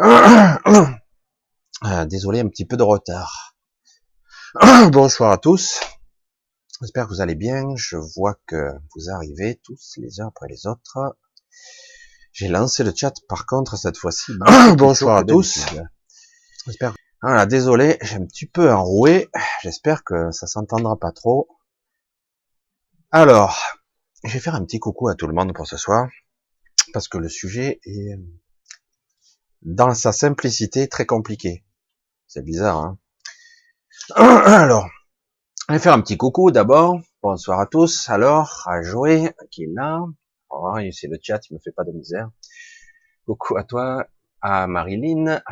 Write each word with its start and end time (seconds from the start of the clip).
Ah, 0.00 0.60
désolé, 2.06 2.38
un 2.38 2.48
petit 2.48 2.64
peu 2.64 2.76
de 2.76 2.84
retard. 2.84 3.56
Bonsoir 4.92 5.32
à 5.32 5.38
tous. 5.38 5.80
J'espère 6.80 7.06
que 7.06 7.14
vous 7.14 7.20
allez 7.20 7.34
bien. 7.34 7.74
Je 7.74 7.96
vois 7.96 8.38
que 8.46 8.70
vous 8.94 9.10
arrivez 9.10 9.60
tous 9.64 9.94
les 9.96 10.20
uns 10.20 10.28
après 10.28 10.46
les 10.48 10.68
autres. 10.68 11.16
J'ai 12.32 12.46
lancé 12.46 12.84
le 12.84 12.92
chat 12.94 13.12
par 13.28 13.44
contre 13.46 13.76
cette 13.76 13.96
fois-ci. 13.96 14.32
Bonsoir 14.76 15.16
à 15.16 15.24
tous. 15.24 15.64
J'espère. 16.64 16.94
Voilà, 17.20 17.46
désolé, 17.46 17.98
j'ai 18.02 18.14
un 18.14 18.26
petit 18.26 18.46
peu 18.46 18.72
enroué. 18.72 19.28
J'espère 19.62 20.04
que 20.04 20.30
ça 20.30 20.46
s'entendra 20.46 20.96
pas 20.96 21.10
trop. 21.10 21.48
Alors, 23.10 23.60
je 24.22 24.32
vais 24.32 24.38
faire 24.38 24.54
un 24.54 24.64
petit 24.64 24.78
coucou 24.78 25.08
à 25.08 25.16
tout 25.16 25.26
le 25.26 25.34
monde 25.34 25.52
pour 25.52 25.66
ce 25.66 25.76
soir 25.76 26.08
parce 26.92 27.08
que 27.08 27.18
le 27.18 27.28
sujet 27.28 27.80
est 27.84 28.16
dans 29.62 29.94
sa 29.94 30.12
simplicité 30.12 30.88
très 30.88 31.06
compliqué. 31.06 31.64
C'est 32.26 32.44
bizarre, 32.44 32.78
hein 32.78 32.98
Alors, 34.14 34.88
on 35.68 35.72
va 35.74 35.78
faire 35.78 35.92
un 35.92 36.00
petit 36.00 36.16
coucou 36.16 36.50
d'abord. 36.50 37.00
Bonsoir 37.22 37.60
à 37.60 37.66
tous. 37.66 38.08
Alors, 38.08 38.62
à 38.66 38.82
Joé, 38.82 39.34
qui 39.50 39.64
est 39.64 39.72
là. 39.74 40.00
Oh, 40.50 40.74
c'est 40.92 41.08
le 41.08 41.18
chat, 41.20 41.40
il 41.50 41.54
me 41.54 41.58
fait 41.58 41.72
pas 41.72 41.84
de 41.84 41.92
misère. 41.92 42.30
Coucou 43.26 43.56
à 43.56 43.64
toi, 43.64 44.06
à 44.40 44.66
Marilyn, 44.66 45.42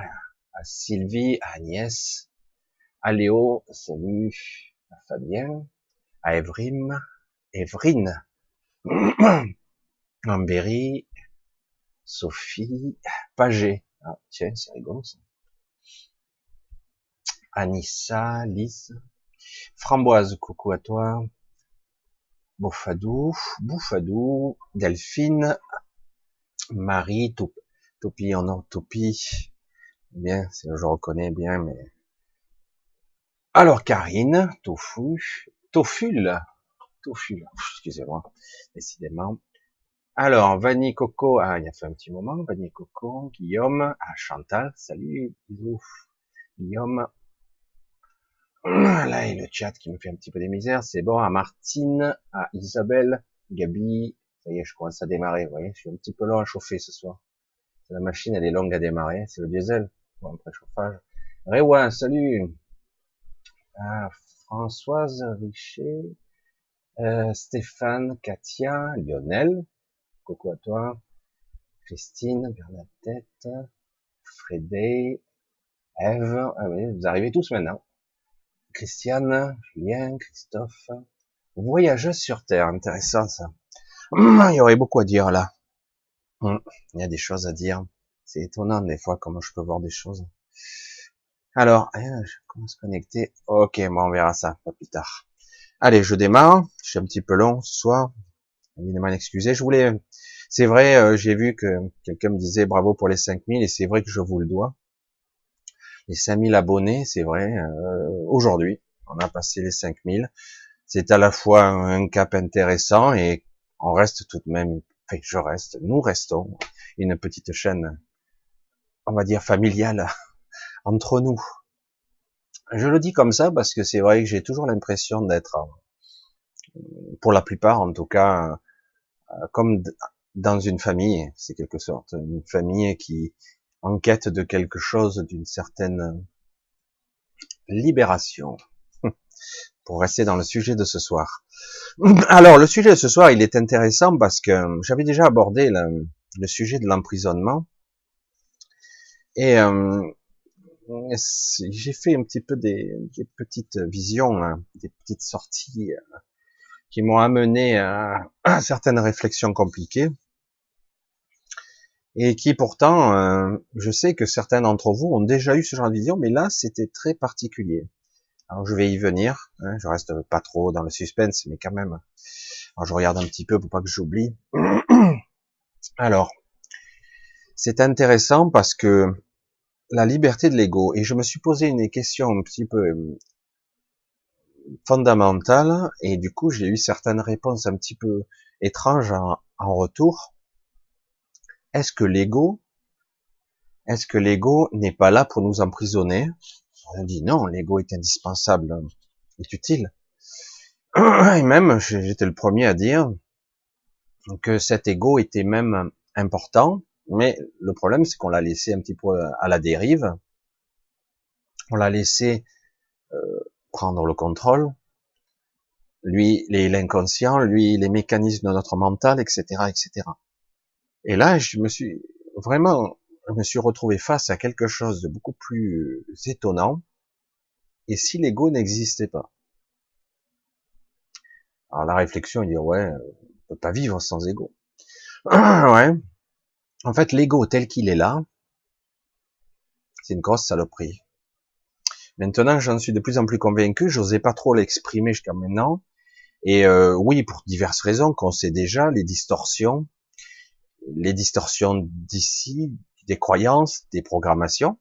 à 0.54 0.64
Sylvie, 0.64 1.38
à 1.42 1.56
Agnès, 1.56 2.30
à 3.02 3.12
Léo, 3.12 3.64
salut, 3.70 4.32
à 4.90 4.96
Fabien, 5.08 5.66
à 6.22 6.36
Evrim, 6.36 6.98
Evrine, 7.52 8.24
Ambéry, 10.26 11.06
Sophie, 12.04 12.96
Pagé. 13.36 13.85
Ah, 14.08 14.16
tiens, 14.30 14.54
c'est 14.54 14.70
rigolo 14.72 15.02
ça. 15.02 15.18
Anissa, 17.50 18.46
Lise, 18.46 18.94
Framboise, 19.74 20.36
coucou 20.40 20.70
à 20.70 20.78
toi. 20.78 21.24
Bouffadou, 22.60 23.34
Bouffadou, 23.60 24.56
Delphine, 24.76 25.58
Marie, 26.70 27.34
Topi 28.00 28.34
en 28.36 28.46
or, 28.46 28.64
Topi. 28.70 29.50
Bien, 30.12 30.48
je 30.62 30.84
reconnais 30.84 31.32
bien, 31.32 31.58
mais. 31.58 31.92
Alors, 33.54 33.82
Karine, 33.82 34.50
Tofu, 34.62 35.50
Toful, 35.72 36.38
Toful, 37.02 37.44
excusez-moi, 37.54 38.22
décidément. 38.76 39.40
Alors, 40.16 40.58
Vanille 40.58 40.94
Coco, 40.94 41.40
ah, 41.40 41.58
il 41.58 41.64
y 41.66 41.68
a 41.68 41.72
fait 41.72 41.86
un 41.86 41.92
petit 41.92 42.10
moment, 42.10 42.42
Vanille 42.44 42.70
Coco, 42.70 43.30
Guillaume, 43.34 43.82
ah, 43.82 44.12
Chantal, 44.16 44.72
salut, 44.74 45.34
bisous, 45.48 45.82
Guillaume, 46.58 47.06
Là, 48.66 49.28
il 49.28 49.36
y 49.36 49.38
a 49.38 49.42
le 49.42 49.48
chat 49.52 49.70
qui 49.72 49.90
me 49.90 49.98
fait 49.98 50.08
un 50.08 50.16
petit 50.16 50.32
peu 50.32 50.40
des 50.40 50.48
misères. 50.48 50.82
C'est 50.82 51.02
bon. 51.02 51.18
À 51.18 51.30
Martine, 51.30 52.16
à 52.32 52.48
Isabelle, 52.52 53.22
Gabi. 53.52 54.16
Ça 54.42 54.50
y 54.50 54.58
est, 54.58 54.64
je 54.64 54.74
commence 54.74 55.00
à 55.02 55.06
démarrer. 55.06 55.44
Vous 55.44 55.52
voyez, 55.52 55.70
je 55.72 55.80
suis 55.80 55.90
un 55.90 55.94
petit 55.94 56.12
peu 56.12 56.24
long 56.24 56.40
à 56.40 56.44
chauffer 56.44 56.78
ce 56.78 56.90
soir. 56.90 57.20
La 57.90 58.00
machine, 58.00 58.34
elle 58.34 58.44
est 58.44 58.50
longue 58.50 58.74
à 58.74 58.80
démarrer. 58.80 59.24
C'est 59.28 59.40
le 59.40 59.46
diesel 59.46 59.88
pour 60.18 60.32
un 60.32 60.36
préchauffage. 60.36 60.98
Réwa, 61.46 61.92
salut. 61.92 62.56
Ah, 63.78 64.08
Françoise 64.46 65.22
Richer. 65.40 66.16
Euh, 66.98 67.32
Stéphane, 67.34 68.18
Katia, 68.18 68.94
Lionel. 68.96 69.64
Coucou 70.26 70.50
à 70.50 70.56
toi. 70.56 71.00
Christine, 71.84 72.52
Bernadette, 72.52 73.70
Frédé, 74.24 75.22
Eve. 76.00 76.52
Ah 76.58 76.68
oui, 76.68 76.98
vous 76.98 77.06
arrivez 77.06 77.30
tous 77.30 77.52
maintenant. 77.52 77.80
Christiane, 78.74 79.56
Julien, 79.72 80.18
Christophe. 80.18 80.88
Voyageuse 81.54 82.18
sur 82.18 82.44
Terre, 82.44 82.66
intéressant 82.66 83.28
ça. 83.28 83.44
Il 84.16 84.54
y 84.56 84.60
aurait 84.60 84.74
beaucoup 84.74 84.98
à 84.98 85.04
dire 85.04 85.30
là. 85.30 85.54
Hum, 86.40 86.60
il 86.94 87.00
y 87.00 87.04
a 87.04 87.08
des 87.08 87.16
choses 87.16 87.46
à 87.46 87.52
dire. 87.52 87.86
C'est 88.24 88.42
étonnant 88.42 88.80
des 88.80 88.98
fois 88.98 89.16
comment 89.18 89.40
je 89.40 89.52
peux 89.54 89.62
voir 89.62 89.78
des 89.78 89.90
choses. 89.90 90.26
Alors, 91.54 91.88
comment 92.48 92.66
se 92.66 92.76
connecter 92.78 93.32
Ok, 93.46 93.80
bon, 93.88 94.08
on 94.08 94.10
verra 94.10 94.34
ça 94.34 94.58
pas 94.64 94.72
plus 94.72 94.88
tard. 94.88 95.28
Allez, 95.80 96.02
je 96.02 96.16
démarre. 96.16 96.66
Je 96.82 96.90
suis 96.90 96.98
un 96.98 97.04
petit 97.04 97.22
peu 97.22 97.34
long 97.34 97.60
ce 97.60 97.78
soir. 97.78 98.12
Je 98.78 99.62
voulais, 99.62 99.92
c'est 100.50 100.66
vrai, 100.66 100.96
euh, 100.96 101.16
j'ai 101.16 101.34
vu 101.34 101.54
que 101.54 101.66
quelqu'un 102.04 102.30
me 102.30 102.38
disait 102.38 102.66
bravo 102.66 102.94
pour 102.94 103.08
les 103.08 103.16
5000 103.16 103.62
et 103.62 103.68
c'est 103.68 103.86
vrai 103.86 104.02
que 104.02 104.10
je 104.10 104.20
vous 104.20 104.38
le 104.38 104.46
dois 104.46 104.76
les 106.08 106.14
5000 106.14 106.54
abonnés, 106.54 107.04
c'est 107.04 107.22
vrai, 107.22 107.52
euh, 107.52 108.08
aujourd'hui, 108.28 108.80
on 109.06 109.16
a 109.18 109.28
passé 109.28 109.62
les 109.62 109.70
5000. 109.70 110.30
C'est 110.86 111.10
à 111.10 111.18
la 111.18 111.32
fois 111.32 111.64
un 111.64 112.08
cap 112.08 112.34
intéressant 112.34 113.12
et 113.12 113.44
on 113.80 113.92
reste 113.92 114.28
tout 114.28 114.38
de 114.38 114.52
même, 114.52 114.80
enfin, 115.10 115.20
je 115.22 115.38
reste, 115.38 115.78
nous 115.82 116.00
restons 116.00 116.56
une 116.96 117.18
petite 117.18 117.52
chaîne, 117.52 118.00
on 119.06 119.14
va 119.14 119.24
dire 119.24 119.42
familiale, 119.42 120.06
entre 120.84 121.20
nous. 121.20 121.40
Je 122.72 122.88
le 122.88 123.00
dis 123.00 123.12
comme 123.12 123.32
ça 123.32 123.50
parce 123.50 123.74
que 123.74 123.82
c'est 123.82 124.00
vrai 124.00 124.20
que 124.20 124.26
j'ai 124.26 124.42
toujours 124.42 124.66
l'impression 124.66 125.22
d'être, 125.22 125.56
pour 127.20 127.32
la 127.32 127.42
plupart 127.42 127.80
en 127.80 127.92
tout 127.92 128.06
cas, 128.06 128.58
comme 129.52 129.82
dans 130.34 130.60
une 130.60 130.78
famille, 130.78 131.32
c'est 131.34 131.54
quelque 131.54 131.78
sorte, 131.78 132.12
une 132.12 132.42
famille 132.46 132.96
qui, 132.98 133.34
en 133.82 133.98
quête 133.98 134.28
de 134.28 134.42
quelque 134.42 134.78
chose, 134.78 135.24
d'une 135.28 135.46
certaine 135.46 136.24
libération. 137.68 138.56
Pour 139.84 140.00
rester 140.00 140.24
dans 140.24 140.36
le 140.36 140.42
sujet 140.42 140.76
de 140.76 140.84
ce 140.84 140.98
soir. 140.98 141.44
Alors, 142.28 142.58
le 142.58 142.66
sujet 142.66 142.90
de 142.90 142.96
ce 142.96 143.08
soir, 143.08 143.30
il 143.30 143.42
est 143.42 143.56
intéressant 143.56 144.16
parce 144.18 144.40
que 144.40 144.52
j'avais 144.82 145.04
déjà 145.04 145.24
abordé 145.26 145.70
le, 145.70 146.46
sujet 146.46 146.78
de 146.78 146.86
l'emprisonnement. 146.86 147.66
Et 149.36 149.58
euh, 149.58 150.02
j'ai 151.70 151.92
fait 151.92 152.14
un 152.14 152.22
petit 152.22 152.40
peu 152.40 152.56
des, 152.56 152.92
petites 153.36 153.78
visions, 153.88 154.42
hein, 154.42 154.62
des 154.74 154.88
petites 154.88 155.22
sorties 155.22 155.92
euh, 155.92 156.18
qui 156.90 157.02
m'ont 157.02 157.18
amené 157.18 157.78
à 157.78 158.60
certaines 158.60 158.98
réflexions 158.98 159.52
compliquées 159.52 160.08
et 162.16 162.34
qui 162.34 162.54
pourtant, 162.54 163.14
euh, 163.14 163.58
je 163.74 163.90
sais 163.90 164.14
que 164.14 164.24
certains 164.24 164.62
d'entre 164.62 164.92
vous 164.92 165.08
ont 165.08 165.20
déjà 165.20 165.54
eu 165.54 165.62
ce 165.62 165.76
genre 165.76 165.90
de 165.90 165.94
vision, 165.94 166.16
mais 166.16 166.30
là, 166.30 166.48
c'était 166.48 166.86
très 166.86 167.12
particulier. 167.12 167.88
Alors, 168.48 168.66
je 168.66 168.74
vais 168.74 168.90
y 168.90 168.96
venir. 168.96 169.52
Hein, 169.60 169.76
je 169.82 169.86
reste 169.86 170.12
pas 170.30 170.40
trop 170.40 170.72
dans 170.72 170.82
le 170.82 170.88
suspense, 170.88 171.44
mais 171.46 171.58
quand 171.60 171.72
même. 171.72 171.98
Je 172.84 172.92
regarde 172.92 173.18
un 173.18 173.26
petit 173.26 173.44
peu 173.44 173.60
pour 173.60 173.68
pas 173.68 173.80
que 173.80 173.88
j'oublie. 173.88 174.34
Alors, 175.98 176.30
c'est 177.54 177.80
intéressant 177.80 178.48
parce 178.48 178.74
que 178.74 179.08
la 179.90 180.06
liberté 180.06 180.48
de 180.48 180.56
l'ego, 180.56 180.94
et 180.94 181.04
je 181.04 181.14
me 181.14 181.22
suis 181.22 181.40
posé 181.40 181.66
une 181.66 181.90
question 181.90 182.30
un 182.30 182.42
petit 182.42 182.64
peu 182.64 182.78
euh, 182.78 183.18
fondamentale, 184.86 185.90
et 186.02 186.16
du 186.16 186.32
coup, 186.32 186.50
j'ai 186.50 186.66
eu 186.66 186.76
certaines 186.76 187.20
réponses 187.20 187.66
un 187.66 187.76
petit 187.76 187.96
peu 187.96 188.24
étranges 188.60 189.12
en 189.58 189.74
retour 189.74 190.34
est-ce 191.76 191.92
que 191.92 192.04
l'ego, 192.04 192.62
est-ce 193.86 194.06
que 194.06 194.16
l'ego 194.16 194.70
n'est 194.72 194.94
pas 194.94 195.10
là 195.10 195.26
pour 195.26 195.42
nous 195.42 195.60
emprisonner? 195.60 196.30
On 196.96 197.04
dit 197.04 197.22
non, 197.22 197.44
l'ego 197.44 197.78
est 197.78 197.92
indispensable, 197.92 198.74
est 199.38 199.52
utile. 199.52 199.92
Et 200.96 201.42
même, 201.42 201.78
j'étais 201.78 202.24
le 202.24 202.32
premier 202.32 202.64
à 202.64 202.72
dire 202.72 203.12
que 204.42 204.58
cet 204.58 204.88
ego 204.88 205.18
était 205.18 205.44
même 205.44 205.90
important, 206.14 206.82
mais 207.10 207.38
le 207.60 207.74
problème, 207.74 208.06
c'est 208.06 208.16
qu'on 208.16 208.30
l'a 208.30 208.40
laissé 208.40 208.72
un 208.72 208.80
petit 208.80 208.94
peu 208.94 209.08
à 209.38 209.46
la 209.46 209.58
dérive. 209.58 210.14
On 211.70 211.76
l'a 211.76 211.90
laissé 211.90 212.42
euh, 213.12 213.40
prendre 213.76 214.06
le 214.06 214.14
contrôle. 214.14 214.72
Lui, 216.02 216.46
l'inconscient, 216.48 217.38
lui, 217.38 217.76
les 217.76 217.90
mécanismes 217.90 218.48
de 218.48 218.54
notre 218.54 218.74
mental, 218.76 219.20
etc., 219.20 219.42
etc. 219.68 219.90
Et 221.04 221.16
là, 221.16 221.38
je 221.38 221.58
me 221.58 221.68
suis 221.68 222.02
vraiment, 222.36 222.98
je 223.28 223.34
me 223.34 223.42
suis 223.42 223.58
retrouvé 223.58 223.98
face 223.98 224.30
à 224.30 224.38
quelque 224.38 224.66
chose 224.66 225.02
de 225.02 225.08
beaucoup 225.08 225.34
plus 225.34 226.06
étonnant. 226.24 226.82
Et 227.88 227.96
si 227.96 228.16
l'ego 228.16 228.50
n'existait 228.50 229.08
pas? 229.08 229.30
Alors 231.70 231.84
la 231.84 231.96
réflexion, 231.96 232.42
il 232.44 232.48
dit 232.48 232.56
ouais, 232.56 232.90
on 233.48 233.54
peut 233.54 233.60
pas 233.60 233.72
vivre 233.72 234.00
sans 234.00 234.26
ego. 234.26 234.54
ouais. 235.26 235.90
En 236.84 236.94
fait, 236.94 237.12
l'ego 237.12 237.44
tel 237.44 237.68
qu'il 237.68 237.90
est 237.90 237.96
là, 237.96 238.24
c'est 240.02 240.14
une 240.14 240.20
grosse 240.20 240.46
saloperie. 240.46 241.02
Maintenant, 242.18 242.58
j'en 242.60 242.78
suis 242.78 242.92
de 242.92 243.00
plus 243.00 243.18
en 243.18 243.26
plus 243.26 243.38
convaincu. 243.38 243.90
J'osais 243.90 244.18
pas 244.18 244.32
trop 244.32 244.54
l'exprimer 244.54 245.12
jusqu'à 245.12 245.34
maintenant. 245.34 245.82
Et 246.42 246.64
euh, 246.64 246.94
oui, 246.94 247.22
pour 247.22 247.42
diverses 247.46 247.82
raisons 247.82 248.14
qu'on 248.14 248.30
sait 248.30 248.50
déjà, 248.50 248.90
les 248.90 249.04
distorsions, 249.04 249.86
les 250.94 251.12
distorsions 251.12 251.88
d'ici, 251.90 252.72
des 253.06 253.18
croyances, 253.18 253.86
des 253.92 254.02
programmations, 254.02 254.78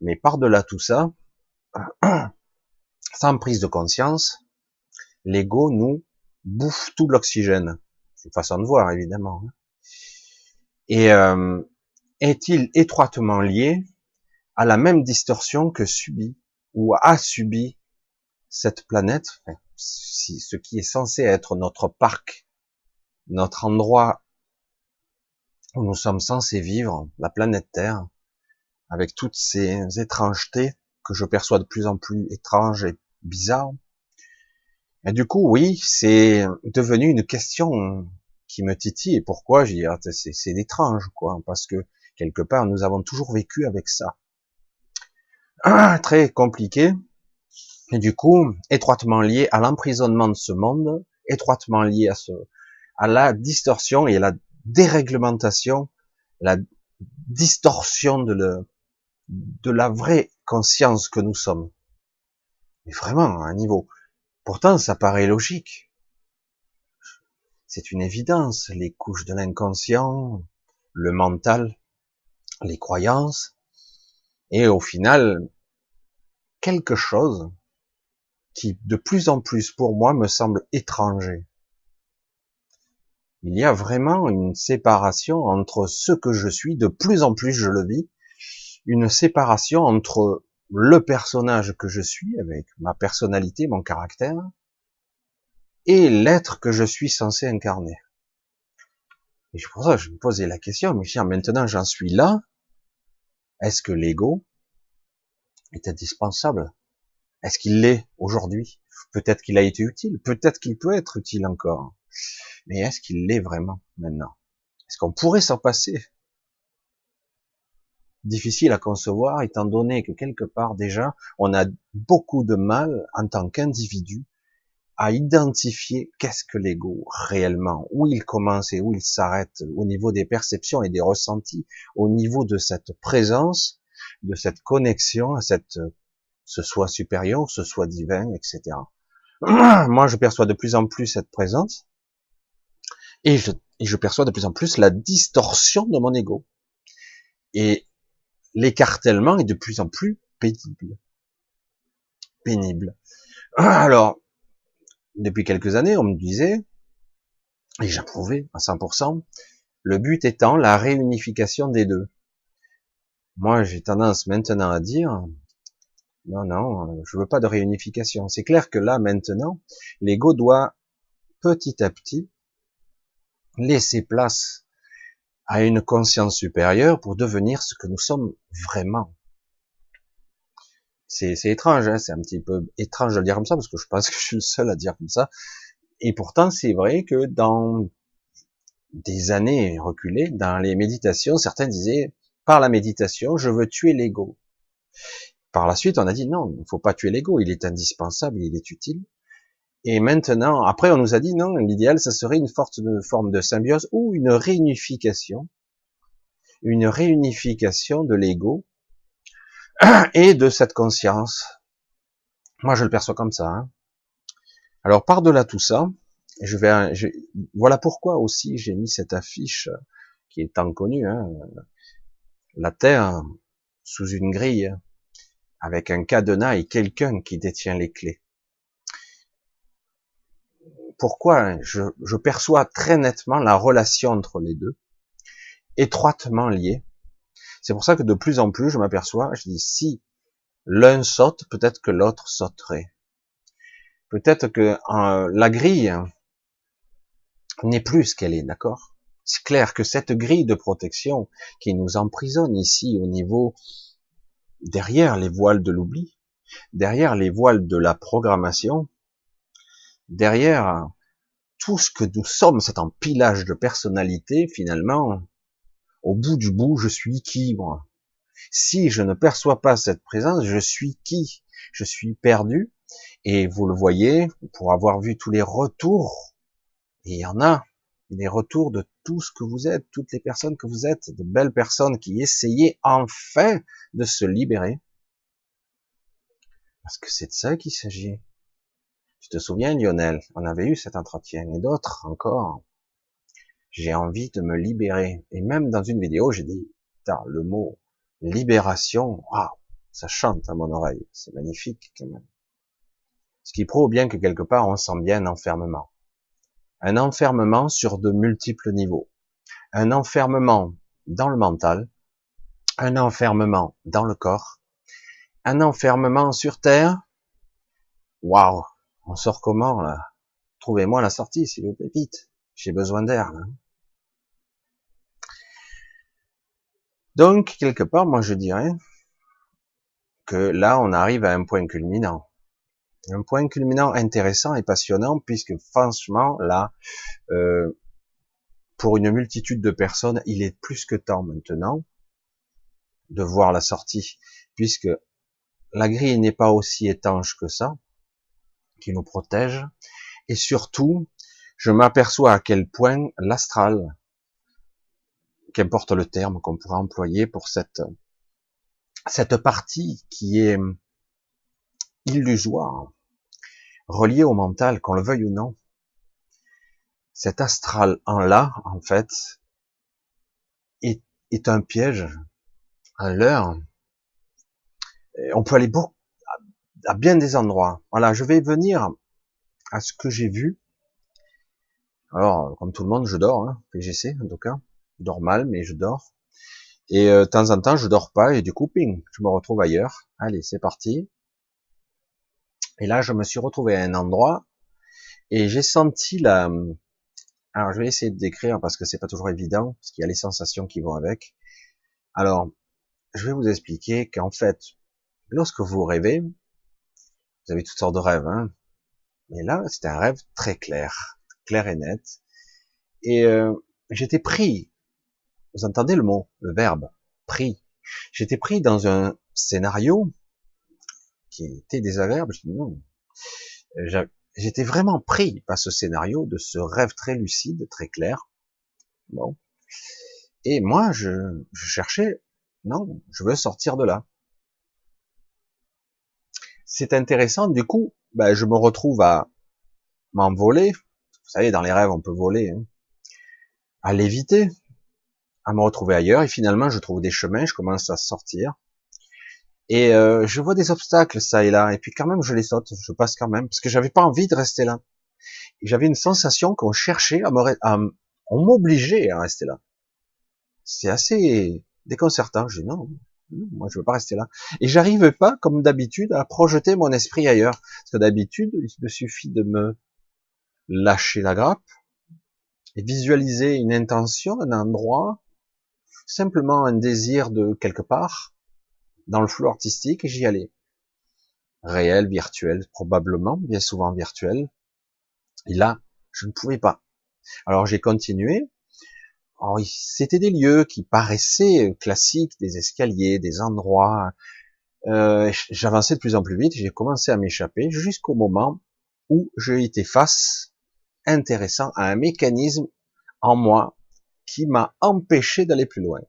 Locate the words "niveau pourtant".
63.54-64.78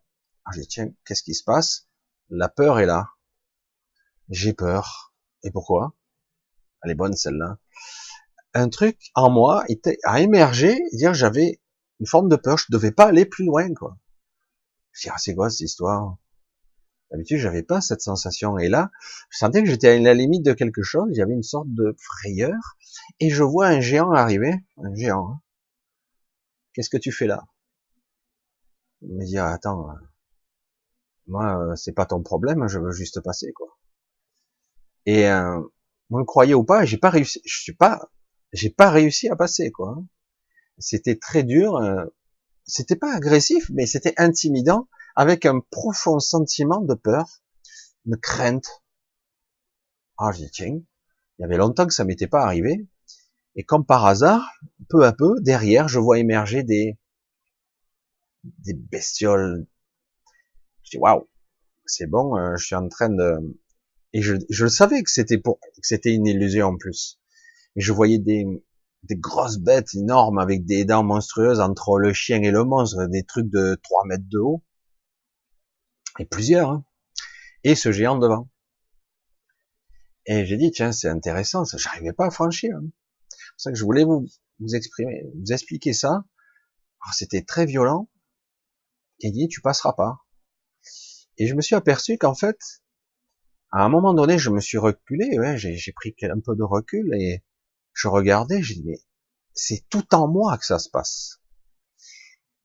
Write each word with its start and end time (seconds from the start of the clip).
Ah, 0.46 0.52
j'ai 0.56 0.66
tiens, 0.66 0.92
qu'est-ce 1.06 1.24
qui 1.24 1.34
se 1.34 1.44
passe? 1.44 1.88
La 2.30 2.50
peur 2.50 2.80
est 2.80 2.86
là. 2.86 3.10
J'ai 4.30 4.54
peur. 4.54 5.14
Et 5.44 5.52
pourquoi? 5.52 5.94
Elle 6.84 6.92
est 6.92 6.96
bonne 6.96 7.16
celle-là. 7.16 7.58
Un 8.54 8.70
truc 8.70 9.12
en 9.16 9.30
moi 9.30 9.64
était, 9.70 9.98
a 10.04 10.22
émergé, 10.22 10.80
dire 10.94 11.14
j'avais 11.14 11.62
une 12.00 12.08
forme 12.08 12.30
de 12.30 12.36
peur, 12.36 12.58
je 12.58 12.66
devais 12.70 12.92
pas 12.92 13.06
aller 13.06 13.26
plus 13.26 13.46
loin, 13.46 13.74
quoi. 13.74 13.98
Je 14.92 15.02
dis, 15.02 15.10
ah, 15.10 15.18
c'est 15.18 15.36
quoi 15.36 15.50
cette 15.50 15.62
histoire? 15.62 16.18
D'habitude, 17.12 17.40
j'avais 17.40 17.64
pas 17.64 17.82
cette 17.82 18.02
sensation. 18.02 18.58
Et 18.58 18.70
là, 18.70 18.90
je 19.30 19.38
sentais 19.38 19.62
que 19.64 19.70
j'étais 19.70 19.90
à 19.90 20.00
la 20.00 20.14
limite 20.14 20.44
de 20.44 20.54
quelque 20.54 20.82
chose, 20.82 21.10
il 21.12 21.18
y 21.18 21.22
avait 21.22 21.34
une 21.34 21.44
sorte 21.44 21.68
de 21.68 21.94
frayeur, 22.00 22.78
et 23.20 23.30
je 23.30 23.44
vois 23.44 23.68
un 23.68 23.82
géant 23.82 24.12
arriver, 24.12 24.54
un 24.78 24.96
géant. 24.96 25.30
Hein. 25.30 25.42
Qu'est-ce 26.74 26.90
que 26.90 26.98
tu 26.98 27.12
fais 27.12 27.28
là? 27.28 27.44
Me 29.02 29.26
dire 29.26 29.46
attends, 29.46 29.90
euh, 29.90 29.94
moi 31.28 31.60
euh, 31.60 31.76
c'est 31.76 31.92
pas 31.92 32.06
ton 32.06 32.22
problème, 32.22 32.68
je 32.68 32.80
veux 32.80 32.92
juste 32.92 33.20
passer 33.22 33.52
quoi. 33.52 33.68
Et 35.06 35.28
euh, 35.28 35.60
vous 36.10 36.20
le 36.20 36.26
croyez 36.26 36.54
ou 36.54 36.64
pas, 36.64 36.86
j'ai 36.86 36.98
pas 36.98 37.10
réussi, 37.10 37.42
je 37.46 37.62
suis 37.62 37.74
pas, 37.74 38.12
j'ai 38.54 38.70
pas 38.70 38.90
réussi 38.92 39.28
à 39.28 39.36
passer 39.36 39.72
quoi. 39.72 39.98
C'était 40.78 41.18
très 41.18 41.44
dur, 41.44 41.78
euh, 41.78 42.06
c'était 42.66 42.96
pas 42.96 43.14
agressif, 43.14 43.70
mais 43.74 43.86
c'était 43.86 44.14
intimidant, 44.18 44.88
avec 45.16 45.46
un 45.46 45.60
profond 45.72 46.20
sentiment 46.20 46.82
de 46.82 46.94
peur, 46.94 47.42
de 48.06 48.16
crainte. 48.16 48.84
Ah, 50.18 50.32
j'ai 50.32 50.46
dit 50.46 50.52
tiens, 50.52 50.68
il 50.68 51.42
y 51.42 51.44
avait 51.44 51.58
longtemps 51.58 51.88
que 51.88 51.94
ça 51.94 52.04
m'était 52.06 52.28
pas 52.28 52.44
arrivé, 52.44 52.88
et 53.56 53.64
comme 53.64 53.86
par 53.86 54.06
hasard, 54.06 54.48
peu 54.90 55.06
à 55.06 55.14
peu, 55.14 55.36
derrière, 55.42 55.88
je 55.88 56.00
vois 56.00 56.20
émerger 56.20 56.64
des 56.64 56.98
des 58.44 58.74
bestioles. 58.74 59.68
Je 60.84 60.92
dis 60.92 60.98
waouh, 60.98 61.28
c'est 61.86 62.08
bon, 62.08 62.38
euh, 62.38 62.56
je 62.58 62.66
suis 62.66 62.76
en 62.76 62.88
train 62.88 63.10
de 63.10 63.38
et 64.14 64.22
je, 64.22 64.36
je 64.50 64.68
savais 64.68 65.04
que 65.04 65.10
c'était 65.10 65.38
pour 65.38 65.60
que 65.60 65.68
c'était 65.82 66.14
une 66.14 66.28
illusion 66.28 66.68
en 66.68 66.78
plus. 66.78 67.20
Mais 67.76 67.82
je 67.82 67.94
voyais 67.94 68.20
des 68.20 68.46
des 69.04 69.16
grosses 69.16 69.58
bêtes 69.58 69.96
énormes 69.96 70.38
avec 70.40 70.66
des 70.66 70.86
dents 70.86 71.04
monstrueuses 71.04 71.60
entre 71.60 71.98
le 71.98 72.14
chien 72.14 72.42
et 72.44 72.52
le 72.52 72.64
monstre, 72.64 73.08
des 73.08 73.24
trucs 73.24 73.50
de 73.50 73.80
3 73.84 74.06
mètres 74.06 74.30
de 74.30 74.40
haut. 74.40 74.64
Et 76.20 76.26
plusieurs. 76.26 76.70
Hein. 76.70 76.86
Et 77.64 77.76
ce 77.76 77.92
géant 77.92 78.18
devant. 78.18 78.50
Et 80.26 80.46
j'ai 80.46 80.58
dit, 80.58 80.72
tiens, 80.72 80.92
c'est 80.92 81.10
intéressant, 81.10 81.66
ça, 81.66 81.78
j'arrivais 81.78 82.14
pas 82.14 82.28
à 82.28 82.32
franchir. 82.32 82.76
Hein. 82.76 82.90
C'est 83.30 83.38
pour 83.50 83.62
ça 83.62 83.72
que 83.72 83.78
je 83.78 83.84
voulais 83.84 84.04
vous, 84.04 84.28
vous 84.60 84.76
exprimer, 84.76 85.24
vous 85.36 85.52
expliquer 85.52 85.94
ça. 85.94 86.26
C'était 87.14 87.42
très 87.42 87.66
violent, 87.66 88.10
et 89.22 89.32
dit 89.32 89.48
tu 89.48 89.62
passeras 89.62 89.94
pas. 89.94 90.20
Et 91.38 91.48
je 91.48 91.56
me 91.56 91.62
suis 91.62 91.76
aperçu 91.76 92.18
qu'en 92.18 92.36
fait, 92.36 92.60
à 93.72 93.84
un 93.84 93.90
moment 93.90 94.14
donné, 94.14 94.38
je 94.38 94.50
me 94.50 94.60
suis 94.60 94.78
reculé, 94.78 95.40
ouais, 95.40 95.58
j'ai 95.58 95.94
pris 95.94 96.14
un 96.24 96.40
peu 96.40 96.56
de 96.56 96.64
recul 96.64 97.14
et 97.16 97.44
je 97.94 98.08
regardais, 98.08 98.62
j'ai 98.62 98.76
dit, 98.76 98.84
mais 98.86 99.00
c'est 99.54 99.86
tout 99.90 100.14
en 100.14 100.28
moi 100.28 100.58
que 100.58 100.66
ça 100.66 100.78
se 100.78 100.90
passe. 100.90 101.42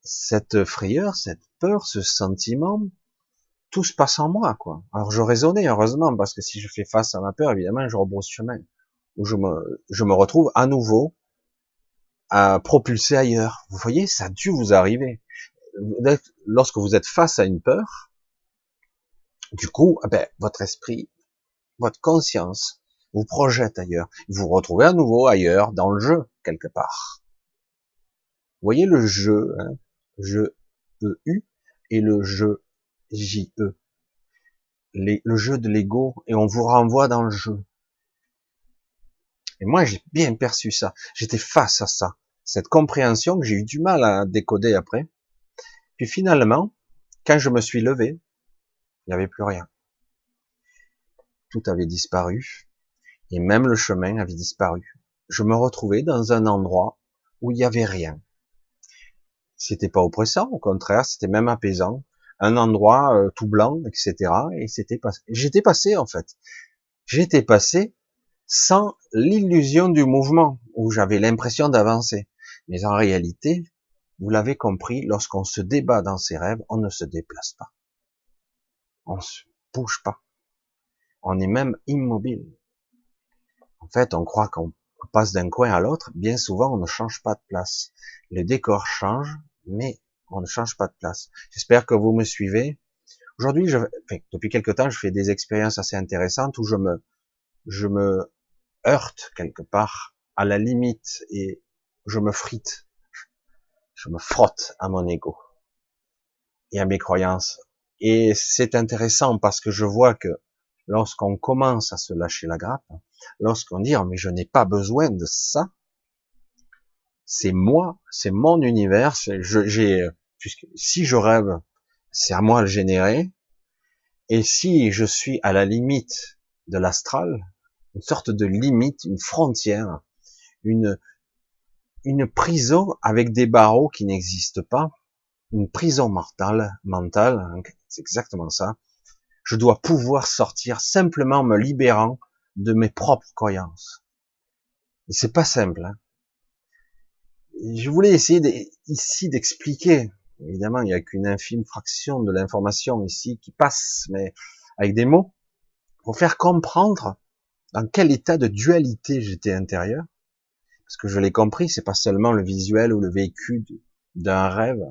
Cette 0.02 0.64
frayeur, 0.64 1.16
cette 1.16 1.42
peur, 1.58 1.86
ce 1.86 2.02
sentiment, 2.02 2.82
tout 3.70 3.84
se 3.84 3.94
passe 3.94 4.18
en 4.18 4.28
moi, 4.28 4.56
quoi. 4.58 4.82
Alors 4.92 5.10
je 5.10 5.20
raisonnais, 5.20 5.66
heureusement, 5.66 6.16
parce 6.16 6.34
que 6.34 6.40
si 6.40 6.60
je 6.60 6.68
fais 6.72 6.84
face 6.84 7.14
à 7.14 7.20
ma 7.20 7.32
peur, 7.32 7.52
évidemment, 7.52 7.88
je 7.88 7.96
rebrousse 7.96 8.28
chemin. 8.28 8.58
Où 9.16 9.24
je 9.24 9.36
me, 9.36 9.82
je 9.90 10.04
me 10.04 10.12
retrouve 10.12 10.50
à 10.54 10.66
nouveau 10.66 11.14
à 12.28 12.60
propulser 12.60 13.16
ailleurs. 13.16 13.66
Vous 13.70 13.78
voyez, 13.78 14.06
ça 14.06 14.26
a 14.26 14.28
dû 14.28 14.50
vous 14.50 14.72
arriver. 14.72 15.22
Lorsque 16.46 16.76
vous 16.76 16.94
êtes 16.94 17.06
face 17.06 17.38
à 17.38 17.44
une 17.44 17.60
peur, 17.60 18.10
du 19.52 19.68
coup, 19.68 19.98
eh 20.04 20.08
ben, 20.08 20.26
votre 20.38 20.62
esprit, 20.62 21.08
votre 21.78 22.00
conscience 22.00 22.82
vous 23.12 23.24
projette 23.24 23.78
ailleurs. 23.78 24.08
Vous 24.28 24.42
vous 24.42 24.48
retrouvez 24.48 24.84
à 24.84 24.92
nouveau 24.92 25.26
ailleurs, 25.26 25.72
dans 25.72 25.90
le 25.90 26.00
jeu, 26.00 26.24
quelque 26.44 26.68
part. 26.68 27.22
Vous 28.60 28.66
voyez 28.66 28.86
le 28.86 29.06
jeu, 29.06 29.54
hein, 29.58 29.76
jeu 30.18 30.56
EU 31.02 31.44
et 31.90 32.00
le 32.00 32.22
jeu 32.22 32.64
JE. 33.12 33.76
Le 34.94 35.36
jeu 35.36 35.58
de 35.58 35.68
l'ego, 35.68 36.14
et 36.26 36.34
on 36.34 36.46
vous 36.46 36.64
renvoie 36.64 37.08
dans 37.08 37.22
le 37.22 37.30
jeu. 37.30 37.64
Et 39.60 39.64
moi, 39.64 39.84
j'ai 39.84 40.02
bien 40.12 40.34
perçu 40.34 40.70
ça. 40.70 40.94
J'étais 41.14 41.38
face 41.38 41.80
à 41.80 41.86
ça. 41.86 42.16
Cette 42.44 42.68
compréhension 42.68 43.38
que 43.38 43.46
j'ai 43.46 43.56
eu 43.56 43.64
du 43.64 43.80
mal 43.80 44.04
à 44.04 44.24
décoder 44.26 44.74
après. 44.74 45.08
Puis 45.96 46.06
finalement, 46.06 46.74
quand 47.24 47.38
je 47.38 47.50
me 47.50 47.60
suis 47.60 47.80
levé, 47.80 48.20
il 49.06 49.10
n'y 49.10 49.14
avait 49.14 49.28
plus 49.28 49.42
rien. 49.44 49.68
Tout 51.50 51.62
avait 51.66 51.86
disparu. 51.86 52.68
Et 53.30 53.40
même 53.40 53.66
le 53.66 53.76
chemin 53.76 54.18
avait 54.18 54.34
disparu. 54.34 55.00
Je 55.28 55.42
me 55.42 55.56
retrouvais 55.56 56.02
dans 56.02 56.32
un 56.32 56.46
endroit 56.46 56.98
où 57.40 57.50
il 57.50 57.56
n'y 57.56 57.64
avait 57.64 57.84
rien. 57.84 58.20
C'était 59.56 59.88
pas 59.88 60.02
oppressant, 60.02 60.48
au 60.50 60.58
contraire, 60.58 61.04
c'était 61.04 61.28
même 61.28 61.48
apaisant. 61.48 62.04
Un 62.38 62.56
endroit 62.56 63.16
euh, 63.16 63.30
tout 63.34 63.46
blanc, 63.46 63.80
etc. 63.86 64.32
Et 64.58 64.68
c'était 64.68 64.98
passé. 64.98 65.20
J'étais 65.28 65.62
passé, 65.62 65.96
en 65.96 66.06
fait. 66.06 66.36
J'étais 67.06 67.42
passé 67.42 67.94
sans 68.46 68.94
l'illusion 69.12 69.88
du 69.88 70.04
mouvement, 70.04 70.60
où 70.74 70.90
j'avais 70.90 71.18
l'impression 71.18 71.68
d'avancer. 71.68 72.28
Mais 72.68 72.84
en 72.84 72.94
réalité, 72.94 73.64
vous 74.18 74.30
l'avez 74.30 74.56
compris, 74.56 75.02
lorsqu'on 75.02 75.44
se 75.44 75.60
débat 75.60 76.02
dans 76.02 76.18
ses 76.18 76.38
rêves, 76.38 76.62
on 76.68 76.78
ne 76.78 76.88
se 76.88 77.04
déplace 77.04 77.54
pas. 77.58 77.72
On 79.04 79.20
se 79.20 79.42
bouge 79.74 80.00
pas. 80.04 80.22
On 81.22 81.38
est 81.40 81.46
même 81.46 81.76
immobile. 81.86 82.46
En 83.80 83.88
fait, 83.88 84.14
on 84.14 84.24
croit 84.24 84.48
qu'on 84.48 84.72
passe 85.12 85.32
d'un 85.32 85.48
coin 85.50 85.70
à 85.70 85.80
l'autre. 85.80 86.10
Bien 86.14 86.36
souvent, 86.36 86.72
on 86.72 86.78
ne 86.78 86.86
change 86.86 87.22
pas 87.22 87.34
de 87.34 87.40
place. 87.48 87.92
Le 88.30 88.42
décor 88.42 88.86
change, 88.86 89.36
mais 89.66 90.00
on 90.30 90.40
ne 90.40 90.46
change 90.46 90.76
pas 90.76 90.86
de 90.86 90.94
place. 90.98 91.30
J'espère 91.50 91.86
que 91.86 91.94
vous 91.94 92.12
me 92.12 92.24
suivez. 92.24 92.78
Aujourd'hui, 93.38 93.68
je, 93.68 93.78
enfin, 93.78 94.20
depuis 94.32 94.48
quelque 94.48 94.70
temps, 94.70 94.90
je 94.90 94.98
fais 94.98 95.10
des 95.10 95.30
expériences 95.30 95.78
assez 95.78 95.96
intéressantes 95.96 96.58
où 96.58 96.64
je 96.64 96.76
me, 96.76 97.02
je 97.66 97.86
me 97.86 98.32
heurte 98.86 99.32
quelque 99.36 99.62
part 99.62 100.14
à 100.36 100.44
la 100.44 100.58
limite 100.58 101.22
et 101.30 101.62
je 102.06 102.18
me 102.18 102.32
frite, 102.32 102.86
je 103.94 104.08
me 104.08 104.18
frotte 104.18 104.74
à 104.78 104.88
mon 104.88 105.06
ego 105.06 105.36
et 106.72 106.80
à 106.80 106.86
mes 106.86 106.98
croyances. 106.98 107.60
Et 108.00 108.32
c'est 108.34 108.74
intéressant 108.74 109.38
parce 109.38 109.60
que 109.60 109.70
je 109.70 109.84
vois 109.84 110.14
que 110.14 110.28
lorsqu'on 110.86 111.36
commence 111.36 111.92
à 111.92 111.96
se 111.96 112.14
lâcher 112.14 112.46
la 112.46 112.58
grappe, 112.58 112.84
lorsqu'on 113.40 113.80
dit 113.80 113.96
oh, 113.96 114.04
mais 114.04 114.16
je 114.16 114.28
n'ai 114.28 114.44
pas 114.44 114.64
besoin 114.64 115.10
de 115.10 115.24
ça, 115.24 115.70
c'est 117.24 117.52
moi, 117.52 117.98
c'est 118.10 118.30
mon 118.30 118.62
univers, 118.62 119.14
j'ai 119.40 120.06
puisque 120.38 120.66
si 120.74 121.04
je 121.04 121.16
rêve, 121.16 121.60
c'est 122.10 122.34
à 122.34 122.40
moi 122.40 122.60
de 122.60 122.66
le 122.66 122.70
générer, 122.70 123.30
et 124.28 124.42
si 124.42 124.90
je 124.92 125.04
suis 125.04 125.38
à 125.42 125.52
la 125.52 125.64
limite 125.64 126.38
de 126.68 126.78
l'astral, 126.78 127.40
une 127.94 128.02
sorte 128.02 128.30
de 128.30 128.44
limite, 128.44 129.04
une 129.04 129.18
frontière, 129.18 130.00
une, 130.64 130.98
une 132.04 132.26
prison 132.26 132.94
avec 133.02 133.32
des 133.32 133.46
barreaux 133.46 133.88
qui 133.88 134.04
n'existent 134.04 134.62
pas, 134.68 134.90
une 135.52 135.70
prison 135.70 136.08
mortale, 136.08 136.78
mentale, 136.84 137.38
hein, 137.38 137.62
c'est 137.88 138.00
exactement 138.00 138.50
ça. 138.50 138.76
Je 139.44 139.56
dois 139.56 139.80
pouvoir 139.80 140.26
sortir 140.26 140.80
simplement 140.80 141.44
me 141.44 141.56
libérant 141.56 142.18
de 142.56 142.72
mes 142.72 142.90
propres 142.90 143.30
croyances. 143.34 144.02
Et 145.08 145.12
c'est 145.12 145.32
pas 145.32 145.44
simple. 145.44 145.84
Hein. 145.84 145.94
Je 147.76 147.88
voulais 147.90 148.10
essayer 148.10 148.70
ici 148.86 149.28
d'expliquer. 149.28 150.10
Évidemment, 150.40 150.80
il 150.82 150.86
n'y 150.86 150.94
a 150.94 151.00
qu'une 151.00 151.26
infime 151.26 151.64
fraction 151.64 152.22
de 152.22 152.32
l'information 152.32 153.04
ici 153.04 153.38
qui 153.38 153.52
passe, 153.52 154.06
mais 154.10 154.34
avec 154.78 154.94
des 154.94 155.04
mots, 155.04 155.34
pour 156.04 156.18
faire 156.18 156.36
comprendre 156.36 157.16
dans 157.72 157.86
quel 157.86 158.12
état 158.12 158.36
de 158.36 158.46
dualité 158.46 159.20
j'étais 159.20 159.52
intérieur. 159.52 160.04
Parce 160.84 160.96
que 160.96 161.08
je 161.08 161.18
l'ai 161.18 161.32
compris, 161.32 161.68
c'est 161.68 161.82
pas 161.82 161.94
seulement 161.94 162.32
le 162.32 162.44
visuel 162.44 162.92
ou 162.92 163.00
le 163.00 163.10
vécu 163.10 163.64
d'un 164.14 164.48
rêve, 164.48 164.84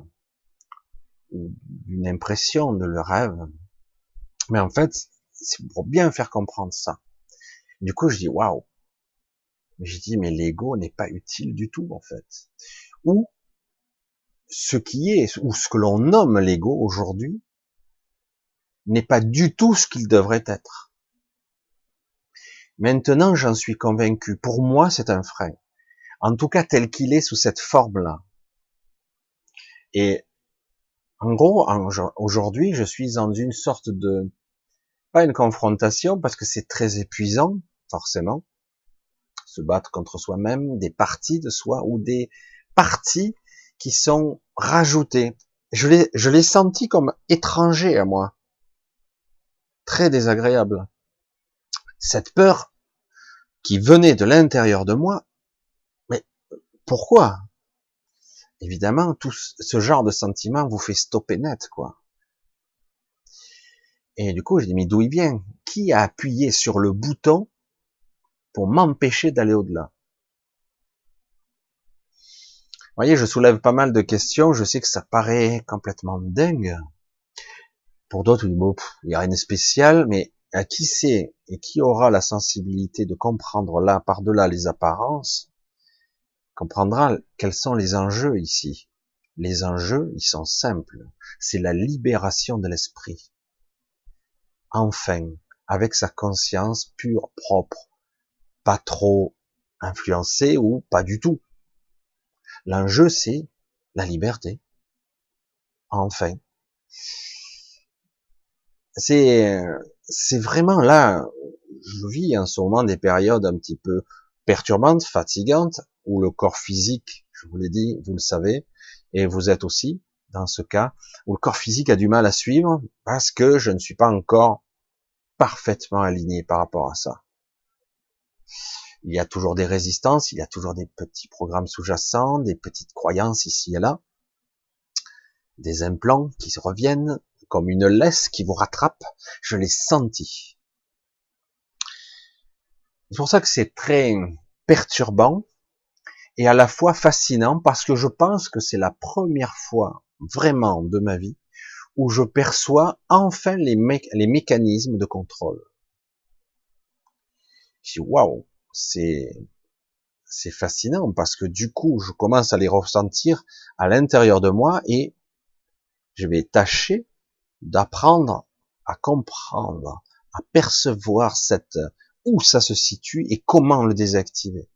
ou 1.30 1.54
d'une 1.86 2.06
impression 2.06 2.72
de 2.72 2.84
le 2.84 3.00
rêve, 3.00 3.38
mais 4.50 4.60
en 4.60 4.70
fait, 4.70 5.08
c'est 5.32 5.66
pour 5.72 5.84
bien 5.84 6.10
faire 6.12 6.30
comprendre 6.30 6.72
ça. 6.72 7.00
Du 7.80 7.94
coup, 7.94 8.08
je 8.08 8.18
dis 8.18 8.28
waouh. 8.28 8.64
J'ai 9.80 9.98
dit 9.98 10.16
mais 10.16 10.30
l'ego 10.30 10.76
n'est 10.76 10.94
pas 10.96 11.08
utile 11.08 11.54
du 11.54 11.68
tout 11.68 11.88
en 11.90 12.00
fait. 12.00 12.48
Ou 13.04 13.28
ce 14.48 14.76
qui 14.76 15.10
est 15.10 15.36
ou 15.38 15.52
ce 15.52 15.68
que 15.68 15.78
l'on 15.78 15.98
nomme 15.98 16.38
l'ego 16.38 16.76
aujourd'hui 16.80 17.42
n'est 18.86 19.02
pas 19.02 19.20
du 19.20 19.54
tout 19.54 19.74
ce 19.74 19.86
qu'il 19.86 20.08
devrait 20.08 20.44
être. 20.46 20.92
Maintenant, 22.78 23.34
j'en 23.34 23.54
suis 23.54 23.74
convaincu. 23.74 24.36
Pour 24.36 24.62
moi, 24.62 24.90
c'est 24.90 25.10
un 25.10 25.22
frein. 25.22 25.52
En 26.20 26.36
tout 26.36 26.48
cas, 26.48 26.62
tel 26.62 26.90
qu'il 26.90 27.12
est 27.12 27.20
sous 27.20 27.36
cette 27.36 27.60
forme-là. 27.60 28.22
Et 29.94 30.26
en 31.18 31.34
gros, 31.34 31.66
aujourd'hui, 32.16 32.74
je 32.74 32.84
suis 32.84 33.14
dans 33.14 33.32
une 33.32 33.52
sorte 33.52 33.88
de, 33.88 34.30
pas 35.12 35.24
une 35.24 35.32
confrontation, 35.32 36.20
parce 36.20 36.36
que 36.36 36.44
c'est 36.44 36.68
très 36.68 36.98
épuisant, 36.98 37.58
forcément, 37.90 38.44
se 39.46 39.62
battre 39.62 39.90
contre 39.90 40.18
soi-même, 40.18 40.78
des 40.78 40.90
parties 40.90 41.40
de 41.40 41.48
soi, 41.48 41.82
ou 41.86 41.98
des 41.98 42.28
parties 42.74 43.34
qui 43.78 43.90
sont 43.90 44.40
rajoutées. 44.56 45.36
Je 45.72 45.88
l'ai, 45.88 46.10
je 46.14 46.30
l'ai 46.30 46.42
senti 46.42 46.88
comme 46.88 47.12
étranger 47.28 47.96
à 47.96 48.04
moi. 48.04 48.36
Très 49.84 50.10
désagréable. 50.10 50.88
Cette 51.98 52.32
peur 52.32 52.72
qui 53.62 53.78
venait 53.78 54.14
de 54.14 54.24
l'intérieur 54.24 54.84
de 54.84 54.94
moi, 54.94 55.26
mais 56.08 56.24
pourquoi? 56.84 57.38
Évidemment, 58.60 59.14
tout 59.14 59.32
ce 59.32 59.80
genre 59.80 60.04
de 60.04 60.10
sentiment 60.10 60.68
vous 60.68 60.78
fait 60.78 60.94
stopper 60.94 61.36
net, 61.36 61.68
quoi. 61.68 62.00
Et 64.16 64.32
du 64.32 64.42
coup, 64.42 64.60
je 64.60 64.66
dis, 64.66 64.74
mais 64.74 64.86
d'où 64.86 65.02
il 65.02 65.10
vient? 65.10 65.44
Qui 65.64 65.92
a 65.92 66.00
appuyé 66.00 66.50
sur 66.50 66.78
le 66.78 66.92
bouton 66.92 67.50
pour 68.52 68.66
m'empêcher 68.66 69.30
d'aller 69.30 69.52
au-delà 69.52 69.92
Vous 72.78 72.85
voyez, 72.96 73.16
je 73.16 73.26
soulève 73.26 73.60
pas 73.60 73.72
mal 73.72 73.92
de 73.92 74.00
questions. 74.00 74.52
Je 74.52 74.64
sais 74.64 74.80
que 74.80 74.88
ça 74.88 75.02
paraît 75.02 75.62
complètement 75.66 76.18
dingue. 76.20 76.76
Pour 78.08 78.24
d'autres, 78.24 78.46
il 78.46 79.08
n'y 79.08 79.14
a 79.14 79.20
rien 79.20 79.28
de 79.28 79.36
spécial, 79.36 80.06
mais 80.08 80.32
à 80.52 80.64
qui 80.64 80.86
c'est 80.86 81.34
et 81.48 81.58
qui 81.58 81.82
aura 81.82 82.10
la 82.10 82.20
sensibilité 82.20 83.04
de 83.04 83.14
comprendre 83.14 83.80
là, 83.80 84.00
par-delà 84.00 84.48
les 84.48 84.66
apparences, 84.66 85.52
comprendra 86.54 87.16
quels 87.36 87.52
sont 87.52 87.74
les 87.74 87.94
enjeux 87.94 88.38
ici. 88.38 88.88
Les 89.36 89.64
enjeux, 89.64 90.10
ils 90.14 90.22
sont 90.24 90.46
simples. 90.46 91.04
C'est 91.38 91.58
la 91.58 91.74
libération 91.74 92.56
de 92.56 92.68
l'esprit. 92.68 93.30
Enfin, 94.70 95.28
avec 95.66 95.94
sa 95.94 96.08
conscience 96.08 96.94
pure, 96.96 97.30
propre, 97.36 97.90
pas 98.64 98.78
trop 98.78 99.36
influencée 99.80 100.56
ou 100.56 100.86
pas 100.88 101.02
du 101.02 101.20
tout. 101.20 101.42
L'enjeu, 102.66 103.08
c'est 103.08 103.48
la 103.94 104.04
liberté. 104.04 104.60
Enfin. 105.90 106.34
C'est, 108.92 109.62
c'est 110.02 110.38
vraiment 110.38 110.80
là, 110.80 111.26
je 111.82 112.06
vis 112.08 112.36
en 112.36 112.46
ce 112.46 112.60
moment 112.60 112.82
des 112.82 112.96
périodes 112.96 113.44
un 113.44 113.56
petit 113.56 113.76
peu 113.76 114.02
perturbantes, 114.46 115.04
fatigantes, 115.04 115.80
où 116.04 116.20
le 116.20 116.30
corps 116.30 116.56
physique, 116.56 117.26
je 117.32 117.46
vous 117.48 117.56
l'ai 117.56 117.68
dit, 117.68 117.98
vous 118.04 118.14
le 118.14 118.18
savez, 118.18 118.66
et 119.12 119.26
vous 119.26 119.50
êtes 119.50 119.64
aussi, 119.64 120.02
dans 120.30 120.46
ce 120.46 120.62
cas, 120.62 120.94
où 121.26 121.34
le 121.34 121.38
corps 121.38 121.56
physique 121.56 121.90
a 121.90 121.96
du 121.96 122.08
mal 122.08 122.26
à 122.26 122.32
suivre 122.32 122.82
parce 123.04 123.30
que 123.30 123.58
je 123.58 123.70
ne 123.70 123.78
suis 123.78 123.94
pas 123.94 124.08
encore 124.08 124.64
parfaitement 125.36 126.00
aligné 126.00 126.42
par 126.42 126.58
rapport 126.58 126.90
à 126.90 126.94
ça. 126.94 127.22
Il 129.02 129.14
y 129.14 129.18
a 129.18 129.24
toujours 129.24 129.54
des 129.54 129.66
résistances, 129.66 130.32
il 130.32 130.38
y 130.38 130.42
a 130.42 130.46
toujours 130.46 130.74
des 130.74 130.86
petits 130.86 131.28
programmes 131.28 131.66
sous-jacents, 131.66 132.38
des 132.38 132.54
petites 132.54 132.92
croyances 132.92 133.46
ici 133.46 133.74
et 133.74 133.78
là, 133.78 134.00
des 135.58 135.82
implants 135.82 136.30
qui 136.38 136.50
se 136.50 136.60
reviennent 136.60 137.18
comme 137.48 137.68
une 137.68 137.86
laisse 137.86 138.28
qui 138.28 138.44
vous 138.44 138.54
rattrape. 138.54 139.02
Je 139.42 139.56
l'ai 139.56 139.68
senti. 139.68 140.58
C'est 143.10 143.16
pour 143.16 143.28
ça 143.28 143.40
que 143.40 143.48
c'est 143.48 143.74
très 143.74 144.14
perturbant 144.66 145.46
et 146.36 146.48
à 146.48 146.54
la 146.54 146.66
fois 146.66 146.92
fascinant 146.92 147.60
parce 147.60 147.84
que 147.84 147.94
je 147.94 148.08
pense 148.08 148.48
que 148.48 148.60
c'est 148.60 148.78
la 148.78 148.90
première 148.90 149.54
fois 149.56 150.04
vraiment 150.34 150.82
de 150.82 150.98
ma 150.98 151.16
vie 151.16 151.38
où 151.96 152.10
je 152.10 152.22
perçois 152.22 153.00
enfin 153.08 153.56
les, 153.56 153.76
les 154.12 154.26
mécanismes 154.26 154.98
de 154.98 155.06
contrôle. 155.06 155.62
Je 157.82 157.94
dis 157.94 158.00
waouh, 158.00 158.46
c'est 158.76 159.30
c'est 160.26 160.50
fascinant 160.50 161.10
parce 161.12 161.34
que 161.34 161.46
du 161.46 161.72
coup, 161.72 161.98
je 162.00 162.12
commence 162.12 162.52
à 162.52 162.58
les 162.58 162.68
ressentir 162.68 163.44
à 163.78 163.88
l'intérieur 163.88 164.42
de 164.42 164.50
moi 164.50 164.82
et 164.86 165.16
je 166.14 166.26
vais 166.26 166.42
tâcher 166.42 167.08
d'apprendre 167.62 168.46
à 168.84 168.94
comprendre, 168.96 170.02
à 170.34 170.40
percevoir 170.52 171.36
cette 171.36 171.78
où 172.26 172.40
ça 172.40 172.60
se 172.60 172.74
situe 172.74 173.24
et 173.30 173.42
comment 173.46 173.84
le 173.84 173.94
désactiver. 173.94 174.68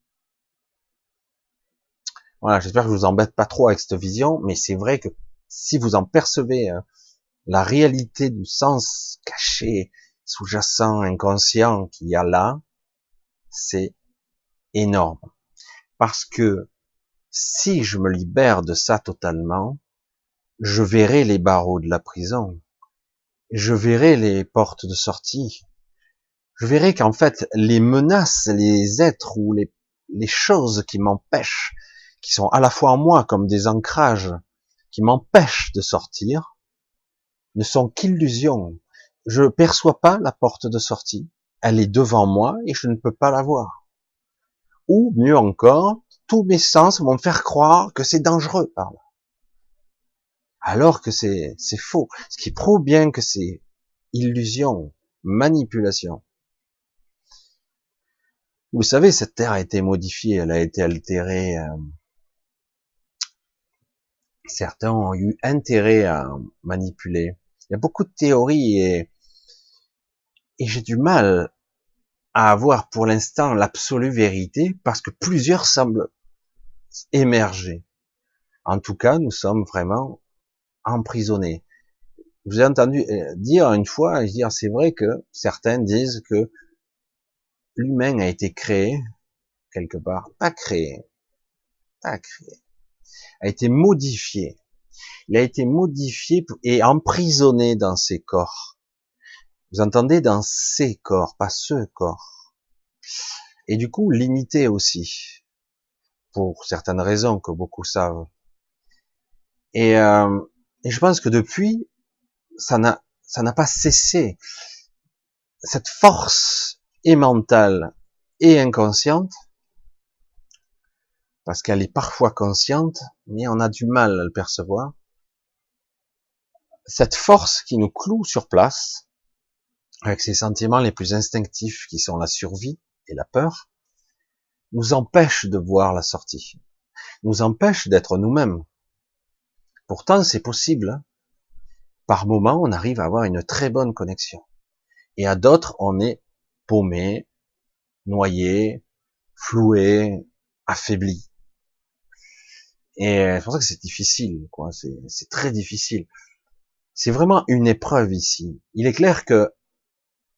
Voilà, 2.41 2.61
j'espère 2.61 2.85
que 2.85 2.89
je 2.89 2.95
vous 2.95 3.05
embête 3.05 3.35
pas 3.35 3.45
trop 3.45 3.69
avec 3.69 3.81
cette 3.81 4.01
vision, 4.01 4.41
mais 4.41 4.55
c'est 4.55 4.77
vrai 4.77 4.99
que 4.99 5.09
si 5.49 5.77
vous 5.77 5.95
en 5.95 6.05
percevez 6.05 6.71
hein, 6.71 6.87
la 7.47 7.63
réalité 7.63 8.31
du 8.31 8.47
sens 8.47 9.21
caché, 9.27 9.93
sous-jacent, 10.25 11.03
inconscient 11.03 11.89
qu'il 11.89 12.09
y 12.09 12.17
a 12.17 12.25
là, 12.25 12.63
c'est 13.51 13.95
énorme. 14.75 15.21
Parce 15.99 16.25
que 16.25 16.71
si 17.31 17.85
je 17.85 17.99
me 17.99 18.11
libère 18.11 18.63
de 18.63 18.75
ça 18.75 18.99
totalement, 18.99 19.79
je 20.61 20.83
verrai 20.83 21.25
les 21.25 21.39
barreaux 21.39 21.81
de 21.81 21.89
la 21.89 21.99
prison, 21.99 22.61
je 23.51 23.75
verrai 23.75 24.17
les 24.17 24.45
portes 24.45 24.87
de 24.87 24.95
sortie, 24.95 25.63
je 26.61 26.67
verrai 26.67 26.95
qu'en 26.95 27.13
fait 27.13 27.49
les 27.55 27.81
menaces, 27.81 28.47
les 28.47 29.01
êtres 29.01 29.39
ou 29.39 29.55
les, 29.55 29.73
choses 30.27 30.85
qui 30.87 30.99
m'empêchent, 30.99 31.73
qui 32.21 32.33
sont 32.33 32.49
à 32.49 32.61
la 32.61 32.69
fois 32.69 32.93
en 32.93 32.99
moi 32.99 33.25
comme 33.25 33.47
des 33.47 33.67
ancrages, 33.67 34.33
qui 34.91 35.03
m'empêchent 35.03 35.73
de 35.73 35.81
sortir, 35.81 36.57
ne 37.55 37.65
sont 37.65 37.89
qu'illusions. 37.89 38.79
Je 39.27 39.45
perçois 39.49 40.01
pas 40.01 40.19
la 40.19 40.33
porte 40.33 40.67
de 40.67 40.79
sortie. 40.79 41.31
Elle 41.63 41.81
est 41.81 41.87
devant 41.87 42.27
moi 42.27 42.57
et 42.67 42.75
je 42.75 42.89
ne 42.89 42.97
peux 42.97 43.13
pas 43.13 43.31
la 43.31 43.43
voir. 43.43 43.87
Ou 44.89 45.13
mieux 45.17 45.37
encore, 45.37 46.03
tous 46.27 46.45
mes 46.45 46.59
sens 46.59 47.01
vont 47.01 47.15
me 47.15 47.19
faire 47.19 47.45
croire 47.45 47.93
que 47.93 48.05
c'est 48.05 48.21
dangereux 48.21 48.73
par 48.75 48.93
là. 48.93 49.01
Alors 50.61 51.01
que 51.01 51.11
c'est, 51.11 51.57
faux. 51.79 52.09
Ce 52.29 52.37
qui 52.37 52.53
prouve 52.53 52.83
bien 52.83 53.11
que 53.11 53.21
c'est 53.21 53.63
illusion, 54.13 54.95
manipulation. 55.23 56.23
Vous 58.73 58.83
savez, 58.83 59.11
cette 59.11 59.35
terre 59.35 59.53
a 59.53 59.61
été 59.61 59.83
modifiée, 59.83 60.37
elle 60.37 60.53
a 60.53 60.61
été 60.61 60.83
altérée. 60.83 61.59
Euh, 61.59 61.77
certains 64.47 64.93
ont 64.93 65.15
eu 65.15 65.37
intérêt 65.43 66.05
à 66.05 66.29
manipuler. 66.63 67.37
Il 67.69 67.73
y 67.73 67.75
a 67.75 67.79
beaucoup 67.79 68.05
de 68.05 68.13
théories 68.17 68.79
et, 68.79 69.11
et 70.61 70.67
j'ai 70.67 70.83
du 70.83 70.97
mal 70.97 71.51
à 72.35 72.53
avoir 72.53 72.91
pour 72.91 73.07
l'instant 73.07 73.55
l'absolue 73.55 74.11
vérité 74.11 74.77
parce 74.85 75.01
que 75.01 75.11
plusieurs 75.11 75.67
semblent 75.67 76.09
émerger. 77.13 77.83
En 78.65 78.79
tout 78.79 78.95
cas, 78.95 79.19
nous 79.19 79.31
sommes 79.31 79.65
vraiment 79.65 80.21
emprisonnés. 80.85 81.65
Vous 82.45 82.59
avez 82.59 82.69
entendu 82.69 83.01
euh, 83.01 83.35
dire 83.37 83.73
une 83.73 83.87
fois, 83.87 84.25
dire 84.25 84.53
c'est 84.53 84.69
vrai 84.69 84.93
que 84.93 85.07
certains 85.33 85.79
disent 85.79 86.23
que 86.29 86.53
l'humain 87.75 88.19
a 88.19 88.27
été 88.27 88.53
créé 88.53 88.99
quelque 89.73 89.97
part, 89.97 90.31
pas 90.39 90.51
créé, 90.51 91.07
pas 92.03 92.19
créé, 92.19 92.63
a 93.41 93.49
été 93.49 93.69
modifié. 93.69 94.59
Il 95.29 95.37
a 95.37 95.43
été 95.43 95.65
modifié 95.65 96.45
et 96.63 96.83
emprisonné 96.83 97.77
dans 97.77 97.97
ses 97.97 98.21
corps. 98.21 98.80
Vous 99.73 99.81
entendez 99.81 100.21
dans 100.21 100.43
ses 100.43 100.97
corps, 100.97 101.37
pas 101.37 101.49
ce 101.49 101.85
corps. 101.95 102.55
Et 103.69 103.77
du 103.77 103.91
coup, 103.91 104.11
limité 104.11 104.67
aussi, 104.67 105.45
pour 106.33 106.65
certaines 106.65 107.01
raisons 107.01 107.39
que 107.39 107.53
beaucoup 107.53 107.85
savent. 107.85 108.27
Et, 109.75 109.97
euh, 109.97 110.41
et 110.83 110.91
je 110.91 110.99
pense 110.99 111.21
que 111.21 111.29
depuis, 111.29 111.89
ça 112.59 112.79
n'a 112.79 113.03
ça 113.31 113.43
n'a 113.43 113.53
pas 113.53 113.67
cessé. 113.67 114.39
Cette 115.63 115.87
force 115.87 116.81
est 117.05 117.15
mentale 117.15 117.95
et 118.41 118.59
inconsciente, 118.59 119.33
parce 121.45 121.63
qu'elle 121.63 121.81
est 121.81 121.93
parfois 121.93 122.33
consciente, 122.33 122.99
mais 123.29 123.47
on 123.47 123.61
a 123.61 123.69
du 123.69 123.87
mal 123.87 124.19
à 124.19 124.25
le 124.25 124.33
percevoir. 124.33 124.95
Cette 126.87 127.15
force 127.15 127.63
qui 127.63 127.79
nous 127.79 127.91
cloue 127.91 128.25
sur 128.25 128.49
place, 128.49 129.07
avec 130.03 130.21
ses 130.21 130.35
sentiments 130.35 130.81
les 130.81 130.93
plus 130.93 131.15
instinctifs 131.15 131.87
qui 131.89 131.99
sont 131.99 132.17
la 132.17 132.27
survie 132.27 132.81
et 133.07 133.15
la 133.15 133.25
peur, 133.25 133.71
nous 134.73 134.93
empêche 134.93 135.47
de 135.47 135.59
voir 135.59 135.93
la 135.93 136.03
sortie, 136.03 136.61
nous 137.23 137.43
empêche 137.43 137.89
d'être 137.89 138.19
nous-mêmes. 138.19 138.65
Pourtant, 139.87 140.23
c'est 140.23 140.41
possible. 140.41 141.03
Par 142.07 142.27
moments, 142.27 142.61
on 142.63 142.73
arrive 142.73 143.01
à 143.01 143.05
avoir 143.05 143.25
une 143.25 143.43
très 143.43 143.71
bonne 143.71 143.95
connexion. 143.95 144.43
Et 145.17 145.27
à 145.27 145.35
d'autres, 145.37 145.77
on 145.79 146.01
est 146.01 146.23
paumé, 146.67 147.29
noyé, 148.07 148.85
floué, 149.35 150.27
affaibli. 150.67 151.31
Et 152.97 153.17
c'est 153.17 153.45
pour 153.45 153.53
ça 153.53 153.59
que 153.59 153.65
c'est 153.65 153.81
difficile, 153.81 154.49
quoi. 154.51 154.71
C'est 154.73 155.29
très 155.29 155.51
difficile. 155.53 156.07
C'est 156.95 157.11
vraiment 157.11 157.45
une 157.49 157.67
épreuve 157.67 158.13
ici. 158.13 158.61
Il 158.75 158.87
est 158.87 158.93
clair 158.93 159.25
que 159.25 159.53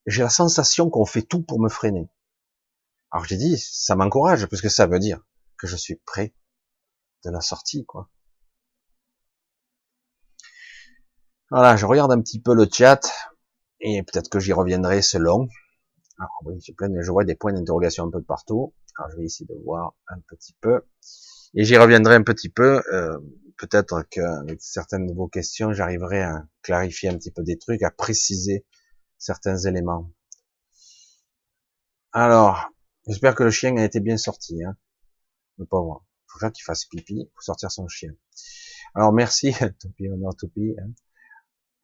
j'ai 0.06 0.22
la 0.22 0.30
sensation 0.30 0.90
qu'on 0.90 1.04
fait 1.04 1.22
tout 1.22 1.42
pour 1.42 1.60
me 1.60 1.68
freiner. 1.68 2.08
Alors 3.10 3.24
j'ai 3.24 3.36
dit, 3.36 3.58
ça 3.58 3.94
m'encourage, 3.94 4.46
parce 4.46 4.62
que 4.62 4.68
ça 4.68 4.86
veut 4.86 4.98
dire 4.98 5.20
que 5.58 5.66
je 5.66 5.76
suis 5.76 5.96
prêt 5.96 6.34
de 7.24 7.30
la 7.30 7.40
sortie, 7.40 7.84
quoi. 7.84 8.08
Voilà, 11.50 11.76
je 11.76 11.84
regarde 11.84 12.10
un 12.12 12.20
petit 12.20 12.40
peu 12.40 12.54
le 12.54 12.66
chat, 12.72 13.00
et 13.80 14.02
peut-être 14.02 14.30
que 14.30 14.40
j'y 14.40 14.52
reviendrai 14.52 15.02
selon. 15.02 15.48
Alors 16.18 16.30
oui, 16.44 16.60
j'ai 16.60 16.72
plein, 16.72 16.88
je 17.00 17.10
vois 17.10 17.24
des 17.24 17.34
points 17.34 17.52
d'interrogation 17.52 18.04
un 18.04 18.10
peu 18.10 18.20
de 18.20 18.24
partout. 18.24 18.74
Alors 18.96 19.10
je 19.10 19.16
vais 19.16 19.24
essayer 19.24 19.46
de 19.46 19.62
voir 19.64 19.94
un 20.08 20.18
petit 20.28 20.54
peu. 20.60 20.82
Et 21.54 21.64
j'y 21.64 21.76
reviendrai 21.76 22.14
un 22.14 22.22
petit 22.22 22.48
peu. 22.48 22.82
Euh, 22.92 23.18
peut-être 23.58 24.04
qu'avec 24.10 24.62
certaines 24.62 25.06
de 25.06 25.12
vos 25.12 25.28
questions, 25.28 25.72
j'arriverai 25.72 26.22
à 26.22 26.46
clarifier 26.62 27.08
un 27.08 27.16
petit 27.16 27.30
peu 27.30 27.42
des 27.42 27.58
trucs, 27.58 27.82
à 27.82 27.90
préciser 27.90 28.64
certains 29.22 29.56
éléments. 29.56 30.10
Alors, 32.12 32.70
j'espère 33.06 33.36
que 33.36 33.44
le 33.44 33.50
chien 33.50 33.76
a 33.76 33.84
été 33.84 34.00
bien 34.00 34.16
sorti, 34.16 34.62
hein. 34.64 34.76
Le 35.58 35.64
pauvre. 35.64 36.04
Faut 36.26 36.40
faire 36.40 36.50
qu'il 36.50 36.64
fasse 36.64 36.86
pipi, 36.86 37.30
faut 37.34 37.42
sortir 37.42 37.70
son 37.70 37.86
chien. 37.86 38.12
Alors 38.94 39.12
merci, 39.12 39.52
Topi, 39.80 40.08
honneur 40.08 40.34
Topi. 40.34 40.74
Hein. 40.76 40.90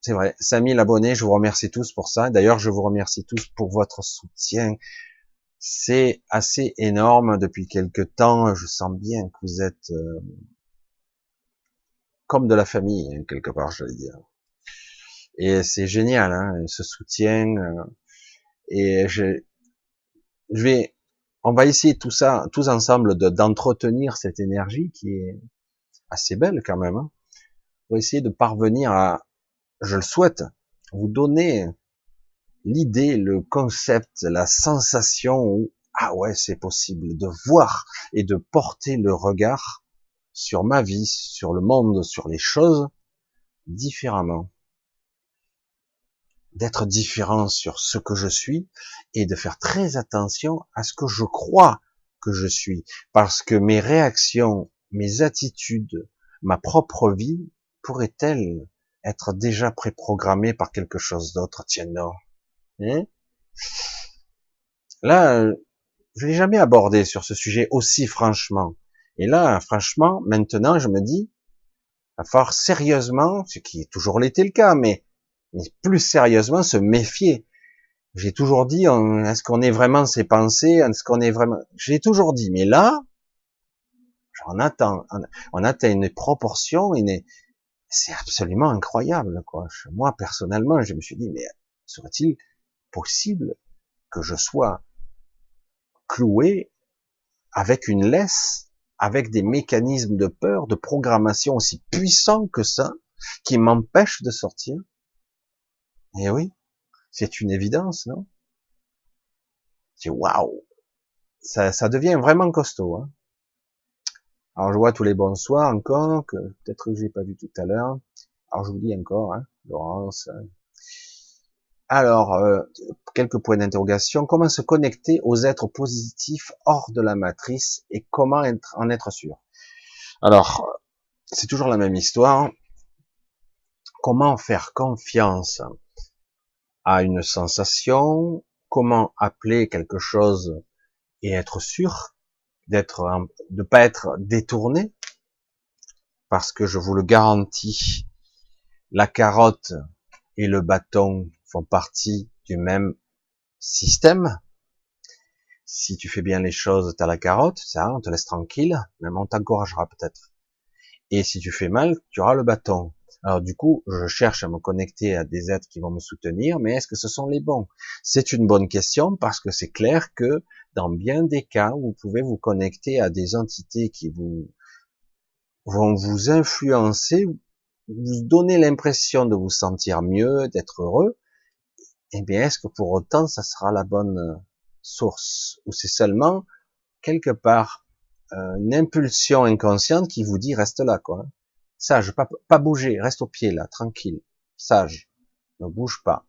C'est 0.01 0.11
vrai, 0.11 0.35
5000 0.39 0.79
abonnés, 0.79 1.15
je 1.15 1.23
vous 1.23 1.31
remercie 1.31 1.71
tous 1.71 1.93
pour 1.93 2.09
ça. 2.09 2.29
D'ailleurs, 2.29 2.59
je 2.59 2.69
vous 2.69 2.81
remercie 2.81 3.23
tous 3.25 3.47
pour 3.55 3.69
votre 3.69 4.03
soutien. 4.03 4.75
C'est 5.59 6.21
assez 6.29 6.73
énorme 6.77 7.37
depuis 7.37 7.67
quelque 7.67 8.01
temps. 8.01 8.53
Je 8.53 8.65
sens 8.65 8.91
bien 8.97 9.29
que 9.29 9.37
vous 9.43 9.61
êtes 9.61 9.91
euh, 9.91 10.19
comme 12.27 12.47
de 12.47 12.55
la 12.55 12.65
famille, 12.65 13.15
hein, 13.15 13.23
quelque 13.27 13.51
part, 13.51 13.71
je 13.71 13.85
vais 13.85 13.95
dire. 13.95 14.17
Et 15.39 15.63
c'est 15.63 15.87
génial, 15.87 16.33
hein, 16.33 16.53
ce 16.67 16.83
soutien. 16.83 17.55
Euh, 17.55 17.83
et 18.69 19.07
je, 19.07 19.41
je 20.51 20.63
vais, 20.63 20.95
on 21.43 21.53
va 21.53 21.65
essayer 21.65 21.97
tout 21.97 22.11
ça, 22.11 22.45
tous 22.51 22.67
ensemble, 22.67 23.15
d'entretenir 23.17 24.17
cette 24.17 24.39
énergie 24.41 24.91
qui 24.91 25.09
est 25.09 25.39
assez 26.09 26.35
belle 26.35 26.61
quand 26.63 26.77
même. 26.77 26.97
Hein, 26.97 27.09
pour 27.87 27.97
essayer 27.97 28.21
de 28.21 28.29
parvenir 28.29 28.91
à, 28.91 29.25
je 29.81 29.95
le 29.95 30.01
souhaite, 30.01 30.43
vous 30.91 31.07
donner 31.07 31.67
l'idée, 32.65 33.15
le 33.15 33.41
concept, 33.41 34.23
la 34.23 34.45
sensation 34.45 35.37
où 35.37 35.71
ah 35.93 36.13
ouais 36.15 36.35
c'est 36.35 36.55
possible 36.55 37.17
de 37.17 37.27
voir 37.45 37.85
et 38.13 38.23
de 38.23 38.35
porter 38.35 38.97
le 38.97 39.13
regard 39.13 39.83
sur 40.33 40.63
ma 40.63 40.81
vie, 40.81 41.05
sur 41.05 41.53
le 41.53 41.61
monde, 41.61 42.03
sur 42.03 42.27
les 42.27 42.37
choses 42.37 42.87
différemment. 43.67 44.51
D'être 46.53 46.85
différent 46.85 47.47
sur 47.47 47.79
ce 47.79 47.97
que 47.97 48.15
je 48.15 48.27
suis 48.27 48.67
et 49.13 49.25
de 49.25 49.35
faire 49.35 49.59
très 49.59 49.97
attention 49.97 50.61
à 50.73 50.83
ce 50.83 50.93
que 50.93 51.07
je 51.07 51.23
crois 51.23 51.79
que 52.21 52.31
je 52.31 52.47
suis. 52.47 52.83
Parce 53.13 53.41
que 53.41 53.55
mes 53.55 53.79
réactions, 53.79 54.71
mes 54.91 55.21
attitudes, 55.21 56.09
ma 56.41 56.57
propre 56.57 57.11
vie 57.13 57.51
pourrait-elle 57.81 58.67
être 59.03 59.33
déjà 59.33 59.71
préprogrammée 59.71 60.53
par 60.53 60.71
quelque 60.71 60.97
chose 60.97 61.33
d'autre? 61.33 61.63
Tiens, 61.67 61.85
non. 61.85 62.11
Hein? 62.81 63.05
Là, 65.01 65.45
je 66.15 66.27
l'ai 66.27 66.33
jamais 66.33 66.57
abordé 66.57 67.05
sur 67.05 67.23
ce 67.23 67.35
sujet 67.35 67.67
aussi 67.71 68.07
franchement. 68.07 68.75
Et 69.17 69.27
là, 69.27 69.59
franchement, 69.59 70.21
maintenant, 70.25 70.79
je 70.79 70.87
me 70.87 71.01
dis, 71.01 71.31
à 72.17 72.23
falloir 72.23 72.53
sérieusement, 72.53 73.45
ce 73.45 73.59
qui 73.59 73.81
est 73.81 73.91
toujours 73.91 74.19
l'été 74.19 74.43
le 74.43 74.51
cas, 74.51 74.75
mais, 74.75 75.05
mais 75.53 75.63
plus 75.81 75.99
sérieusement 75.99 76.63
se 76.63 76.77
méfier. 76.77 77.45
J'ai 78.15 78.33
toujours 78.33 78.65
dit, 78.65 78.85
est-ce 78.85 79.43
qu'on 79.43 79.61
est 79.61 79.71
vraiment 79.71 80.05
ses 80.05 80.23
pensées, 80.23 80.81
est-ce 80.83 81.03
qu'on 81.03 81.21
est 81.21 81.31
vraiment, 81.31 81.59
j'ai 81.75 81.99
toujours 81.99 82.33
dit, 82.33 82.49
mais 82.51 82.65
là, 82.65 82.99
on 84.47 84.57
attend, 84.59 85.05
on 85.53 85.63
atteint 85.63 85.91
une 85.91 86.09
proportion, 86.09 86.95
une, 86.95 87.21
c'est 87.87 88.13
absolument 88.13 88.69
incroyable, 88.69 89.43
quoi. 89.45 89.67
Moi, 89.91 90.15
personnellement, 90.17 90.81
je 90.81 90.93
me 90.93 91.01
suis 91.01 91.15
dit, 91.15 91.29
mais 91.29 91.43
serait-il 91.85 92.37
possible 92.91 93.55
que 94.09 94.21
je 94.21 94.35
sois 94.35 94.83
cloué 96.07 96.71
avec 97.51 97.87
une 97.87 98.05
laisse, 98.05 98.71
avec 98.97 99.29
des 99.29 99.43
mécanismes 99.43 100.17
de 100.17 100.27
peur, 100.27 100.67
de 100.67 100.75
programmation 100.75 101.55
aussi 101.55 101.83
puissants 101.91 102.47
que 102.47 102.63
ça, 102.63 102.91
qui 103.43 103.57
m'empêchent 103.57 104.23
de 104.23 104.31
sortir? 104.31 104.75
Eh 106.17 106.29
oui, 106.29 106.51
c'est 107.11 107.41
une 107.41 107.51
évidence, 107.51 108.07
non? 108.07 108.25
C'est 109.95 110.09
waouh, 110.09 110.65
ça, 111.41 111.89
devient 111.89 112.17
vraiment 112.21 112.51
costaud. 112.51 112.95
Hein 112.95 113.11
Alors 114.55 114.71
je 114.71 114.77
vois 114.77 114.93
tous 114.93 115.03
les 115.03 115.13
bonsoirs 115.13 115.75
encore 115.75 116.25
que 116.25 116.37
peut-être 116.37 116.85
que 116.85 116.95
j'ai 116.95 117.09
pas 117.09 117.23
vu 117.23 117.35
tout 117.35 117.51
à 117.57 117.65
l'heure. 117.65 117.99
Alors 118.51 118.65
je 118.65 118.71
vous 118.71 118.79
dis 118.79 118.95
encore, 118.95 119.33
hein, 119.33 119.45
Laurence, 119.65 120.29
hein, 120.29 120.47
alors, 121.91 122.35
euh, 122.35 122.61
quelques 123.15 123.39
points 123.39 123.57
d'interrogation. 123.57 124.27
Comment 124.27 124.47
se 124.47 124.61
connecter 124.61 125.19
aux 125.23 125.37
êtres 125.37 125.65
positifs 125.65 126.51
hors 126.65 126.91
de 126.91 127.01
la 127.01 127.15
matrice 127.15 127.83
et 127.89 128.05
comment 128.11 128.43
en 128.75 128.89
être 128.91 129.11
sûr? 129.11 129.37
Alors, 130.21 130.79
c'est 131.25 131.47
toujours 131.47 131.67
la 131.67 131.77
même 131.77 131.95
histoire. 131.95 132.51
Comment 134.03 134.37
faire 134.37 134.71
confiance? 134.75 135.61
À 136.83 137.03
une 137.03 137.21
sensation 137.21 138.43
Comment 138.69 139.15
appeler 139.17 139.67
quelque 139.67 139.97
chose 139.97 140.61
et 141.23 141.31
être 141.31 141.59
sûr 141.59 142.15
d'être, 142.67 143.03
de 143.49 143.63
pas 143.63 143.81
être 143.81 144.15
détourné? 144.19 144.93
Parce 146.29 146.51
que 146.51 146.67
je 146.67 146.77
vous 146.77 146.93
le 146.93 147.01
garantis, 147.01 148.07
la 148.91 149.07
carotte 149.07 149.73
et 150.37 150.45
le 150.45 150.61
bâton 150.61 151.31
font 151.45 151.63
partie 151.63 152.29
du 152.45 152.57
même 152.57 152.93
système. 153.57 154.39
Si 155.65 155.97
tu 155.97 156.07
fais 156.07 156.21
bien 156.21 156.39
les 156.39 156.51
choses, 156.51 156.95
tu 156.95 157.03
as 157.03 157.07
la 157.07 157.17
carotte, 157.17 157.57
ça, 157.57 157.91
on 157.91 158.01
te 158.01 158.11
laisse 158.11 158.25
tranquille, 158.25 158.79
même 158.99 159.17
on 159.17 159.25
t'encouragera 159.25 159.87
peut-être. 159.87 160.31
Et 161.09 161.23
si 161.23 161.39
tu 161.39 161.51
fais 161.51 161.69
mal, 161.69 161.97
tu 162.11 162.21
auras 162.21 162.35
le 162.35 162.43
bâton. 162.43 162.93
Alors 163.23 163.41
du 163.41 163.55
coup, 163.55 163.83
je 163.87 164.07
cherche 164.07 164.43
à 164.43 164.47
me 164.47 164.59
connecter 164.59 165.15
à 165.15 165.23
des 165.23 165.51
êtres 165.51 165.67
qui 165.69 165.79
vont 165.79 165.91
me 165.91 165.99
soutenir, 165.99 166.59
mais 166.59 166.75
est-ce 166.75 166.87
que 166.87 166.95
ce 166.95 167.07
sont 167.07 167.27
les 167.27 167.41
bons? 167.41 167.67
C'est 168.01 168.31
une 168.31 168.47
bonne 168.47 168.67
question 168.67 169.17
parce 169.17 169.39
que 169.39 169.51
c'est 169.51 169.69
clair 169.69 170.13
que 170.15 170.43
dans 170.73 170.89
bien 170.89 171.23
des 171.23 171.43
cas, 171.43 171.71
vous 171.71 171.95
pouvez 172.01 172.21
vous 172.21 172.37
connecter 172.37 172.99
à 172.99 173.09
des 173.09 173.35
entités 173.35 173.89
qui 173.89 174.09
vous 174.09 174.49
vont 175.65 175.93
vous 175.93 176.29
influencer, 176.29 177.25
vous 177.87 178.23
donner 178.23 178.57
l'impression 178.57 179.25
de 179.25 179.35
vous 179.35 179.49
sentir 179.49 180.01
mieux, 180.01 180.47
d'être 180.47 180.81
heureux, 180.81 181.17
eh 182.11 182.21
bien, 182.23 182.43
est-ce 182.43 182.59
que 182.59 182.67
pour 182.67 182.91
autant, 182.91 183.27
ça 183.27 183.43
sera 183.43 183.71
la 183.71 183.83
bonne 183.83 184.17
euh, 184.17 184.35
source? 184.81 185.59
Ou 185.65 185.71
c'est 185.71 185.87
seulement, 185.87 186.45
quelque 187.01 187.29
part, 187.29 187.85
euh, 188.33 188.55
une 188.57 188.73
impulsion 188.73 189.43
inconsciente 189.43 190.07
qui 190.07 190.23
vous 190.23 190.39
dit, 190.39 190.55
reste 190.55 190.79
là, 190.79 190.97
quoi. 190.97 191.27
Sage, 191.79 192.13
pas, 192.13 192.57
bouger, 192.59 192.99
reste 192.99 193.21
au 193.21 193.27
pied, 193.27 193.51
là, 193.51 193.65
tranquille. 193.67 194.21
Sage, 194.57 195.09
ne 195.61 195.67
bouge 195.67 196.01
pas. 196.03 196.27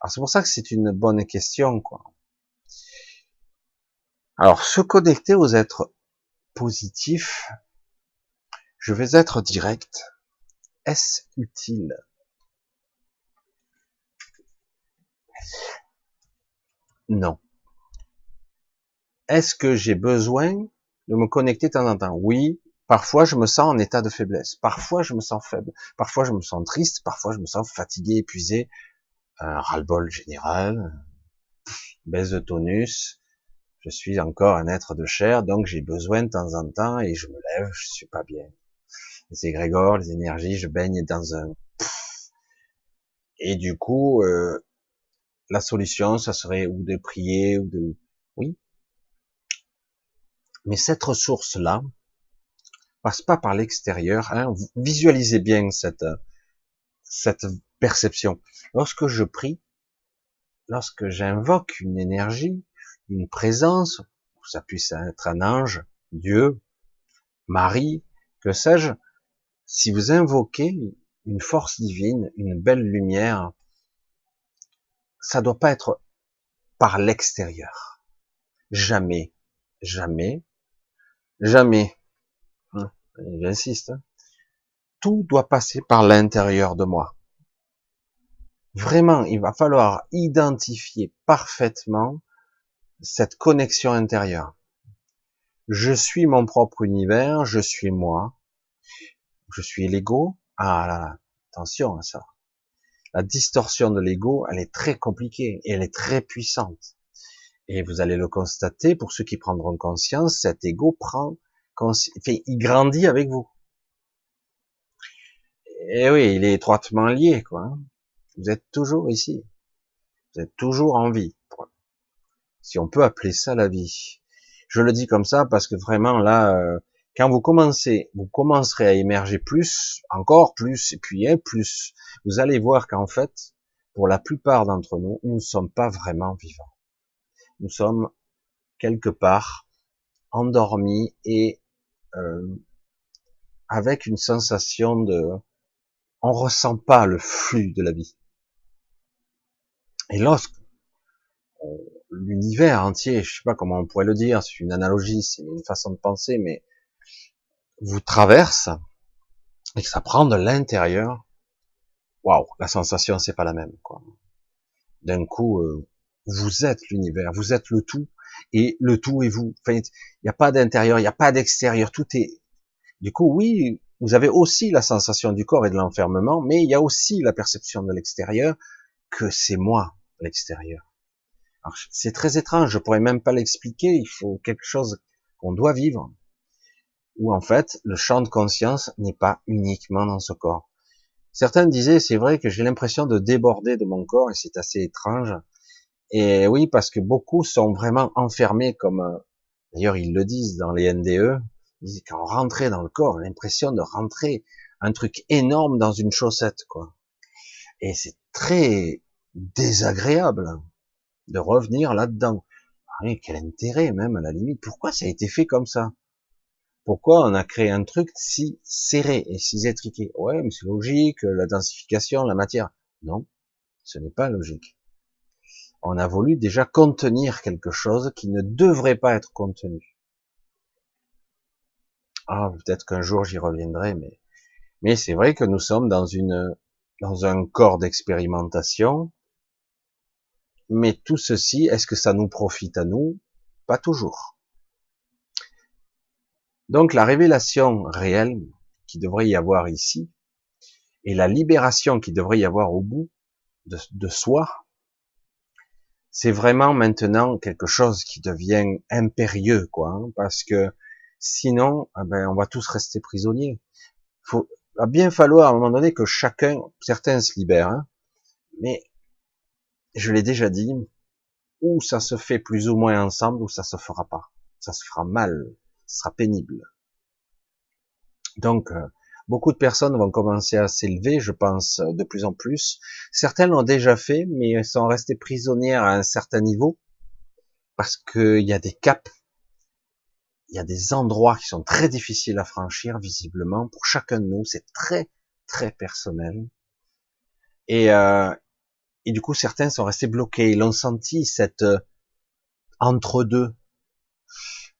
Alors, 0.00 0.10
c'est 0.10 0.20
pour 0.20 0.30
ça 0.30 0.40
que 0.40 0.48
c'est 0.48 0.70
une 0.70 0.92
bonne 0.92 1.26
question, 1.26 1.80
quoi. 1.82 2.02
Alors, 4.38 4.64
se 4.64 4.80
connecter 4.80 5.34
aux 5.34 5.48
êtres 5.48 5.92
positifs, 6.54 7.50
je 8.78 8.94
vais 8.94 9.14
être 9.14 9.42
direct. 9.42 10.04
Est-ce 10.86 11.24
utile? 11.36 11.94
Non. 17.10 17.38
Est-ce 19.28 19.54
que 19.54 19.76
j'ai 19.76 19.94
besoin 19.94 20.54
de 21.08 21.14
me 21.14 21.28
connecter 21.28 21.66
de 21.66 21.72
temps 21.72 21.86
en 21.86 21.98
temps? 21.98 22.14
Oui. 22.14 22.58
Parfois, 22.90 23.24
je 23.24 23.36
me 23.36 23.46
sens 23.46 23.72
en 23.72 23.78
état 23.78 24.02
de 24.02 24.08
faiblesse. 24.08 24.56
Parfois, 24.56 25.04
je 25.04 25.14
me 25.14 25.20
sens 25.20 25.46
faible. 25.46 25.70
Parfois, 25.96 26.24
je 26.24 26.32
me 26.32 26.40
sens 26.40 26.64
triste. 26.64 27.04
Parfois, 27.04 27.32
je 27.32 27.38
me 27.38 27.46
sens 27.46 27.70
fatigué, 27.70 28.16
épuisé. 28.16 28.68
Un 29.38 29.60
ras-le-bol 29.60 30.10
général. 30.10 31.00
Baisse 32.04 32.30
de 32.30 32.40
tonus. 32.40 33.22
Je 33.78 33.90
suis 33.90 34.18
encore 34.18 34.56
un 34.56 34.66
être 34.66 34.96
de 34.96 35.06
chair, 35.06 35.44
donc 35.44 35.66
j'ai 35.66 35.82
besoin 35.82 36.24
de 36.24 36.30
temps 36.30 36.54
en 36.54 36.68
temps 36.68 36.98
et 36.98 37.14
je 37.14 37.28
me 37.28 37.38
lève, 37.54 37.70
je 37.72 37.86
suis 37.92 38.06
pas 38.06 38.24
bien. 38.24 38.46
Les 39.30 39.46
égrégores, 39.46 39.98
les 39.98 40.10
énergies, 40.10 40.58
je 40.58 40.66
baigne 40.66 41.04
dans 41.04 41.36
un... 41.36 41.54
Et 43.38 43.54
du 43.54 43.78
coup, 43.78 44.24
euh, 44.24 44.66
la 45.48 45.60
solution, 45.60 46.18
ça 46.18 46.32
serait 46.32 46.66
ou 46.66 46.82
de 46.82 46.96
prier 46.96 47.56
ou 47.56 47.68
de, 47.68 47.96
oui. 48.34 48.58
Mais 50.64 50.76
cette 50.76 51.04
ressource-là 51.04 51.82
passe 53.02 53.22
pas 53.22 53.36
par 53.36 53.54
l'extérieur. 53.54 54.32
Hein. 54.32 54.54
Visualisez 54.76 55.40
bien 55.40 55.70
cette 55.70 56.04
cette 57.02 57.46
perception. 57.80 58.40
Lorsque 58.72 59.08
je 59.08 59.24
prie, 59.24 59.60
lorsque 60.68 61.08
j'invoque 61.08 61.80
une 61.80 61.98
énergie, 61.98 62.64
une 63.08 63.28
présence, 63.28 64.02
ça 64.44 64.62
puisse 64.62 64.92
être 64.92 65.26
un 65.26 65.40
ange, 65.40 65.84
Dieu, 66.12 66.60
Marie, 67.48 68.04
que 68.40 68.52
sais-je, 68.52 68.92
si 69.66 69.90
vous 69.90 70.12
invoquez 70.12 70.78
une 71.26 71.40
force 71.40 71.80
divine, 71.80 72.30
une 72.36 72.60
belle 72.60 72.82
lumière, 72.82 73.52
ça 75.20 75.42
doit 75.42 75.58
pas 75.58 75.70
être 75.70 76.00
par 76.78 76.98
l'extérieur. 76.98 78.00
Jamais, 78.70 79.32
jamais, 79.82 80.44
jamais. 81.40 81.99
J'insiste. 83.40 83.90
Hein. 83.90 84.02
Tout 85.00 85.24
doit 85.28 85.48
passer 85.48 85.80
par 85.88 86.02
l'intérieur 86.02 86.76
de 86.76 86.84
moi. 86.84 87.16
Vraiment, 88.74 89.24
il 89.24 89.40
va 89.40 89.52
falloir 89.52 90.02
identifier 90.12 91.12
parfaitement 91.26 92.20
cette 93.00 93.36
connexion 93.36 93.92
intérieure. 93.92 94.56
Je 95.68 95.92
suis 95.92 96.26
mon 96.26 96.46
propre 96.46 96.82
univers, 96.82 97.44
je 97.44 97.60
suis 97.60 97.90
moi, 97.90 98.36
je 99.52 99.62
suis 99.62 99.88
l'ego. 99.88 100.38
Ah 100.56 100.86
là, 100.86 101.18
attention 101.50 101.96
à 101.96 102.02
ça 102.02 102.20
la 103.12 103.22
distorsion 103.22 103.90
de 103.90 104.00
l'ego, 104.00 104.46
elle 104.50 104.58
est 104.58 104.72
très 104.72 104.98
compliquée 104.98 105.60
et 105.64 105.72
elle 105.72 105.82
est 105.82 105.92
très 105.92 106.20
puissante. 106.20 106.96
Et 107.68 107.82
vous 107.82 108.00
allez 108.00 108.16
le 108.16 108.28
constater, 108.28 108.94
pour 108.94 109.12
ceux 109.12 109.24
qui 109.24 109.36
prendront 109.36 109.76
conscience, 109.76 110.40
cet 110.40 110.64
ego 110.64 110.96
prend, 110.98 111.36
il 112.26 112.58
grandit 112.58 113.06
avec 113.06 113.28
vous. 113.28 113.48
Et 115.92 116.10
oui, 116.10 116.34
il 116.34 116.44
est 116.44 116.54
étroitement 116.54 117.06
lié, 117.06 117.42
quoi. 117.42 117.62
Hein. 117.62 117.78
Vous 118.36 118.50
êtes 118.50 118.64
toujours 118.70 119.10
ici. 119.10 119.44
Vous 120.34 120.42
êtes 120.42 120.54
toujours 120.56 120.94
en 120.94 121.10
vie. 121.10 121.34
Si 122.62 122.78
on 122.78 122.88
peut 122.88 123.02
appeler 123.02 123.32
ça 123.32 123.54
la 123.54 123.68
vie. 123.68 124.20
Je 124.68 124.82
le 124.82 124.92
dis 124.92 125.06
comme 125.06 125.24
ça 125.24 125.46
parce 125.46 125.66
que 125.66 125.74
vraiment 125.74 126.18
là, 126.18 126.54
euh, 126.54 126.78
quand 127.16 127.28
vous 127.28 127.40
commencez, 127.40 128.10
vous 128.14 128.26
commencerez 128.26 128.86
à 128.86 128.92
émerger 128.92 129.38
plus, 129.38 130.02
encore 130.10 130.54
plus, 130.54 130.92
et 130.92 130.98
puis 130.98 131.26
un 131.26 131.36
plus, 131.36 131.92
vous 132.24 132.38
allez 132.38 132.60
voir 132.60 132.86
qu'en 132.86 133.06
fait, 133.06 133.54
pour 133.94 134.06
la 134.06 134.18
plupart 134.18 134.66
d'entre 134.66 134.98
nous, 134.98 135.18
nous 135.24 135.34
ne 135.34 135.40
sommes 135.40 135.70
pas 135.70 135.88
vraiment 135.88 136.34
vivants. 136.34 136.72
Nous 137.58 137.68
sommes 137.68 138.10
quelque 138.78 139.08
part 139.08 139.66
endormis 140.30 141.16
et 141.24 141.59
avec 143.68 144.06
une 144.06 144.16
sensation 144.16 144.96
de, 145.00 145.22
on 146.22 146.32
ressent 146.32 146.76
pas 146.76 147.06
le 147.06 147.18
flux 147.18 147.72
de 147.72 147.82
la 147.82 147.92
vie. 147.92 148.16
Et 150.10 150.18
lorsque 150.18 150.54
l'univers 152.10 152.84
entier, 152.84 153.22
je 153.22 153.36
sais 153.36 153.42
pas 153.44 153.54
comment 153.54 153.78
on 153.78 153.86
pourrait 153.86 154.04
le 154.04 154.14
dire, 154.14 154.42
c'est 154.42 154.60
une 154.60 154.72
analogie, 154.72 155.22
c'est 155.22 155.42
une 155.42 155.64
façon 155.64 155.90
de 155.90 155.96
penser, 155.96 156.38
mais 156.38 156.64
vous 157.80 158.00
traverse 158.00 158.68
et 159.76 159.82
que 159.82 159.88
ça 159.88 160.00
prend 160.00 160.24
de 160.26 160.36
l'intérieur, 160.36 161.24
waouh, 162.24 162.46
la 162.58 162.68
sensation 162.68 163.18
c'est 163.18 163.34
pas 163.34 163.44
la 163.44 163.52
même, 163.52 163.72
quoi. 163.82 164.02
D'un 165.02 165.24
coup, 165.24 165.60
euh, 165.60 165.88
vous 166.26 166.66
êtes 166.66 166.80
l'univers, 166.90 167.30
vous 167.34 167.52
êtes 167.52 167.70
le 167.70 167.82
tout, 167.82 168.08
et 168.52 168.76
le 168.80 168.98
tout 168.98 169.22
est 169.22 169.28
vous. 169.28 169.54
Enfin, 169.60 169.78
il 169.78 169.82
n'y 170.24 170.30
a 170.30 170.34
pas 170.34 170.52
d'intérieur, 170.52 170.98
il 170.98 171.02
n'y 171.02 171.08
a 171.08 171.12
pas 171.12 171.32
d'extérieur, 171.32 171.90
tout 171.90 172.06
est. 172.14 172.40
Du 173.00 173.12
coup, 173.12 173.32
oui, 173.34 173.80
vous 174.00 174.14
avez 174.14 174.28
aussi 174.28 174.70
la 174.70 174.82
sensation 174.82 175.32
du 175.32 175.44
corps 175.44 175.66
et 175.66 175.70
de 175.70 175.76
l'enfermement, 175.76 176.40
mais 176.40 176.62
il 176.62 176.70
y 176.70 176.74
a 176.74 176.80
aussi 176.80 177.20
la 177.22 177.32
perception 177.32 177.82
de 177.82 177.92
l'extérieur 177.92 178.56
que 179.10 179.30
c'est 179.30 179.56
moi 179.56 179.94
l'extérieur. 180.20 180.82
C'est 181.90 182.12
très 182.12 182.38
étrange, 182.38 182.70
je 182.70 182.78
pourrais 182.78 183.00
même 183.00 183.20
pas 183.20 183.32
l'expliquer. 183.32 183.88
Il 183.88 184.08
faut 184.08 184.40
quelque 184.44 184.64
chose 184.64 185.00
qu'on 185.38 185.52
doit 185.52 185.72
vivre, 185.72 186.12
où 187.16 187.34
en 187.34 187.40
fait 187.40 187.78
le 187.84 187.96
champ 187.96 188.22
de 188.22 188.28
conscience 188.28 188.90
n'est 188.98 189.12
pas 189.12 189.42
uniquement 189.46 190.06
dans 190.06 190.20
ce 190.20 190.32
corps. 190.32 190.70
Certains 191.32 191.66
disaient, 191.66 192.00
c'est 192.00 192.16
vrai 192.16 192.38
que 192.38 192.48
j'ai 192.48 192.64
l'impression 192.64 193.06
de 193.06 193.18
déborder 193.18 193.76
de 193.76 193.84
mon 193.84 194.04
corps 194.04 194.30
et 194.30 194.34
c'est 194.34 194.56
assez 194.56 194.80
étrange. 194.80 195.32
Et 196.12 196.46
oui, 196.46 196.66
parce 196.66 196.90
que 196.90 197.00
beaucoup 197.00 197.44
sont 197.44 197.72
vraiment 197.72 198.10
enfermés 198.16 198.74
comme, 198.74 199.00
euh, 199.00 199.18
d'ailleurs 199.72 199.96
ils 199.96 200.12
le 200.12 200.24
disent 200.24 200.56
dans 200.56 200.72
les 200.72 200.92
NDE, 200.92 201.40
ils 201.82 201.86
disent 201.86 202.02
quand 202.06 202.20
on 202.20 202.26
rentrait 202.26 202.70
dans 202.70 202.82
le 202.82 202.88
corps, 202.88 203.18
l'impression 203.18 203.72
de 203.72 203.80
rentrer 203.80 204.44
un 204.80 204.92
truc 204.92 205.24
énorme 205.28 205.78
dans 205.78 205.92
une 205.92 206.10
chaussette, 206.10 206.64
quoi. 206.68 206.96
Et 207.80 207.94
c'est 207.94 208.16
très 208.32 209.02
désagréable 209.34 210.46
de 211.28 211.38
revenir 211.38 211.94
là-dedans. 211.94 212.44
Ah 213.02 213.06
quel 213.22 213.36
intérêt 213.36 213.92
même 213.92 214.16
à 214.16 214.20
la 214.20 214.32
limite 214.32 214.60
Pourquoi 214.60 214.92
ça 214.92 215.06
a 215.06 215.08
été 215.08 215.28
fait 215.28 215.46
comme 215.46 215.66
ça? 215.66 215.92
Pourquoi 216.84 217.24
on 217.26 217.34
a 217.34 217.44
créé 217.44 217.70
un 217.70 217.84
truc 217.84 218.10
si 218.14 218.58
serré 218.64 219.24
et 219.26 219.38
si 219.38 219.66
étriqué? 219.66 220.10
Ouais, 220.16 220.42
mais 220.42 220.50
c'est 220.50 220.66
logique, 220.66 221.22
la 221.22 221.46
densification, 221.46 222.24
la 222.24 222.34
matière. 222.34 222.70
Non, 223.02 223.26
ce 223.84 223.98
n'est 223.98 224.10
pas 224.10 224.28
logique. 224.28 224.76
On 225.82 225.96
a 225.98 226.06
voulu 226.06 226.36
déjà 226.36 226.64
contenir 226.64 227.42
quelque 227.42 227.70
chose 227.70 228.12
qui 228.14 228.28
ne 228.28 228.42
devrait 228.42 228.96
pas 228.96 229.14
être 229.14 229.32
contenu. 229.32 229.96
Ah, 232.26 232.50
peut-être 232.52 232.84
qu'un 232.84 233.02
jour 233.02 233.24
j'y 233.24 233.38
reviendrai, 233.38 233.94
mais 233.94 234.20
mais 234.82 234.96
c'est 234.96 235.14
vrai 235.14 235.34
que 235.34 235.44
nous 235.44 235.58
sommes 235.58 235.88
dans 235.88 236.06
une 236.06 236.56
dans 237.00 237.24
un 237.24 237.46
corps 237.46 237.78
d'expérimentation. 237.78 239.10
Mais 240.68 240.92
tout 240.92 241.16
ceci, 241.16 241.66
est-ce 241.66 241.86
que 241.86 241.96
ça 241.96 242.12
nous 242.12 242.28
profite 242.28 242.76
à 242.76 242.84
nous? 242.84 243.18
Pas 243.66 243.78
toujours. 243.78 244.38
Donc 246.68 246.94
la 246.94 247.04
révélation 247.04 247.82
réelle 247.82 248.40
qui 248.86 248.98
devrait 249.00 249.28
y 249.28 249.34
avoir 249.34 249.68
ici, 249.68 250.10
et 251.04 251.14
la 251.14 251.26
libération 251.26 251.98
qui 251.98 252.12
devrait 252.12 252.38
y 252.38 252.44
avoir 252.44 252.72
au 252.72 252.80
bout 252.80 253.10
de, 253.66 254.08
soi, 254.08 254.48
c'est 256.10 256.32
vraiment 256.32 256.74
maintenant 256.74 257.38
quelque 257.38 257.66
chose 257.66 258.04
qui 258.04 258.20
devient 258.20 258.78
impérieux, 258.90 259.68
quoi, 259.70 259.90
hein, 259.90 260.10
parce 260.16 260.44
que 260.44 260.72
sinon, 261.18 261.88
ah 261.94 262.04
ben, 262.04 262.28
on 262.28 262.34
va 262.34 262.46
tous 262.46 262.66
rester 262.68 263.00
prisonniers. 263.00 263.60
Faut, 264.22 264.48
va 264.76 264.86
bien 264.86 265.10
falloir 265.10 265.48
à 265.48 265.50
un 265.50 265.54
moment 265.54 265.70
donné 265.70 265.94
que 265.94 266.04
chacun, 266.04 266.60
certains 266.80 267.20
se 267.20 267.38
libèrent, 267.38 267.68
hein, 267.68 267.86
mais 268.60 268.82
je 269.94 270.12
l'ai 270.12 270.22
déjà 270.22 270.50
dit, 270.50 270.72
ou 271.60 271.80
ça 271.80 272.00
se 272.00 272.16
fait 272.16 272.38
plus 272.38 272.68
ou 272.68 272.76
moins 272.76 273.02
ensemble, 273.02 273.42
ou 273.42 273.48
ça 273.48 273.62
se 273.62 273.76
fera 273.76 274.06
pas. 274.08 274.30
Ça 274.60 274.72
se 274.72 274.84
fera 274.84 275.04
mal 275.04 275.54
ce 275.90 275.98
sera 275.98 276.12
pénible. 276.12 276.62
Donc, 278.36 278.70
euh, 278.70 278.86
beaucoup 279.30 279.52
de 279.52 279.56
personnes 279.56 279.96
vont 279.96 280.10
commencer 280.10 280.56
à 280.56 280.66
s'élever, 280.66 281.20
je 281.20 281.30
pense, 281.30 281.80
de 281.80 282.02
plus 282.02 282.24
en 282.24 282.32
plus. 282.32 282.80
Certains 283.12 283.46
l'ont 283.46 283.62
déjà 283.62 283.96
fait, 283.96 284.26
mais 284.28 284.62
sont 284.64 284.88
restés 284.88 285.14
prisonnières 285.14 285.84
à 285.84 285.94
un 285.94 286.02
certain 286.02 286.40
niveau, 286.40 286.78
parce 287.76 287.96
qu'il 287.96 288.46
y 288.46 288.52
a 288.52 288.58
des 288.58 288.72
caps, 288.72 289.10
il 290.48 290.56
y 290.56 290.58
a 290.58 290.64
des 290.64 290.92
endroits 290.92 291.36
qui 291.36 291.46
sont 291.46 291.62
très 291.62 291.88
difficiles 291.88 292.40
à 292.40 292.44
franchir, 292.44 292.98
visiblement, 292.98 293.68
pour 293.68 293.86
chacun 293.86 294.18
de 294.18 294.26
nous, 294.26 294.44
c'est 294.44 294.66
très, 294.74 295.08
très 295.46 295.70
personnel. 295.70 296.48
Et, 297.68 297.92
euh, 297.92 298.34
et 299.04 299.12
du 299.12 299.20
coup, 299.20 299.32
certains 299.32 299.70
sont 299.70 299.84
restés 299.84 300.08
bloqués, 300.08 300.50
ils 300.50 300.62
ont 300.62 300.72
senti 300.72 301.24
cette 301.24 301.62
euh, 301.62 301.78
entre-deux. 302.80 303.54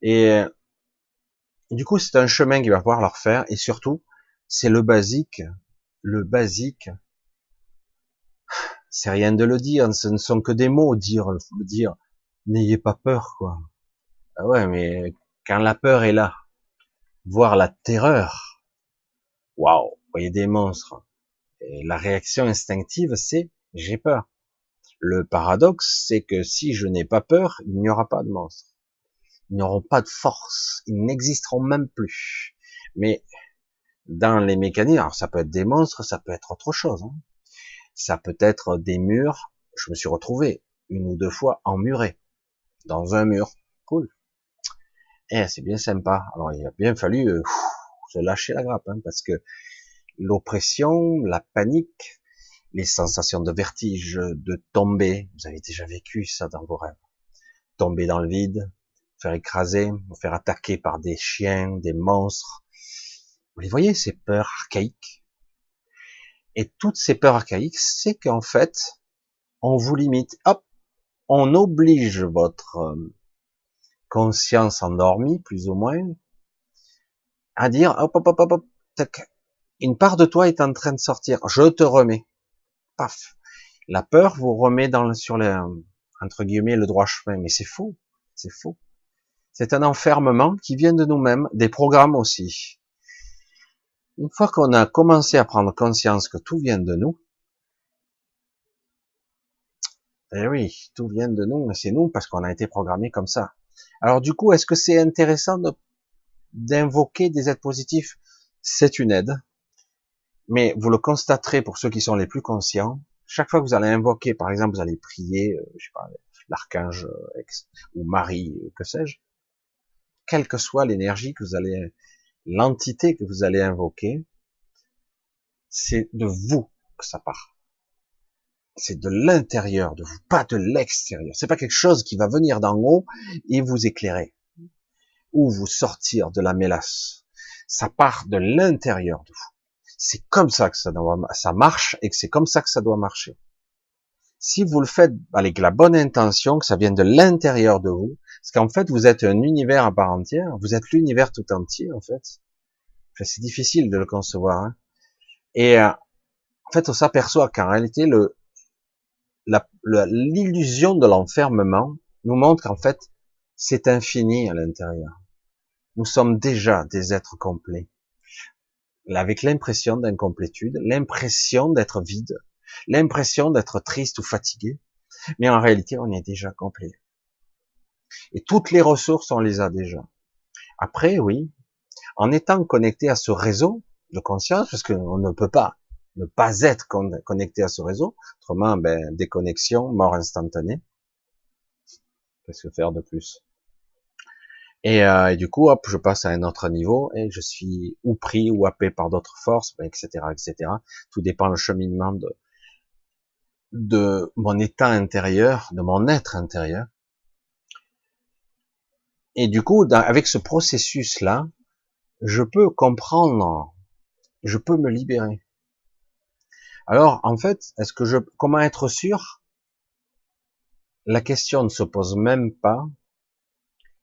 Et 0.02 0.42
et 1.72 1.76
du 1.76 1.84
coup, 1.84 2.00
c'est 2.00 2.18
un 2.18 2.26
chemin 2.26 2.62
qu'il 2.62 2.72
va 2.72 2.78
pouvoir 2.78 3.00
leur 3.00 3.16
faire, 3.16 3.44
et 3.46 3.54
surtout, 3.54 4.02
c'est 4.50 4.68
le 4.68 4.82
basique. 4.82 5.42
Le 6.02 6.24
basique, 6.24 6.90
c'est 8.90 9.10
rien 9.10 9.32
de 9.32 9.44
le 9.44 9.56
dire, 9.56 9.94
ce 9.94 10.08
ne 10.08 10.18
sont 10.18 10.42
que 10.42 10.52
des 10.52 10.68
mots, 10.68 10.96
dire, 10.96 11.26
dire, 11.60 11.94
n'ayez 12.46 12.76
pas 12.76 12.94
peur, 12.94 13.36
quoi. 13.38 13.58
Ah 14.36 14.46
ouais, 14.46 14.66
mais 14.66 15.14
quand 15.46 15.58
la 15.58 15.74
peur 15.74 16.04
est 16.04 16.12
là, 16.12 16.34
voir 17.24 17.56
la 17.56 17.68
terreur, 17.68 18.62
waouh, 19.56 19.98
voyez 20.12 20.30
des 20.30 20.46
monstres. 20.46 21.06
La 21.84 21.96
réaction 21.96 22.46
instinctive, 22.46 23.14
c'est 23.14 23.50
j'ai 23.74 23.98
peur. 23.98 24.28
Le 24.98 25.24
paradoxe, 25.24 26.04
c'est 26.06 26.22
que 26.22 26.42
si 26.42 26.74
je 26.74 26.86
n'ai 26.86 27.04
pas 27.04 27.20
peur, 27.20 27.60
il 27.66 27.80
n'y 27.80 27.88
aura 27.88 28.08
pas 28.08 28.22
de 28.22 28.28
monstre 28.28 28.70
ils 29.50 29.56
n'auront 29.56 29.82
pas 29.82 30.00
de 30.00 30.08
force, 30.08 30.82
ils 30.86 31.04
n'existeront 31.04 31.60
même 31.60 31.88
plus. 31.88 32.56
Mais 32.94 33.24
dans 34.10 34.40
les 34.40 34.56
mécaniques, 34.56 34.98
alors 34.98 35.14
ça 35.14 35.28
peut 35.28 35.38
être 35.38 35.50
des 35.50 35.64
monstres, 35.64 36.02
ça 36.02 36.18
peut 36.18 36.32
être 36.32 36.50
autre 36.50 36.72
chose. 36.72 37.04
Hein. 37.04 37.14
Ça 37.94 38.18
peut 38.18 38.36
être 38.40 38.76
des 38.76 38.98
murs. 38.98 39.52
Je 39.76 39.90
me 39.90 39.94
suis 39.94 40.08
retrouvé 40.08 40.62
une 40.88 41.06
ou 41.06 41.16
deux 41.16 41.30
fois 41.30 41.60
emmuré 41.64 42.18
dans 42.86 43.14
un 43.14 43.24
mur. 43.24 43.50
Cool. 43.84 44.08
Eh, 45.30 45.46
c'est 45.46 45.62
bien 45.62 45.76
sympa. 45.76 46.24
Alors 46.34 46.52
il 46.52 46.66
a 46.66 46.72
bien 46.76 46.96
fallu 46.96 47.28
euh, 47.28 47.40
se 48.10 48.18
lâcher 48.18 48.52
la 48.52 48.64
grappe, 48.64 48.88
hein, 48.88 48.98
parce 49.04 49.22
que 49.22 49.44
l'oppression, 50.18 51.20
la 51.24 51.46
panique, 51.54 52.20
les 52.72 52.84
sensations 52.84 53.40
de 53.40 53.52
vertige, 53.52 54.18
de 54.20 54.62
tomber, 54.72 55.30
vous 55.34 55.46
avez 55.46 55.60
déjà 55.60 55.86
vécu 55.86 56.24
ça 56.24 56.48
dans 56.48 56.64
vos 56.64 56.76
rêves. 56.76 56.96
Tomber 57.76 58.06
dans 58.06 58.18
le 58.18 58.28
vide, 58.28 58.72
faire 59.18 59.34
écraser, 59.34 59.90
faire 60.20 60.34
attaquer 60.34 60.78
par 60.78 60.98
des 60.98 61.16
chiens, 61.16 61.76
des 61.76 61.92
monstres. 61.92 62.64
Vous 63.60 63.64
les 63.64 63.68
voyez, 63.68 63.92
ces 63.92 64.12
peurs 64.12 64.50
archaïques? 64.62 65.22
Et 66.56 66.72
toutes 66.78 66.96
ces 66.96 67.14
peurs 67.14 67.34
archaïques, 67.34 67.78
c'est 67.78 68.14
qu'en 68.14 68.40
fait, 68.40 68.74
on 69.60 69.76
vous 69.76 69.96
limite. 69.96 70.34
Hop, 70.46 70.64
on 71.28 71.54
oblige 71.54 72.24
votre 72.24 72.78
euh, 72.78 73.14
conscience 74.08 74.82
endormie, 74.82 75.40
plus 75.40 75.68
ou 75.68 75.74
moins, 75.74 75.98
à 77.54 77.68
dire, 77.68 77.94
hop, 77.98 78.12
hop, 78.14 78.28
hop, 78.28 78.40
hop, 78.40 78.52
hop 78.52 78.66
tac, 78.94 79.28
une 79.78 79.98
part 79.98 80.16
de 80.16 80.24
toi 80.24 80.48
est 80.48 80.62
en 80.62 80.72
train 80.72 80.92
de 80.92 80.98
sortir, 80.98 81.38
je 81.46 81.68
te 81.68 81.82
remets. 81.82 82.26
Paf. 82.96 83.36
La 83.88 84.02
peur 84.02 84.36
vous 84.36 84.56
remet 84.56 84.88
dans, 84.88 85.12
sur 85.12 85.36
le, 85.36 85.54
entre 86.22 86.44
guillemets, 86.44 86.76
le 86.76 86.86
droit 86.86 87.04
chemin, 87.04 87.36
mais 87.36 87.50
c'est 87.50 87.64
faux, 87.64 87.94
c'est 88.34 88.52
faux. 88.62 88.78
C'est 89.52 89.74
un 89.74 89.82
enfermement 89.82 90.56
qui 90.56 90.76
vient 90.76 90.94
de 90.94 91.04
nous-mêmes, 91.04 91.46
des 91.52 91.68
programmes 91.68 92.16
aussi. 92.16 92.79
Une 94.20 94.28
fois 94.30 94.48
qu'on 94.48 94.74
a 94.74 94.84
commencé 94.84 95.38
à 95.38 95.46
prendre 95.46 95.72
conscience 95.72 96.28
que 96.28 96.36
tout 96.36 96.58
vient 96.58 96.78
de 96.78 96.94
nous, 96.94 97.18
eh 100.32 100.46
oui, 100.46 100.90
tout 100.94 101.08
vient 101.08 101.30
de 101.30 101.46
nous, 101.46 101.66
mais 101.66 101.72
c'est 101.72 101.90
nous 101.90 102.08
parce 102.10 102.26
qu'on 102.26 102.44
a 102.44 102.52
été 102.52 102.66
programmé 102.66 103.10
comme 103.10 103.26
ça. 103.26 103.54
Alors 104.02 104.20
du 104.20 104.34
coup, 104.34 104.52
est-ce 104.52 104.66
que 104.66 104.74
c'est 104.74 104.98
intéressant 104.98 105.58
d'invoquer 106.52 107.30
des 107.30 107.48
aides 107.48 107.60
positifs 107.60 108.18
C'est 108.60 108.98
une 108.98 109.10
aide, 109.10 109.32
mais 110.48 110.74
vous 110.76 110.90
le 110.90 110.98
constaterez 110.98 111.62
pour 111.62 111.78
ceux 111.78 111.88
qui 111.88 112.02
sont 112.02 112.14
les 112.14 112.26
plus 112.26 112.42
conscients. 112.42 113.00
Chaque 113.24 113.48
fois 113.48 113.60
que 113.60 113.64
vous 113.64 113.74
allez 113.74 113.88
invoquer, 113.88 114.34
par 114.34 114.50
exemple, 114.50 114.74
vous 114.74 114.82
allez 114.82 114.98
prier, 114.98 115.56
euh, 115.56 115.64
je 115.78 115.86
sais 115.86 115.92
pas, 115.94 116.10
l'archange 116.50 117.06
euh, 117.06 117.42
ou 117.94 118.04
Marie, 118.04 118.54
euh, 118.64 118.70
que 118.76 118.84
sais-je, 118.84 119.16
quelle 120.26 120.46
que 120.46 120.58
soit 120.58 120.84
l'énergie 120.84 121.32
que 121.32 121.42
vous 121.42 121.56
allez, 121.56 121.94
l'entité 122.50 123.16
que 123.16 123.24
vous 123.24 123.44
allez 123.44 123.60
invoquer, 123.60 124.26
c'est 125.68 126.10
de 126.12 126.26
vous 126.26 126.70
que 126.98 127.06
ça 127.06 127.20
part. 127.20 127.56
C'est 128.76 128.98
de 128.98 129.08
l'intérieur 129.08 129.94
de 129.94 130.04
vous, 130.04 130.18
pas 130.28 130.44
de 130.44 130.56
l'extérieur. 130.56 131.34
C'est 131.34 131.46
pas 131.46 131.56
quelque 131.56 131.70
chose 131.70 132.02
qui 132.02 132.16
va 132.16 132.28
venir 132.28 132.60
d'en 132.60 132.76
haut 132.76 133.06
et 133.48 133.60
vous 133.60 133.86
éclairer 133.86 134.34
ou 135.32 135.50
vous 135.50 135.66
sortir 135.66 136.30
de 136.30 136.40
la 136.40 136.54
mélasse. 136.54 137.24
Ça 137.68 137.88
part 137.88 138.26
de 138.26 138.36
l'intérieur 138.36 139.22
de 139.24 139.32
vous. 139.32 139.54
C'est 139.96 140.26
comme 140.28 140.50
ça 140.50 140.70
que 140.70 140.76
ça, 140.76 140.92
doit, 140.92 141.18
ça 141.32 141.52
marche 141.52 141.96
et 142.02 142.10
que 142.10 142.16
c'est 142.16 142.28
comme 142.28 142.46
ça 142.46 142.62
que 142.62 142.70
ça 142.70 142.80
doit 142.80 142.96
marcher. 142.96 143.38
Si 144.42 144.64
vous 144.64 144.80
le 144.80 144.86
faites 144.86 145.12
avec 145.34 145.58
la 145.58 145.70
bonne 145.70 145.94
intention, 145.94 146.58
que 146.58 146.64
ça 146.64 146.76
vienne 146.76 146.94
de 146.94 147.02
l'intérieur 147.02 147.78
de 147.78 147.90
vous, 147.90 148.16
parce 148.40 148.52
qu'en 148.52 148.70
fait, 148.70 148.88
vous 148.88 149.06
êtes 149.06 149.22
un 149.22 149.42
univers 149.42 149.84
à 149.84 149.94
part 149.94 150.10
entière, 150.10 150.56
vous 150.62 150.74
êtes 150.74 150.90
l'univers 150.92 151.30
tout 151.30 151.44
entier, 151.52 151.92
en 151.92 152.00
fait. 152.00 152.40
c'est 153.20 153.42
difficile 153.42 153.90
de 153.90 153.98
le 153.98 154.06
concevoir. 154.06 154.64
Hein. 154.64 154.74
Et 155.54 155.78
euh, 155.78 155.90
en 155.90 156.72
fait, 156.72 156.88
on 156.88 156.94
s'aperçoit 156.94 157.50
qu'en 157.50 157.68
réalité, 157.68 158.06
le, 158.06 158.34
l'illusion 159.84 160.94
de 160.94 161.06
l'enfermement 161.06 161.96
nous 162.24 162.36
montre 162.36 162.62
qu'en 162.62 162.76
fait, 162.76 162.98
c'est 163.56 163.88
infini 163.88 164.48
à 164.48 164.54
l'intérieur. 164.54 165.20
Nous 165.96 166.06
sommes 166.06 166.38
déjà 166.38 166.86
des 166.90 167.12
êtres 167.12 167.36
complets, 167.38 167.90
avec 169.14 169.42
l'impression 169.42 169.98
d'incomplétude, 169.98 170.78
l'impression 170.82 171.68
d'être 171.68 172.00
vide, 172.00 172.38
l'impression 172.86 173.50
d'être 173.50 173.80
triste 173.80 174.18
ou 174.18 174.22
fatigué, 174.22 174.78
mais 175.38 175.48
en 175.48 175.60
réalité, 175.60 175.98
on 175.98 176.10
est 176.12 176.22
déjà 176.22 176.50
complet. 176.52 176.92
Et 178.32 178.42
toutes 178.42 178.70
les 178.70 178.80
ressources, 178.80 179.30
on 179.30 179.38
les 179.38 179.60
a 179.60 179.70
déjà. 179.70 180.02
Après, 180.78 181.18
oui, 181.18 181.50
en 182.16 182.32
étant 182.32 182.64
connecté 182.64 183.08
à 183.08 183.16
ce 183.16 183.30
réseau 183.30 183.82
de 184.12 184.20
conscience, 184.20 184.70
parce 184.70 184.82
qu'on 184.82 185.18
ne 185.18 185.30
peut 185.30 185.48
pas 185.48 185.76
ne 186.16 186.26
pas 186.26 186.60
être 186.60 186.86
connecté 187.24 187.62
à 187.62 187.68
ce 187.68 187.82
réseau, 187.82 188.16
autrement, 188.42 188.76
ben, 188.76 189.14
déconnexion, 189.14 189.92
mort 189.92 190.14
instantanée. 190.14 190.82
Qu'est-ce 192.44 192.66
que 192.66 192.74
faire 192.74 192.92
de 192.92 193.00
plus? 193.00 193.44
Et, 194.82 195.04
euh, 195.04 195.32
et, 195.32 195.36
du 195.36 195.48
coup, 195.48 195.70
hop, 195.70 195.86
je 195.88 195.96
passe 195.96 196.24
à 196.24 196.30
un 196.30 196.42
autre 196.42 196.68
niveau 196.68 197.10
et 197.14 197.30
je 197.30 197.40
suis 197.40 197.96
ou 198.02 198.14
pris 198.14 198.50
ou 198.50 198.66
happé 198.66 198.90
par 198.90 199.10
d'autres 199.10 199.36
forces, 199.44 199.76
etc., 199.82 200.08
ben, 200.14 200.30
etc. 200.30 200.54
Tout 201.12 201.20
dépend 201.20 201.48
le 201.48 201.56
cheminement 201.56 202.12
de, 202.12 202.28
de 203.72 204.32
mon 204.36 204.58
état 204.58 204.88
intérieur, 204.88 205.68
de 205.72 205.82
mon 205.82 206.08
être 206.08 206.36
intérieur. 206.36 206.86
Et 209.36 209.48
du 209.48 209.62
coup, 209.62 209.86
avec 209.92 210.26
ce 210.26 210.38
processus-là, 210.38 211.48
je 212.20 212.42
peux 212.42 212.68
comprendre, 212.70 213.74
je 214.42 214.58
peux 214.58 214.76
me 214.76 214.90
libérer. 214.90 215.40
Alors, 216.86 217.20
en 217.22 217.36
fait, 217.36 217.72
est-ce 217.78 217.92
que 217.92 218.04
je, 218.04 218.18
comment 218.36 218.58
être 218.58 218.88
sûr? 218.88 219.42
La 221.06 221.20
question 221.20 221.62
ne 221.62 221.68
se 221.68 221.82
pose 221.82 222.16
même 222.16 222.52
pas 222.52 222.84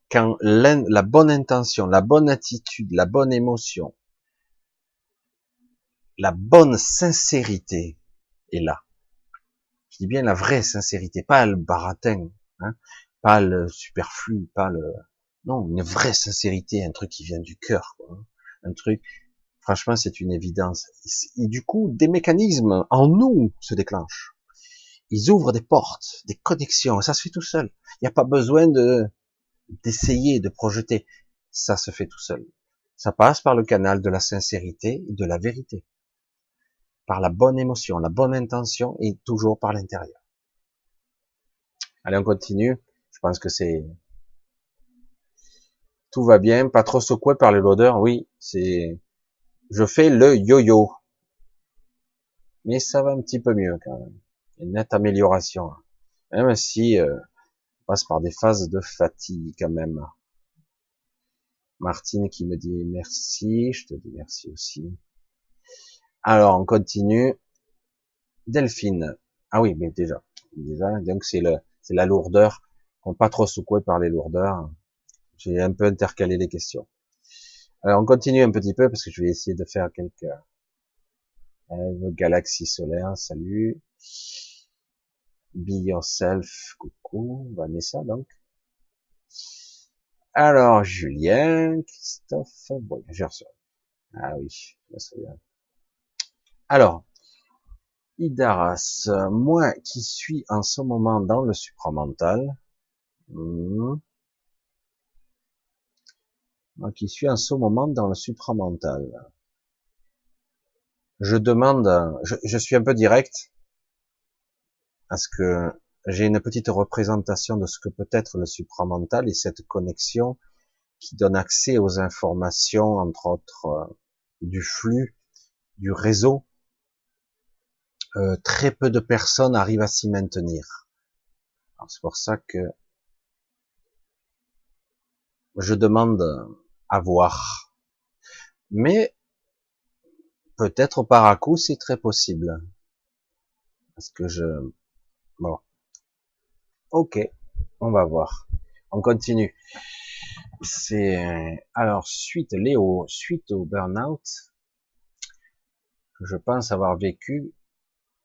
quand 0.10 0.38
la 0.40 1.02
bonne 1.02 1.30
intention, 1.30 1.86
la 1.86 2.02
bonne 2.02 2.30
attitude, 2.30 2.92
la 2.92 3.06
bonne 3.06 3.34
émotion, 3.34 3.94
la 6.18 6.32
bonne 6.32 6.78
sincérité 6.78 8.00
est 8.54 8.62
là. 8.62 8.87
Je 9.98 10.04
dis 10.04 10.08
bien 10.08 10.22
la 10.22 10.34
vraie 10.34 10.62
sincérité, 10.62 11.24
pas 11.24 11.46
le 11.46 11.56
baratin, 11.56 12.30
hein, 12.60 12.76
pas 13.22 13.42
le 13.42 13.68
superflu, 13.68 14.50
pas 14.54 14.70
le, 14.70 14.94
non, 15.46 15.68
une 15.70 15.82
vraie 15.82 16.14
sincérité, 16.14 16.86
un 16.86 16.92
truc 16.92 17.10
qui 17.10 17.26
vient 17.26 17.40
du 17.40 17.58
cœur, 17.58 17.98
hein, 18.10 18.26
un 18.64 18.74
truc 18.74 19.02
Franchement, 19.68 19.98
c'est 19.98 20.22
une 20.22 20.32
évidence. 20.32 20.86
Et 21.36 21.50
du 21.50 21.62
coup, 21.62 21.90
des 21.92 22.08
mécanismes 22.08 22.86
en 22.90 23.10
nous 23.10 23.54
se 23.60 23.74
déclenchent. 23.74 24.34
Ils 25.10 25.30
ouvrent 25.30 25.52
des 25.52 25.62
portes, 25.62 26.24
des 26.26 26.36
connexions. 26.36 27.02
Ça 27.02 27.14
se 27.14 27.22
fait 27.22 27.32
tout 27.32 27.42
seul. 27.42 27.70
Il 27.96 28.06
n'y 28.06 28.08
a 28.08 28.12
pas 28.12 28.24
besoin 28.24 28.68
de 28.68 29.04
d'essayer, 29.84 30.40
de 30.40 30.48
projeter. 30.48 31.06
Ça 31.52 31.76
se 31.76 31.92
fait 31.92 32.08
tout 32.08 32.18
seul. 32.18 32.46
Ça 32.96 33.12
passe 33.12 33.42
par 33.42 33.56
le 33.56 33.66
canal 33.66 34.02
de 34.02 34.10
la 34.10 34.22
sincérité 34.22 35.04
et 35.06 35.14
de 35.14 35.26
la 35.26 35.38
vérité. 35.38 35.84
Par 37.08 37.20
la 37.20 37.30
bonne 37.30 37.58
émotion, 37.58 37.98
la 37.98 38.10
bonne 38.10 38.36
intention 38.36 38.96
et 39.00 39.18
toujours 39.26 39.58
par 39.58 39.74
l'intérieur. 39.74 40.22
Allez, 42.04 42.18
on 42.18 42.24
continue. 42.24 42.78
Je 43.12 43.20
pense 43.20 43.40
que 43.40 43.50
c'est 43.50 43.84
tout 46.12 46.24
va 46.24 46.38
bien, 46.38 46.70
pas 46.70 46.84
trop 46.84 47.02
secoué 47.02 47.36
par 47.36 47.52
l'odeur. 47.52 48.00
Oui, 48.00 48.28
c'est 48.40 49.00
je 49.70 49.86
fais 49.86 50.10
le 50.10 50.36
yo-yo. 50.36 50.92
Mais 52.66 52.80
ça 52.80 53.02
va 53.02 53.12
un 53.12 53.22
petit 53.22 53.40
peu 53.40 53.54
mieux 53.54 53.78
quand 53.84 54.00
même. 54.00 54.20
Une 54.60 54.74
nette 54.74 54.94
amélioration. 54.94 55.72
Même 56.32 56.56
si 56.56 57.00
euh, 57.00 57.18
on 57.82 57.86
passe 57.86 58.04
par 58.04 58.22
des 58.22 58.32
phases 58.32 58.70
de 58.70 58.82
fatigue 58.82 59.54
quand 59.58 59.70
même. 59.70 60.06
Martine 61.80 62.30
qui 62.30 62.46
me 62.46 62.58
dit 62.58 62.84
merci, 62.86 63.72
je 63.72 63.88
te 63.88 63.94
dis 63.94 64.12
merci 64.14 64.50
aussi. 64.50 64.98
Alors 66.30 66.60
on 66.60 66.66
continue. 66.66 67.36
Delphine. 68.48 69.16
Ah 69.50 69.62
oui, 69.62 69.76
mais 69.76 69.92
déjà, 69.92 70.22
déjà, 70.58 71.00
donc 71.00 71.24
c'est 71.24 71.40
le, 71.40 71.56
c'est 71.82 71.94
la 71.94 72.06
lourdeur, 72.06 72.62
qu'on 73.00 73.14
pas 73.14 73.30
trop 73.30 73.48
secoué 73.48 73.80
par 73.80 73.98
les 74.00 74.10
lourdeurs. 74.10 74.70
J'ai 75.38 75.62
un 75.62 75.72
peu 75.72 75.86
intercalé 75.86 76.36
les 76.38 76.50
questions. 76.50 76.86
Alors 77.82 78.02
on 78.02 78.06
continue 78.06 78.44
un 78.44 78.52
petit 78.52 78.74
peu 78.74 78.90
parce 78.90 79.06
que 79.06 79.12
je 79.12 79.22
vais 79.22 79.30
essayer 79.30 79.56
de 79.56 79.64
faire 79.64 79.88
quelques 79.94 80.34
euh, 81.72 82.12
galaxies 82.12 82.66
solaires. 82.66 83.16
Salut. 83.16 83.82
Be 85.54 85.80
yourself. 85.86 86.76
Coucou. 86.78 87.54
Vanessa 87.56 88.04
donc. 88.04 88.28
Alors 90.34 90.84
Julien, 90.84 91.82
Christophe. 91.84 92.70
J'ai 93.12 93.24
reçu. 93.24 93.46
Ah 94.14 94.38
oui, 94.38 94.50
je 94.50 95.22
bien. 95.22 95.38
Alors, 96.70 97.06
Idaras, 98.18 99.10
moi 99.32 99.74
qui 99.84 100.02
suis 100.02 100.44
en 100.50 100.62
ce 100.62 100.82
moment 100.82 101.22
dans 101.22 101.42
le 101.42 101.54
supramental, 101.54 102.58
hmm, 103.30 103.96
qui 106.96 107.08
suis 107.08 107.30
en 107.30 107.36
ce 107.36 107.54
moment 107.54 107.88
dans 107.88 108.08
le 108.08 108.16
supramental. 108.16 109.06
Je 111.20 111.38
demande, 111.38 111.90
je, 112.24 112.58
suis 112.58 112.76
un 112.76 112.84
peu 112.84 112.94
direct, 112.94 113.52
parce 115.10 115.28
que 115.28 115.72
j'ai 116.06 116.26
une 116.26 116.40
petite 116.40 116.70
représentation 116.70 117.58
de 117.58 117.66
ce 117.66 117.80
que 117.80 117.90
peut 117.90 118.08
être 118.12 118.38
le 118.38 118.46
supramental 118.46 119.28
et 119.28 119.34
cette 119.34 119.66
connexion 119.68 120.38
qui 121.00 121.16
donne 121.16 121.36
accès 121.36 121.78
aux 121.78 122.00
informations, 122.00 122.98
entre 122.98 123.28
autres, 123.28 123.66
euh, 123.66 123.86
du 124.42 124.62
flux, 124.62 125.16
du 125.78 125.92
réseau. 125.92 126.47
Euh, 128.16 128.36
très 128.44 128.72
peu 128.72 128.90
de 128.90 129.00
personnes 129.00 129.56
arrivent 129.56 129.82
à 129.82 129.88
s'y 129.88 130.10
maintenir. 130.10 130.88
C'est 131.88 132.02
pour 132.02 132.18
ça 132.18 132.38
que 132.38 132.58
je 135.58 135.74
demande 135.74 136.24
à 136.90 137.00
voir. 137.00 137.74
Mais 138.72 139.16
peut-être 140.58 141.04
par 141.04 141.26
à 141.26 141.36
coup, 141.36 141.58
c'est 141.58 141.78
très 141.78 141.98
possible. 141.98 142.62
Parce 143.96 144.10
que 144.10 144.28
je... 144.28 144.46
Bon. 145.40 145.60
Ok, 146.92 147.20
on 147.80 147.92
va 147.92 148.06
voir. 148.06 148.48
On 148.92 149.02
continue. 149.02 149.56
C'est 150.62 151.64
alors 151.74 152.08
suite 152.08 152.54
Léo, 152.54 153.06
suite 153.08 153.52
au 153.52 153.66
burn-out, 153.66 154.24
que 156.18 156.26
je 156.26 156.36
pense 156.38 156.72
avoir 156.72 156.98
vécu 156.98 157.54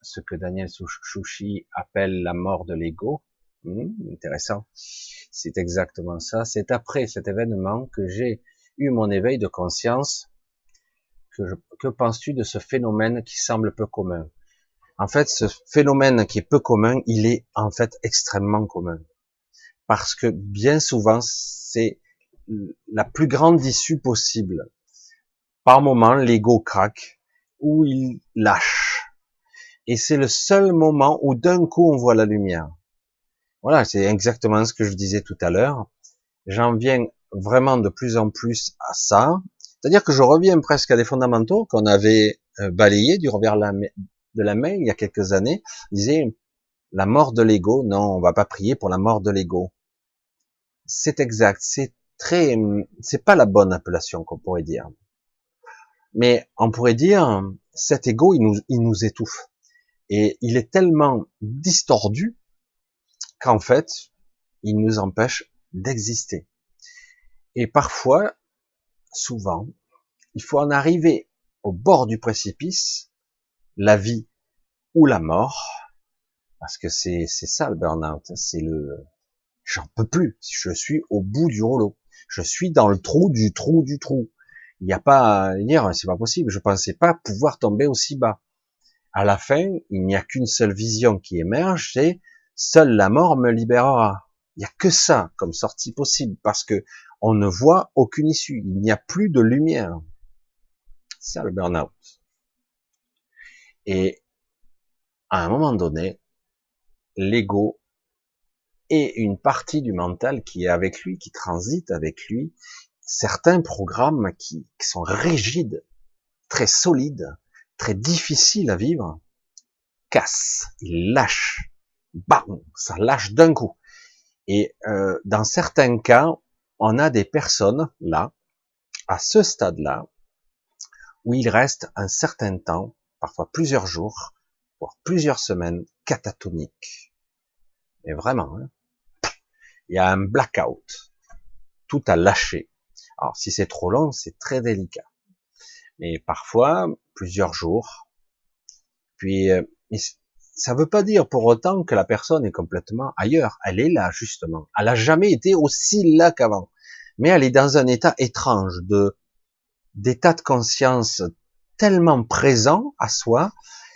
ce 0.03 0.19
que 0.21 0.35
Daniel 0.35 0.69
Chouchi 1.01 1.65
appelle 1.73 2.21
la 2.23 2.33
mort 2.33 2.65
de 2.65 2.73
l'ego. 2.73 3.23
Hmm, 3.63 3.91
intéressant. 4.11 4.65
C'est 4.73 5.57
exactement 5.57 6.19
ça. 6.19 6.45
C'est 6.45 6.71
après 6.71 7.07
cet 7.07 7.27
événement 7.27 7.87
que 7.93 8.07
j'ai 8.07 8.41
eu 8.77 8.89
mon 8.89 9.09
éveil 9.09 9.37
de 9.37 9.47
conscience, 9.47 10.29
que, 11.35 11.43
que 11.79 11.87
penses-tu 11.87 12.33
de 12.33 12.43
ce 12.43 12.59
phénomène 12.59 13.23
qui 13.23 13.37
semble 13.37 13.73
peu 13.73 13.87
commun? 13.87 14.29
En 14.97 15.07
fait, 15.07 15.27
ce 15.27 15.45
phénomène 15.67 16.25
qui 16.25 16.39
est 16.39 16.47
peu 16.47 16.59
commun, 16.59 17.01
il 17.07 17.25
est 17.25 17.45
en 17.55 17.71
fait 17.71 17.97
extrêmement 18.03 18.65
commun. 18.65 18.99
Parce 19.87 20.15
que 20.15 20.27
bien 20.27 20.79
souvent, 20.79 21.19
c'est 21.21 21.99
la 22.91 23.03
plus 23.03 23.27
grande 23.27 23.63
issue 23.63 23.99
possible. 23.99 24.69
Par 25.63 25.81
moment, 25.81 26.15
l'ego 26.15 26.59
craque, 26.59 27.19
ou 27.59 27.85
il 27.85 28.19
lâche. 28.35 28.92
Et 29.87 29.97
c'est 29.97 30.17
le 30.17 30.27
seul 30.27 30.71
moment 30.71 31.19
où 31.21 31.35
d'un 31.35 31.65
coup 31.65 31.91
on 31.91 31.97
voit 31.97 32.15
la 32.15 32.25
lumière. 32.25 32.69
Voilà, 33.61 33.85
c'est 33.85 34.03
exactement 34.03 34.63
ce 34.65 34.73
que 34.73 34.83
je 34.83 34.93
disais 34.93 35.21
tout 35.21 35.37
à 35.41 35.49
l'heure. 35.49 35.89
J'en 36.45 36.75
viens 36.75 37.05
vraiment 37.31 37.77
de 37.77 37.89
plus 37.89 38.17
en 38.17 38.29
plus 38.29 38.75
à 38.79 38.93
ça. 38.93 39.41
C'est-à-dire 39.81 40.03
que 40.03 40.11
je 40.11 40.21
reviens 40.21 40.59
presque 40.59 40.91
à 40.91 40.97
des 40.97 41.05
fondamentaux 41.05 41.65
qu'on 41.65 41.85
avait 41.85 42.39
euh, 42.59 42.71
balayés 42.71 43.17
du 43.17 43.29
revers 43.29 43.57
de 43.57 44.43
la 44.43 44.55
main 44.55 44.75
il 44.75 44.85
y 44.85 44.89
a 44.89 44.93
quelques 44.93 45.33
années. 45.33 45.63
On 45.91 45.95
disait 45.95 46.35
la 46.91 47.05
mort 47.05 47.33
de 47.33 47.41
l'ego. 47.41 47.83
Non, 47.83 48.15
on 48.15 48.21
va 48.21 48.33
pas 48.33 48.45
prier 48.45 48.75
pour 48.75 48.89
la 48.89 48.97
mort 48.97 49.21
de 49.21 49.31
l'ego. 49.31 49.71
C'est 50.85 51.19
exact. 51.19 51.59
C'est 51.61 51.93
très, 52.17 52.55
c'est 53.01 53.23
pas 53.23 53.35
la 53.35 53.45
bonne 53.45 53.73
appellation 53.73 54.23
qu'on 54.23 54.37
pourrait 54.37 54.63
dire. 54.63 54.87
Mais 56.13 56.47
on 56.57 56.69
pourrait 56.69 56.93
dire, 56.93 57.43
cet 57.73 58.07
ego, 58.07 58.33
il 58.33 58.41
nous, 58.41 58.55
il 58.69 58.79
nous 58.81 59.03
étouffe. 59.03 59.49
Et 60.15 60.37
il 60.41 60.57
est 60.57 60.69
tellement 60.69 61.25
distordu 61.41 62.37
qu'en 63.39 63.57
fait, 63.57 63.89
il 64.61 64.77
nous 64.77 64.99
empêche 64.99 65.51
d'exister. 65.71 66.47
Et 67.55 67.65
parfois, 67.65 68.35
souvent, 69.11 69.67
il 70.35 70.43
faut 70.43 70.59
en 70.59 70.69
arriver 70.69 71.31
au 71.63 71.71
bord 71.71 72.05
du 72.05 72.19
précipice, 72.19 73.11
la 73.75 73.97
vie 73.97 74.27
ou 74.93 75.07
la 75.07 75.19
mort, 75.19 75.67
parce 76.59 76.77
que 76.77 76.89
c'est 76.89 77.25
ça 77.25 77.71
le 77.71 77.75
burn-out, 77.75 78.23
c'est 78.35 78.61
le 78.61 79.03
j'en 79.63 79.87
peux 79.95 80.07
plus, 80.07 80.37
je 80.47 80.71
suis 80.75 81.01
au 81.09 81.23
bout 81.23 81.47
du 81.47 81.63
rouleau, 81.63 81.97
je 82.27 82.43
suis 82.43 82.69
dans 82.69 82.87
le 82.87 82.99
trou 82.99 83.31
du 83.31 83.51
trou 83.51 83.81
du 83.83 83.97
trou. 83.97 84.29
Il 84.79 84.85
n'y 84.85 84.93
a 84.93 84.99
pas 84.99 85.45
à 85.45 85.57
dire 85.57 85.89
c'est 85.95 86.05
pas 86.05 86.17
possible, 86.17 86.51
je 86.51 86.59
pensais 86.59 86.93
pas 86.93 87.15
pouvoir 87.15 87.57
tomber 87.57 87.87
aussi 87.87 88.15
bas. 88.15 88.43
À 89.13 89.23
la 89.25 89.37
fin, 89.37 89.65
il 89.89 90.05
n'y 90.05 90.15
a 90.15 90.23
qu'une 90.23 90.47
seule 90.47 90.73
vision 90.73 91.19
qui 91.19 91.39
émerge, 91.39 91.91
c'est 91.93 92.19
seule 92.55 92.89
la 92.89 93.09
mort 93.09 93.37
me 93.37 93.51
libérera. 93.51 94.27
Il 94.55 94.59
n'y 94.61 94.65
a 94.65 94.71
que 94.77 94.89
ça 94.89 95.31
comme 95.35 95.53
sortie 95.53 95.93
possible 95.93 96.35
parce 96.43 96.63
que 96.63 96.83
on 97.21 97.33
ne 97.33 97.47
voit 97.47 97.91
aucune 97.95 98.27
issue, 98.27 98.61
il 98.65 98.81
n'y 98.81 98.91
a 98.91 98.97
plus 98.97 99.29
de 99.29 99.39
lumière. 99.39 99.99
C'est 101.19 101.39
ça 101.39 101.43
le 101.43 101.51
burn-out. 101.51 101.91
Et 103.85 104.23
à 105.29 105.45
un 105.45 105.49
moment 105.49 105.73
donné, 105.73 106.19
l'ego 107.15 107.79
et 108.89 109.21
une 109.21 109.39
partie 109.39 109.81
du 109.81 109.93
mental 109.93 110.43
qui 110.43 110.65
est 110.65 110.69
avec 110.69 111.01
lui, 111.01 111.17
qui 111.17 111.31
transite 111.31 111.91
avec 111.91 112.27
lui, 112.27 112.53
certains 112.99 113.61
programmes 113.61 114.33
qui, 114.37 114.67
sont 114.79 115.01
rigides, 115.01 115.83
très 116.49 116.67
solides, 116.67 117.27
très 117.77 117.93
difficiles 117.93 118.69
à 118.69 118.75
vivre, 118.75 119.19
cassent, 120.09 120.67
ils 120.81 121.13
lâchent, 121.13 121.71
bam, 122.13 122.61
ça 122.75 122.95
lâche 122.97 123.33
d'un 123.33 123.53
coup. 123.53 123.77
Et 124.47 124.75
euh, 124.87 125.19
dans 125.25 125.43
certains 125.43 125.99
cas, 125.99 126.27
on 126.79 126.99
a 126.99 127.09
des 127.09 127.25
personnes 127.25 127.89
là, 128.01 128.33
à 129.07 129.17
ce 129.19 129.43
stade-là, 129.43 130.07
où 131.25 131.33
il 131.33 131.49
reste 131.49 131.91
un 131.95 132.07
certain 132.07 132.57
temps, 132.57 132.95
parfois 133.19 133.49
plusieurs 133.51 133.87
jours, 133.87 134.33
voire 134.79 134.97
plusieurs 135.03 135.39
semaines, 135.39 135.85
catatoniques. 136.05 137.13
Mais 138.05 138.13
vraiment, 138.13 138.57
hein. 138.57 138.69
il 139.87 139.95
y 139.95 139.97
a 139.97 140.09
un 140.11 140.17
blackout. 140.17 141.13
Tout 141.87 142.03
a 142.07 142.15
lâché. 142.15 142.69
Alors 143.17 143.37
si 143.37 143.51
c'est 143.51 143.67
trop 143.67 143.89
long, 143.89 144.11
c'est 144.11 144.37
très 144.37 144.61
délicat. 144.61 145.05
Mais 145.99 146.19
parfois, 146.19 146.87
plusieurs 147.15 147.53
jours. 147.53 148.07
Puis, 149.17 149.49
euh, 149.51 149.63
ça 150.55 150.73
ne 150.73 150.79
veut 150.79 150.89
pas 150.89 151.03
dire 151.03 151.27
pour 151.27 151.45
autant 151.45 151.83
que 151.83 151.95
la 151.95 152.03
personne 152.03 152.45
est 152.45 152.51
complètement 152.51 153.13
ailleurs. 153.17 153.57
Elle 153.65 153.79
est 153.79 153.89
là, 153.89 154.11
justement. 154.11 154.69
Elle 154.77 154.85
n'a 154.85 154.95
jamais 154.95 155.31
été 155.31 155.55
aussi 155.55 156.15
là 156.15 156.31
qu'avant. 156.31 156.69
Mais 157.17 157.29
elle 157.29 157.43
est 157.43 157.51
dans 157.51 157.77
un 157.77 157.87
état 157.87 158.15
étrange 158.17 158.79
de, 158.83 159.17
d'état 159.95 160.33
de 160.33 160.41
conscience 160.41 161.21
tellement 161.77 162.23
présent 162.23 162.93
à 162.99 163.09
soi 163.09 163.51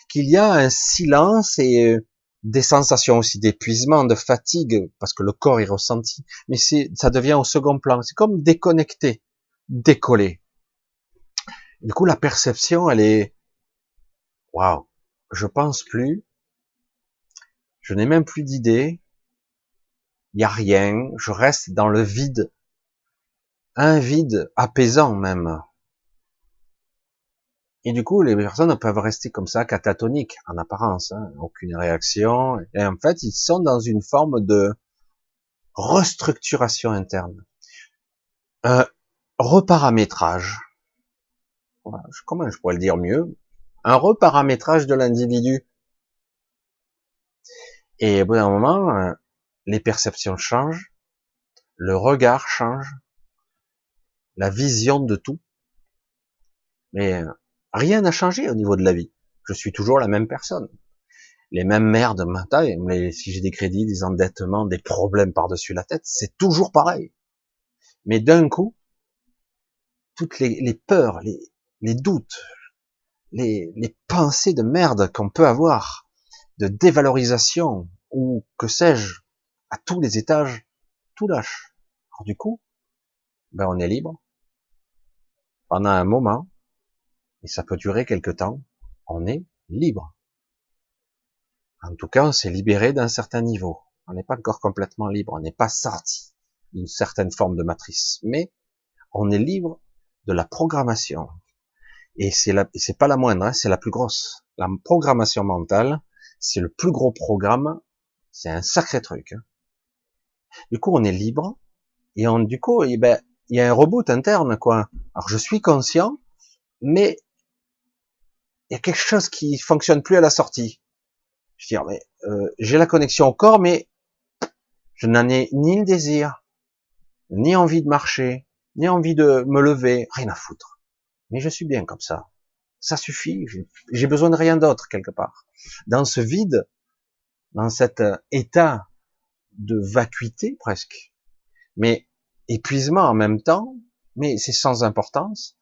qu'il 0.10 0.30
y 0.30 0.38
a 0.38 0.52
un 0.52 0.70
silence 0.70 1.60
et 1.60 1.84
euh, 1.84 2.08
des 2.44 2.62
sensations 2.62 3.18
aussi 3.18 3.40
d'épuisement, 3.40 4.06
de 4.06 4.16
fatigue, 4.16 4.92
parce 5.00 5.14
que 5.14 5.24
le 5.24 5.34
corps 5.34 5.60
est 5.60 5.66
ressenti, 5.66 6.24
mais 6.48 6.58
c'est, 6.58 6.92
ça 6.96 7.10
devient 7.10 7.34
au 7.34 7.44
second 7.44 7.80
plan. 7.80 8.02
C'est 8.02 8.16
comme 8.16 8.42
déconnecté, 8.42 9.22
décollé. 9.70 10.42
Du 11.82 11.94
coup, 11.94 12.06
la 12.06 12.16
perception, 12.16 12.90
elle 12.90 13.00
est, 13.00 13.36
waouh, 14.54 14.88
je 15.32 15.46
pense 15.46 15.84
plus, 15.84 16.26
je 17.82 17.94
n'ai 17.94 18.06
même 18.06 18.26
plus 18.26 18.44
d'idées, 18.44 19.02
il 20.34 20.42
y 20.42 20.44
a 20.44 20.50
rien, 20.50 21.10
je 21.18 21.32
reste 21.32 21.72
dans 21.72 21.88
le 21.88 22.02
vide, 22.02 22.52
un 23.76 24.00
vide 24.00 24.52
apaisant 24.56 25.16
même. 25.16 25.62
Et 27.86 27.94
du 27.94 28.04
coup, 28.04 28.22
les 28.22 28.36
personnes 28.36 28.78
peuvent 28.78 28.98
rester 28.98 29.32
comme 29.32 29.48
ça, 29.48 29.64
catatoniques, 29.64 30.36
en 30.48 30.58
apparence, 30.58 31.14
hein, 31.14 31.32
aucune 31.40 31.76
réaction. 31.78 32.60
Et 32.74 32.84
en 32.84 32.98
fait, 32.98 33.24
ils 33.24 33.32
sont 33.32 33.60
dans 33.60 33.80
une 33.80 34.02
forme 34.02 34.46
de 34.46 34.74
restructuration 35.74 36.92
interne. 36.92 37.46
Un 38.64 38.86
reparamétrage. 39.38 40.67
Comment 42.26 42.50
je 42.50 42.58
pourrais 42.60 42.76
le 42.76 42.80
dire 42.80 42.98
mieux? 42.98 43.38
Un 43.84 43.96
reparamétrage 43.96 44.88
de 44.88 44.96
l'individu. 44.96 45.68
Et 48.00 48.22
au 48.22 48.26
bout 48.26 48.36
d'un 48.36 48.50
moment, 48.50 48.90
euh, 48.96 49.14
les 49.66 49.80
perceptions 49.80 50.38
changent, 50.38 50.94
le 51.76 51.96
regard 51.96 52.48
change, 52.48 52.88
la 54.36 54.50
vision 54.50 55.00
de 55.00 55.16
tout. 55.16 55.40
Mais 56.94 57.14
euh, 57.14 57.32
Rien 57.74 58.02
n'a 58.02 58.12
changé 58.12 58.50
au 58.50 58.56
niveau 58.56 58.76
de 58.76 58.84
la 58.84 58.94
vie. 58.94 59.12
Je 59.48 59.54
suis 59.54 59.72
toujours 59.72 60.00
la 60.00 60.08
même 60.08 60.28
personne. 60.28 60.68
Les 61.52 61.64
mêmes 61.64 61.86
merdes 61.86 62.26
taille, 62.50 62.78
mais 62.78 63.12
si 63.12 63.32
j'ai 63.32 63.42
des 63.42 63.52
crédits, 63.52 63.86
des 63.86 64.04
endettements, 64.04 64.66
des 64.66 64.80
problèmes 64.80 65.32
par-dessus 65.32 65.74
la 65.74 65.84
tête, 65.84 66.02
c'est 66.04 66.36
toujours 66.38 66.72
pareil. 66.72 67.14
Mais 68.06 68.20
d'un 68.20 68.50
coup, 68.50 68.76
toutes 70.16 70.40
les, 70.40 70.82
peurs, 70.88 71.20
les, 71.22 71.40
doutes, 71.82 72.38
les, 73.32 73.72
les 73.76 73.98
pensées 74.08 74.54
de 74.54 74.64
merde 74.64 75.12
qu'on 75.12 75.30
peut 75.30 75.48
avoir, 75.48 76.10
de 76.58 76.68
dévalorisation, 76.68 77.90
ou 78.12 78.46
que 78.58 78.68
sais-je, 78.68 79.22
à 79.70 79.78
tous 79.78 80.00
les 80.00 80.18
étages, 80.18 80.66
tout 81.16 81.28
lâche. 81.28 81.76
Alors 82.14 82.26
du 82.26 82.36
coup, 82.36 82.62
ben 83.52 83.68
on 83.68 83.80
est 83.80 83.88
libre. 83.88 84.22
Pendant 85.68 85.90
un 85.90 86.06
moment, 86.06 86.50
et 87.44 87.48
ça 87.48 87.64
peut 87.64 87.78
durer 87.78 88.06
quelque 88.06 88.32
temps, 88.32 88.62
on 89.08 89.26
est 89.28 89.46
libre. 89.70 90.16
En 91.84 91.96
tout 91.96 92.08
cas, 92.08 92.26
on 92.26 92.32
s'est 92.32 92.50
libéré 92.50 92.94
d'un 92.94 93.08
certain 93.08 93.42
niveau. 93.42 93.80
On 94.08 94.14
n'est 94.14 94.24
pas 94.24 94.38
encore 94.38 94.60
complètement 94.60 95.10
libre, 95.10 95.34
on 95.34 95.40
n'est 95.40 95.52
pas 95.52 95.70
sorti 95.70 96.34
d'une 96.74 96.88
certaine 96.88 97.32
forme 97.32 97.56
de 97.56 97.64
matrice, 97.64 98.20
mais 98.24 98.52
on 99.12 99.30
est 99.32 99.38
libre 99.38 99.82
de 100.26 100.34
la 100.34 100.46
programmation. 100.46 101.30
Et 102.18 102.32
c'est 102.32 102.54
la, 102.54 102.68
c'est 102.74 102.98
pas 102.98 103.08
la 103.08 103.18
moindre, 103.18 103.46
hein, 103.46 103.54
c'est 103.54 103.70
la 103.70 103.78
plus 103.78 103.92
grosse. 103.92 104.44
La 104.58 104.68
programmation 104.84 105.44
mentale, 105.44 106.02
c'est 106.40 106.60
le 106.60 106.70
plus 106.70 106.92
gros 106.92 107.12
programme, 107.12 107.80
c'est 108.32 108.50
un 108.50 108.62
sacré 108.62 109.02
truc. 109.02 109.34
Hein. 109.34 109.42
Du 110.72 110.80
coup, 110.80 110.92
on 110.96 111.04
est 111.04 111.12
libre, 111.12 111.58
et 112.16 112.28
on, 112.28 112.40
du 112.40 112.60
coup, 112.60 112.84
eh 112.84 112.98
ben, 112.98 113.22
il 113.50 113.58
y 113.58 113.62
a 113.62 113.70
un 113.70 113.74
reboot 113.74 114.10
interne, 114.10 114.58
quoi. 114.58 114.90
Alors, 115.14 115.30
je 115.30 115.38
suis 115.38 115.62
conscient, 115.62 116.20
mais 116.82 117.18
il 118.70 118.74
y 118.74 118.76
a 118.76 118.80
quelque 118.80 118.98
chose 118.98 119.30
qui 119.30 119.58
fonctionne 119.58 120.02
plus 120.02 120.18
à 120.18 120.22
la 120.22 120.32
sortie. 120.32 120.82
Je 121.58 121.66
veux 121.66 121.80
dire, 121.80 121.86
mais 121.86 122.02
euh, 122.24 122.50
j'ai 122.60 122.78
la 122.78 122.88
connexion 122.88 123.28
au 123.28 123.34
corps, 123.34 123.60
mais 123.60 123.88
je 124.96 125.08
n'en 125.08 125.30
ai 125.30 125.50
ni 125.54 125.78
le 125.78 125.86
désir, 125.86 126.44
ni 127.30 127.56
envie 127.56 127.84
de 127.84 127.88
marcher, 127.88 128.48
ni 128.76 128.88
envie 128.88 129.16
de 129.16 129.44
me 129.48 129.62
lever, 129.62 130.08
rien 130.12 130.30
à 130.30 130.36
foutre. 130.36 130.77
Mais 131.30 131.40
je 131.40 131.50
suis 131.50 131.66
bien 131.66 131.86
comme 131.86 132.00
ça. 132.00 132.30
Ça 132.80 132.98
suffit. 132.98 133.46
J'ai 133.92 134.08
besoin 134.08 134.30
de 134.30 134.36
rien 134.36 134.58
d'autre 134.58 134.88
quelque 134.90 135.12
part. 135.12 135.46
Dans 135.88 136.06
ce 136.06 136.22
vide, 136.22 136.68
dans 137.54 137.70
cet 137.70 138.02
euh, 138.02 138.18
état 138.32 138.88
de 139.54 139.80
vacuité 139.94 140.56
presque, 140.60 141.14
mais 141.76 142.08
épuisement 142.48 143.10
en 143.10 143.14
même 143.14 143.42
temps, 143.42 143.76
mais 144.16 144.38
c'est 144.38 144.52
sans 144.52 144.84
importance. 144.84 145.58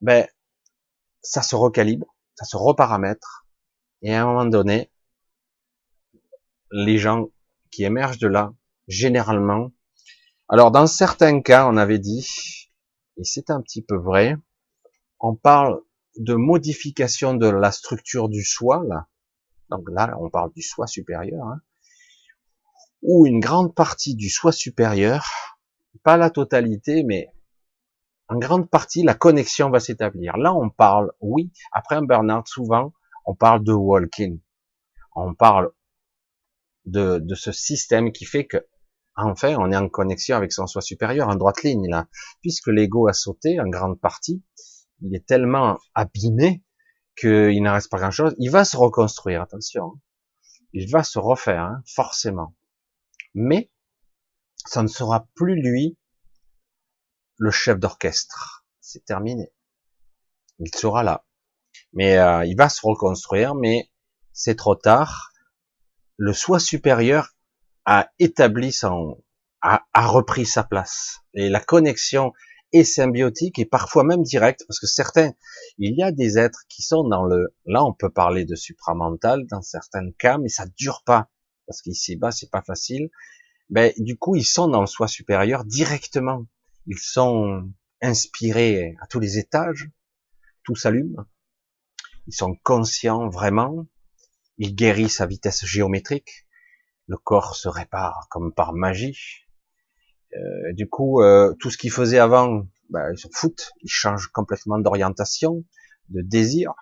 Ben, 0.00 0.26
ça 1.22 1.42
se 1.42 1.54
recalibre 1.54 2.18
ça 2.38 2.44
se 2.44 2.56
reparamètre, 2.56 3.48
et 4.02 4.14
à 4.14 4.22
un 4.22 4.26
moment 4.26 4.44
donné, 4.44 4.92
les 6.70 6.96
gens 6.96 7.30
qui 7.72 7.82
émergent 7.82 8.20
de 8.20 8.28
là, 8.28 8.54
généralement, 8.86 9.72
alors 10.48 10.70
dans 10.70 10.86
certains 10.86 11.40
cas, 11.40 11.66
on 11.66 11.76
avait 11.76 11.98
dit, 11.98 12.28
et 13.16 13.24
c'est 13.24 13.50
un 13.50 13.60
petit 13.60 13.82
peu 13.82 13.96
vrai, 13.96 14.36
on 15.20 15.34
parle 15.34 15.80
de 16.16 16.34
modification 16.34 17.34
de 17.34 17.48
la 17.48 17.70
structure 17.70 18.28
du 18.28 18.44
soi. 18.44 18.84
Donc 19.70 19.88
là, 19.90 20.16
on 20.20 20.30
parle 20.30 20.52
du 20.54 20.62
soi 20.62 20.86
supérieur, 20.86 21.44
hein, 21.46 21.60
ou 23.02 23.26
une 23.26 23.40
grande 23.40 23.74
partie 23.74 24.14
du 24.14 24.28
soi 24.28 24.52
supérieur, 24.52 25.26
pas 26.02 26.16
la 26.16 26.30
totalité, 26.30 27.02
mais 27.04 27.28
en 28.28 28.38
grande 28.38 28.68
partie, 28.68 29.02
la 29.02 29.14
connexion 29.14 29.70
va 29.70 29.80
s'établir. 29.80 30.36
Là, 30.36 30.54
on 30.54 30.68
parle, 30.68 31.12
oui, 31.20 31.50
après 31.72 31.96
un 31.96 32.02
burn-out, 32.02 32.46
souvent, 32.46 32.92
on 33.24 33.34
parle 33.34 33.64
de 33.64 33.72
walking. 33.72 34.40
On 35.14 35.34
parle 35.34 35.70
de, 36.84 37.18
de 37.18 37.34
ce 37.34 37.52
système 37.52 38.12
qui 38.12 38.24
fait 38.26 38.46
que, 38.46 38.66
enfin, 39.16 39.56
on 39.58 39.72
est 39.72 39.76
en 39.76 39.88
connexion 39.88 40.36
avec 40.36 40.52
son 40.52 40.66
soi 40.66 40.82
supérieur, 40.82 41.28
en 41.28 41.36
droite 41.36 41.62
ligne, 41.62 41.88
là. 41.88 42.06
Puisque 42.42 42.68
l'ego 42.68 43.08
a 43.08 43.12
sauté, 43.14 43.60
en 43.60 43.68
grande 43.68 43.98
partie, 43.98 44.42
il 45.00 45.14
est 45.14 45.26
tellement 45.26 45.78
abîmé 45.94 46.62
qu'il 47.16 47.62
n'en 47.62 47.72
reste 47.72 47.90
pas 47.90 47.98
grand 47.98 48.10
chose. 48.10 48.34
Il 48.38 48.50
va 48.50 48.64
se 48.64 48.76
reconstruire, 48.76 49.42
attention. 49.42 49.92
Hein. 49.94 50.00
Il 50.72 50.90
va 50.90 51.02
se 51.02 51.18
refaire, 51.18 51.62
hein, 51.62 51.82
forcément. 51.86 52.54
Mais, 53.34 53.70
ça 54.66 54.82
ne 54.82 54.88
sera 54.88 55.26
plus 55.34 55.60
lui 55.60 55.96
le 57.38 57.50
chef 57.50 57.78
d'orchestre. 57.78 58.66
C'est 58.80 59.04
terminé. 59.04 59.52
Il 60.58 60.74
sera 60.74 61.02
là. 61.02 61.24
Mais 61.92 62.18
euh, 62.18 62.44
il 62.44 62.56
va 62.56 62.68
se 62.68 62.80
reconstruire, 62.84 63.54
mais 63.54 63.90
c'est 64.32 64.56
trop 64.56 64.74
tard. 64.74 65.32
Le 66.16 66.32
soi 66.32 66.58
supérieur 66.58 67.34
a 67.84 68.10
établi 68.18 68.72
son, 68.72 69.22
a, 69.62 69.86
a, 69.92 70.06
repris 70.06 70.46
sa 70.46 70.64
place. 70.64 71.20
Et 71.34 71.48
la 71.48 71.60
connexion 71.60 72.32
est 72.72 72.84
symbiotique 72.84 73.58
et 73.58 73.64
parfois 73.64 74.04
même 74.04 74.22
directe, 74.22 74.64
parce 74.68 74.78
que 74.80 74.86
certains, 74.86 75.32
il 75.78 75.94
y 75.96 76.02
a 76.02 76.12
des 76.12 76.38
êtres 76.38 76.64
qui 76.68 76.82
sont 76.82 77.04
dans 77.04 77.24
le, 77.24 77.54
là 77.66 77.84
on 77.84 77.92
peut 77.92 78.10
parler 78.10 78.44
de 78.44 78.54
supramental 78.54 79.46
dans 79.46 79.62
certains 79.62 80.10
cas, 80.12 80.38
mais 80.38 80.48
ça 80.48 80.66
dure 80.76 81.02
pas, 81.04 81.30
parce 81.66 81.82
qu'ici 81.82 82.16
bas 82.16 82.30
c'est 82.30 82.50
pas 82.50 82.62
facile. 82.62 83.10
Ben 83.70 83.92
du 83.98 84.16
coup 84.16 84.36
ils 84.36 84.44
sont 84.44 84.68
dans 84.68 84.80
le 84.80 84.86
soi 84.86 85.08
supérieur 85.08 85.64
directement. 85.64 86.46
Ils 86.86 86.98
sont 86.98 87.70
inspirés 88.00 88.96
à 89.00 89.06
tous 89.06 89.20
les 89.20 89.38
étages, 89.38 89.90
tout 90.62 90.76
s'allume. 90.76 91.24
Ils 92.26 92.34
sont 92.34 92.56
conscients 92.62 93.28
vraiment. 93.28 93.86
Ils 94.58 94.74
guérissent 94.74 95.20
à 95.20 95.26
vitesse 95.26 95.64
géométrique. 95.64 96.46
Le 97.06 97.16
corps 97.16 97.56
se 97.56 97.68
répare 97.68 98.26
comme 98.30 98.52
par 98.52 98.74
magie. 98.74 99.46
Euh, 100.36 100.72
du 100.72 100.88
coup, 100.88 101.22
euh, 101.22 101.54
tout 101.58 101.70
ce 101.70 101.78
qu'ils 101.78 101.90
faisaient 101.90 102.18
avant, 102.18 102.66
bah, 102.90 103.10
ils 103.12 103.18
s'en 103.18 103.28
foutent, 103.32 103.72
ils 103.82 103.90
changent 103.90 104.28
complètement 104.28 104.78
d'orientation, 104.78 105.64
de 106.10 106.20
désir. 106.22 106.72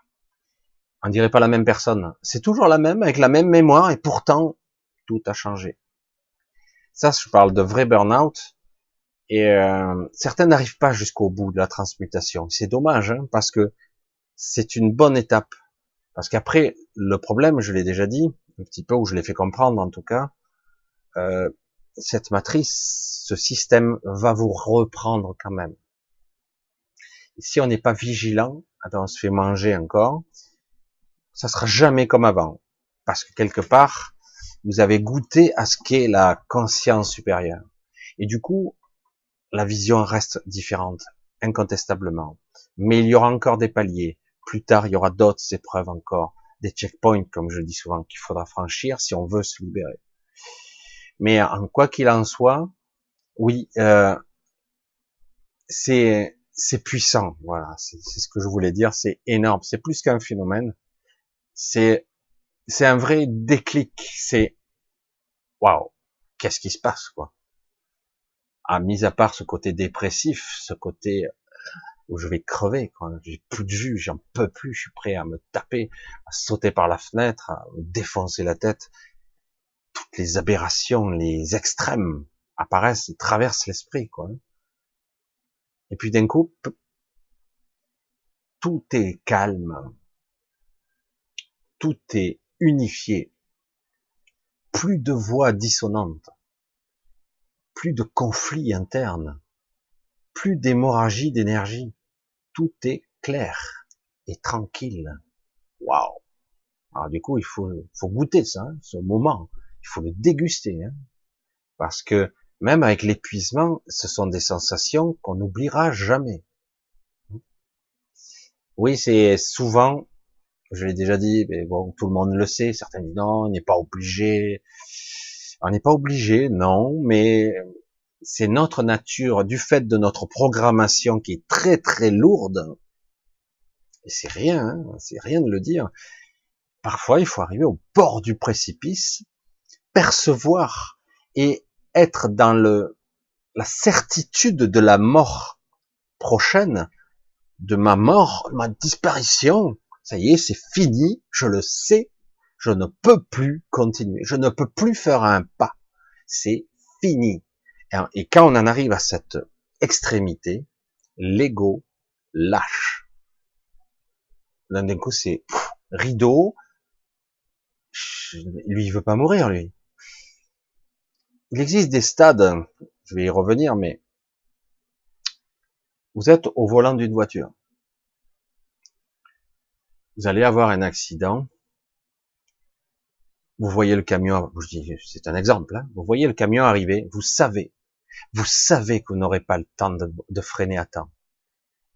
On 1.02 1.08
dirait 1.08 1.30
pas 1.30 1.40
la 1.40 1.48
même 1.48 1.64
personne. 1.64 2.14
C'est 2.22 2.40
toujours 2.40 2.66
la 2.66 2.78
même, 2.78 3.02
avec 3.02 3.18
la 3.18 3.28
même 3.28 3.48
mémoire, 3.48 3.90
et 3.90 3.96
pourtant, 3.96 4.56
tout 5.06 5.22
a 5.26 5.32
changé. 5.32 5.78
Ça, 6.92 7.10
je 7.12 7.28
parle 7.30 7.52
de 7.52 7.62
vrai 7.62 7.84
burn-out. 7.84 8.56
Et 9.28 9.44
euh, 9.44 10.08
certains 10.12 10.46
n'arrivent 10.46 10.78
pas 10.78 10.92
jusqu'au 10.92 11.30
bout 11.30 11.52
de 11.52 11.58
la 11.58 11.66
transmutation. 11.66 12.48
C'est 12.48 12.68
dommage, 12.68 13.10
hein, 13.10 13.26
parce 13.32 13.50
que 13.50 13.72
c'est 14.36 14.76
une 14.76 14.92
bonne 14.92 15.16
étape. 15.16 15.52
Parce 16.14 16.28
qu'après, 16.28 16.74
le 16.94 17.18
problème, 17.18 17.60
je 17.60 17.72
l'ai 17.72 17.84
déjà 17.84 18.06
dit, 18.06 18.28
un 18.58 18.64
petit 18.64 18.84
peu, 18.84 18.94
ou 18.94 19.04
je 19.04 19.14
l'ai 19.14 19.22
fait 19.22 19.34
comprendre 19.34 19.80
en 19.80 19.90
tout 19.90 20.02
cas, 20.02 20.30
euh, 21.16 21.50
cette 21.98 22.30
matrice, 22.30 23.22
ce 23.24 23.36
système 23.36 23.98
va 24.04 24.32
vous 24.32 24.52
reprendre 24.52 25.36
quand 25.38 25.50
même. 25.50 25.74
si 27.38 27.60
on 27.60 27.66
n'est 27.66 27.78
pas 27.78 27.92
vigilant, 27.92 28.64
on 28.92 29.06
se 29.06 29.18
fait 29.18 29.30
manger 29.30 29.76
encore, 29.76 30.22
ça 31.32 31.48
sera 31.48 31.66
jamais 31.66 32.06
comme 32.06 32.24
avant. 32.24 32.60
Parce 33.04 33.24
que 33.24 33.32
quelque 33.34 33.60
part, 33.60 34.14
vous 34.64 34.80
avez 34.80 35.00
goûté 35.00 35.54
à 35.56 35.66
ce 35.66 35.76
qu'est 35.84 36.08
la 36.08 36.42
conscience 36.48 37.10
supérieure. 37.10 37.62
Et 38.18 38.26
du 38.26 38.40
coup, 38.40 38.76
la 39.52 39.64
vision 39.64 40.02
reste 40.02 40.40
différente, 40.46 41.02
incontestablement. 41.42 42.38
Mais 42.76 43.00
il 43.00 43.06
y 43.06 43.14
aura 43.14 43.28
encore 43.28 43.58
des 43.58 43.68
paliers. 43.68 44.18
Plus 44.46 44.64
tard, 44.64 44.86
il 44.86 44.92
y 44.92 44.96
aura 44.96 45.10
d'autres 45.10 45.42
épreuves 45.52 45.88
encore, 45.88 46.34
des 46.60 46.70
checkpoints, 46.70 47.24
comme 47.24 47.50
je 47.50 47.60
dis 47.60 47.72
souvent, 47.72 48.04
qu'il 48.04 48.18
faudra 48.18 48.46
franchir 48.46 49.00
si 49.00 49.14
on 49.14 49.26
veut 49.26 49.42
se 49.42 49.62
libérer. 49.62 50.00
Mais 51.18 51.40
en 51.42 51.68
quoi 51.68 51.88
qu'il 51.88 52.08
en 52.08 52.24
soit, 52.24 52.70
oui, 53.36 53.68
euh, 53.78 54.16
c'est 55.68 56.38
c'est 56.52 56.82
puissant. 56.82 57.36
Voilà, 57.44 57.68
c'est 57.78 57.98
ce 58.00 58.28
que 58.28 58.40
je 58.40 58.48
voulais 58.48 58.72
dire. 58.72 58.94
C'est 58.94 59.20
énorme. 59.26 59.62
C'est 59.62 59.78
plus 59.78 60.02
qu'un 60.02 60.20
phénomène. 60.20 60.74
C'est 61.54 62.06
c'est 62.68 62.86
un 62.86 62.96
vrai 62.96 63.26
déclic. 63.28 63.92
C'est 64.14 64.56
waouh, 65.60 65.92
qu'est-ce 66.38 66.60
qui 66.60 66.70
se 66.70 66.80
passe 66.80 67.08
quoi? 67.10 67.32
À 68.64 68.76
ah, 68.76 68.80
mis 68.80 69.04
à 69.04 69.12
part 69.12 69.34
ce 69.34 69.44
côté 69.44 69.72
dépressif, 69.72 70.58
ce 70.60 70.74
côté 70.74 71.26
où 72.08 72.18
je 72.18 72.28
vais 72.28 72.42
crever, 72.42 72.90
quoi. 72.90 73.10
J'ai 73.22 73.42
plus 73.48 73.64
de 73.64 73.70
jus, 73.70 73.98
j'en 73.98 74.18
peux 74.32 74.48
plus, 74.48 74.74
je 74.74 74.82
suis 74.82 74.92
prêt 74.92 75.14
à 75.14 75.24
me 75.24 75.42
taper, 75.52 75.90
à 76.26 76.32
sauter 76.32 76.70
par 76.70 76.88
la 76.88 76.98
fenêtre, 76.98 77.50
à 77.50 77.64
me 77.76 77.82
défoncer 77.82 78.44
la 78.44 78.54
tête 78.54 78.90
toutes 79.96 80.18
les 80.18 80.36
aberrations, 80.36 81.08
les 81.08 81.56
extrêmes 81.56 82.26
apparaissent 82.58 83.08
et 83.08 83.16
traversent 83.16 83.66
l'esprit, 83.66 84.10
quoi. 84.10 84.28
Et 85.90 85.96
puis 85.96 86.10
d'un 86.10 86.26
coup, 86.26 86.54
tout 88.60 88.84
est 88.92 89.22
calme, 89.24 89.96
tout 91.78 91.98
est 92.12 92.40
unifié, 92.60 93.32
plus 94.70 94.98
de 94.98 95.12
voix 95.12 95.52
dissonantes, 95.52 96.28
plus 97.72 97.94
de 97.94 98.02
conflits 98.02 98.74
internes, 98.74 99.40
plus 100.34 100.56
d'hémorragie 100.56 101.32
d'énergie, 101.32 101.94
tout 102.52 102.74
est 102.82 103.02
clair 103.22 103.86
et 104.26 104.36
tranquille. 104.36 105.10
Waouh. 105.80 106.18
Alors 106.94 107.08
du 107.08 107.22
coup, 107.22 107.38
il 107.38 107.44
faut, 107.44 107.70
faut 107.94 108.08
goûter 108.08 108.44
ça, 108.44 108.62
hein, 108.62 108.78
ce 108.82 108.98
moment 108.98 109.48
il 109.86 109.92
faut 109.92 110.00
le 110.00 110.10
déguster, 110.16 110.76
hein. 110.84 110.92
parce 111.78 112.02
que 112.02 112.34
même 112.60 112.82
avec 112.82 113.02
l'épuisement, 113.02 113.82
ce 113.86 114.08
sont 114.08 114.26
des 114.26 114.40
sensations 114.40 115.16
qu'on 115.22 115.36
n'oubliera 115.36 115.92
jamais. 115.92 116.44
Oui, 118.76 118.98
c'est 118.98 119.36
souvent, 119.36 120.08
je 120.72 120.86
l'ai 120.86 120.94
déjà 120.94 121.16
dit, 121.16 121.46
mais 121.48 121.64
bon, 121.64 121.94
tout 121.96 122.08
le 122.08 122.12
monde 122.12 122.34
le 122.34 122.46
sait, 122.46 122.72
certains 122.72 123.00
disent 123.00 123.14
non, 123.14 123.44
on 123.44 123.48
n'est 123.48 123.60
pas 123.60 123.76
obligé. 123.76 124.62
On 125.60 125.70
n'est 125.70 125.80
pas 125.80 125.92
obligé, 125.92 126.48
non, 126.48 127.00
mais 127.04 127.54
c'est 128.22 128.48
notre 128.48 128.82
nature, 128.82 129.44
du 129.44 129.56
fait 129.56 129.86
de 129.86 129.96
notre 129.96 130.26
programmation 130.26 131.20
qui 131.20 131.32
est 131.34 131.46
très 131.46 131.78
très 131.78 132.10
lourde, 132.10 132.76
et 134.04 134.10
c'est 134.10 134.28
rien, 134.28 134.66
hein, 134.66 134.84
c'est 134.98 135.20
rien 135.20 135.40
de 135.40 135.50
le 135.50 135.60
dire. 135.60 135.90
Parfois, 136.82 137.20
il 137.20 137.26
faut 137.26 137.42
arriver 137.42 137.64
au 137.64 137.80
bord 137.94 138.20
du 138.20 138.36
précipice 138.36 139.24
percevoir 139.96 141.00
et 141.36 141.66
être 141.94 142.28
dans 142.28 142.52
le, 142.52 142.98
la 143.54 143.64
certitude 143.64 144.58
de 144.58 144.80
la 144.80 144.98
mort 144.98 145.58
prochaine, 146.18 146.90
de 147.60 147.76
ma 147.76 147.96
mort, 147.96 148.50
ma 148.52 148.68
disparition. 148.68 149.78
Ça 150.02 150.18
y 150.18 150.34
est, 150.34 150.36
c'est 150.36 150.58
fini, 150.74 151.24
je 151.30 151.46
le 151.46 151.62
sais, 151.62 152.10
je 152.58 152.72
ne 152.72 152.84
peux 153.00 153.24
plus 153.24 153.64
continuer, 153.70 154.20
je 154.22 154.36
ne 154.36 154.50
peux 154.50 154.68
plus 154.68 154.94
faire 154.94 155.24
un 155.24 155.44
pas. 155.56 155.72
C'est 156.26 156.66
fini. 157.00 157.42
Et 158.12 158.26
quand 158.26 158.46
on 158.52 158.54
en 158.54 158.66
arrive 158.66 158.92
à 158.92 158.98
cette 158.98 159.38
extrémité, 159.80 160.66
l'ego 161.16 161.82
lâche. 162.34 163.08
D'un 164.68 164.98
coup, 164.98 165.10
c'est 165.10 165.42
rideau. 165.90 166.54
Lui, 168.66 168.84
il 168.84 168.90
veut 168.90 169.00
pas 169.00 169.16
mourir, 169.16 169.48
lui 169.48 169.72
il 171.50 171.60
existe 171.60 171.90
des 171.90 172.00
stades, 172.00 172.66
je 173.04 173.14
vais 173.14 173.24
y 173.24 173.30
revenir, 173.30 173.76
mais 173.76 174.02
vous 176.14 176.30
êtes 176.30 176.46
au 176.54 176.66
volant 176.66 176.94
d'une 176.94 177.12
voiture. 177.12 177.52
Vous 180.16 180.26
allez 180.26 180.42
avoir 180.42 180.70
un 180.70 180.82
accident. 180.82 181.46
Vous 183.58 183.68
voyez 183.68 183.96
le 183.96 184.02
camion, 184.02 184.52
c'est 185.04 185.28
un 185.28 185.34
exemple, 185.34 185.76
hein. 185.76 185.88
vous 185.94 186.04
voyez 186.04 186.26
le 186.26 186.34
camion 186.34 186.64
arriver, 186.64 187.08
vous 187.12 187.22
savez, 187.22 187.72
vous 188.34 188.44
savez 188.44 189.00
que 189.00 189.14
vous 189.14 189.18
n'aurez 189.18 189.40
pas 189.40 189.56
le 189.56 189.66
temps 189.76 189.90
de, 189.90 190.12
de 190.28 190.40
freiner 190.42 190.76
à 190.76 190.84
temps. 190.84 191.10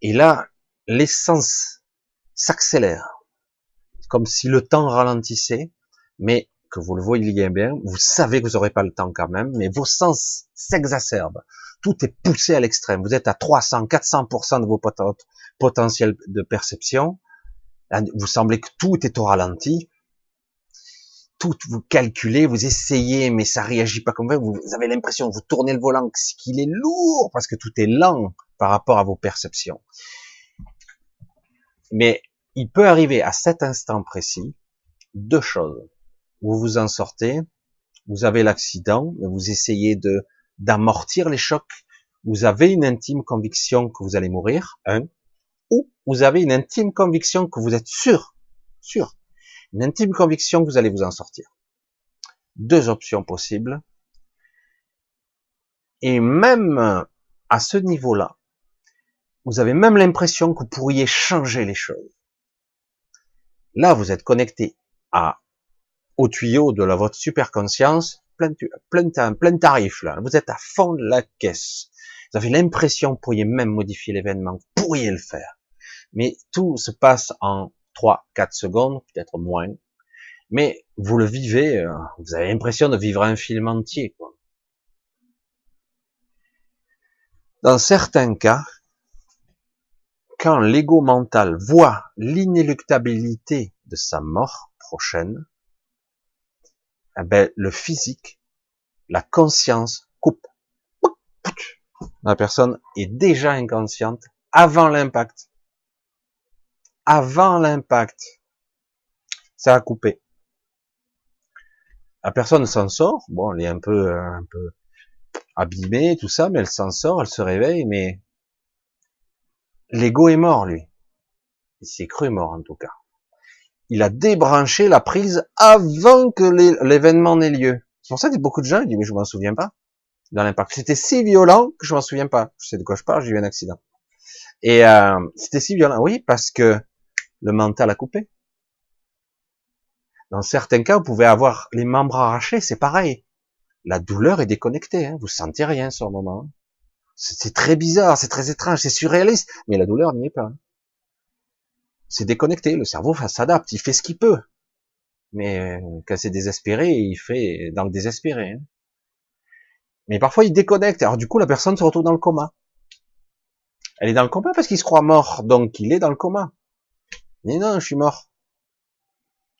Et 0.01 0.11
là, 0.11 0.49
l'essence 0.87 1.83
s'accélère, 2.33 3.07
comme 4.07 4.25
si 4.25 4.47
le 4.47 4.61
temps 4.61 4.87
ralentissait, 4.87 5.71
mais 6.17 6.50
que 6.71 6.79
vous 6.79 6.95
le 6.95 7.03
voyez 7.03 7.49
bien, 7.49 7.73
vous 7.83 7.97
savez 7.97 8.41
que 8.41 8.47
vous 8.47 8.53
n'aurez 8.53 8.69
pas 8.69 8.83
le 8.83 8.91
temps 8.91 9.11
quand 9.13 9.27
même, 9.27 9.51
mais 9.55 9.67
vos 9.67 9.85
sens 9.85 10.45
s'exacerbent. 10.53 11.43
Tout 11.81 12.03
est 12.03 12.15
poussé 12.23 12.55
à 12.55 12.59
l'extrême. 12.59 13.03
Vous 13.03 13.13
êtes 13.13 13.27
à 13.27 13.33
300, 13.33 13.85
400% 13.85 14.61
de 14.61 14.65
vos 14.65 14.79
potentiels 15.59 16.15
de 16.27 16.41
perception. 16.43 17.19
Vous 17.91 18.27
semblez 18.27 18.59
que 18.59 18.69
tout 18.79 19.05
est 19.05 19.17
au 19.17 19.25
ralenti. 19.25 19.89
Tout 21.39 21.57
vous 21.69 21.81
calculez, 21.81 22.45
vous 22.45 22.65
essayez, 22.65 23.31
mais 23.31 23.45
ça 23.45 23.63
réagit 23.63 24.01
pas 24.01 24.11
comme 24.13 24.33
vous. 24.33 24.53
Vous 24.53 24.75
avez 24.75 24.87
l'impression, 24.87 25.29
vous 25.29 25.41
tournez 25.41 25.73
le 25.73 25.79
volant, 25.79 26.09
qu'il 26.37 26.59
est 26.59 26.69
lourd 26.69 27.31
parce 27.33 27.47
que 27.47 27.55
tout 27.55 27.71
est 27.77 27.87
lent 27.87 28.33
par 28.57 28.69
rapport 28.69 28.99
à 28.99 29.03
vos 29.03 29.15
perceptions. 29.15 29.81
Mais 31.91 32.21
il 32.55 32.69
peut 32.69 32.87
arriver 32.87 33.21
à 33.21 33.31
cet 33.31 33.63
instant 33.63 34.03
précis 34.03 34.55
deux 35.13 35.41
choses 35.41 35.89
vous 36.41 36.59
vous 36.59 36.77
en 36.77 36.87
sortez, 36.87 37.39
vous 38.07 38.25
avez 38.25 38.43
l'accident, 38.43 39.13
vous 39.19 39.49
essayez 39.49 39.95
de 39.95 40.25
d'amortir 40.57 41.29
les 41.29 41.37
chocs, 41.37 41.85
vous 42.23 42.45
avez 42.45 42.71
une 42.71 42.85
intime 42.85 43.23
conviction 43.23 43.89
que 43.89 44.03
vous 44.03 44.15
allez 44.15 44.29
mourir, 44.29 44.79
un, 44.85 45.01
ou 45.71 45.89
vous 46.05 46.21
avez 46.23 46.41
une 46.41 46.51
intime 46.51 46.93
conviction 46.93 47.47
que 47.47 47.59
vous 47.59 47.73
êtes 47.73 47.87
sûr, 47.87 48.35
sûr, 48.79 49.17
une 49.73 49.83
intime 49.83 50.11
conviction 50.11 50.59
que 50.63 50.69
vous 50.69 50.77
allez 50.77 50.89
vous 50.89 51.03
en 51.03 51.11
sortir. 51.11 51.45
Deux 52.55 52.89
options 52.89 53.23
possibles. 53.23 53.81
Et 56.01 56.19
même 56.19 57.05
à 57.49 57.59
ce 57.59 57.77
niveau-là, 57.77 58.37
vous 59.45 59.59
avez 59.59 59.73
même 59.73 59.97
l'impression 59.97 60.53
que 60.53 60.59
vous 60.59 60.69
pourriez 60.69 61.07
changer 61.07 61.65
les 61.65 61.75
choses. 61.75 62.17
Là, 63.73 63.93
vous 63.93 64.11
êtes 64.11 64.23
connecté 64.23 64.77
à, 65.11 65.39
au 66.21 66.27
tuyau 66.27 66.71
de 66.71 66.83
la, 66.83 66.95
votre 66.95 67.15
super 67.15 67.51
conscience, 67.51 68.23
plein, 68.37 68.53
plein, 68.91 69.33
plein 69.33 69.57
tarif, 69.57 70.03
là. 70.03 70.19
Vous 70.23 70.35
êtes 70.35 70.49
à 70.49 70.57
fond 70.59 70.93
de 70.93 71.03
la 71.03 71.23
caisse. 71.39 71.89
Vous 72.31 72.37
avez 72.37 72.49
l'impression 72.49 73.11
vous 73.11 73.17
pourriez 73.17 73.43
même 73.43 73.69
modifier 73.69 74.13
l'événement, 74.13 74.53
vous 74.53 74.83
pourriez 74.83 75.09
le 75.09 75.17
faire. 75.17 75.57
Mais 76.13 76.37
tout 76.51 76.77
se 76.77 76.91
passe 76.91 77.33
en 77.41 77.73
3, 77.95 78.27
4 78.35 78.53
secondes, 78.53 79.01
peut-être 79.13 79.39
moins. 79.39 79.67
Mais 80.51 80.85
vous 80.95 81.17
le 81.17 81.25
vivez, 81.25 81.79
euh, 81.79 81.91
vous 82.19 82.35
avez 82.35 82.47
l'impression 82.49 82.87
de 82.87 82.97
vivre 82.97 83.23
un 83.23 83.35
film 83.35 83.67
entier. 83.67 84.13
Quoi. 84.17 84.35
Dans 87.63 87.79
certains 87.79 88.35
cas, 88.35 88.63
quand 90.37 90.59
l'ego 90.59 91.01
mental 91.01 91.57
voit 91.59 92.03
l'inéluctabilité 92.17 93.73
de 93.85 93.95
sa 93.95 94.21
mort 94.21 94.71
prochaine, 94.79 95.45
eh 97.17 97.23
ben, 97.23 97.49
le 97.55 97.71
physique, 97.71 98.39
la 99.09 99.21
conscience 99.21 100.09
coupe 100.19 100.47
la 102.23 102.35
personne 102.35 102.79
est 102.95 103.07
déjà 103.07 103.51
inconsciente 103.51 104.23
avant 104.51 104.89
l'impact. 104.89 105.49
Avant 107.05 107.57
l'impact. 107.57 108.41
Ça 109.55 109.75
a 109.75 109.81
coupé. 109.81 110.21
La 112.23 112.31
personne 112.31 112.65
s'en 112.65 112.89
sort. 112.89 113.25
Bon, 113.29 113.53
elle 113.53 113.63
est 113.63 113.67
un 113.67 113.79
peu, 113.79 114.13
un 114.13 114.45
peu 114.49 114.71
abîmée, 115.55 116.17
tout 116.17 116.29
ça, 116.29 116.49
mais 116.49 116.59
elle 116.59 116.67
s'en 116.67 116.91
sort, 116.91 117.21
elle 117.21 117.27
se 117.27 117.41
réveille, 117.41 117.85
mais 117.85 118.21
l'ego 119.89 120.29
est 120.29 120.37
mort, 120.37 120.65
lui. 120.65 120.87
Il 121.81 121.87
s'est 121.87 122.07
cru 122.07 122.29
mort, 122.29 122.51
en 122.51 122.61
tout 122.61 122.75
cas. 122.75 122.91
Il 123.93 124.01
a 124.03 124.09
débranché 124.09 124.87
la 124.87 125.01
prise 125.01 125.43
avant 125.57 126.31
que 126.31 126.45
l'événement 126.81 127.35
n'ait 127.35 127.49
lieu. 127.49 127.81
C'est 128.01 128.13
pour 128.13 128.19
ça 128.19 128.29
que 128.29 128.37
beaucoup 128.37 128.61
de 128.61 128.65
gens 128.65 128.81
disent, 128.85 128.97
mais 128.97 129.03
je 129.03 129.13
m'en 129.13 129.25
souviens 129.25 129.53
pas 129.53 129.73
dans 130.31 130.43
l'impact. 130.43 130.71
C'était 130.73 130.95
si 130.95 131.25
violent 131.25 131.71
que 131.77 131.85
je 131.85 131.93
m'en 131.93 131.99
souviens 131.99 132.27
pas. 132.27 132.53
Je 132.61 132.69
sais 132.69 132.77
de 132.77 132.83
quoi 132.83 132.95
je 132.95 133.03
parle, 133.03 133.21
j'ai 133.21 133.31
eu 133.31 133.37
un 133.37 133.43
accident. 133.43 133.81
Et 134.63 134.85
euh, 134.85 135.19
c'était 135.35 135.59
si 135.59 135.75
violent, 135.75 135.99
oui, 135.99 136.19
parce 136.19 136.51
que 136.51 136.79
le 137.41 137.51
mental 137.51 137.89
a 137.89 137.95
coupé. 137.95 138.29
Dans 140.29 140.41
certains 140.41 140.83
cas, 140.83 140.95
vous 140.95 141.03
pouvez 141.03 141.25
avoir 141.25 141.67
les 141.73 141.83
membres 141.83 142.15
arrachés, 142.15 142.61
c'est 142.61 142.77
pareil. 142.77 143.25
La 143.83 143.99
douleur 143.99 144.39
est 144.39 144.45
déconnectée, 144.45 145.07
hein. 145.07 145.17
vous 145.19 145.27
sentez 145.27 145.65
rien 145.65 145.89
sur 145.89 146.05
le 146.05 146.13
moment. 146.13 146.49
C'est 147.15 147.53
très 147.53 147.75
bizarre, 147.75 148.17
c'est 148.17 148.29
très 148.29 148.51
étrange, 148.51 148.79
c'est 148.79 148.89
surréaliste, 148.89 149.51
mais 149.67 149.77
la 149.77 149.85
douleur 149.85 150.13
n'y 150.13 150.27
est 150.27 150.33
pas. 150.33 150.53
C'est 152.11 152.25
déconnecté, 152.25 152.75
le 152.75 152.83
cerveau 152.83 153.15
s'adapte, 153.15 153.71
il 153.71 153.79
fait 153.79 153.93
ce 153.93 154.03
qu'il 154.03 154.17
peut. 154.17 154.37
Mais 155.31 155.59
euh, 155.59 156.01
quand 156.05 156.17
c'est 156.17 156.29
désespéré, 156.29 156.91
il 156.91 157.15
fait 157.15 157.71
dans 157.73 157.85
le 157.85 157.89
désespéré. 157.89 158.51
Hein. 158.51 158.61
Mais 160.09 160.19
parfois, 160.19 160.43
il 160.43 160.51
déconnecte. 160.51 161.01
Alors 161.03 161.15
du 161.15 161.29
coup, 161.29 161.39
la 161.39 161.47
personne 161.47 161.77
se 161.77 161.83
retrouve 161.85 162.03
dans 162.03 162.11
le 162.11 162.17
coma. 162.17 162.53
Elle 164.01 164.09
est 164.09 164.13
dans 164.13 164.23
le 164.23 164.29
coma 164.29 164.51
parce 164.53 164.67
qu'il 164.67 164.77
se 164.77 164.83
croit 164.83 165.01
mort, 165.01 165.43
donc 165.45 165.79
il 165.79 165.93
est 165.93 165.99
dans 165.99 166.09
le 166.09 166.17
coma. 166.17 166.51
Mais 167.45 167.57
non, 167.57 167.79
je 167.79 167.85
suis 167.85 167.95
mort. 167.95 168.29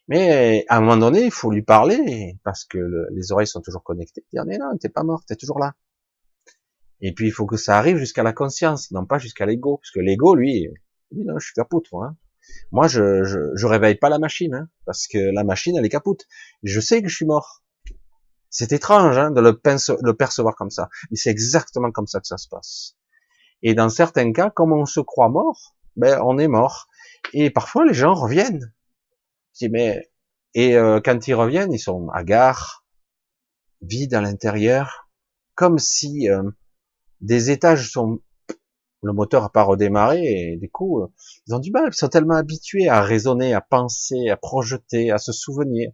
Mais 0.09 0.65
à 0.67 0.77
un 0.77 0.81
moment 0.81 0.97
donné, 0.97 1.23
il 1.23 1.31
faut 1.31 1.51
lui 1.51 1.61
parler 1.61 2.37
parce 2.43 2.65
que 2.65 3.07
les 3.11 3.31
oreilles 3.31 3.47
sont 3.47 3.61
toujours 3.61 3.83
connectées. 3.83 4.25
Dire 4.33 4.43
mais 4.45 4.57
non, 4.57 4.77
t'es 4.77 4.89
pas 4.89 5.03
mort, 5.03 5.23
t'es 5.25 5.37
toujours 5.37 5.59
là. 5.59 5.73
Et 6.99 7.13
puis 7.13 7.27
il 7.27 7.31
faut 7.31 7.45
que 7.45 7.55
ça 7.55 7.77
arrive 7.77 7.95
jusqu'à 7.95 8.23
la 8.23 8.33
conscience, 8.33 8.91
non 8.91 9.05
pas 9.05 9.19
jusqu'à 9.19 9.45
l'ego, 9.45 9.77
parce 9.77 9.91
que 9.91 10.01
l'ego, 10.01 10.35
lui, 10.35 10.67
dit 11.11 11.23
non, 11.23 11.39
je 11.39 11.45
suis 11.45 11.53
moi. 11.93 12.07
Hein. 12.07 12.17
Moi, 12.71 12.87
je, 12.87 13.23
je, 13.23 13.39
je 13.55 13.65
réveille 13.65 13.95
pas 13.95 14.09
la 14.09 14.19
machine, 14.19 14.53
hein, 14.53 14.69
parce 14.85 15.07
que 15.07 15.17
la 15.17 15.43
machine, 15.43 15.75
elle 15.77 15.85
est 15.85 15.89
capote. 15.89 16.25
Je 16.63 16.79
sais 16.79 17.01
que 17.01 17.07
je 17.07 17.15
suis 17.15 17.25
mort. 17.25 17.63
C'est 18.49 18.73
étrange 18.73 19.17
hein, 19.17 19.31
de 19.31 19.39
le, 19.39 19.59
le, 20.01 20.13
percevoir 20.13 20.55
comme 20.55 20.71
ça, 20.71 20.89
mais 21.09 21.17
c'est 21.17 21.29
exactement 21.29 21.91
comme 21.91 22.07
ça 22.07 22.19
que 22.19 22.27
ça 22.27 22.37
se 22.37 22.49
passe. 22.49 22.97
Et 23.63 23.73
dans 23.73 23.89
certains 23.89 24.33
cas, 24.33 24.49
comme 24.49 24.73
on 24.73 24.85
se 24.85 24.99
croit 24.99 25.29
mort, 25.29 25.75
ben 25.95 26.19
on 26.23 26.37
est 26.37 26.47
mort. 26.47 26.87
Et 27.33 27.49
parfois 27.49 27.85
les 27.85 27.93
gens 27.93 28.13
reviennent. 28.13 28.73
Je 29.53 29.65
dis, 29.65 29.69
mais 29.69 30.11
et 30.53 30.75
euh, 30.75 30.99
quand 31.03 31.27
ils 31.27 31.33
reviennent, 31.33 31.71
ils 31.71 31.79
sont 31.79 32.09
hagards, 32.09 32.85
vides 33.81 34.13
à 34.13 34.21
l'intérieur, 34.21 35.09
comme 35.55 35.79
si 35.79 36.29
euh, 36.29 36.43
des 37.21 37.51
étages 37.51 37.89
sont 37.89 38.19
le 39.03 39.13
moteur 39.13 39.43
n'a 39.43 39.49
pas 39.49 39.63
redémarré 39.63 40.21
et 40.23 40.57
du 40.57 40.69
coup 40.69 41.01
euh, 41.01 41.07
ils 41.47 41.55
ont 41.55 41.59
du 41.59 41.71
mal, 41.71 41.89
ils 41.91 41.93
sont 41.93 42.09
tellement 42.09 42.35
habitués 42.35 42.87
à 42.89 43.01
raisonner, 43.01 43.53
à 43.53 43.61
penser, 43.61 44.29
à 44.29 44.37
projeter, 44.37 45.11
à 45.11 45.17
se 45.17 45.31
souvenir, 45.31 45.91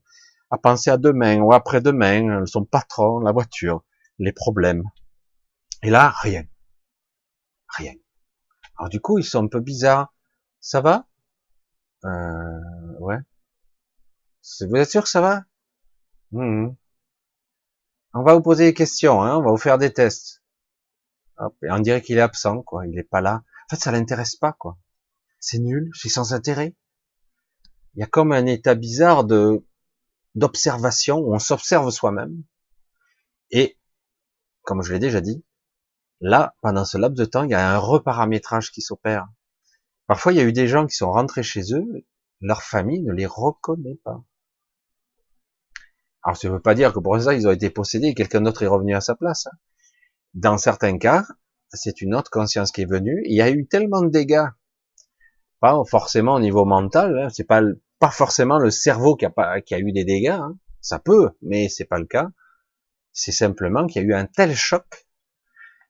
à 0.51 0.57
penser 0.57 0.89
à 0.89 0.97
demain 0.97 1.39
ou 1.41 1.53
après-demain, 1.53 2.45
son 2.45 2.65
patron, 2.65 3.19
la 3.19 3.31
voiture, 3.31 3.83
les 4.19 4.33
problèmes. 4.33 4.83
Et 5.83 5.89
là, 5.89 6.13
rien. 6.21 6.43
Rien. 7.77 7.93
Alors 8.77 8.89
du 8.89 8.99
coup, 9.01 9.19
ils 9.19 9.23
sont 9.23 9.43
un 9.43 9.47
peu 9.47 9.59
bizarres. 9.59 10.13
Ça 10.59 10.81
va? 10.81 11.07
Euh, 12.05 12.59
Ouais. 12.99 13.17
Vous 14.61 14.75
êtes 14.77 14.89
sûr 14.89 15.03
que 15.03 15.09
ça 15.09 15.21
va? 15.21 15.43
Mmh. 16.31 16.69
On 18.13 18.23
va 18.23 18.33
vous 18.33 18.41
poser 18.41 18.65
des 18.65 18.73
questions, 18.73 19.21
hein, 19.23 19.37
on 19.37 19.43
va 19.43 19.51
vous 19.51 19.57
faire 19.57 19.77
des 19.77 19.93
tests. 19.93 20.36
On 21.37 21.79
dirait 21.79 22.01
qu'il 22.01 22.17
est 22.17 22.21
absent, 22.21 22.61
quoi. 22.61 22.87
Il 22.87 22.97
est 22.97 23.03
pas 23.03 23.21
là. 23.21 23.43
En 23.65 23.75
fait, 23.75 23.81
ça 23.81 23.91
l'intéresse 23.91 24.35
pas, 24.35 24.53
quoi. 24.53 24.77
C'est 25.39 25.59
nul, 25.59 25.91
c'est 25.93 26.09
sans 26.09 26.33
intérêt. 26.33 26.75
Il 27.95 27.99
y 27.99 28.03
a 28.03 28.07
comme 28.07 28.31
un 28.31 28.45
état 28.45 28.75
bizarre 28.75 29.23
de 29.23 29.65
d'observation 30.35 31.17
où 31.17 31.33
on 31.33 31.39
s'observe 31.39 31.89
soi-même. 31.89 32.43
Et, 33.49 33.77
comme 34.61 34.83
je 34.83 34.93
l'ai 34.93 34.99
déjà 34.99 35.19
dit, 35.19 35.43
là, 36.21 36.55
pendant 36.61 36.85
ce 36.85 36.97
laps 36.97 37.17
de 37.17 37.25
temps, 37.25 37.43
il 37.43 37.49
y 37.49 37.55
a 37.55 37.71
un 37.73 37.77
reparamétrage 37.79 38.71
qui 38.71 38.81
s'opère. 38.81 39.27
Parfois, 40.05 40.31
il 40.31 40.35
y 40.35 40.39
a 40.39 40.43
eu 40.43 40.53
des 40.53 40.67
gens 40.67 40.85
qui 40.85 40.95
sont 40.95 41.11
rentrés 41.11 41.41
chez 41.41 41.73
eux, 41.73 42.05
leur 42.39 42.61
famille 42.61 43.01
ne 43.01 43.13
les 43.13 43.25
reconnaît 43.25 43.99
pas. 44.03 44.23
Alors, 46.21 46.37
ça 46.37 46.47
ne 46.49 46.53
veut 46.53 46.61
pas 46.61 46.75
dire 46.75 46.93
que 46.93 46.99
pour 46.99 47.19
ça, 47.19 47.33
ils 47.33 47.47
ont 47.47 47.51
été 47.51 47.69
possédés 47.69 48.09
et 48.09 48.13
quelqu'un 48.13 48.41
d'autre 48.41 48.61
est 48.61 48.67
revenu 48.67 48.93
à 48.95 49.01
sa 49.01 49.15
place. 49.15 49.47
Hein. 49.47 49.57
Dans 50.33 50.57
certains 50.57 50.97
cas, 50.97 51.25
c'est 51.69 52.01
une 52.01 52.15
autre 52.15 52.31
conscience 52.31 52.71
qui 52.71 52.81
est 52.81 52.89
venue. 52.89 53.21
Il 53.25 53.35
y 53.35 53.41
a 53.41 53.49
eu 53.49 53.67
tellement 53.67 54.01
de 54.01 54.09
dégâts, 54.09 54.47
pas 55.59 55.81
forcément 55.89 56.35
au 56.35 56.39
niveau 56.39 56.65
mental, 56.65 57.17
hein, 57.17 57.29
c'est 57.29 57.45
pas 57.45 57.61
pas 57.99 58.11
forcément 58.11 58.59
le 58.59 58.69
cerveau 58.69 59.15
qui 59.15 59.25
a, 59.25 59.29
pas, 59.29 59.61
qui 59.61 59.73
a 59.73 59.79
eu 59.79 59.91
des 59.91 60.05
dégâts, 60.05 60.27
hein. 60.27 60.57
ça 60.81 60.99
peut, 60.99 61.31
mais 61.41 61.69
c'est 61.69 61.85
pas 61.85 61.99
le 61.99 62.05
cas. 62.05 62.29
C'est 63.11 63.31
simplement 63.31 63.87
qu'il 63.87 64.03
y 64.03 64.05
a 64.05 64.07
eu 64.07 64.13
un 64.13 64.25
tel 64.25 64.55
choc 64.55 65.07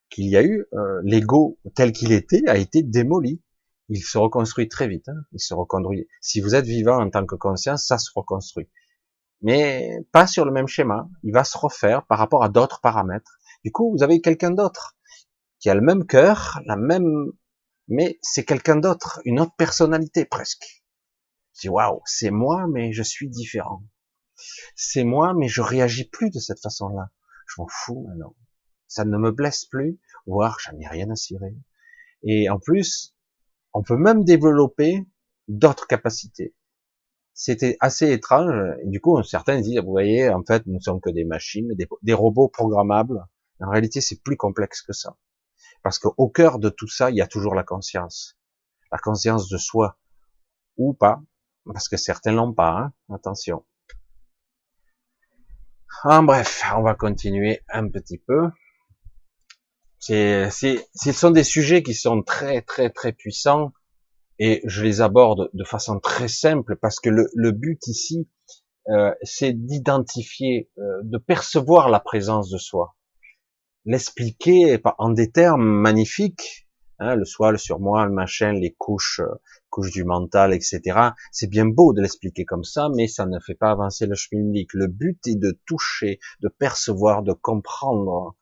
qu'il 0.09 0.29
y 0.29 0.37
a 0.37 0.43
eu 0.43 0.65
euh, 0.73 1.01
l'ego 1.03 1.59
tel 1.75 1.91
qu'il 1.91 2.13
était 2.13 2.47
a 2.47 2.57
été 2.57 2.81
démoli. 2.81 3.41
Il 3.89 4.01
se 4.01 4.17
reconstruit 4.17 4.67
très 4.69 4.87
vite. 4.87 5.07
Hein. 5.09 5.21
Il 5.33 5.39
se 5.39 5.53
reconstruit. 5.53 6.07
Si 6.21 6.39
vous 6.39 6.55
êtes 6.55 6.65
vivant 6.65 7.01
en 7.01 7.09
tant 7.09 7.25
que 7.25 7.35
conscience, 7.35 7.85
ça 7.85 7.97
se 7.97 8.09
reconstruit, 8.15 8.69
mais 9.41 9.99
pas 10.11 10.27
sur 10.27 10.45
le 10.45 10.51
même 10.51 10.67
schéma. 10.67 11.09
Il 11.23 11.33
va 11.33 11.43
se 11.43 11.57
refaire 11.57 12.05
par 12.05 12.17
rapport 12.17 12.43
à 12.43 12.49
d'autres 12.49 12.79
paramètres. 12.81 13.36
Du 13.67 13.73
coup, 13.73 13.91
vous 13.91 14.01
avez 14.01 14.21
quelqu'un 14.21 14.51
d'autre 14.51 14.95
qui 15.59 15.69
a 15.69 15.75
le 15.75 15.81
même 15.81 16.07
cœur, 16.07 16.61
la 16.67 16.77
même, 16.77 17.33
mais 17.89 18.17
c'est 18.21 18.45
quelqu'un 18.45 18.77
d'autre, 18.77 19.19
une 19.25 19.41
autre 19.41 19.57
personnalité 19.57 20.23
presque. 20.23 20.85
Je 21.53 21.63
dis 21.63 21.67
waouh, 21.67 21.99
c'est 22.05 22.31
moi, 22.31 22.65
mais 22.69 22.93
je 22.93 23.03
suis 23.03 23.27
différent. 23.27 23.83
C'est 24.77 25.03
moi, 25.03 25.33
mais 25.33 25.49
je 25.49 25.59
réagis 25.59 26.07
plus 26.07 26.29
de 26.29 26.39
cette 26.39 26.61
façon-là. 26.61 27.11
Je 27.45 27.61
m'en 27.61 27.67
fous 27.67 28.05
maintenant. 28.07 28.37
Ça 28.87 29.03
ne 29.03 29.17
me 29.17 29.31
blesse 29.31 29.65
plus, 29.65 29.99
voire 30.27 30.57
j'en 30.61 30.79
ai 30.79 30.87
rien 30.87 31.11
à 31.11 31.17
cirer. 31.17 31.53
Et 32.23 32.49
en 32.49 32.59
plus, 32.59 33.17
on 33.73 33.83
peut 33.83 33.97
même 33.97 34.23
développer 34.23 35.05
d'autres 35.49 35.87
capacités. 35.87 36.55
C'était 37.33 37.75
assez 37.81 38.13
étrange. 38.13 38.77
Du 38.85 39.01
coup, 39.01 39.21
certains 39.23 39.59
disent, 39.59 39.79
vous 39.79 39.91
voyez, 39.91 40.29
en 40.29 40.45
fait, 40.45 40.65
nous 40.67 40.79
sommes 40.79 41.01
que 41.01 41.09
des 41.09 41.25
machines, 41.25 41.73
des 42.01 42.13
robots 42.13 42.47
programmables. 42.47 43.27
En 43.61 43.69
réalité, 43.69 44.01
c'est 44.01 44.21
plus 44.21 44.37
complexe 44.37 44.81
que 44.81 44.93
ça. 44.93 45.17
Parce 45.83 45.99
qu'au 45.99 46.29
cœur 46.29 46.59
de 46.59 46.69
tout 46.69 46.87
ça, 46.87 47.09
il 47.09 47.17
y 47.17 47.21
a 47.21 47.27
toujours 47.27 47.55
la 47.55 47.63
conscience. 47.63 48.37
La 48.91 48.97
conscience 48.97 49.49
de 49.49 49.57
soi. 49.57 49.97
Ou 50.77 50.93
pas 50.93 51.21
parce 51.73 51.89
que 51.89 51.97
certains 51.97 52.31
l'ont 52.31 52.53
pas, 52.53 52.71
hein 52.71 52.93
attention. 53.13 53.65
En 56.03 56.23
bref, 56.23 56.63
on 56.75 56.83
va 56.83 56.95
continuer 56.95 57.61
un 57.69 57.89
petit 57.89 58.17
peu. 58.17 58.49
C'est, 59.99 60.49
ce 60.49 61.11
sont 61.11 61.31
des 61.31 61.43
sujets 61.43 61.83
qui 61.83 61.93
sont 61.93 62.21
très 62.21 62.61
très 62.61 62.89
très 62.89 63.11
puissants 63.11 63.73
Et 64.39 64.61
je 64.63 64.83
les 64.83 65.01
aborde 65.01 65.49
de 65.53 65.63
façon 65.63 65.99
très 65.99 66.27
simple 66.27 66.77
parce 66.77 66.99
que 66.99 67.09
le, 67.09 67.27
le 67.33 67.51
but 67.51 67.85
ici, 67.87 68.29
euh, 68.89 69.13
c'est 69.23 69.53
d'identifier, 69.53 70.69
euh, 70.77 71.01
de 71.03 71.17
percevoir 71.17 71.89
la 71.89 71.99
présence 71.99 72.49
de 72.49 72.57
soi, 72.57 72.95
l'expliquer 73.87 74.79
en 74.97 75.09
des 75.09 75.31
termes 75.31 75.65
magnifiques, 75.65 76.67
hein, 76.99 77.15
le 77.15 77.25
soi, 77.25 77.51
le 77.51 77.57
surmoi, 77.57 78.05
le 78.05 78.11
machin, 78.11 78.51
les 78.51 78.75
couches, 78.77 79.21
euh, 79.21 79.33
couches 79.69 79.91
du 79.91 80.03
mental, 80.03 80.53
etc. 80.53 80.81
C'est 81.31 81.49
bien 81.49 81.65
beau 81.65 81.93
de 81.93 82.01
l'expliquer 82.01 82.43
comme 82.43 82.65
ça, 82.65 82.89
mais 82.93 83.07
ça 83.07 83.25
ne 83.25 83.39
fait 83.39 83.55
pas 83.55 83.71
avancer 83.71 84.05
le 84.05 84.15
chemin 84.15 84.51
Le 84.73 84.87
but 84.87 85.25
est 85.25 85.35
de 85.35 85.57
toucher, 85.65 86.19
de 86.41 86.49
percevoir, 86.49 87.23
de 87.23 87.31
comprendre 87.31 88.35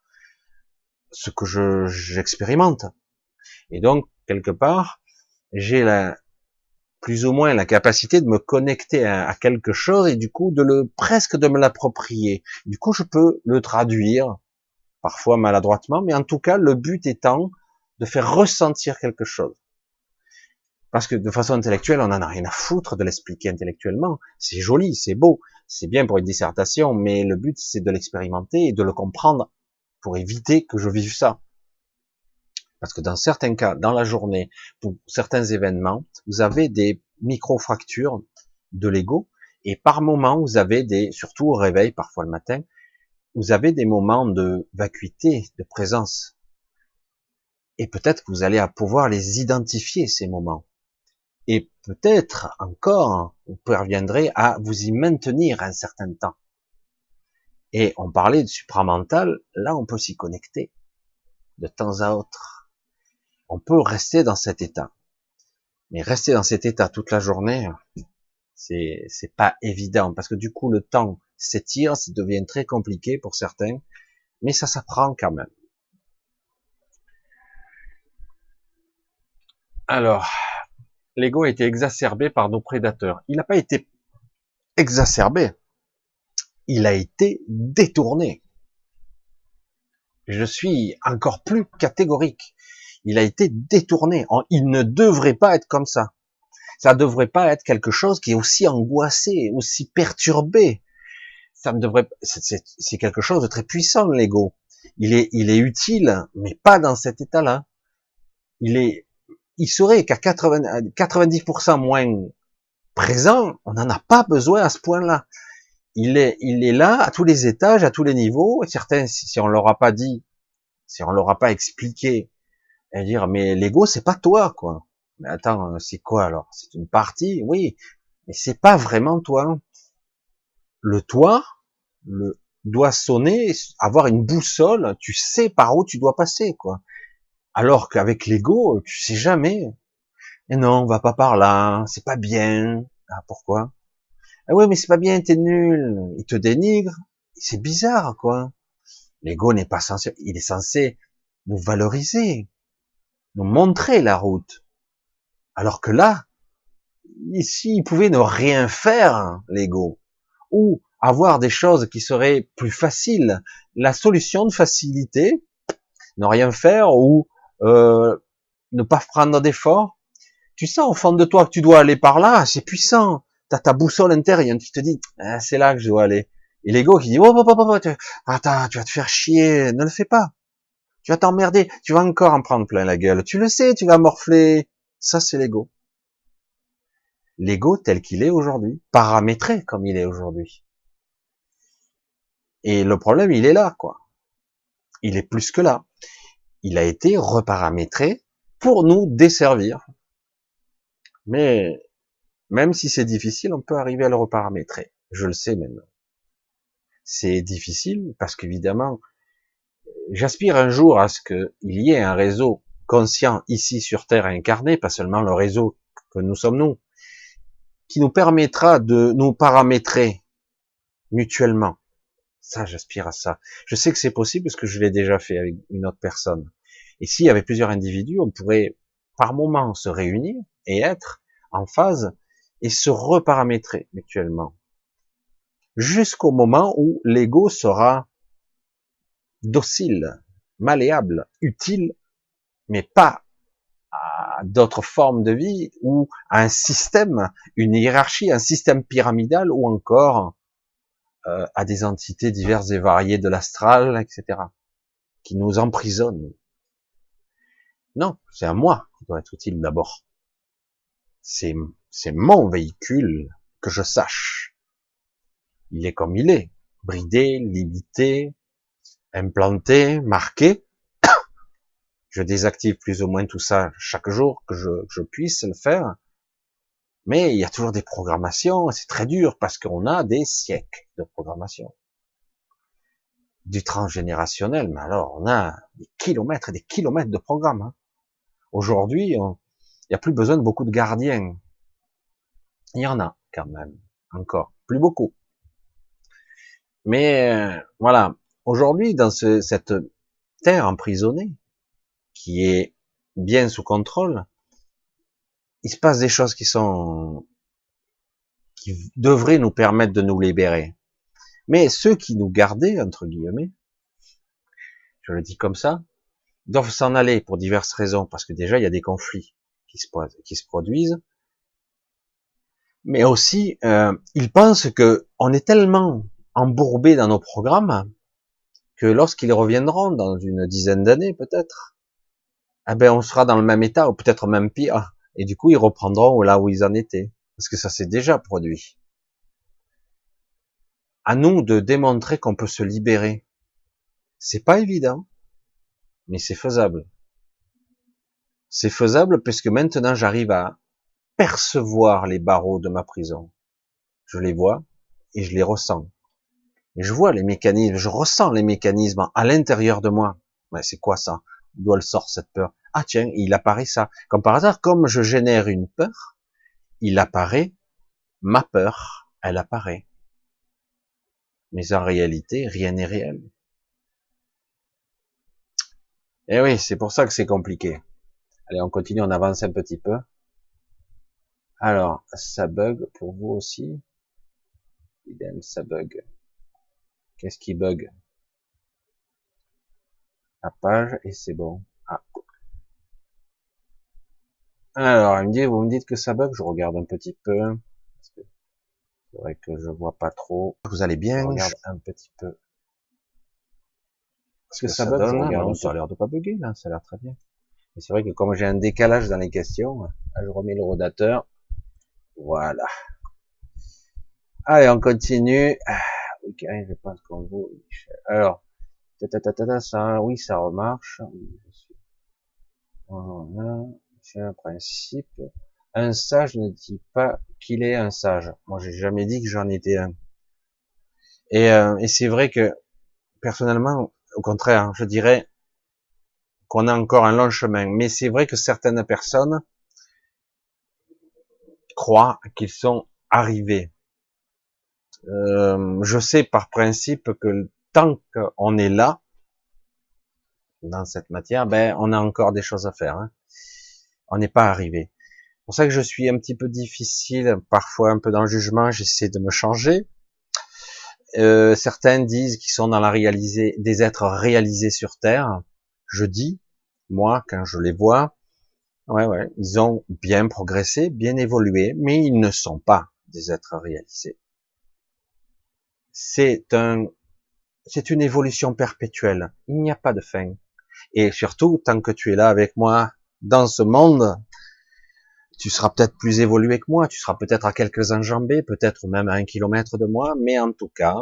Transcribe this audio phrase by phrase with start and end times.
[1.12, 2.84] ce que je j'expérimente.
[3.70, 5.00] Et donc quelque part,
[5.52, 6.16] j'ai la
[7.00, 10.62] plus ou moins la capacité de me connecter à, quelque chose et du coup de
[10.62, 12.42] le presque de me l'approprier.
[12.64, 14.38] Du coup, je peux le traduire,
[15.02, 17.50] parfois maladroitement, mais en tout cas, le but étant
[17.98, 19.56] de faire ressentir quelque chose.
[20.90, 24.18] Parce que de façon intellectuelle, on en a rien à foutre de l'expliquer intellectuellement.
[24.38, 28.68] C'est joli, c'est beau, c'est bien pour une dissertation, mais le but c'est de l'expérimenter
[28.68, 29.50] et de le comprendre
[30.00, 31.40] pour éviter que je vive ça.
[32.80, 38.22] Parce que dans certains cas, dans la journée, pour certains événements, vous avez des micro-fractures
[38.72, 39.28] de l'ego,
[39.64, 42.60] et par moment, vous avez des, surtout au réveil, parfois le matin,
[43.36, 46.36] vous avez des moments de vacuité, de présence.
[47.78, 50.66] Et peut-être que vous allez pouvoir les identifier, ces moments.
[51.46, 56.34] Et peut-être encore, vous parviendrez à vous y maintenir un certain temps.
[57.72, 60.72] Et on parlait de supramental, là on peut s'y connecter
[61.58, 62.56] de temps à autre
[63.48, 64.92] on peut rester dans cet état.
[65.90, 67.68] Mais rester dans cet état toute la journée,
[68.54, 73.18] c'est, c'est pas évident parce que du coup, le temps s'étire, ça devient très compliqué
[73.18, 73.78] pour certains,
[74.42, 75.50] mais ça s'apprend quand même.
[79.88, 80.28] Alors,
[81.16, 83.22] l'ego a été exacerbé par nos prédateurs.
[83.28, 83.88] Il n'a pas été
[84.76, 85.52] exacerbé,
[86.66, 88.42] il a été détourné.
[90.26, 92.56] Je suis encore plus catégorique
[93.06, 94.26] il a été détourné.
[94.50, 96.12] Il ne devrait pas être comme ça.
[96.78, 100.82] Ça ne devrait pas être quelque chose qui est aussi angoissé, aussi perturbé.
[101.66, 104.54] Ça ne devrait, c'est quelque chose de très puissant, l'ego.
[104.98, 107.64] Il est, il est utile, mais pas dans cet état-là.
[108.60, 109.08] Il est,
[109.58, 112.06] il serait qu'à 90% moins
[112.94, 115.26] présent, on n'en a pas besoin à ce point-là.
[115.96, 118.62] Il est, il est là à tous les étages, à tous les niveaux.
[118.68, 120.22] certains, si on leur a pas dit,
[120.86, 122.30] si on leur a pas expliqué
[122.92, 124.86] et dire mais l'ego c'est pas toi quoi.
[125.18, 126.46] Mais attends, c'est quoi alors?
[126.52, 127.76] C'est une partie, oui,
[128.28, 129.58] mais c'est pas vraiment toi.
[130.80, 131.42] Le toi,
[132.06, 136.82] le doit sonner, avoir une boussole, tu sais par où tu dois passer quoi.
[137.54, 139.72] Alors qu'avec l'ego, tu sais jamais.
[140.48, 142.84] Et non, on va pas par là, c'est pas bien.
[143.08, 143.72] Ah pourquoi?
[144.48, 145.96] Ah ouais, mais c'est pas bien, t'es nul.
[146.18, 146.96] Il te dénigre.
[147.34, 148.52] C'est bizarre quoi.
[149.22, 150.98] L'ego n'est pas censé, il est censé
[151.46, 152.48] nous valoriser,
[153.34, 154.64] nous montrer la route.
[155.54, 156.26] Alors que là,
[157.32, 160.00] ici, il pouvait ne rien faire, l'ego,
[160.50, 163.42] ou avoir des choses qui seraient plus faciles.
[163.74, 165.44] La solution de facilité,
[166.16, 167.28] ne rien faire ou
[167.62, 168.16] euh,
[168.72, 169.98] ne pas prendre d'efforts.
[170.56, 173.24] Tu sens au fond de toi que tu dois aller par là, c'est puissant.
[173.48, 176.28] T'as ta boussole intérieure qui te dit, ah, c'est là que je dois aller.
[176.64, 177.88] Et l'ego qui dit, oh, oh, oh, oh,
[178.26, 180.32] attends, tu vas te faire chier, ne le fais pas.
[181.04, 183.22] Tu vas t'emmerder, tu vas encore en prendre plein la gueule.
[183.22, 184.68] Tu le sais, tu vas morfler.
[184.98, 185.70] Ça, c'est l'ego.
[187.38, 190.64] L'ego tel qu'il est aujourd'hui, paramétré comme il est aujourd'hui.
[192.64, 193.98] Et le problème, il est là, quoi.
[195.02, 195.84] Il est plus que là.
[196.62, 198.24] Il a été reparamétré
[198.58, 199.86] pour nous desservir.
[201.26, 201.78] Mais
[202.50, 204.92] même si c'est difficile, on peut arriver à le reparamétrer.
[205.10, 205.86] Je le sais maintenant.
[207.04, 209.00] C'est difficile parce qu'évidemment,
[210.10, 214.76] j'aspire un jour à ce qu'il y ait un réseau conscient ici sur Terre incarné,
[214.76, 215.76] pas seulement le réseau
[216.10, 216.80] que nous sommes nous,
[217.88, 220.22] qui nous permettra de nous paramétrer
[221.10, 221.76] mutuellement.
[222.48, 223.40] Ça, j'aspire à ça.
[223.66, 226.48] Je sais que c'est possible parce que je l'ai déjà fait avec une autre personne.
[227.00, 228.76] Et s'il y avait plusieurs individus, on pourrait
[229.16, 231.20] par moment se réunir et être
[231.50, 232.12] en phase
[232.62, 234.56] et se reparamétrer mutuellement.
[235.76, 238.06] Jusqu'au moment où l'ego sera
[239.42, 240.22] docile,
[240.60, 241.96] malléable, utile,
[242.68, 243.24] mais pas
[243.90, 249.66] à d'autres formes de vie ou à un système, une hiérarchie, un système pyramidal ou
[249.66, 250.35] encore
[251.26, 254.38] euh, à des entités diverses et variées de l'astral, etc.,
[255.24, 256.32] qui nous emprisonnent.
[257.96, 260.04] Non, c'est à moi qui doit être utile d'abord.
[261.22, 261.54] C'est,
[262.14, 263.28] mon véhicule
[263.60, 264.54] que je sache.
[265.72, 266.52] Il est comme il est,
[266.84, 268.32] bridé, limité,
[269.12, 270.64] implanté, marqué.
[272.08, 275.54] Je désactive plus ou moins tout ça chaque jour que je, que je puisse le
[275.54, 275.96] faire.
[277.06, 280.88] Mais il y a toujours des programmations, c'est très dur parce qu'on a des siècles
[280.98, 281.72] de programmation.
[283.44, 287.62] Du transgénérationnel, mais alors on a des kilomètres et des kilomètres de programmes.
[287.62, 287.74] Hein.
[288.50, 289.36] Aujourd'hui, il
[289.90, 291.36] n'y a plus besoin de beaucoup de gardiens.
[292.74, 293.78] Il y en a quand même,
[294.10, 295.14] encore, plus beaucoup.
[296.84, 299.74] Mais euh, voilà, aujourd'hui, dans ce, cette
[300.42, 301.32] terre emprisonnée,
[302.14, 302.74] qui est
[303.14, 304.24] bien sous contrôle,
[305.66, 307.26] il se passe des choses qui sont
[308.54, 310.76] qui devraient nous permettre de nous libérer.
[311.48, 313.50] Mais ceux qui nous gardaient, entre guillemets,
[315.02, 315.82] je le dis comme ça,
[316.46, 319.34] doivent s'en aller pour diverses raisons, parce que déjà il y a des conflits
[319.66, 320.98] qui se, produisent,
[322.84, 327.90] mais aussi euh, ils pensent que on est tellement embourbé dans nos programmes
[328.76, 331.76] que lorsqu'ils reviendront dans une dizaine d'années peut-être,
[332.70, 335.50] eh ben on sera dans le même état ou peut-être même pire, et du coup
[335.50, 338.78] ils reprendront là où ils en étaient, parce que ça s'est déjà produit.
[341.04, 343.24] À nous de démontrer qu'on peut se libérer.
[344.18, 345.06] C'est pas évident,
[346.08, 346.88] mais c'est faisable.
[348.48, 350.58] C'est faisable parce que maintenant j'arrive à
[351.16, 353.30] percevoir les barreaux de ma prison.
[354.06, 354.64] Je les vois
[355.14, 355.90] et je les ressens.
[356.76, 360.18] Je vois les mécanismes, je ressens les mécanismes à l'intérieur de moi.
[360.52, 361.22] Mais c'est quoi ça?
[361.54, 362.54] D'où elle sort cette peur?
[362.78, 363.88] Ah tiens, il apparaît ça.
[364.10, 366.18] Comme par hasard, comme je génère une peur,
[366.82, 367.54] il apparaît
[368.20, 369.86] ma peur, elle apparaît.
[371.52, 373.22] Mais en réalité, rien n'est réel.
[376.28, 377.80] Eh oui, c'est pour ça que c'est compliqué.
[378.50, 379.96] Allez, on continue, on avance un petit peu.
[381.60, 383.80] Alors, ça bug pour vous aussi.
[385.06, 386.04] Idem, ça bug.
[387.16, 387.90] Qu'est-ce qui bug?
[390.42, 391.64] La page et c'est bon.
[391.86, 392.02] Ah.
[394.76, 397.56] Alors, il me dit, vous me dites que ça bug, je regarde un petit peu.
[398.02, 400.58] C'est vrai que je vois pas trop.
[400.68, 402.36] Vous allez bien Je regarde un petit peu.
[404.50, 406.82] Parce que, ça, bug, donne, ça a l'air de pas bugger, là, ça a l'air
[406.82, 407.16] très bien.
[407.76, 409.88] Et c'est vrai que comme j'ai un décalage dans les questions,
[410.22, 411.26] je remets le rodateur.
[412.18, 412.66] Voilà.
[414.44, 415.56] Allez, on continue.
[415.66, 415.80] Ah,
[416.22, 417.50] oui, je pense qu'on vous.
[418.04, 418.42] Alors,
[419.60, 421.00] ça, oui, ça remarche.
[422.88, 423.64] Voilà,
[424.06, 425.20] c'est un principe.
[425.74, 428.32] Un sage ne dit pas qu'il est un sage.
[428.46, 429.92] Moi, j'ai jamais dit que j'en étais un.
[431.30, 432.54] Et, euh, c'est vrai que
[433.20, 435.28] personnellement, au contraire, je dirais
[436.48, 437.66] qu'on a encore un long chemin.
[437.66, 439.40] Mais c'est vrai que certaines personnes
[441.74, 443.72] croient qu'ils sont arrivés.
[445.08, 449.02] Euh, je sais par principe que tant qu'on est là,
[450.62, 452.96] dans cette matière, ben on a encore des choses à faire.
[452.96, 453.10] Hein.
[454.08, 454.90] On n'est pas arrivé.
[455.00, 458.28] C'est pour ça que je suis un petit peu difficile, parfois un peu dans le
[458.28, 458.70] jugement.
[458.70, 459.86] J'essaie de me changer.
[461.18, 465.42] Euh, certains disent qu'ils sont dans la réalisée, des êtres réalisés sur Terre.
[465.86, 466.40] Je dis,
[466.90, 468.16] moi, quand je les vois,
[468.88, 473.56] ouais, ouais, ils ont bien progressé, bien évolué, mais ils ne sont pas des êtres
[473.56, 474.18] réalisés.
[475.92, 476.86] C'est un,
[477.64, 479.32] c'est une évolution perpétuelle.
[479.48, 480.34] Il n'y a pas de fin.
[480.92, 482.92] Et surtout, tant que tu es là avec moi
[483.22, 484.16] dans ce monde,
[485.38, 489.08] tu seras peut-être plus évolué que moi, tu seras peut-être à quelques enjambées, peut-être même
[489.08, 490.96] à un kilomètre de moi, mais en tout cas,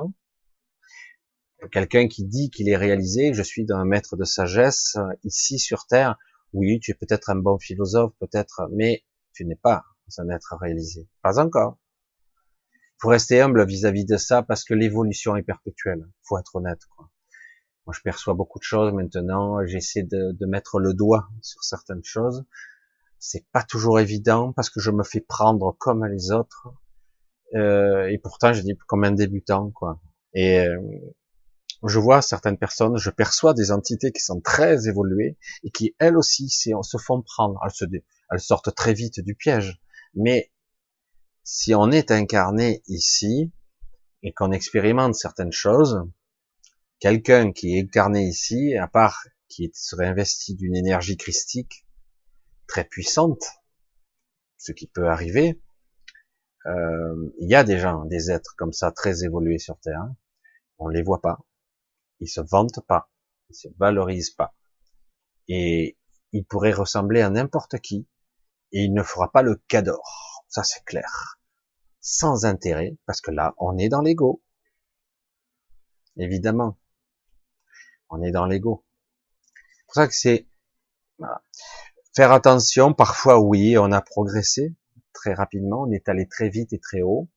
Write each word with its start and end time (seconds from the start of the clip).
quelqu'un 1.70 2.08
qui 2.08 2.24
dit 2.24 2.50
qu'il 2.50 2.68
est 2.68 2.76
réalisé, 2.76 3.32
je 3.32 3.42
suis 3.42 3.64
d'un 3.64 3.84
maître 3.84 4.16
de 4.16 4.24
sagesse 4.24 4.96
ici 5.22 5.58
sur 5.58 5.86
Terre, 5.86 6.16
oui, 6.52 6.78
tu 6.80 6.92
es 6.92 6.94
peut-être 6.94 7.30
un 7.30 7.36
bon 7.36 7.58
philosophe, 7.58 8.12
peut-être, 8.20 8.68
mais 8.72 9.04
tu 9.32 9.44
n'es 9.44 9.56
pas 9.56 9.84
un 10.18 10.28
être 10.28 10.56
réalisé. 10.60 11.08
Pas 11.22 11.40
encore. 11.40 11.78
Faut 13.00 13.08
rester 13.08 13.40
humble 13.40 13.66
vis-à-vis 13.66 14.04
de 14.04 14.16
ça 14.16 14.42
parce 14.42 14.64
que 14.64 14.74
l'évolution 14.74 15.36
est 15.36 15.42
perpétuelle. 15.42 16.08
faut 16.22 16.38
être 16.38 16.54
honnête. 16.54 16.80
Quoi. 16.96 17.10
Moi, 17.86 17.94
je 17.96 18.00
perçois 18.02 18.34
beaucoup 18.34 18.58
de 18.58 18.64
choses 18.64 18.92
maintenant. 18.92 19.64
J'essaie 19.66 20.02
de, 20.02 20.32
de 20.32 20.46
mettre 20.46 20.78
le 20.78 20.94
doigt 20.94 21.28
sur 21.42 21.62
certaines 21.62 22.04
choses 22.04 22.44
c'est 23.24 23.46
pas 23.52 23.62
toujours 23.62 24.00
évident 24.00 24.52
parce 24.52 24.68
que 24.68 24.80
je 24.80 24.90
me 24.90 25.02
fais 25.02 25.20
prendre 25.20 25.74
comme 25.78 26.04
les 26.04 26.30
autres. 26.30 26.68
Euh, 27.54 28.06
et 28.08 28.18
pourtant, 28.18 28.52
je 28.52 28.60
dis 28.60 28.76
comme 28.86 29.04
un 29.04 29.12
débutant, 29.12 29.70
quoi. 29.70 29.98
Et 30.34 30.60
euh, 30.60 30.78
je 31.86 31.98
vois 31.98 32.20
certaines 32.20 32.58
personnes, 32.58 32.98
je 32.98 33.08
perçois 33.08 33.54
des 33.54 33.70
entités 33.70 34.12
qui 34.12 34.20
sont 34.20 34.42
très 34.42 34.88
évoluées 34.88 35.38
et 35.62 35.70
qui, 35.70 35.96
elles 35.98 36.18
aussi, 36.18 36.50
se 36.50 36.98
font 36.98 37.22
prendre. 37.22 37.58
Elles, 38.30 38.40
sortent 38.40 38.74
très 38.74 38.92
vite 38.92 39.20
du 39.20 39.34
piège. 39.34 39.80
Mais 40.14 40.52
si 41.44 41.74
on 41.74 41.90
est 41.90 42.10
incarné 42.10 42.82
ici 42.88 43.50
et 44.22 44.34
qu'on 44.34 44.52
expérimente 44.52 45.14
certaines 45.14 45.52
choses, 45.52 46.02
quelqu'un 47.04 47.52
qui 47.52 47.76
est 47.76 47.82
incarné 47.82 48.22
ici, 48.22 48.78
à 48.78 48.88
part 48.88 49.26
qui 49.48 49.70
serait 49.74 50.06
investi 50.06 50.54
d'une 50.54 50.74
énergie 50.74 51.18
christique, 51.18 51.86
très 52.66 52.84
puissante, 52.84 53.44
ce 54.56 54.72
qui 54.72 54.86
peut 54.86 55.06
arriver. 55.10 55.60
Euh, 56.64 57.30
il 57.40 57.50
y 57.50 57.54
a 57.54 57.62
des 57.62 57.78
gens, 57.78 58.06
des 58.06 58.30
êtres 58.30 58.54
comme 58.56 58.72
ça, 58.72 58.90
très 58.90 59.22
évolués 59.22 59.58
sur 59.58 59.78
Terre. 59.80 60.00
On 60.78 60.88
les 60.88 61.02
voit 61.02 61.20
pas. 61.20 61.40
Ils 62.20 62.26
se 62.26 62.40
vantent 62.40 62.80
pas. 62.88 63.10
Ils 63.50 63.54
se 63.54 63.68
valorisent 63.76 64.34
pas. 64.34 64.54
Et 65.46 65.98
il 66.32 66.46
pourrait 66.46 66.72
ressembler 66.72 67.20
à 67.20 67.28
n'importe 67.28 67.80
qui. 67.80 68.08
Et 68.72 68.84
il 68.84 68.94
ne 68.94 69.02
fera 69.02 69.30
pas 69.30 69.42
le 69.42 69.56
cador. 69.68 70.46
Ça, 70.48 70.64
c'est 70.64 70.84
clair. 70.86 71.38
Sans 72.00 72.46
intérêt, 72.46 72.96
parce 73.04 73.20
que 73.20 73.30
là, 73.30 73.54
on 73.58 73.76
est 73.76 73.90
dans 73.90 74.00
l'ego. 74.00 74.42
Évidemment. 76.16 76.78
On 78.14 78.22
est 78.22 78.32
dans 78.32 78.46
l'ego. 78.46 78.84
C'est 79.18 79.84
pour 79.86 79.94
ça 79.94 80.06
que 80.06 80.14
c'est 80.14 80.46
Faire 82.14 82.32
attention, 82.32 82.92
parfois 82.92 83.40
oui, 83.40 83.76
on 83.76 83.90
a 83.90 84.00
progressé 84.00 84.74
très 85.12 85.34
rapidement, 85.34 85.82
on 85.82 85.90
est 85.90 86.08
allé 86.08 86.28
très 86.28 86.48
vite 86.48 86.72
et 86.72 86.78
très 86.78 87.02
haut, 87.02 87.28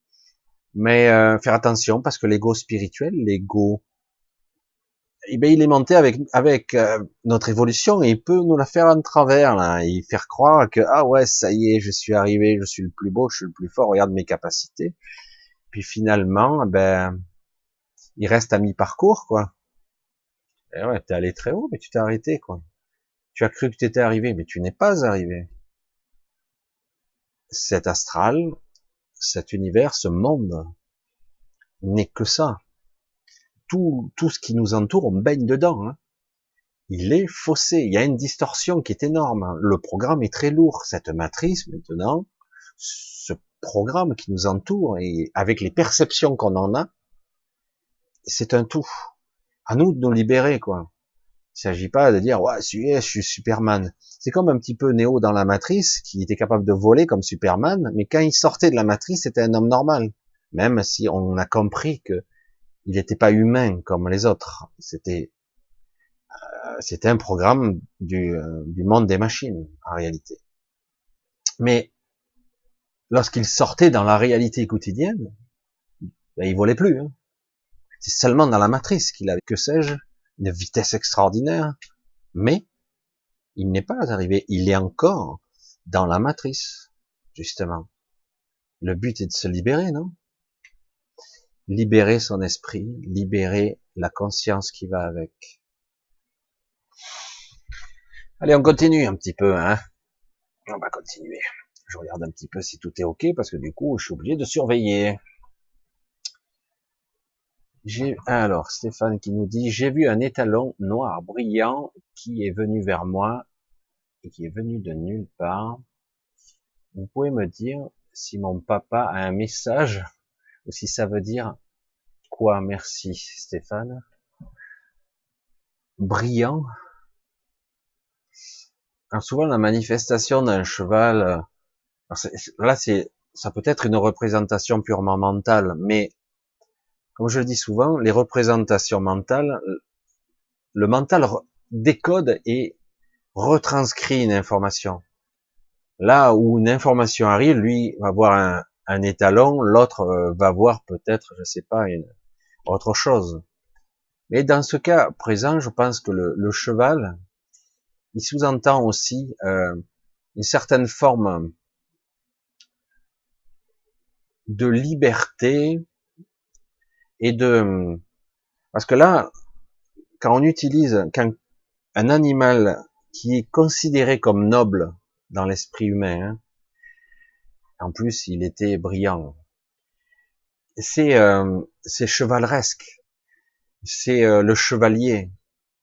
mais 0.75 1.09
euh, 1.09 1.39
faire 1.39 1.53
attention 1.53 2.01
parce 2.01 2.17
que 2.17 2.28
l'ego 2.28 2.53
spirituel, 2.53 3.13
l'ego, 3.15 3.84
eh 5.30 5.38
ben, 5.38 5.51
il 5.51 5.61
est 5.61 5.67
monté 5.67 5.95
avec 5.95 6.17
avec 6.34 6.73
euh, 6.73 7.03
notre 7.25 7.49
évolution 7.49 8.03
et 8.03 8.09
il 8.11 8.21
peut 8.23 8.36
nous 8.36 8.57
la 8.57 8.65
faire 8.65 8.86
en 8.86 9.01
travers 9.01 9.55
là, 9.55 9.84
et 9.84 10.03
croire 10.30 10.69
que 10.69 10.82
ah 10.88 11.05
ouais 11.05 11.25
ça 11.25 11.51
y 11.51 11.75
est, 11.75 11.80
je 11.80 11.91
suis 11.91 12.13
arrivé, 12.13 12.57
je 12.59 12.65
suis 12.65 12.84
le 12.84 12.91
plus 12.95 13.11
beau, 13.11 13.30
je 13.30 13.38
suis 13.38 13.45
le 13.45 13.51
plus 13.51 13.69
fort, 13.69 13.89
regarde 13.89 14.11
mes 14.11 14.25
capacités. 14.25 14.95
Puis 15.71 15.84
finalement, 15.84 16.65
ben 16.67 17.19
il 18.17 18.28
reste 18.28 18.53
à 18.53 18.59
mi-parcours 18.59 19.25
quoi. 19.28 19.53
Et 20.76 20.84
ouais, 20.84 21.01
t'es 21.01 21.13
allé 21.13 21.34
très 21.34 21.51
haut, 21.51 21.70
mais 21.72 21.80
tu 21.80 21.89
t'es 21.89 21.99
arrêté 21.99 22.39
quoi. 22.39 22.61
Tu 23.34 23.43
as 23.43 23.49
cru 23.49 23.70
que 23.70 23.76
tu 23.76 23.86
étais 23.86 23.99
arrivé, 23.99 24.34
mais 24.34 24.45
tu 24.45 24.59
n'es 24.59 24.72
pas 24.72 25.05
arrivé. 25.05 25.49
Cet 27.49 27.88
astral, 27.88 28.36
cet 29.13 29.53
univers, 29.53 29.93
ce 29.95 30.07
monde, 30.07 30.65
n'est 31.82 32.07
que 32.07 32.26
ça. 32.26 32.57
Tout, 33.68 34.11
tout 34.15 34.30
ce 34.30 34.39
qui 34.39 34.55
nous 34.55 34.74
entoure, 34.74 35.05
on 35.05 35.11
baigne 35.11 35.45
dedans. 35.45 35.88
Hein. 35.88 35.97
Il 36.89 37.13
est 37.13 37.28
faussé. 37.28 37.78
Il 37.78 37.93
y 37.93 37.97
a 37.97 38.03
une 38.03 38.18
distorsion 38.18 38.82
qui 38.82 38.91
est 38.91 39.03
énorme. 39.03 39.57
Le 39.61 39.78
programme 39.80 40.24
est 40.24 40.34
très 40.34 40.51
lourd. 40.51 40.84
Cette 40.86 41.09
matrice, 41.09 41.68
maintenant, 41.68 42.26
ce 42.78 43.34
programme 43.61 44.15
qui 44.15 44.32
nous 44.32 44.45
entoure 44.47 44.97
et 44.99 45.32
avec 45.34 45.61
les 45.61 45.72
perceptions 45.72 46.36
qu'on 46.36 46.55
en 46.55 46.74
a, 46.76 46.89
c'est 48.24 48.53
un 48.53 48.63
tout. 48.63 48.88
À 49.68 49.76
nous 49.76 49.93
de 49.93 49.99
nous 49.99 50.11
libérer, 50.11 50.59
quoi. 50.59 50.91
Il 51.55 51.61
s'agit 51.61 51.89
pas 51.89 52.11
de 52.11 52.20
dire, 52.20 52.41
ouais, 52.41 52.61
je 52.61 52.99
suis 53.01 53.24
Superman. 53.24 53.93
C'est 53.99 54.32
comme 54.32 54.49
un 54.49 54.57
petit 54.57 54.76
peu 54.76 54.91
Néo 54.91 55.20
dans 55.20 55.32
la 55.32 55.43
matrice, 55.43 56.01
qui 56.01 56.22
était 56.22 56.36
capable 56.36 56.65
de 56.65 56.74
voler 56.74 57.05
comme 57.05 57.22
Superman, 57.22 57.91
mais 57.95 58.05
quand 58.05 58.20
il 58.20 58.32
sortait 58.32 58.70
de 58.70 58.76
la 58.76 58.84
matrice, 58.84 59.24
c'était 59.24 59.41
un 59.41 59.53
homme 59.53 59.68
normal. 59.68 60.11
Même 60.53 60.82
si 60.84 61.09
on 61.09 61.36
a 61.38 61.45
compris 61.45 62.01
que 62.01 62.24
il 62.88 62.95
n'était 62.95 63.18
pas 63.18 63.32
humain 63.32 63.82
comme 63.82 64.07
les 64.07 64.26
autres. 64.26 64.72
C'était, 64.80 65.32
euh, 66.32 66.76
c'était 66.80 67.09
un 67.09 67.18
programme 67.18 67.82
du, 67.99 68.34
euh, 68.34 68.63
du 68.65 68.84
monde 68.84 69.07
des 69.07 69.18
machines, 69.18 69.68
en 69.86 69.95
réalité. 69.95 70.36
Mais, 71.59 71.91
lorsqu'il 73.09 73.45
sortait 73.45 73.91
dans 73.91 74.03
la 74.03 74.18
réalité 74.18 74.65
quotidienne, 74.68 75.34
ben, 76.38 76.47
il 76.47 76.55
volait 76.55 76.76
plus. 76.76 76.99
Hein. 76.99 77.11
C'est 77.99 78.11
seulement 78.11 78.47
dans 78.47 78.57
la 78.59 78.67
matrice 78.67 79.11
qu'il 79.11 79.29
avait, 79.29 79.41
que 79.45 79.55
sais-je, 79.55 79.95
une 80.39 80.51
vitesse 80.51 80.93
extraordinaire, 80.93 81.75
mais 82.33 82.67
il 83.55 83.71
n'est 83.71 83.81
pas 83.81 84.11
arrivé, 84.11 84.45
il 84.47 84.69
est 84.69 84.75
encore 84.75 85.39
dans 85.87 86.05
la 86.05 86.19
matrice, 86.19 86.91
justement. 87.33 87.89
Le 88.81 88.93
but 88.93 89.19
est 89.21 89.27
de 89.27 89.31
se 89.31 89.47
libérer, 89.47 89.91
non? 89.91 90.11
Libérer 91.67 92.19
son 92.19 92.41
esprit, 92.41 92.87
libérer 93.01 93.81
la 93.95 94.09
conscience 94.09 94.71
qui 94.71 94.87
va 94.87 95.01
avec. 95.01 95.59
Allez, 98.39 98.53
on 98.53 98.61
continue 98.61 99.07
un 99.07 99.15
petit 99.15 99.33
peu, 99.33 99.57
hein 99.57 99.79
On 100.67 100.77
va 100.77 100.89
continuer. 100.91 101.39
Je 101.87 101.97
regarde 101.97 102.23
un 102.23 102.31
petit 102.31 102.47
peu 102.47 102.61
si 102.61 102.77
tout 102.77 102.93
est 102.97 103.03
ok, 103.03 103.25
parce 103.35 103.49
que 103.49 103.57
du 103.57 103.73
coup, 103.73 103.97
je 103.97 104.05
suis 104.05 104.13
obligé 104.13 104.35
de 104.35 104.45
surveiller. 104.45 105.17
J'ai 107.86 108.17
alors 108.25 108.71
Stéphane 108.71 109.19
qui 109.19 109.32
nous 109.32 109.45
dit 109.45 109.71
j'ai 109.71 109.89
vu 109.91 110.07
un 110.07 110.19
étalon 110.19 110.75
noir 110.80 111.21
brillant 111.21 111.93
qui 112.15 112.45
est 112.45 112.51
venu 112.51 112.84
vers 112.84 113.05
moi 113.05 113.45
et 114.23 114.30
qui 114.30 114.45
est 114.45 114.53
venu 114.53 114.80
de 114.80 114.91
nulle 114.93 115.28
part. 115.38 115.80
Vous 116.95 117.07
pouvez 117.07 117.32
me 117.32 117.45
dire 117.45 117.80
si 118.11 118.39
mon 118.39 118.59
papa 118.59 119.01
a 119.01 119.25
un 119.25 119.32
message 119.32 120.03
ou 120.65 120.71
si 120.71 120.88
ça 120.88 121.05
veut 121.05 121.21
dire 121.21 121.55
quoi? 122.30 122.59
Merci 122.61 123.15
Stéphane. 123.15 124.03
Brillant. 125.97 126.65
Alors 129.11 129.23
souvent 129.23 129.45
la 129.45 129.57
manifestation 129.57 130.41
d'un 130.41 130.63
cheval, 130.63 131.41
là 132.59 132.75
c'est 132.75 133.11
ça 133.34 133.51
peut 133.51 133.61
être 133.65 133.86
une 133.86 133.95
représentation 133.95 134.82
purement 134.82 135.17
mentale, 135.17 135.73
mais 135.78 136.11
comme 137.18 137.30
je 137.30 137.39
le 137.39 137.45
dis 137.45 137.55
souvent, 137.55 137.97
les 137.97 138.11
représentations 138.11 139.01
mentales, 139.01 139.59
le 140.74 140.88
mental 140.88 141.28
décode 141.72 142.39
et 142.45 142.78
retranscrit 143.34 144.24
une 144.24 144.32
information. 144.32 145.01
Là 145.97 146.36
où 146.36 146.59
une 146.59 146.70
information 146.70 147.28
arrive, 147.28 147.57
lui 147.57 147.95
va 147.99 148.11
voir 148.11 148.63
un, 148.86 149.01
étalon, 149.01 149.61
l'autre 149.61 150.01
euh, 150.01 150.34
va 150.38 150.51
voir 150.51 150.84
peut-être, 150.86 151.34
je 151.39 151.43
sais 151.43 151.63
pas, 151.63 151.89
une, 151.89 152.05
autre 152.68 152.93
chose. 152.93 153.41
Mais 154.30 154.43
dans 154.43 154.61
ce 154.61 154.78
cas 154.78 155.09
présent, 155.09 155.59
je 155.59 155.72
pense 155.72 155.99
que 155.99 156.11
le, 156.11 156.51
cheval, 156.51 157.18
il 158.13 158.22
sous-entend 158.22 158.84
aussi 158.84 159.36
euh, 159.43 159.76
une 160.36 160.43
certaine 160.43 160.88
forme 160.88 161.51
de 164.47 164.68
liberté, 164.68 165.84
et 167.20 167.34
de 167.34 167.99
parce 168.72 168.86
que 168.86 168.95
là, 168.95 169.32
quand 170.20 170.36
on 170.36 170.43
utilise 170.43 171.05
quand 171.13 171.32
un 171.95 172.09
animal 172.09 172.84
qui 173.11 173.38
est 173.38 173.49
considéré 173.49 174.20
comme 174.20 174.47
noble 174.49 174.93
dans 175.30 175.45
l'esprit 175.45 175.86
humain, 175.86 176.22
hein, 176.22 176.39
en 177.80 177.91
plus 177.91 178.28
il 178.28 178.43
était 178.43 178.78
brillant, 178.78 179.36
c'est 180.78 181.15
euh, 181.15 181.61
chevaleresque, 181.88 182.86
c'est 183.84 184.24
euh, 184.24 184.43
le 184.43 184.53
chevalier 184.53 185.32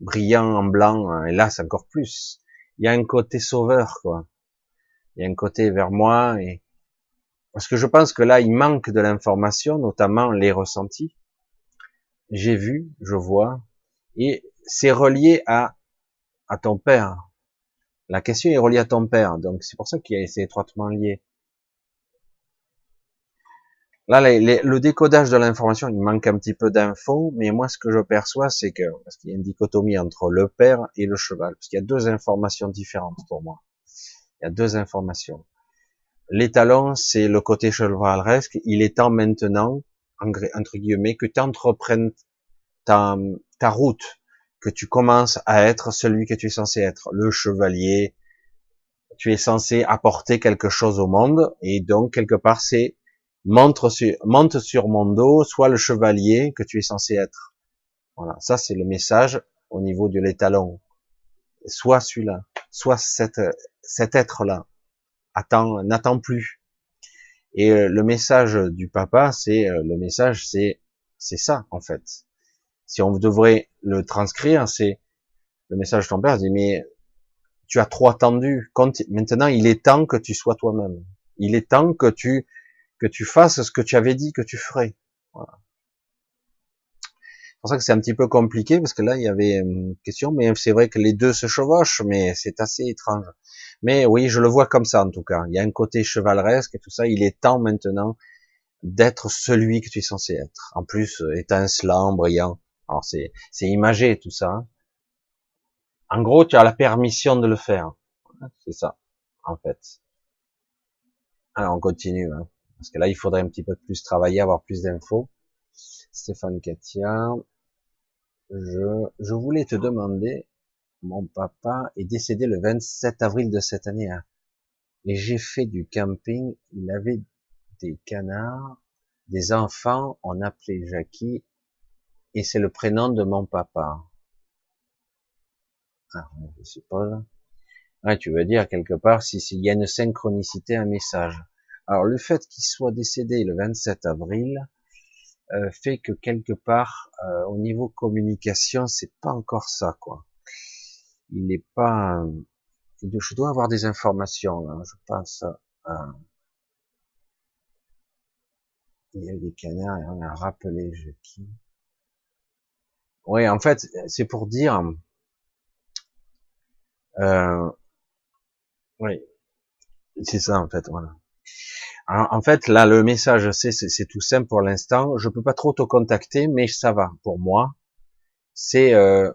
brillant 0.00 0.54
en 0.54 0.64
blanc, 0.64 1.10
hein, 1.10 1.26
et 1.26 1.32
là 1.32 1.48
encore 1.58 1.86
plus. 1.88 2.40
Il 2.78 2.84
y 2.84 2.88
a 2.88 2.92
un 2.92 3.04
côté 3.04 3.38
sauveur 3.38 3.98
quoi. 4.02 4.28
Il 5.16 5.22
y 5.22 5.26
a 5.26 5.30
un 5.30 5.34
côté 5.34 5.70
vers 5.70 5.90
moi 5.90 6.40
et 6.40 6.62
parce 7.52 7.68
que 7.68 7.76
je 7.76 7.86
pense 7.86 8.12
que 8.12 8.22
là 8.22 8.40
il 8.40 8.52
manque 8.52 8.90
de 8.90 9.00
l'information, 9.00 9.78
notamment 9.78 10.30
les 10.30 10.52
ressentis 10.52 11.14
j'ai 12.34 12.56
vu, 12.56 12.90
je 13.00 13.14
vois, 13.14 13.62
et 14.16 14.42
c'est 14.64 14.90
relié 14.90 15.42
à, 15.46 15.76
à 16.48 16.58
ton 16.58 16.78
père. 16.78 17.30
La 18.08 18.20
question 18.20 18.50
est 18.50 18.58
reliée 18.58 18.78
à 18.78 18.84
ton 18.84 19.06
père, 19.06 19.38
donc 19.38 19.62
c'est 19.62 19.76
pour 19.76 19.88
ça 19.88 19.98
qu'il 20.00 20.16
est 20.16 20.38
étroitement 20.38 20.88
lié. 20.88 21.22
Là, 24.08 24.20
le 24.20 24.78
décodage 24.80 25.30
de 25.30 25.36
l'information, 25.36 25.88
il 25.88 25.98
manque 25.98 26.26
un 26.26 26.36
petit 26.36 26.52
peu 26.52 26.70
d'infos, 26.70 27.32
mais 27.36 27.52
moi, 27.52 27.68
ce 27.68 27.78
que 27.78 27.90
je 27.90 28.00
perçois, 28.00 28.50
c'est 28.50 28.72
que, 28.72 28.82
parce 29.04 29.16
qu'il 29.16 29.30
y 29.30 29.32
a 29.32 29.36
une 29.36 29.42
dichotomie 29.42 29.96
entre 29.96 30.28
le 30.28 30.48
père 30.48 30.80
et 30.96 31.06
le 31.06 31.16
cheval, 31.16 31.54
parce 31.54 31.68
qu'il 31.68 31.78
y 31.78 31.82
a 31.82 31.84
deux 31.84 32.08
informations 32.08 32.68
différentes 32.68 33.18
pour 33.28 33.42
moi. 33.42 33.62
Il 34.40 34.44
y 34.44 34.48
a 34.48 34.50
deux 34.50 34.76
informations. 34.76 35.46
L'étalon, 36.28 36.94
c'est 36.94 37.28
le 37.28 37.40
côté 37.40 37.70
chevaleresque. 37.70 38.58
Il 38.64 38.82
est 38.82 38.96
temps 38.96 39.10
maintenant 39.10 39.82
entre 40.24 40.78
guillemets, 40.78 41.16
que 41.16 41.26
tu 41.26 41.40
entreprennes 41.40 42.12
ta, 42.84 43.16
ta 43.58 43.70
route, 43.70 44.20
que 44.60 44.70
tu 44.70 44.86
commences 44.86 45.38
à 45.46 45.64
être 45.64 45.92
celui 45.92 46.26
que 46.26 46.34
tu 46.34 46.46
es 46.46 46.50
censé 46.50 46.80
être, 46.80 47.10
le 47.12 47.30
chevalier, 47.30 48.14
tu 49.18 49.32
es 49.32 49.36
censé 49.36 49.84
apporter 49.84 50.40
quelque 50.40 50.68
chose 50.68 50.98
au 50.98 51.06
monde, 51.06 51.54
et 51.62 51.80
donc 51.80 52.14
quelque 52.14 52.34
part 52.34 52.60
c'est 52.60 52.96
monte 53.44 53.88
sur, 53.88 54.14
monte 54.24 54.58
sur 54.58 54.88
mon 54.88 55.06
dos, 55.06 55.44
soit 55.44 55.68
le 55.68 55.76
chevalier 55.76 56.52
que 56.56 56.62
tu 56.62 56.78
es 56.78 56.82
censé 56.82 57.14
être. 57.14 57.54
Voilà, 58.16 58.36
ça 58.40 58.56
c'est 58.56 58.74
le 58.74 58.84
message 58.84 59.40
au 59.70 59.80
niveau 59.80 60.08
de 60.08 60.20
l'étalon. 60.20 60.80
Soit 61.66 62.00
celui-là, 62.00 62.44
soit 62.70 62.98
cet, 62.98 63.40
cet 63.82 64.14
être-là. 64.14 64.66
Attends, 65.34 65.82
n'attends 65.82 66.20
plus. 66.20 66.60
Et 67.54 67.70
euh, 67.70 67.88
le 67.88 68.02
message 68.02 68.54
du 68.72 68.88
papa, 68.88 69.32
c'est 69.32 69.68
euh, 69.68 69.82
le 69.84 69.96
message, 69.96 70.48
c'est 70.48 70.80
c'est 71.18 71.36
ça 71.36 71.66
en 71.70 71.80
fait. 71.80 72.02
Si 72.86 73.00
on 73.00 73.16
devrait 73.16 73.70
le 73.82 74.04
transcrire, 74.04 74.68
c'est 74.68 75.00
le 75.68 75.76
message 75.76 76.04
de 76.04 76.08
ton 76.08 76.20
père 76.20 76.38
dit 76.38 76.50
mais 76.50 76.84
tu 77.66 77.80
as 77.80 77.86
trop 77.86 78.08
attendu. 78.08 78.70
Maintenant, 79.08 79.46
il 79.46 79.66
est 79.66 79.84
temps 79.84 80.06
que 80.06 80.16
tu 80.16 80.34
sois 80.34 80.54
toi-même. 80.54 81.04
Il 81.38 81.54
est 81.54 81.68
temps 81.68 81.94
que 81.94 82.10
tu 82.10 82.46
que 83.00 83.06
tu 83.06 83.24
fasses 83.24 83.62
ce 83.62 83.70
que 83.70 83.80
tu 83.80 83.96
avais 83.96 84.14
dit 84.14 84.32
que 84.32 84.42
tu 84.42 84.56
ferais. 84.56 84.94
Pour 87.64 87.70
ça 87.70 87.78
que 87.78 87.82
c'est 87.82 87.92
un 87.92 87.98
petit 87.98 88.12
peu 88.12 88.28
compliqué 88.28 88.78
parce 88.78 88.92
que 88.92 89.00
là 89.00 89.16
il 89.16 89.22
y 89.22 89.26
avait 89.26 89.54
une 89.54 89.96
question, 90.04 90.32
mais 90.32 90.54
c'est 90.54 90.72
vrai 90.72 90.90
que 90.90 90.98
les 90.98 91.14
deux 91.14 91.32
se 91.32 91.46
chevauchent, 91.46 92.02
mais 92.04 92.34
c'est 92.34 92.60
assez 92.60 92.82
étrange. 92.84 93.24
Mais 93.80 94.04
oui, 94.04 94.28
je 94.28 94.38
le 94.38 94.48
vois 94.48 94.66
comme 94.66 94.84
ça 94.84 95.02
en 95.02 95.08
tout 95.08 95.22
cas. 95.22 95.44
Il 95.48 95.54
y 95.54 95.58
a 95.58 95.62
un 95.62 95.70
côté 95.70 96.04
chevaleresque 96.04 96.74
et 96.74 96.78
tout 96.78 96.90
ça. 96.90 97.06
Il 97.06 97.22
est 97.22 97.40
temps 97.40 97.58
maintenant 97.58 98.18
d'être 98.82 99.30
celui 99.30 99.80
que 99.80 99.88
tu 99.88 100.00
es 100.00 100.02
censé 100.02 100.34
être. 100.34 100.72
En 100.74 100.84
plus, 100.84 101.22
euh, 101.22 101.38
étincelant, 101.38 102.12
brillant. 102.12 102.60
Alors 102.86 103.02
c'est 103.02 103.32
c'est 103.50 103.68
imagé 103.68 104.18
tout 104.20 104.28
ça. 104.28 104.50
Hein. 104.50 104.68
En 106.10 106.20
gros, 106.20 106.44
tu 106.44 106.56
as 106.56 106.64
la 106.64 106.74
permission 106.74 107.34
de 107.36 107.46
le 107.46 107.56
faire. 107.56 107.92
C'est 108.62 108.72
ça, 108.72 108.98
en 109.42 109.56
fait. 109.56 110.02
Alors, 111.54 111.76
on 111.76 111.80
continue, 111.80 112.30
hein, 112.30 112.46
parce 112.76 112.90
que 112.90 112.98
là, 112.98 113.08
il 113.08 113.14
faudrait 113.14 113.40
un 113.40 113.48
petit 113.48 113.62
peu 113.62 113.74
plus 113.74 114.02
travailler, 114.02 114.42
avoir 114.42 114.62
plus 114.64 114.82
d'infos. 114.82 115.30
Stéphane 116.12 116.60
Katia, 116.60 117.30
je, 118.50 119.06
je 119.20 119.34
voulais 119.34 119.64
te 119.64 119.76
demander, 119.76 120.46
mon 121.02 121.26
papa 121.26 121.92
est 121.96 122.04
décédé 122.04 122.46
le 122.46 122.60
27 122.60 123.22
avril 123.22 123.50
de 123.50 123.60
cette 123.60 123.86
année, 123.86 124.10
hein, 124.10 124.24
et 125.06 125.16
j'ai 125.16 125.38
fait 125.38 125.66
du 125.66 125.86
camping, 125.86 126.56
il 126.72 126.90
avait 126.90 127.22
des 127.80 127.98
canards, 128.06 128.82
des 129.28 129.52
enfants, 129.52 130.18
on 130.22 130.40
appelait 130.40 130.86
Jackie, 130.86 131.44
et 132.34 132.42
c'est 132.42 132.58
le 132.58 132.70
prénom 132.70 133.10
de 133.10 133.22
mon 133.22 133.46
papa. 133.46 134.02
Ah, 136.14 136.30
je 136.58 136.64
suppose. 136.64 137.22
Tu 138.20 138.30
veux 138.32 138.44
dire 138.44 138.68
quelque 138.68 138.94
part 138.94 139.22
si 139.22 139.40
s'il 139.40 139.64
y 139.64 139.70
a 139.70 139.72
une 139.72 139.86
synchronicité, 139.86 140.76
un 140.76 140.84
message. 140.84 141.42
Alors 141.86 142.04
le 142.04 142.18
fait 142.18 142.46
qu'il 142.46 142.62
soit 142.62 142.92
décédé 142.92 143.44
le 143.44 143.56
27 143.56 144.06
avril 144.06 144.58
euh, 145.52 145.70
fait 145.70 145.98
que 145.98 146.12
quelque 146.12 146.52
part 146.52 147.10
euh, 147.24 147.44
au 147.46 147.58
niveau 147.58 147.88
communication, 147.88 148.86
c'est 148.86 149.12
pas 149.20 149.32
encore 149.32 149.68
ça 149.68 149.96
quoi. 150.00 150.24
Il 151.30 151.46
n'est 151.46 151.64
pas. 151.74 152.24
Je 153.02 153.34
dois 153.34 153.50
avoir 153.50 153.68
des 153.68 153.84
informations 153.84 154.66
là. 154.66 154.82
Je 154.84 154.94
pense. 155.06 155.44
À... 155.84 156.12
Il 159.14 159.24
y 159.24 159.30
a 159.30 159.36
des 159.36 159.52
canards 159.52 159.98
et 159.98 160.04
on 160.06 160.22
a 160.22 160.34
rappelé 160.34 160.92
je 160.94 161.10
qui. 161.22 161.46
Oui, 163.26 163.48
en 163.48 163.58
fait, 163.60 163.86
c'est 164.06 164.24
pour 164.24 164.46
dire. 164.46 164.82
Euh, 167.18 167.70
oui, 168.98 169.20
c'est 170.22 170.40
ça 170.40 170.58
en 170.58 170.68
fait, 170.68 170.88
voilà. 170.88 171.14
En 172.08 172.42
fait, 172.42 172.68
là, 172.68 172.86
le 172.86 173.02
message, 173.02 173.50
c'est, 173.52 174.06
tout 174.08 174.20
simple 174.20 174.46
pour 174.46 174.60
l'instant. 174.60 175.16
Je 175.18 175.28
peux 175.28 175.42
pas 175.42 175.54
trop 175.54 175.72
te 175.72 175.82
contacter, 175.82 176.48
mais 176.48 176.66
ça 176.66 176.92
va 176.92 177.10
pour 177.22 177.38
moi. 177.38 177.74
C'est 178.52 178.94
euh, 178.94 179.32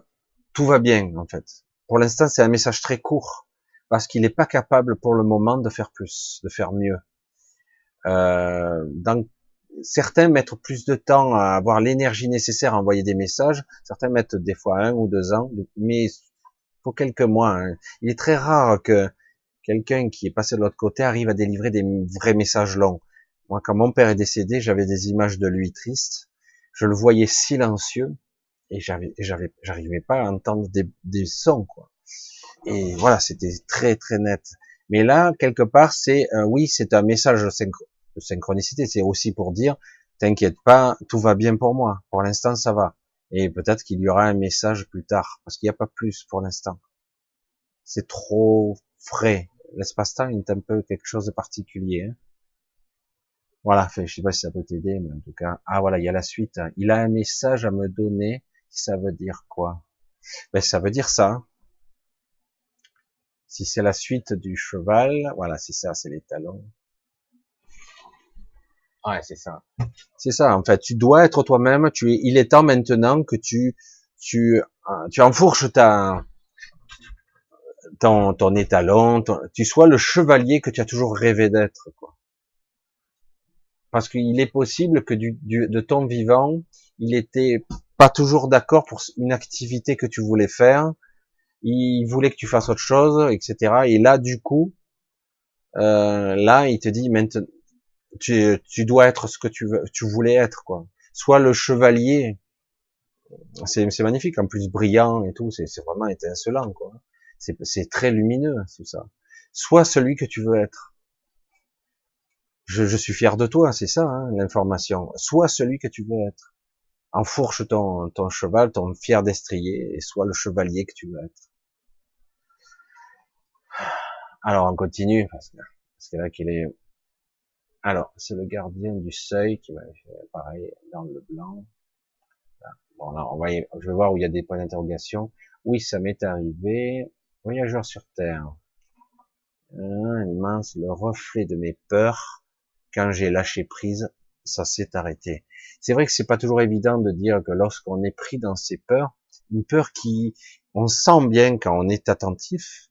tout 0.52 0.66
va 0.66 0.78
bien 0.78 1.14
en 1.16 1.26
fait. 1.26 1.44
Pour 1.88 1.98
l'instant, 1.98 2.28
c'est 2.28 2.42
un 2.42 2.48
message 2.48 2.80
très 2.80 2.98
court 2.98 3.46
parce 3.88 4.06
qu'il 4.06 4.22
n'est 4.22 4.30
pas 4.30 4.46
capable 4.46 4.96
pour 4.96 5.14
le 5.14 5.24
moment 5.24 5.58
de 5.58 5.68
faire 5.68 5.90
plus, 5.90 6.40
de 6.44 6.48
faire 6.48 6.72
mieux. 6.72 6.96
Euh, 8.06 8.84
donc, 8.88 9.28
certains 9.82 10.28
mettent 10.28 10.54
plus 10.54 10.84
de 10.84 10.94
temps 10.94 11.34
à 11.34 11.56
avoir 11.56 11.80
l'énergie 11.80 12.28
nécessaire 12.28 12.74
à 12.74 12.78
envoyer 12.78 13.02
des 13.02 13.14
messages. 13.14 13.64
Certains 13.84 14.08
mettent 14.08 14.36
des 14.36 14.54
fois 14.54 14.80
un 14.80 14.92
ou 14.92 15.08
deux 15.08 15.32
ans, 15.32 15.50
mais 15.76 16.06
faut 16.84 16.92
quelques 16.92 17.20
mois. 17.20 17.58
Hein. 17.58 17.74
Il 18.00 18.10
est 18.10 18.18
très 18.18 18.36
rare 18.36 18.80
que 18.82 19.10
quelqu'un 19.62 20.08
qui 20.08 20.26
est 20.26 20.30
passé 20.30 20.56
de 20.56 20.60
l'autre 20.60 20.76
côté 20.76 21.02
arrive 21.02 21.28
à 21.28 21.34
délivrer 21.34 21.70
des 21.70 21.84
vrais 22.14 22.34
messages 22.34 22.76
longs. 22.76 23.00
Moi, 23.48 23.60
quand 23.64 23.74
mon 23.74 23.92
père 23.92 24.08
est 24.08 24.14
décédé, 24.14 24.60
j'avais 24.60 24.86
des 24.86 25.08
images 25.08 25.38
de 25.38 25.48
lui 25.48 25.72
triste. 25.72 26.28
Je 26.72 26.86
le 26.86 26.94
voyais 26.94 27.26
silencieux 27.26 28.16
et 28.70 28.80
j'avais, 28.80 29.12
j'avais, 29.18 29.52
j'arrivais 29.62 30.00
pas 30.00 30.22
à 30.22 30.30
entendre 30.30 30.68
des, 30.68 30.88
des 31.04 31.26
sons, 31.26 31.64
quoi. 31.64 31.90
Et 32.66 32.94
voilà, 32.96 33.18
c'était 33.18 33.52
très 33.66 33.96
très 33.96 34.18
net. 34.18 34.42
Mais 34.88 35.02
là, 35.02 35.32
quelque 35.38 35.62
part, 35.62 35.92
c'est 35.92 36.28
euh, 36.34 36.44
oui, 36.44 36.68
c'est 36.68 36.94
un 36.94 37.02
message 37.02 37.42
de 37.42 38.20
synchronicité. 38.20 38.86
C'est 38.86 39.02
aussi 39.02 39.32
pour 39.32 39.52
dire, 39.52 39.76
t'inquiète 40.18 40.56
pas, 40.64 40.96
tout 41.08 41.18
va 41.18 41.34
bien 41.34 41.56
pour 41.56 41.74
moi. 41.74 42.00
Pour 42.10 42.22
l'instant, 42.22 42.54
ça 42.54 42.72
va. 42.72 42.96
Et 43.32 43.50
peut-être 43.50 43.82
qu'il 43.84 44.00
y 44.00 44.08
aura 44.08 44.24
un 44.24 44.34
message 44.34 44.88
plus 44.88 45.04
tard, 45.04 45.40
parce 45.44 45.56
qu'il 45.56 45.66
n'y 45.66 45.70
a 45.70 45.74
pas 45.74 45.86
plus 45.86 46.24
pour 46.28 46.40
l'instant. 46.40 46.80
C'est 47.84 48.08
trop 48.08 48.76
frais. 49.00 49.48
L'espace-temps 49.76 50.28
est 50.30 50.50
un 50.50 50.60
peu 50.60 50.82
quelque 50.82 51.04
chose 51.04 51.26
de 51.26 51.32
particulier. 51.32 52.08
Hein. 52.10 52.16
Voilà, 53.62 53.88
fait, 53.88 54.06
je 54.06 54.14
sais 54.14 54.22
pas 54.22 54.32
si 54.32 54.40
ça 54.40 54.50
peut 54.50 54.64
t'aider, 54.64 54.98
mais 55.00 55.12
en 55.12 55.20
tout 55.20 55.32
cas, 55.32 55.60
ah 55.66 55.80
voilà, 55.80 55.98
il 55.98 56.04
y 56.04 56.08
a 56.08 56.12
la 56.12 56.22
suite. 56.22 56.58
Il 56.76 56.90
a 56.90 56.96
un 56.96 57.08
message 57.08 57.64
à 57.64 57.70
me 57.70 57.88
donner. 57.88 58.44
Ça 58.70 58.96
veut 58.96 59.12
dire 59.12 59.44
quoi? 59.48 59.84
Ben 60.52 60.62
ça 60.62 60.78
veut 60.78 60.90
dire 60.90 61.08
ça. 61.08 61.44
Si 63.46 63.64
c'est 63.64 63.82
la 63.82 63.92
suite 63.92 64.32
du 64.32 64.56
cheval, 64.56 65.12
voilà, 65.36 65.58
c'est 65.58 65.72
ça, 65.72 65.92
c'est 65.92 66.08
les 66.08 66.20
talons. 66.22 66.64
Ouais, 69.04 69.20
c'est 69.22 69.36
ça. 69.36 69.64
C'est 70.18 70.30
ça, 70.30 70.56
en 70.56 70.62
fait. 70.62 70.78
Tu 70.78 70.94
dois 70.94 71.24
être 71.24 71.42
toi-même. 71.42 71.90
Tu 71.92 72.12
il 72.22 72.36
est 72.36 72.50
temps 72.50 72.62
maintenant 72.62 73.22
que 73.24 73.36
tu, 73.36 73.76
tu, 74.18 74.62
euh, 74.88 75.08
tu 75.10 75.20
enfourches 75.22 75.72
ta, 75.72 76.24
ton, 78.00 78.34
ton 78.34 78.56
étalon, 78.56 79.22
tu 79.54 79.64
sois 79.64 79.86
le 79.86 79.98
chevalier 79.98 80.60
que 80.60 80.70
tu 80.70 80.80
as 80.80 80.84
toujours 80.84 81.16
rêvé 81.16 81.50
d'être, 81.50 81.90
quoi. 81.96 82.16
Parce 83.90 84.08
qu'il 84.08 84.40
est 84.40 84.50
possible 84.50 85.04
que 85.04 85.14
du, 85.14 85.38
du, 85.42 85.68
de 85.68 85.80
ton 85.80 86.06
vivant, 86.06 86.62
il 86.98 87.14
était 87.14 87.66
pas 87.96 88.08
toujours 88.08 88.48
d'accord 88.48 88.84
pour 88.84 89.02
une 89.16 89.32
activité 89.32 89.96
que 89.96 90.06
tu 90.06 90.22
voulais 90.22 90.48
faire. 90.48 90.92
Il 91.62 92.06
voulait 92.06 92.30
que 92.30 92.36
tu 92.36 92.46
fasses 92.46 92.68
autre 92.68 92.80
chose, 92.80 93.30
etc. 93.32 93.82
Et 93.86 93.98
là, 93.98 94.16
du 94.16 94.40
coup, 94.40 94.72
euh, 95.76 96.36
là, 96.36 96.68
il 96.68 96.78
te 96.78 96.88
dit 96.88 97.10
maintenant, 97.10 97.42
tu, 98.20 98.58
tu 98.68 98.84
dois 98.84 99.06
être 99.08 99.28
ce 99.28 99.38
que 99.38 99.48
tu 99.48 99.66
veux, 99.66 99.84
tu 99.92 100.08
voulais 100.08 100.34
être, 100.34 100.62
quoi. 100.64 100.86
Soit 101.12 101.38
le 101.38 101.52
chevalier, 101.52 102.38
c'est 103.66 104.00
magnifique, 104.00 104.38
en 104.38 104.46
plus 104.46 104.68
brillant 104.70 105.24
et 105.24 105.32
tout, 105.32 105.50
c'est 105.50 105.66
vraiment 105.84 106.06
étincelant, 106.06 106.72
quoi. 106.72 106.92
C'est 107.40 107.88
très 107.90 108.10
lumineux, 108.10 108.54
tout 108.76 108.84
ça. 108.84 109.08
Soit 109.52 109.84
celui 109.84 110.14
que 110.14 110.26
tu 110.26 110.42
veux 110.42 110.56
être. 110.56 110.94
Je, 112.66 112.84
je 112.86 112.96
suis 112.96 113.14
fier 113.14 113.36
de 113.36 113.46
toi, 113.46 113.72
c'est 113.72 113.88
ça, 113.88 114.02
hein, 114.02 114.30
l'information. 114.36 115.10
Soit 115.16 115.48
celui 115.48 115.78
que 115.78 115.88
tu 115.88 116.04
veux 116.04 116.28
être. 116.28 116.54
Enfourche 117.12 117.66
ton, 117.66 118.10
ton 118.10 118.28
cheval, 118.28 118.70
ton 118.70 118.94
fier 118.94 119.22
destrier, 119.24 119.96
et 119.96 120.00
sois 120.00 120.26
le 120.26 120.32
chevalier 120.32 120.84
que 120.84 120.92
tu 120.94 121.08
veux 121.08 121.18
être. 121.24 121.50
Alors 124.44 124.70
on 124.72 124.76
continue, 124.76 125.26
parce 125.32 125.50
que, 125.50 125.56
que 125.56 126.16
là 126.16 126.30
qu'il 126.30 126.48
est... 126.48 126.66
Alors, 127.82 128.12
c'est 128.16 128.34
le 128.34 128.44
gardien 128.44 128.94
du 128.94 129.10
seuil 129.10 129.58
qui 129.60 129.72
va 129.72 129.80
faire 129.80 130.14
pareil 130.32 130.70
dans 130.92 131.02
le 131.02 131.24
blanc. 131.30 131.64
Bon, 132.98 133.10
là, 133.12 133.26
on 133.32 133.38
va 133.38 133.48
je 133.48 133.86
vais 133.86 133.94
voir 133.94 134.12
où 134.12 134.18
il 134.18 134.20
y 134.20 134.26
a 134.26 134.28
des 134.28 134.42
points 134.42 134.58
d'interrogation. 134.58 135.32
Oui, 135.64 135.80
ça 135.80 135.98
m'est 135.98 136.22
arrivé. 136.22 137.10
Voyageur 137.42 137.86
sur 137.86 138.02
Terre. 138.16 138.54
Immense, 139.72 140.76
le 140.76 140.92
reflet 140.92 141.46
de 141.46 141.56
mes 141.56 141.78
peurs. 141.88 142.44
Quand 142.92 143.12
j'ai 143.12 143.30
lâché 143.30 143.64
prise, 143.64 144.12
ça 144.44 144.66
s'est 144.66 144.94
arrêté. 144.94 145.46
C'est 145.80 145.94
vrai 145.94 146.04
que 146.04 146.12
c'est 146.12 146.26
pas 146.26 146.36
toujours 146.36 146.60
évident 146.60 146.98
de 146.98 147.12
dire 147.12 147.40
que 147.42 147.52
lorsqu'on 147.52 148.02
est 148.04 148.14
pris 148.14 148.38
dans 148.38 148.56
ces 148.56 148.76
peurs, 148.76 149.16
une 149.50 149.64
peur 149.64 149.92
qui, 149.92 150.34
on 150.74 150.86
sent 150.86 151.28
bien 151.28 151.56
quand 151.56 151.74
on 151.78 151.88
est 151.88 152.10
attentif, 152.10 152.90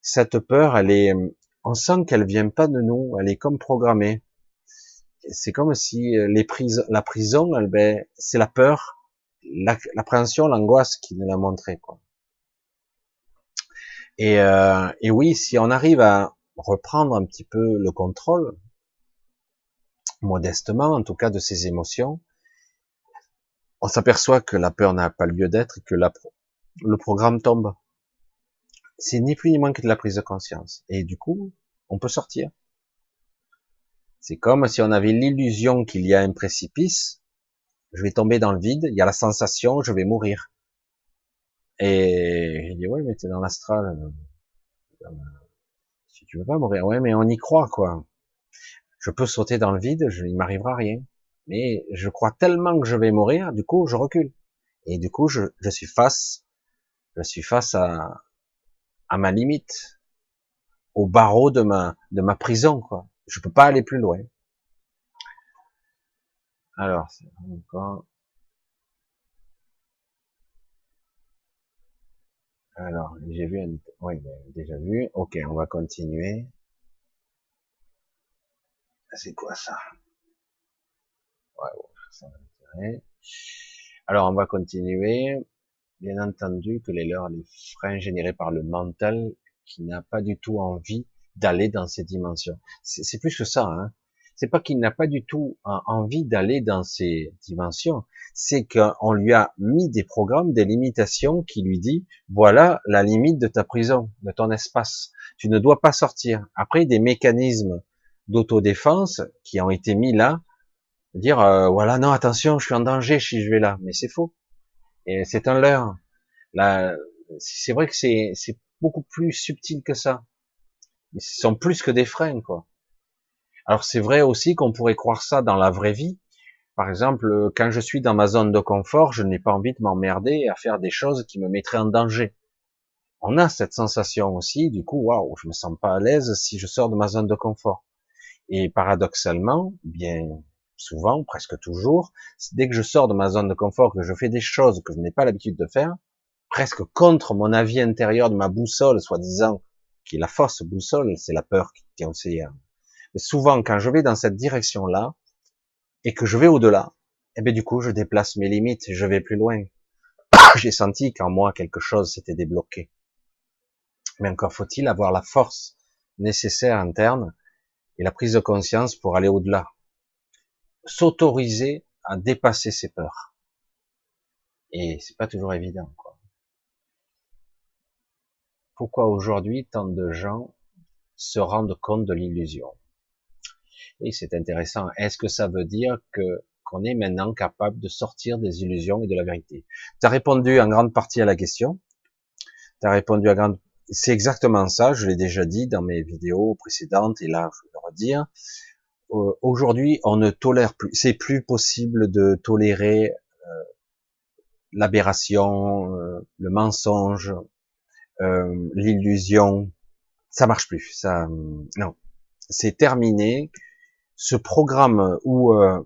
cette 0.00 0.40
peur, 0.40 0.76
elle 0.76 0.90
est, 0.90 1.12
on 1.62 1.74
sent 1.74 2.06
qu'elle 2.08 2.26
vient 2.26 2.48
pas 2.48 2.66
de 2.66 2.80
nous, 2.80 3.16
elle 3.20 3.28
est 3.28 3.36
comme 3.36 3.58
programmée. 3.58 4.24
C'est 5.28 5.52
comme 5.52 5.74
si 5.74 6.16
prises, 6.48 6.84
la 6.88 7.02
prison, 7.02 7.48
ben, 7.68 8.04
c'est 8.14 8.38
la 8.38 8.48
peur, 8.48 8.96
l'appréhension, 9.94 10.48
l'angoisse 10.48 10.96
qui 10.96 11.14
nous 11.14 11.28
l'a 11.28 11.36
montré, 11.36 11.76
quoi. 11.76 12.00
Et, 14.20 14.38
euh, 14.38 14.92
et 15.00 15.10
oui, 15.10 15.34
si 15.34 15.58
on 15.58 15.70
arrive 15.70 16.00
à 16.00 16.36
reprendre 16.58 17.14
un 17.14 17.24
petit 17.24 17.44
peu 17.44 17.78
le 17.78 17.90
contrôle, 17.90 18.54
modestement, 20.20 20.90
en 20.92 21.02
tout 21.02 21.14
cas, 21.14 21.30
de 21.30 21.38
ses 21.38 21.66
émotions, 21.66 22.20
on 23.80 23.88
s'aperçoit 23.88 24.42
que 24.42 24.58
la 24.58 24.70
peur 24.70 24.92
n'a 24.92 25.08
pas 25.08 25.24
lieu 25.24 25.48
d'être 25.48 25.78
et 25.78 25.80
que 25.80 25.94
le 25.94 26.96
programme 26.98 27.40
tombe. 27.40 27.72
C'est 28.98 29.20
ni 29.20 29.36
plus 29.36 29.52
ni 29.52 29.58
moins 29.58 29.72
que 29.72 29.80
de 29.80 29.88
la 29.88 29.96
prise 29.96 30.16
de 30.16 30.20
conscience. 30.20 30.84
Et 30.90 31.02
du 31.02 31.16
coup, 31.16 31.54
on 31.88 31.98
peut 31.98 32.08
sortir. 32.08 32.50
C'est 34.20 34.36
comme 34.36 34.68
si 34.68 34.82
on 34.82 34.92
avait 34.92 35.12
l'illusion 35.12 35.86
qu'il 35.86 36.04
y 36.04 36.12
a 36.12 36.20
un 36.20 36.32
précipice, 36.32 37.22
je 37.94 38.02
vais 38.02 38.12
tomber 38.12 38.38
dans 38.38 38.52
le 38.52 38.60
vide, 38.60 38.84
il 38.84 38.94
y 38.94 39.00
a 39.00 39.06
la 39.06 39.14
sensation, 39.14 39.80
je 39.80 39.94
vais 39.94 40.04
mourir. 40.04 40.50
Et 41.80 42.66
j'ai 42.68 42.74
dit, 42.74 42.86
ouais, 42.86 43.02
mais 43.02 43.14
t'es 43.14 43.28
dans 43.28 43.40
l'astral. 43.40 43.86
Euh, 43.86 45.10
si 46.08 46.26
tu 46.26 46.38
veux 46.38 46.44
pas 46.44 46.58
mourir, 46.58 46.84
ouais, 46.86 47.00
mais 47.00 47.14
on 47.14 47.22
y 47.22 47.36
croit, 47.36 47.68
quoi. 47.68 48.06
Je 48.98 49.10
peux 49.10 49.26
sauter 49.26 49.56
dans 49.56 49.72
le 49.72 49.80
vide, 49.80 50.06
je, 50.10 50.26
il 50.26 50.36
m'arrivera 50.36 50.76
rien. 50.76 51.02
Mais 51.46 51.86
je 51.92 52.10
crois 52.10 52.32
tellement 52.32 52.78
que 52.78 52.86
je 52.86 52.96
vais 52.96 53.10
mourir, 53.10 53.52
du 53.52 53.64
coup, 53.64 53.86
je 53.86 53.96
recule. 53.96 54.32
Et 54.86 54.98
du 54.98 55.10
coup, 55.10 55.28
je, 55.28 55.42
je 55.60 55.70
suis 55.70 55.86
face, 55.86 56.44
je 57.16 57.22
suis 57.22 57.42
face 57.42 57.74
à, 57.74 58.22
à 59.08 59.18
ma 59.18 59.32
limite, 59.32 60.00
au 60.94 61.06
barreau 61.06 61.50
de 61.50 61.62
ma, 61.62 61.96
de 62.10 62.20
ma 62.20 62.36
prison, 62.36 62.80
quoi. 62.80 63.08
Je 63.26 63.40
peux 63.40 63.50
pas 63.50 63.64
aller 63.64 63.82
plus 63.82 63.98
loin. 63.98 64.18
Alors, 66.76 67.10
c'est 67.10 67.24
encore, 67.50 68.04
Alors, 72.86 73.14
j'ai 73.28 73.46
vu 73.46 73.60
un... 73.60 73.76
Oui, 74.00 74.14
déjà 74.54 74.78
vu. 74.78 75.10
Ok, 75.12 75.36
on 75.46 75.54
va 75.54 75.66
continuer. 75.66 76.46
C'est 79.12 79.34
quoi 79.34 79.54
ça? 79.54 79.76
Ouais, 81.58 81.68
bon, 81.76 81.84
ça 82.10 82.26
Alors, 84.06 84.30
on 84.30 84.34
va 84.34 84.46
continuer. 84.46 85.46
Bien 86.00 86.22
entendu 86.26 86.80
que 86.80 86.90
les 86.90 87.04
leurs, 87.04 87.28
les 87.28 87.44
freins 87.78 87.98
générés 87.98 88.32
par 88.32 88.50
le 88.50 88.62
mental 88.62 89.30
qui 89.66 89.82
n'a 89.82 90.00
pas 90.00 90.22
du 90.22 90.38
tout 90.38 90.58
envie 90.58 91.06
d'aller 91.36 91.68
dans 91.68 91.86
ces 91.86 92.04
dimensions. 92.04 92.58
C'est 92.82 93.20
plus 93.20 93.36
que 93.36 93.44
ça. 93.44 93.66
Hein. 93.66 93.92
C'est 94.40 94.48
pas 94.48 94.60
qu'il 94.60 94.78
n'a 94.78 94.90
pas 94.90 95.06
du 95.06 95.22
tout 95.22 95.58
envie 95.64 96.24
d'aller 96.24 96.62
dans 96.62 96.82
ces 96.82 97.34
dimensions. 97.42 98.04
C'est 98.32 98.64
qu'on 98.64 99.12
lui 99.12 99.34
a 99.34 99.52
mis 99.58 99.90
des 99.90 100.02
programmes, 100.02 100.54
des 100.54 100.64
limitations 100.64 101.42
qui 101.42 101.62
lui 101.62 101.78
dit 101.78 102.06
voilà 102.30 102.80
la 102.86 103.02
limite 103.02 103.38
de 103.38 103.48
ta 103.48 103.64
prison, 103.64 104.10
de 104.22 104.32
ton 104.32 104.50
espace. 104.50 105.12
Tu 105.36 105.50
ne 105.50 105.58
dois 105.58 105.82
pas 105.82 105.92
sortir. 105.92 106.46
Après 106.54 106.86
des 106.86 107.00
mécanismes 107.00 107.82
d'autodéfense 108.28 109.20
qui 109.44 109.60
ont 109.60 109.68
été 109.68 109.94
mis 109.94 110.16
là, 110.16 110.40
dire 111.12 111.38
euh, 111.40 111.68
voilà 111.68 111.98
non 111.98 112.10
attention 112.10 112.58
je 112.58 112.64
suis 112.64 112.74
en 112.74 112.80
danger 112.80 113.20
si 113.20 113.42
je 113.44 113.50
vais 113.50 113.60
là, 113.60 113.76
mais 113.82 113.92
c'est 113.92 114.08
faux. 114.08 114.34
Et 115.04 115.26
c'est 115.26 115.48
un 115.48 115.60
leurre. 115.60 115.96
Là, 116.54 116.96
c'est 117.40 117.74
vrai 117.74 117.86
que 117.86 117.94
c'est 117.94 118.58
beaucoup 118.80 119.04
plus 119.10 119.32
subtil 119.32 119.82
que 119.84 119.92
ça. 119.92 120.24
Ils 121.12 121.20
sont 121.20 121.56
plus 121.56 121.82
que 121.82 121.90
des 121.90 122.06
freins, 122.06 122.40
quoi. 122.40 122.66
Alors 123.66 123.84
c'est 123.84 124.00
vrai 124.00 124.20
aussi 124.22 124.54
qu'on 124.54 124.72
pourrait 124.72 124.96
croire 124.96 125.22
ça 125.22 125.42
dans 125.42 125.56
la 125.56 125.70
vraie 125.70 125.92
vie. 125.92 126.18
Par 126.76 126.88
exemple, 126.88 127.50
quand 127.56 127.70
je 127.70 127.80
suis 127.80 128.00
dans 128.00 128.14
ma 128.14 128.26
zone 128.26 128.52
de 128.52 128.60
confort, 128.60 129.12
je 129.12 129.22
n'ai 129.22 129.38
pas 129.38 129.52
envie 129.52 129.72
de 129.72 129.82
m'emmerder 129.82 130.46
à 130.48 130.54
faire 130.54 130.78
des 130.78 130.90
choses 130.90 131.26
qui 131.26 131.38
me 131.38 131.48
mettraient 131.48 131.78
en 131.78 131.86
danger. 131.86 132.34
On 133.20 133.36
a 133.36 133.50
cette 133.50 133.74
sensation 133.74 134.34
aussi, 134.34 134.70
du 134.70 134.82
coup, 134.82 135.02
waouh, 135.02 135.36
je 135.42 135.46
me 135.46 135.52
sens 135.52 135.76
pas 135.80 135.96
à 135.96 136.00
l'aise 136.00 136.32
si 136.34 136.58
je 136.58 136.66
sors 136.66 136.88
de 136.88 136.96
ma 136.96 137.06
zone 137.06 137.26
de 137.26 137.34
confort. 137.34 137.84
Et 138.48 138.70
paradoxalement, 138.70 139.74
bien 139.84 140.26
souvent, 140.78 141.22
presque 141.24 141.58
toujours, 141.60 142.12
dès 142.52 142.68
que 142.68 142.74
je 142.74 142.82
sors 142.82 143.08
de 143.08 143.14
ma 143.14 143.28
zone 143.28 143.48
de 143.48 143.54
confort, 143.54 143.92
que 143.92 144.02
je 144.02 144.14
fais 144.14 144.30
des 144.30 144.40
choses 144.40 144.82
que 144.82 144.94
je 144.94 145.00
n'ai 145.00 145.10
pas 145.10 145.26
l'habitude 145.26 145.56
de 145.56 145.66
faire, 145.66 145.94
presque 146.48 146.82
contre 146.94 147.34
mon 147.34 147.52
avis 147.52 147.80
intérieur 147.80 148.30
de 148.30 148.36
ma 148.36 148.48
boussole, 148.48 149.00
soi-disant, 149.00 149.62
qui 150.06 150.16
est 150.16 150.18
la 150.18 150.26
fausse 150.26 150.62
boussole, 150.62 151.12
c'est 151.18 151.34
la 151.34 151.42
peur 151.42 151.72
qui 151.74 152.02
est 152.02 152.06
aussi. 152.06 152.40
Souvent, 153.16 153.62
quand 153.62 153.78
je 153.78 153.90
vais 153.90 154.02
dans 154.02 154.14
cette 154.14 154.36
direction-là, 154.36 155.14
et 156.04 156.14
que 156.14 156.26
je 156.26 156.38
vais 156.38 156.46
au-delà, 156.46 156.94
eh 157.36 157.42
bien, 157.42 157.52
du 157.52 157.62
coup, 157.62 157.80
je 157.80 157.90
déplace 157.90 158.36
mes 158.36 158.48
limites, 158.48 158.84
je 158.88 159.06
vais 159.06 159.20
plus 159.20 159.36
loin. 159.36 159.62
J'ai 160.56 160.70
senti 160.70 161.12
qu'en 161.12 161.30
moi, 161.30 161.52
quelque 161.52 161.80
chose 161.80 162.12
s'était 162.12 162.34
débloqué. 162.34 162.90
Mais 164.18 164.28
encore 164.28 164.52
faut-il 164.52 164.88
avoir 164.88 165.12
la 165.12 165.22
force 165.22 165.76
nécessaire 166.18 166.78
interne 166.78 167.34
et 167.98 168.04
la 168.04 168.12
prise 168.12 168.34
de 168.34 168.40
conscience 168.40 168.96
pour 168.96 169.16
aller 169.16 169.28
au-delà. 169.28 169.66
S'autoriser 170.84 171.86
à 172.04 172.16
dépasser 172.16 172.70
ses 172.70 172.88
peurs. 172.90 173.34
Et 174.72 174.98
c'est 175.00 175.16
pas 175.16 175.26
toujours 175.26 175.54
évident, 175.54 175.92
quoi 175.96 176.10
pourquoi 178.80 179.08
aujourd'hui 179.08 179.66
tant 179.66 179.84
de 179.84 180.10
gens 180.10 180.54
se 181.14 181.38
rendent 181.38 181.78
compte 181.82 182.06
de 182.06 182.14
l'illusion? 182.14 182.72
Et 184.02 184.12
c'est 184.12 184.34
intéressant. 184.34 184.86
Est-ce 184.96 185.18
que 185.18 185.28
ça 185.28 185.48
veut 185.48 185.64
dire 185.64 185.98
que 186.12 186.22
qu'on 186.64 186.84
est 186.84 186.94
maintenant 186.94 187.34
capable 187.34 187.80
de 187.80 187.88
sortir 187.88 188.38
des 188.38 188.62
illusions 188.62 189.02
et 189.02 189.08
de 189.08 189.16
la 189.16 189.24
vérité? 189.24 189.64
Tu 190.00 190.06
as 190.06 190.10
répondu 190.10 190.60
en 190.60 190.68
grande 190.68 190.92
partie 190.92 191.20
à 191.20 191.24
la 191.24 191.36
question. 191.36 191.80
Tu 192.80 192.88
répondu 192.88 193.28
à 193.28 193.34
grande 193.34 193.58
c'est 193.90 194.12
exactement 194.12 194.68
ça, 194.68 194.92
je 194.92 195.06
l'ai 195.06 195.16
déjà 195.16 195.44
dit 195.44 195.66
dans 195.66 195.82
mes 195.82 196.02
vidéos 196.02 196.54
précédentes 196.54 197.20
et 197.22 197.26
là 197.26 197.50
je 197.52 197.66
vais 197.66 197.70
le 197.74 197.80
redire. 197.88 198.26
Euh, 199.12 199.32
aujourd'hui, 199.42 199.98
on 200.04 200.16
ne 200.16 200.30
tolère 200.30 200.74
plus, 200.74 200.90
c'est 200.92 201.14
plus 201.14 201.42
possible 201.42 202.10
de 202.10 202.36
tolérer 202.42 203.10
euh, 203.10 203.64
l'aberration, 204.72 205.96
euh, 205.96 206.20
le 206.38 206.50
mensonge, 206.50 207.34
euh, 208.20 208.70
l'illusion, 208.74 209.72
ça 210.30 210.46
marche 210.46 210.68
plus. 210.68 210.92
Ça, 210.94 211.26
non, 211.76 211.96
c'est 212.48 212.76
terminé. 212.76 213.50
Ce 214.22 214.36
programme 214.36 215.18
où 215.24 215.54
euh, 215.54 215.80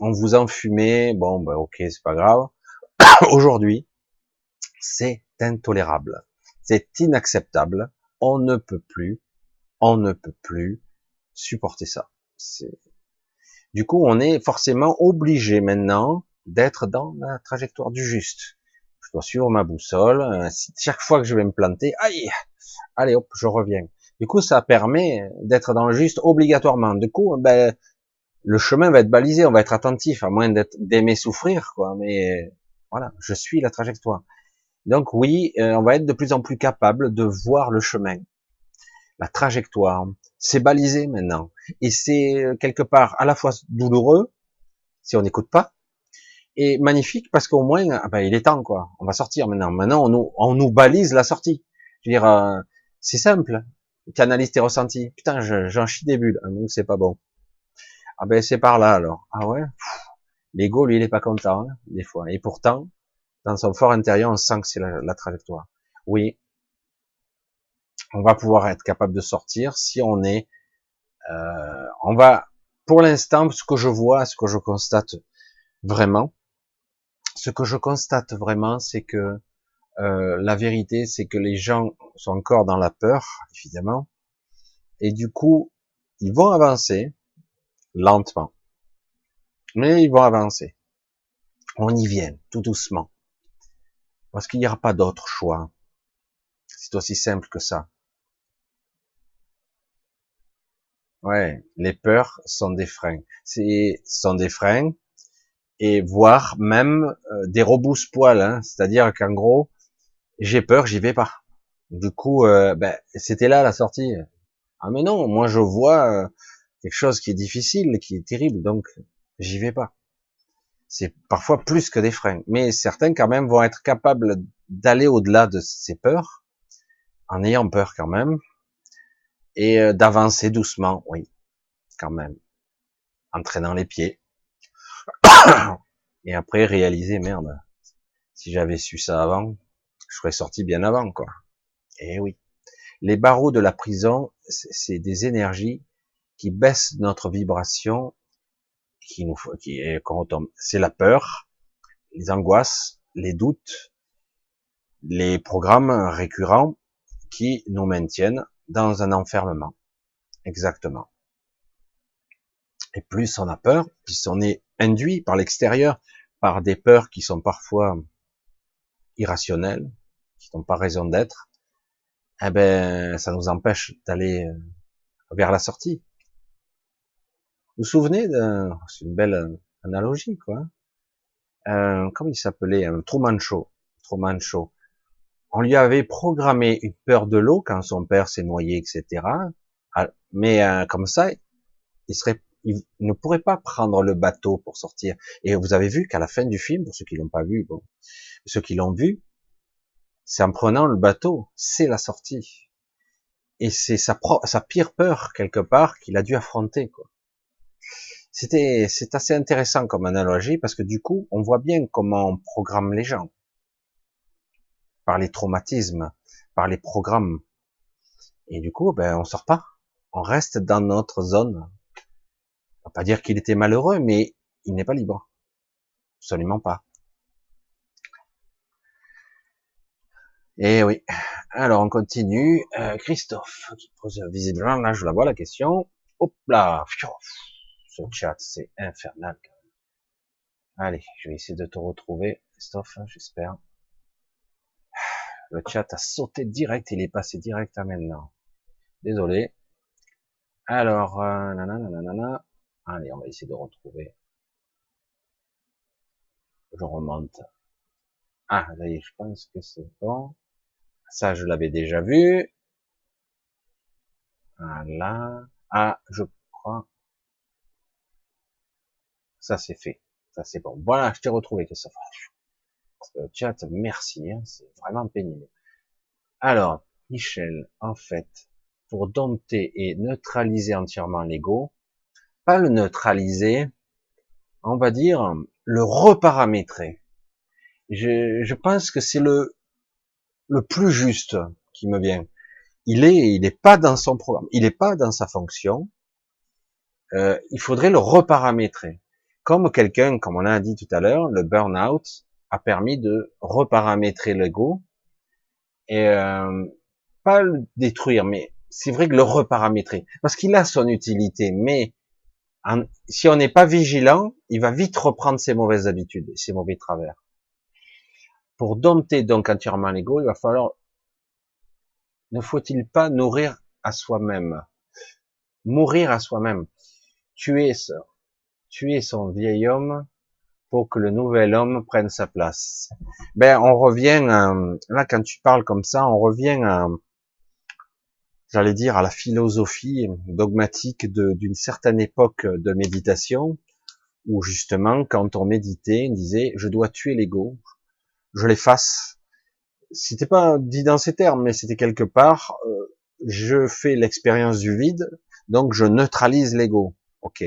on 0.00 0.10
vous 0.10 0.34
enfumait, 0.34 1.12
bon, 1.12 1.38
bah, 1.40 1.58
ok, 1.58 1.74
c'est 1.78 2.02
pas 2.02 2.14
grave. 2.14 2.46
Aujourd'hui, 3.30 3.86
c'est 4.80 5.22
intolérable, 5.38 6.24
c'est 6.62 6.88
inacceptable. 6.98 7.92
On 8.22 8.38
ne 8.38 8.56
peut 8.56 8.82
plus, 8.88 9.20
on 9.80 9.98
ne 9.98 10.12
peut 10.14 10.34
plus 10.40 10.82
supporter 11.34 11.84
ça. 11.84 12.08
Du 13.74 13.84
coup, 13.84 14.02
on 14.06 14.18
est 14.18 14.42
forcément 14.42 14.96
obligé 14.98 15.60
maintenant 15.60 16.24
d'être 16.46 16.86
dans 16.86 17.14
la 17.20 17.38
trajectoire 17.40 17.90
du 17.90 18.02
juste 18.02 18.56
je 19.08 19.12
dois 19.12 19.22
suivre 19.22 19.50
ma 19.50 19.64
boussole. 19.64 20.48
Chaque 20.78 21.00
fois 21.00 21.18
que 21.18 21.26
je 21.26 21.34
vais 21.34 21.44
me 21.44 21.52
planter, 21.52 21.92
aïe, 21.98 22.28
allez 22.96 23.14
hop, 23.14 23.28
je 23.34 23.46
reviens. 23.46 23.86
Du 24.20 24.26
coup, 24.26 24.40
ça 24.40 24.62
permet 24.62 25.30
d'être 25.42 25.74
dans 25.74 25.86
le 25.86 25.94
juste 25.94 26.20
obligatoirement. 26.22 26.94
Du 26.94 27.10
coup, 27.10 27.36
ben, 27.38 27.74
le 28.44 28.58
chemin 28.58 28.90
va 28.90 29.00
être 29.00 29.10
balisé, 29.10 29.46
on 29.46 29.52
va 29.52 29.60
être 29.60 29.72
attentif, 29.72 30.22
à 30.22 30.30
moins 30.30 30.52
d'aimer 30.78 31.14
souffrir, 31.14 31.72
quoi. 31.74 31.94
Mais 31.98 32.52
voilà, 32.90 33.12
je 33.20 33.34
suis 33.34 33.60
la 33.60 33.70
trajectoire. 33.70 34.22
Donc 34.86 35.12
oui, 35.12 35.52
euh, 35.58 35.74
on 35.74 35.82
va 35.82 35.96
être 35.96 36.06
de 36.06 36.12
plus 36.12 36.32
en 36.32 36.40
plus 36.40 36.56
capable 36.56 37.12
de 37.12 37.24
voir 37.24 37.70
le 37.70 37.80
chemin, 37.80 38.16
la 39.18 39.28
trajectoire. 39.28 40.06
C'est 40.38 40.60
balisé 40.60 41.06
maintenant, 41.06 41.50
et 41.80 41.90
c'est 41.90 42.44
euh, 42.44 42.56
quelque 42.56 42.82
part 42.82 43.14
à 43.18 43.24
la 43.24 43.34
fois 43.34 43.50
douloureux 43.68 44.32
si 45.02 45.16
on 45.16 45.22
n'écoute 45.22 45.48
pas, 45.50 45.72
est 46.56 46.78
magnifique 46.78 47.30
parce 47.30 47.48
qu'au 47.48 47.62
moins, 47.62 47.86
ah 47.90 48.08
ben, 48.08 48.20
il 48.20 48.34
est 48.34 48.44
temps, 48.44 48.62
quoi. 48.62 48.90
On 48.98 49.06
va 49.06 49.12
sortir 49.12 49.48
maintenant. 49.48 49.70
Maintenant, 49.70 50.04
on 50.04 50.08
nous, 50.08 50.32
on 50.36 50.54
nous 50.54 50.70
balise 50.70 51.14
la 51.14 51.24
sortie. 51.24 51.64
Je 52.02 52.10
veux 52.10 52.12
dire, 52.12 52.24
euh, 52.26 52.60
c'est 53.00 53.16
simple. 53.16 53.64
Canalise 54.14 54.52
tes 54.52 54.60
ressentis. 54.60 55.10
Putain, 55.16 55.40
j'en 55.40 55.86
chie 55.86 56.04
des 56.04 56.18
bulles. 56.18 56.40
Ah, 56.44 56.48
donc 56.48 56.70
c'est 56.70 56.84
pas 56.84 56.96
bon. 56.96 57.18
Ah 58.18 58.26
ben, 58.26 58.42
c'est 58.42 58.58
par 58.58 58.78
là, 58.78 58.94
alors. 58.94 59.28
Ah 59.32 59.46
ouais? 59.46 59.62
L'ego, 60.54 60.86
lui, 60.86 60.96
il 60.96 61.02
est 61.02 61.08
pas 61.08 61.20
content, 61.20 61.62
hein, 61.62 61.76
des 61.86 62.04
fois. 62.04 62.30
Et 62.30 62.38
pourtant, 62.38 62.88
dans 63.44 63.56
son 63.56 63.74
fort 63.74 63.92
intérieur, 63.92 64.30
on 64.30 64.36
sent 64.36 64.60
que 64.60 64.66
c'est 64.66 64.80
la, 64.80 65.00
la 65.02 65.14
trajectoire. 65.14 65.68
Oui. 66.06 66.38
On 68.14 68.22
va 68.22 68.34
pouvoir 68.34 68.68
être 68.68 68.82
capable 68.82 69.12
de 69.12 69.20
sortir 69.20 69.76
si 69.76 70.00
on 70.00 70.22
est, 70.22 70.48
euh, 71.30 71.86
on 72.02 72.14
va, 72.14 72.46
pour 72.86 73.02
l'instant, 73.02 73.50
ce 73.50 73.62
que 73.62 73.76
je 73.76 73.88
vois, 73.88 74.24
ce 74.24 74.34
que 74.36 74.46
je 74.46 74.56
constate 74.56 75.14
vraiment, 75.82 76.34
ce 77.36 77.50
que 77.50 77.64
je 77.64 77.76
constate 77.76 78.32
vraiment, 78.32 78.78
c'est 78.78 79.02
que 79.02 79.38
euh, 79.98 80.36
la 80.40 80.54
vérité, 80.54 81.06
c'est 81.06 81.26
que 81.26 81.38
les 81.38 81.56
gens 81.56 81.96
sont 82.16 82.32
encore 82.32 82.64
dans 82.64 82.76
la 82.76 82.90
peur, 82.90 83.26
évidemment, 83.56 84.08
et 85.00 85.12
du 85.12 85.30
coup, 85.30 85.72
ils 86.20 86.32
vont 86.32 86.50
avancer 86.50 87.14
lentement, 87.94 88.52
mais 89.74 90.02
ils 90.04 90.10
vont 90.10 90.22
avancer. 90.22 90.76
On 91.76 91.94
y 91.94 92.06
vient, 92.06 92.36
tout 92.50 92.60
doucement, 92.60 93.10
parce 94.32 94.46
qu'il 94.46 94.60
n'y 94.60 94.66
aura 94.66 94.80
pas 94.80 94.92
d'autre 94.92 95.26
choix. 95.26 95.70
C'est 96.66 96.94
aussi 96.94 97.16
simple 97.16 97.48
que 97.48 97.58
ça. 97.58 97.88
Ouais, 101.22 101.64
les 101.76 101.92
peurs 101.94 102.40
sont 102.44 102.70
des 102.70 102.86
freins. 102.86 103.20
C'est 103.44 104.00
sont 104.04 104.34
des 104.34 104.48
freins 104.48 104.92
et 105.80 106.00
voire 106.00 106.56
même 106.58 107.16
euh, 107.32 107.46
des 107.48 107.62
rebousse-poils, 107.62 108.40
hein, 108.40 108.62
c'est-à-dire 108.62 109.12
qu'en 109.14 109.32
gros, 109.32 109.70
j'ai 110.38 110.62
peur, 110.62 110.86
j'y 110.86 111.00
vais 111.00 111.14
pas. 111.14 111.32
Du 111.90 112.10
coup, 112.10 112.46
euh, 112.46 112.74
ben, 112.74 112.96
c'était 113.14 113.48
là 113.48 113.62
la 113.62 113.72
sortie. 113.72 114.14
Ah 114.80 114.90
mais 114.90 115.02
non, 115.02 115.26
moi 115.28 115.48
je 115.48 115.58
vois 115.58 116.10
euh, 116.10 116.28
quelque 116.82 116.92
chose 116.92 117.20
qui 117.20 117.30
est 117.30 117.34
difficile, 117.34 117.98
qui 118.00 118.16
est 118.16 118.26
terrible, 118.26 118.62
donc 118.62 118.86
j'y 119.38 119.58
vais 119.58 119.72
pas. 119.72 119.94
C'est 120.86 121.14
parfois 121.28 121.64
plus 121.64 121.90
que 121.90 122.00
des 122.00 122.10
freins, 122.10 122.40
mais 122.46 122.72
certains 122.72 123.12
quand 123.14 123.28
même 123.28 123.48
vont 123.48 123.62
être 123.62 123.82
capables 123.82 124.36
d'aller 124.68 125.06
au-delà 125.06 125.46
de 125.46 125.60
ces 125.60 125.96
peurs, 125.96 126.44
en 127.28 127.42
ayant 127.42 127.68
peur 127.68 127.94
quand 127.96 128.06
même, 128.06 128.38
et 129.56 129.92
d'avancer 129.92 130.50
doucement, 130.50 131.02
oui, 131.06 131.30
quand 131.98 132.10
même, 132.10 132.36
en 133.32 133.42
traînant 133.42 133.74
les 133.74 133.84
pieds, 133.84 134.20
et 136.24 136.34
après 136.34 136.64
réaliser, 136.64 137.18
merde, 137.18 137.58
si 138.34 138.52
j'avais 138.52 138.78
su 138.78 138.98
ça 138.98 139.22
avant, 139.22 139.56
je 140.08 140.16
serais 140.16 140.32
sorti 140.32 140.64
bien 140.64 140.82
avant, 140.82 141.12
quoi. 141.12 141.26
Eh 141.98 142.18
oui. 142.18 142.38
Les 143.00 143.16
barreaux 143.16 143.52
de 143.52 143.60
la 143.60 143.72
prison, 143.72 144.32
c'est 144.48 144.98
des 144.98 145.26
énergies 145.26 145.84
qui 146.36 146.50
baissent 146.50 146.96
notre 146.98 147.30
vibration, 147.30 148.14
qui 149.00 149.24
nous, 149.24 149.36
qui, 149.60 149.80
quand 150.04 150.28
c'est 150.56 150.78
la 150.78 150.90
peur, 150.90 151.48
les 152.12 152.30
angoisses, 152.30 153.00
les 153.14 153.34
doutes, 153.34 153.92
les 155.02 155.38
programmes 155.38 155.90
récurrents 155.90 156.76
qui 157.30 157.62
nous 157.68 157.86
maintiennent 157.86 158.44
dans 158.68 159.02
un 159.02 159.12
enfermement. 159.12 159.76
Exactement. 160.44 161.10
Et 162.94 163.02
plus 163.02 163.38
on 163.38 163.48
a 163.48 163.56
peur, 163.56 163.88
plus 164.04 164.26
on 164.26 164.40
est 164.40 164.62
induit 164.78 165.20
par 165.20 165.36
l'extérieur, 165.36 166.00
par 166.40 166.62
des 166.62 166.76
peurs 166.76 167.10
qui 167.10 167.20
sont 167.20 167.40
parfois 167.40 167.96
irrationnelles, 169.16 169.90
qui 170.38 170.50
n'ont 170.54 170.62
pas 170.62 170.76
raison 170.76 171.04
d'être, 171.04 171.48
eh 172.42 172.50
ben, 172.50 173.18
ça 173.18 173.32
nous 173.32 173.48
empêche 173.48 173.94
d'aller 174.06 174.44
euh, 174.44 174.54
vers 175.32 175.50
la 175.50 175.58
sortie. 175.58 176.02
Vous 177.76 177.82
vous 177.82 177.84
souvenez 177.84 178.28
d'un, 178.28 178.78
c'est 178.88 179.04
une 179.04 179.14
belle 179.14 179.34
euh, 179.34 179.56
analogie, 179.84 180.36
quoi. 180.38 180.66
Euh, 181.68 182.10
comment 182.14 182.30
il 182.30 182.36
s'appelait? 182.36 182.86
Un 182.86 183.02
Truman 183.02 183.38
Show. 183.38 183.70
Truman 184.02 184.38
Show. 184.40 184.72
On 185.50 185.60
lui 185.60 185.76
avait 185.76 186.02
programmé 186.02 186.78
une 186.82 186.94
peur 187.04 187.26
de 187.26 187.38
l'eau 187.38 187.62
quand 187.62 187.82
son 187.82 188.04
père 188.04 188.28
s'est 188.28 188.42
noyé, 188.42 188.78
etc. 188.78 189.22
Ah, 189.94 190.08
mais 190.32 190.62
euh, 190.62 190.86
comme 190.86 191.06
ça, 191.06 191.30
il 192.08 192.14
serait, 192.14 192.42
il 192.64 192.82
ne 193.00 193.12
pourrait 193.12 193.38
pas 193.38 193.56
prendre 193.56 194.02
le 194.02 194.14
bateau 194.14 194.58
pour 194.58 194.76
sortir. 194.76 195.14
Et 195.42 195.54
vous 195.54 195.72
avez 195.72 195.88
vu 195.88 196.06
qu'à 196.06 196.18
la 196.18 196.26
fin 196.26 196.44
du 196.44 196.58
film, 196.58 196.84
pour 196.84 196.94
ceux 196.94 197.04
qui 197.04 197.16
l'ont 197.16 197.28
pas 197.28 197.44
vu, 197.44 197.64
bon, 197.68 197.82
ceux 198.44 198.60
qui 198.60 198.74
l'ont 198.74 198.92
vu, 198.92 199.22
c'est 200.30 200.42
en 200.42 200.52
prenant 200.52 200.84
le 200.84 200.96
bateau, 200.96 201.48
c'est 201.56 201.86
la 201.86 201.96
sortie. 201.96 202.68
Et 203.60 203.70
c'est 203.70 203.96
sa, 203.96 204.20
sa 204.44 204.60
pire 204.60 204.92
peur 204.92 205.32
quelque 205.32 205.58
part 205.58 205.98
qu'il 206.00 206.18
a 206.18 206.22
dû 206.22 206.36
affronter. 206.36 206.92
C'était, 208.30 208.88
c'est 208.90 209.14
assez 209.14 209.32
intéressant 209.34 209.86
comme 209.86 210.04
analogie 210.04 210.58
parce 210.58 210.74
que 210.74 210.82
du 210.82 211.00
coup, 211.00 211.26
on 211.30 211.40
voit 211.40 211.60
bien 211.60 211.86
comment 211.90 212.26
on 212.28 212.36
programme 212.36 212.92
les 212.92 213.04
gens 213.04 213.32
par 215.06 215.16
les 215.16 215.30
traumatismes, 215.30 216.12
par 216.54 216.68
les 216.68 216.76
programmes. 216.76 217.40
Et 218.48 218.60
du 218.60 218.70
coup, 218.70 218.92
ben, 218.92 219.16
on 219.16 219.24
sort 219.24 219.46
pas. 219.46 219.64
On 220.12 220.20
reste 220.20 220.58
dans 220.58 220.82
notre 220.82 221.22
zone. 221.22 221.70
On 222.84 222.90
va 222.90 222.92
pas 222.92 223.02
dire 223.02 223.22
qu'il 223.22 223.38
était 223.38 223.54
malheureux, 223.54 223.98
mais 223.98 224.36
il 224.66 224.74
n'est 224.74 224.84
pas 224.84 224.92
libre. 224.92 225.30
Absolument 226.18 226.60
pas. 226.60 226.84
Et 230.60 230.78
eh 230.78 230.82
oui. 230.82 231.04
Alors, 231.50 231.82
on 231.82 231.88
continue. 231.88 232.64
Euh, 232.78 232.96
Christophe, 232.96 233.72
qui 233.78 233.92
pose 234.00 234.20
visiblement, 234.32 234.76
là, 234.76 234.92
je 234.92 235.04
la 235.04 235.12
vois, 235.12 235.24
la 235.24 235.34
question. 235.34 235.88
Hop 236.18 236.34
là. 236.48 236.84
Ce 237.88 238.02
chat, 238.10 238.34
c'est 238.38 238.70
infernal. 238.76 239.38
Allez, 240.76 241.04
je 241.20 241.28
vais 241.28 241.36
essayer 241.36 241.56
de 241.56 241.66
te 241.66 241.78
retrouver, 241.78 242.42
Christophe, 242.52 242.98
j'espère. 243.06 243.56
Le 245.50 245.62
chat 245.66 245.92
a 245.92 245.96
sauté 245.96 246.44
direct, 246.44 246.90
il 246.90 247.00
est 247.02 247.08
passé 247.08 247.38
direct 247.38 247.78
à 247.78 247.84
maintenant. 247.84 248.32
Désolé. 249.02 249.54
Alors, 250.66 251.20
euh, 251.22 251.54
nanana, 251.54 252.44
allez, 252.84 253.12
on 253.12 253.18
va 253.18 253.26
essayer 253.26 253.48
de 253.48 253.54
retrouver. 253.54 254.12
Je 256.76 256.84
remonte. 256.84 257.40
Ah, 258.48 258.66
est, 258.84 259.00
je 259.00 259.10
pense 259.16 259.50
que 259.54 259.60
c'est 259.60 259.88
bon. 260.00 260.34
Ça, 261.10 261.34
je 261.34 261.44
l'avais 261.44 261.70
déjà 261.70 262.00
vu. 262.00 262.52
Voilà. 264.58 265.46
Ah, 265.70 266.00
je 266.10 266.24
crois. 266.50 266.86
Ça, 269.40 269.58
c'est 269.58 269.74
fait. 269.80 270.00
Ça, 270.32 270.44
c'est 270.44 270.60
bon. 270.60 270.80
Voilà, 270.84 271.12
je 271.14 271.20
t'ai 271.20 271.28
retrouvé, 271.28 271.66
Christophe. 271.66 271.92
Le 273.14 273.28
chat, 273.32 273.64
merci, 273.70 274.30
hein, 274.30 274.42
c'est 274.44 274.70
vraiment 274.80 275.08
pénible. 275.08 275.48
Alors, 276.40 276.84
Michel, 277.10 277.68
en 277.80 277.94
fait, 277.94 278.28
pour 278.88 279.08
dompter 279.08 279.72
et 279.74 279.94
neutraliser 279.94 280.74
entièrement 280.74 281.22
l'ego, 281.22 281.72
pas 282.44 282.58
le 282.58 282.68
neutraliser, 282.68 283.68
on 284.62 284.76
va 284.76 284.90
dire 284.90 285.34
le 285.64 285.82
reparamétrer. 285.82 287.00
Je, 287.90 288.42
je 288.42 288.54
pense 288.54 288.90
que 288.90 289.00
c'est 289.00 289.20
le, 289.20 289.56
le 290.48 290.62
plus 290.62 290.90
juste 290.90 291.36
qui 291.72 291.88
me 291.88 291.98
vient. 291.98 292.24
Il 292.86 293.04
est, 293.04 293.34
il 293.34 293.40
n'est 293.42 293.50
pas 293.50 293.76
dans 293.76 293.96
son 293.96 294.16
programme, 294.16 294.46
il 294.50 294.62
n'est 294.62 294.70
pas 294.70 294.96
dans 294.96 295.10
sa 295.10 295.26
fonction. 295.26 295.88
Euh, 297.12 297.38
il 297.50 297.60
faudrait 297.60 297.90
le 297.90 297.98
reparamétrer. 297.98 299.00
Comme 299.42 299.70
quelqu'un, 299.70 300.18
comme 300.18 300.36
on 300.36 300.44
a 300.44 300.60
dit 300.60 300.74
tout 300.74 300.88
à 300.94 301.00
l'heure, 301.00 301.28
le 301.28 301.42
burn-out 301.42 302.26
a 302.50 302.58
permis 302.58 302.98
de 302.98 303.34
reparamétrer 303.40 304.34
l'ego 304.34 304.82
et 305.88 306.08
euh, 306.08 306.64
pas 307.24 307.42
le 307.42 307.66
détruire, 307.76 308.24
mais 308.24 308.52
c'est 308.70 308.90
vrai 308.90 309.08
que 309.08 309.14
le 309.14 309.22
reparamétrer, 309.22 310.04
parce 310.22 310.36
qu'il 310.36 310.54
a 310.54 310.64
son 310.64 310.86
utilité, 310.88 311.50
mais 311.52 311.94
si 313.08 313.28
on 313.28 313.36
n'est 313.36 313.48
pas 313.48 313.64
vigilant, 313.64 314.34
il 314.50 314.60
va 314.60 314.70
vite 314.70 314.96
reprendre 314.96 315.40
ses 315.40 315.54
mauvaises 315.54 315.86
habitudes, 315.86 316.30
ses 316.36 316.52
mauvais 316.52 316.76
travers. 316.76 317.14
Pour 318.58 318.76
dompter 318.76 319.22
donc 319.22 319.48
entièrement 319.48 319.90
l'ego, 319.90 320.20
il 320.20 320.26
va 320.26 320.34
falloir, 320.34 320.72
ne 322.32 322.40
faut-il 322.40 322.86
pas 322.86 323.08
nourrir 323.08 323.56
à 323.84 323.92
soi-même, 323.92 324.62
mourir 325.64 326.10
à 326.10 326.18
soi-même, 326.18 326.66
tuer, 327.36 327.72
tuer 328.68 329.00
son 329.00 329.30
vieil 329.30 329.66
homme 329.68 330.06
pour 330.70 330.88
que 330.88 330.98
le 330.98 331.10
nouvel 331.10 331.54
homme 331.54 331.86
prenne 331.86 332.08
sa 332.08 332.26
place. 332.26 332.90
Ben, 333.36 333.60
on 333.60 333.78
revient, 333.78 334.20
là, 334.88 335.04
quand 335.06 335.22
tu 335.22 335.40
parles 335.40 335.64
comme 335.64 335.84
ça, 335.84 336.06
on 336.08 336.18
revient 336.18 336.60
à, 336.64 336.88
j'allais 338.52 338.74
dire, 338.74 338.96
à 338.96 339.02
la 339.02 339.10
philosophie 339.10 340.08
dogmatique 340.26 341.06
d'une 341.10 341.54
certaine 341.54 342.00
époque 342.00 342.44
de 342.44 342.72
méditation, 342.72 343.56
où 344.26 344.42
justement, 344.42 345.04
quand 345.04 345.36
on 345.36 345.44
méditait, 345.44 346.08
on 346.10 346.14
disait, 346.14 346.52
je 346.56 346.68
dois 346.68 346.88
tuer 346.88 347.14
l'ego, 347.14 347.56
je 348.38 348.46
l'efface. 348.46 349.18
C'était 349.90 350.26
pas 350.26 350.58
dit 350.58 350.84
dans 350.84 350.98
ces 350.98 351.14
termes, 351.14 351.42
mais 351.42 351.52
c'était 351.52 351.76
quelque 351.76 352.04
part, 352.04 352.56
euh, 352.66 352.96
je 353.26 353.66
fais 353.66 353.96
l'expérience 353.96 354.58
du 354.58 354.76
vide, 354.76 355.08
donc 355.48 355.72
je 355.72 355.84
neutralise 355.84 356.54
l'ego. 356.54 356.94
Ok. 357.22 357.42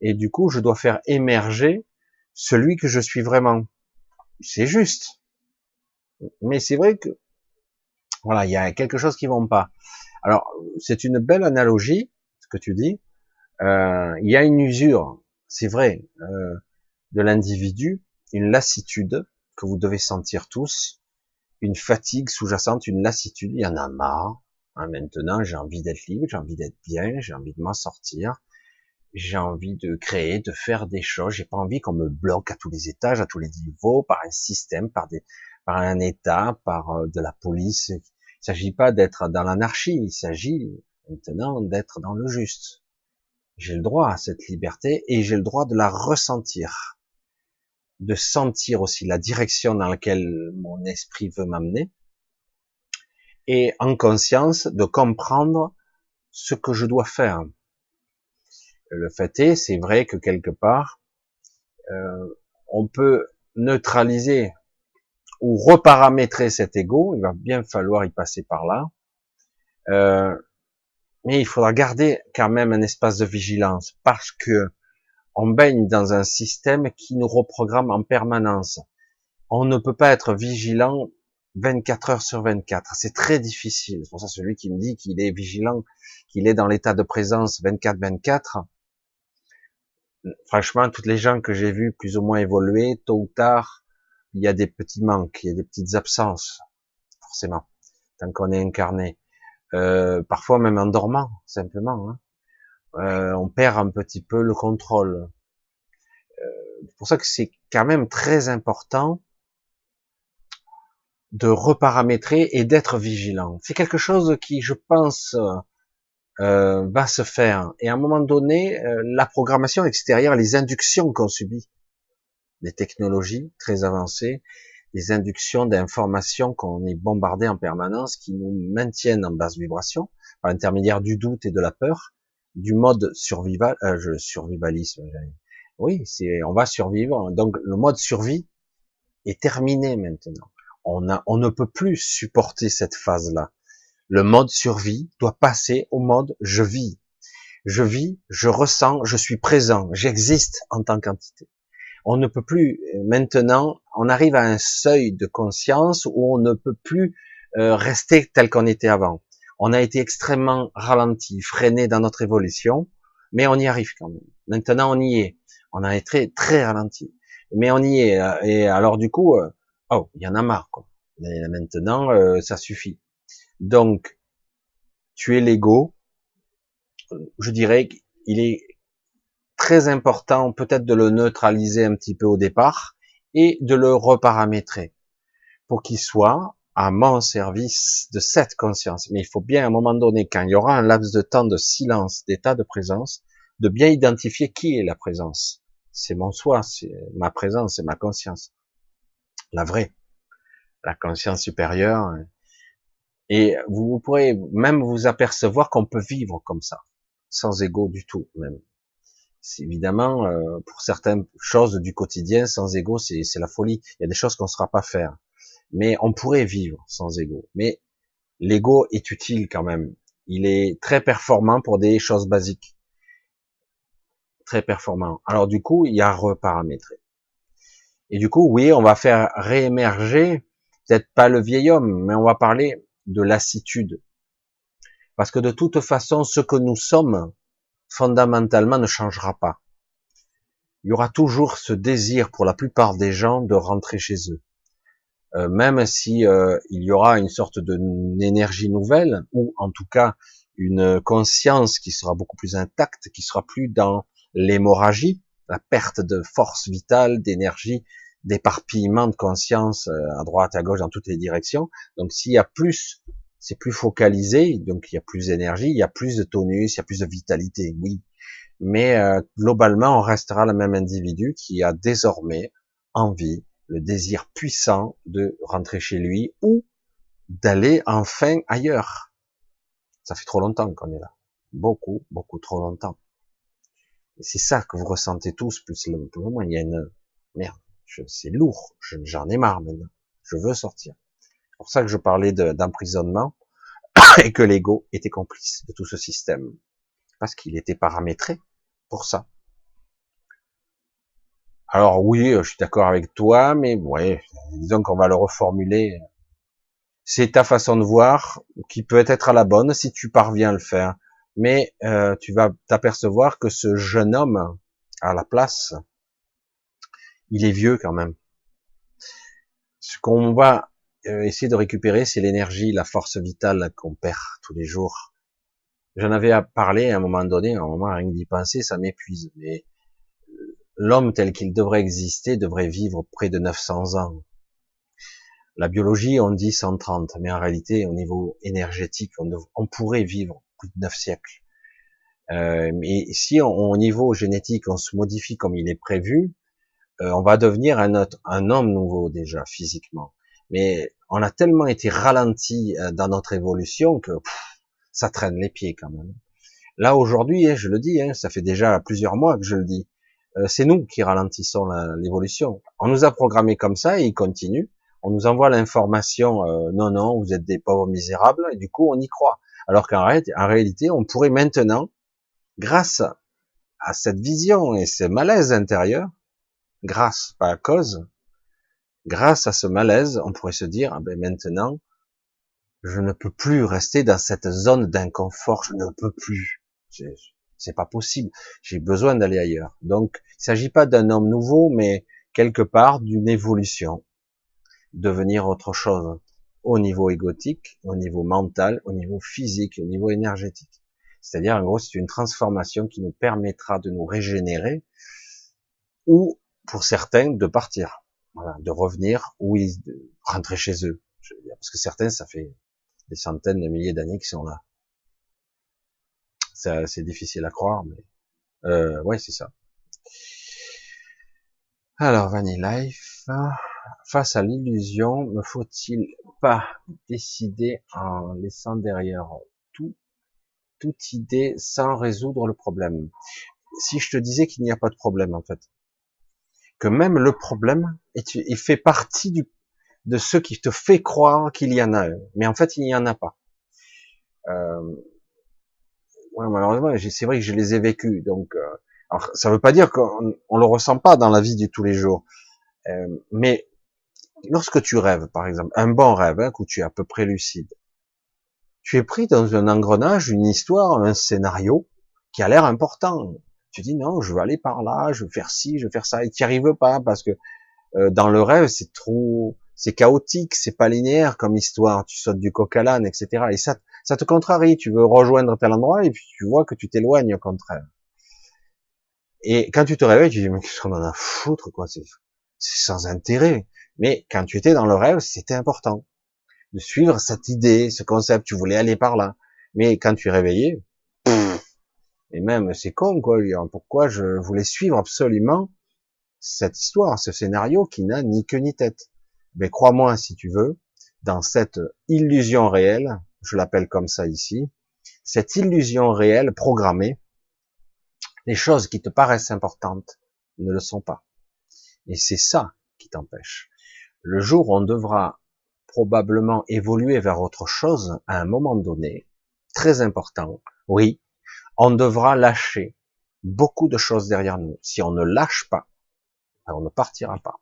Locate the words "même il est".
219.62-220.80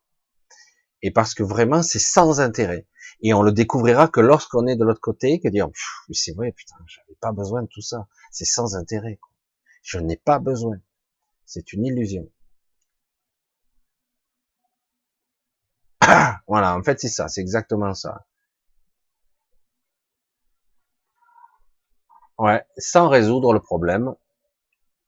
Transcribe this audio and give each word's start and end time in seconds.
Et 1.03 1.11
parce 1.11 1.35
que 1.35 1.43
vraiment, 1.43 1.83
c'est 1.83 1.99
sans 1.99 2.41
intérêt. 2.41 2.87
Et 3.20 3.35
on 3.35 3.43
le 3.43 3.53
découvrira 3.53 4.09
que 4.09 4.20
lorsqu'on 4.20 4.66
est 4.66 4.77
de 4.77 4.85
l'autre 4.85 5.01
côté, 5.01 5.41
que 5.41 5.49
dire, 5.49 5.69
c'est 6.12 6.35
vrai, 6.35 6.53
putain, 6.53 6.77
j'avais 6.87 7.16
pas 7.20 7.33
besoin 7.33 7.62
de 7.62 7.69
tout 7.69 7.83
ça. 7.83 8.07
C'est 8.31 8.45
sans 8.45 8.77
intérêt. 8.77 9.19
Je 9.83 9.99
n'ai 9.99 10.16
pas 10.16 10.39
besoin. 10.39 10.77
C'est 11.45 11.73
une 11.73 11.85
illusion. 11.85 12.29
voilà, 16.47 16.77
en 16.77 16.83
fait, 16.83 17.01
c'est 17.01 17.09
ça, 17.09 17.29
c'est 17.29 17.41
exactement 17.41 17.95
ça. 17.95 18.27
Ouais, 22.39 22.65
sans 22.77 23.09
résoudre 23.09 23.53
le 23.53 23.61
problème, 23.61 24.15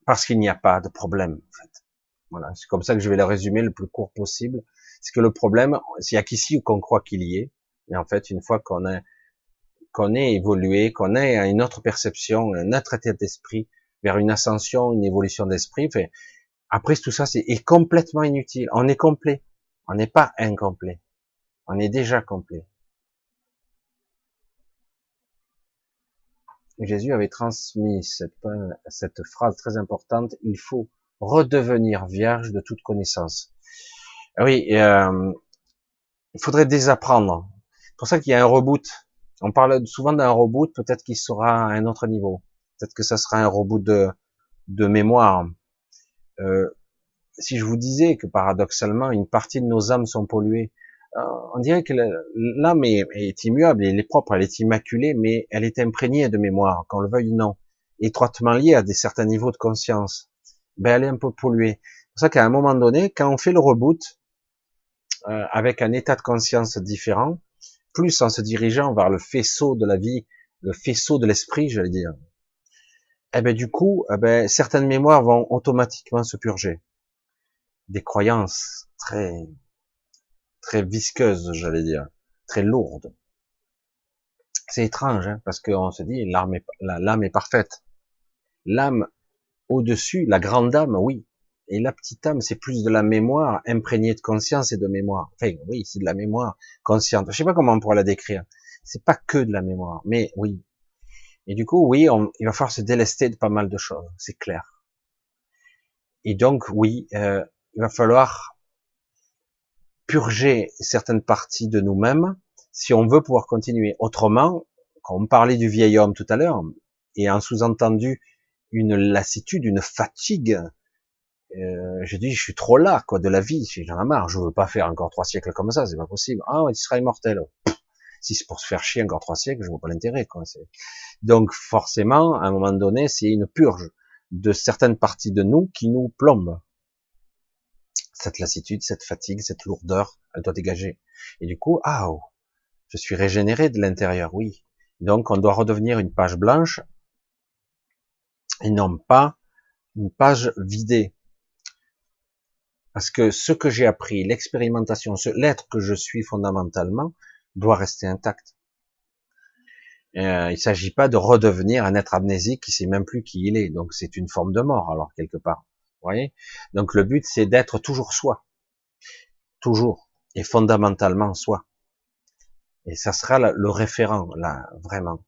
parce 0.06 0.24
qu'il 0.26 0.38
n'y 0.38 0.48
a 0.48 0.54
pas 0.54 0.80
de 0.80 0.88
problème, 0.88 1.34
en 1.34 1.52
fait. 1.62 1.84
Voilà, 2.30 2.54
c'est 2.54 2.66
comme 2.68 2.82
ça 2.82 2.94
que 2.94 3.00
je 3.00 3.08
vais 3.08 3.16
le 3.16 3.24
résumer 3.24 3.62
le 3.62 3.72
plus 3.72 3.88
court 3.88 4.12
possible. 4.12 4.62
C'est 5.04 5.12
que 5.12 5.20
le 5.20 5.34
problème, 5.34 5.78
s'il 6.00 6.16
y 6.16 6.18
a 6.18 6.22
qu'ici 6.22 6.62
qu'on 6.62 6.80
croit 6.80 7.02
qu'il 7.02 7.22
y 7.22 7.36
est, 7.36 7.52
mais 7.88 7.96
en 7.98 8.06
fait, 8.06 8.30
une 8.30 8.40
fois 8.40 8.58
qu'on 8.58 8.86
a 8.86 9.02
qu'on 9.92 10.14
ait 10.14 10.32
évolué, 10.32 10.92
qu'on 10.94 11.14
ait 11.14 11.36
une 11.48 11.62
autre 11.62 11.82
perception, 11.82 12.54
un 12.54 12.72
autre 12.72 12.94
état 12.94 13.12
d'esprit, 13.12 13.68
vers 14.02 14.16
une 14.16 14.30
ascension, 14.30 14.92
une 14.92 15.04
évolution 15.04 15.44
d'esprit. 15.44 15.90
Fait, 15.92 16.10
après 16.70 16.96
tout 16.96 17.10
ça, 17.10 17.26
c'est 17.26 17.44
complètement 17.64 18.22
inutile. 18.22 18.66
On 18.72 18.88
est 18.88 18.96
complet. 18.96 19.44
On 19.86 19.94
n'est 19.94 20.06
pas 20.06 20.32
incomplet. 20.38 21.02
On 21.66 21.78
est 21.78 21.90
déjà 21.90 22.22
complet. 22.22 22.66
Jésus 26.80 27.12
avait 27.12 27.28
transmis 27.28 28.02
cette, 28.02 28.34
cette 28.88 29.22
phrase 29.32 29.54
très 29.56 29.76
importante. 29.76 30.34
Il 30.42 30.58
faut 30.58 30.88
redevenir 31.20 32.06
vierge 32.06 32.52
de 32.52 32.60
toute 32.60 32.80
connaissance. 32.82 33.53
Oui, 34.38 34.66
euh, 34.72 35.32
il 36.34 36.42
faudrait 36.42 36.66
désapprendre. 36.66 37.48
C'est 37.86 37.96
pour 37.96 38.08
ça 38.08 38.18
qu'il 38.18 38.32
y 38.32 38.34
a 38.34 38.42
un 38.42 38.46
reboot. 38.46 38.84
On 39.40 39.52
parle 39.52 39.86
souvent 39.86 40.12
d'un 40.12 40.30
reboot, 40.30 40.74
peut-être 40.74 41.04
qu'il 41.04 41.16
sera 41.16 41.66
à 41.66 41.72
un 41.72 41.86
autre 41.86 42.06
niveau. 42.08 42.42
Peut-être 42.78 42.94
que 42.94 43.04
ça 43.04 43.16
sera 43.16 43.38
un 43.38 43.46
robot 43.46 43.78
de, 43.78 44.86
mémoire. 44.86 45.46
Euh, 46.40 46.68
si 47.38 47.58
je 47.58 47.64
vous 47.64 47.76
disais 47.76 48.16
que 48.16 48.26
paradoxalement, 48.26 49.12
une 49.12 49.26
partie 49.26 49.60
de 49.60 49.66
nos 49.66 49.92
âmes 49.92 50.06
sont 50.06 50.26
polluées, 50.26 50.72
euh, 51.16 51.20
on 51.54 51.60
dirait 51.60 51.84
que 51.84 51.94
l'âme 52.34 52.82
est, 52.82 53.04
est, 53.14 53.44
immuable, 53.44 53.84
elle 53.84 54.00
est 54.00 54.08
propre, 54.08 54.34
elle 54.34 54.42
est 54.42 54.58
immaculée, 54.58 55.14
mais 55.14 55.46
elle 55.50 55.62
est 55.62 55.78
imprégnée 55.78 56.28
de 56.28 56.38
mémoire, 56.38 56.86
qu'on 56.88 57.00
le 57.00 57.08
veuille 57.08 57.30
ou 57.30 57.36
non, 57.36 57.56
étroitement 58.00 58.52
liée 58.52 58.74
à 58.74 58.82
des 58.82 58.94
certains 58.94 59.26
niveaux 59.26 59.52
de 59.52 59.56
conscience. 59.56 60.28
Ben, 60.76 60.96
elle 60.96 61.04
est 61.04 61.12
un 61.12 61.16
peu 61.16 61.30
polluée. 61.30 61.80
C'est 61.80 62.08
pour 62.14 62.20
ça 62.20 62.28
qu'à 62.30 62.44
un 62.44 62.48
moment 62.48 62.74
donné, 62.74 63.10
quand 63.10 63.32
on 63.32 63.36
fait 63.36 63.52
le 63.52 63.60
reboot, 63.60 64.00
euh, 65.28 65.44
avec 65.52 65.82
un 65.82 65.92
état 65.92 66.16
de 66.16 66.22
conscience 66.22 66.78
différent, 66.78 67.40
plus 67.92 68.20
en 68.20 68.28
se 68.28 68.42
dirigeant 68.42 68.94
vers 68.94 69.08
le 69.08 69.18
faisceau 69.18 69.76
de 69.76 69.86
la 69.86 69.96
vie, 69.96 70.26
le 70.60 70.72
faisceau 70.72 71.18
de 71.18 71.26
l'esprit, 71.26 71.68
j'allais 71.68 71.90
dire, 71.90 72.12
eh 73.34 73.42
ben 73.42 73.54
du 73.54 73.70
coup, 73.70 74.04
eh 74.12 74.16
ben, 74.16 74.48
certaines 74.48 74.86
mémoires 74.86 75.22
vont 75.22 75.46
automatiquement 75.50 76.24
se 76.24 76.36
purger. 76.36 76.80
Des 77.88 78.02
croyances 78.02 78.88
très 78.98 79.32
très 80.60 80.82
visqueuses, 80.82 81.52
j'allais 81.52 81.82
dire, 81.82 82.06
très 82.46 82.62
lourdes. 82.62 83.14
C'est 84.68 84.84
étrange, 84.84 85.26
hein, 85.26 85.42
parce 85.44 85.60
qu'on 85.60 85.90
se 85.90 86.02
dit 86.02 86.24
l'âme 86.30 86.54
est, 86.54 86.64
l'âme 86.80 87.22
est 87.22 87.30
parfaite. 87.30 87.82
L'âme 88.64 89.06
au-dessus, 89.68 90.26
la 90.26 90.40
grande 90.40 90.74
âme, 90.74 90.96
oui. 90.96 91.26
Et 91.68 91.80
la 91.80 91.92
petite 91.92 92.26
âme, 92.26 92.40
c'est 92.40 92.56
plus 92.56 92.84
de 92.84 92.90
la 92.90 93.02
mémoire 93.02 93.62
imprégnée 93.66 94.14
de 94.14 94.20
conscience 94.20 94.72
et 94.72 94.76
de 94.76 94.86
mémoire. 94.86 95.30
Enfin, 95.34 95.52
oui, 95.68 95.84
c'est 95.84 95.98
de 95.98 96.04
la 96.04 96.14
mémoire 96.14 96.56
consciente. 96.82 97.26
Je 97.30 97.36
sais 97.36 97.44
pas 97.44 97.54
comment 97.54 97.72
on 97.72 97.80
pourrait 97.80 97.96
la 97.96 98.04
décrire. 98.04 98.44
C'est 98.84 99.02
pas 99.02 99.14
que 99.14 99.38
de 99.38 99.50
la 99.50 99.62
mémoire, 99.62 100.02
mais 100.04 100.30
oui, 100.36 100.62
et 101.46 101.54
du 101.54 101.66
coup, 101.66 101.86
oui, 101.86 102.06
il 102.40 102.46
va 102.46 102.52
falloir 102.52 102.72
se 102.72 102.80
délester 102.80 103.28
de 103.28 103.36
pas 103.36 103.50
mal 103.50 103.68
de 103.68 103.76
choses, 103.76 104.06
c'est 104.16 104.38
clair. 104.38 104.82
Et 106.24 106.34
donc, 106.34 106.64
oui, 106.72 107.06
euh, 107.14 107.44
il 107.74 107.82
va 107.82 107.90
falloir 107.90 108.56
purger 110.06 110.70
certaines 110.78 111.22
parties 111.22 111.68
de 111.68 111.80
nous-mêmes 111.80 112.36
si 112.72 112.94
on 112.94 113.06
veut 113.06 113.22
pouvoir 113.22 113.46
continuer. 113.46 113.94
Autrement, 113.98 114.66
quand 115.02 115.16
on 115.16 115.26
parlait 115.26 115.58
du 115.58 115.68
vieil 115.68 115.98
homme 115.98 116.14
tout 116.14 116.26
à 116.30 116.36
l'heure, 116.36 116.62
et 117.16 117.28
en 117.28 117.40
sous-entendu 117.40 118.20
une 118.72 118.96
lassitude, 118.96 119.64
une 119.64 119.82
fatigue, 119.82 120.58
euh, 121.62 122.04
j'ai 122.04 122.18
dit, 122.18 122.32
je 122.32 122.42
suis 122.42 122.54
trop 122.54 122.76
là, 122.76 123.02
quoi, 123.06 123.18
de 123.18 123.28
la 123.28 123.40
vie, 123.40 123.64
j'en 123.86 124.00
ai 124.00 124.04
marre, 124.04 124.28
je 124.28 124.38
veux 124.38 124.52
pas 124.52 124.66
faire 124.66 124.86
encore 124.86 125.10
trois 125.10 125.24
siècles 125.24 125.52
comme 125.52 125.70
ça, 125.70 125.86
c'est 125.86 125.96
pas 125.96 126.06
possible. 126.06 126.42
Ah, 126.46 126.62
il 126.68 126.74
sera 126.74 126.98
immortel. 126.98 127.40
Si 128.20 128.34
c'est 128.34 128.46
pour 128.46 128.60
se 128.60 128.66
faire 128.66 128.82
chier 128.82 129.02
encore 129.02 129.20
trois 129.20 129.36
siècles, 129.36 129.62
je 129.62 129.68
vois 129.68 129.78
pas 129.78 129.88
l'intérêt. 129.88 130.24
Quoi. 130.24 130.44
Donc 131.22 131.52
forcément, 131.52 132.40
à 132.40 132.46
un 132.46 132.52
moment 132.52 132.72
donné, 132.72 133.06
c'est 133.08 133.28
une 133.28 133.46
purge 133.46 133.90
de 134.30 134.52
certaines 134.52 134.96
parties 134.96 135.32
de 135.32 135.42
nous 135.42 135.70
qui 135.74 135.88
nous 135.88 136.12
plombent. 136.18 136.60
Cette 138.14 138.38
lassitude, 138.38 138.82
cette 138.82 139.04
fatigue, 139.04 139.40
cette 139.40 139.64
lourdeur, 139.64 140.18
elle 140.34 140.42
doit 140.42 140.54
dégager. 140.54 140.98
Et 141.40 141.46
du 141.46 141.58
coup, 141.58 141.80
ah, 141.84 142.10
oh, 142.10 142.22
Je 142.88 142.96
suis 142.96 143.14
régénéré 143.14 143.68
de 143.68 143.78
l'intérieur, 143.80 144.34
oui. 144.34 144.64
Donc 145.00 145.30
on 145.30 145.36
doit 145.36 145.52
redevenir 145.52 145.98
une 145.98 146.12
page 146.12 146.36
blanche 146.36 146.80
et 148.62 148.70
non 148.70 148.98
pas 148.98 149.36
une 149.96 150.10
page 150.10 150.52
vidée. 150.56 151.13
Parce 152.94 153.10
que 153.10 153.32
ce 153.32 153.52
que 153.52 153.70
j'ai 153.70 153.86
appris, 153.86 154.24
l'expérimentation, 154.24 155.14
l'être 155.34 155.66
que 155.68 155.80
je 155.80 155.94
suis 155.94 156.22
fondamentalement, 156.22 157.12
doit 157.56 157.76
rester 157.76 158.06
intact. 158.06 158.54
Euh, 160.16 160.50
il 160.50 160.54
ne 160.54 160.56
s'agit 160.56 160.92
pas 160.92 161.08
de 161.08 161.16
redevenir 161.16 161.84
un 161.84 161.96
être 161.96 162.14
amnésique 162.14 162.62
qui 162.62 162.70
sait 162.70 162.86
même 162.86 163.04
plus 163.04 163.24
qui 163.24 163.40
il 163.46 163.56
est. 163.56 163.68
Donc 163.68 163.92
c'est 163.92 164.16
une 164.16 164.28
forme 164.28 164.52
de 164.52 164.60
mort 164.60 164.90
alors 164.92 165.12
quelque 165.16 165.36
part. 165.36 165.66
Vous 166.00 166.06
voyez? 166.06 166.32
Donc 166.72 166.94
le 166.94 167.02
but 167.02 167.24
c'est 167.26 167.46
d'être 167.46 167.78
toujours 167.78 168.12
soi, 168.12 168.46
toujours 169.60 170.08
et 170.36 170.44
fondamentalement 170.44 171.34
soi. 171.34 171.66
Et 172.86 172.94
ça 172.94 173.12
sera 173.12 173.38
le 173.40 173.70
référent 173.70 174.28
là 174.36 174.68
vraiment. 174.84 175.24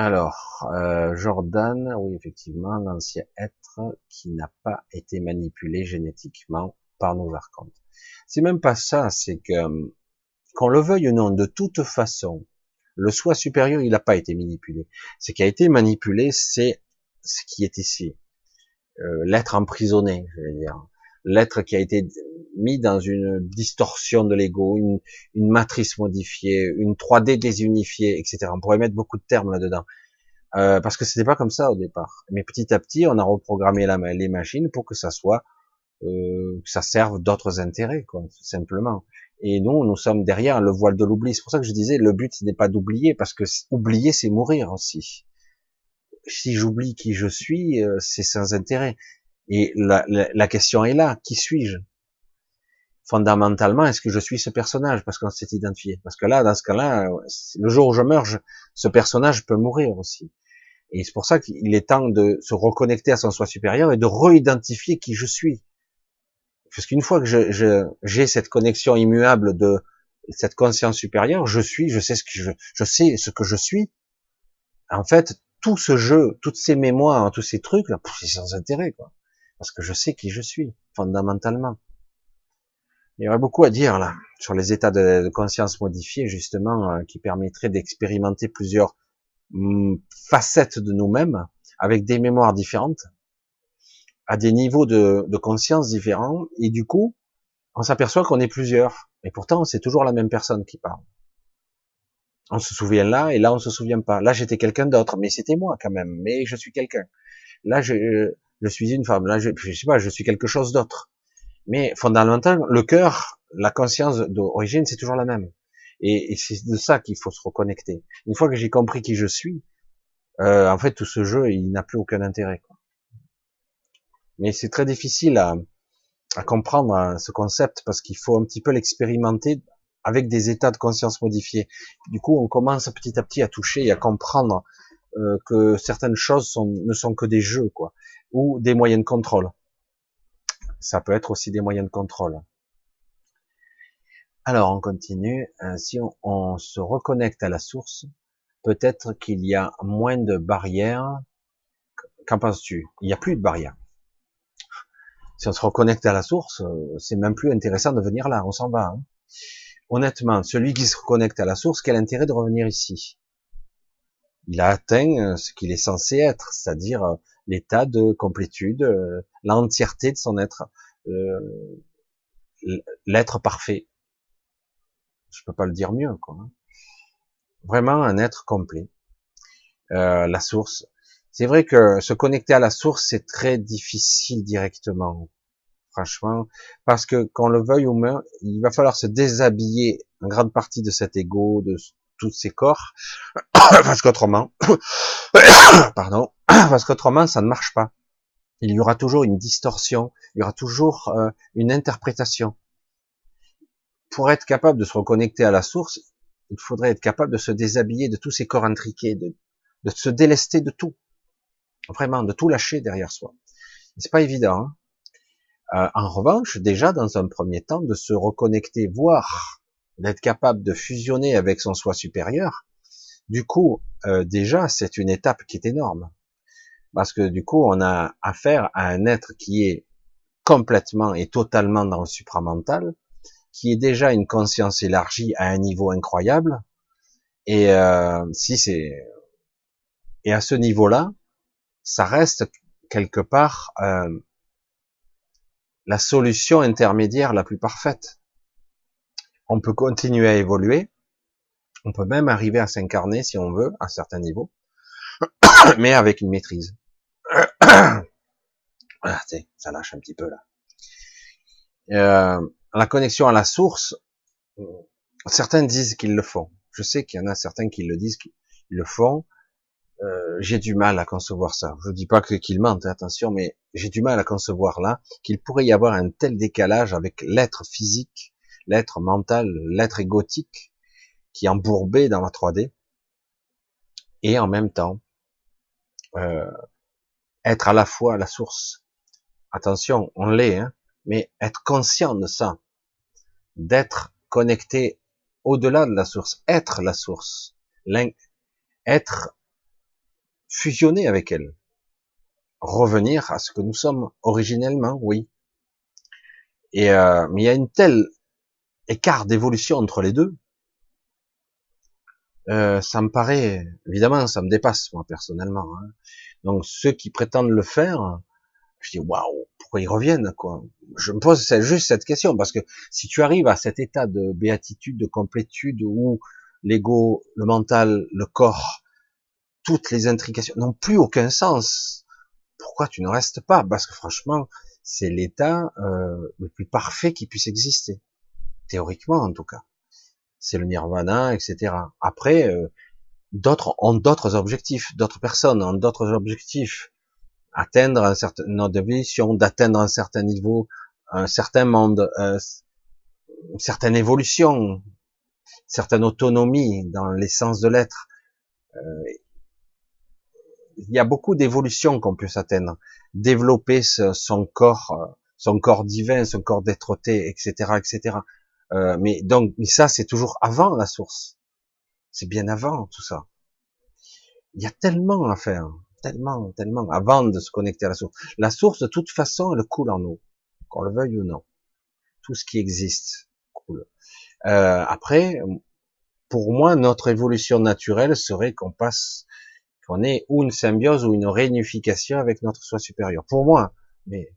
Alors, 0.00 0.70
euh, 0.76 1.16
Jordan, 1.16 1.92
oui, 1.98 2.14
effectivement, 2.14 2.76
l'ancien 2.76 3.24
être 3.36 3.98
qui 4.08 4.30
n'a 4.30 4.48
pas 4.62 4.84
été 4.92 5.18
manipulé 5.18 5.84
génétiquement 5.84 6.76
par 7.00 7.16
nos 7.16 7.34
archontes. 7.34 7.74
C'est 8.28 8.40
même 8.40 8.60
pas 8.60 8.76
ça, 8.76 9.10
c'est 9.10 9.38
que, 9.38 9.54
euh, 9.54 9.96
qu'on 10.54 10.68
le 10.68 10.80
veuille 10.80 11.08
ou 11.08 11.12
non, 11.12 11.30
de 11.30 11.46
toute 11.46 11.82
façon, 11.82 12.46
le 12.94 13.10
soi 13.10 13.34
supérieur, 13.34 13.80
il 13.80 13.90
n'a 13.90 13.98
pas 13.98 14.14
été 14.14 14.36
manipulé. 14.36 14.86
Ce 15.18 15.32
qui 15.32 15.42
a 15.42 15.46
été 15.46 15.68
manipulé, 15.68 16.30
c'est 16.30 16.80
ce 17.22 17.42
qui 17.48 17.64
est 17.64 17.76
ici. 17.76 18.16
Euh, 19.00 19.24
l'être 19.24 19.56
emprisonné, 19.56 20.28
je 20.36 20.42
vais 20.42 20.54
dire. 20.60 20.80
L'être 21.24 21.62
qui 21.62 21.76
a 21.76 21.80
été 21.80 22.06
mis 22.56 22.78
dans 22.80 23.00
une 23.00 23.40
distorsion 23.48 24.24
de 24.24 24.34
l'ego, 24.34 24.76
une, 24.76 24.98
une, 25.34 25.50
matrice 25.50 25.98
modifiée, 25.98 26.72
une 26.76 26.94
3D 26.94 27.38
désunifiée, 27.38 28.18
etc. 28.18 28.50
On 28.54 28.60
pourrait 28.60 28.78
mettre 28.78 28.94
beaucoup 28.94 29.16
de 29.16 29.24
termes 29.28 29.52
là-dedans. 29.52 29.84
Euh, 30.56 30.80
parce 30.80 30.96
que 30.96 31.04
c'était 31.04 31.24
pas 31.24 31.36
comme 31.36 31.50
ça 31.50 31.70
au 31.70 31.76
départ. 31.76 32.24
Mais 32.30 32.42
petit 32.42 32.72
à 32.72 32.78
petit, 32.78 33.06
on 33.06 33.18
a 33.18 33.22
reprogrammé 33.22 33.86
la, 33.86 33.98
les 34.14 34.28
machines 34.28 34.70
pour 34.72 34.84
que 34.84 34.94
ça 34.94 35.10
soit, 35.10 35.44
euh, 36.02 36.60
que 36.64 36.70
ça 36.70 36.82
serve 36.82 37.20
d'autres 37.20 37.60
intérêts, 37.60 38.04
quoi, 38.04 38.22
tout 38.22 38.44
simplement. 38.44 39.04
Et 39.40 39.60
nous, 39.60 39.84
nous 39.84 39.96
sommes 39.96 40.24
derrière 40.24 40.60
le 40.60 40.70
voile 40.70 40.96
de 40.96 41.04
l'oubli. 41.04 41.34
C'est 41.34 41.42
pour 41.42 41.52
ça 41.52 41.58
que 41.58 41.66
je 41.66 41.72
disais, 41.72 41.98
le 41.98 42.12
but 42.12 42.32
n'est 42.42 42.54
pas 42.54 42.68
d'oublier, 42.68 43.14
parce 43.14 43.34
que 43.34 43.44
oublier, 43.70 44.12
c'est 44.12 44.30
mourir 44.30 44.72
aussi. 44.72 45.26
Si 46.26 46.54
j'oublie 46.54 46.94
qui 46.94 47.12
je 47.12 47.28
suis, 47.28 47.82
euh, 47.82 47.96
c'est 48.00 48.22
sans 48.22 48.54
intérêt. 48.54 48.96
Et 49.48 49.72
la, 49.76 50.04
la, 50.08 50.28
la 50.34 50.48
question 50.48 50.84
est 50.84 50.94
là, 50.94 51.18
qui 51.24 51.34
suis-je? 51.34 51.78
Fondamentalement, 53.08 53.86
est-ce 53.86 54.02
que 54.02 54.10
je 54.10 54.18
suis 54.18 54.38
ce 54.38 54.50
personnage? 54.50 55.02
Parce 55.04 55.16
qu'on 55.16 55.30
s'est 55.30 55.48
identifié 55.52 55.98
Parce 56.04 56.16
que 56.16 56.26
là, 56.26 56.42
dans 56.42 56.54
ce 56.54 56.62
cas-là, 56.62 57.08
le 57.58 57.68
jour 57.70 57.88
où 57.88 57.92
je 57.94 58.02
meurs, 58.02 58.26
ce 58.74 58.88
personnage 58.88 59.46
peut 59.46 59.56
mourir 59.56 59.96
aussi. 59.96 60.30
Et 60.92 61.04
c'est 61.04 61.12
pour 61.12 61.24
ça 61.24 61.38
qu'il 61.38 61.74
est 61.74 61.88
temps 61.88 62.08
de 62.08 62.38
se 62.42 62.54
reconnecter 62.54 63.12
à 63.12 63.16
son 63.16 63.30
soi 63.30 63.46
supérieur 63.46 63.92
et 63.92 63.96
de 63.96 64.06
réidentifier 64.06 64.98
qui 64.98 65.14
je 65.14 65.24
suis. 65.26 65.62
Parce 66.74 66.86
qu'une 66.86 67.02
fois 67.02 67.20
que 67.20 67.26
j'ai 67.26 67.50
je, 67.50 67.84
j'ai 68.02 68.26
cette 68.26 68.48
connexion 68.50 68.94
immuable 68.94 69.56
de 69.56 69.82
cette 70.30 70.54
conscience 70.54 70.96
supérieure, 70.96 71.46
je 71.46 71.60
suis, 71.60 71.88
je 71.88 72.00
sais 72.00 72.14
ce 72.14 72.24
que 72.24 72.30
je, 72.32 72.50
je 72.74 72.84
sais 72.84 73.16
ce 73.16 73.30
que 73.30 73.44
je 73.44 73.56
suis. 73.56 73.90
En 74.90 75.04
fait, 75.04 75.40
tout 75.62 75.78
ce 75.78 75.96
jeu, 75.96 76.38
toutes 76.42 76.56
ces 76.56 76.76
mémoires, 76.76 77.30
tous 77.30 77.42
ces 77.42 77.60
trucs, 77.60 77.86
c'est 78.20 78.26
sans 78.26 78.54
intérêt, 78.54 78.92
quoi. 78.92 79.12
Parce 79.58 79.72
que 79.72 79.82
je 79.82 79.92
sais 79.92 80.14
qui 80.14 80.30
je 80.30 80.40
suis, 80.40 80.74
fondamentalement. 80.94 81.78
Il 83.18 83.24
y 83.24 83.28
aurait 83.28 83.38
beaucoup 83.38 83.64
à 83.64 83.70
dire 83.70 83.98
là 83.98 84.14
sur 84.38 84.54
les 84.54 84.72
états 84.72 84.92
de, 84.92 85.28
conscience 85.30 85.80
modifiés 85.80 86.28
justement 86.28 86.90
euh, 86.90 87.02
qui 87.02 87.18
permettraient 87.18 87.68
d'expérimenter 87.68 88.48
plusieurs 88.48 88.96
mm, 89.50 89.96
facettes 90.28 90.78
de 90.78 90.92
nous-mêmes 90.92 91.46
avec 91.80 92.04
des 92.04 92.20
mémoires 92.20 92.54
différentes, 92.54 93.02
à 94.26 94.36
des 94.36 94.52
niveaux 94.52 94.86
de, 94.86 95.36
conscience 95.38 95.88
différents 95.88 96.46
et 96.60 96.70
du 96.70 96.84
coup 96.84 97.14
on 97.74 97.82
s'aperçoit 97.82 98.24
qu'on 98.24 98.40
est 98.40 98.48
plusieurs 98.48 99.10
et 99.24 99.30
pourtant 99.32 99.64
c'est 99.64 99.80
toujours 99.80 100.04
la 100.04 100.12
même 100.12 100.28
personne 100.28 100.64
qui 100.64 100.78
parle. 100.78 101.00
On 102.50 102.60
se 102.60 102.72
souvient 102.72 103.04
là 103.04 103.30
et 103.30 103.38
là 103.38 103.52
on 103.52 103.58
se 103.58 103.70
souvient 103.70 104.00
pas. 104.00 104.20
Là 104.20 104.32
j'étais 104.32 104.58
quelqu'un 104.58 104.86
d'autre 104.86 105.16
mais 105.16 105.28
c'était 105.28 105.56
moi 105.56 105.76
quand 105.80 105.90
même 105.90 106.20
mais 106.22 106.44
je 106.46 106.54
suis 106.54 106.70
quelqu'un. 106.70 107.04
Là 107.64 107.80
je, 107.80 108.34
je 108.60 108.68
suis 108.68 108.90
une 108.90 109.04
femme. 109.04 109.26
Là 109.26 109.38
je, 109.38 109.50
je 109.56 109.72
sais 109.72 109.86
pas 109.86 109.98
je 109.98 110.08
suis 110.10 110.24
quelque 110.24 110.46
chose 110.46 110.72
d'autre 110.72 111.10
mais 111.68 111.92
fondamentalement, 111.96 112.66
le 112.66 112.82
cœur, 112.82 113.38
la 113.54 113.70
conscience 113.70 114.18
d'origine, 114.20 114.86
c'est 114.86 114.96
toujours 114.96 115.16
la 115.16 115.26
même. 115.26 115.52
Et, 116.00 116.34
c'est 116.36 116.64
de 116.66 116.76
ça 116.76 116.98
qu'il 116.98 117.16
faut 117.22 117.30
se 117.30 117.40
reconnecter. 117.44 118.02
Une 118.26 118.34
fois 118.34 118.48
que 118.48 118.56
j'ai 118.56 118.70
compris 118.70 119.02
qui 119.02 119.14
je 119.14 119.26
suis, 119.26 119.62
euh, 120.40 120.70
en 120.70 120.78
fait, 120.78 120.92
tout 120.92 121.04
ce 121.04 121.24
jeu, 121.24 121.50
il 121.50 121.70
n'a 121.70 121.82
plus 121.82 121.98
aucun 121.98 122.22
intérêt. 122.22 122.62
Quoi. 122.66 122.78
Mais 124.38 124.52
c'est 124.52 124.70
très 124.70 124.86
difficile 124.86 125.36
à, 125.36 125.54
à 126.36 126.42
comprendre 126.42 126.94
hein, 126.94 127.18
ce 127.18 127.32
concept 127.32 127.82
parce 127.84 128.00
qu'il 128.00 128.16
faut 128.16 128.38
un 128.38 128.44
petit 128.44 128.62
peu 128.62 128.70
l'expérimenter 128.70 129.62
avec 130.04 130.28
des 130.28 130.48
états 130.48 130.70
de 130.70 130.78
conscience 130.78 131.20
modifiés. 131.20 131.68
Du 132.10 132.20
coup, 132.20 132.42
on 132.42 132.48
commence 132.48 132.88
petit 132.88 133.18
à 133.18 133.22
petit 133.22 133.42
à 133.42 133.48
toucher 133.48 133.84
et 133.84 133.90
à 133.90 133.96
comprendre 133.96 134.64
euh, 135.18 135.36
que 135.46 135.76
certaines 135.76 136.16
choses 136.16 136.48
sont, 136.48 136.72
ne 136.86 136.92
sont 136.94 137.14
que 137.14 137.26
des 137.26 137.40
jeux, 137.40 137.70
quoi, 137.74 137.92
ou 138.32 138.60
des 138.60 138.74
moyens 138.74 139.00
de 139.00 139.04
contrôle 139.04 139.50
ça 140.80 141.00
peut 141.00 141.12
être 141.12 141.30
aussi 141.30 141.50
des 141.50 141.60
moyens 141.60 141.86
de 141.86 141.90
contrôle. 141.90 142.40
Alors 144.44 144.74
on 144.74 144.80
continue. 144.80 145.46
Euh, 145.62 145.76
si 145.76 145.98
on, 146.22 146.58
se 146.58 146.80
reconnecte 146.80 147.42
à 147.42 147.48
la 147.48 147.58
source, 147.58 148.06
peut-être 148.62 149.12
qu'il 149.12 149.44
y 149.44 149.54
a 149.54 149.72
moins 149.82 150.16
de 150.16 150.38
barrières. 150.38 151.20
Qu'en 152.26 152.38
penses-tu? 152.38 152.86
Il 153.02 153.06
n'y 153.06 153.12
a 153.12 153.16
plus 153.16 153.36
de 153.36 153.42
barrières. 153.42 153.76
Si 155.38 155.48
on 155.48 155.52
se 155.52 155.60
reconnecte 155.60 156.04
à 156.06 156.12
la 156.12 156.22
source, 156.22 156.62
euh, 156.62 156.98
c'est 156.98 157.16
même 157.16 157.34
plus 157.34 157.52
intéressant 157.52 157.92
de 157.92 158.00
venir 158.00 158.28
là. 158.28 158.44
On 158.46 158.52
s'en 158.52 158.70
va. 158.70 158.86
Hein. 158.86 159.02
Honnêtement, 159.90 160.42
celui 160.42 160.74
qui 160.74 160.86
se 160.86 160.96
reconnecte 160.96 161.40
à 161.40 161.44
la 161.44 161.54
source, 161.54 161.80
quel 161.80 161.96
intérêt 161.96 162.26
de 162.26 162.32
revenir 162.32 162.66
ici? 162.66 163.17
Il 164.48 164.60
a 164.60 164.68
atteint 164.68 165.18
euh, 165.18 165.36
ce 165.36 165.52
qu'il 165.52 165.70
est 165.70 165.76
censé 165.76 166.18
être, 166.18 166.52
c'est-à-dire 166.52 167.18
l'état 167.46 167.86
de 167.86 168.12
complétude, 168.12 168.82
euh, 168.82 169.22
l'entièreté 169.42 170.12
de 170.12 170.16
son 170.16 170.38
être, 170.38 170.64
euh, 171.08 171.82
l'être 173.06 173.40
parfait. 173.40 173.88
Je 175.30 175.42
peux 175.46 175.52
pas 175.52 175.66
le 175.66 175.72
dire 175.72 175.92
mieux, 175.92 176.14
quoi. 176.20 176.36
Hein. 176.40 176.50
Vraiment 177.64 178.02
un 178.02 178.18
être 178.18 178.44
complet. 178.44 178.88
Euh, 179.90 180.26
la 180.26 180.40
source. 180.40 180.86
C'est 181.32 181.46
vrai 181.46 181.64
que 181.64 182.00
se 182.00 182.12
connecter 182.12 182.52
à 182.52 182.58
la 182.58 182.70
source, 182.70 183.06
c'est 183.08 183.24
très 183.26 183.56
difficile 183.56 184.44
directement, 184.44 185.30
franchement, 185.92 186.46
parce 186.84 187.06
que 187.06 187.24
qu'on 187.32 187.48
le 187.48 187.64
veuille 187.64 187.86
ou 187.86 187.98
non, 187.98 188.20
il 188.42 188.60
va 188.60 188.70
falloir 188.70 188.96
se 188.96 189.06
déshabiller 189.06 190.00
en 190.20 190.28
grande 190.28 190.52
partie 190.52 190.82
de 190.82 190.90
cet 190.90 191.16
ego, 191.16 191.62
de 191.64 191.76
tous 192.18 192.30
ces 192.30 192.50
corps, 192.50 192.92
parce 193.52 194.02
qu'autrement, 194.02 194.52
pardon, 195.94 196.32
parce 196.46 196.84
qu'autrement 196.84 197.26
ça 197.26 197.40
ne 197.40 197.46
marche 197.46 197.72
pas. 197.74 197.92
Il 198.60 198.72
y 198.72 198.80
aura 198.80 198.96
toujours 198.96 199.24
une 199.24 199.38
distorsion, 199.38 200.12
il 200.34 200.40
y 200.40 200.42
aura 200.42 200.52
toujours 200.52 201.12
euh, 201.16 201.30
une 201.54 201.70
interprétation. 201.70 202.56
Pour 204.10 204.30
être 204.30 204.44
capable 204.46 204.78
de 204.78 204.84
se 204.84 204.96
reconnecter 204.98 205.44
à 205.44 205.50
la 205.50 205.62
source, 205.62 206.00
il 206.50 206.58
faudrait 206.58 206.90
être 206.90 207.00
capable 207.00 207.32
de 207.32 207.38
se 207.38 207.52
déshabiller 207.52 208.08
de 208.08 208.16
tous 208.16 208.30
ces 208.30 208.46
corps 208.46 208.64
intriqués, 208.64 209.14
de, 209.14 209.34
se 209.94 210.08
délester 210.08 210.60
de 210.60 210.70
tout, 210.70 210.96
vraiment, 211.88 212.22
de 212.22 212.32
tout 212.32 212.48
lâcher 212.48 212.80
derrière 212.80 213.12
soi. 213.12 213.32
C'est 213.96 214.10
pas 214.10 214.22
évident. 214.22 214.56
Hein. 214.56 214.76
Euh, 215.74 215.88
en 215.94 216.08
revanche, 216.08 216.58
déjà 216.58 216.92
dans 216.92 217.18
un 217.18 217.28
premier 217.28 217.62
temps, 217.62 217.82
de 217.82 217.94
se 217.94 218.12
reconnecter, 218.14 218.90
voire 218.92 219.57
d'être 219.98 220.20
capable 220.20 220.62
de 220.62 220.74
fusionner 220.74 221.36
avec 221.36 221.60
son 221.60 221.74
soi 221.74 221.94
supérieur, 221.94 222.64
du 223.28 223.44
coup, 223.44 223.82
euh, 224.06 224.24
déjà, 224.24 224.68
c'est 224.68 224.96
une 224.96 225.10
étape 225.10 225.44
qui 225.44 225.56
est 225.56 225.66
énorme. 225.66 226.10
Parce 226.94 227.12
que 227.12 227.28
du 227.28 227.44
coup, 227.44 227.64
on 227.70 227.80
a 227.80 228.14
affaire 228.22 228.70
à 228.74 228.88
un 228.88 229.06
être 229.06 229.32
qui 229.38 229.64
est 229.64 229.86
complètement 230.44 231.14
et 231.14 231.26
totalement 231.26 231.84
dans 231.84 232.00
le 232.00 232.06
supramental, 232.06 232.94
qui 233.52 233.72
est 233.72 233.76
déjà 233.76 234.12
une 234.12 234.26
conscience 234.26 234.82
élargie 234.82 235.34
à 235.36 235.48
un 235.48 235.58
niveau 235.58 235.90
incroyable. 235.90 236.62
Et 237.46 237.70
euh, 237.70 238.24
si 238.32 238.56
c'est 238.56 239.06
et 240.24 240.32
à 240.32 240.40
ce 240.40 240.54
niveau-là, 240.54 241.12
ça 241.82 242.04
reste 242.04 242.50
quelque 242.90 243.20
part 243.20 243.72
euh, 243.80 244.18
la 245.86 245.98
solution 245.98 246.60
intermédiaire 246.60 247.32
la 247.32 247.44
plus 247.44 247.58
parfaite. 247.58 248.17
On 249.48 249.60
peut 249.60 249.72
continuer 249.72 250.28
à 250.28 250.36
évoluer, 250.36 250.90
on 251.84 251.92
peut 251.92 252.04
même 252.04 252.28
arriver 252.28 252.58
à 252.58 252.66
s'incarner 252.66 253.22
si 253.22 253.38
on 253.38 253.52
veut, 253.52 253.72
à 253.80 253.88
certains 253.88 254.20
niveaux, 254.20 254.50
mais 255.78 255.94
avec 255.94 256.20
une 256.20 256.30
maîtrise. 256.30 256.74
ah, 257.60 258.02
ça 259.02 259.72
lâche 259.72 259.94
un 259.94 259.98
petit 259.98 260.14
peu 260.14 260.28
là. 260.28 260.44
Euh, 261.90 262.46
la 262.74 262.86
connexion 262.86 263.28
à 263.28 263.32
la 263.32 263.44
source, 263.44 263.94
certains 265.26 265.62
disent 265.62 265.94
qu'ils 265.94 266.14
le 266.14 266.22
font. 266.22 266.50
Je 266.72 266.82
sais 266.82 267.04
qu'il 267.04 267.20
y 267.20 267.22
en 267.22 267.26
a 267.26 267.34
certains 267.34 267.68
qui 267.68 267.84
le 267.84 267.96
disent, 267.96 268.16
qu'ils 268.16 268.32
le 268.68 268.84
font. 268.84 269.24
Euh, 270.02 270.36
j'ai 270.40 270.58
du 270.58 270.74
mal 270.74 270.98
à 270.98 271.04
concevoir 271.04 271.54
ça. 271.54 271.76
Je 271.84 271.90
dis 271.90 272.06
pas 272.06 272.20
qu'ils 272.20 272.60
mentent, 272.60 272.86
attention, 272.86 273.30
mais 273.30 273.56
j'ai 273.74 273.88
du 273.88 274.02
mal 274.02 274.18
à 274.18 274.24
concevoir 274.24 274.80
là 274.80 275.00
qu'il 275.22 275.40
pourrait 275.40 275.64
y 275.64 275.72
avoir 275.72 275.94
un 275.94 276.10
tel 276.10 276.36
décalage 276.36 276.94
avec 276.94 277.22
l'être 277.22 277.64
physique, 277.66 278.34
l'être 278.68 279.00
mental, 279.00 279.48
l'être 279.70 279.98
égotique 279.98 280.72
qui 281.32 281.46
est 281.46 281.48
embourbé 281.48 282.08
dans 282.08 282.20
la 282.20 282.28
3D 282.28 282.70
et 284.22 284.38
en 284.38 284.46
même 284.46 284.70
temps 284.70 285.00
euh, 286.16 286.50
être 287.44 287.68
à 287.68 287.72
la 287.72 287.84
fois 287.84 288.16
la 288.16 288.26
source. 288.26 288.84
Attention, 289.50 290.12
on 290.14 290.26
l'est, 290.26 290.58
hein, 290.58 290.72
mais 291.06 291.30
être 291.40 291.62
conscient 291.64 292.14
de 292.14 292.26
ça, 292.26 292.58
d'être 293.56 294.12
connecté 294.28 295.00
au-delà 295.44 295.86
de 295.86 295.92
la 295.92 296.04
source, 296.04 296.42
être 296.46 296.82
la 296.82 296.92
source, 296.92 297.56
être 298.86 299.34
fusionner 300.48 301.06
avec 301.06 301.32
elle, 301.32 301.54
revenir 302.60 303.30
à 303.30 303.38
ce 303.38 303.52
que 303.52 303.60
nous 303.60 303.74
sommes 303.74 304.10
originellement, 304.22 304.98
oui. 305.00 305.28
Et 306.72 306.90
euh, 306.90 307.26
mais 307.30 307.42
il 307.42 307.44
y 307.46 307.48
a 307.48 307.54
une 307.54 307.70
telle 307.70 308.06
écart 308.88 309.26
d'évolution 309.26 309.78
entre 309.78 310.02
les 310.02 310.12
deux, 310.12 310.34
euh, 312.48 312.80
ça 312.80 313.02
me 313.02 313.10
paraît, 313.10 313.66
évidemment, 313.86 314.26
ça 314.26 314.42
me 314.42 314.48
dépasse 314.48 314.92
moi 314.92 315.04
personnellement. 315.06 315.76
Hein. 315.76 315.90
Donc 316.44 316.64
ceux 316.64 316.92
qui 316.92 317.10
prétendent 317.10 317.50
le 317.50 317.62
faire, 317.62 318.20
je 318.80 318.92
dis 318.92 318.98
waouh, 318.98 319.46
pourquoi 319.58 319.80
ils 319.80 319.88
reviennent 319.88 320.32
quoi? 320.36 320.64
Je 320.96 321.12
me 321.12 321.20
pose 321.20 321.46
juste 321.60 321.88
cette 321.88 322.04
question 322.04 322.36
parce 322.36 322.52
que 322.52 322.60
si 322.90 323.08
tu 323.08 323.22
arrives 323.22 323.46
à 323.46 323.56
cet 323.56 323.78
état 323.78 324.06
de 324.06 324.32
béatitude, 324.32 324.98
de 324.98 325.06
complétude 325.06 325.82
où 325.82 326.20
l'ego, 326.62 327.22
le 327.36 327.44
mental, 327.44 328.06
le 328.12 328.26
corps 328.26 328.82
toutes 329.68 329.90
les 329.90 330.06
intrications 330.06 330.54
n'ont 330.56 330.72
plus 330.72 330.96
aucun 330.96 331.28
sens. 331.28 332.06
Pourquoi 332.56 332.88
tu 332.88 333.02
ne 333.02 333.08
restes 333.08 333.42
pas? 333.42 333.62
Parce 333.64 333.86
que 333.86 333.92
franchement, 333.92 334.48
c'est 334.82 335.10
l'état 335.10 335.74
euh, 335.76 336.34
le 336.38 336.48
plus 336.48 336.64
parfait 336.64 337.12
qui 337.12 337.26
puisse 337.26 337.46
exister, 337.46 338.00
théoriquement 338.68 339.22
en 339.22 339.32
tout 339.32 339.44
cas. 339.44 339.62
C'est 340.38 340.58
le 340.58 340.66
nirvana, 340.66 341.34
etc. 341.34 341.74
Après, 342.00 342.48
euh, 342.48 342.68
d'autres 343.32 343.74
ont 343.78 343.94
d'autres 343.94 344.34
objectifs, 344.34 344.96
d'autres 344.96 345.20
personnes 345.20 345.62
ont 345.62 345.72
d'autres 345.72 346.12
objectifs. 346.12 346.92
Atteindre 347.52 348.04
un 348.04 348.14
certain 348.14 348.44
nombre 348.46 348.80
vision, 348.82 349.34
d'atteindre 349.34 349.80
un 349.80 349.88
certain 349.88 350.22
niveau, 350.22 350.68
un 351.10 351.26
certain 351.26 351.64
monde, 351.64 352.08
euh, 352.18 352.38
une 353.52 353.58
certaine 353.58 353.96
évolution, 353.96 354.82
certaine 355.66 356.04
autonomie 356.04 356.88
dans 356.90 357.10
l'essence 357.10 357.60
de 357.60 357.68
l'être. 357.68 358.06
Euh, 358.76 358.80
il 360.76 360.90
y 360.90 360.98
a 361.00 361.04
beaucoup 361.04 361.34
d'évolutions 361.34 361.98
qu'on 361.98 362.14
peut 362.14 362.28
s'atteindre, 362.28 362.78
développer 363.12 363.82
son 363.82 364.46
corps, 364.46 365.16
son 365.36 365.58
corps 365.58 365.84
divin, 365.84 366.24
son 366.24 366.40
corps 366.40 366.62
d'être 366.62 366.96
etc., 367.06 367.72
etc. 367.76 368.18
Euh, 368.72 368.96
mais 369.00 369.22
donc, 369.22 369.54
mais 369.58 369.66
ça, 369.66 369.88
c'est 369.88 370.04
toujours 370.04 370.36
avant 370.40 370.76
la 370.76 370.86
source. 370.86 371.38
C'est 372.10 372.28
bien 372.28 372.48
avant 372.48 372.86
tout 372.86 373.02
ça. 373.02 373.26
Il 374.54 374.62
y 374.62 374.66
a 374.66 374.70
tellement 374.70 375.30
à 375.30 375.36
faire, 375.36 375.68
tellement, 376.02 376.52
tellement, 376.52 376.90
avant 376.90 377.24
de 377.24 377.38
se 377.38 377.50
connecter 377.50 377.86
à 377.86 377.90
la 377.90 377.94
source. 377.94 378.14
La 378.38 378.50
source, 378.50 378.80
de 378.80 378.86
toute 378.86 379.10
façon, 379.10 379.54
elle 379.54 379.64
coule 379.64 379.90
en 379.90 379.98
nous, 379.98 380.20
qu'on 380.68 380.82
le 380.82 380.92
veuille 380.92 381.20
ou 381.20 381.24
non. 381.24 381.44
Tout 382.22 382.34
ce 382.34 382.44
qui 382.44 382.58
existe 382.58 383.28
coule. 383.52 383.86
Euh, 384.46 384.84
après, 384.86 385.40
pour 386.28 386.52
moi, 386.52 386.76
notre 386.76 387.08
évolution 387.08 387.58
naturelle 387.58 388.16
serait 388.16 388.52
qu'on 388.52 388.70
passe 388.70 389.26
on 389.88 390.02
est 390.02 390.24
ou 390.28 390.44
une 390.44 390.50
symbiose 390.50 391.04
ou 391.04 391.14
une 391.14 391.26
réunification 391.26 392.18
avec 392.18 392.42
notre 392.42 392.62
soi 392.62 392.78
supérieur. 392.78 393.24
Pour 393.26 393.44
moi, 393.44 393.72
mais 394.06 394.28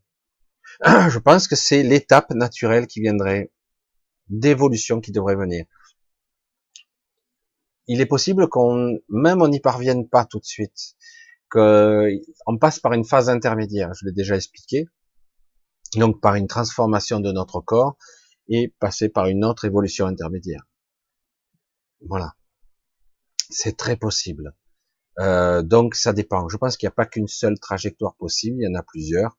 je 0.84 1.18
pense 1.18 1.46
que 1.46 1.56
c'est 1.56 1.82
l'étape 1.82 2.30
naturelle 2.30 2.86
qui 2.86 3.00
viendrait, 3.00 3.52
d'évolution 4.28 5.00
qui 5.00 5.12
devrait 5.12 5.36
venir. 5.36 5.64
Il 7.88 8.00
est 8.00 8.06
possible 8.06 8.48
qu'on, 8.48 8.98
même 9.08 9.42
on 9.42 9.48
n'y 9.48 9.60
parvienne 9.60 10.08
pas 10.08 10.24
tout 10.24 10.38
de 10.38 10.44
suite, 10.44 10.94
qu'on 11.50 12.58
passe 12.60 12.78
par 12.78 12.92
une 12.92 13.04
phase 13.04 13.28
intermédiaire, 13.28 13.92
je 13.94 14.06
l'ai 14.06 14.12
déjà 14.12 14.36
expliqué, 14.36 14.86
donc 15.96 16.20
par 16.20 16.36
une 16.36 16.46
transformation 16.46 17.20
de 17.20 17.32
notre 17.32 17.60
corps 17.60 17.96
et 18.48 18.74
passer 18.78 19.08
par 19.08 19.26
une 19.26 19.44
autre 19.44 19.64
évolution 19.64 20.06
intermédiaire. 20.06 20.64
Voilà. 22.08 22.34
C'est 23.50 23.76
très 23.76 23.96
possible. 23.96 24.54
Euh, 25.18 25.62
donc 25.62 25.94
ça 25.94 26.12
dépend. 26.12 26.48
Je 26.48 26.56
pense 26.56 26.76
qu'il 26.76 26.86
n'y 26.86 26.92
a 26.92 26.94
pas 26.94 27.06
qu'une 27.06 27.28
seule 27.28 27.58
trajectoire 27.58 28.14
possible, 28.16 28.56
il 28.60 28.64
y 28.64 28.68
en 28.68 28.78
a 28.78 28.82
plusieurs. 28.82 29.36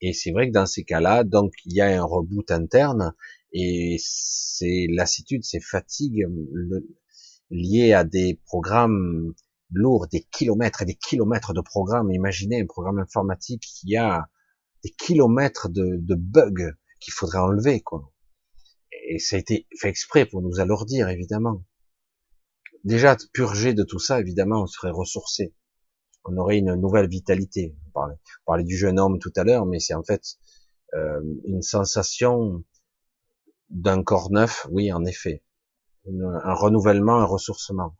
Et 0.00 0.12
c'est 0.12 0.32
vrai 0.32 0.48
que 0.48 0.52
dans 0.52 0.66
ces 0.66 0.84
cas-là, 0.84 1.24
donc 1.24 1.52
il 1.64 1.74
y 1.74 1.80
a 1.80 1.86
un 1.86 2.04
reboot 2.04 2.50
interne 2.50 3.14
et 3.54 3.96
c'est 3.98 4.86
lassitude, 4.90 5.44
c'est 5.44 5.60
fatigue 5.60 6.26
liée 7.50 7.94
à 7.94 8.04
des 8.04 8.40
programmes 8.44 9.32
lourds, 9.70 10.06
des 10.08 10.26
kilomètres 10.30 10.82
et 10.82 10.84
des 10.84 10.96
kilomètres 10.96 11.54
de 11.54 11.62
programmes. 11.62 12.10
Imaginez 12.10 12.60
un 12.60 12.66
programme 12.66 12.98
informatique 12.98 13.62
qui 13.62 13.96
a 13.96 14.28
des 14.82 14.90
kilomètres 14.90 15.68
de, 15.70 16.14
bugs 16.14 16.74
qu'il 17.00 17.14
faudrait 17.14 17.38
enlever, 17.38 17.80
quoi. 17.80 18.12
Et 19.08 19.18
ça 19.18 19.36
a 19.36 19.38
été 19.38 19.66
fait 19.80 19.88
exprès 19.88 20.26
pour 20.26 20.42
nous 20.42 20.60
alourdir, 20.60 21.08
évidemment 21.08 21.64
déjà 22.84 23.16
purgé 23.32 23.74
de 23.74 23.82
tout 23.82 23.98
ça, 23.98 24.20
évidemment, 24.20 24.62
on 24.62 24.66
serait 24.66 24.90
ressourcé. 24.90 25.54
On 26.24 26.36
aurait 26.36 26.58
une 26.58 26.74
nouvelle 26.74 27.08
vitalité. 27.08 27.74
On 27.94 28.08
parlait, 28.44 28.64
du 28.64 28.76
jeune 28.76 29.00
homme 29.00 29.18
tout 29.18 29.32
à 29.36 29.44
l'heure, 29.44 29.66
mais 29.66 29.80
c'est 29.80 29.94
en 29.94 30.04
fait 30.04 30.22
euh, 30.94 31.20
une 31.44 31.62
sensation 31.62 32.62
d'un 33.70 34.02
corps 34.02 34.30
neuf, 34.30 34.66
oui, 34.70 34.92
en 34.92 35.04
effet. 35.04 35.42
un 36.06 36.54
renouvellement, 36.54 37.20
un 37.20 37.24
ressourcement. 37.24 37.96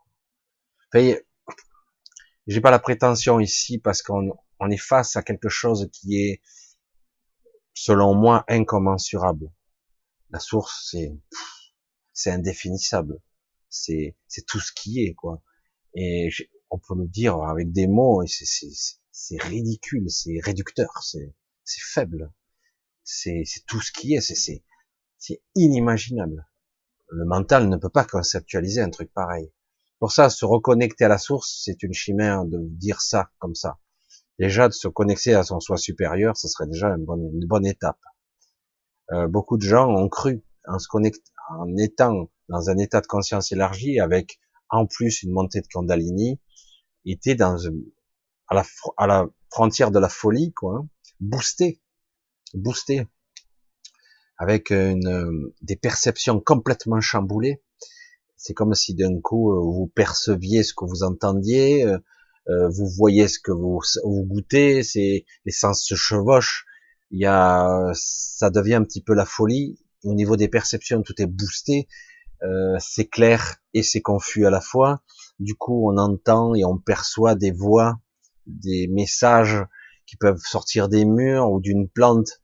J'ai 2.46 2.60
pas 2.60 2.70
la 2.70 2.78
prétention 2.78 3.40
ici 3.40 3.78
parce 3.78 4.02
qu'on 4.02 4.30
on 4.60 4.70
est 4.70 4.76
face 4.76 5.16
à 5.16 5.22
quelque 5.22 5.48
chose 5.48 5.88
qui 5.92 6.20
est, 6.20 6.42
selon 7.72 8.14
moi, 8.14 8.44
incommensurable. 8.48 9.50
La 10.30 10.38
source, 10.40 10.88
c'est, 10.90 11.12
c'est 12.12 12.30
indéfinissable 12.30 13.20
c'est 13.74 14.16
c'est 14.28 14.46
tout 14.46 14.60
ce 14.60 14.72
qui 14.72 15.02
est 15.04 15.14
quoi. 15.14 15.42
Et 15.94 16.30
on 16.70 16.78
peut 16.78 16.94
le 16.96 17.08
dire 17.08 17.42
avec 17.42 17.72
des 17.72 17.86
mots, 17.86 18.22
et 18.22 18.26
c'est 18.28 19.42
ridicule, 19.42 20.10
c'est 20.10 20.40
réducteur, 20.42 21.02
c'est 21.02 21.34
c'est 21.64 21.82
faible, 21.82 22.32
c'est 23.04 23.42
c'est 23.44 23.64
tout 23.66 23.80
ce 23.80 23.92
qui 23.92 24.14
est, 24.14 24.20
c'est 24.20 24.34
c'est 24.34 24.64
inimaginable. 25.54 26.46
Le 27.08 27.24
mental 27.24 27.68
ne 27.68 27.76
peut 27.76 27.88
pas 27.88 28.04
conceptualiser 28.04 28.80
un 28.80 28.90
truc 28.90 29.12
pareil. 29.12 29.52
Pour 29.98 30.12
ça, 30.12 30.28
se 30.30 30.44
reconnecter 30.44 31.04
à 31.04 31.08
la 31.08 31.18
source, 31.18 31.62
c'est 31.64 31.82
une 31.82 31.92
chimère 31.92 32.44
de 32.44 32.58
dire 32.60 33.00
ça 33.00 33.30
comme 33.38 33.54
ça. 33.54 33.78
Déjà, 34.38 34.68
de 34.68 34.72
se 34.72 34.88
connecter 34.88 35.34
à 35.34 35.44
son 35.44 35.60
soi 35.60 35.76
supérieur, 35.76 36.36
ce 36.36 36.48
serait 36.48 36.66
déjà 36.66 36.88
une 36.88 37.04
bonne, 37.04 37.66
étape. 37.66 38.00
Euh, 39.12 39.28
beaucoup 39.28 39.56
de 39.56 39.62
gens 39.62 39.88
ont 39.88 40.08
cru 40.08 40.44
en 40.66 40.78
se 40.78 40.88
connectant, 40.88 41.22
en 41.50 41.76
étant 41.76 42.30
dans 42.48 42.68
un 42.68 42.78
état 42.78 43.00
de 43.00 43.06
conscience 43.06 43.52
élargi, 43.52 44.00
avec 44.00 44.40
en 44.70 44.86
plus 44.86 45.22
une 45.22 45.32
montée 45.32 45.60
de 45.60 45.66
Kundalini, 45.68 46.40
était 47.06 47.34
dans 47.34 47.56
à 48.48 48.54
la, 48.54 48.64
à 48.96 49.06
la 49.06 49.26
frontière 49.50 49.90
de 49.90 49.98
la 49.98 50.08
folie, 50.08 50.52
quoi, 50.52 50.80
hein, 50.80 50.88
boosté, 51.20 51.80
boosté, 52.54 53.06
avec 54.38 54.70
une, 54.70 55.52
des 55.62 55.76
perceptions 55.76 56.40
complètement 56.40 57.00
chamboulées. 57.00 57.62
C'est 58.36 58.54
comme 58.54 58.74
si 58.74 58.94
d'un 58.94 59.20
coup 59.20 59.52
euh, 59.52 59.60
vous 59.60 59.90
perceviez 59.94 60.62
ce 60.62 60.74
que 60.74 60.84
vous 60.84 61.02
entendiez, 61.02 61.84
euh, 61.84 61.98
euh, 62.48 62.68
vous 62.68 62.88
voyez 62.88 63.28
ce 63.28 63.38
que 63.38 63.52
vous, 63.52 63.80
vous 64.04 64.24
goûtez, 64.24 64.82
c'est 64.82 65.24
les 65.44 65.52
sens 65.52 65.84
se 65.84 65.94
chevauchent. 65.94 66.66
Il 67.10 67.20
y 67.20 67.26
a, 67.26 67.90
ça 67.94 68.50
devient 68.50 68.74
un 68.74 68.84
petit 68.84 69.02
peu 69.02 69.14
la 69.14 69.24
folie. 69.24 69.78
Au 70.04 70.14
niveau 70.14 70.36
des 70.36 70.48
perceptions, 70.48 71.02
tout 71.02 71.14
est 71.22 71.26
boosté. 71.26 71.88
Euh, 72.42 72.76
c'est 72.78 73.06
clair 73.06 73.56
et 73.72 73.82
c'est 73.82 74.02
confus 74.02 74.46
à 74.46 74.50
la 74.50 74.60
fois. 74.60 75.02
Du 75.38 75.54
coup, 75.54 75.90
on 75.90 75.96
entend 75.96 76.54
et 76.54 76.64
on 76.64 76.76
perçoit 76.76 77.34
des 77.34 77.50
voix, 77.50 77.98
des 78.46 78.88
messages 78.88 79.64
qui 80.06 80.16
peuvent 80.16 80.42
sortir 80.44 80.88
des 80.88 81.04
murs 81.04 81.50
ou 81.50 81.60
d'une 81.60 81.88
plante. 81.88 82.42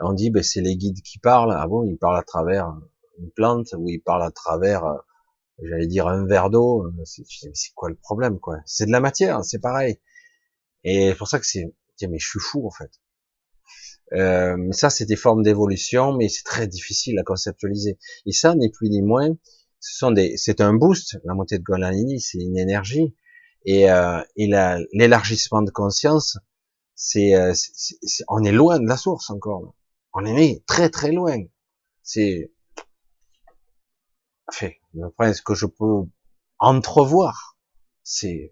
On 0.00 0.12
dit, 0.12 0.30
ben, 0.30 0.42
c'est 0.42 0.60
les 0.60 0.76
guides 0.76 1.00
qui 1.02 1.18
parlent. 1.18 1.54
Ah 1.56 1.66
bon, 1.66 1.84
ils 1.84 1.96
parlent 1.96 2.18
à 2.18 2.22
travers 2.22 2.74
une 3.18 3.30
plante 3.30 3.74
ou 3.76 3.88
ils 3.88 4.00
parlent 4.00 4.24
à 4.24 4.30
travers, 4.30 4.84
euh, 4.84 4.96
j'allais 5.62 5.86
dire, 5.86 6.06
un 6.06 6.26
verre 6.26 6.50
d'eau. 6.50 6.90
C'est 7.04 7.72
quoi 7.74 7.88
le 7.88 7.96
problème, 7.96 8.38
quoi? 8.38 8.58
C'est 8.66 8.86
de 8.86 8.92
la 8.92 9.00
matière, 9.00 9.44
c'est 9.44 9.58
pareil. 9.58 10.00
Et 10.84 11.10
c'est 11.10 11.16
pour 11.16 11.28
ça 11.28 11.38
que 11.38 11.46
c'est, 11.46 11.72
mais 12.08 12.18
je 12.18 12.28
suis 12.28 12.40
fou 12.40 12.66
en 12.66 12.70
fait. 12.70 12.90
Euh, 14.12 14.70
ça, 14.72 14.90
c'est 14.90 15.06
des 15.06 15.16
formes 15.16 15.42
d'évolution, 15.42 16.12
mais 16.12 16.28
c'est 16.28 16.44
très 16.44 16.68
difficile 16.68 17.18
à 17.18 17.24
conceptualiser. 17.24 17.98
Et 18.26 18.32
ça, 18.32 18.54
n'est 18.54 18.70
plus 18.70 18.88
ni 18.88 19.02
moins, 19.02 19.30
ce 19.80 19.96
sont 19.98 20.12
des, 20.12 20.36
c'est 20.36 20.60
un 20.60 20.74
boost. 20.74 21.18
La 21.24 21.34
montée 21.34 21.58
de 21.58 21.64
Golanini, 21.64 22.20
c'est 22.20 22.38
une 22.38 22.58
énergie, 22.58 23.16
et, 23.64 23.90
euh, 23.90 24.22
et 24.36 24.48
l'élargissement 24.92 25.62
de 25.62 25.70
conscience, 25.70 26.38
c'est, 26.94 27.34
euh, 27.34 27.52
on 28.28 28.44
est 28.44 28.52
loin 28.52 28.78
de 28.78 28.86
la 28.86 28.96
source 28.96 29.30
encore. 29.30 29.74
On 30.18 30.24
est 30.24 30.64
très 30.66 30.88
très 30.88 31.12
loin. 31.12 31.44
C'est, 32.02 32.50
enfin, 34.48 34.70
après, 35.04 35.34
ce 35.34 35.42
que 35.42 35.54
je 35.54 35.66
peux 35.66 36.08
entrevoir, 36.58 37.58
c'est 38.02 38.50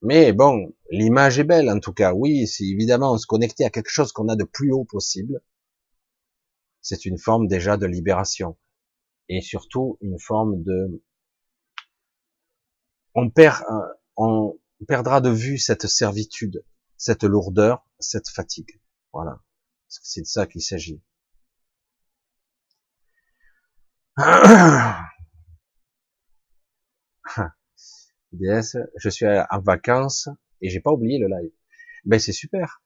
mais 0.00 0.32
bon, 0.32 0.72
l'image 0.90 1.40
est 1.40 1.44
belle 1.44 1.68
en 1.70 1.80
tout 1.80 1.92
cas. 1.92 2.12
Oui, 2.12 2.46
c'est 2.46 2.64
évidemment 2.64 3.18
se 3.18 3.26
connecter 3.26 3.64
à 3.64 3.70
quelque 3.70 3.90
chose 3.90 4.12
qu'on 4.12 4.28
a 4.28 4.36
de 4.36 4.44
plus 4.44 4.72
haut 4.72 4.84
possible. 4.84 5.40
C'est 6.80 7.04
une 7.04 7.18
forme 7.18 7.48
déjà 7.48 7.76
de 7.76 7.86
libération. 7.86 8.56
Et 9.28 9.40
surtout 9.40 9.98
une 10.00 10.20
forme 10.20 10.62
de... 10.62 11.02
On 13.14 13.28
perd, 13.28 13.62
on 14.16 14.56
perdra 14.86 15.20
de 15.20 15.30
vue 15.30 15.58
cette 15.58 15.86
servitude, 15.88 16.64
cette 16.96 17.24
lourdeur, 17.24 17.84
cette 17.98 18.28
fatigue. 18.28 18.81
Voilà. 19.12 19.40
C'est 19.88 20.22
de 20.22 20.26
ça 20.26 20.46
qu'il 20.46 20.60
s'agit. 20.62 21.02
DS, 28.32 28.76
je 28.96 29.08
suis 29.08 29.26
en 29.26 29.60
vacances 29.60 30.28
et 30.60 30.68
j'ai 30.70 30.80
pas 30.80 30.92
oublié 30.92 31.18
le 31.18 31.28
live. 31.28 31.52
Ben 32.04 32.20
c'est 32.20 32.32
super. 32.32 32.82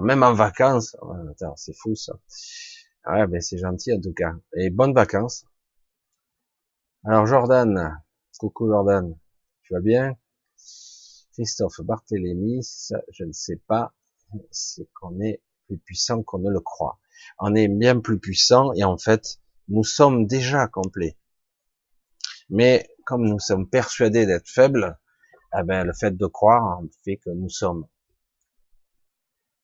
Même 0.00 0.22
en 0.22 0.32
vacances, 0.32 0.96
c'est 1.56 1.76
fou 1.76 1.94
ça. 1.94 2.14
Ouais, 3.06 3.26
ben 3.26 3.40
c'est 3.42 3.58
gentil 3.58 3.92
en 3.92 4.00
tout 4.00 4.14
cas. 4.14 4.32
Et 4.56 4.70
bonnes 4.70 4.94
vacances. 4.94 5.44
Alors 7.04 7.26
Jordan, 7.26 8.00
coucou 8.38 8.66
Jordan, 8.70 9.14
tu 9.64 9.74
vas 9.74 9.80
bien? 9.80 10.16
Christophe 11.40 11.80
Barthélémy, 11.80 12.60
je 13.12 13.24
ne 13.24 13.32
sais 13.32 13.56
pas, 13.66 13.94
c'est 14.50 14.86
qu'on 14.92 15.22
est 15.22 15.40
plus 15.66 15.78
puissant 15.78 16.22
qu'on 16.22 16.40
ne 16.40 16.50
le 16.50 16.60
croit. 16.60 17.00
On 17.38 17.54
est 17.54 17.66
bien 17.66 17.98
plus 17.98 18.18
puissant 18.18 18.74
et 18.74 18.84
en 18.84 18.98
fait, 18.98 19.38
nous 19.68 19.82
sommes 19.82 20.26
déjà 20.26 20.66
complets. 20.66 21.16
Mais 22.50 22.86
comme 23.06 23.26
nous 23.26 23.38
sommes 23.38 23.70
persuadés 23.70 24.26
d'être 24.26 24.50
faibles, 24.50 24.98
eh 25.58 25.62
ben, 25.62 25.84
le 25.84 25.94
fait 25.94 26.14
de 26.14 26.26
croire 26.26 26.82
fait 27.04 27.16
que 27.16 27.30
nous 27.30 27.48
sommes. 27.48 27.86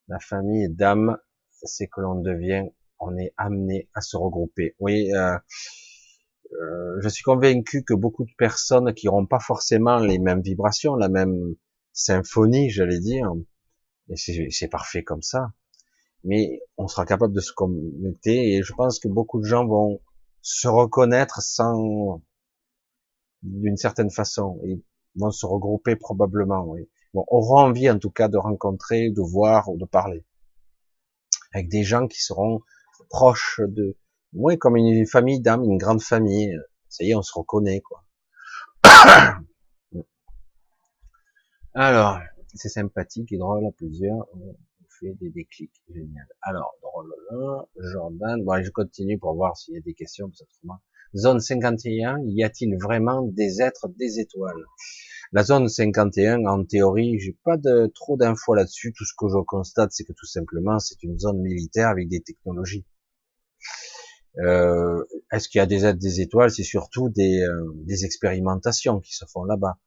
La 0.07 0.19
famille 0.19 0.69
d'âme, 0.69 1.19
c'est 1.61 1.85
que 1.85 2.01
l'on 2.01 2.21
devient, 2.21 2.71
on 2.97 3.15
est 3.19 3.35
amené 3.37 3.87
à 3.93 4.01
se 4.01 4.17
regrouper. 4.17 4.75
Oui, 4.79 5.13
euh, 5.13 5.37
euh, 6.53 6.99
je 7.03 7.09
suis 7.09 7.21
convaincu 7.21 7.83
que 7.83 7.93
beaucoup 7.93 8.25
de 8.25 8.33
personnes 8.35 8.95
qui 8.95 9.05
n'auront 9.05 9.27
pas 9.27 9.39
forcément 9.39 9.99
les 9.99 10.17
mêmes 10.17 10.41
vibrations, 10.41 10.95
la 10.95 11.07
même 11.07 11.55
symphonie, 11.97 12.69
j'allais 12.69 12.99
dire, 12.99 13.33
et 14.09 14.15
c'est 14.51 14.69
parfait 14.69 15.03
comme 15.03 15.23
ça, 15.23 15.51
mais 16.23 16.61
on 16.77 16.87
sera 16.87 17.05
capable 17.05 17.33
de 17.33 17.41
se 17.41 17.51
connecter 17.51 18.53
et 18.53 18.63
je 18.63 18.73
pense 18.73 18.99
que 18.99 19.07
beaucoup 19.07 19.39
de 19.39 19.45
gens 19.45 19.65
vont 19.67 19.99
se 20.41 20.67
reconnaître 20.67 21.41
sans 21.41 22.21
d'une 23.41 23.77
certaine 23.77 24.11
façon. 24.11 24.59
Ils 24.63 24.81
vont 25.15 25.31
se 25.31 25.45
regrouper 25.45 25.95
probablement. 25.95 26.63
Oui. 26.65 26.89
Bon, 27.13 27.25
auront 27.27 27.59
envie 27.59 27.89
en 27.89 27.99
tout 27.99 28.11
cas 28.11 28.27
de 28.27 28.37
rencontrer, 28.37 29.09
de 29.09 29.21
voir 29.21 29.69
ou 29.69 29.77
de 29.77 29.85
parler 29.85 30.23
avec 31.53 31.69
des 31.69 31.83
gens 31.83 32.07
qui 32.07 32.21
seront 32.21 32.61
proches 33.09 33.61
de, 33.65 33.97
oui, 34.33 34.57
comme 34.57 34.75
une 34.75 35.07
famille 35.07 35.41
d'âme, 35.41 35.63
une 35.63 35.77
grande 35.77 36.01
famille. 36.01 36.55
Ça 36.89 37.03
y 37.03 37.11
est, 37.11 37.15
on 37.15 37.21
se 37.21 37.33
reconnaît 37.33 37.81
quoi. 37.81 38.03
Alors, 41.79 42.17
c'est 42.55 42.69
sympathique 42.69 43.31
et 43.31 43.37
drôle 43.37 43.63
à 43.67 43.71
plusieurs. 43.71 44.25
On 44.33 44.55
fait 44.99 45.13
des 45.21 45.29
déclics, 45.29 45.79
génial. 45.93 46.25
Alors, 46.41 46.73
drôle, 46.81 47.13
Jordan. 47.93 48.43
Bon, 48.43 48.63
je 48.63 48.71
continue 48.71 49.19
pour 49.19 49.35
voir 49.35 49.55
s'il 49.55 49.75
y 49.75 49.77
a 49.77 49.81
des 49.81 49.93
questions, 49.93 50.31
Zone 51.15 51.39
51, 51.39 52.17
y 52.25 52.43
a-t-il 52.43 52.75
vraiment 52.81 53.21
des 53.21 53.61
êtres 53.61 53.89
des 53.89 54.19
étoiles? 54.19 54.65
La 55.31 55.43
zone 55.43 55.69
51, 55.69 56.45
en 56.45 56.65
théorie, 56.65 57.19
j'ai 57.19 57.37
pas 57.43 57.57
de 57.57 57.91
trop 57.93 58.17
d'infos 58.17 58.55
là-dessus. 58.55 58.91
Tout 58.97 59.05
ce 59.05 59.13
que 59.15 59.27
je 59.29 59.37
constate, 59.45 59.91
c'est 59.91 60.03
que 60.03 60.13
tout 60.13 60.25
simplement, 60.25 60.79
c'est 60.79 61.03
une 61.03 61.19
zone 61.19 61.43
militaire 61.43 61.89
avec 61.89 62.09
des 62.09 62.21
technologies. 62.21 62.87
Euh, 64.39 65.05
Est-ce 65.31 65.47
qu'il 65.47 65.59
y 65.59 65.61
a 65.61 65.67
des 65.67 65.85
êtres 65.85 65.99
des 65.99 66.21
étoiles? 66.21 66.49
C'est 66.49 66.63
surtout 66.63 67.13
euh, 67.15 67.71
des 67.85 68.03
expérimentations 68.03 68.99
qui 68.99 69.13
se 69.13 69.25
font 69.25 69.43
là-bas. 69.43 69.77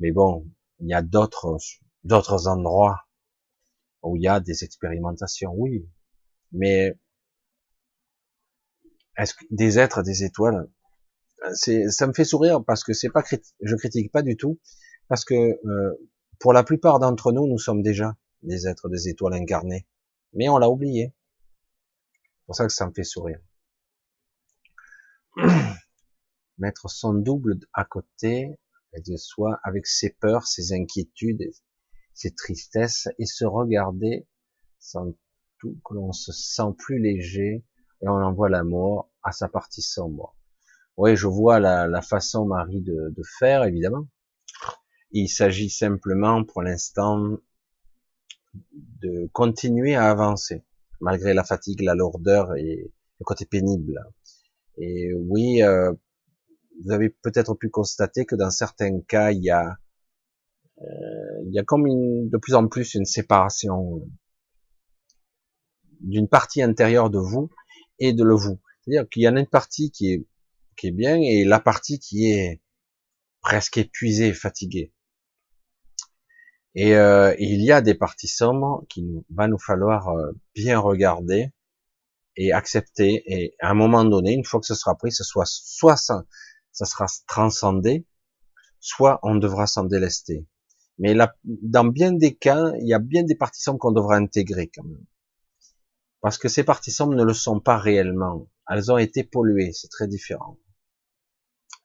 Mais 0.00 0.10
bon, 0.10 0.44
il 0.80 0.88
y 0.88 0.94
a 0.94 1.02
d'autres 1.02 1.58
d'autres 2.04 2.48
endroits 2.48 3.08
où 4.02 4.16
il 4.16 4.22
y 4.22 4.28
a 4.28 4.40
des 4.40 4.64
expérimentations, 4.64 5.52
oui. 5.54 5.88
Mais 6.52 6.96
est-ce 9.16 9.34
que 9.34 9.44
des 9.50 9.78
êtres, 9.78 10.02
des 10.02 10.24
étoiles, 10.24 10.68
c'est, 11.54 11.88
ça 11.90 12.06
me 12.06 12.12
fait 12.12 12.24
sourire 12.24 12.64
parce 12.64 12.84
que 12.84 12.92
c'est 12.92 13.10
pas, 13.10 13.22
je 13.60 13.76
critique 13.76 14.12
pas 14.12 14.22
du 14.22 14.36
tout, 14.36 14.58
parce 15.08 15.24
que 15.24 15.34
euh, 15.34 16.08
pour 16.38 16.52
la 16.52 16.62
plupart 16.62 16.98
d'entre 16.98 17.32
nous, 17.32 17.46
nous 17.46 17.58
sommes 17.58 17.82
déjà 17.82 18.16
des 18.42 18.68
êtres, 18.68 18.88
des 18.88 19.08
étoiles 19.08 19.34
incarnées, 19.34 19.86
mais 20.32 20.48
on 20.48 20.58
l'a 20.58 20.70
oublié. 20.70 21.14
C'est 22.12 22.46
pour 22.46 22.54
ça 22.54 22.66
que 22.66 22.72
ça 22.72 22.86
me 22.86 22.92
fait 22.92 23.04
sourire. 23.04 23.40
Mettre 26.58 26.88
son 26.88 27.14
double 27.14 27.58
à 27.72 27.84
côté 27.84 28.58
de 28.96 29.16
soi 29.16 29.60
avec 29.62 29.86
ses 29.86 30.10
peurs, 30.10 30.46
ses 30.46 30.72
inquiétudes, 30.72 31.50
ses 32.14 32.34
tristesses 32.34 33.08
et 33.18 33.26
se 33.26 33.44
regarder 33.44 34.26
sans 34.78 35.14
tout 35.58 35.78
que 35.84 35.94
l'on 35.94 36.12
se 36.12 36.32
sent 36.32 36.74
plus 36.78 36.98
léger 36.98 37.64
et 38.00 38.08
on 38.08 38.14
envoie 38.14 38.48
l'amour 38.48 39.10
à 39.22 39.32
sa 39.32 39.48
partie 39.48 39.82
sombre. 39.82 40.36
Oui, 40.96 41.16
je 41.16 41.26
vois 41.26 41.60
la, 41.60 42.02
façon, 42.02 42.44
Marie, 42.46 42.80
de, 42.80 43.22
faire, 43.38 43.64
évidemment. 43.64 44.08
Il 45.12 45.28
s'agit 45.28 45.70
simplement, 45.70 46.44
pour 46.44 46.62
l'instant, 46.62 47.38
de 48.72 49.28
continuer 49.32 49.94
à 49.94 50.10
avancer, 50.10 50.64
malgré 51.00 51.34
la 51.34 51.44
fatigue, 51.44 51.82
la 51.82 51.94
lourdeur 51.94 52.56
et 52.56 52.92
le 53.20 53.24
côté 53.24 53.46
pénible. 53.46 54.04
Et 54.76 55.12
oui, 55.14 55.62
euh, 55.62 55.92
vous 56.84 56.92
avez 56.92 57.10
peut-être 57.10 57.54
pu 57.54 57.70
constater 57.70 58.24
que 58.24 58.36
dans 58.36 58.50
certains 58.50 59.00
cas, 59.00 59.32
il 59.32 59.42
y 59.42 59.50
a, 59.50 59.76
euh, 60.80 61.42
il 61.46 61.52
y 61.52 61.58
a 61.58 61.64
comme 61.64 61.86
une, 61.86 62.28
de 62.28 62.38
plus 62.38 62.54
en 62.54 62.68
plus 62.68 62.94
une 62.94 63.04
séparation 63.04 64.02
d'une 66.00 66.28
partie 66.28 66.62
intérieure 66.62 67.10
de 67.10 67.18
vous 67.18 67.50
et 67.98 68.12
de 68.12 68.22
le 68.22 68.34
vous. 68.34 68.60
C'est-à-dire 68.80 69.08
qu'il 69.08 69.22
y 69.22 69.28
en 69.28 69.36
a 69.36 69.40
une 69.40 69.46
partie 69.46 69.90
qui 69.90 70.12
est, 70.12 70.26
qui 70.76 70.88
est 70.88 70.92
bien 70.92 71.16
et 71.16 71.44
la 71.44 71.60
partie 71.60 71.98
qui 71.98 72.30
est 72.30 72.60
presque 73.40 73.78
épuisée, 73.78 74.32
fatiguée. 74.32 74.92
Et, 76.74 76.94
euh, 76.94 77.34
il 77.38 77.62
y 77.62 77.72
a 77.72 77.80
des 77.80 77.94
parties 77.94 78.28
sombres 78.28 78.84
qu'il 78.88 79.24
va 79.30 79.48
nous 79.48 79.58
falloir 79.58 80.08
euh, 80.08 80.32
bien 80.54 80.78
regarder 80.78 81.50
et 82.36 82.52
accepter. 82.52 83.24
Et 83.26 83.56
à 83.60 83.70
un 83.70 83.74
moment 83.74 84.04
donné, 84.04 84.32
une 84.32 84.44
fois 84.44 84.60
que 84.60 84.66
ce 84.66 84.74
sera 84.74 84.96
pris, 84.96 85.10
ce 85.10 85.24
soit 85.24 85.46
soit 85.46 85.96
ça, 86.78 86.84
sera 86.84 87.06
transcendé, 87.26 88.06
soit 88.78 89.18
on 89.22 89.34
devra 89.34 89.66
s'en 89.66 89.84
délester. 89.84 90.46
Mais 90.98 91.14
là, 91.14 91.34
dans 91.44 91.84
bien 91.84 92.12
des 92.12 92.36
cas, 92.36 92.72
il 92.80 92.88
y 92.88 92.94
a 92.94 92.98
bien 92.98 93.22
des 93.22 93.34
parties 93.34 93.62
sombres 93.62 93.78
qu'on 93.78 93.92
devra 93.92 94.16
intégrer 94.16 94.68
quand 94.68 94.84
même. 94.84 95.04
Parce 96.20 96.38
que 96.38 96.48
ces 96.48 96.64
parties 96.64 96.90
sombres 96.90 97.14
ne 97.14 97.24
le 97.24 97.34
sont 97.34 97.60
pas 97.60 97.78
réellement. 97.78 98.48
Elles 98.68 98.92
ont 98.92 98.98
été 98.98 99.24
polluées, 99.24 99.72
c'est 99.72 99.88
très 99.88 100.08
différent. 100.08 100.58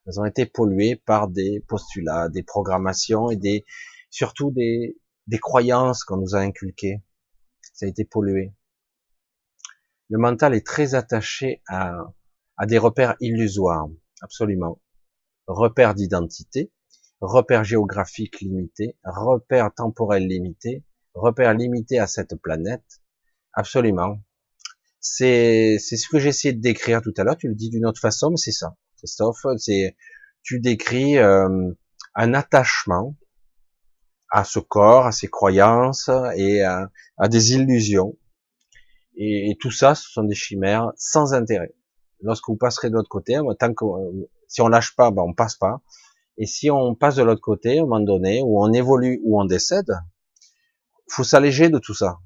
Elles 0.06 0.20
ont 0.20 0.24
été 0.24 0.46
polluées 0.46 0.96
par 0.96 1.28
des 1.28 1.64
postulats, 1.66 2.28
des 2.28 2.42
programmations 2.42 3.30
et 3.30 3.36
des, 3.36 3.64
surtout 4.10 4.50
des, 4.50 4.98
des 5.26 5.38
croyances 5.38 6.04
qu'on 6.04 6.18
nous 6.18 6.34
a 6.34 6.40
inculquées. 6.40 7.02
Ça 7.72 7.86
a 7.86 7.88
été 7.88 8.04
pollué. 8.04 8.52
Le 10.10 10.18
mental 10.18 10.54
est 10.54 10.66
très 10.66 10.94
attaché 10.94 11.62
à, 11.68 12.12
à 12.56 12.66
des 12.66 12.78
repères 12.78 13.16
illusoires, 13.20 13.88
absolument. 14.20 14.80
Repères 15.46 15.94
d'identité, 15.94 16.72
repères 17.20 17.64
géographiques 17.64 18.40
limités, 18.40 18.96
repères 19.04 19.72
temporels 19.74 20.26
limités, 20.26 20.84
repères 21.14 21.54
limités 21.54 21.98
à 21.98 22.06
cette 22.06 22.34
planète, 22.36 23.00
Absolument. 23.54 24.18
C'est 25.00 25.78
ce 25.78 26.08
que 26.08 26.16
essayé 26.16 26.54
de 26.54 26.60
décrire 26.60 27.02
tout 27.02 27.14
à 27.16 27.24
l'heure. 27.24 27.36
Tu 27.36 27.48
le 27.48 27.54
dis 27.54 27.70
d'une 27.70 27.86
autre 27.86 28.00
façon, 28.00 28.30
mais 28.30 28.36
c'est 28.36 28.52
ça, 28.52 28.74
Christophe. 28.98 29.46
C'est 29.58 29.96
tu 30.42 30.60
décris 30.60 31.18
euh, 31.18 31.70
un 32.14 32.34
attachement 32.34 33.14
à 34.30 34.44
ce 34.44 34.58
corps, 34.58 35.06
à 35.06 35.12
ses 35.12 35.28
croyances 35.28 36.10
et 36.36 36.62
à, 36.62 36.90
des 37.28 37.52
illusions. 37.52 38.16
Et, 39.16 39.56
tout 39.60 39.70
ça, 39.70 39.94
ce 39.94 40.10
sont 40.10 40.24
des 40.24 40.34
chimères 40.34 40.92
sans 40.96 41.34
intérêt. 41.34 41.72
Lorsque 42.20 42.48
vous 42.48 42.56
passerez 42.56 42.88
de 42.88 42.94
l'autre 42.94 43.08
côté, 43.08 43.38
tant 43.58 43.72
que 43.72 43.84
si 44.48 44.60
on 44.60 44.68
lâche 44.68 44.94
pas, 44.96 45.10
ben 45.10 45.22
on 45.22 45.34
passe 45.34 45.56
pas. 45.56 45.80
Et 46.36 46.46
si 46.46 46.70
on 46.70 46.94
passe 46.94 47.16
de 47.16 47.22
l'autre 47.22 47.40
côté, 47.40 47.78
à 47.78 47.82
un 47.82 47.86
moment 47.86 48.00
donné, 48.00 48.42
où 48.42 48.62
on 48.62 48.72
évolue, 48.72 49.20
où 49.24 49.40
on 49.40 49.44
décède, 49.44 49.92
faut 51.08 51.24
s'alléger 51.24 51.68
de 51.68 51.78
tout 51.78 51.94
ça. 51.94 52.18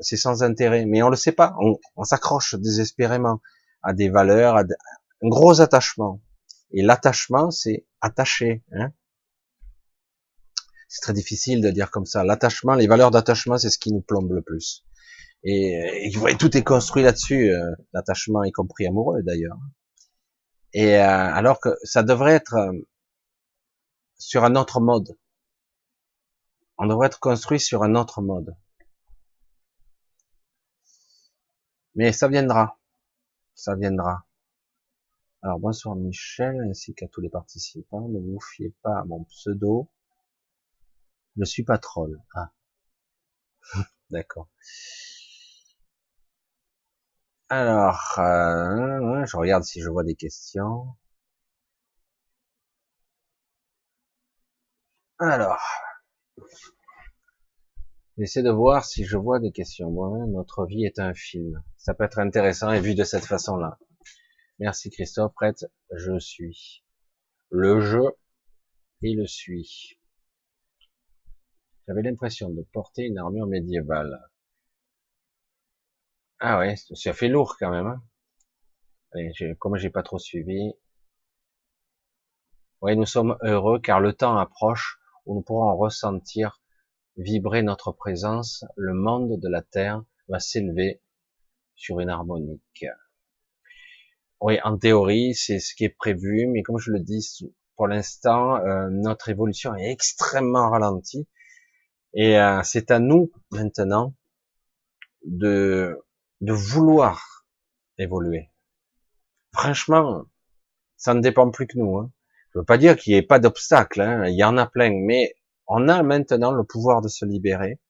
C'est 0.00 0.16
sans 0.16 0.42
intérêt, 0.42 0.86
mais 0.86 1.02
on 1.02 1.08
le 1.08 1.16
sait 1.16 1.32
pas. 1.32 1.54
On, 1.60 1.76
on 1.96 2.04
s'accroche 2.04 2.56
désespérément 2.56 3.40
à 3.82 3.92
des 3.92 4.08
valeurs, 4.08 4.56
à 4.56 4.60
un 4.60 5.28
gros 5.28 5.60
attachement. 5.60 6.20
Et 6.72 6.82
l'attachement, 6.82 7.50
c'est 7.50 7.86
attaché. 8.00 8.64
Hein 8.72 8.92
c'est 10.94 11.00
très 11.00 11.12
difficile 11.12 11.60
de 11.60 11.70
dire 11.70 11.90
comme 11.90 12.06
ça. 12.06 12.22
L'attachement, 12.22 12.74
les 12.74 12.86
valeurs 12.86 13.10
d'attachement, 13.10 13.58
c'est 13.58 13.68
ce 13.68 13.78
qui 13.78 13.92
nous 13.92 14.00
plombe 14.00 14.30
le 14.30 14.42
plus. 14.42 14.84
Et, 15.42 16.08
et 16.28 16.36
tout 16.36 16.56
est 16.56 16.62
construit 16.62 17.02
là-dessus, 17.02 17.50
euh, 17.50 17.72
l'attachement, 17.92 18.44
y 18.44 18.52
compris 18.52 18.86
amoureux 18.86 19.20
d'ailleurs. 19.24 19.56
Et 20.74 20.96
euh, 20.98 21.06
alors 21.06 21.60
que 21.60 21.70
ça 21.84 22.02
devrait 22.02 22.34
être 22.34 22.54
euh, 22.54 22.72
sur 24.18 24.44
un 24.44 24.56
autre 24.56 24.80
mode. 24.80 25.16
On 26.78 26.86
devrait 26.86 27.06
être 27.06 27.20
construit 27.20 27.60
sur 27.60 27.84
un 27.84 27.94
autre 27.94 28.20
mode. 28.20 28.56
Mais 31.94 32.12
ça 32.12 32.26
viendra. 32.26 32.80
Ça 33.54 33.76
viendra. 33.76 34.26
Alors 35.42 35.60
bonsoir 35.60 35.94
Michel, 35.94 36.60
ainsi 36.68 36.92
qu'à 36.92 37.06
tous 37.06 37.20
les 37.20 37.28
participants. 37.28 38.08
Ne 38.08 38.18
vous 38.18 38.40
fiez 38.40 38.74
pas 38.82 38.98
à 38.98 39.04
mon 39.04 39.22
pseudo. 39.24 39.88
Je 41.36 41.44
suis 41.44 41.62
pas 41.62 41.78
troll. 41.78 42.20
Ah. 42.34 42.50
D'accord. 44.10 44.48
Alors, 47.56 48.18
euh, 48.18 49.24
je 49.26 49.36
regarde 49.36 49.62
si 49.62 49.80
je 49.80 49.88
vois 49.88 50.02
des 50.02 50.16
questions. 50.16 50.96
Alors, 55.20 55.62
j'essaie 58.18 58.42
de 58.42 58.50
voir 58.50 58.84
si 58.84 59.04
je 59.04 59.16
vois 59.16 59.38
des 59.38 59.52
questions. 59.52 59.88
Bon, 59.88 60.26
notre 60.26 60.66
vie 60.66 60.84
est 60.84 60.98
un 60.98 61.14
film. 61.14 61.62
Ça 61.76 61.94
peut 61.94 62.02
être 62.02 62.18
intéressant 62.18 62.72
et 62.72 62.80
vu 62.80 62.96
de 62.96 63.04
cette 63.04 63.24
façon-là. 63.24 63.78
Merci 64.58 64.90
Christophe. 64.90 65.32
Prête, 65.34 65.64
je 65.92 66.18
suis. 66.18 66.82
Le 67.50 67.80
jeu 67.80 68.16
et 69.02 69.14
le 69.14 69.28
suis. 69.28 70.00
J'avais 71.86 72.02
l'impression 72.02 72.50
de 72.50 72.62
porter 72.72 73.04
une 73.04 73.18
armure 73.18 73.46
médiévale. 73.46 74.18
Ah 76.40 76.58
ouais, 76.58 76.74
ça 76.76 77.12
fait 77.12 77.28
lourd 77.28 77.56
quand 77.58 77.70
même. 77.70 77.86
Hein 77.86 78.02
Allez, 79.12 79.32
comme 79.58 79.76
j'ai 79.76 79.90
pas 79.90 80.02
trop 80.02 80.18
suivi. 80.18 80.72
Oui, 82.82 82.96
nous 82.96 83.06
sommes 83.06 83.36
heureux 83.42 83.80
car 83.80 84.00
le 84.00 84.12
temps 84.12 84.36
approche 84.36 84.98
où 85.26 85.34
nous 85.34 85.42
pourrons 85.42 85.76
ressentir 85.76 86.60
vibrer 87.16 87.62
notre 87.62 87.92
présence. 87.92 88.64
Le 88.76 88.92
monde 88.92 89.40
de 89.40 89.48
la 89.48 89.62
Terre 89.62 90.02
va 90.28 90.40
s'élever 90.40 91.00
sur 91.76 92.00
une 92.00 92.10
harmonique. 92.10 92.86
Oui, 94.40 94.58
en 94.64 94.76
théorie, 94.76 95.34
c'est 95.34 95.60
ce 95.60 95.74
qui 95.74 95.84
est 95.84 95.96
prévu, 95.96 96.46
mais 96.46 96.62
comme 96.62 96.78
je 96.78 96.90
le 96.90 97.00
dis, 97.00 97.26
pour 97.76 97.88
l'instant, 97.88 98.56
euh, 98.56 98.88
notre 98.90 99.28
évolution 99.28 99.74
est 99.74 99.90
extrêmement 99.90 100.70
ralentie 100.70 101.26
et 102.12 102.38
euh, 102.38 102.62
c'est 102.62 102.90
à 102.90 102.98
nous 102.98 103.32
maintenant 103.50 104.14
de, 105.24 106.03
de 106.44 106.52
vouloir 106.52 107.46
évoluer. 107.96 108.50
Franchement, 109.52 110.26
ça 110.96 111.14
ne 111.14 111.20
dépend 111.20 111.50
plus 111.50 111.66
que 111.66 111.78
nous. 111.78 111.96
Hein. 111.96 112.12
Je 112.52 112.58
veux 112.58 112.64
pas 112.64 112.76
dire 112.76 112.96
qu'il 112.96 113.14
n'y 113.14 113.18
ait 113.18 113.22
pas 113.22 113.38
d'obstacles, 113.38 114.02
hein. 114.02 114.26
il 114.26 114.36
y 114.36 114.44
en 114.44 114.58
a 114.58 114.66
plein, 114.66 114.92
mais 114.92 115.34
on 115.66 115.88
a 115.88 116.02
maintenant 116.02 116.52
le 116.52 116.64
pouvoir 116.64 117.00
de 117.00 117.08
se 117.08 117.24
libérer, 117.24 117.80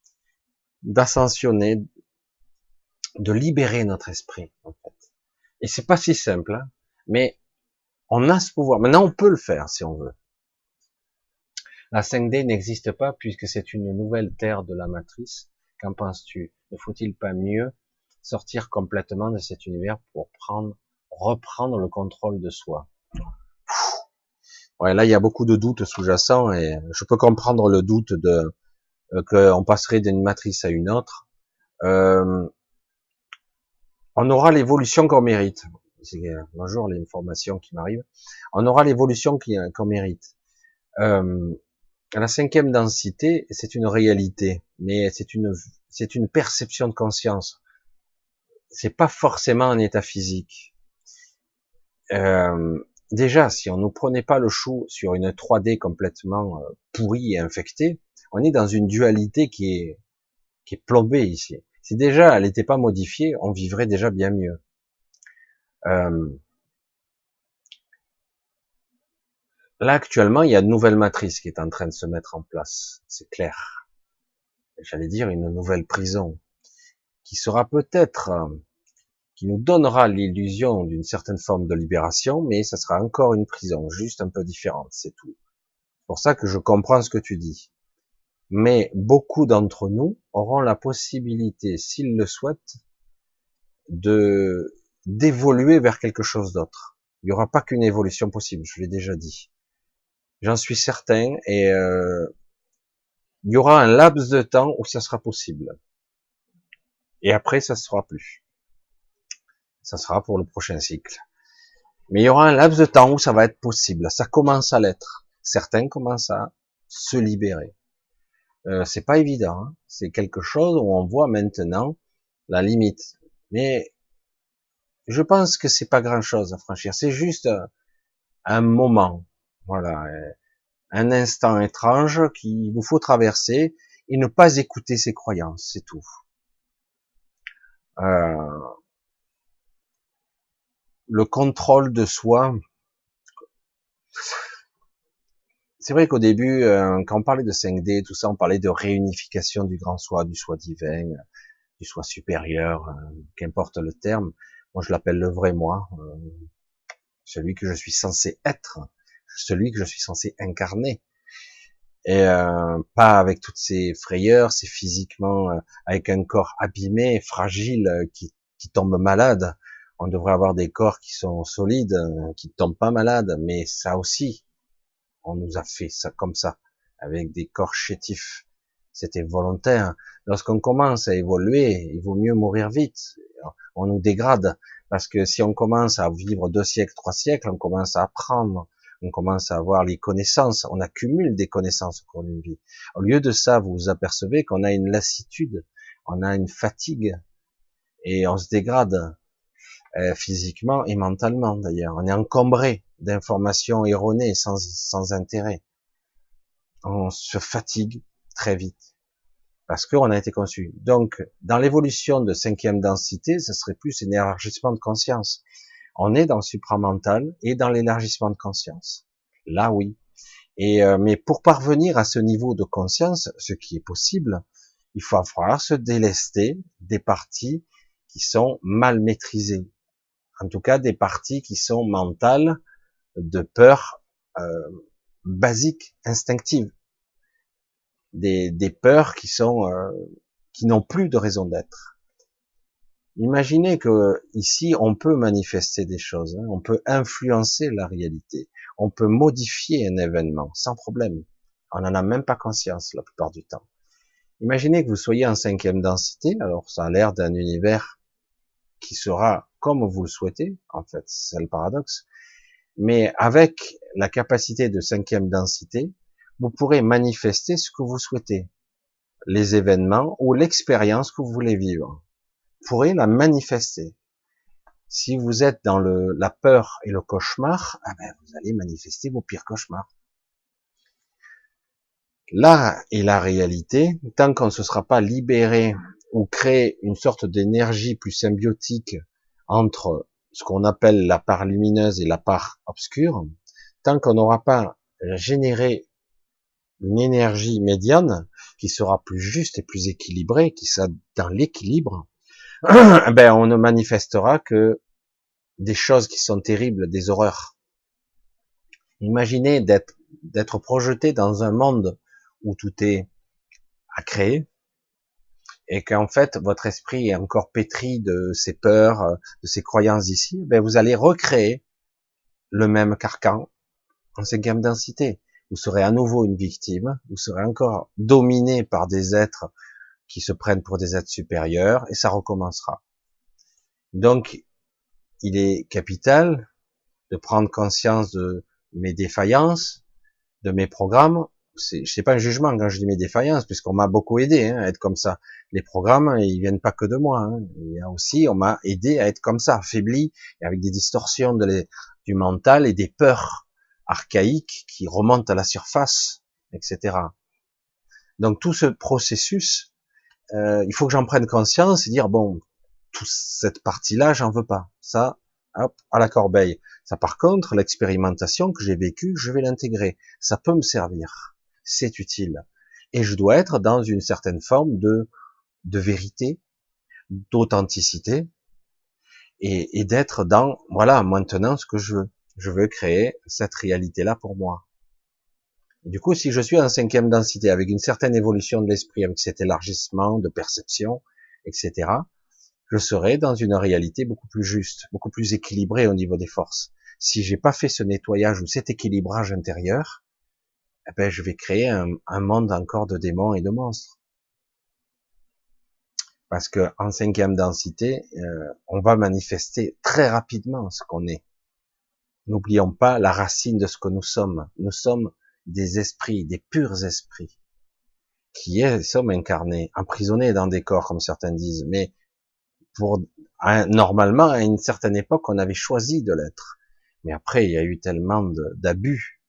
d'ascensionner, 0.83 1.85
de 3.19 3.33
libérer 3.33 3.85
notre 3.85 4.09
esprit, 4.09 4.53
en 4.63 4.73
fait. 4.73 5.13
Et 5.61 5.67
c'est 5.67 5.87
pas 5.87 5.97
si 5.97 6.15
simple, 6.15 6.55
hein. 6.55 6.71
mais 7.09 7.39
on 8.09 8.29
a 8.29 8.39
ce 8.39 8.53
pouvoir. 8.53 8.79
Maintenant, 8.79 9.07
on 9.07 9.11
peut 9.11 9.31
le 9.31 9.37
faire 9.37 9.69
si 9.69 9.83
on 9.83 9.95
veut. 9.95 10.15
La 11.91 12.03
5D 12.03 12.45
n'existe 12.45 12.93
pas 12.93 13.13
puisque 13.15 13.49
c'est 13.49 13.73
une 13.73 13.97
nouvelle 13.97 14.35
terre 14.37 14.63
de 14.63 14.75
la 14.75 14.87
matrice. 14.87 15.51
Qu'en 15.81 15.93
penses-tu? 15.93 16.53
Ne 16.71 16.77
faut-il 16.79 17.15
pas 17.15 17.33
mieux 17.33 17.73
sortir 18.25 18.71
complètement 18.71 19.31
de 19.31 19.39
cet 19.39 19.67
univers 19.67 19.99
pour 20.13 20.31
prendre, 20.41 20.77
reprendre 21.11 21.79
le 21.79 21.89
contrôle 21.89 22.41
de 22.41 22.51
soi 22.51 22.89
Ouais, 24.81 24.93
là 24.93 25.05
il 25.05 25.11
y 25.11 25.15
a 25.15 25.21
beaucoup 25.21 25.45
de 25.45 25.55
doutes 25.55 25.85
sous-jacents 25.85 26.53
et 26.53 26.77
je 26.93 27.05
peux 27.05 27.17
comprendre 27.17 27.69
le 27.69 27.83
doute 27.83 28.13
de 28.13 28.53
euh, 29.13 29.23
qu'on 29.23 29.63
passerait 29.63 30.01
d'une 30.01 30.23
matrice 30.23 30.65
à 30.65 30.71
une 30.71 30.91
autre. 30.91 31.29
Euh, 31.85 32.49
on 34.17 34.31
aura 34.31 34.51
l'évolution 34.51 35.07
qu'on 35.07 35.21
mérite. 35.21 35.63
C'est 36.03 36.23
bonjour 36.55 36.89
l'information 36.89 37.59
qui 37.59 37.75
m'arrive. 37.75 38.03
On 38.53 38.67
aura 38.67 38.85
l'évolution 38.85 39.39
qu'on 39.39 39.87
mérite. 39.87 40.37
Euh, 40.99 41.55
la 42.15 42.29
cinquième 42.29 42.71
densité, 42.73 43.47
c'est 43.51 43.75
une 43.75 43.87
réalité, 43.87 44.63
mais 44.79 45.11
c'est 45.11 45.35
une, 45.35 45.53
c'est 45.89 46.15
une 46.15 46.29
perception 46.29 46.89
de 46.89 46.95
conscience. 46.95 47.63
C'est 48.75 48.91
pas 48.91 49.09
forcément 49.09 49.71
un 49.71 49.79
état 49.79 50.03
physique. 50.03 50.75
Euh, 52.13 52.85
déjà, 53.13 53.49
si 53.49 53.71
on 53.71 53.77
ne 53.77 53.89
prenait 53.89 54.23
pas 54.23 54.39
le 54.41 54.49
chou 54.49 54.85
sur 54.89 55.15
une 55.15 55.31
3D 55.31 55.79
complètement 55.79 56.59
euh, 56.59 56.65
pourrie 56.93 57.35
et 57.35 57.39
infectée, 57.39 58.01
on 58.33 58.43
est 58.43 58.51
dans 58.51 58.67
une 58.67 58.89
dualité 58.89 59.49
qui 59.49 59.77
est, 59.77 60.01
qui 60.65 60.75
est 60.75 60.83
plombée 60.85 61.25
ici. 61.25 61.57
Si 61.83 61.97
déjà 61.97 62.37
elle 62.37 62.43
n'était 62.43 62.65
pas 62.65 62.77
modifiée, 62.77 63.35
on 63.41 63.53
vivrait 63.53 63.87
déjà 63.87 64.11
bien 64.11 64.31
mieux. 64.31 64.61
Euh, 65.87 66.31
Là, 69.81 69.93
actuellement, 69.93 70.43
il 70.43 70.51
y 70.51 70.57
a 70.57 70.61
une 70.61 70.69
nouvelle 70.69 70.97
matrice 70.97 71.41
qui 71.41 71.49
est 71.49 71.59
en 71.59 71.69
train 71.69 71.87
de 71.87 71.93
se 71.93 72.07
mettre 72.07 72.35
en 72.35 72.43
place. 72.43 73.03
C'est 73.07 73.29
clair. 73.29 73.87
J'allais 74.81 75.09
dire 75.09 75.29
une 75.29 75.49
nouvelle 75.51 75.85
prison 75.85 76.39
qui 77.25 77.37
sera 77.37 77.69
peut-être, 77.69 78.31
euh, 78.31 78.49
qui 79.35 79.47
nous 79.47 79.59
donnera 79.59 80.09
l'illusion 80.09 80.85
d'une 80.85 81.03
certaine 81.03 81.39
forme 81.39 81.67
de 81.67 81.75
libération, 81.75 82.43
mais 82.43 82.63
ça 82.63 82.77
sera 82.77 83.03
encore 83.03 83.35
une 83.35 83.47
prison, 83.47 83.89
juste 83.91 84.21
un 84.21 84.29
peu 84.29 84.45
différente, 84.45 84.89
c'est 84.91 85.15
tout. 85.17 85.37
C'est 85.37 86.07
pour 86.07 86.19
ça 86.19 86.35
que 86.35 86.47
je 86.47 86.59
comprends 86.59 87.03
ce 87.03 87.11
que 87.11 87.19
tu 87.19 87.37
dis. 87.37 87.71
Mais 88.51 88.91
beaucoup 88.95 89.47
d'entre 89.47 89.89
nous 89.89 90.19
auront 90.33 90.61
la 90.61 90.77
possibilité, 90.77 91.77
s'ils 91.79 92.17
le 92.17 92.27
souhaitent, 92.27 92.77
de 93.89 94.75
d'évoluer 95.07 95.81
vers 95.81 95.99
quelque 95.99 96.23
chose 96.23 96.53
d'autre. 96.53 96.97
Il 97.23 97.27
n'y 97.27 97.33
aura 97.33 97.51
pas 97.51 97.61
qu'une 97.61 97.83
évolution 97.83 98.31
possible, 98.31 98.65
je 98.65 98.81
l'ai 98.81 98.89
déjà 98.89 99.17
dit. 99.17 99.51
J'en 100.45 100.57
suis 100.57 100.77
certain. 100.77 101.37
Et 101.47 101.69
euh, 101.71 102.27
il 103.45 103.53
y 103.53 103.57
aura 103.57 103.83
un 103.83 103.87
laps 103.87 104.29
de 104.29 104.43
temps 104.43 104.75
où 104.79 104.85
ça 104.85 105.01
sera 105.01 105.19
possible. 105.19 105.79
Et 107.25 107.33
après, 107.33 107.61
ça 107.61 107.75
sera 107.75 108.07
plus. 108.07 108.45
Ça 109.83 109.97
sera 109.97 110.23
pour 110.23 110.39
le 110.39 110.45
prochain 110.45 110.79
cycle. 110.79 111.17
Mais 112.11 112.21
il 112.21 112.25
y 112.25 112.29
aura 112.29 112.49
un 112.49 112.53
laps 112.53 112.79
de 112.79 112.85
temps 112.85 113.11
où 113.11 113.19
ça 113.19 113.33
va 113.33 113.45
être 113.45 113.59
possible. 113.59 114.11
Ça 114.11 114.27
commence 114.27 114.73
à 114.75 114.79
l'être. 114.79 115.27
Certains 115.43 115.89
commencent 115.89 116.31
à 116.31 116.53
se 116.87 117.17
libérer. 117.17 117.75
Euh, 118.67 118.85
c'est 118.85 119.05
pas 119.07 119.19
évident. 119.19 119.65
Hein. 119.65 119.77
C'est 119.89 120.11
quelque 120.11 120.43
chose 120.43 120.77
où 120.77 120.95
on 120.95 121.07
voit 121.07 121.27
maintenant 121.27 121.97
la 122.49 122.61
limite. 122.61 123.19
Mais 123.51 123.95
je 125.07 125.23
pense 125.23 125.57
que 125.57 125.69
c'est 125.69 125.89
pas 125.89 126.03
grand 126.03 126.21
chose 126.21 126.53
à 126.53 126.59
franchir. 126.59 126.93
C'est 126.93 127.11
juste 127.11 127.49
un 128.45 128.61
moment. 128.61 129.25
Voilà, 129.67 130.05
un 130.91 131.11
instant 131.11 131.59
étrange 131.59 132.31
qu'il 132.33 132.75
nous 132.75 132.83
faut 132.83 132.99
traverser 132.99 133.75
et 134.09 134.19
ne 134.19 134.27
pas 134.27 134.59
écouter 134.59 134.99
ses 134.99 135.15
croyances, 135.15 135.71
c'est 135.73 135.85
tout. 135.87 136.05
Euh, 138.01 138.61
le 141.09 141.25
contrôle 141.25 141.93
de 141.93 142.05
soi. 142.05 142.55
C'est 145.79 145.93
vrai 145.93 146.09
qu'au 146.09 146.19
début, 146.19 146.63
euh, 146.63 147.03
quand 147.07 147.19
on 147.21 147.23
parlait 147.23 147.45
de 147.45 147.53
5D, 147.53 148.03
tout 148.05 148.15
ça, 148.15 148.31
on 148.31 148.37
parlait 148.37 148.59
de 148.59 148.69
réunification 148.69 149.65
du 149.65 149.77
grand 149.77 149.99
soi, 149.99 150.25
du 150.25 150.35
soi 150.35 150.57
divin, 150.57 151.05
du 151.81 151.87
soi 151.87 152.03
supérieur, 152.03 152.89
qu'importe 153.37 153.77
le 153.77 153.93
terme. 153.93 154.33
Moi, 154.75 154.83
je 154.87 154.93
l'appelle 154.93 155.19
le 155.19 155.31
vrai 155.31 155.53
moi, 155.53 155.89
celui 157.25 157.55
que 157.55 157.67
je 157.67 157.75
suis 157.75 157.93
censé 157.93 158.41
être 158.45 158.81
celui 159.37 159.73
que 159.73 159.79
je 159.79 159.85
suis 159.85 160.01
censé 160.01 160.35
incarner. 160.39 161.03
Et 162.07 162.27
euh, 162.27 162.79
pas 162.95 163.19
avec 163.19 163.41
toutes 163.41 163.57
ces 163.57 163.95
frayeurs, 163.95 164.53
c'est 164.53 164.67
physiquement 164.67 165.51
euh, 165.51 165.59
avec 165.87 166.09
un 166.11 166.25
corps 166.25 166.55
abîmé, 166.59 167.21
fragile, 167.21 167.89
euh, 167.89 168.05
qui, 168.13 168.35
qui 168.59 168.69
tombe 168.69 168.99
malade. 168.99 169.57
On 169.99 170.09
devrait 170.09 170.33
avoir 170.33 170.55
des 170.55 170.71
corps 170.71 170.99
qui 170.99 171.15
sont 171.15 171.45
solides, 171.45 171.97
qui 172.37 172.51
tombent 172.51 172.77
pas 172.77 172.91
malades, 172.91 173.39
mais 173.41 173.65
ça 173.65 173.97
aussi, 173.97 174.45
on 175.23 175.37
nous 175.37 175.57
a 175.57 175.63
fait 175.63 175.89
ça 175.89 176.11
comme 176.11 176.35
ça, 176.35 176.59
avec 176.99 177.33
des 177.33 177.47
corps 177.47 177.75
chétifs. 177.75 178.45
C'était 178.93 179.23
volontaire. 179.23 179.95
Lorsqu'on 180.27 180.59
commence 180.59 181.07
à 181.07 181.15
évoluer, 181.15 181.93
il 181.95 182.01
vaut 182.03 182.17
mieux 182.17 182.35
mourir 182.35 182.71
vite. 182.71 183.15
On 183.77 183.87
nous 183.87 184.01
dégrade 184.01 184.59
parce 184.91 185.07
que 185.07 185.25
si 185.25 185.43
on 185.43 185.55
commence 185.55 185.99
à 186.01 186.11
vivre 186.11 186.49
deux 186.49 186.65
siècles, 186.65 186.95
trois 186.97 187.13
siècles, 187.13 187.51
on 187.51 187.57
commence 187.57 187.97
à 187.97 188.03
apprendre, 188.03 188.69
on 189.03 189.11
commence 189.11 189.51
à 189.51 189.57
avoir 189.57 189.85
les 189.85 189.99
connaissances, 189.99 190.67
on 190.71 190.81
accumule 190.81 191.35
des 191.35 191.49
connaissances 191.49 192.03
au 192.03 192.05
cours 192.11 192.25
d'une 192.25 192.41
vie. 192.41 192.59
Au 192.95 193.01
lieu 193.01 193.21
de 193.21 193.31
ça, 193.33 193.59
vous 193.59 193.73
vous 193.73 193.89
apercevez 193.89 194.45
qu'on 194.45 194.63
a 194.63 194.73
une 194.73 194.91
lassitude, 194.91 195.65
on 196.07 196.23
a 196.23 196.35
une 196.35 196.49
fatigue, 196.49 197.15
et 198.05 198.27
on 198.27 198.37
se 198.37 198.49
dégrade 198.49 199.17
euh, 199.97 200.15
physiquement 200.15 200.85
et 200.85 200.97
mentalement 200.97 201.57
d'ailleurs. 201.57 201.95
On 201.97 202.07
est 202.07 202.13
encombré 202.13 202.85
d'informations 202.99 203.85
erronées 203.85 204.35
sans, 204.35 204.57
sans 204.57 205.13
intérêt. 205.13 205.63
On 206.85 207.11
se 207.11 207.39
fatigue 207.39 208.03
très 208.35 208.57
vite 208.57 208.95
parce 209.67 209.87
qu'on 209.87 210.11
a 210.11 210.19
été 210.19 210.31
conçu. 210.31 210.75
Donc, 210.83 211.23
dans 211.41 211.59
l'évolution 211.59 212.21
de 212.21 212.35
cinquième 212.35 212.81
densité, 212.81 213.39
ce 213.39 213.55
serait 213.55 213.75
plus 213.75 214.03
un 214.03 214.11
élargissement 214.11 214.73
de 214.73 214.79
conscience. 214.79 215.43
On 215.97 216.15
est 216.15 216.27
dans 216.27 216.37
le 216.37 216.43
supramental 216.43 217.35
et 217.43 217.55
dans 217.55 217.69
l'élargissement 217.69 218.31
de 218.31 218.37
conscience. 218.37 219.07
Là, 219.47 219.73
oui. 219.73 219.97
Et 220.57 220.83
euh, 220.83 220.99
mais 220.99 221.17
pour 221.17 221.43
parvenir 221.43 221.99
à 221.99 222.05
ce 222.05 222.19
niveau 222.19 222.55
de 222.55 222.65
conscience, 222.65 223.31
ce 223.39 223.53
qui 223.55 223.77
est 223.77 223.85
possible, 223.85 224.43
il 224.95 225.03
faut 225.03 225.23
falloir 225.25 225.61
se 225.61 225.75
délester 225.75 226.59
des 226.81 226.99
parties 226.99 227.65
qui 228.09 228.21
sont 228.21 228.59
mal 228.63 229.01
maîtrisées. 229.01 229.69
En 230.41 230.49
tout 230.49 230.61
cas, 230.61 230.79
des 230.79 230.93
parties 230.93 231.43
qui 231.43 231.57
sont 231.57 231.85
mentales, 231.85 232.57
de 233.17 233.43
peur 233.43 234.03
euh, 234.39 234.69
basique, 235.25 235.97
instinctive, 236.05 236.71
des, 238.13 238.51
des 238.51 238.71
peurs 238.71 239.15
qui 239.15 239.29
sont 239.29 239.69
euh, 239.69 239.91
qui 240.53 240.67
n'ont 240.67 240.83
plus 240.83 241.09
de 241.09 241.17
raison 241.17 241.45
d'être. 241.47 241.94
Imaginez 243.17 243.79
que 243.79 244.23
ici 244.35 244.75
on 244.79 244.97
peut 244.97 245.15
manifester 245.15 245.85
des 245.85 245.99
choses, 245.99 246.37
hein. 246.37 246.47
on 246.51 246.61
peut 246.61 246.81
influencer 246.85 247.71
la 247.71 247.87
réalité, 247.87 248.49
on 248.77 248.91
peut 248.91 249.07
modifier 249.07 249.87
un 249.89 249.97
événement 249.97 250.51
sans 250.55 250.75
problème. 250.75 251.25
On 251.71 251.81
n'en 251.81 251.95
a 251.95 252.03
même 252.03 252.25
pas 252.25 252.35
conscience 252.35 252.93
la 252.95 253.03
plupart 253.03 253.31
du 253.31 253.45
temps. 253.45 253.67
Imaginez 254.41 254.85
que 254.85 254.91
vous 254.91 254.97
soyez 254.97 255.27
en 255.27 255.37
cinquième 255.37 255.81
densité, 255.81 256.37
alors 256.41 256.69
ça 256.69 256.85
a 256.85 256.91
l'air 256.91 257.13
d'un 257.13 257.35
univers 257.35 258.01
qui 258.81 258.95
sera 258.97 259.49
comme 259.61 259.89
vous 259.89 260.03
le 260.03 260.09
souhaitez, 260.09 260.59
en 260.71 260.83
fait, 260.85 261.05
c'est 261.07 261.41
le 261.41 261.49
paradoxe, 261.49 262.07
mais 262.77 263.13
avec 263.17 263.77
la 263.95 264.09
capacité 264.09 264.69
de 264.69 264.81
cinquième 264.81 265.31
densité, 265.31 265.93
vous 266.41 266.51
pourrez 266.51 266.83
manifester 266.83 267.57
ce 267.57 267.71
que 267.71 267.83
vous 267.83 267.99
souhaitez, 267.99 268.49
les 269.27 269.55
événements 269.55 270.17
ou 270.19 270.35
l'expérience 270.35 271.13
que 271.13 271.23
vous 271.23 271.33
voulez 271.33 271.57
vivre 271.57 272.04
pourrez 272.67 272.95
la 272.95 273.07
manifester. 273.07 273.95
Si 274.89 275.17
vous 275.17 275.43
êtes 275.43 275.61
dans 275.65 275.79
le, 275.79 276.13
la 276.19 276.31
peur 276.31 276.79
et 276.85 276.91
le 276.91 277.01
cauchemar, 277.01 277.79
ah 277.85 277.93
ben, 277.99 278.13
vous 278.21 278.37
allez 278.37 278.53
manifester 278.53 279.11
vos 279.11 279.23
pires 279.23 279.45
cauchemars. 279.45 279.89
Là 282.33 282.83
est 282.91 283.03
la 283.03 283.21
réalité, 283.21 284.01
tant 284.17 284.33
qu'on 284.35 284.47
ne 284.47 284.51
se 284.51 284.63
sera 284.63 284.87
pas 284.87 285.01
libéré 285.01 285.75
ou 286.13 286.27
créé 286.27 286.79
une 286.83 286.95
sorte 286.95 287.27
d'énergie 287.27 287.97
plus 287.97 288.13
symbiotique 288.13 288.97
entre 289.47 290.09
ce 290.33 290.45
qu'on 290.45 290.65
appelle 290.65 291.07
la 291.07 291.19
part 291.19 291.45
lumineuse 291.45 292.01
et 292.01 292.07
la 292.07 292.19
part 292.19 292.61
obscure, 292.67 293.27
tant 293.83 293.99
qu'on 293.99 294.15
n'aura 294.15 294.43
pas 294.43 294.79
généré 295.17 295.87
une 296.81 296.99
énergie 296.99 297.61
médiane 297.61 298.29
qui 298.59 298.69
sera 298.69 299.03
plus 299.05 299.21
juste 299.21 299.59
et 299.59 299.63
plus 299.63 299.89
équilibrée, 299.89 300.53
qui 300.53 300.67
sera 300.67 300.89
dans 301.17 301.29
l'équilibre, 301.29 302.09
ben 303.13 303.33
on 303.35 303.47
ne 303.47 303.57
manifestera 303.57 304.39
que 304.39 304.81
des 305.59 305.75
choses 305.75 306.09
qui 306.09 306.19
sont 306.19 306.41
terribles, 306.41 306.89
des 306.89 307.11
horreurs. 307.11 307.59
Imaginez 309.01 309.61
d'être 309.61 309.95
d'être 310.23 310.59
projeté 310.59 311.13
dans 311.13 311.43
un 311.43 311.53
monde 311.53 311.99
où 312.43 312.55
tout 312.55 312.73
est 312.83 313.11
à 313.97 314.03
créer 314.03 314.49
et 315.69 315.83
qu'en 315.83 316.09
fait 316.09 316.39
votre 316.39 316.65
esprit 316.65 317.09
est 317.09 317.15
encore 317.15 317.51
pétri 317.51 318.01
de 318.01 318.33
ses 318.33 318.55
peurs, 318.55 319.19
de 319.43 319.47
ses 319.47 319.63
croyances 319.63 320.09
ici, 320.09 320.43
ben 320.47 320.63
vous 320.63 320.79
allez 320.79 320.95
recréer 320.95 321.65
le 322.51 322.67
même 322.67 322.97
carcan 322.97 323.51
en 324.17 324.25
cinquième 324.25 324.63
densité. 324.63 325.21
Vous 325.51 325.57
serez 325.57 325.83
à 325.83 325.91
nouveau 325.91 326.25
une 326.25 326.37
victime, 326.37 326.99
vous 327.11 327.19
serez 327.19 327.43
encore 327.43 327.91
dominé 327.99 328.65
par 328.65 328.87
des 328.87 329.15
êtres 329.15 329.53
qui 330.09 330.21
se 330.21 330.33
prennent 330.33 330.63
pour 330.63 330.79
des 330.79 330.97
êtres 330.97 331.09
supérieurs, 331.09 331.85
et 331.91 331.95
ça 331.95 332.09
recommencera. 332.09 332.83
Donc, 333.93 334.45
il 335.23 335.37
est 335.37 335.65
capital 335.69 336.49
de 337.11 337.17
prendre 337.17 337.51
conscience 337.51 338.13
de 338.13 338.45
mes 338.73 338.93
défaillances, 338.93 339.85
de 340.43 340.51
mes 340.51 340.67
programmes. 340.67 341.27
C'est, 341.57 341.85
sais 341.87 342.03
pas 342.03 342.15
un 342.15 342.19
jugement 342.19 342.57
quand 342.57 342.69
je 342.69 342.79
dis 342.79 342.87
mes 342.87 342.97
défaillances, 342.97 343.47
puisqu'on 343.47 343.73
m'a 343.73 343.87
beaucoup 343.87 344.19
aidé 344.19 344.49
hein, 344.49 344.59
à 344.59 344.69
être 344.69 344.79
comme 344.79 344.97
ça. 344.97 345.21
Les 345.53 345.63
programmes, 345.63 346.17
ils 346.19 346.41
viennent 346.41 346.61
pas 346.61 346.73
que 346.73 346.85
de 346.85 346.97
moi. 346.97 347.21
Hein. 347.21 347.41
Il 347.57 347.75
y 347.75 347.81
a 347.81 347.89
aussi, 347.89 348.27
on 348.29 348.35
m'a 348.35 348.59
aidé 348.65 348.99
à 348.99 349.07
être 349.07 349.21
comme 349.21 349.39
ça, 349.39 349.59
affaibli, 349.59 350.13
et 350.41 350.47
avec 350.47 350.61
des 350.61 350.71
distorsions 350.71 351.35
du 351.35 352.15
mental 352.15 352.67
et 352.67 352.73
des 352.73 352.89
peurs 352.89 353.47
archaïques 353.87 354.65
qui 354.69 354.89
remontent 354.89 355.33
à 355.33 355.37
la 355.37 355.45
surface, 355.45 356.23
etc. 356.53 356.97
Donc 358.19 358.41
tout 358.41 358.53
ce 358.53 358.67
processus, 358.67 359.74
euh, 360.33 360.65
il 360.67 360.75
faut 360.75 360.87
que 360.87 360.93
j'en 360.93 361.05
prenne 361.05 361.27
conscience 361.27 361.87
et 361.87 361.91
dire 361.91 362.09
bon, 362.09 362.41
toute 362.93 363.09
cette 363.11 363.63
partie-là, 363.63 364.15
j'en 364.15 364.31
veux 364.31 364.47
pas. 364.47 364.71
Ça, 364.81 365.19
hop, 365.55 365.75
à 365.91 365.99
la 365.99 366.09
corbeille. 366.09 366.61
Ça, 366.85 366.97
par 366.97 367.19
contre, 367.19 367.55
l'expérimentation 367.55 368.53
que 368.53 368.63
j'ai 368.63 368.77
vécue, 368.77 369.15
je 369.17 369.33
vais 369.33 369.43
l'intégrer. 369.43 369.99
Ça 370.21 370.37
peut 370.37 370.55
me 370.55 370.63
servir. 370.63 371.37
C'est 371.65 371.99
utile. 371.99 372.45
Et 372.93 373.03
je 373.03 373.15
dois 373.17 373.37
être 373.37 373.59
dans 373.59 373.83
une 373.83 374.01
certaine 374.01 374.41
forme 374.41 374.79
de, 374.79 375.11
de 375.65 375.79
vérité, 375.79 376.41
d'authenticité, 377.11 378.29
et, 379.41 379.79
et 379.79 379.85
d'être 379.85 380.25
dans, 380.25 380.59
voilà, 380.71 381.03
maintenant 381.03 381.57
ce 381.57 381.67
que 381.67 381.79
je 381.79 381.97
veux. 381.97 382.11
Je 382.37 382.51
veux 382.51 382.67
créer 382.67 383.15
cette 383.27 383.55
réalité-là 383.55 384.17
pour 384.17 384.37
moi 384.37 384.64
du 385.85 386.01
coup, 386.01 386.15
si 386.15 386.33
je 386.33 386.41
suis 386.41 386.59
en 386.59 386.69
cinquième 386.69 387.11
densité, 387.11 387.51
avec 387.51 387.69
une 387.69 387.79
certaine 387.79 388.15
évolution 388.15 388.63
de 388.63 388.69
l'esprit, 388.69 389.05
avec 389.05 389.19
cet 389.19 389.41
élargissement 389.41 390.19
de 390.19 390.29
perception, 390.29 391.03
etc., 391.45 391.91
je 392.71 392.79
serai 392.79 393.19
dans 393.19 393.35
une 393.35 393.55
réalité 393.55 394.07
beaucoup 394.07 394.27
plus 394.29 394.45
juste, 394.45 394.87
beaucoup 394.93 395.11
plus 395.11 395.35
équilibrée 395.35 395.87
au 395.87 395.95
niveau 395.95 396.17
des 396.17 396.27
forces. 396.27 396.73
Si 396.99 397.23
j'ai 397.23 397.37
pas 397.37 397.53
fait 397.53 397.69
ce 397.69 397.83
nettoyage 397.83 398.41
ou 398.41 398.47
cet 398.47 398.71
équilibrage 398.71 399.33
intérieur, 399.33 400.03
eh 400.89 400.93
ben, 400.97 401.11
je 401.11 401.23
vais 401.23 401.35
créer 401.35 401.69
un, 401.69 402.21
monde 402.21 402.51
encore 402.51 402.87
de 402.87 402.97
démons 402.97 403.35
et 403.35 403.43
de 403.43 403.51
monstres. 403.51 404.01
Parce 406.31 406.49
que 406.49 406.71
en 406.79 406.91
cinquième 406.91 407.37
densité, 407.37 408.07
euh, 408.17 408.55
on 408.67 408.81
va 408.81 408.97
manifester 408.97 409.77
très 409.83 410.09
rapidement 410.09 410.71
ce 410.71 410.83
qu'on 410.89 411.07
est. 411.07 411.23
N'oublions 412.27 412.73
pas 412.73 412.99
la 412.99 413.13
racine 413.13 413.59
de 413.59 413.67
ce 413.67 413.77
que 413.77 413.89
nous 413.89 414.03
sommes. 414.03 414.49
Nous 414.59 414.73
sommes 414.73 415.11
des 415.47 415.79
esprits, 415.79 416.25
des 416.25 416.45
purs 416.51 416.85
esprits, 416.85 417.39
qui 418.33 418.63
sommes 418.83 419.11
incarnés, 419.11 419.71
emprisonnés 419.75 420.33
dans 420.33 420.47
des 420.47 420.63
corps, 420.63 420.87
comme 420.87 421.01
certains 421.01 421.33
disent, 421.33 421.65
mais 421.69 421.93
pour 422.75 423.01
normalement 423.69 424.31
à 424.31 424.41
une 424.41 424.59
certaine 424.59 424.97
époque, 424.97 425.29
on 425.29 425.39
avait 425.39 425.55
choisi 425.55 426.03
de 426.03 426.13
l'être. 426.13 426.59
Mais 427.05 427.13
après, 427.13 427.45
il 427.45 427.53
y 427.53 427.59
a 427.59 427.63
eu 427.63 427.79
tellement 427.79 428.25
d'abus. 428.57 429.21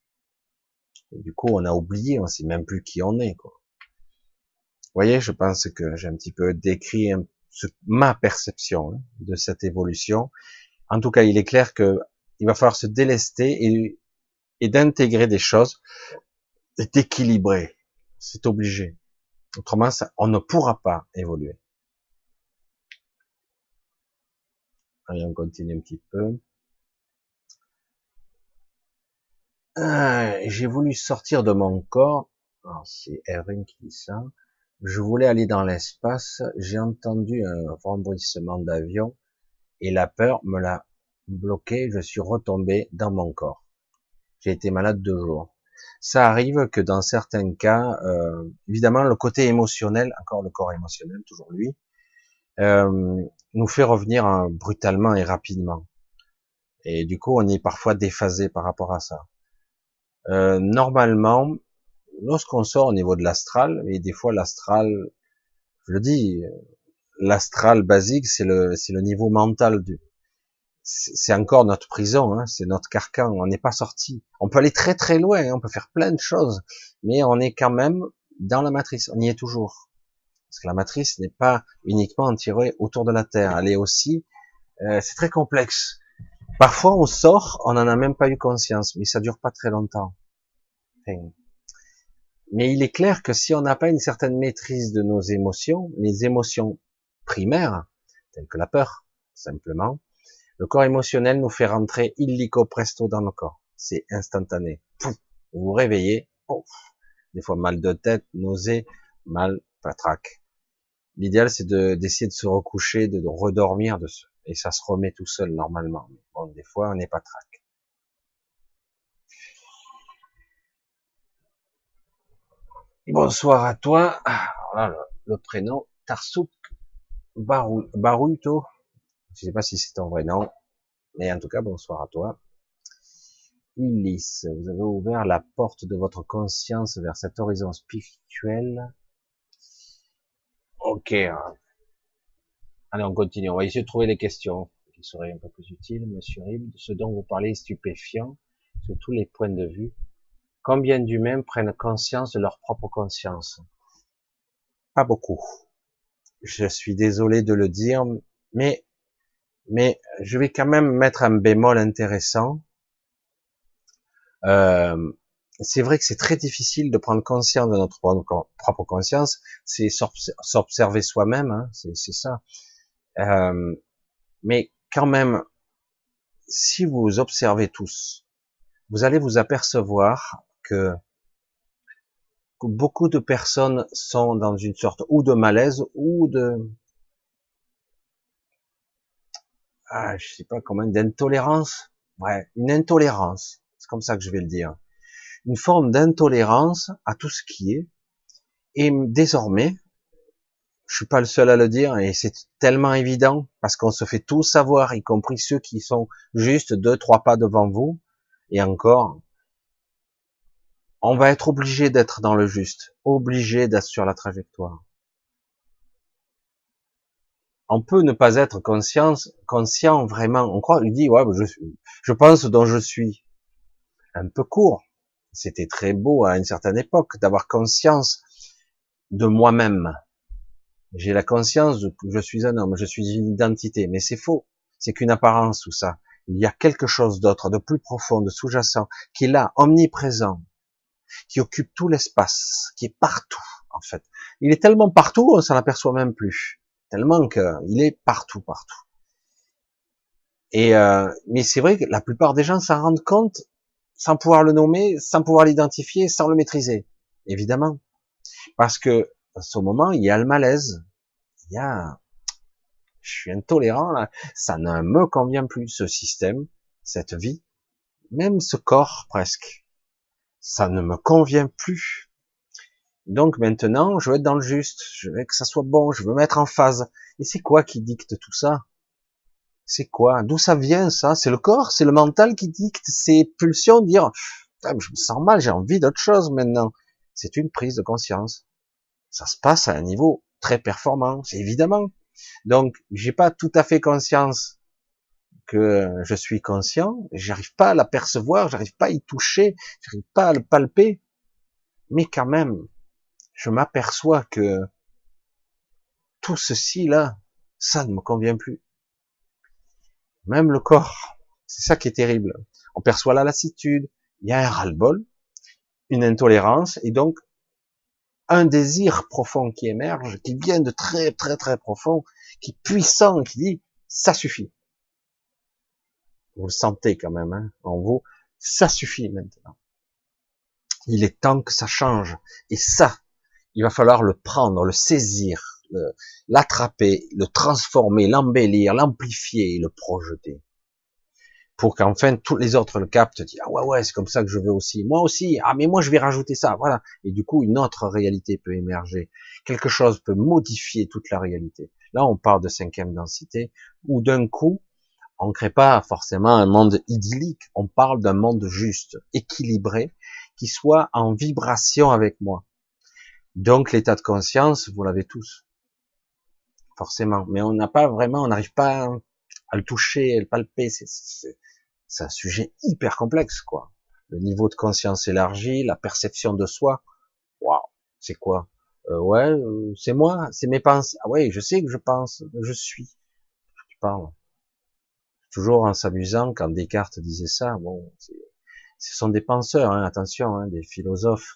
Du 1.11 1.33
coup, 1.33 1.49
on 1.51 1.65
a 1.65 1.71
oublié, 1.71 2.19
on 2.19 2.27
sait 2.27 2.45
même 2.45 2.65
plus 2.65 2.81
qui 2.81 3.03
on 3.03 3.19
est. 3.19 3.35
Quoi. 3.35 3.51
Vous 3.51 5.01
voyez, 5.01 5.19
je 5.19 5.31
pense 5.31 5.67
que 5.75 5.95
j'ai 5.95 6.07
un 6.07 6.15
petit 6.15 6.31
peu 6.31 6.53
décrit 6.53 7.11
ma 7.85 8.15
perception 8.15 8.93
hein, 8.93 9.01
de 9.19 9.35
cette 9.35 9.63
évolution. 9.63 10.31
En 10.89 10.99
tout 10.99 11.11
cas, 11.11 11.23
il 11.23 11.37
est 11.37 11.43
clair 11.43 11.73
que 11.73 11.99
il 12.39 12.47
va 12.47 12.53
falloir 12.53 12.75
se 12.75 12.87
délester 12.87 13.65
et 13.65 13.99
et 14.61 14.69
d'intégrer 14.69 15.27
des 15.27 15.39
choses 15.39 15.81
et 16.77 16.85
d'équilibrer. 16.87 17.75
C'est 18.17 18.45
obligé. 18.45 18.97
Autrement, 19.57 19.91
ça, 19.91 20.11
on 20.17 20.27
ne 20.27 20.39
pourra 20.39 20.81
pas 20.81 21.07
évoluer. 21.13 21.59
Allez, 25.07 25.23
on 25.23 25.33
continue 25.33 25.77
un 25.77 25.79
petit 25.79 26.01
peu. 26.11 26.39
Ah, 29.77 30.37
j'ai 30.47 30.67
voulu 30.67 30.93
sortir 30.93 31.43
de 31.43 31.51
mon 31.51 31.81
corps. 31.81 32.29
c'est 32.85 33.21
Erin 33.27 33.63
qui 33.65 33.75
dit 33.81 33.91
ça. 33.91 34.23
Je 34.81 35.01
voulais 35.01 35.27
aller 35.27 35.47
dans 35.47 35.63
l'espace, 35.63 36.41
j'ai 36.57 36.79
entendu 36.79 37.43
un 37.45 37.75
rembrissement 37.83 38.59
d'avion 38.59 39.15
et 39.81 39.91
la 39.91 40.07
peur 40.07 40.39
me 40.43 40.59
l'a 40.59 40.85
bloqué, 41.27 41.89
je 41.91 41.99
suis 41.99 42.21
retombé 42.21 42.87
dans 42.91 43.11
mon 43.11 43.33
corps. 43.33 43.64
J'ai 44.39 44.51
été 44.51 44.71
malade 44.71 45.01
deux 45.01 45.17
jours. 45.17 45.55
Ça 45.99 46.29
arrive 46.29 46.67
que 46.69 46.81
dans 46.81 47.01
certains 47.01 47.53
cas, 47.55 47.97
euh, 48.03 48.43
évidemment, 48.67 49.03
le 49.03 49.15
côté 49.15 49.47
émotionnel, 49.47 50.13
encore 50.21 50.43
le 50.43 50.49
corps 50.49 50.71
émotionnel, 50.73 51.17
toujours 51.25 51.51
lui, 51.51 51.75
euh, 52.59 53.21
nous 53.53 53.67
fait 53.67 53.83
revenir 53.83 54.25
hein, 54.25 54.47
brutalement 54.51 55.15
et 55.15 55.23
rapidement. 55.23 55.87
Et 56.83 57.05
du 57.05 57.17
coup, 57.17 57.39
on 57.39 57.47
est 57.47 57.59
parfois 57.59 57.95
déphasé 57.95 58.49
par 58.49 58.63
rapport 58.63 58.93
à 58.93 58.99
ça. 58.99 59.25
Euh, 60.29 60.59
normalement, 60.59 61.55
lorsqu'on 62.21 62.63
sort 62.63 62.87
au 62.87 62.93
niveau 62.93 63.15
de 63.15 63.23
l'astral, 63.23 63.83
et 63.87 63.99
des 63.99 64.13
fois 64.13 64.33
l'astral, 64.33 64.87
je 65.87 65.93
le 65.93 65.99
dis, 65.99 66.43
l'astral 67.19 67.83
basique, 67.83 68.27
c'est 68.27 68.45
le, 68.45 68.75
c'est 68.75 68.93
le 68.93 69.01
niveau 69.01 69.29
mental 69.29 69.83
du, 69.83 69.99
c'est 70.85 71.33
encore 71.33 71.65
notre 71.65 71.87
prison, 71.87 72.37
hein, 72.37 72.45
c'est 72.45 72.67
notre 72.67 72.89
carcan, 72.89 73.31
on 73.31 73.47
n'est 73.47 73.57
pas 73.57 73.71
sorti. 73.71 74.23
On 74.39 74.49
peut 74.49 74.59
aller 74.59 74.71
très 74.71 74.93
très 74.93 75.17
loin, 75.17 75.39
hein, 75.39 75.53
on 75.55 75.59
peut 75.59 75.67
faire 75.67 75.89
plein 75.93 76.11
de 76.11 76.19
choses, 76.19 76.61
mais 77.01 77.23
on 77.23 77.39
est 77.39 77.53
quand 77.53 77.71
même 77.71 78.03
dans 78.39 78.61
la 78.61 78.69
matrice, 78.69 79.09
on 79.09 79.19
y 79.19 79.27
est 79.27 79.37
toujours. 79.37 79.89
Parce 80.47 80.59
que 80.59 80.67
la 80.67 80.75
matrice 80.75 81.17
n'est 81.17 81.33
pas 81.39 81.65
uniquement 81.85 82.33
tirée 82.35 82.75
autour 82.77 83.03
de 83.03 83.11
la 83.11 83.23
Terre, 83.23 83.57
elle 83.57 83.67
est 83.67 83.75
aussi, 83.75 84.25
euh, 84.83 85.01
c'est 85.01 85.15
très 85.15 85.29
complexe. 85.29 85.97
Parfois 86.59 86.95
on 86.95 87.07
sort, 87.07 87.59
on 87.65 87.73
n'en 87.73 87.87
a 87.87 87.95
même 87.95 88.15
pas 88.15 88.29
eu 88.29 88.37
conscience, 88.37 88.95
mais 88.95 89.05
ça 89.05 89.19
dure 89.19 89.39
pas 89.39 89.49
très 89.49 89.71
longtemps. 89.71 90.15
mais 92.53 92.71
il 92.71 92.83
est 92.83 92.91
clair 92.91 93.23
que 93.23 93.33
si 93.33 93.55
on 93.55 93.61
n'a 93.61 93.75
pas 93.75 93.89
une 93.89 93.99
certaine 93.99 94.37
maîtrise 94.37 94.93
de 94.93 95.01
nos 95.01 95.19
émotions, 95.19 95.89
les 95.97 96.25
émotions 96.25 96.79
primaires, 97.25 97.85
telles 98.33 98.47
que 98.47 98.59
la 98.59 98.67
peur, 98.67 99.03
simplement, 99.33 99.99
le 100.57 100.67
corps 100.67 100.83
émotionnel 100.83 101.39
nous 101.39 101.49
fait 101.49 101.65
rentrer 101.65 102.13
illico 102.17 102.65
presto 102.65 103.07
dans 103.07 103.21
le 103.21 103.31
corps. 103.31 103.61
C'est 103.75 104.05
instantané. 104.09 104.81
Vous 105.51 105.61
vous 105.61 105.73
réveillez, 105.73 106.29
des 107.33 107.41
fois 107.41 107.55
mal 107.55 107.81
de 107.81 107.93
tête, 107.93 108.25
nausée, 108.33 108.85
mal, 109.25 109.59
patraque. 109.81 110.41
L'idéal, 111.17 111.49
c'est 111.49 111.65
d'essayer 111.67 112.27
de, 112.27 112.33
se 112.33 112.47
recoucher, 112.47 113.07
de, 113.07 113.21
redormir, 113.25 113.99
de 113.99 114.07
se, 114.07 114.25
et 114.45 114.55
ça 114.55 114.71
se 114.71 114.81
remet 114.85 115.11
tout 115.11 115.25
seul 115.25 115.51
normalement. 115.51 116.09
Bon, 116.33 116.47
des 116.47 116.63
fois, 116.63 116.91
on 116.91 116.95
n'est 116.95 117.07
pas 117.07 117.21
traque. 117.21 117.63
Bonsoir 123.07 123.65
à 123.65 123.75
toi. 123.75 124.19
Alors 124.73 125.05
le, 125.25 125.37
prénom, 125.37 125.85
Tarsouk 126.05 126.49
Baruto. 127.35 128.63
Je 129.35 129.45
sais 129.45 129.51
pas 129.51 129.61
si 129.61 129.77
c'est 129.77 129.93
ton 129.93 130.07
vrai 130.07 130.23
nom, 130.23 130.49
mais 131.17 131.31
en 131.31 131.39
tout 131.39 131.49
cas, 131.49 131.61
bonsoir 131.61 132.01
à 132.01 132.07
toi. 132.07 132.39
Ulysse, 133.75 134.47
vous 134.57 134.69
avez 134.69 134.81
ouvert 134.81 135.25
la 135.25 135.43
porte 135.57 135.83
de 135.83 135.97
votre 135.97 136.23
conscience 136.23 136.97
vers 136.97 137.17
cet 137.17 137.39
horizon 137.39 137.73
spirituel. 137.73 138.93
Ok. 140.79 141.11
Allez, 142.91 143.03
on 143.03 143.13
continue. 143.13 143.49
On 143.49 143.57
va 143.57 143.65
essayer 143.65 143.81
de 143.81 143.87
trouver 143.87 144.07
des 144.07 144.15
questions 144.15 144.69
qui 144.93 145.03
seraient 145.03 145.33
un 145.33 145.37
peu 145.37 145.49
plus 145.49 145.69
utiles, 145.69 146.05
monsieur 146.07 146.41
Rib. 146.43 146.71
Ce 146.77 146.93
dont 146.93 147.11
vous 147.11 147.23
parlez 147.23 147.49
est 147.49 147.55
stupéfiant 147.55 148.37
sur 148.85 148.95
tous 148.99 149.11
les 149.11 149.25
points 149.25 149.49
de 149.49 149.67
vue. 149.67 149.91
Combien 150.63 150.99
d'humains 150.99 151.41
prennent 151.41 151.73
conscience 151.73 152.31
de 152.31 152.39
leur 152.39 152.57
propre 152.59 152.87
conscience? 152.87 153.59
Pas 154.93 155.03
beaucoup. 155.03 155.43
Je 156.41 156.65
suis 156.67 156.95
désolé 156.95 157.43
de 157.43 157.53
le 157.53 157.67
dire, 157.67 158.05
mais 158.53 158.84
mais 159.69 159.99
je 160.21 160.37
vais 160.37 160.51
quand 160.51 160.65
même 160.65 160.91
mettre 160.91 161.23
un 161.23 161.31
bémol 161.31 161.77
intéressant. 161.77 162.61
Euh, 164.45 165.11
c'est 165.59 165.81
vrai 165.81 165.97
que 165.97 166.03
c'est 166.03 166.17
très 166.17 166.35
difficile 166.35 166.91
de 166.91 166.97
prendre 166.97 167.23
conscience 167.23 167.69
de 167.69 167.77
notre 167.77 167.99
propre 167.99 168.83
conscience, 168.83 169.41
c'est 169.63 169.87
s'observer 169.89 171.01
soi-même, 171.01 171.51
hein, 171.51 171.69
c'est 171.71 172.11
ça. 172.11 172.41
Euh, 173.19 173.75
mais 174.43 174.71
quand 174.91 175.05
même, 175.05 175.41
si 176.47 176.85
vous 176.85 177.19
observez 177.19 177.69
tous, 177.69 178.25
vous 178.89 179.03
allez 179.03 179.17
vous 179.17 179.37
apercevoir 179.37 180.43
que 180.63 180.93
beaucoup 182.61 183.09
de 183.09 183.19
personnes 183.19 183.85
sont 183.91 184.35
dans 184.35 184.57
une 184.57 184.75
sorte 184.75 185.03
ou 185.09 185.23
de 185.23 185.33
malaise 185.33 185.83
ou 185.93 186.27
de 186.27 186.57
ah, 189.89 190.17
je 190.17 190.35
sais 190.35 190.43
pas 190.43 190.61
comment, 190.61 190.85
d'intolérance. 190.85 191.91
Ouais, 192.19 192.47
une 192.55 192.71
intolérance. 192.71 193.61
C'est 193.77 193.87
comme 193.87 194.01
ça 194.01 194.17
que 194.17 194.23
je 194.23 194.31
vais 194.31 194.39
le 194.39 194.47
dire. 194.47 194.75
Une 195.45 195.57
forme 195.57 195.91
d'intolérance 195.91 196.91
à 197.05 197.15
tout 197.15 197.29
ce 197.29 197.43
qui 197.45 197.73
est. 197.73 197.87
Et 198.75 198.91
désormais, 198.91 199.75
je 200.87 200.97
suis 200.97 201.05
pas 201.05 201.19
le 201.19 201.25
seul 201.25 201.49
à 201.49 201.55
le 201.55 201.69
dire, 201.69 201.97
et 201.97 202.13
c'est 202.13 202.33
tellement 202.59 202.93
évident, 202.93 203.49
parce 203.61 203.75
qu'on 203.75 203.91
se 203.91 204.05
fait 204.05 204.19
tout 204.19 204.43
savoir, 204.43 204.93
y 204.93 205.01
compris 205.01 205.37
ceux 205.37 205.59
qui 205.59 205.79
sont 205.79 206.07
juste 206.33 206.73
deux, 206.73 206.97
trois 206.97 207.23
pas 207.23 207.37
devant 207.37 207.69
vous, 207.69 207.99
et 208.49 208.61
encore, 208.61 209.21
on 211.01 211.17
va 211.17 211.31
être 211.31 211.47
obligé 211.47 211.89
d'être 211.89 212.21
dans 212.21 212.35
le 212.35 212.47
juste, 212.47 212.95
obligé 213.03 213.67
d'être 213.67 213.83
sur 213.83 214.05
la 214.05 214.13
trajectoire 214.13 214.84
on 217.69 217.81
peut 217.81 218.01
ne 218.01 218.11
pas 218.11 218.35
être 218.35 218.59
conscient, 218.59 219.15
conscient 219.47 220.05
vraiment. 220.05 220.43
On 220.55 220.61
croit, 220.61 220.81
il 220.83 220.93
dit, 220.93 221.09
ouais, 221.09 221.23
je, 221.33 221.45
je 222.03 222.13
pense 222.13 222.45
dont 222.45 222.65
je 222.65 222.77
suis. 222.77 223.23
Un 224.13 224.29
peu 224.29 224.43
court. 224.43 224.83
C'était 225.33 225.67
très 225.67 225.93
beau 225.93 226.25
à 226.25 226.37
une 226.37 226.45
certaine 226.45 226.77
époque 226.77 227.17
d'avoir 227.19 227.47
conscience 227.47 228.21
de 229.11 229.25
moi-même. 229.25 229.93
J'ai 230.95 231.11
la 231.11 231.23
conscience 231.23 231.83
que 231.99 232.09
je 232.09 232.19
suis 232.19 232.45
un 232.45 232.55
homme, 232.57 232.75
je 232.77 232.85
suis 232.85 233.15
une 233.15 233.33
identité, 233.33 233.87
mais 233.87 233.99
c'est 233.99 234.15
faux. 234.15 234.47
C'est 234.79 234.93
qu'une 234.93 235.11
apparence 235.11 235.59
tout 235.59 235.71
ça. 235.71 235.99
Il 236.27 236.39
y 236.39 236.45
a 236.45 236.51
quelque 236.51 236.87
chose 236.87 237.19
d'autre, 237.19 237.49
de 237.49 237.57
plus 237.57 237.79
profond, 237.79 238.21
de 238.21 238.29
sous-jacent, 238.29 238.87
qui 239.13 239.25
est 239.25 239.27
là, 239.27 239.51
omniprésent, 239.57 240.41
qui 241.27 241.41
occupe 241.41 241.71
tout 241.75 241.89
l'espace, 241.89 242.71
qui 242.77 242.85
est 242.85 242.95
partout, 242.99 243.43
en 243.71 243.81
fait. 243.81 244.03
Il 244.39 244.53
est 244.53 244.61
tellement 244.61 244.89
partout, 244.89 245.29
on 245.33 245.41
s'en 245.41 245.55
aperçoit 245.55 245.91
même 245.91 246.13
plus 246.13 246.61
tellement 246.89 247.27
qu'il 247.27 247.81
est 247.81 247.99
partout, 248.05 248.41
partout. 248.41 248.85
Et 250.51 250.75
euh, 250.75 251.11
mais 251.27 251.43
c'est 251.43 251.61
vrai 251.61 251.77
que 251.77 251.85
la 251.89 252.01
plupart 252.01 252.33
des 252.33 252.43
gens 252.43 252.59
s'en 252.59 252.81
rendent 252.81 253.03
compte 253.03 253.41
sans 253.93 254.17
pouvoir 254.17 254.43
le 254.43 254.51
nommer, 254.51 254.97
sans 254.99 255.23
pouvoir 255.23 255.45
l'identifier, 255.45 256.07
sans 256.07 256.27
le 256.27 256.35
maîtriser, 256.35 256.87
évidemment, 257.25 257.79
parce 258.57 258.77
que 258.77 259.09
à 259.35 259.41
ce 259.41 259.59
moment 259.59 259.91
il 259.91 260.03
y 260.03 260.09
a 260.09 260.17
le 260.17 260.25
malaise, 260.25 260.83
il 261.49 261.55
y 261.55 261.57
a, 261.57 261.99
je 263.01 263.11
suis 263.11 263.31
intolérant 263.31 263.91
là, 263.91 264.09
ça 264.33 264.57
ne 264.57 264.81
me 264.81 265.07
convient 265.07 265.45
plus 265.45 265.67
ce 265.67 265.87
système, 265.87 266.47
cette 266.83 267.13
vie, 267.13 267.43
même 268.11 268.39
ce 268.39 268.57
corps 268.57 269.07
presque, 269.09 269.65
ça 270.39 270.69
ne 270.69 270.81
me 270.81 270.97
convient 270.97 271.49
plus. 271.57 272.11
Donc 273.05 273.37
maintenant, 273.37 273.99
je 273.99 274.09
veux 274.09 274.15
être 274.17 274.23
dans 274.23 274.35
le 274.35 274.41
juste, 274.41 274.83
je 274.93 275.09
veux 275.09 275.23
que 275.25 275.35
ça 275.35 275.45
soit 275.45 275.63
bon, 275.65 275.91
je 275.91 276.03
veux 276.03 276.13
mettre 276.13 276.37
en 276.37 276.45
phase. 276.45 276.89
Et 277.19 277.23
c'est 277.23 277.39
quoi 277.39 277.63
qui 277.63 277.81
dicte 277.81 278.19
tout 278.19 278.33
ça? 278.33 278.61
C'est 279.65 279.85
quoi? 279.85 280.23
D'où 280.23 280.37
ça 280.37 280.55
vient 280.55 280.89
ça? 280.89 281.15
C'est 281.15 281.29
le 281.29 281.37
corps, 281.37 281.71
c'est 281.71 281.85
le 281.85 281.91
mental 281.91 282.35
qui 282.35 282.49
dicte 282.49 282.85
ces 282.85 283.31
pulsions, 283.37 283.81
dire 283.81 284.11
je 284.63 284.89
me 284.91 284.95
sens 284.95 285.21
mal, 285.23 285.41
j'ai 285.41 285.51
envie 285.51 285.79
d'autre 285.79 285.99
chose 285.99 286.31
maintenant. 286.31 286.71
C'est 287.13 287.37
une 287.37 287.49
prise 287.49 287.75
de 287.75 287.81
conscience. 287.81 288.45
Ça 289.09 289.25
se 289.25 289.37
passe 289.39 289.67
à 289.67 289.75
un 289.75 289.81
niveau 289.81 290.23
très 290.39 290.59
performant, 290.59 291.21
évidemment. 291.31 291.91
Donc, 292.45 292.75
j'ai 292.91 293.11
pas 293.11 293.31
tout 293.31 293.51
à 293.55 293.63
fait 293.63 293.79
conscience 293.79 294.59
que 295.47 295.89
je 296.03 296.15
suis 296.15 296.41
conscient, 296.41 297.07
j'arrive 297.11 297.53
pas 297.55 297.71
à 297.71 297.73
l'apercevoir, 297.75 298.49
j'arrive 298.49 298.75
pas 298.75 298.87
à 298.87 298.89
y 298.89 299.01
toucher, 299.01 299.55
j'arrive 299.81 300.05
pas 300.13 300.29
à 300.29 300.33
le 300.33 300.43
palper, 300.43 301.01
mais 301.91 302.05
quand 302.05 302.25
même, 302.25 302.55
je 303.35 303.49
m'aperçois 303.49 304.23
que 304.23 304.61
tout 306.21 306.37
ceci 306.37 306.87
là, 306.87 307.19
ça 307.59 307.85
ne 307.85 307.93
me 307.93 308.01
convient 308.01 308.37
plus. 308.37 308.63
Même 310.25 310.51
le 310.51 310.59
corps, 310.59 311.17
c'est 311.45 311.61
ça 311.61 311.75
qui 311.75 311.87
est 311.87 311.95
terrible. 311.95 312.33
On 312.73 312.81
perçoit 312.81 313.13
la 313.13 313.23
lassitude, 313.23 313.87
il 314.21 314.29
y 314.29 314.31
a 314.31 314.39
un 314.39 314.49
ras-le-bol, 314.49 315.05
une 315.89 316.03
intolérance, 316.03 316.79
et 316.81 316.91
donc 316.91 317.19
un 318.27 318.45
désir 318.45 319.07
profond 319.09 319.51
qui 319.51 319.67
émerge, 319.67 320.19
qui 320.23 320.35
vient 320.35 320.61
de 320.61 320.71
très 320.71 321.11
très 321.11 321.37
très 321.37 321.57
profond, 321.57 322.03
qui 322.41 322.51
est 322.51 322.61
puissant, 322.63 323.21
qui 323.21 323.37
dit 323.37 323.61
ça 323.87 324.13
suffit. 324.13 324.51
Vous 326.35 326.47
le 326.47 326.51
sentez 326.51 326.97
quand 326.97 327.11
même 327.11 327.33
hein, 327.33 327.51
en 327.63 327.77
vous, 327.77 328.01
ça 328.39 328.67
suffit 328.67 329.09
maintenant. 329.09 329.57
Il 330.87 331.03
est 331.03 331.19
temps 331.19 331.41
que 331.41 331.53
ça 331.53 331.67
change. 331.67 332.17
Et 332.49 332.57
ça, 332.57 332.99
il 333.55 333.63
va 333.63 333.69
falloir 333.69 334.03
le 334.03 334.13
prendre, 334.13 334.63
le 334.63 334.71
saisir, 334.71 335.55
l'attraper, 336.27 337.07
le, 337.15 337.25
transformer, 337.25 338.07
l'embellir, 338.07 338.73
l'amplifier 338.73 339.59
le 339.61 339.69
projeter. 339.69 340.41
Pour 341.57 341.75
qu'enfin 341.75 342.17
tous 342.17 342.35
les 342.35 342.55
autres 342.55 342.79
le 342.79 342.85
captent, 342.85 343.21
disent 343.21 343.39
ah 343.45 343.49
ouais 343.49 343.63
ouais 343.63 343.83
c'est 343.83 343.93
comme 343.93 344.07
ça 344.07 344.23
que 344.23 344.29
je 344.29 344.39
veux 344.39 344.51
aussi, 344.51 344.83
moi 344.83 344.99
aussi 344.99 345.39
ah 345.41 345.53
mais 345.55 345.67
moi 345.67 345.81
je 345.81 345.89
vais 345.89 345.99
rajouter 345.99 346.35
ça, 346.35 346.55
voilà. 346.59 346.81
Et 347.05 347.11
du 347.11 347.23
coup 347.23 347.43
une 347.43 347.57
autre 347.57 347.87
réalité 347.87 348.37
peut 348.37 348.55
émerger, 348.55 349.09
quelque 349.45 349.69
chose 349.69 350.01
peut 350.01 350.15
modifier 350.15 350.89
toute 350.89 351.09
la 351.09 351.19
réalité. 351.19 351.71
Là 351.93 352.05
on 352.05 352.17
parle 352.17 352.41
de 352.41 352.49
cinquième 352.49 352.93
densité 352.93 353.53
où 353.87 354.01
d'un 354.01 354.27
coup 354.27 354.61
on 355.17 355.27
ne 355.27 355.31
crée 355.31 355.49
pas 355.49 355.81
forcément 355.81 356.35
un 356.35 356.45
monde 356.45 356.83
idyllique, 356.89 357.43
on 357.55 357.67
parle 357.67 358.01
d'un 358.01 358.13
monde 358.13 358.45
juste, 358.49 358.97
équilibré, 359.13 359.95
qui 360.35 360.47
soit 360.47 360.89
en 360.91 361.13
vibration 361.13 361.91
avec 361.91 362.19
moi. 362.19 362.43
Donc 363.35 363.71
l'état 363.71 363.95
de 363.95 364.01
conscience, 364.01 364.69
vous 364.69 364.83
l'avez 364.83 365.03
tous, 365.05 365.45
forcément. 366.77 367.25
Mais 367.27 367.41
on 367.41 367.53
n'a 367.53 367.67
pas 367.67 367.87
vraiment, 367.87 368.23
on 368.23 368.27
n'arrive 368.27 368.53
pas 368.53 368.87
à 369.49 369.57
le 369.57 369.63
toucher, 369.63 370.17
à 370.17 370.19
le 370.19 370.25
palper. 370.25 370.69
C'est 370.69 372.03
un 372.03 372.09
sujet 372.09 372.53
hyper 372.63 372.95
complexe, 372.97 373.41
quoi. 373.41 373.71
Le 374.09 374.19
niveau 374.19 374.49
de 374.49 374.55
conscience 374.55 375.07
élargi, 375.07 375.63
la 375.63 375.75
perception 375.75 376.33
de 376.33 376.45
soi. 376.45 376.83
Waouh, 377.41 377.59
c'est 377.99 378.15
quoi? 378.15 378.49
Euh, 378.89 378.99
Ouais, 378.99 379.29
euh, 379.29 379.73
c'est 379.75 379.93
moi, 379.93 380.27
c'est 380.31 380.47
mes 380.47 380.59
pensées. 380.59 380.97
Ah 381.03 381.09
ouais, 381.09 381.31
je 381.31 381.39
sais 381.39 381.63
que 381.63 381.69
je 381.69 381.77
pense, 381.77 382.23
je 382.41 382.53
suis. 382.53 382.87
Tu 383.69 383.77
parles 383.79 384.07
toujours 385.31 385.63
en 385.65 385.73
s'amusant 385.73 386.33
quand 386.33 386.49
Descartes 386.49 386.99
disait 386.99 387.27
ça. 387.27 387.57
Bon, 387.59 387.91
ce 388.79 388.95
sont 388.95 389.09
des 389.09 389.21
penseurs, 389.21 389.71
hein, 389.71 389.83
attention, 389.83 390.35
hein, 390.35 390.47
des 390.47 390.63
philosophes. 390.63 391.35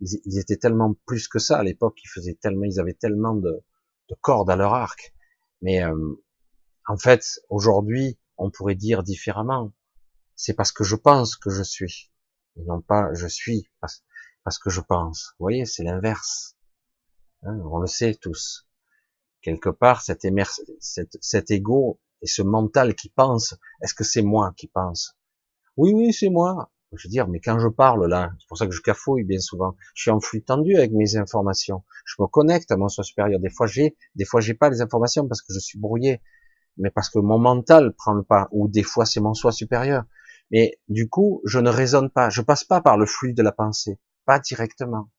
Ils, 0.00 0.38
étaient 0.38 0.56
tellement 0.56 0.94
plus 1.06 1.28
que 1.28 1.38
ça 1.38 1.58
à 1.58 1.62
l'époque. 1.62 1.98
Ils 2.04 2.08
faisaient 2.08 2.34
tellement, 2.34 2.64
ils 2.64 2.80
avaient 2.80 2.94
tellement 2.94 3.34
de, 3.34 3.64
de 4.08 4.14
cordes 4.20 4.50
à 4.50 4.56
leur 4.56 4.74
arc. 4.74 5.14
Mais 5.62 5.82
euh, 5.82 6.14
en 6.86 6.96
fait, 6.96 7.40
aujourd'hui, 7.48 8.18
on 8.36 8.50
pourrait 8.50 8.74
dire 8.74 9.02
différemment. 9.02 9.72
C'est 10.34 10.54
parce 10.54 10.72
que 10.72 10.84
je 10.84 10.96
pense 10.96 11.36
que 11.36 11.50
je 11.50 11.62
suis, 11.62 12.12
et 12.56 12.62
non 12.64 12.82
pas 12.82 13.12
je 13.14 13.26
suis 13.26 13.70
parce, 13.80 14.58
que 14.58 14.70
je 14.70 14.80
pense. 14.80 15.34
Vous 15.38 15.44
voyez, 15.44 15.64
c'est 15.64 15.82
l'inverse. 15.82 16.56
Hein, 17.42 17.58
on 17.64 17.78
le 17.78 17.86
sait 17.86 18.14
tous. 18.14 18.68
Quelque 19.40 19.70
part, 19.70 20.02
cet, 20.02 20.26
cet, 20.80 21.16
cet 21.20 21.50
ego 21.50 22.00
et 22.22 22.26
ce 22.26 22.42
mental 22.42 22.94
qui 22.94 23.08
pense, 23.08 23.54
est-ce 23.82 23.94
que 23.94 24.04
c'est 24.04 24.22
moi 24.22 24.52
qui 24.56 24.68
pense? 24.68 25.16
Oui, 25.76 25.92
oui, 25.94 26.12
c'est 26.12 26.30
moi. 26.30 26.70
Je 26.96 27.08
veux 27.08 27.10
dire, 27.10 27.28
mais 27.28 27.40
quand 27.40 27.58
je 27.58 27.68
parle 27.68 28.06
là, 28.08 28.32
c'est 28.38 28.48
pour 28.48 28.58
ça 28.58 28.66
que 28.66 28.72
je 28.72 28.80
cafouille 28.80 29.24
bien 29.24 29.40
souvent. 29.40 29.76
Je 29.94 30.02
suis 30.02 30.10
en 30.10 30.20
flux 30.20 30.42
tendu 30.42 30.76
avec 30.76 30.92
mes 30.92 31.16
informations. 31.16 31.84
Je 32.04 32.14
me 32.20 32.26
connecte 32.26 32.70
à 32.70 32.76
mon 32.76 32.88
soi 32.88 33.04
supérieur. 33.04 33.40
Des 33.40 33.50
fois 33.50 33.66
j'ai, 33.66 33.96
des 34.14 34.24
fois 34.24 34.40
j'ai 34.40 34.54
pas 34.54 34.70
les 34.70 34.80
informations 34.80 35.26
parce 35.28 35.42
que 35.42 35.52
je 35.52 35.58
suis 35.58 35.78
brouillé, 35.78 36.20
mais 36.76 36.90
parce 36.90 37.10
que 37.10 37.18
mon 37.18 37.38
mental 37.38 37.94
prend 37.94 38.12
le 38.12 38.22
pas. 38.22 38.48
Ou 38.52 38.68
des 38.68 38.82
fois 38.82 39.06
c'est 39.06 39.20
mon 39.20 39.34
soi 39.34 39.52
supérieur. 39.52 40.04
Mais 40.50 40.78
du 40.88 41.08
coup, 41.08 41.42
je 41.44 41.58
ne 41.58 41.70
raisonne 41.70 42.10
pas. 42.10 42.30
Je 42.30 42.40
passe 42.42 42.64
pas 42.64 42.80
par 42.80 42.96
le 42.96 43.06
flux 43.06 43.34
de 43.34 43.42
la 43.42 43.52
pensée, 43.52 43.98
pas 44.24 44.38
directement. 44.38 45.10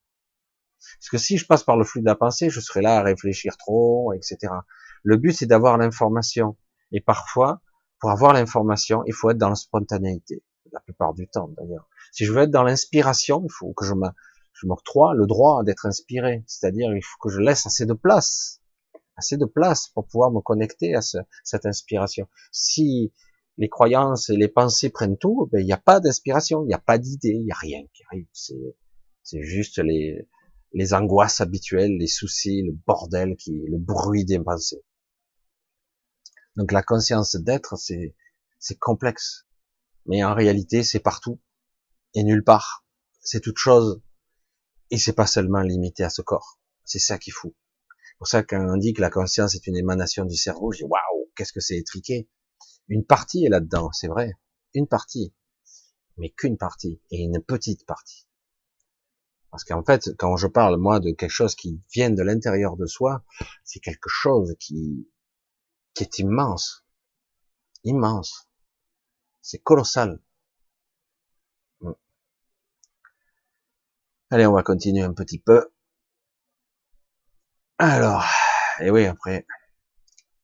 Parce 1.00 1.10
que 1.10 1.18
si 1.18 1.38
je 1.38 1.46
passe 1.46 1.64
par 1.64 1.78
le 1.78 1.84
flux 1.84 2.02
de 2.02 2.06
la 2.06 2.16
pensée, 2.16 2.50
je 2.50 2.60
serai 2.60 2.82
là 2.82 2.98
à 2.98 3.04
réfléchir 3.04 3.58
trop, 3.58 4.14
etc. 4.14 4.54
Le 5.04 5.18
but 5.18 5.34
c'est 5.34 5.46
d'avoir 5.46 5.78
l'information. 5.78 6.58
Et 6.92 7.02
parfois, 7.02 7.62
pour 8.00 8.12
avoir 8.12 8.34
l'information, 8.34 9.04
il 9.06 9.14
faut 9.14 9.30
être 9.32 9.38
dans 9.38 9.50
la 9.50 9.56
spontanéité, 9.56 10.44
la 10.78 10.82
plupart 10.82 11.14
du 11.16 11.28
temps 11.28 11.50
d'ailleurs. 11.58 11.90
Si 12.12 12.24
je 12.26 12.32
veux 12.32 12.44
être 12.44 12.52
dans 12.52 12.64
l'inspiration, 12.64 13.44
il 13.44 13.52
faut 13.52 13.74
que 13.74 13.84
je 13.84 13.94
m'octroie 14.66 15.16
le 15.16 15.26
droit 15.26 15.64
d'être 15.64 15.88
inspiré, 15.88 16.44
c'est-à-dire 16.46 16.94
il 16.96 17.04
faut 17.04 17.18
que 17.20 17.30
je 17.30 17.40
laisse 17.40 17.66
assez 17.66 17.86
de 17.86 17.94
place, 17.94 18.62
assez 19.16 19.38
de 19.38 19.46
place 19.46 19.88
pour 19.88 20.06
pouvoir 20.06 20.32
me 20.32 20.40
connecter 20.40 20.94
à 20.96 21.02
cette 21.02 21.66
inspiration. 21.66 22.28
Si 22.52 23.12
les 23.58 23.70
croyances 23.70 24.30
et 24.30 24.38
les 24.38 24.48
pensées 24.48 24.92
prennent 24.92 25.18
tout, 25.18 25.50
ben, 25.52 25.60
il 25.60 25.66
n'y 25.66 25.74
a 25.74 25.78
pas 25.78 26.00
d'inspiration, 26.00 26.64
il 26.64 26.68
n'y 26.68 26.76
a 26.76 26.80
pas 26.80 27.00
d'idée, 27.00 27.34
il 27.34 27.46
n'y 27.46 27.52
a 27.52 27.58
rien 27.60 27.82
qui 27.94 28.04
arrive. 28.12 28.28
C'est 28.32 29.42
juste 29.42 29.80
les, 29.80 30.30
les 30.74 30.94
angoisses 30.94 31.42
habituelles, 31.42 31.98
les 31.98 32.08
soucis, 32.08 32.62
le 32.62 32.74
bordel, 32.86 33.36
qui, 33.36 33.64
le 33.68 33.80
bruit 33.80 34.26
des 34.26 34.40
pensées. 34.40 34.84
Donc 36.56 36.72
la 36.72 36.84
conscience 36.84 37.36
d'être, 37.36 37.78
c'est 37.78 38.16
c'est 38.60 38.78
complexe, 38.78 39.47
mais 40.08 40.24
en 40.24 40.34
réalité, 40.34 40.84
c'est 40.84 41.00
partout 41.00 41.40
et 42.14 42.24
nulle 42.24 42.44
part. 42.44 42.86
C'est 43.22 43.42
toute 43.42 43.58
chose 43.58 44.02
et 44.90 44.98
c'est 44.98 45.14
pas 45.14 45.28
seulement 45.28 45.62
limité 45.62 46.04
à 46.04 46.10
ce 46.10 46.22
corps. 46.22 46.60
C'est 46.86 47.00
ça 47.00 47.18
qui 47.18 47.30
est 47.30 47.34
fou. 47.34 47.56
C'est 47.90 48.18
pour 48.18 48.28
ça 48.28 48.44
qu'on 48.44 48.78
dit 48.78 48.94
que 48.94 49.02
la 49.02 49.10
conscience 49.10 49.54
est 49.54 49.68
une 49.68 49.78
émanation 49.78 50.26
du 50.26 50.36
cerveau, 50.36 50.72
je 50.72 50.80
dis 50.80 50.84
waouh, 50.84 51.32
qu'est-ce 51.36 51.54
que 51.54 51.60
c'est 51.60 51.78
étriqué? 51.78 52.30
Une 52.88 53.06
partie 53.06 53.46
est 53.46 53.50
là-dedans, 53.50 53.92
c'est 53.92 54.08
vrai, 54.08 54.32
une 54.74 54.88
partie, 54.88 55.36
mais 56.18 56.32
qu'une 56.32 56.58
partie 56.58 57.02
et 57.12 57.18
une 57.18 57.44
petite 57.44 57.86
partie. 57.86 58.28
Parce 59.52 59.64
qu'en 59.64 59.84
fait, 59.84 60.16
quand 60.18 60.38
je 60.38 60.48
parle 60.48 60.78
moi 60.78 61.00
de 61.00 61.12
quelque 61.12 61.32
chose 61.32 61.56
qui 61.56 61.82
vient 61.94 62.10
de 62.10 62.22
l'intérieur 62.24 62.78
de 62.78 62.86
soi, 62.86 63.24
c'est 63.64 63.80
quelque 63.80 64.10
chose 64.10 64.56
qui 64.60 65.10
qui 65.94 66.04
est 66.04 66.20
immense, 66.20 66.86
immense. 67.84 68.47
C'est 69.42 69.60
colossal. 69.60 70.20
Mm. 71.82 71.92
Allez, 74.32 74.46
on 74.46 74.54
va 74.54 74.64
continuer 74.64 75.04
un 75.04 75.14
petit 75.14 75.40
peu. 75.40 75.72
Alors, 77.78 78.26
et 78.80 78.90
oui, 78.90 79.06
après, 79.06 79.46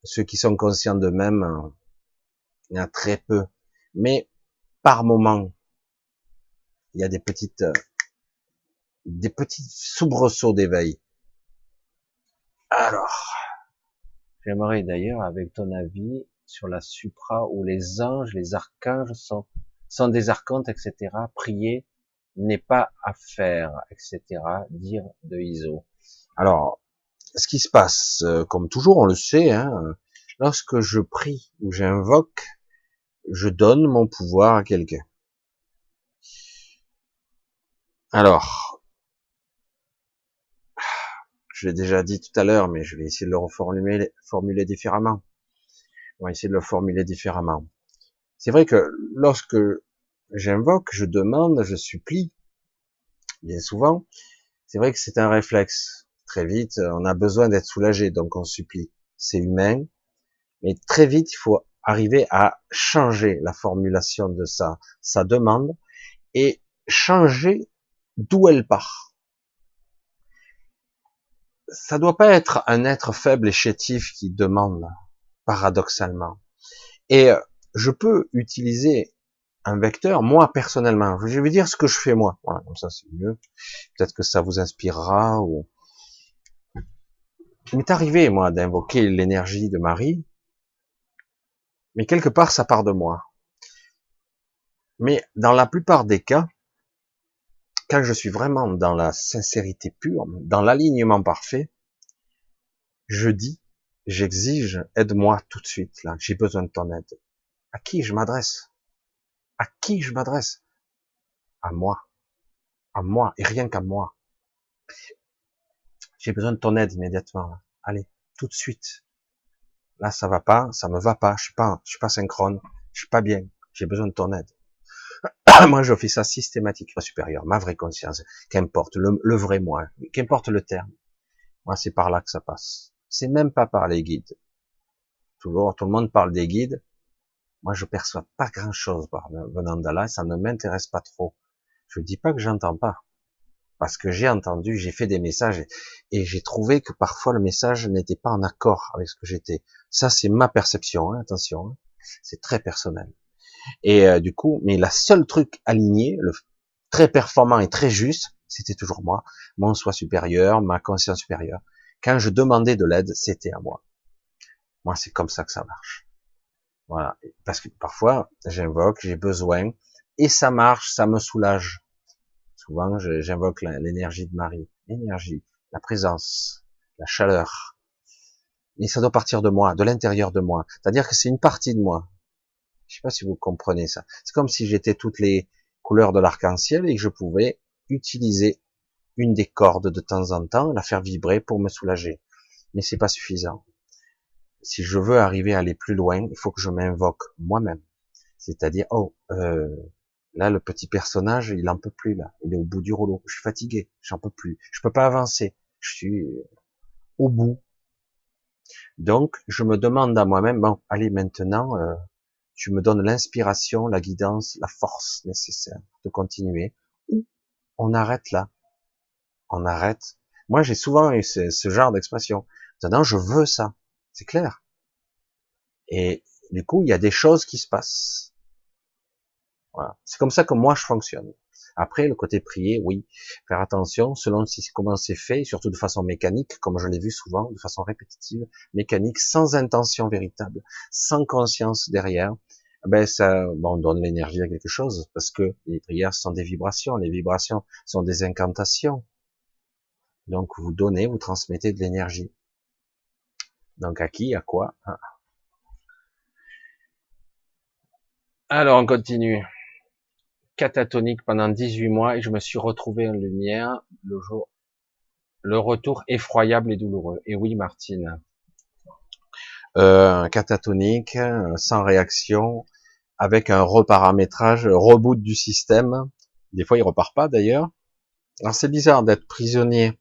ceux 0.03 0.23
qui 0.23 0.37
sont 0.37 0.55
conscients 0.55 0.95
d'eux-mêmes, 0.95 1.45
il 2.69 2.77
y 2.77 2.79
en 2.79 2.83
a 2.83 2.87
très 2.87 3.17
peu. 3.17 3.45
Mais 3.95 4.29
par 4.81 5.03
moment, 5.03 5.51
il 6.93 7.01
y 7.01 7.03
a 7.03 7.09
des 7.09 7.19
petites, 7.19 7.63
des 9.05 9.29
petits 9.29 9.63
soubresauts 9.67 10.53
d'éveil. 10.53 10.99
Alors, 12.69 13.33
J'aimerais 14.45 14.83
d'ailleurs, 14.83 15.21
avec 15.21 15.53
ton 15.53 15.71
avis, 15.71 16.25
sur 16.45 16.67
la 16.67 16.81
supra 16.81 17.47
où 17.47 17.63
les 17.63 18.01
anges, 18.01 18.33
les 18.33 18.53
archanges 18.53 19.13
sont, 19.13 19.45
sont 19.89 20.07
des 20.07 20.29
archontes, 20.29 20.69
etc. 20.69 21.11
Prier 21.35 21.85
n'est 22.35 22.57
pas 22.57 22.91
à 23.03 23.13
faire, 23.13 23.71
etc. 23.91 24.41
Dire 24.69 25.03
de 25.23 25.39
Iso. 25.39 25.85
Alors, 26.35 26.81
ce 27.35 27.47
qui 27.47 27.59
se 27.59 27.69
passe, 27.69 28.21
euh, 28.23 28.45
comme 28.45 28.69
toujours, 28.69 28.97
on 28.97 29.05
le 29.05 29.15
sait, 29.15 29.51
hein, 29.51 29.95
lorsque 30.39 30.79
je 30.79 30.99
prie 30.99 31.51
ou 31.61 31.71
j'invoque, 31.71 32.45
je 33.31 33.49
donne 33.49 33.87
mon 33.87 34.07
pouvoir 34.07 34.55
à 34.55 34.63
quelqu'un. 34.63 35.03
Alors, 38.11 38.81
je 41.53 41.67
l'ai 41.67 41.73
déjà 41.73 42.03
dit 42.03 42.19
tout 42.19 42.37
à 42.39 42.43
l'heure, 42.43 42.67
mais 42.67 42.83
je 42.83 42.95
vais 42.95 43.05
essayer 43.05 43.25
de 43.25 43.31
le 43.31 43.37
reformuler 43.37 44.13
formuler 44.25 44.65
différemment. 44.65 45.23
On 46.23 46.27
va 46.27 46.31
essayer 46.31 46.47
de 46.47 46.53
le 46.53 46.61
formuler 46.61 47.03
différemment. 47.03 47.67
C'est 48.37 48.51
vrai 48.51 48.65
que 48.65 48.89
lorsque 49.13 49.57
j'invoque, 50.31 50.87
je 50.93 51.03
demande, 51.03 51.61
je 51.65 51.75
supplie, 51.75 52.31
bien 53.41 53.59
souvent, 53.59 54.05
c'est 54.65 54.77
vrai 54.77 54.93
que 54.93 54.99
c'est 54.99 55.17
un 55.17 55.27
réflexe. 55.27 56.07
Très 56.25 56.45
vite, 56.45 56.79
on 56.93 57.03
a 57.03 57.13
besoin 57.13 57.49
d'être 57.49 57.65
soulagé, 57.65 58.09
donc 58.09 58.37
on 58.37 58.45
supplie. 58.45 58.89
C'est 59.17 59.39
humain, 59.39 59.83
mais 60.61 60.75
très 60.87 61.07
vite, 61.07 61.29
il 61.33 61.35
faut 61.35 61.67
arriver 61.83 62.25
à 62.29 62.61
changer 62.71 63.39
la 63.41 63.51
formulation 63.51 64.29
de 64.29 64.45
sa, 64.45 64.79
sa 65.01 65.25
demande 65.25 65.75
et 66.33 66.61
changer 66.87 67.69
d'où 68.15 68.47
elle 68.47 68.65
part 68.65 69.13
ça 71.67 71.97
doit 71.97 72.17
pas 72.17 72.31
être 72.31 72.63
un 72.67 72.85
être 72.85 73.13
faible 73.13 73.47
et 73.47 73.51
chétif 73.51 74.13
qui 74.13 74.29
demande, 74.29 74.85
paradoxalement. 75.45 76.39
Et 77.09 77.31
euh, 77.31 77.39
je 77.75 77.91
peux 77.91 78.29
utiliser 78.33 79.13
un 79.65 79.79
vecteur, 79.79 80.23
moi 80.23 80.51
personnellement. 80.53 81.17
Je 81.25 81.39
vais 81.39 81.49
dire 81.49 81.67
ce 81.67 81.75
que 81.75 81.87
je 81.87 81.97
fais 81.97 82.15
moi. 82.15 82.39
Voilà, 82.43 82.61
comme 82.65 82.75
ça 82.75 82.89
c'est 82.89 83.07
mieux. 83.13 83.39
Peut-être 83.97 84.13
que 84.13 84.23
ça 84.23 84.41
vous 84.41 84.59
inspirera. 84.59 85.41
Ou... 85.41 85.69
Il 87.71 87.77
m'est 87.77 87.91
arrivé 87.91 88.29
moi 88.29 88.51
d'invoquer 88.51 89.09
l'énergie 89.09 89.69
de 89.69 89.77
Marie, 89.77 90.25
mais 91.95 92.05
quelque 92.05 92.29
part 92.29 92.51
ça 92.51 92.65
part 92.65 92.83
de 92.83 92.91
moi. 92.91 93.23
Mais 94.99 95.23
dans 95.35 95.53
la 95.53 95.65
plupart 95.65 96.05
des 96.05 96.21
cas, 96.21 96.47
quand 97.89 98.03
je 98.03 98.13
suis 98.13 98.29
vraiment 98.29 98.67
dans 98.67 98.93
la 98.93 99.11
sincérité 99.11 99.91
pure, 99.99 100.25
dans 100.41 100.61
l'alignement 100.61 101.21
parfait, 101.21 101.71
je 103.07 103.29
dis, 103.29 103.61
j'exige, 104.07 104.83
aide-moi 104.95 105.41
tout 105.49 105.59
de 105.59 105.67
suite, 105.67 106.03
là, 106.03 106.15
j'ai 106.19 106.35
besoin 106.35 106.63
de 106.63 106.69
ton 106.69 106.91
aide. 106.93 107.19
À 107.71 107.79
qui 107.79 108.03
je 108.03 108.13
m'adresse? 108.13 108.69
À 109.57 109.65
qui 109.81 110.01
je 110.01 110.13
m'adresse? 110.13 110.63
À 111.61 111.71
moi. 111.71 112.07
à 112.93 113.01
moi, 113.01 113.33
et 113.37 113.43
rien 113.43 113.69
qu'à 113.69 113.81
moi. 113.81 114.15
J'ai 116.19 116.31
besoin 116.31 116.51
de 116.51 116.57
ton 116.57 116.75
aide 116.75 116.93
immédiatement. 116.93 117.57
Allez, 117.83 118.07
tout 118.37 118.47
de 118.47 118.53
suite. 118.53 119.03
Là, 119.99 120.11
ça 120.11 120.27
va 120.27 120.39
pas, 120.39 120.69
ça 120.71 120.89
me 120.89 120.99
va 120.99 121.15
pas, 121.15 121.35
je 121.37 121.45
suis 121.45 121.53
pas, 121.53 121.81
je 121.85 121.91
suis 121.91 121.99
pas 121.99 122.09
synchrone, 122.09 122.59
je 122.91 123.01
suis 123.01 123.09
pas 123.09 123.21
bien, 123.21 123.47
j'ai 123.73 123.85
besoin 123.85 124.07
de 124.07 124.13
ton 124.13 124.31
aide. 124.33 124.49
moi, 125.67 125.83
je 125.83 125.95
fais 125.95 126.07
ça 126.07 126.23
systématiquement 126.23 127.01
supérieur, 127.01 127.45
ma 127.45 127.59
vraie 127.59 127.75
conscience, 127.75 128.23
qu'importe 128.49 128.95
le, 128.95 129.19
le, 129.23 129.35
vrai 129.35 129.59
moi, 129.59 129.87
qu'importe 130.11 130.49
le 130.49 130.61
terme. 130.61 130.91
Moi, 131.65 131.75
c'est 131.75 131.91
par 131.91 132.09
là 132.09 132.21
que 132.21 132.29
ça 132.29 132.41
passe. 132.41 132.92
C'est 133.13 133.27
même 133.27 133.51
pas 133.51 133.67
par 133.67 133.87
les 133.87 134.01
guides. 134.01 134.35
Toujours, 135.37 135.75
tout 135.75 135.85
le 135.85 135.91
monde 135.91 136.11
parle 136.11 136.31
des 136.31 136.47
guides. 136.47 136.81
Moi, 137.61 137.75
je 137.75 137.85
perçois 137.85 138.25
pas 138.37 138.49
grand 138.49 138.71
chose 138.71 139.07
venant 139.53 139.77
de 139.77 140.07
ça 140.07 140.23
ne 140.23 140.35
m'intéresse 140.35 140.87
pas 140.87 140.99
trop. 140.99 141.35
Je 141.89 141.99
dis 141.99 142.17
pas 142.17 142.33
que 142.33 142.39
j'entends 142.39 142.75
pas. 142.75 143.03
Parce 143.77 143.97
que 143.97 144.09
j'ai 144.09 144.27
entendu, 144.29 144.79
j'ai 144.79 144.91
fait 144.91 145.05
des 145.05 145.19
messages 145.19 145.63
et 146.09 146.25
j'ai 146.25 146.41
trouvé 146.41 146.81
que 146.81 146.91
parfois 146.91 147.33
le 147.33 147.39
message 147.39 147.87
n'était 147.87 148.15
pas 148.15 148.31
en 148.31 148.41
accord 148.41 148.91
avec 148.95 149.07
ce 149.07 149.15
que 149.15 149.27
j'étais. 149.27 149.63
Ça, 149.91 150.09
c'est 150.09 150.29
ma 150.29 150.49
perception, 150.49 151.13
hein, 151.13 151.21
attention. 151.21 151.67
Hein. 151.67 151.77
C'est 152.23 152.41
très 152.41 152.59
personnel. 152.59 153.13
Et 153.83 154.07
euh, 154.07 154.19
du 154.19 154.33
coup, 154.33 154.59
mais 154.65 154.77
la 154.77 154.89
seule 154.89 155.27
truc 155.27 155.61
aligné, 155.65 156.17
le 156.19 156.31
très 156.89 157.07
performant 157.07 157.59
et 157.59 157.69
très 157.69 157.91
juste, 157.91 158.35
c'était 158.47 158.73
toujours 158.73 159.03
moi, 159.03 159.23
mon 159.57 159.75
soi 159.75 159.93
supérieur, 159.93 160.63
ma 160.63 160.79
conscience 160.79 161.19
supérieure. 161.19 161.61
Quand 162.03 162.19
je 162.19 162.29
demandais 162.29 162.75
de 162.75 162.85
l'aide, 162.85 163.13
c'était 163.13 163.53
à 163.53 163.59
moi. 163.59 163.83
Moi, 164.83 164.95
c'est 164.95 165.11
comme 165.11 165.29
ça 165.29 165.43
que 165.45 165.51
ça 165.51 165.63
marche. 165.63 166.07
Voilà. 166.89 167.17
Parce 167.45 167.61
que 167.61 167.69
parfois, 167.79 168.29
j'invoque, 168.45 168.99
j'ai 169.01 169.15
besoin, 169.15 169.71
et 170.17 170.27
ça 170.27 170.51
marche, 170.51 170.93
ça 170.93 171.07
me 171.07 171.19
soulage. 171.19 171.81
Souvent, 172.55 172.97
j'invoque 172.99 173.61
l'énergie 173.61 174.27
de 174.27 174.35
Marie, 174.35 174.69
l'énergie, 174.87 175.43
la 175.71 175.79
présence, 175.79 176.65
la 176.99 177.05
chaleur. 177.05 177.77
Et 178.79 178.87
ça 178.87 178.99
doit 178.99 179.11
partir 179.11 179.41
de 179.41 179.49
moi, 179.49 179.75
de 179.75 179.83
l'intérieur 179.83 180.31
de 180.31 180.39
moi. 180.39 180.65
C'est-à-dire 180.67 181.07
que 181.07 181.15
c'est 181.15 181.29
une 181.29 181.39
partie 181.39 181.73
de 181.73 181.81
moi. 181.81 182.09
Je 182.87 182.95
sais 182.95 183.01
pas 183.01 183.09
si 183.09 183.25
vous 183.25 183.35
comprenez 183.35 183.87
ça. 183.87 184.05
C'est 184.23 184.33
comme 184.33 184.47
si 184.49 184.67
j'étais 184.67 184.93
toutes 184.93 185.19
les 185.19 185.49
couleurs 185.81 186.11
de 186.11 186.19
l'arc-en-ciel 186.19 186.89
et 186.89 186.95
que 186.95 187.01
je 187.01 187.09
pouvais 187.09 187.59
utiliser 187.89 188.61
une 189.17 189.33
des 189.33 189.45
cordes 189.45 189.91
de 189.91 189.99
temps 190.01 190.31
en 190.31 190.47
temps, 190.47 190.71
la 190.73 190.81
faire 190.81 191.01
vibrer 191.01 191.39
pour 191.39 191.59
me 191.59 191.69
soulager. 191.69 192.21
Mais 192.73 192.81
c'est 192.81 192.97
pas 192.97 193.07
suffisant. 193.07 193.65
Si 194.61 194.83
je 194.83 194.97
veux 194.97 195.19
arriver 195.19 195.53
à 195.53 195.59
aller 195.59 195.75
plus 195.75 195.93
loin, 195.93 196.27
il 196.29 196.37
faut 196.37 196.51
que 196.51 196.61
je 196.61 196.69
m'invoque 196.69 197.23
moi-même. 197.37 197.81
C'est-à-dire, 198.37 198.85
oh, 198.89 199.15
euh, 199.31 199.75
là, 200.33 200.49
le 200.49 200.59
petit 200.59 200.87
personnage, 200.87 201.49
il 201.49 201.69
en 201.69 201.77
peut 201.77 201.91
plus, 201.91 202.15
là. 202.15 202.33
Il 202.43 202.53
est 202.53 202.57
au 202.57 202.63
bout 202.63 202.81
du 202.81 202.93
rouleau. 202.93 203.21
Je 203.27 203.33
suis 203.33 203.41
fatigué. 203.41 203.89
J'en 204.01 204.17
peux 204.17 204.29
plus. 204.29 204.57
Je 204.71 204.81
peux 204.81 204.91
pas 204.91 205.05
avancer. 205.05 205.55
Je 205.79 205.95
suis 205.95 206.25
au 207.17 207.29
bout. 207.29 207.61
Donc, 208.97 209.37
je 209.47 209.63
me 209.63 209.77
demande 209.77 210.17
à 210.17 210.25
moi-même, 210.25 210.61
bon, 210.61 210.81
allez, 210.89 211.09
maintenant, 211.09 211.75
euh, 211.77 211.93
tu 212.55 212.71
me 212.71 212.81
donnes 212.81 213.01
l'inspiration, 213.01 213.87
la 213.87 213.99
guidance, 213.99 214.57
la 214.61 214.67
force 214.67 215.23
nécessaire 215.25 215.79
de 216.05 216.09
continuer. 216.09 216.73
Ou 217.09 217.25
on 217.77 217.93
arrête 217.93 218.31
là. 218.31 218.49
On 219.55 219.65
arrête. 219.65 220.17
Moi, 220.49 220.63
j'ai 220.63 220.73
souvent 220.73 221.11
eu 221.11 221.21
ce, 221.21 221.51
ce 221.51 221.69
genre 221.69 221.91
d'expression. 221.91 222.47
Maintenant, 222.81 223.03
je 223.03 223.17
veux 223.17 223.45
ça. 223.45 223.75
C'est 224.11 224.25
clair. 224.25 224.63
Et 225.89 226.23
du 226.49 226.65
coup, 226.65 226.81
il 226.81 226.89
y 226.89 226.93
a 226.93 226.97
des 226.97 227.11
choses 227.11 227.45
qui 227.45 227.59
se 227.59 227.67
passent. 227.67 228.33
Voilà. 229.73 229.97
C'est 230.05 230.17
comme 230.17 230.31
ça 230.31 230.43
que 230.43 230.55
moi 230.55 230.73
je 230.73 230.83
fonctionne. 230.83 231.33
Après, 231.75 232.07
le 232.07 232.15
côté 232.15 232.39
prier, 232.39 232.81
oui, 232.83 233.05
faire 233.47 233.59
attention 233.59 234.15
selon 234.15 234.45
si, 234.45 234.63
comment 234.73 234.95
c'est 234.95 235.15
fait, 235.15 235.43
surtout 235.43 235.69
de 235.69 235.77
façon 235.77 236.01
mécanique, 236.01 236.57
comme 236.59 236.79
je 236.79 236.87
l'ai 236.87 236.99
vu 236.99 237.11
souvent, 237.11 237.51
de 237.51 237.59
façon 237.59 237.83
répétitive, 237.83 238.45
mécanique, 238.73 239.19
sans 239.19 239.55
intention 239.55 240.07
véritable, 240.09 240.61
sans 240.91 241.25
conscience 241.25 241.89
derrière. 241.91 242.33
Ben 242.87 243.05
ça, 243.05 243.45
bon, 243.55 243.75
on 243.75 243.77
donne 243.77 244.01
l'énergie 244.01 244.41
à 244.41 244.47
quelque 244.47 244.67
chose, 244.67 245.09
parce 245.13 245.31
que 245.31 245.55
les 245.67 245.79
prières 245.79 246.13
sont 246.13 246.31
des 246.31 246.43
vibrations, 246.43 246.97
les 246.97 247.09
vibrations 247.09 247.63
sont 247.85 248.03
des 248.03 248.23
incantations. 248.23 249.03
Donc 250.27 250.49
vous 250.57 250.71
donnez, 250.71 251.07
vous 251.07 251.17
transmettez 251.17 251.73
de 251.73 251.79
l'énergie. 251.79 252.31
Donc 253.77 253.99
à 254.01 254.07
qui, 254.07 254.35
à 254.35 254.41
quoi 254.41 254.75
ah. 254.85 254.97
Alors 258.49 258.79
on 258.79 258.85
continue 258.85 259.43
catatonique 260.55 261.23
pendant 261.23 261.49
18 261.49 261.89
mois 261.89 262.17
et 262.17 262.21
je 262.21 262.29
me 262.29 262.39
suis 262.39 262.59
retrouvé 262.59 263.09
en 263.09 263.13
lumière 263.13 263.81
le 264.03 264.19
jour, 264.19 264.49
le 265.41 265.57
retour 265.57 266.03
effroyable 266.07 266.71
et 266.71 266.77
douloureux. 266.77 267.21
Et 267.25 267.35
oui, 267.35 267.55
Martine, 267.55 268.21
euh, 269.77 270.29
catatonique, 270.29 271.17
sans 271.55 271.83
réaction, 271.83 272.65
avec 273.17 273.49
un 273.49 273.63
reparamétrage, 273.63 274.67
reboot 274.67 275.19
du 275.19 275.35
système. 275.35 276.09
Des 276.53 276.63
fois, 276.63 276.77
il 276.77 276.83
repart 276.83 277.15
pas 277.15 277.27
d'ailleurs. 277.27 277.69
Alors 278.41 278.53
c'est 278.55 278.69
bizarre 278.69 279.03
d'être 279.03 279.27
prisonnier 279.27 279.99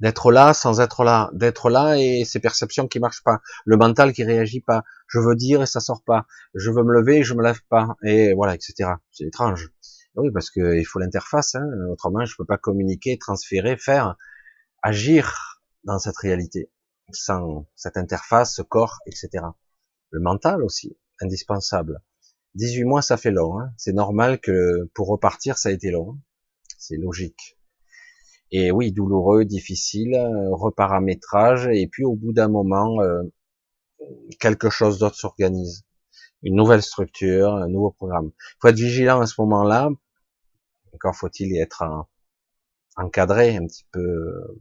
d'être 0.00 0.30
là 0.32 0.54
sans 0.54 0.80
être 0.80 1.04
là, 1.04 1.30
d'être 1.32 1.70
là 1.70 1.98
et 1.98 2.24
ces 2.24 2.40
perceptions 2.40 2.86
qui 2.86 3.00
marchent 3.00 3.22
pas, 3.22 3.40
le 3.64 3.76
mental 3.76 4.12
qui 4.12 4.24
réagit 4.24 4.60
pas, 4.60 4.84
je 5.08 5.18
veux 5.18 5.34
dire 5.34 5.62
et 5.62 5.66
ça 5.66 5.80
sort 5.80 6.02
pas, 6.04 6.26
je 6.54 6.70
veux 6.70 6.84
me 6.84 6.92
lever 6.92 7.18
et 7.18 7.22
je 7.24 7.34
me 7.34 7.42
lève 7.42 7.60
pas, 7.68 7.96
et 8.04 8.32
voilà, 8.34 8.54
etc. 8.54 8.90
C'est 9.10 9.24
étrange. 9.24 9.70
Oui, 10.14 10.30
parce 10.32 10.50
qu'il 10.50 10.86
faut 10.86 10.98
l'interface, 10.98 11.54
hein. 11.54 11.66
autrement 11.90 12.24
je 12.24 12.34
peux 12.36 12.44
pas 12.44 12.58
communiquer, 12.58 13.18
transférer, 13.18 13.76
faire, 13.76 14.16
agir 14.82 15.60
dans 15.84 15.98
cette 15.98 16.16
réalité, 16.16 16.70
sans 17.12 17.66
cette 17.76 17.96
interface, 17.96 18.54
ce 18.54 18.62
corps, 18.62 18.98
etc. 19.06 19.44
Le 20.10 20.20
mental 20.20 20.62
aussi, 20.62 20.96
indispensable. 21.20 22.00
18 22.54 22.84
mois, 22.84 23.02
ça 23.02 23.16
fait 23.16 23.30
long. 23.30 23.60
Hein. 23.60 23.72
C'est 23.76 23.92
normal 23.92 24.40
que 24.40 24.90
pour 24.94 25.08
repartir, 25.08 25.58
ça 25.58 25.68
a 25.68 25.72
été 25.72 25.90
long. 25.90 26.18
C'est 26.78 26.96
logique. 26.96 27.57
Et 28.50 28.70
oui, 28.70 28.92
douloureux, 28.92 29.44
difficile, 29.44 30.14
euh, 30.14 30.54
reparamétrage, 30.54 31.68
et 31.68 31.86
puis 31.86 32.04
au 32.04 32.14
bout 32.14 32.32
d'un 32.32 32.48
moment, 32.48 33.00
euh, 33.02 33.22
quelque 34.40 34.70
chose 34.70 34.98
d'autre 34.98 35.16
s'organise. 35.16 35.84
Une 36.42 36.56
nouvelle 36.56 36.82
structure, 36.82 37.54
un 37.54 37.68
nouveau 37.68 37.90
programme. 37.90 38.30
Il 38.36 38.56
faut 38.60 38.68
être 38.68 38.76
vigilant 38.76 39.20
à 39.20 39.26
ce 39.26 39.40
moment-là. 39.40 39.90
Encore 40.94 41.14
faut-il 41.14 41.56
être 41.58 42.06
encadré, 42.96 43.56
un 43.56 43.66
petit 43.66 43.86
peu 43.92 44.00
euh, 44.00 44.56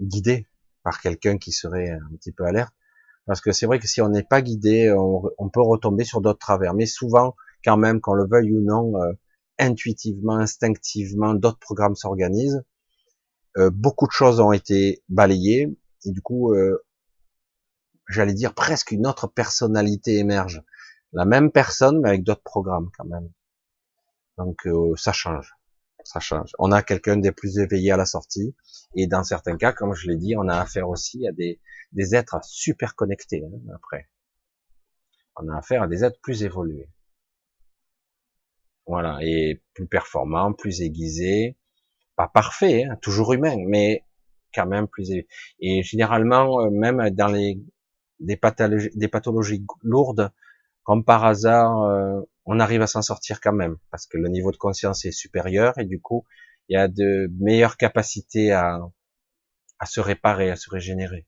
guidé 0.00 0.46
par 0.84 1.00
quelqu'un 1.00 1.38
qui 1.38 1.52
serait 1.52 1.90
un 1.90 2.16
petit 2.16 2.32
peu 2.32 2.44
alerte. 2.44 2.72
Parce 3.26 3.40
que 3.40 3.52
c'est 3.52 3.66
vrai 3.66 3.78
que 3.78 3.86
si 3.88 4.00
on 4.00 4.08
n'est 4.08 4.24
pas 4.24 4.42
guidé, 4.42 4.92
on, 4.92 5.48
peut 5.48 5.62
retomber 5.62 6.04
sur 6.04 6.20
d'autres 6.20 6.40
travers. 6.40 6.74
Mais 6.74 6.86
souvent, 6.86 7.36
quand 7.64 7.76
même, 7.76 8.00
qu'on 8.00 8.14
le 8.14 8.26
veuille 8.26 8.52
ou 8.52 8.60
non, 8.60 8.94
intuitivement, 9.62 10.36
instinctivement, 10.36 11.34
d'autres 11.34 11.58
programmes 11.58 11.96
s'organisent. 11.96 12.64
Euh, 13.58 13.70
beaucoup 13.70 14.06
de 14.06 14.12
choses 14.12 14.40
ont 14.40 14.52
été 14.52 15.02
balayées 15.08 15.76
et 16.04 16.10
du 16.10 16.22
coup, 16.22 16.54
euh, 16.54 16.84
j'allais 18.08 18.34
dire 18.34 18.54
presque 18.54 18.92
une 18.92 19.06
autre 19.06 19.26
personnalité 19.26 20.18
émerge. 20.18 20.62
La 21.12 21.24
même 21.26 21.50
personne 21.50 22.00
mais 22.00 22.08
avec 22.08 22.24
d'autres 22.24 22.42
programmes 22.42 22.90
quand 22.96 23.04
même. 23.04 23.30
Donc 24.38 24.66
euh, 24.66 24.94
ça 24.96 25.12
change, 25.12 25.54
ça 26.04 26.20
change. 26.20 26.52
On 26.58 26.72
a 26.72 26.82
quelqu'un 26.82 27.16
des 27.16 27.32
plus 27.32 27.58
éveillés 27.58 27.92
à 27.92 27.96
la 27.96 28.06
sortie 28.06 28.54
et 28.94 29.06
dans 29.06 29.22
certains 29.22 29.56
cas, 29.56 29.72
comme 29.72 29.94
je 29.94 30.08
l'ai 30.08 30.16
dit, 30.16 30.34
on 30.36 30.48
a 30.48 30.58
affaire 30.58 30.88
aussi 30.88 31.26
à 31.28 31.32
des, 31.32 31.60
êtres 32.14 32.38
super 32.44 32.96
connectés 32.96 33.44
hein, 33.44 33.72
après. 33.74 34.08
On 35.36 35.48
a 35.48 35.58
affaire 35.58 35.82
à 35.82 35.88
des 35.88 36.04
êtres 36.04 36.18
plus 36.22 36.42
évolués. 36.42 36.88
Voilà, 38.86 39.18
et 39.22 39.62
plus 39.74 39.86
performant, 39.86 40.52
plus 40.52 40.82
aiguisé, 40.82 41.56
pas 42.16 42.28
parfait, 42.28 42.84
hein, 42.84 42.96
toujours 43.02 43.32
humain, 43.32 43.56
mais 43.66 44.04
quand 44.54 44.66
même 44.66 44.88
plus 44.88 45.10
aiguisé. 45.10 45.28
Et 45.60 45.82
généralement, 45.82 46.62
euh, 46.62 46.70
même 46.70 47.10
dans 47.10 47.28
les 47.28 47.60
des 48.20 48.36
pathologies, 48.36 48.90
des 48.94 49.08
pathologies 49.08 49.64
lourdes, 49.82 50.32
comme 50.84 51.04
par 51.04 51.24
hasard, 51.24 51.82
euh, 51.82 52.20
on 52.46 52.60
arrive 52.60 52.82
à 52.82 52.86
s'en 52.86 53.02
sortir 53.02 53.40
quand 53.40 53.52
même, 53.52 53.78
parce 53.90 54.06
que 54.06 54.18
le 54.18 54.28
niveau 54.28 54.52
de 54.52 54.56
conscience 54.56 55.04
est 55.04 55.12
supérieur 55.12 55.78
et 55.78 55.84
du 55.84 56.00
coup, 56.00 56.24
il 56.68 56.74
y 56.74 56.76
a 56.76 56.88
de 56.88 57.30
meilleures 57.40 57.76
capacités 57.76 58.52
à, 58.52 58.80
à 59.78 59.86
se 59.86 60.00
réparer, 60.00 60.50
à 60.50 60.56
se 60.56 60.70
régénérer. 60.70 61.26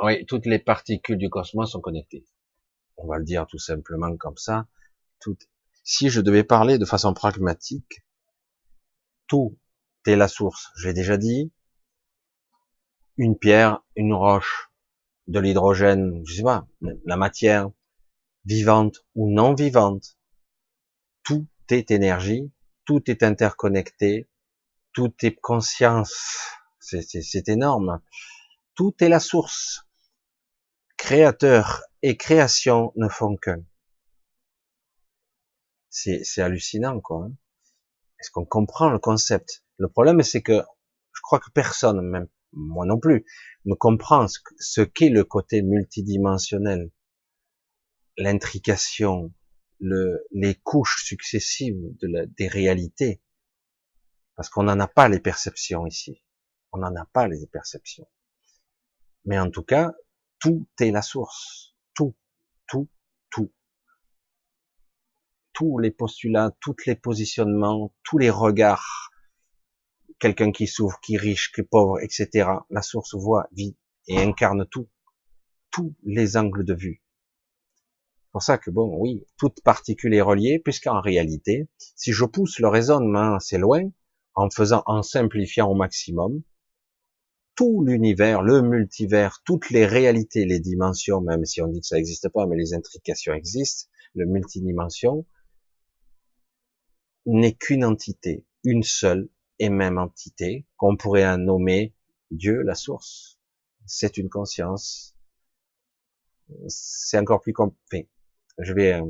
Oui, 0.00 0.26
toutes 0.26 0.46
les 0.46 0.58
particules 0.58 1.16
du 1.16 1.30
cosmos 1.30 1.70
sont 1.70 1.80
connectées 1.80 2.24
on 2.96 3.06
va 3.06 3.18
le 3.18 3.24
dire 3.24 3.46
tout 3.46 3.58
simplement 3.58 4.16
comme 4.16 4.36
ça, 4.36 4.66
tout, 5.20 5.36
si 5.84 6.08
je 6.08 6.20
devais 6.20 6.44
parler 6.44 6.78
de 6.78 6.84
façon 6.84 7.14
pragmatique, 7.14 8.02
tout 9.26 9.58
est 10.06 10.16
la 10.16 10.28
source. 10.28 10.70
J'ai 10.76 10.92
déjà 10.92 11.16
dit, 11.16 11.52
une 13.16 13.38
pierre, 13.38 13.82
une 13.96 14.14
roche, 14.14 14.70
de 15.28 15.38
l'hydrogène, 15.38 16.22
je 16.26 16.34
sais 16.34 16.42
pas, 16.42 16.66
la 17.04 17.16
matière, 17.16 17.70
vivante 18.44 19.04
ou 19.14 19.30
non 19.30 19.54
vivante, 19.54 20.18
tout 21.22 21.46
est 21.70 21.90
énergie, 21.90 22.50
tout 22.84 23.08
est 23.10 23.22
interconnecté, 23.22 24.28
tout 24.92 25.14
est 25.22 25.36
conscience, 25.36 26.50
c'est 26.80 27.48
énorme, 27.48 28.00
tout 28.74 28.94
est 29.00 29.08
la 29.08 29.20
source. 29.20 29.86
Créateur 30.96 31.82
et 32.02 32.16
création 32.16 32.92
ne 32.96 33.08
font 33.08 33.36
qu'un. 33.36 33.64
C'est 35.90 36.38
hallucinant, 36.38 37.00
quoi. 37.00 37.26
Hein. 37.26 37.36
Est-ce 38.18 38.30
qu'on 38.30 38.44
comprend 38.44 38.90
le 38.90 38.98
concept? 38.98 39.64
Le 39.78 39.88
problème, 39.88 40.22
c'est 40.22 40.42
que 40.42 40.62
je 41.12 41.20
crois 41.22 41.40
que 41.40 41.50
personne, 41.50 42.00
même 42.00 42.28
moi 42.52 42.86
non 42.86 42.98
plus, 42.98 43.24
ne 43.64 43.74
comprend 43.74 44.26
ce 44.58 44.80
qu'est 44.82 45.08
le 45.08 45.24
côté 45.24 45.62
multidimensionnel, 45.62 46.90
l'intrication, 48.16 49.32
le, 49.80 50.26
les 50.30 50.54
couches 50.54 51.04
successives 51.04 51.80
de 52.00 52.08
la, 52.08 52.26
des 52.26 52.48
réalités, 52.48 53.22
parce 54.36 54.48
qu'on 54.48 54.64
n'en 54.64 54.80
a 54.80 54.88
pas 54.88 55.08
les 55.08 55.20
perceptions 55.20 55.86
ici. 55.86 56.22
On 56.72 56.78
n'en 56.78 56.94
a 56.96 57.04
pas 57.06 57.28
les 57.28 57.46
perceptions. 57.46 58.08
Mais 59.24 59.38
en 59.38 59.50
tout 59.50 59.62
cas, 59.62 59.92
tout 60.38 60.66
est 60.80 60.90
la 60.90 61.02
source. 61.02 61.71
Tout, 62.72 62.88
tout. 63.30 63.52
Tous 65.52 65.76
les 65.76 65.90
postulats, 65.90 66.56
tous 66.58 66.74
les 66.86 66.94
positionnements, 66.94 67.94
tous 68.02 68.16
les 68.16 68.30
regards. 68.30 69.10
Quelqu'un 70.18 70.52
qui 70.52 70.66
souffre, 70.66 70.98
qui 71.02 71.16
est 71.16 71.18
riche, 71.18 71.52
qui 71.52 71.60
est 71.60 71.64
pauvre, 71.64 72.00
etc. 72.00 72.48
La 72.70 72.80
source 72.80 73.14
voit, 73.14 73.46
vit 73.52 73.76
et 74.06 74.22
incarne 74.22 74.64
tout. 74.70 74.88
Tous 75.70 75.94
les 76.02 76.38
angles 76.38 76.64
de 76.64 76.72
vue. 76.72 77.04
C'est 78.22 78.32
pour 78.32 78.42
ça 78.42 78.56
que 78.56 78.70
bon, 78.70 78.96
oui, 78.98 79.26
toute 79.36 79.60
particule 79.62 80.14
est 80.14 80.22
reliée, 80.22 80.58
puisqu'en 80.58 81.02
réalité, 81.02 81.68
si 81.76 82.14
je 82.14 82.24
pousse 82.24 82.58
le 82.58 82.68
raisonnement 82.68 83.34
assez 83.34 83.58
loin, 83.58 83.82
en 84.32 84.48
faisant, 84.48 84.82
en 84.86 85.02
simplifiant 85.02 85.68
au 85.68 85.74
maximum, 85.74 86.42
tout 87.54 87.82
l'univers, 87.84 88.42
le 88.42 88.62
multivers, 88.62 89.42
toutes 89.44 89.70
les 89.70 89.86
réalités, 89.86 90.44
les 90.44 90.60
dimensions, 90.60 91.20
même 91.20 91.44
si 91.44 91.60
on 91.60 91.68
dit 91.68 91.80
que 91.80 91.86
ça 91.86 91.96
n'existe 91.96 92.28
pas, 92.28 92.46
mais 92.46 92.56
les 92.56 92.74
intrications 92.74 93.34
existent, 93.34 93.90
le 94.14 94.26
multidimension, 94.26 95.26
n'est 97.26 97.54
qu'une 97.54 97.84
entité, 97.84 98.44
une 98.64 98.82
seule 98.82 99.28
et 99.58 99.68
même 99.68 99.98
entité, 99.98 100.66
qu'on 100.76 100.96
pourrait 100.96 101.36
nommer 101.36 101.94
Dieu, 102.30 102.62
la 102.62 102.74
source. 102.74 103.38
C'est 103.86 104.16
une 104.16 104.28
conscience. 104.28 105.14
C'est 106.68 107.18
encore 107.18 107.40
plus 107.40 107.52
compliqué. 107.52 108.08
Je 108.58 108.72
vais, 108.72 108.94
euh, 108.94 109.06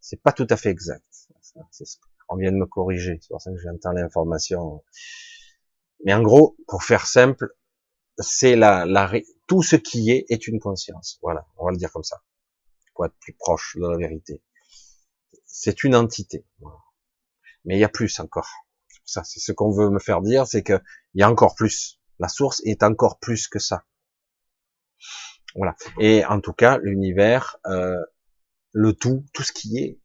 c'est 0.00 0.20
pas 0.20 0.32
tout 0.32 0.46
à 0.50 0.56
fait 0.56 0.70
exact. 0.70 1.04
On 2.28 2.36
vient 2.36 2.52
de 2.52 2.56
me 2.56 2.66
corriger, 2.66 3.18
c'est 3.20 3.28
pour 3.28 3.40
ça 3.40 3.50
que 3.50 3.58
j'entends 3.58 3.92
l'information. 3.92 4.82
Mais 6.04 6.12
en 6.14 6.22
gros, 6.22 6.56
pour 6.66 6.82
faire 6.82 7.06
simple, 7.06 7.54
c'est 8.18 8.56
la, 8.56 8.86
la, 8.86 9.10
tout 9.46 9.62
ce 9.62 9.76
qui 9.76 10.10
est 10.10 10.26
est 10.28 10.46
une 10.46 10.60
conscience. 10.60 11.18
Voilà, 11.22 11.46
on 11.56 11.66
va 11.66 11.72
le 11.72 11.76
dire 11.76 11.92
comme 11.92 12.04
ça, 12.04 12.22
pour 12.94 13.06
être 13.06 13.16
plus 13.20 13.34
proche 13.34 13.76
de 13.76 13.86
la 13.86 13.96
vérité. 13.96 14.42
C'est 15.46 15.84
une 15.84 15.94
entité. 15.94 16.46
Mais 17.64 17.76
il 17.76 17.80
y 17.80 17.84
a 17.84 17.88
plus 17.88 18.18
encore. 18.20 18.50
Ça, 19.04 19.22
c'est 19.24 19.40
ce 19.40 19.52
qu'on 19.52 19.70
veut 19.70 19.90
me 19.90 19.98
faire 19.98 20.22
dire, 20.22 20.46
c'est 20.46 20.62
que 20.62 20.80
il 21.14 21.20
y 21.20 21.22
a 21.22 21.30
encore 21.30 21.54
plus. 21.54 22.00
La 22.18 22.28
source 22.28 22.62
est 22.64 22.82
encore 22.82 23.18
plus 23.18 23.48
que 23.48 23.58
ça. 23.58 23.84
Voilà. 25.54 25.76
Et 26.00 26.24
en 26.24 26.40
tout 26.40 26.52
cas, 26.52 26.78
l'univers, 26.78 27.58
euh, 27.66 28.02
le 28.72 28.92
tout, 28.92 29.24
tout 29.32 29.42
ce 29.42 29.52
qui 29.52 29.78
est, 29.78 30.00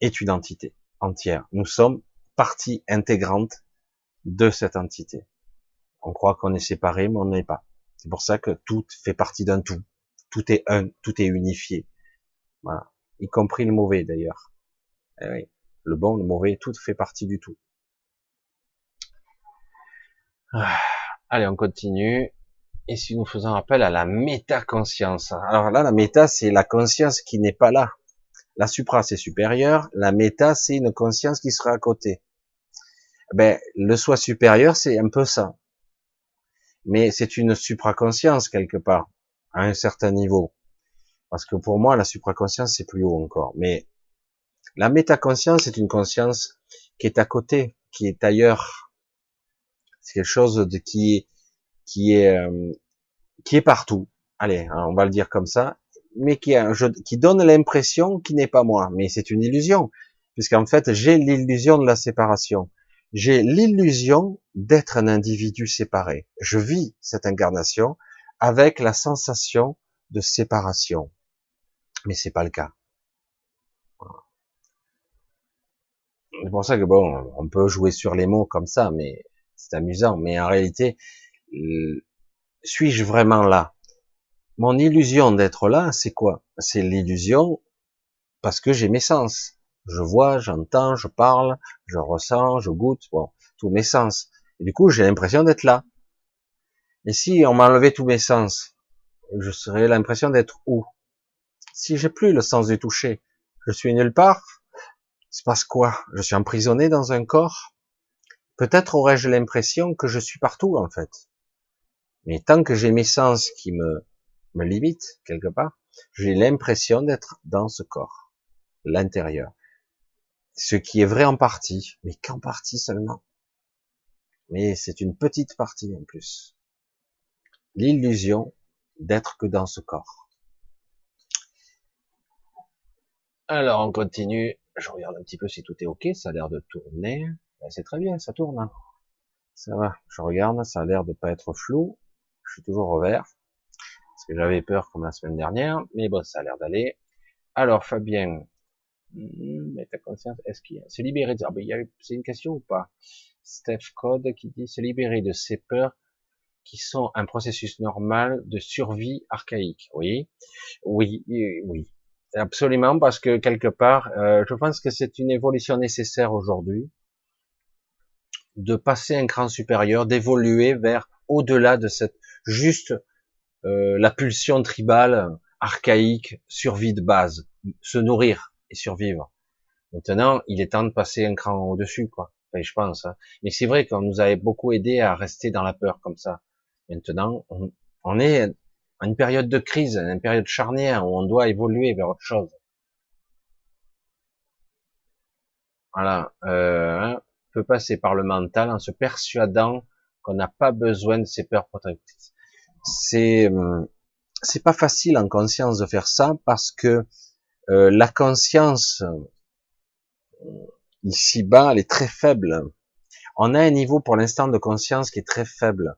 est 0.00 0.20
une 0.20 0.30
entité 0.30 0.74
entière. 1.00 1.46
Nous 1.52 1.66
sommes 1.66 2.02
partie 2.36 2.82
intégrante 2.88 3.62
de 4.24 4.50
cette 4.50 4.76
entité. 4.76 5.26
On 6.02 6.12
croit 6.12 6.36
qu'on 6.36 6.54
est 6.54 6.58
séparé, 6.58 7.08
mais 7.08 7.18
on 7.18 7.26
n'est 7.26 7.44
pas. 7.44 7.64
C'est 7.96 8.08
pour 8.08 8.22
ça 8.22 8.38
que 8.38 8.52
tout 8.64 8.86
fait 9.04 9.14
partie 9.14 9.44
d'un 9.44 9.60
tout. 9.60 9.82
Tout 10.30 10.50
est 10.50 10.62
un, 10.66 10.88
tout 11.02 11.20
est 11.20 11.26
unifié. 11.26 11.86
Voilà. 12.62 12.90
Y 13.18 13.28
compris 13.28 13.64
le 13.64 13.72
mauvais 13.72 14.04
d'ailleurs. 14.04 14.52
Eh 15.20 15.48
le 15.84 15.96
bon, 15.96 16.16
le 16.16 16.24
mauvais, 16.24 16.58
tout 16.60 16.72
fait 16.74 16.94
partie 16.94 17.26
du 17.26 17.40
tout. 17.40 17.56
Ah. 20.52 20.76
Allez, 21.28 21.46
on 21.46 21.56
continue. 21.56 22.32
Et 22.88 22.96
si 22.96 23.16
nous 23.16 23.24
faisons 23.24 23.54
appel 23.54 23.82
à 23.82 23.90
la 23.90 24.04
métaconscience? 24.04 25.32
Alors 25.48 25.70
là, 25.70 25.82
la 25.82 25.92
méta, 25.92 26.26
c'est 26.26 26.50
la 26.50 26.64
conscience 26.64 27.20
qui 27.20 27.38
n'est 27.38 27.52
pas 27.52 27.70
là. 27.70 27.92
La 28.56 28.66
supra, 28.66 29.02
c'est 29.02 29.16
supérieur. 29.16 29.88
La 29.92 30.10
méta, 30.10 30.54
c'est 30.54 30.76
une 30.76 30.92
conscience 30.92 31.40
qui 31.40 31.52
sera 31.52 31.70
à 31.70 31.78
côté. 31.78 32.20
Ben, 33.32 33.60
le 33.76 33.96
soi 33.96 34.16
supérieur, 34.16 34.74
c'est 34.74 34.98
un 34.98 35.08
peu 35.08 35.24
ça. 35.24 35.54
Mais 36.84 37.10
c'est 37.10 37.36
une 37.36 37.54
supraconscience 37.54 38.48
quelque 38.48 38.76
part, 38.76 39.10
à 39.52 39.64
un 39.64 39.74
certain 39.74 40.12
niveau. 40.12 40.52
Parce 41.28 41.44
que 41.44 41.56
pour 41.56 41.78
moi, 41.78 41.96
la 41.96 42.04
supraconscience, 42.04 42.76
c'est 42.76 42.86
plus 42.86 43.04
haut 43.04 43.22
encore. 43.22 43.52
Mais 43.56 43.86
la 44.76 44.88
métaconscience, 44.88 45.62
c'est 45.64 45.76
une 45.76 45.88
conscience 45.88 46.60
qui 46.98 47.06
est 47.06 47.18
à 47.18 47.24
côté, 47.24 47.76
qui 47.92 48.06
est 48.06 48.24
ailleurs. 48.24 48.92
C'est 50.00 50.14
quelque 50.14 50.24
chose 50.24 50.56
de 50.56 50.78
qui 50.78 51.16
est, 51.16 51.28
qui 51.86 52.14
est, 52.14 52.36
euh, 52.36 52.72
qui 53.44 53.56
est 53.56 53.62
partout. 53.62 54.08
Allez, 54.38 54.66
hein, 54.70 54.86
on 54.88 54.94
va 54.94 55.04
le 55.04 55.10
dire 55.10 55.28
comme 55.28 55.46
ça 55.46 55.78
mais 56.16 56.36
qui, 56.36 56.54
qui 57.04 57.18
donne 57.18 57.42
l'impression 57.42 58.20
qu'il 58.20 58.36
n'est 58.36 58.46
pas 58.46 58.64
moi. 58.64 58.90
Mais 58.94 59.08
c'est 59.08 59.30
une 59.30 59.42
illusion, 59.42 59.90
puisqu'en 60.34 60.66
fait, 60.66 60.92
j'ai 60.92 61.18
l'illusion 61.18 61.78
de 61.78 61.86
la 61.86 61.96
séparation. 61.96 62.70
J'ai 63.12 63.42
l'illusion 63.42 64.40
d'être 64.54 64.96
un 64.96 65.08
individu 65.08 65.66
séparé. 65.66 66.28
Je 66.40 66.58
vis 66.58 66.94
cette 67.00 67.26
incarnation 67.26 67.96
avec 68.38 68.78
la 68.78 68.92
sensation 68.92 69.76
de 70.10 70.20
séparation. 70.20 71.10
Mais 72.06 72.14
c'est 72.14 72.30
pas 72.30 72.44
le 72.44 72.50
cas. 72.50 72.72
C'est 76.42 76.50
pour 76.50 76.64
ça 76.64 76.78
que 76.78 76.84
bon, 76.84 77.32
on 77.36 77.48
peut 77.48 77.68
jouer 77.68 77.90
sur 77.90 78.14
les 78.14 78.26
mots 78.26 78.46
comme 78.46 78.66
ça, 78.66 78.90
mais 78.90 79.24
c'est 79.56 79.76
amusant. 79.76 80.16
Mais 80.16 80.40
en 80.40 80.46
réalité, 80.46 80.96
suis-je 82.62 83.04
vraiment 83.04 83.42
là? 83.42 83.74
Mon 84.56 84.78
illusion 84.78 85.32
d'être 85.32 85.68
là, 85.68 85.90
c'est 85.92 86.12
quoi? 86.12 86.44
C'est 86.58 86.82
l'illusion 86.82 87.60
parce 88.40 88.60
que 88.60 88.72
j'ai 88.72 88.88
mes 88.88 89.00
sens. 89.00 89.59
Je 89.86 90.02
vois, 90.02 90.38
j'entends, 90.38 90.96
je 90.96 91.08
parle, 91.08 91.58
je 91.86 91.98
ressens, 91.98 92.60
je 92.60 92.70
goûte, 92.70 93.02
bon, 93.12 93.30
tous 93.58 93.70
mes 93.70 93.82
sens. 93.82 94.30
Et 94.58 94.64
du 94.64 94.72
coup, 94.72 94.88
j'ai 94.88 95.02
l'impression 95.02 95.42
d'être 95.42 95.62
là. 95.62 95.84
Et 97.06 97.12
si 97.12 97.44
on 97.46 97.54
m'enlevait 97.54 97.92
tous 97.92 98.04
mes 98.04 98.18
sens, 98.18 98.74
je 99.38 99.50
serais 99.50 99.88
l'impression 99.88 100.30
d'être 100.30 100.60
où? 100.66 100.84
Si 101.72 101.96
j'ai 101.96 102.10
plus 102.10 102.32
le 102.32 102.42
sens 102.42 102.66
du 102.66 102.78
toucher, 102.78 103.22
je 103.66 103.72
suis 103.72 103.94
nulle 103.94 104.12
part. 104.12 104.62
C'est 105.30 105.44
parce 105.44 105.64
quoi? 105.64 105.98
Je 106.14 106.22
suis 106.22 106.34
emprisonné 106.34 106.88
dans 106.88 107.12
un 107.12 107.24
corps? 107.24 107.74
Peut-être 108.56 108.94
aurais-je 108.94 109.28
l'impression 109.28 109.94
que 109.94 110.08
je 110.08 110.18
suis 110.18 110.38
partout 110.38 110.76
en 110.76 110.90
fait. 110.90 111.10
Mais 112.26 112.40
tant 112.40 112.62
que 112.62 112.74
j'ai 112.74 112.92
mes 112.92 113.04
sens 113.04 113.50
qui 113.56 113.72
me 113.72 114.04
me 114.54 114.64
limite 114.64 115.02
quelque 115.24 115.48
part, 115.48 115.78
j'ai 116.12 116.34
l'impression 116.34 117.02
d'être 117.02 117.40
dans 117.44 117.68
ce 117.68 117.82
corps, 117.82 118.32
l'intérieur. 118.84 119.52
Ce 120.62 120.76
qui 120.76 121.00
est 121.00 121.06
vrai 121.06 121.24
en 121.24 121.38
partie, 121.38 121.96
mais 122.04 122.12
qu'en 122.16 122.38
partie 122.38 122.76
seulement. 122.76 123.22
Mais 124.50 124.74
c'est 124.74 125.00
une 125.00 125.16
petite 125.16 125.56
partie 125.56 125.90
en 125.98 126.04
plus. 126.04 126.54
L'illusion 127.76 128.52
d'être 128.98 129.38
que 129.38 129.46
dans 129.46 129.64
ce 129.64 129.80
corps. 129.80 130.28
Alors 133.48 133.88
on 133.88 133.90
continue. 133.90 134.54
Je 134.76 134.90
regarde 134.90 135.16
un 135.18 135.22
petit 135.22 135.38
peu 135.38 135.48
si 135.48 135.62
tout 135.62 135.74
est 135.80 135.86
ok. 135.86 136.08
Ça 136.12 136.28
a 136.28 136.32
l'air 136.32 136.50
de 136.50 136.62
tourner. 136.68 137.24
Ben, 137.62 137.70
c'est 137.70 137.82
très 137.82 137.98
bien, 137.98 138.18
ça 138.18 138.34
tourne. 138.34 138.58
Hein. 138.58 138.70
Ça 139.54 139.74
va. 139.76 139.96
Je 140.10 140.20
regarde, 140.20 140.62
ça 140.64 140.82
a 140.82 140.84
l'air 140.84 141.04
de 141.04 141.14
pas 141.14 141.30
être 141.30 141.54
flou. 141.54 141.98
Je 142.44 142.52
suis 142.52 142.62
toujours 142.64 142.90
au 142.90 143.00
vert 143.00 143.24
parce 143.24 144.26
que 144.26 144.34
j'avais 144.36 144.60
peur 144.60 144.90
comme 144.90 145.04
la 145.04 145.12
semaine 145.12 145.38
dernière, 145.38 145.78
mais 145.94 146.10
bon, 146.10 146.22
ça 146.22 146.40
a 146.40 146.42
l'air 146.42 146.58
d'aller. 146.58 146.98
Alors, 147.54 147.86
Fabien, 147.86 148.46
mais 149.14 149.86
ta 149.86 149.98
conscience, 149.98 150.38
est-ce 150.44 150.62
qu'il 150.62 150.76
y 150.76 150.80
a, 150.80 150.88
se 150.88 151.02
libérer 151.02 151.34
de, 151.34 151.44
ah, 151.44 151.50
ben, 151.50 151.88
c'est 152.00 152.14
une 152.14 152.22
question 152.22 152.52
ou 152.52 152.60
pas? 152.60 152.90
Steph 153.42 153.92
Code 153.94 154.26
qui 154.36 154.50
dit 154.50 154.68
se 154.68 154.80
libérer 154.80 155.22
de 155.22 155.32
ces 155.32 155.56
peurs 155.56 155.96
qui 156.64 156.76
sont 156.76 157.10
un 157.14 157.26
processus 157.26 157.80
normal 157.80 158.42
de 158.44 158.58
survie 158.58 159.24
archaïque. 159.28 159.88
Oui, 159.94 160.28
oui, 160.84 161.24
oui, 161.64 161.88
absolument, 162.34 162.98
parce 162.98 163.18
que 163.18 163.38
quelque 163.38 163.68
part, 163.68 164.10
euh, 164.16 164.44
je 164.48 164.54
pense 164.54 164.80
que 164.80 164.90
c'est 164.90 165.18
une 165.18 165.30
évolution 165.30 165.78
nécessaire 165.78 166.32
aujourd'hui 166.32 166.90
de 168.56 168.76
passer 168.76 169.16
un 169.16 169.26
cran 169.26 169.48
supérieur, 169.48 170.06
d'évoluer 170.06 170.74
vers 170.74 171.08
au-delà 171.28 171.76
de 171.76 171.88
cette 171.88 172.16
juste 172.46 172.94
euh, 173.64 173.98
la 173.98 174.10
pulsion 174.10 174.62
tribale, 174.62 175.38
archaïque, 175.60 176.40
survie 176.48 176.94
de 176.94 177.00
base, 177.00 177.48
se 177.80 177.98
nourrir 177.98 178.49
et 178.70 178.74
survivre. 178.74 179.32
Maintenant, 179.92 180.40
il 180.46 180.60
est 180.60 180.72
temps 180.72 180.84
de 180.84 180.90
passer 180.90 181.26
un 181.26 181.34
cran 181.34 181.56
au-dessus, 181.70 182.08
quoi. 182.08 182.32
Enfin, 182.52 182.62
je 182.62 182.72
pense. 182.72 183.04
Hein. 183.04 183.16
Mais 183.42 183.50
c'est 183.50 183.66
vrai 183.66 183.86
qu'on 183.86 184.02
nous 184.02 184.20
avait 184.20 184.36
beaucoup 184.36 184.72
aidé 184.72 185.00
à 185.00 185.14
rester 185.14 185.50
dans 185.50 185.62
la 185.62 185.72
peur 185.72 186.00
comme 186.00 186.16
ça. 186.16 186.42
Maintenant, 186.88 187.44
on, 187.48 187.72
on 188.04 188.18
est 188.20 188.52
à 189.00 189.06
une 189.06 189.16
période 189.16 189.48
de 189.48 189.58
crise, 189.58 189.96
à 189.96 190.12
une 190.12 190.20
période 190.20 190.46
charnière 190.46 191.06
où 191.06 191.18
on 191.18 191.24
doit 191.24 191.48
évoluer 191.48 191.94
vers 191.94 192.08
autre 192.08 192.20
chose. 192.20 192.50
Voilà, 195.92 196.32
euh, 196.44 196.98
hein, 197.00 197.20
on 197.20 197.52
peut 197.52 197.64
passer 197.64 197.96
par 197.96 198.14
le 198.14 198.22
mental 198.22 198.70
en 198.70 198.78
se 198.78 198.92
persuadant 198.92 199.84
qu'on 200.22 200.34
n'a 200.34 200.48
pas 200.58 200.70
besoin 200.70 201.18
de 201.18 201.24
ces 201.24 201.44
peurs 201.44 201.66
protectrices. 201.68 202.32
C'est 202.84 203.48
hum, 203.48 203.88
c'est 204.42 204.62
pas 204.62 204.72
facile 204.72 205.18
en 205.18 205.28
conscience 205.28 205.78
de 205.78 205.86
faire 205.86 206.06
ça 206.06 206.34
parce 206.44 206.70
que 206.70 207.06
euh, 207.70 207.90
la 207.92 208.08
conscience 208.08 209.02
ici-bas, 211.04 211.72
elle 211.72 211.78
est 211.78 211.88
très 211.88 212.08
faible. 212.08 212.70
On 213.36 213.54
a 213.54 213.60
un 213.60 213.70
niveau 213.70 214.00
pour 214.00 214.16
l'instant 214.16 214.48
de 214.48 214.58
conscience 214.58 215.10
qui 215.10 215.18
est 215.18 215.26
très 215.26 215.44
faible. 215.44 215.96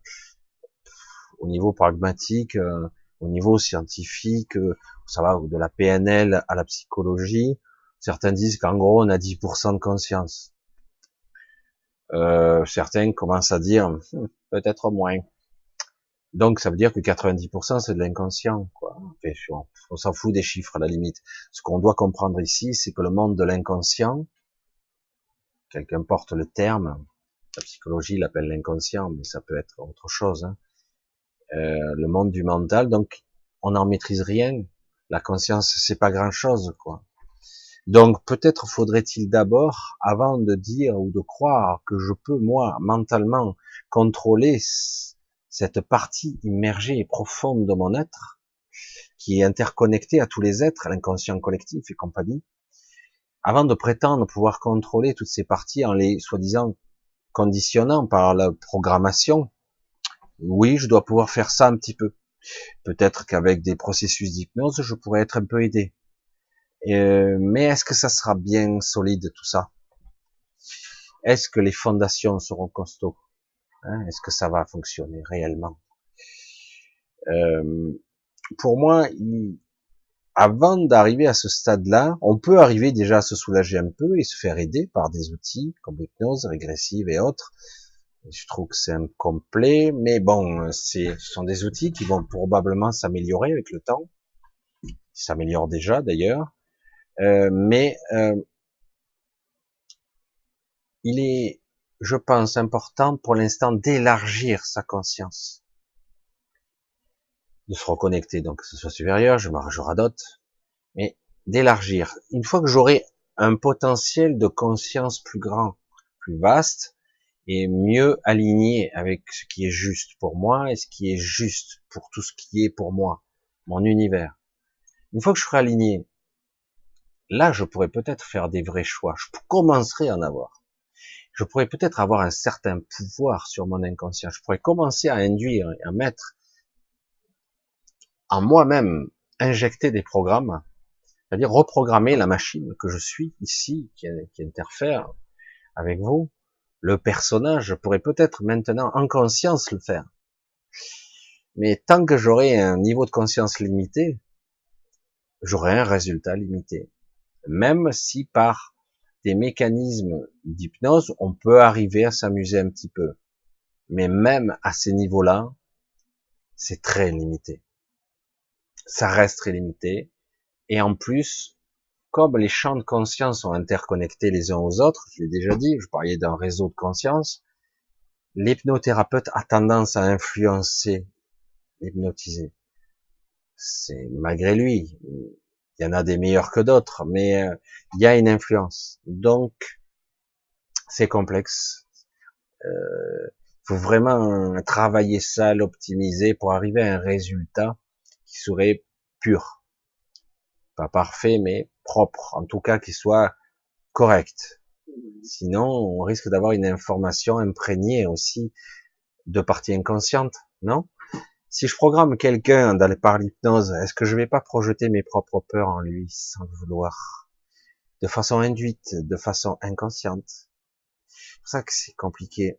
Au 1.39 1.49
niveau 1.49 1.73
pragmatique, 1.73 2.57
euh, 2.57 2.89
au 3.21 3.29
niveau 3.29 3.59
scientifique, 3.59 4.57
euh, 4.57 4.77
ça 5.07 5.23
va 5.23 5.39
de 5.43 5.57
la 5.57 5.69
PNL 5.69 6.45
à 6.47 6.55
la 6.55 6.65
psychologie. 6.65 7.59
Certains 7.99 8.33
disent 8.33 8.59
qu'en 8.59 8.77
gros, 8.77 9.03
on 9.03 9.09
a 9.09 9.19
10% 9.19 9.73
de 9.73 9.79
conscience. 9.79 10.55
Euh, 12.13 12.65
certains 12.67 13.13
commencent 13.13 13.53
à 13.53 13.59
dire 13.59 13.89
hmm, 13.89 14.27
peut-être 14.51 14.91
moins. 14.91 15.17
Donc 16.33 16.61
ça 16.61 16.71
veut 16.71 16.77
dire 16.77 16.93
que 16.93 17.01
90% 17.01 17.81
c'est 17.81 17.95
de 17.95 17.99
l'inconscient. 17.99 18.71
Quoi. 18.75 18.97
on 19.91 19.97
s'en 19.97 20.13
fout 20.13 20.33
des 20.33 20.43
chiffres 20.43 20.77
à 20.77 20.79
la 20.79 20.87
limite. 20.87 21.19
Ce 21.51 21.61
qu'on 21.63 21.79
doit 21.79 21.95
comprendre 21.95 22.41
ici, 22.41 22.75
c'est 22.75 22.93
que 22.93 23.03
le 23.03 23.11
monde 23.11 23.37
de 23.37 23.45
l'inconscient, 23.45 24.27
quelqu'un 25.71 26.03
porte 26.03 26.33
le 26.33 26.47
terme, 26.47 27.05
la 27.57 27.63
psychologie 27.63 28.17
l'appelle 28.17 28.49
l'inconscient, 28.49 29.11
mais 29.11 29.25
ça 29.25 29.41
peut 29.43 29.59
être 29.59 29.79
autre 29.79 30.09
chose. 30.09 30.45
Hein. 30.45 30.57
Euh, 31.55 31.95
le 31.97 32.09
monde 32.09 32.31
du 32.31 32.45
mental, 32.45 32.89
donc 32.89 33.25
on 33.61 33.73
n'en 33.73 33.85
maîtrise 33.85 34.23
rien. 34.23 34.65
La 35.11 35.21
conscience, 35.21 35.75
c'est 35.77 35.99
pas 35.99 36.11
grand-chose, 36.11 36.75
quoi. 36.79 37.05
Donc 37.87 38.25
peut-être 38.25 38.67
faudrait-il 38.67 39.29
d'abord, 39.29 39.99
avant 40.01 40.39
de 40.39 40.55
dire 40.55 40.99
ou 40.99 41.11
de 41.11 41.21
croire 41.21 41.83
que 41.85 41.99
je 41.99 42.13
peux 42.25 42.39
moi 42.39 42.77
mentalement 42.81 43.57
contrôler 43.91 44.61
cette 45.53 45.83
partie 45.83 46.41
immergée 46.45 46.99
et 46.99 47.05
profonde 47.05 47.67
de 47.67 47.75
mon 47.75 47.95
être, 47.95 48.41
qui 49.19 49.41
est 49.41 49.45
interconnectée 49.45 50.19
à 50.19 50.27
tous 50.27 50.41
les 50.41 50.65
êtres, 50.65 50.89
l'inconscient 50.89 51.39
collectif 51.41 51.85
et 51.91 51.95
compagnie, 51.95 52.43
avant 53.43 53.67
de 53.67 53.75
prétendre 53.75 54.27
pouvoir 54.27 54.61
contrôler 54.61 55.13
toutes 55.13 55.29
ces 55.29 55.45
parties 55.45 55.85
en 55.85 55.93
les 55.93 56.19
soi-disant 56.21 56.75
conditionnant 57.33 58.07
par 58.07 58.35
la 58.35 58.51
programmation, 58.51 59.51
oui, 60.39 60.79
je 60.79 60.89
dois 60.89 61.05
pouvoir 61.05 61.29
faire 61.29 61.51
ça 61.51 61.69
un 61.69 61.77
petit 61.77 61.95
peu. 61.95 62.17
Peut-être 62.83 63.27
qu'avec 63.27 63.61
des 63.61 63.77
processus 63.77 64.33
d'hypnose, 64.33 64.81
je 64.81 64.95
pourrais 64.95 65.21
être 65.21 65.37
un 65.37 65.45
peu 65.45 65.63
aidé. 65.63 65.95
Euh, 66.89 67.37
mais 67.39 67.65
est-ce 67.65 67.85
que 67.85 67.95
ça 67.95 68.09
sera 68.09 68.35
bien 68.35 68.81
solide 68.81 69.31
tout 69.35 69.45
ça? 69.45 69.71
Est-ce 71.25 71.51
que 71.51 71.61
les 71.61 71.73
fondations 71.73 72.39
seront 72.39 72.69
costauds? 72.69 73.19
Hein 73.83 74.05
Est-ce 74.07 74.21
que 74.23 74.31
ça 74.31 74.49
va 74.49 74.65
fonctionner 74.67 75.23
réellement? 75.29 75.79
Euh, 77.29 77.93
Pour 78.59 78.79
moi, 78.79 79.09
avant 80.35 80.77
d'arriver 80.79 81.27
à 81.27 81.35
ce 81.35 81.49
stade-là, 81.49 82.17
on 82.21 82.39
peut 82.39 82.59
arriver 82.59 82.93
déjà 82.93 83.19
à 83.19 83.23
se 83.23 83.37
soulager 83.37 83.79
un 83.79 83.91
peu 83.91 84.19
et 84.19 84.25
se 84.25 84.37
faire 84.37 84.59
aider 84.59 84.91
par 84.93 85.11
des 85.11 85.31
outils 85.31 85.75
comme 85.83 85.99
l'hypnose 85.99 86.47
régressive 86.47 87.09
et 87.09 87.19
autres. 87.19 87.53
Je 88.31 88.47
trouve 88.47 88.69
que 88.69 88.77
c'est 88.77 88.93
incomplet, 88.93 89.93
mais 89.93 90.21
bon, 90.21 90.71
ce 90.71 91.17
sont 91.19 91.43
des 91.43 91.65
outils 91.65 91.93
qui 91.93 92.05
vont 92.05 92.25
probablement 92.25 92.93
s'améliorer 92.93 93.53
avec 93.53 93.71
le 93.73 93.81
temps. 93.81 94.09
Ils 94.85 94.97
s'améliorent 95.13 95.69
déjà 95.69 96.03
d'ailleurs. 96.03 96.55
Euh, 97.21 97.51
mais 97.53 97.97
euh, 98.13 98.37
il 101.05 101.19
est, 101.21 101.62
je 102.03 102.17
pense, 102.17 102.57
important 102.57 103.17
pour 103.17 103.37
l'instant 103.37 103.71
d'élargir 103.71 104.67
sa 104.67 104.83
conscience 104.83 105.63
de 107.69 107.75
se 107.75 107.85
reconnecter, 107.85 108.41
donc 108.41 108.59
que 108.59 108.67
ce 108.67 108.77
soit 108.77 108.91
supérieur, 108.91 109.39
je 109.39 109.49
me 109.49 109.57
radote, 109.57 110.41
mais 110.97 111.17
d'élargir. 111.47 112.13
Une 112.31 112.43
fois 112.43 112.61
que 112.61 112.67
j'aurai 112.67 113.05
un 113.37 113.55
potentiel 113.55 114.37
de 114.37 114.49
conscience 114.49 115.21
plus 115.21 115.39
grand, 115.39 115.79
plus 116.19 116.39
vaste, 116.39 116.97
et 117.47 117.69
mieux 117.69 118.19
aligné 118.25 118.93
avec 118.95 119.23
ce 119.31 119.45
qui 119.47 119.67
est 119.67 119.71
juste 119.71 120.13
pour 120.19 120.37
moi 120.37 120.71
et 120.71 120.77
ce 120.77 120.89
qui 120.89 121.13
est 121.13 121.19
juste 121.19 121.83
pour 121.89 122.09
tout 122.13 122.23
ce 122.23 122.33
qui 122.37 122.65
est 122.65 122.71
pour 122.71 122.93
moi, 122.93 123.23
mon 123.67 123.85
univers. 123.85 124.35
Une 125.13 125.21
fois 125.21 125.33
que 125.33 125.39
je 125.39 125.45
serai 125.45 125.59
aligné, 125.59 126.05
là, 127.31 127.53
je 127.53 127.65
pourrais 127.65 127.89
peut-être 127.89 128.25
faire 128.25 128.49
des 128.49 128.63
vrais 128.63 128.85
choix. 128.85 129.15
Je 129.17 129.27
commencerai 129.47 130.09
à 130.09 130.17
en 130.17 130.23
avoir. 130.23 130.62
Je 131.33 131.45
pourrais 131.45 131.67
peut-être 131.67 132.01
avoir 132.01 132.21
un 132.21 132.31
certain 132.31 132.81
pouvoir 132.97 133.47
sur 133.47 133.67
mon 133.67 133.83
inconscient. 133.83 134.31
Je 134.31 134.41
pourrais 134.43 134.59
commencer 134.59 135.09
à 135.09 135.17
induire, 135.17 135.67
à 135.85 135.93
mettre 135.93 136.37
en 138.29 138.43
moi-même 138.43 139.09
injecter 139.41 139.91
des 139.91 140.03
programmes, 140.03 140.63
c'est-à-dire 141.29 141.51
reprogrammer 141.51 142.17
la 142.17 142.27
machine 142.27 142.75
que 142.79 142.89
je 142.89 142.99
suis 142.99 143.35
ici, 143.41 143.91
qui, 143.97 144.07
interfère 144.41 145.09
avec 145.75 145.99
vous. 146.01 146.31
Le 146.81 146.99
personnage 146.99 147.75
pourrait 147.77 148.01
peut-être 148.01 148.43
maintenant 148.43 148.91
en 148.95 149.07
conscience 149.07 149.71
le 149.71 149.79
faire. 149.79 150.05
Mais 151.57 151.83
tant 151.87 152.05
que 152.05 152.17
j'aurai 152.17 152.59
un 152.59 152.77
niveau 152.77 153.05
de 153.05 153.11
conscience 153.11 153.61
limité, 153.61 154.21
j'aurai 155.43 155.79
un 155.79 155.85
résultat 155.85 156.37
limité. 156.37 156.91
Même 157.47 157.93
si 157.93 158.25
par 158.25 158.72
des 159.25 159.35
mécanismes 159.35 160.27
d'hypnose, 160.45 161.15
on 161.19 161.33
peut 161.33 161.61
arriver 161.61 162.05
à 162.05 162.11
s'amuser 162.11 162.59
un 162.59 162.71
petit 162.71 162.89
peu. 162.89 163.15
Mais 163.89 164.09
même 164.09 164.57
à 164.63 164.73
ces 164.73 164.93
niveaux-là, 164.93 165.55
c'est 166.57 166.83
très 166.83 167.11
limité 167.11 167.63
ça 168.87 169.09
reste 169.09 169.39
très 169.39 169.53
limité. 169.53 170.11
Et 170.69 170.81
en 170.81 170.95
plus, 170.95 171.59
comme 172.11 172.37
les 172.37 172.49
champs 172.49 172.77
de 172.77 172.83
conscience 172.83 173.43
sont 173.43 173.53
interconnectés 173.53 174.31
les 174.31 174.51
uns 174.51 174.59
aux 174.59 174.81
autres, 174.81 175.07
je 175.13 175.23
l'ai 175.23 175.29
déjà 175.29 175.57
dit, 175.57 175.77
je 175.81 175.89
parlais 175.89 176.17
d'un 176.17 176.37
réseau 176.37 176.69
de 176.69 176.75
conscience, 176.75 177.43
l'hypnothérapeute 178.35 179.29
a 179.33 179.45
tendance 179.45 179.97
à 179.97 180.03
influencer 180.03 181.07
l'hypnotisé. 181.81 182.53
C'est 183.57 184.09
malgré 184.13 184.55
lui. 184.55 184.99
Il 185.79 185.85
y 185.85 185.87
en 185.87 185.93
a 185.93 186.03
des 186.03 186.19
meilleurs 186.19 186.51
que 186.51 186.61
d'autres, 186.61 187.05
mais 187.07 187.43
euh, 187.43 187.55
il 187.95 188.03
y 188.03 188.07
a 188.07 188.17
une 188.17 188.29
influence. 188.29 189.01
Donc, 189.07 189.53
c'est 190.89 191.09
complexe. 191.09 191.87
Il 192.65 192.69
euh, 192.69 193.29
faut 193.65 193.77
vraiment 193.77 194.55
travailler 194.67 195.21
ça, 195.21 195.55
l'optimiser 195.55 196.35
pour 196.35 196.53
arriver 196.53 196.83
à 196.83 196.97
un 196.97 196.99
résultat 196.99 197.77
qui 198.27 198.39
serait 198.39 198.85
pur. 199.21 199.63
Pas 200.77 200.89
parfait, 200.89 201.39
mais 201.43 201.71
propre. 201.85 202.35
En 202.35 202.45
tout 202.45 202.61
cas, 202.61 202.79
qui 202.79 202.93
soit 202.93 203.35
correct. 203.93 204.61
Sinon, 205.23 205.67
on 205.67 206.03
risque 206.03 206.29
d'avoir 206.29 206.53
une 206.53 206.67
information 206.67 207.39
imprégnée 207.39 208.07
aussi 208.07 208.53
de 209.27 209.41
partie 209.41 209.75
inconsciente, 209.75 210.35
non? 210.63 210.89
Si 211.53 211.69
je 211.69 211.77
programme 211.77 212.17
quelqu'un 212.17 212.77
par 212.97 213.19
l'hypnose, 213.19 213.73
est-ce 213.85 213.95
que 213.95 214.05
je 214.05 214.17
vais 214.17 214.27
pas 214.27 214.41
projeter 214.41 214.89
mes 214.89 215.05
propres 215.05 215.45
peurs 215.49 215.69
en 215.69 215.81
lui 215.81 216.09
sans 216.11 216.43
le 216.43 216.57
vouloir? 216.59 217.29
De 218.01 218.09
façon 218.09 218.41
induite, 218.41 218.95
de 218.95 219.17
façon 219.17 219.59
inconsciente. 219.63 220.49
C'est 221.07 221.39
pour 221.39 221.49
ça 221.49 221.63
que 221.63 221.73
c'est 221.73 221.95
compliqué. 221.95 222.59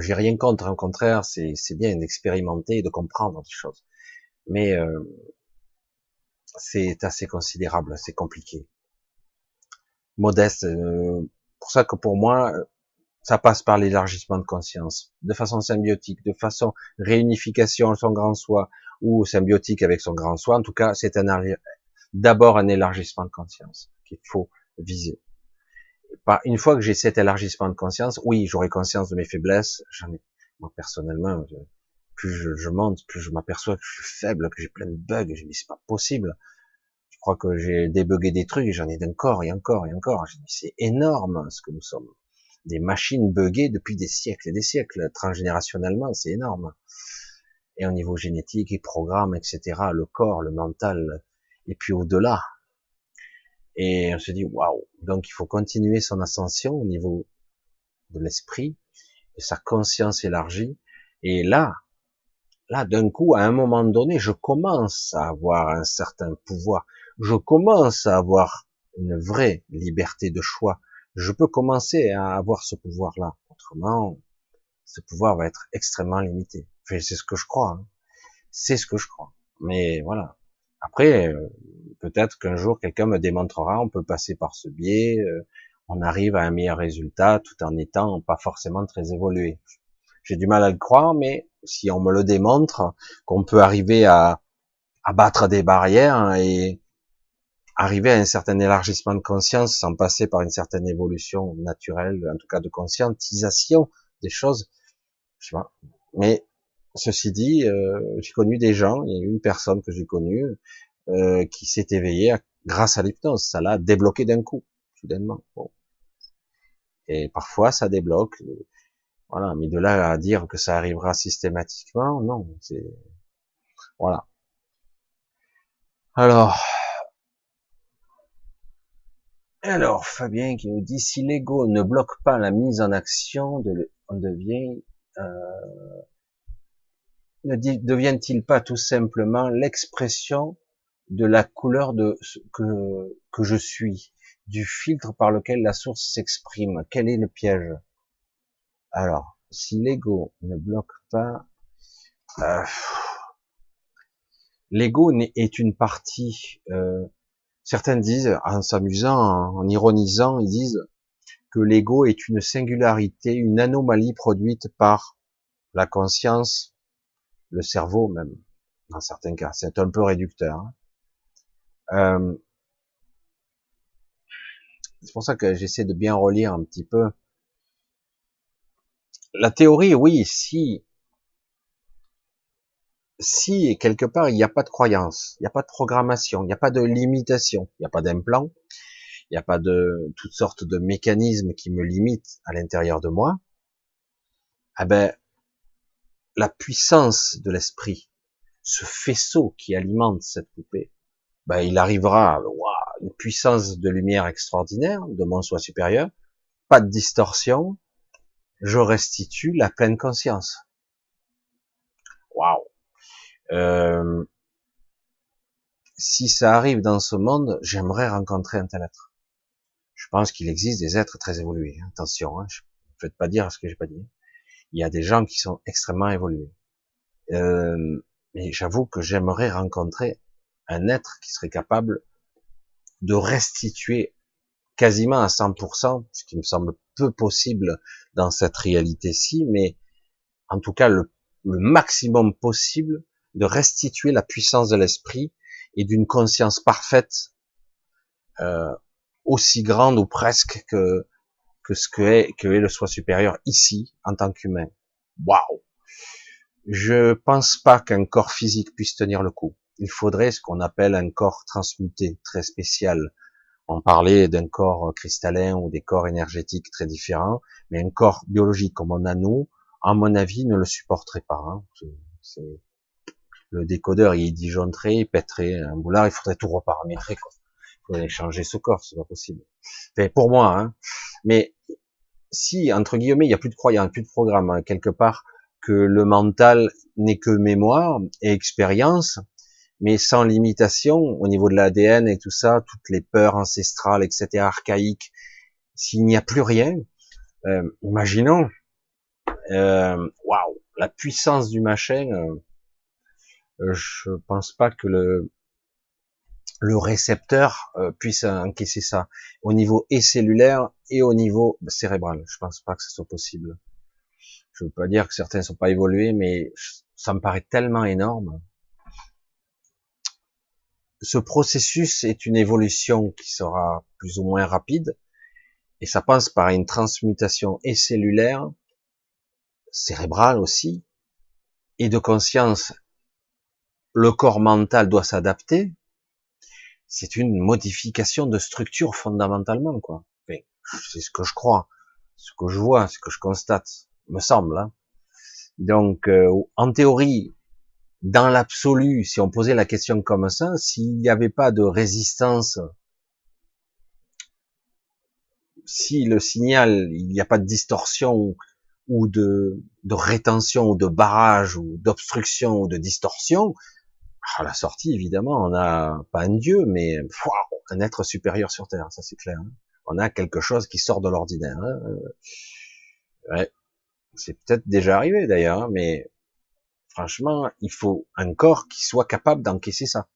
J'ai 0.00 0.14
rien 0.14 0.36
contre, 0.36 0.68
au 0.68 0.74
contraire, 0.74 1.24
c'est 1.24 1.54
bien 1.76 1.94
d'expérimenter 1.96 2.78
et 2.78 2.82
de 2.82 2.88
comprendre 2.88 3.40
des 3.42 3.50
choses 3.50 3.84
mais 4.46 4.72
euh, 4.72 5.02
c'est 6.56 7.02
assez 7.04 7.26
considérable, 7.26 7.94
c'est 7.98 8.14
compliqué. 8.14 8.66
Modeste, 10.18 10.64
euh, 10.64 11.28
pour 11.60 11.70
ça 11.70 11.84
que 11.84 11.96
pour 11.96 12.16
moi, 12.16 12.52
ça 13.26 13.38
passe 13.38 13.64
par 13.64 13.76
l'élargissement 13.76 14.38
de 14.38 14.44
conscience, 14.44 15.12
de 15.22 15.34
façon 15.34 15.60
symbiotique, 15.60 16.24
de 16.24 16.32
façon 16.40 16.74
réunification 17.00 17.92
son 17.96 18.12
grand 18.12 18.34
soi, 18.34 18.70
ou 19.00 19.24
symbiotique 19.24 19.82
avec 19.82 20.00
son 20.00 20.14
grand 20.14 20.36
soi. 20.36 20.58
En 20.58 20.62
tout 20.62 20.72
cas, 20.72 20.94
c'est 20.94 21.16
un 21.16 21.24
d'abord 22.12 22.56
un 22.56 22.68
élargissement 22.68 23.24
de 23.24 23.30
conscience 23.30 23.90
qu'il 24.06 24.20
faut 24.30 24.48
viser. 24.78 25.20
Une 26.44 26.56
fois 26.56 26.76
que 26.76 26.80
j'ai 26.80 26.94
cet 26.94 27.18
élargissement 27.18 27.68
de 27.68 27.74
conscience, 27.74 28.20
oui, 28.24 28.46
j'aurai 28.46 28.68
conscience 28.68 29.08
de 29.08 29.16
mes 29.16 29.24
faiblesses. 29.24 29.82
J'en 29.90 30.12
ai, 30.12 30.22
moi 30.60 30.72
personnellement, 30.76 31.44
plus 32.14 32.30
je, 32.56 32.68
monte, 32.68 33.00
plus 33.08 33.20
je 33.20 33.32
m'aperçois 33.32 33.74
que 33.74 33.82
je 33.82 34.02
suis 34.04 34.18
faible, 34.20 34.48
que 34.50 34.62
j'ai 34.62 34.68
plein 34.68 34.86
de 34.86 34.96
bugs. 34.96 35.34
Je 35.34 35.42
me 35.42 35.48
dis 35.48 35.54
c'est 35.54 35.66
pas 35.66 35.82
possible. 35.88 36.36
Je 37.08 37.18
crois 37.20 37.36
que 37.36 37.56
j'ai 37.58 37.88
débugué 37.88 38.30
des 38.30 38.46
trucs, 38.46 38.70
j'en 38.70 38.88
ai 38.88 39.04
encore 39.04 39.42
et 39.42 39.50
encore 39.50 39.84
et 39.88 39.92
encore. 39.92 40.26
Je 40.28 40.36
dis 40.36 40.44
c'est 40.46 40.74
énorme 40.78 41.50
ce 41.50 41.60
que 41.60 41.72
nous 41.72 41.82
sommes. 41.82 42.06
Des 42.66 42.78
machines 42.78 43.32
buggées 43.32 43.68
depuis 43.68 43.96
des 43.96 44.08
siècles 44.08 44.48
et 44.48 44.52
des 44.52 44.62
siècles, 44.62 45.10
transgénérationnellement, 45.14 46.12
c'est 46.12 46.32
énorme. 46.32 46.74
Et 47.78 47.86
au 47.86 47.92
niveau 47.92 48.16
génétique 48.16 48.72
et 48.72 48.78
programme, 48.78 49.34
etc., 49.34 49.60
le 49.92 50.06
corps, 50.06 50.42
le 50.42 50.50
mental, 50.50 51.22
et 51.66 51.74
puis 51.74 51.92
au-delà. 51.92 52.40
Et 53.76 54.14
on 54.14 54.18
se 54.18 54.32
dit 54.32 54.44
waouh. 54.44 54.86
Donc 55.02 55.28
il 55.28 55.32
faut 55.32 55.46
continuer 55.46 56.00
son 56.00 56.20
ascension 56.20 56.74
au 56.74 56.84
niveau 56.84 57.26
de 58.10 58.20
l'esprit, 58.20 58.76
de 59.36 59.42
sa 59.42 59.56
conscience 59.56 60.24
élargie. 60.24 60.78
Et 61.22 61.42
là, 61.42 61.74
là, 62.68 62.84
d'un 62.84 63.10
coup, 63.10 63.34
à 63.34 63.42
un 63.42 63.52
moment 63.52 63.84
donné, 63.84 64.18
je 64.18 64.32
commence 64.32 65.14
à 65.14 65.28
avoir 65.28 65.68
un 65.68 65.84
certain 65.84 66.34
pouvoir. 66.46 66.86
Je 67.20 67.34
commence 67.34 68.06
à 68.06 68.16
avoir 68.16 68.66
une 68.98 69.18
vraie 69.18 69.64
liberté 69.68 70.30
de 70.30 70.40
choix. 70.40 70.80
Je 71.16 71.32
peux 71.32 71.46
commencer 71.46 72.10
à 72.10 72.36
avoir 72.36 72.62
ce 72.62 72.76
pouvoir-là. 72.76 73.34
Autrement, 73.48 74.20
ce 74.84 75.00
pouvoir 75.00 75.36
va 75.36 75.46
être 75.46 75.66
extrêmement 75.72 76.20
limité. 76.20 76.68
C'est 76.84 77.00
ce 77.00 77.24
que 77.24 77.36
je 77.36 77.46
crois. 77.46 77.70
Hein. 77.70 77.86
C'est 78.50 78.76
ce 78.76 78.86
que 78.86 78.98
je 78.98 79.08
crois. 79.08 79.32
Mais 79.60 80.02
voilà. 80.02 80.36
Après, 80.82 81.28
euh, 81.28 81.48
peut-être 82.00 82.38
qu'un 82.38 82.56
jour 82.56 82.78
quelqu'un 82.78 83.06
me 83.06 83.18
démontrera, 83.18 83.80
on 83.80 83.88
peut 83.88 84.02
passer 84.02 84.34
par 84.34 84.54
ce 84.54 84.68
biais, 84.68 85.18
euh, 85.18 85.48
on 85.88 86.02
arrive 86.02 86.36
à 86.36 86.42
un 86.42 86.50
meilleur 86.50 86.76
résultat 86.76 87.40
tout 87.42 87.64
en 87.64 87.78
étant 87.78 88.20
pas 88.20 88.36
forcément 88.36 88.84
très 88.84 89.14
évolué. 89.14 89.58
J'ai 90.22 90.36
du 90.36 90.46
mal 90.46 90.62
à 90.62 90.70
le 90.70 90.76
croire, 90.76 91.14
mais 91.14 91.48
si 91.64 91.90
on 91.90 92.00
me 92.00 92.12
le 92.12 92.24
démontre, 92.24 92.94
qu'on 93.24 93.42
peut 93.42 93.62
arriver 93.62 94.04
à 94.04 94.40
battre 95.14 95.48
des 95.48 95.62
barrières 95.62 96.34
et 96.34 96.80
arriver 97.76 98.10
à 98.10 98.16
un 98.16 98.24
certain 98.24 98.58
élargissement 98.58 99.14
de 99.14 99.20
conscience 99.20 99.76
sans 99.76 99.94
passer 99.94 100.26
par 100.26 100.40
une 100.40 100.50
certaine 100.50 100.88
évolution 100.88 101.54
naturelle, 101.56 102.20
en 102.32 102.36
tout 102.36 102.46
cas 102.48 102.60
de 102.60 102.68
conscientisation 102.68 103.90
des 104.22 104.30
choses, 104.30 104.70
je 105.38 105.48
sais 105.48 105.56
pas. 105.56 105.72
Mais 106.14 106.46
ceci 106.94 107.32
dit, 107.32 107.68
euh, 107.68 108.00
j'ai 108.20 108.32
connu 108.32 108.58
des 108.58 108.74
gens, 108.74 109.02
il 109.04 109.12
y 109.12 109.22
a 109.22 109.26
une 109.26 109.40
personne 109.40 109.82
que 109.82 109.92
j'ai 109.92 110.06
connue 110.06 110.44
euh, 111.08 111.44
qui 111.46 111.66
s'est 111.66 111.86
éveillée 111.90 112.34
grâce 112.64 112.98
à 112.98 113.02
l'hypnose. 113.02 113.44
Ça 113.44 113.60
l'a 113.60 113.78
débloqué 113.78 114.24
d'un 114.24 114.42
coup, 114.42 114.64
soudainement. 114.94 115.44
Bon. 115.54 115.70
Et 117.08 117.28
parfois, 117.28 117.72
ça 117.72 117.88
débloque. 117.88 118.42
Voilà, 119.28 119.54
mais 119.56 119.68
de 119.68 119.78
là 119.78 120.10
à 120.10 120.18
dire 120.18 120.46
que 120.48 120.56
ça 120.56 120.76
arrivera 120.76 121.12
systématiquement, 121.14 122.20
non. 122.22 122.48
C'est 122.60 122.82
voilà. 123.98 124.26
Alors, 126.14 126.56
alors 129.68 130.06
Fabien 130.06 130.56
qui 130.56 130.70
nous 130.70 130.80
dit 130.80 131.00
si 131.00 131.22
l'ego 131.22 131.66
ne 131.66 131.82
bloque 131.82 132.22
pas 132.24 132.38
la 132.38 132.50
mise 132.50 132.80
en 132.80 132.92
action, 132.92 133.62
on 134.08 134.16
devient 134.16 134.82
euh, 135.18 136.02
ne 137.44 137.56
devient-il 137.56 138.44
pas 138.44 138.60
tout 138.60 138.76
simplement 138.76 139.48
l'expression 139.48 140.56
de 141.10 141.26
la 141.26 141.44
couleur 141.44 141.94
de 141.94 142.18
que, 142.52 142.62
que 143.30 143.44
je 143.44 143.56
suis, 143.56 144.12
du 144.46 144.64
filtre 144.64 145.12
par 145.12 145.30
lequel 145.30 145.62
la 145.62 145.72
source 145.72 146.12
s'exprime? 146.12 146.84
Quel 146.90 147.08
est 147.08 147.16
le 147.16 147.28
piège? 147.28 147.72
Alors, 148.90 149.38
si 149.50 149.80
l'ego 149.80 150.32
ne 150.42 150.56
bloque 150.56 150.92
pas, 151.10 151.46
euh, 152.40 152.64
l'ego 154.70 155.12
est 155.12 155.58
une 155.58 155.74
partie. 155.74 156.60
Euh, 156.70 157.06
certains 157.66 157.96
disent, 157.96 158.38
en 158.44 158.62
s'amusant, 158.62 159.18
en 159.56 159.68
ironisant, 159.68 160.38
ils 160.38 160.48
disent 160.48 160.88
que 161.50 161.58
l'ego 161.58 162.06
est 162.06 162.28
une 162.28 162.40
singularité, 162.40 163.34
une 163.34 163.60
anomalie 163.60 164.14
produite 164.14 164.68
par 164.78 165.18
la 165.74 165.86
conscience, 165.86 166.74
le 167.50 167.62
cerveau 167.62 168.08
même, 168.08 168.34
dans 168.88 169.00
certains 169.00 169.34
cas. 169.34 169.50
C'est 169.52 169.78
un 169.80 169.90
peu 169.90 170.02
réducteur. 170.02 170.56
Hein. 170.56 170.74
Euh, 171.92 172.36
c'est 175.02 175.12
pour 175.12 175.24
ça 175.24 175.34
que 175.34 175.54
j'essaie 175.54 175.84
de 175.84 175.92
bien 175.92 176.14
relire 176.14 176.54
un 176.54 176.62
petit 176.62 176.84
peu. 176.84 177.10
La 179.34 179.50
théorie, 179.50 179.94
oui, 179.94 180.24
si, 180.24 180.85
si 183.18 183.78
quelque 183.78 184.04
part 184.04 184.28
il 184.28 184.34
n'y 184.34 184.42
a 184.42 184.48
pas 184.48 184.62
de 184.62 184.68
croyance, 184.68 185.36
il 185.38 185.44
n'y 185.44 185.46
a 185.46 185.50
pas 185.50 185.62
de 185.62 185.66
programmation, 185.66 186.42
il 186.42 186.46
n'y 186.46 186.52
a 186.52 186.58
pas 186.58 186.70
de 186.70 186.82
limitation, 186.82 187.68
il 187.78 187.82
n'y 187.82 187.86
a 187.86 187.90
pas 187.90 188.02
d'implant, 188.02 188.52
il 189.30 189.34
n'y 189.34 189.38
a 189.38 189.42
pas 189.42 189.58
de 189.58 190.12
toutes 190.16 190.32
sortes 190.32 190.64
de 190.64 190.78
mécanismes 190.78 191.54
qui 191.54 191.70
me 191.70 191.82
limitent 191.82 192.40
à 192.44 192.52
l'intérieur 192.52 193.00
de 193.00 193.08
moi, 193.08 193.38
ah 194.76 194.84
ben, 194.84 195.14
la 196.36 196.48
puissance 196.48 197.38
de 197.42 197.50
l'esprit, 197.50 198.10
ce 198.62 198.84
faisceau 198.84 199.54
qui 199.56 199.74
alimente 199.74 200.22
cette 200.22 200.50
poupée, 200.50 200.92
ben, 201.46 201.60
il 201.60 201.78
arrivera 201.78 202.40
une 203.00 203.12
puissance 203.14 203.78
de 203.78 203.88
lumière 203.88 204.26
extraordinaire, 204.26 205.00
de 205.06 205.24
mon 205.24 205.40
soi 205.40 205.58
supérieur, 205.58 206.10
pas 206.68 206.80
de 206.80 206.90
distorsion, 206.90 207.78
je 208.60 208.78
restitue 208.78 209.52
la 209.52 209.70
pleine 209.70 209.96
conscience. 209.96 210.58
Waouh 212.34 212.65
euh, 213.52 214.24
Si 215.96 216.28
ça 216.28 216.56
arrive 216.56 216.80
dans 216.80 217.00
ce 217.00 217.16
monde, 217.16 217.58
j'aimerais 217.62 218.08
rencontrer 218.08 218.58
un 218.58 218.66
tel 218.66 218.82
être. 218.82 219.12
Je 219.94 220.08
pense 220.10 220.32
qu'il 220.32 220.48
existe 220.48 220.80
des 220.80 220.96
êtres 220.96 221.18
très 221.18 221.40
évolués. 221.40 221.78
Attention, 221.88 222.38
hein, 222.40 222.46
je 222.48 222.60
ne 222.60 223.08
faites 223.08 223.16
pas 223.16 223.28
dire 223.28 223.50
ce 223.50 223.58
que 223.58 223.68
j'ai 223.68 223.76
pas 223.76 223.86
dit. 223.86 224.06
Il 224.72 224.80
y 224.80 224.84
a 224.84 224.90
des 224.90 225.02
gens 225.02 225.24
qui 225.24 225.38
sont 225.38 225.60
extrêmement 225.66 226.10
évolués. 226.10 226.52
Euh, 227.32 228.04
mais 228.34 228.52
j'avoue 228.52 228.86
que 228.86 229.00
j'aimerais 229.00 229.50
rencontrer 229.50 230.20
un 230.68 230.88
être 230.88 231.18
qui 231.22 231.32
serait 231.32 231.48
capable 231.48 232.00
de 233.02 233.14
restituer 233.14 234.14
quasiment 234.76 235.22
à 235.22 235.28
100%, 235.28 236.06
ce 236.12 236.24
qui 236.24 236.36
me 236.36 236.42
semble 236.42 236.74
peu 236.96 237.10
possible 237.10 237.78
dans 238.14 238.30
cette 238.30 238.56
réalité-ci, 238.56 239.44
mais 239.46 239.76
en 240.48 240.60
tout 240.60 240.72
cas 240.72 240.88
le, 240.88 241.10
maximum 241.44 242.34
possible 242.34 243.04
de 243.36 243.44
restituer 243.44 244.12
la 244.12 244.22
puissance 244.22 244.68
de 244.68 244.76
l'esprit 244.76 245.32
et 245.74 245.84
d'une 245.84 246.06
conscience 246.06 246.60
parfaite, 246.60 247.32
euh, 248.40 248.74
aussi 249.24 249.62
grande 249.62 249.98
ou 249.98 250.06
presque 250.06 250.64
que, 250.68 251.06
que 251.62 251.74
ce 251.74 251.88
que 251.88 252.02
est, 252.02 252.32
que 252.38 252.48
est 252.48 252.60
le 252.60 252.68
soi 252.68 252.88
supérieur 252.88 253.38
ici, 253.46 253.94
en 254.04 254.14
tant 254.14 254.32
qu'humain. 254.32 254.66
Waouh! 255.24 255.62
Je 256.66 257.12
pense 257.14 257.56
pas 257.56 257.78
qu'un 257.80 258.04
corps 258.04 258.32
physique 258.32 258.74
puisse 258.74 258.96
tenir 258.96 259.22
le 259.22 259.30
coup 259.30 259.56
il 259.78 259.90
faudrait 259.90 260.30
ce 260.30 260.40
qu'on 260.40 260.60
appelle 260.60 260.94
un 260.94 261.10
corps 261.10 261.44
transmuté, 261.46 262.18
très 262.24 262.42
spécial. 262.42 263.12
On 263.68 263.82
parlait 263.82 264.28
d'un 264.28 264.48
corps 264.48 264.92
cristallin 264.94 265.54
ou 265.56 265.70
des 265.70 265.82
corps 265.82 266.06
énergétiques 266.08 266.70
très 266.70 266.86
différents, 266.86 267.40
mais 267.70 267.82
un 267.82 267.90
corps 267.90 268.24
biologique 268.28 268.74
comme 268.74 268.92
on 268.92 269.04
a 269.04 269.14
nous, 269.14 269.48
à 269.82 269.94
mon 269.94 270.14
avis, 270.14 270.46
ne 270.46 270.56
le 270.56 270.64
supporterait 270.64 271.24
pas. 271.26 271.42
Hein. 271.46 271.64
Le 273.56 273.64
décodeur, 273.64 274.14
il 274.14 274.32
disjoncterait, 274.32 274.96
il 274.96 275.06
pèterait 275.06 275.60
un 275.60 275.76
boulard, 275.76 276.06
il 276.06 276.10
faudrait 276.10 276.36
tout 276.36 276.48
reparamétrer. 276.48 277.16
Quoi. 277.16 277.32
Il 277.34 277.80
faudrait 277.86 278.08
changer 278.08 278.44
ce 278.44 278.56
corps, 278.56 278.84
c'est 278.84 278.96
pas 278.96 279.04
possible. 279.04 279.40
Enfin, 279.96 280.08
pour 280.14 280.30
moi, 280.30 280.58
hein. 280.58 280.74
mais 281.24 281.54
si, 282.30 282.72
entre 282.72 282.98
guillemets, 282.98 283.24
il 283.24 283.28
n'y 283.28 283.34
a 283.34 283.38
plus 283.38 283.48
de 283.48 283.54
croyance, 283.54 283.90
plus 283.90 284.02
de 284.02 284.08
programme, 284.08 284.50
hein, 284.50 284.62
quelque 284.62 284.90
part, 284.90 285.24
que 285.62 285.72
le 285.72 286.04
mental 286.04 286.68
n'est 286.96 287.18
que 287.18 287.30
mémoire 287.30 288.00
et 288.20 288.30
expérience, 288.32 289.18
mais 289.80 289.98
sans 289.98 290.24
limitation 290.24 290.96
au 290.96 291.28
niveau 291.28 291.48
de 291.48 291.54
l'ADN 291.54 292.08
et 292.08 292.18
tout 292.18 292.30
ça, 292.30 292.62
toutes 292.66 292.88
les 292.90 293.00
peurs 293.00 293.36
ancestrales, 293.36 294.04
etc., 294.04 294.28
archaïques, 294.38 295.12
s'il 295.74 296.04
n'y 296.04 296.16
a 296.16 296.22
plus 296.22 296.42
rien, 296.42 296.74
euh, 297.46 297.62
imaginons, 297.82 298.48
euh, 299.50 299.96
waouh, 300.24 300.62
la 300.78 300.88
puissance 300.88 301.50
du 301.50 301.60
machin, 301.60 302.08
euh, 302.12 302.42
je 303.58 304.10
pense 304.26 304.52
pas 304.52 304.70
que 304.70 304.86
le 304.86 305.30
le 306.60 306.78
récepteur 306.78 307.70
euh, 307.76 307.92
puisse 307.92 308.24
encaisser 308.24 308.80
ça 308.80 309.08
au 309.42 309.52
niveau 309.52 309.86
et 309.90 310.00
cellulaire 310.00 310.70
et 310.88 311.02
au 311.02 311.12
niveau 311.12 311.58
cérébral. 311.68 312.24
Je 312.26 312.38
pense 312.38 312.60
pas 312.60 312.74
que 312.74 312.82
ce 312.82 312.90
soit 312.90 313.04
possible. 313.04 313.58
Je 314.52 314.64
veux 314.64 314.70
pas 314.70 314.88
dire 314.88 315.06
que 315.06 315.12
certains 315.12 315.42
sont 315.42 315.54
pas 315.54 315.68
évolués, 315.68 316.14
mais 316.14 316.54
ça 316.94 317.12
me 317.12 317.20
paraît 317.20 317.46
tellement 317.50 317.84
énorme 317.84 318.40
ce 321.02 321.18
processus 321.18 322.04
est 322.04 322.26
une 322.26 322.36
évolution 322.36 323.12
qui 323.12 323.30
sera 323.30 323.84
plus 323.98 324.18
ou 324.18 324.24
moins 324.24 324.46
rapide, 324.46 324.96
et 325.80 325.86
ça 325.86 326.02
passe 326.02 326.28
par 326.28 326.48
une 326.48 326.66
transmutation 326.66 327.58
et 327.62 327.74
cellulaire, 327.74 328.50
cérébrale 329.70 330.38
aussi, 330.38 330.84
et 331.78 331.88
de 331.88 331.98
conscience, 331.98 332.72
le 333.96 334.12
corps 334.12 334.40
mental 334.40 334.90
doit 334.90 335.04
s'adapter, 335.04 335.72
c'est 336.86 337.16
une 337.16 337.40
modification 337.40 338.26
de 338.26 338.38
structure 338.38 338.94
fondamentalement, 338.94 339.80
quoi. 339.80 340.04
c'est 340.28 341.00
ce 341.00 341.10
que 341.10 341.24
je 341.24 341.32
crois, 341.32 341.66
ce 342.16 342.32
que 342.38 342.46
je 342.46 342.58
vois, 342.58 342.88
ce 342.88 342.98
que 342.98 343.10
je 343.10 343.18
constate, 343.18 343.66
me 344.08 344.20
semble. 344.20 344.58
Hein. 344.58 344.70
Donc, 345.56 346.08
euh, 346.08 346.30
en 346.56 346.72
théorie, 346.72 347.34
dans 348.02 348.28
l'absolu, 348.28 349.02
si 349.02 349.18
on 349.22 349.30
posait 349.30 349.54
la 349.54 349.64
question 349.64 350.02
comme 350.02 350.28
ça, 350.28 350.54
s'il 350.58 350.98
n'y 350.98 351.08
avait 351.08 351.30
pas 351.30 351.50
de 351.50 351.62
résistance, 351.62 352.58
si 355.64 356.04
le 356.04 356.20
signal, 356.20 356.86
il 356.92 357.08
n'y 357.08 357.20
a 357.20 357.24
pas 357.24 357.38
de 357.38 357.46
distorsion 357.46 358.36
ou 358.88 359.08
de, 359.08 359.64
de 359.84 359.94
rétention 359.94 360.66
ou 360.66 360.76
de 360.76 360.86
barrage 360.86 361.56
ou 361.56 361.78
d'obstruction 361.78 362.60
ou 362.60 362.68
de 362.68 362.76
distorsion, 362.76 363.54
à 364.38 364.42
la 364.42 364.52
sortie, 364.52 364.94
évidemment, 364.94 365.44
on 365.44 365.50
n'a 365.50 366.00
pas 366.12 366.22
un 366.22 366.36
dieu, 366.36 366.64
mais 366.66 366.96
un 367.70 367.80
être 367.80 368.02
supérieur 368.02 368.50
sur 368.50 368.68
Terre, 368.68 368.86
ça 368.90 369.02
c'est 369.02 369.16
clair. 369.16 369.36
Hein. 369.38 369.50
On 369.86 369.98
a 369.98 370.10
quelque 370.10 370.40
chose 370.40 370.66
qui 370.66 370.78
sort 370.78 371.00
de 371.00 371.08
l'ordinaire. 371.08 371.56
Hein. 371.58 371.80
Ouais. 373.30 373.50
C'est 374.14 374.34
peut-être 374.44 374.66
déjà 374.66 374.96
arrivé 374.96 375.26
d'ailleurs, 375.26 375.64
hein, 375.64 375.68
mais 375.70 376.10
franchement, 376.88 377.50
il 377.60 377.70
faut 377.70 378.06
un 378.16 378.34
corps 378.34 378.66
qui 378.68 378.84
soit 378.84 379.04
capable 379.04 379.42
d'encaisser 379.42 379.86
ça. 379.86 380.08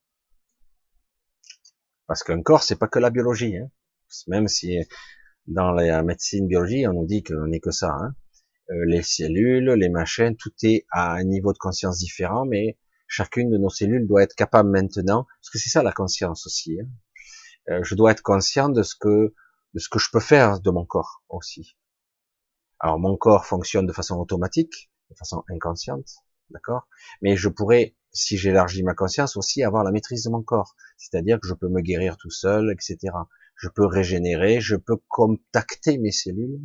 Parce 2.07 2.23
qu'un 2.23 2.41
corps, 2.41 2.63
c'est 2.63 2.75
pas 2.75 2.87
que 2.87 2.99
la 2.99 3.09
biologie. 3.11 3.57
Hein. 3.57 3.69
Même 4.27 4.47
si 4.47 4.77
dans 5.47 5.71
la 5.71 6.03
médecine 6.03 6.47
biologie, 6.47 6.85
on 6.87 6.93
nous 6.93 7.05
dit 7.05 7.23
qu'on 7.23 7.47
n'est 7.47 7.59
que 7.59 7.71
ça. 7.71 7.95
Euh, 8.69 8.85
les 8.87 9.03
cellules, 9.03 9.71
les 9.71 9.89
machines, 9.89 10.35
tout 10.35 10.51
est 10.63 10.85
à 10.91 11.13
un 11.13 11.23
niveau 11.23 11.53
de 11.53 11.57
conscience 11.57 11.99
différent, 11.99 12.45
mais 12.45 12.77
chacune 13.11 13.49
de 13.49 13.57
nos 13.57 13.69
cellules 13.69 14.07
doit 14.07 14.23
être 14.23 14.35
capable 14.35 14.69
maintenant, 14.69 15.25
parce 15.25 15.49
que 15.51 15.59
c'est 15.59 15.69
ça 15.69 15.83
la 15.83 15.91
conscience 15.91 16.45
aussi. 16.45 16.79
Hein. 16.79 16.87
Euh, 17.69 17.83
je 17.83 17.93
dois 17.93 18.11
être 18.11 18.23
conscient 18.23 18.69
de 18.69 18.83
ce 18.83 18.95
que 18.95 19.33
de 19.73 19.79
ce 19.79 19.89
que 19.89 19.99
je 19.99 20.09
peux 20.11 20.21
faire 20.21 20.59
de 20.61 20.71
mon 20.71 20.85
corps 20.85 21.23
aussi. 21.29 21.77
Alors 22.79 22.99
mon 22.99 23.17
corps 23.17 23.45
fonctionne 23.45 23.85
de 23.85 23.93
façon 23.93 24.15
automatique, 24.15 24.89
de 25.09 25.15
façon 25.15 25.43
inconsciente, 25.49 26.07
d'accord? 26.49 26.87
Mais 27.21 27.35
je 27.35 27.49
pourrais, 27.49 27.95
si 28.13 28.37
j'élargis 28.37 28.83
ma 28.83 28.93
conscience, 28.93 29.35
aussi 29.37 29.61
avoir 29.63 29.83
la 29.83 29.91
maîtrise 29.91 30.23
de 30.23 30.29
mon 30.29 30.41
corps. 30.41 30.75
C'est-à-dire 30.97 31.39
que 31.39 31.47
je 31.47 31.53
peux 31.53 31.69
me 31.69 31.81
guérir 31.81 32.17
tout 32.17 32.31
seul, 32.31 32.71
etc. 32.71 32.97
Je 33.55 33.67
peux 33.69 33.85
régénérer, 33.85 34.61
je 34.61 34.75
peux 34.77 34.97
contacter 35.09 35.97
mes 35.97 36.11
cellules. 36.11 36.61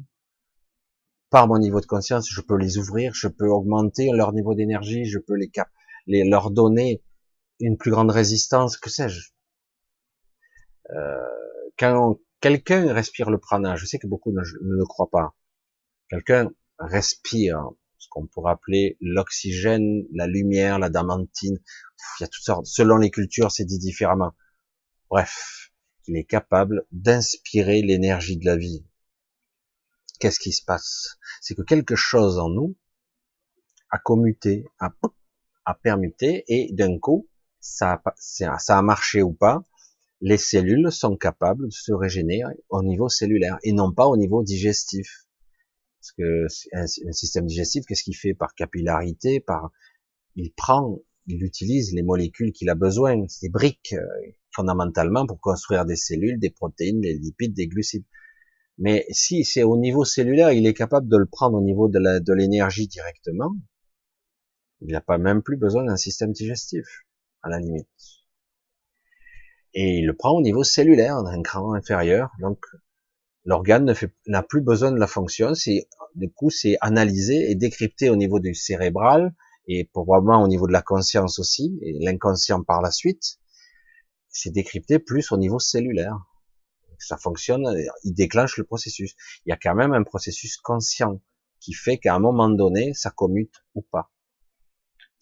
Par 1.31 1.49
mon 1.49 1.58
niveau 1.58 1.81
de 1.81 1.86
conscience, 1.86 2.28
je 2.31 2.41
peux 2.41 2.57
les 2.57 2.78
ouvrir, 2.78 3.15
je 3.15 3.28
peux 3.28 3.49
augmenter 3.49 4.10
leur 4.12 4.33
niveau 4.33 4.55
d'énergie, 4.55 5.05
je 5.05 5.18
peux 5.18 5.34
les, 5.34 5.49
cap 5.49 5.68
les 6.06 6.24
leur 6.24 6.50
donner 6.50 7.02
une 7.60 7.76
plus 7.76 7.90
grande 7.90 8.10
résistance, 8.10 8.76
que 8.76 8.90
sais-je. 8.90 9.30
Euh, 10.90 11.16
quand 11.78 12.20
quelqu'un 12.40 12.92
respire 12.92 13.30
le 13.30 13.38
prana, 13.38 13.76
je 13.76 13.86
sais 13.86 13.98
que 13.98 14.06
beaucoup 14.06 14.32
ne, 14.32 14.40
le 14.40 14.84
croient 14.84 15.10
pas, 15.10 15.34
quelqu'un 16.08 16.50
respire 16.78 17.70
ce 17.98 18.08
qu'on 18.10 18.26
pourrait 18.26 18.52
appeler 18.52 18.96
l'oxygène, 19.00 20.06
la 20.12 20.26
lumière, 20.26 20.78
la 20.78 20.90
damantine, 20.90 21.58
il 22.18 22.22
y 22.22 22.24
a 22.24 22.28
toutes 22.28 22.44
sortes, 22.44 22.66
selon 22.66 22.98
les 22.98 23.10
cultures 23.10 23.50
c'est 23.50 23.64
dit 23.64 23.78
différemment. 23.78 24.32
Bref, 25.08 25.72
il 26.06 26.16
est 26.16 26.24
capable 26.24 26.86
d'inspirer 26.92 27.82
l'énergie 27.82 28.36
de 28.36 28.44
la 28.44 28.56
vie. 28.56 28.86
Qu'est-ce 30.20 30.40
qui 30.40 30.52
se 30.52 30.64
passe? 30.64 31.18
C'est 31.40 31.54
que 31.54 31.62
quelque 31.62 31.96
chose 31.96 32.38
en 32.38 32.48
nous 32.48 32.76
a 33.90 33.98
commuté, 33.98 34.66
a, 34.78 34.90
a 35.66 35.74
permuté, 35.74 36.44
et 36.48 36.72
d'un 36.72 36.98
coup, 36.98 37.28
ça 37.60 38.02
ça 38.16 38.78
a 38.78 38.82
marché 38.82 39.22
ou 39.22 39.32
pas, 39.32 39.62
les 40.20 40.38
cellules 40.38 40.90
sont 40.90 41.16
capables 41.16 41.66
de 41.66 41.72
se 41.72 41.92
régénérer 41.92 42.54
au 42.70 42.82
niveau 42.82 43.08
cellulaire 43.08 43.58
et 43.62 43.72
non 43.72 43.92
pas 43.92 44.06
au 44.06 44.16
niveau 44.16 44.42
digestif. 44.42 45.26
Parce 46.00 46.12
que 46.12 46.46
un, 46.72 47.12
système 47.12 47.46
digestif, 47.46 47.84
qu'est-ce 47.86 48.04
qu'il 48.04 48.16
fait 48.16 48.34
par 48.34 48.54
capillarité, 48.54 49.40
par 49.40 49.70
il 50.36 50.52
prend, 50.52 50.98
il 51.26 51.42
utilise 51.42 51.92
les 51.92 52.02
molécules 52.02 52.52
qu'il 52.52 52.70
a 52.70 52.74
besoin, 52.74 53.26
ces 53.28 53.48
briques 53.48 53.94
euh, 53.94 54.30
fondamentalement 54.54 55.26
pour 55.26 55.40
construire 55.40 55.84
des 55.84 55.96
cellules, 55.96 56.38
des 56.38 56.50
protéines, 56.50 57.00
des 57.00 57.14
lipides, 57.14 57.54
des 57.54 57.66
glucides. 57.66 58.04
Mais 58.78 59.06
si 59.10 59.44
c'est 59.44 59.62
au 59.62 59.76
niveau 59.76 60.04
cellulaire, 60.04 60.52
il 60.52 60.66
est 60.66 60.74
capable 60.74 61.08
de 61.08 61.16
le 61.16 61.26
prendre 61.26 61.58
au 61.58 61.62
niveau 61.62 61.88
de 61.88 62.32
l'énergie 62.34 62.86
directement. 62.86 63.54
Il 64.80 64.92
n'a 64.92 65.00
pas 65.00 65.18
même 65.18 65.42
plus 65.42 65.56
besoin 65.56 65.84
d'un 65.84 65.96
système 65.96 66.32
digestif, 66.32 66.86
à 67.42 67.48
la 67.48 67.58
limite 67.58 67.88
et 69.76 69.98
il 69.98 70.06
le 70.06 70.16
prend 70.16 70.32
au 70.32 70.40
niveau 70.40 70.64
cellulaire, 70.64 71.22
d'un 71.22 71.42
cran 71.42 71.74
inférieur. 71.74 72.30
Donc, 72.40 72.64
l'organe 73.44 73.94
n'a 74.26 74.42
plus 74.42 74.62
besoin 74.62 74.90
de 74.90 74.98
la 74.98 75.06
fonction. 75.06 75.55
C'est, 75.55 75.86
du 76.14 76.32
coup, 76.32 76.48
c'est 76.48 76.78
analysé 76.80 77.50
et 77.50 77.55
décrypté 77.55 78.08
au 78.08 78.16
niveau 78.16 78.40
du 78.40 78.55
cérébral 78.55 79.34
et 79.68 79.84
probablement 79.84 80.42
au 80.42 80.48
niveau 80.48 80.66
de 80.66 80.72
la 80.72 80.80
conscience 80.80 81.38
aussi, 81.38 81.78
et 81.82 81.92
l'inconscient 82.00 82.62
par 82.62 82.80
la 82.80 82.90
suite. 82.90 83.38
C'est 84.30 84.50
décrypté 84.50 84.98
plus 84.98 85.30
au 85.30 85.36
niveau 85.36 85.58
cellulaire. 85.58 86.16
Ça 86.98 87.18
fonctionne, 87.18 87.66
il 88.05 88.14
déclenche 88.14 88.56
le 88.56 88.64
processus. 88.64 89.14
Il 89.44 89.50
y 89.50 89.52
a 89.52 89.58
quand 89.58 89.74
même 89.74 89.92
un 89.92 90.05
processus 90.05 90.56
conscient 90.56 91.20
qui 91.60 91.74
fait 91.74 91.98
qu'à 91.98 92.14
un 92.14 92.18
moment 92.18 92.48
donné, 92.48 92.94
ça 92.94 93.10
commute 93.10 93.62
ou 93.74 93.82
pas. 93.82 94.10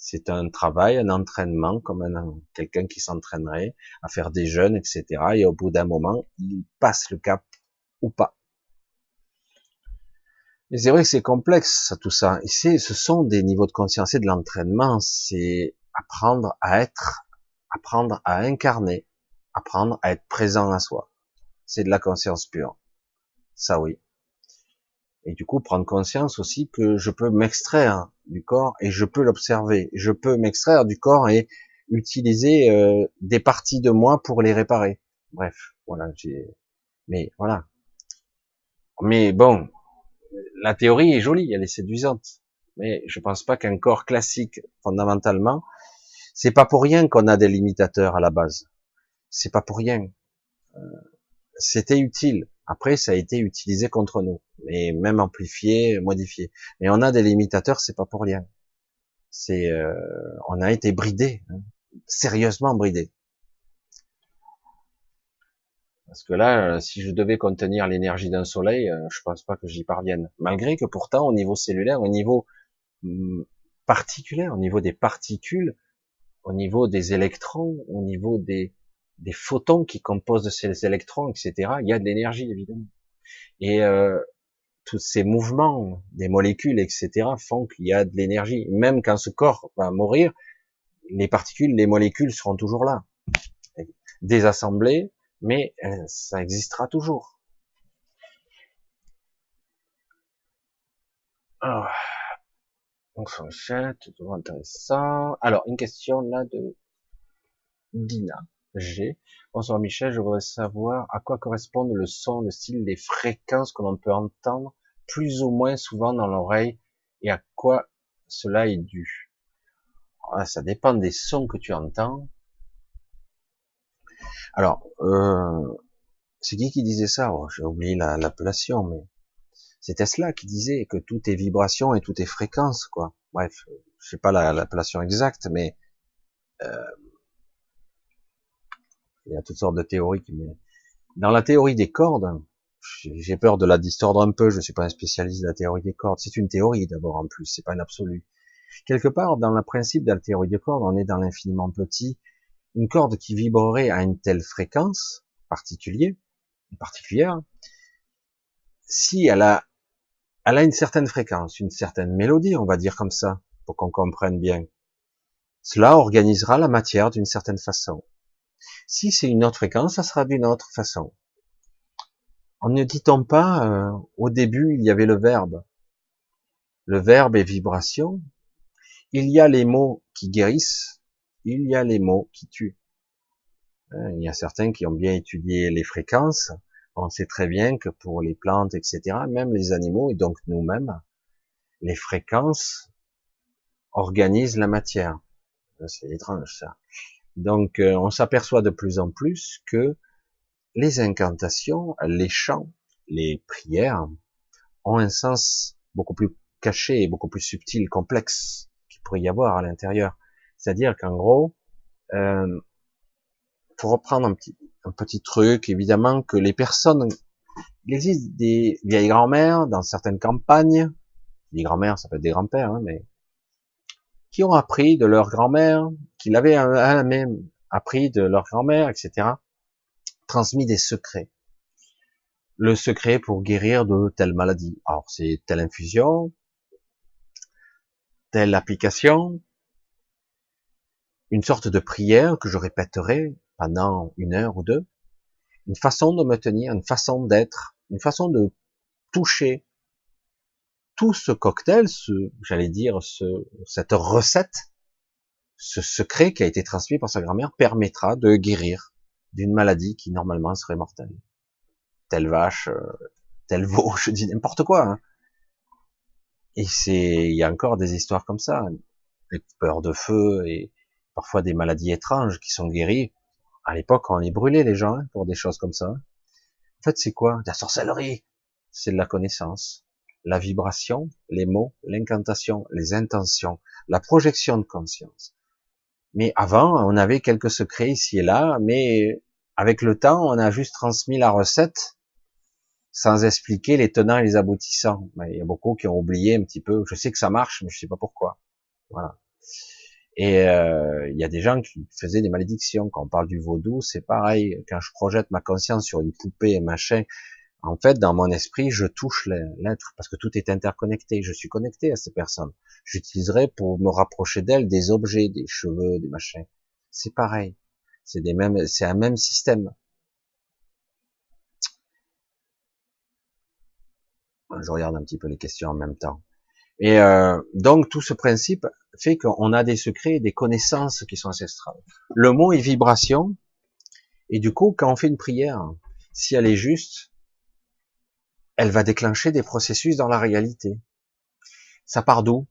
C'est 0.07 0.29
un 0.29 0.51
travail, 0.51 0.99
un 0.99 1.09
entraînement, 1.09 1.81
comme 1.81 2.03
un, 2.03 2.39
quelqu'un 2.53 2.87
qui 2.87 3.01
s'entraînerait 3.01 3.75
à 4.03 4.09
faire 4.09 4.31
des 4.31 4.45
jeûnes, 4.45 4.77
etc. 4.77 5.05
Et 5.37 5.47
au 5.47 5.55
bout 5.55 5.71
d'un 5.71 5.87
moment, 5.87 6.29
il 6.37 6.67
passe 6.79 7.11
le 7.11 7.17
cap 7.17 7.43
ou 8.03 8.11
pas. 8.11 8.37
Mais 10.71 10.77
c'est 10.77 10.91
vrai 10.91 11.05
que 11.05 11.09
c'est 11.09 11.23
complexe, 11.23 11.95
tout 12.03 12.11
ça. 12.11 12.39
Et 12.43 12.49
ce 12.77 12.93
sont 12.93 13.23
des 13.23 13.43
niveaux 13.43 13.67
de 13.67 13.73
conscience 13.73 14.13
et 14.13 14.21
de 14.21 14.27
l'entraînement. 14.27 15.01
C'est 15.01 15.75
apprendre 15.95 16.55
à 16.61 16.83
être, 16.83 17.23
apprendre 17.71 18.21
à 18.27 18.41
incarner, 18.41 19.07
apprendre 19.55 19.99
à 20.03 20.13
être 20.13 20.27
présent 20.29 20.71
à 20.71 20.81
soi. 20.81 21.11
C'est 21.65 21.83
de 21.83 21.89
la 21.89 21.99
conscience 21.99 22.45
pure. 22.45 22.77
Ça 23.55 23.81
oui 23.81 23.99
et 25.27 25.35
du 25.35 25.45
coup 25.45 25.61
prendre 25.61 25.85
conscience 25.87 26.39
aussi 26.39 26.69
que 26.73 26.97
je 26.97 27.11
peux 27.11 27.31
m'extraire 27.31 28.09
du 28.27 28.43
corps 28.43 28.75
et 28.81 28.91
je 28.91 29.05
peux 29.05 29.23
l'observer. 29.23 29.91
Je 29.93 30.13
peux 30.13 30.37
m'extraire 30.37 30.85
du 30.85 30.99
corps 30.99 31.29
et 31.29 31.49
utiliser 31.89 32.71
euh, 32.71 33.07
des 33.21 33.41
parties 33.41 33.81
de 33.81 33.91
moi 33.91 34.23
pour 34.23 34.43
les 34.43 34.53
réparer. 34.53 35.01
Bref, 35.33 35.75
voilà. 35.87 36.07
Mais 37.09 37.31
voilà. 37.39 37.67
Mais 39.03 39.33
bon, 39.33 39.69
la 40.63 40.75
théorie 40.75 41.13
est 41.13 41.21
jolie, 41.21 41.53
elle 41.53 41.63
est 41.63 41.67
séduisante. 41.67 42.41
Mais 42.77 43.03
je 43.07 43.21
pense 43.21 43.45
pas 43.45 43.57
qu'un 43.57 43.79
corps 43.79 44.05
classique, 44.05 44.61
fondamentalement, 44.83 45.63
c'est 46.35 46.51
pas 46.51 46.67
pour 46.67 46.83
rien 46.83 47.09
qu'on 47.09 47.29
a 47.29 47.37
des 47.37 47.49
limitateurs 47.49 48.17
à 48.17 48.21
la 48.21 48.31
base. 48.31 48.65
C'est 49.31 49.53
pas 49.53 49.63
pour 49.63 49.79
rien. 49.79 50.07
Euh, 50.77 50.81
c'était 51.57 51.99
utile. 51.99 52.49
Après, 52.67 52.97
ça 52.97 53.13
a 53.13 53.15
été 53.15 53.39
utilisé 53.39 53.89
contre 53.89 54.23
nous, 54.23 54.41
mais 54.65 54.93
même 54.93 55.21
amplifié, 55.21 56.01
modifié. 56.01 56.51
Mais 56.81 56.89
on 56.89 57.03
a 57.03 57.13
des 57.13 57.23
limitateurs, 57.23 57.81
c'est 57.81 57.97
pas 57.97 58.07
pour 58.07 58.23
rien. 58.23 58.47
C'est, 59.31 59.71
euh, 59.71 59.95
on 60.49 60.61
a 60.61 60.73
été 60.73 60.93
bridé, 60.93 61.43
hein, 61.51 61.61
sérieusement 62.07 62.75
bridé. 62.75 63.13
Parce 66.07 66.23
que 66.23 66.35
là, 66.35 66.81
si 66.81 67.03
je 67.03 67.11
devais 67.11 67.39
contenir 67.39 67.89
l'énergie 67.89 68.31
d'un 68.31 68.45
soleil, 68.45 68.89
euh, 68.89 69.09
je 69.11 69.21
pense 69.25 69.43
pas 69.43 69.57
que 69.57 69.67
j'y 69.67 69.85
parvienne. 69.85 70.31
Malgré 70.39 70.77
que 70.77 70.85
pourtant, 70.85 71.27
au 71.27 71.33
niveau 71.33 71.57
cellulaire, 71.57 72.01
au 72.01 72.09
niveau 72.09 72.47
hum, 73.03 73.45
particulier, 73.87 74.49
au 74.49 74.57
niveau 74.57 74.81
des 74.81 74.93
particules, 74.93 75.77
au 76.45 76.53
niveau 76.53 76.89
des 76.89 77.15
électrons, 77.15 77.85
au 77.89 78.03
niveau 78.03 78.39
des, 78.39 78.73
des 79.19 79.33
photons 79.33 79.85
qui 79.85 80.01
composent 80.01 80.49
ces 80.51 80.85
électrons, 80.85 81.29
etc. 81.29 81.53
Il 81.83 81.89
y 81.89 81.93
a 81.93 81.99
de 81.99 82.05
l'énergie 82.05 82.51
évidemment. 82.51 82.87
Et 83.61 83.83
euh, 83.83 84.19
tous 84.85 84.99
ces 84.99 85.25
mouvements 85.25 86.03
des 86.13 86.29
molécules, 86.29 86.79
etc. 86.79 87.29
font 87.39 87.67
qu'il 87.67 87.87
y 87.87 87.93
a 87.93 88.05
de 88.05 88.15
l'énergie. 88.15 88.67
Même 88.71 89.03
quand 89.03 89.17
ce 89.17 89.31
corps 89.31 89.71
va 89.77 89.91
mourir, 89.91 90.33
les 91.11 91.29
particules, 91.29 91.75
les 91.75 91.87
molécules 91.87 92.33
seront 92.33 92.57
toujours 92.57 92.85
là, 92.85 93.05
désassemblées, 94.23 95.13
mais 95.41 95.75
euh, 95.85 95.89
ça 96.07 96.43
existera 96.43 96.87
toujours. 96.89 97.41
Alors, 101.61 101.89
intéressant. 104.35 105.37
Alors, 105.41 105.63
une 105.67 105.77
question 105.77 106.21
là 106.21 106.45
de 106.45 106.77
Dina. 107.93 108.35
G. 108.77 109.19
Bonsoir 109.53 109.79
Michel, 109.79 110.13
je 110.13 110.21
voudrais 110.21 110.41
savoir 110.41 111.07
à 111.11 111.21
quoi 111.21 111.39
correspondent 111.39 111.95
le 111.95 112.07
son, 112.07 112.41
le 112.41 112.51
style, 112.51 112.83
les 112.85 112.97
fréquences 112.97 113.73
que 113.73 113.83
l'on 113.83 113.97
peut 113.97 114.13
entendre 114.13 114.75
plus 115.07 115.43
ou 115.43 115.51
moins 115.51 115.77
souvent 115.77 116.13
dans 116.13 116.27
l'oreille 116.27 116.81
et 117.23 117.31
à 117.31 117.41
quoi 117.55 117.89
cela 118.27 118.67
est 118.67 118.77
dû. 118.79 119.31
Ah, 120.33 120.45
ça 120.45 120.63
dépend 120.63 120.95
des 120.95 121.13
sons 121.13 121.47
que 121.47 121.57
tu 121.57 121.73
entends. 121.73 122.29
Alors, 124.55 124.85
euh, 125.01 125.77
c'est 126.41 126.57
qui 126.57 126.73
qui 126.73 126.83
disait 126.83 127.07
ça? 127.07 127.33
Oh, 127.33 127.49
J'ai 127.55 127.63
oublié 127.63 127.95
l'appellation, 127.95 128.83
mais 128.83 129.07
c'est 129.81 129.95
Tesla 129.95 130.33
qui 130.33 130.47
disait 130.47 130.87
que 130.87 130.97
tout 130.97 131.21
est 131.31 131.37
vibration 131.37 131.95
et 131.95 132.01
tout 132.01 132.21
est 132.21 132.27
fréquence, 132.27 132.87
quoi. 132.87 133.15
Bref, 133.33 133.55
je 134.01 134.09
sais 134.09 134.19
pas 134.19 134.33
l'appellation 134.33 135.01
exacte, 135.01 135.47
mais 135.51 135.77
euh, 136.63 136.85
il 139.27 139.33
y 139.33 139.37
a 139.37 139.43
toutes 139.43 139.57
sortes 139.57 139.77
de 139.77 139.83
théories 139.83 140.23
qui 140.23 140.35
Dans 141.17 141.31
la 141.31 141.43
théorie 141.43 141.75
des 141.75 141.91
cordes, 141.91 142.43
j'ai 142.81 143.37
peur 143.37 143.59
de 143.59 143.67
la 143.67 143.79
distordre 143.79 144.23
un 144.23 144.33
peu, 144.33 144.51
je 144.51 144.61
suis 144.61 144.73
pas 144.73 144.85
un 144.85 144.89
spécialiste 144.89 145.43
de 145.43 145.47
la 145.47 145.55
théorie 145.55 145.83
des 145.83 145.95
cordes. 145.95 146.19
C'est 146.19 146.37
une 146.37 146.49
théorie 146.49 146.87
d'abord 146.87 147.17
en 147.17 147.27
plus, 147.27 147.47
c'est 147.47 147.65
pas 147.65 147.75
une 147.75 147.81
absolue. 147.81 148.25
Quelque 148.87 149.09
part, 149.09 149.37
dans 149.37 149.51
le 149.51 149.63
principe 149.63 150.05
de 150.05 150.13
la 150.13 150.21
théorie 150.21 150.49
des 150.49 150.59
cordes, 150.59 150.83
on 150.83 150.97
est 150.97 151.05
dans 151.05 151.19
l'infiniment 151.19 151.71
petit. 151.71 152.19
Une 152.75 152.89
corde 152.89 153.17
qui 153.17 153.35
vibrerait 153.35 153.91
à 153.91 154.03
une 154.03 154.19
telle 154.19 154.43
fréquence 154.43 155.25
particulière, 155.49 156.13
particulière, 156.79 157.41
si 158.87 159.27
elle 159.27 159.43
a, 159.43 159.65
elle 160.45 160.59
a 160.59 160.65
une 160.65 160.73
certaine 160.73 161.07
fréquence, 161.07 161.61
une 161.61 161.71
certaine 161.71 162.15
mélodie, 162.15 162.57
on 162.57 162.65
va 162.65 162.77
dire 162.77 162.97
comme 162.97 163.13
ça, 163.13 163.41
pour 163.65 163.77
qu'on 163.77 163.91
comprenne 163.91 164.41
bien. 164.41 164.65
Cela 165.63 165.97
organisera 165.97 166.59
la 166.59 166.69
matière 166.69 167.11
d'une 167.11 167.25
certaine 167.25 167.59
façon. 167.59 168.05
Si 168.87 169.13
c'est 169.13 169.29
une 169.29 169.45
autre 169.45 169.57
fréquence, 169.57 169.97
ça 169.97 170.03
sera 170.03 170.25
d'une 170.25 170.47
autre 170.47 170.69
façon. 170.75 171.13
En 172.61 172.71
ne 172.71 172.85
dit-on 172.85 173.25
pas, 173.25 173.67
euh, 173.67 173.93
au 174.17 174.31
début, 174.31 174.75
il 174.79 174.85
y 174.85 174.91
avait 174.91 175.07
le 175.07 175.19
verbe. 175.19 175.65
Le 176.87 176.99
verbe 176.99 177.37
est 177.37 177.45
vibration. 177.45 178.23
Il 179.13 179.31
y 179.31 179.41
a 179.41 179.49
les 179.49 179.65
mots 179.65 180.03
qui 180.15 180.29
guérissent. 180.31 181.03
Il 181.45 181.69
y 181.69 181.75
a 181.75 181.85
les 181.85 181.99
mots 181.99 182.31
qui 182.33 182.49
tuent. 182.49 182.79
Hein, 183.91 184.13
il 184.17 184.23
y 184.23 184.29
a 184.29 184.33
certains 184.33 184.73
qui 184.73 184.87
ont 184.87 184.93
bien 184.93 185.13
étudié 185.13 185.71
les 185.71 185.85
fréquences. 185.85 186.53
On 186.97 187.11
sait 187.11 187.27
très 187.27 187.47
bien 187.49 187.77
que 187.77 187.89
pour 187.89 188.23
les 188.23 188.35
plantes, 188.35 188.75
etc., 188.75 189.01
même 189.29 189.53
les 189.53 189.73
animaux 189.73 190.11
et 190.11 190.15
donc 190.15 190.39
nous-mêmes, 190.47 191.01
les 191.81 191.97
fréquences 191.97 192.91
organisent 193.93 194.57
la 194.57 194.69
matière. 194.69 195.19
C'est 195.87 196.11
étrange 196.11 196.57
ça. 196.59 196.77
Donc 197.37 197.79
euh, 197.79 197.95
on 197.97 198.11
s'aperçoit 198.11 198.63
de 198.63 198.71
plus 198.71 198.99
en 198.99 199.11
plus 199.11 199.63
que 199.67 199.97
les 200.75 201.01
incantations, 201.01 201.97
les 202.07 202.29
chants, 202.29 202.71
les 203.09 203.43
prières 203.47 204.07
ont 204.85 204.99
un 204.99 205.09
sens 205.09 205.77
beaucoup 205.95 206.15
plus 206.15 206.37
caché 206.61 207.03
et 207.03 207.09
beaucoup 207.09 207.29
plus 207.29 207.41
subtil, 207.41 207.89
complexe 207.89 208.71
qu'il 208.89 209.03
pourrait 209.03 209.21
y 209.21 209.29
avoir 209.29 209.57
à 209.57 209.63
l'intérieur. 209.63 210.17
C'est-à-dire 210.57 210.95
qu'en 210.99 211.17
gros, 211.17 211.55
euh, 212.15 212.61
pour 213.77 213.93
reprendre 213.93 214.27
un 214.27 214.35
petit, 214.35 214.57
un 214.85 214.93
petit 214.93 215.21
truc, 215.21 215.69
évidemment 215.69 216.23
que 216.23 216.37
les 216.37 216.53
personnes, 216.53 217.09
il 217.87 217.95
existe 217.95 218.35
des 218.37 218.79
vieilles 218.85 219.09
grand-mères 219.09 219.67
dans 219.67 219.83
certaines 219.83 220.19
campagnes, 220.19 220.91
les 221.53 221.63
grand-mères, 221.63 221.99
ça 221.99 222.09
peut 222.09 222.17
être 222.17 222.23
des 222.23 222.31
grands-pères, 222.31 222.71
hein, 222.71 222.81
mais 222.83 223.05
qui 224.35 224.43
ont 224.43 224.53
appris 224.53 224.99
de 224.99 225.07
leur 225.07 225.31
grand-mère, 225.31 225.89
qui 226.19 226.29
l'avaient 226.29 226.57
même 227.05 227.37
appris 227.71 228.11
de 228.11 228.23
leur 228.23 228.45
grand-mère, 228.45 228.89
etc 228.89 229.35
transmis 230.27 230.67
des 230.67 230.79
secrets. 230.79 231.31
Le 232.57 232.77
secret 232.77 233.19
pour 233.19 233.43
guérir 233.43 233.85
de 233.85 234.13
telle 234.17 234.35
maladie. 234.35 234.81
Alors, 234.85 235.05
c'est 235.09 235.43
telle 235.47 235.61
infusion, 235.61 236.33
telle 238.31 238.55
application, 238.55 239.41
une 241.31 241.43
sorte 241.43 241.69
de 241.69 241.79
prière 241.79 242.37
que 242.41 242.49
je 242.49 242.59
répéterai 242.59 243.37
pendant 243.57 244.13
une 244.17 244.35
heure 244.35 244.57
ou 244.57 244.63
deux, 244.63 244.87
une 245.67 245.77
façon 245.77 246.15
de 246.15 246.25
me 246.25 246.37
tenir, 246.37 246.73
une 246.73 246.85
façon 246.85 247.27
d'être, 247.27 247.77
une 247.91 248.01
façon 248.01 248.29
de 248.29 248.53
toucher 249.13 249.65
tout 250.97 251.13
ce 251.13 251.33
cocktail, 251.33 251.89
ce, 251.89 252.13
j'allais 252.43 252.69
dire, 252.69 253.03
ce, 253.03 253.25
cette 253.67 253.93
recette, 253.93 254.71
ce 255.57 255.83
secret 255.83 256.33
qui 256.33 256.43
a 256.43 256.47
été 256.47 256.63
transmis 256.63 256.99
par 256.99 257.09
sa 257.09 257.23
grand-mère 257.23 257.53
permettra 257.53 258.17
de 258.17 258.37
guérir 258.37 258.93
d'une 259.33 259.53
maladie 259.53 259.97
qui 259.97 260.11
normalement 260.11 260.55
serait 260.55 260.77
mortelle. 260.77 261.11
Telle 262.09 262.29
vache, 262.29 262.69
euh, 262.69 262.81
tel 263.49 263.65
veau, 263.65 263.95
je 264.03 264.11
dis 264.11 264.27
n'importe 264.27 264.63
quoi. 264.63 264.87
Hein. 264.87 264.99
Et 266.57 266.65
c'est, 266.65 267.29
il 267.29 267.37
y 267.37 267.43
a 267.43 267.51
encore 267.51 267.77
des 267.77 267.95
histoires 267.95 268.25
comme 268.25 268.39
ça, 268.39 268.65
des 269.33 269.43
peurs 269.59 269.83
de 269.83 269.93
feu 269.93 270.47
et 270.47 270.73
parfois 271.15 271.43
des 271.43 271.55
maladies 271.55 271.91
étranges 271.91 272.39
qui 272.39 272.51
sont 272.51 272.69
guéries. 272.69 273.13
À 273.65 273.75
l'époque, 273.75 274.11
on 274.11 274.19
les 274.19 274.31
brûlait 274.31 274.63
les 274.63 274.75
gens 274.75 274.97
hein, 274.97 275.07
pour 275.13 275.27
des 275.27 275.35
choses 275.35 275.59
comme 275.59 275.73
ça. 275.73 275.89
En 275.89 276.83
fait, 276.85 276.97
c'est 276.97 277.13
quoi? 277.13 277.41
La 277.47 277.55
sorcellerie. 277.55 278.25
C'est 278.71 278.93
de 278.93 278.97
la 278.97 279.07
connaissance, 279.07 279.84
la 280.25 280.39
vibration, 280.39 281.11
les 281.29 281.47
mots, 281.47 281.75
l'incantation, 281.85 282.67
les 282.73 282.95
intentions, 282.95 283.61
la 283.89 284.01
projection 284.01 284.59
de 284.59 284.65
conscience. 284.65 285.35
Mais 286.15 286.33
avant, 286.37 286.87
on 286.87 286.97
avait 286.97 287.21
quelques 287.21 287.51
secrets 287.51 287.91
ici 287.91 288.19
et 288.19 288.23
là, 288.23 288.59
mais 288.61 289.23
avec 289.57 289.83
le 289.83 289.99
temps, 289.99 290.25
on 290.27 290.39
a 290.39 290.51
juste 290.51 290.75
transmis 290.75 291.19
la 291.19 291.31
recette 291.31 291.97
sans 292.93 293.25
expliquer 293.25 293.77
les 293.77 293.91
tenants 293.91 294.19
et 294.19 294.23
les 294.23 294.37
aboutissants. 294.37 295.11
Il 295.29 295.37
y 295.37 295.41
a 295.41 295.45
beaucoup 295.45 295.75
qui 295.75 295.89
ont 295.89 295.99
oublié 295.99 296.37
un 296.37 296.45
petit 296.45 296.61
peu. 296.61 296.85
Je 296.89 296.95
sais 296.95 297.11
que 297.11 297.19
ça 297.19 297.29
marche, 297.29 297.63
mais 297.63 297.69
je 297.71 297.79
sais 297.81 297.89
pas 297.89 297.97
pourquoi. 297.97 298.39
Voilà. 298.91 299.19
Et 300.17 300.43
euh, 300.43 301.11
il 301.11 301.19
y 301.19 301.25
a 301.25 301.29
des 301.29 301.41
gens 301.41 301.61
qui 301.61 301.89
faisaient 302.01 302.23
des 302.23 302.29
malédictions. 302.29 302.89
Quand 302.91 303.03
on 303.03 303.09
parle 303.09 303.27
du 303.27 303.41
vaudou, 303.41 303.81
c'est 303.81 304.01
pareil. 304.01 304.65
Quand 304.69 304.79
je 304.81 304.91
projette 304.93 305.29
ma 305.33 305.41
conscience 305.41 305.85
sur 305.85 306.01
une 306.01 306.13
poupée 306.13 306.53
et 306.53 306.61
machin, 306.61 307.03
en 307.67 307.77
fait, 307.77 307.99
dans 307.99 308.13
mon 308.13 308.27
esprit, 308.27 308.71
je 308.71 308.85
touche 308.87 309.27
l'être 309.27 309.95
parce 309.97 310.09
que 310.09 310.17
tout 310.17 310.37
est 310.37 310.51
interconnecté. 310.51 311.23
Je 311.23 311.33
suis 311.33 311.49
connecté 311.49 311.91
à 311.93 311.97
ces 311.97 312.13
personnes. 312.13 312.53
J'utiliserai 312.85 313.49
pour 313.49 313.79
me 313.79 313.89
rapprocher 313.89 314.43
d'elles 314.43 314.69
des 314.69 314.91
objets, 314.91 315.31
des 315.31 315.47
cheveux, 315.47 315.99
des 315.99 316.09
machins. 316.09 316.45
C'est 316.91 317.15
pareil. 317.15 317.57
C'est 318.05 318.21
des 318.21 318.35
mêmes, 318.35 318.67
c'est 318.67 318.85
un 318.85 318.95
même 318.95 319.17
système. 319.17 319.73
Je 324.51 324.71
regarde 324.71 324.95
un 324.97 325.03
petit 325.03 325.19
peu 325.19 325.29
les 325.29 325.39
questions 325.39 325.71
en 325.71 325.75
même 325.75 325.97
temps. 325.97 326.23
Et 326.79 326.99
euh, 326.99 327.41
donc 327.55 327.89
tout 327.89 328.03
ce 328.03 328.13
principe 328.13 328.67
fait 329.01 329.17
qu'on 329.17 329.53
a 329.55 329.65
des 329.65 329.77
secrets, 329.77 330.21
des 330.21 330.33
connaissances 330.33 331.05
qui 331.09 331.17
sont 331.17 331.29
ancestrales. 331.29 331.81
Le 332.15 332.33
mot 332.33 332.53
est 332.53 332.59
vibration, 332.59 333.35
et 334.29 334.39
du 334.39 334.53
coup, 334.53 334.75
quand 334.77 334.93
on 334.93 334.97
fait 334.97 335.09
une 335.09 335.17
prière, 335.17 335.61
si 336.13 336.35
elle 336.35 336.47
est 336.47 336.57
juste, 336.57 337.14
elle 338.57 338.71
va 338.71 338.85
déclencher 338.85 339.33
des 339.33 339.43
processus 339.43 339.97
dans 339.97 340.09
la 340.09 340.19
réalité. 340.19 340.79
Ça 341.87 342.03
part 342.03 342.23
d'où? 342.23 342.47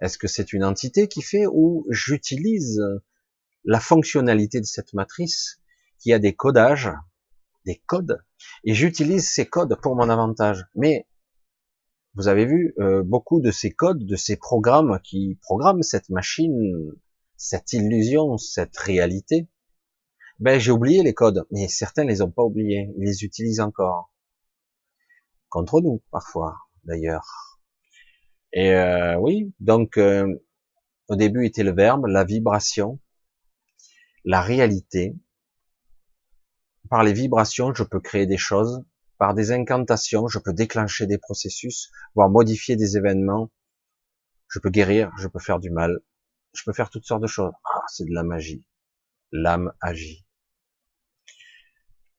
Est-ce 0.00 0.18
que 0.18 0.28
c'est 0.28 0.52
une 0.52 0.64
entité 0.64 1.08
qui 1.08 1.22
fait 1.22 1.46
ou 1.46 1.86
j'utilise 1.90 2.80
la 3.64 3.80
fonctionnalité 3.80 4.60
de 4.60 4.66
cette 4.66 4.94
matrice 4.94 5.60
qui 5.98 6.12
a 6.12 6.18
des 6.18 6.34
codages, 6.34 6.90
des 7.66 7.82
codes, 7.86 8.22
et 8.64 8.74
j'utilise 8.74 9.28
ces 9.28 9.46
codes 9.46 9.78
pour 9.82 9.96
mon 9.96 10.08
avantage? 10.08 10.66
Mais 10.74 11.06
vous 12.14 12.28
avez 12.28 12.46
vu 12.46 12.74
euh, 12.78 13.02
beaucoup 13.02 13.40
de 13.40 13.50
ces 13.50 13.70
codes, 13.70 14.04
de 14.04 14.16
ces 14.16 14.36
programmes 14.36 15.00
qui 15.04 15.38
programment 15.42 15.82
cette 15.82 16.08
machine, 16.08 16.72
cette 17.36 17.72
illusion, 17.72 18.36
cette 18.36 18.76
réalité. 18.76 19.48
Ben 20.38 20.58
j'ai 20.58 20.72
oublié 20.72 21.02
les 21.02 21.14
codes, 21.14 21.46
mais 21.50 21.68
certains 21.68 22.04
les 22.04 22.22
ont 22.22 22.30
pas 22.30 22.42
oubliés, 22.42 22.90
ils 22.96 23.04
les 23.04 23.24
utilisent 23.24 23.60
encore 23.60 24.09
contre 25.50 25.80
nous 25.82 26.02
parfois 26.10 26.56
d'ailleurs. 26.84 27.58
Et 28.52 28.72
euh, 28.72 29.16
oui, 29.18 29.52
donc 29.60 29.96
euh, 29.98 30.26
au 31.08 31.16
début 31.16 31.46
était 31.46 31.62
le 31.62 31.72
verbe, 31.72 32.06
la 32.06 32.24
vibration, 32.24 32.98
la 34.24 34.40
réalité. 34.40 35.14
Par 36.88 37.04
les 37.04 37.12
vibrations, 37.12 37.72
je 37.74 37.84
peux 37.84 38.00
créer 38.00 38.26
des 38.26 38.38
choses. 38.38 38.84
Par 39.18 39.34
des 39.34 39.52
incantations, 39.52 40.28
je 40.28 40.38
peux 40.38 40.52
déclencher 40.52 41.06
des 41.06 41.18
processus, 41.18 41.90
voire 42.14 42.30
modifier 42.30 42.74
des 42.74 42.96
événements. 42.96 43.50
Je 44.48 44.58
peux 44.58 44.70
guérir, 44.70 45.12
je 45.18 45.28
peux 45.28 45.38
faire 45.38 45.60
du 45.60 45.70
mal. 45.70 46.00
Je 46.54 46.62
peux 46.64 46.72
faire 46.72 46.90
toutes 46.90 47.04
sortes 47.04 47.22
de 47.22 47.28
choses. 47.28 47.52
Ah, 47.64 47.82
c'est 47.88 48.04
de 48.04 48.14
la 48.14 48.24
magie. 48.24 48.64
L'âme 49.30 49.72
agit. 49.80 50.26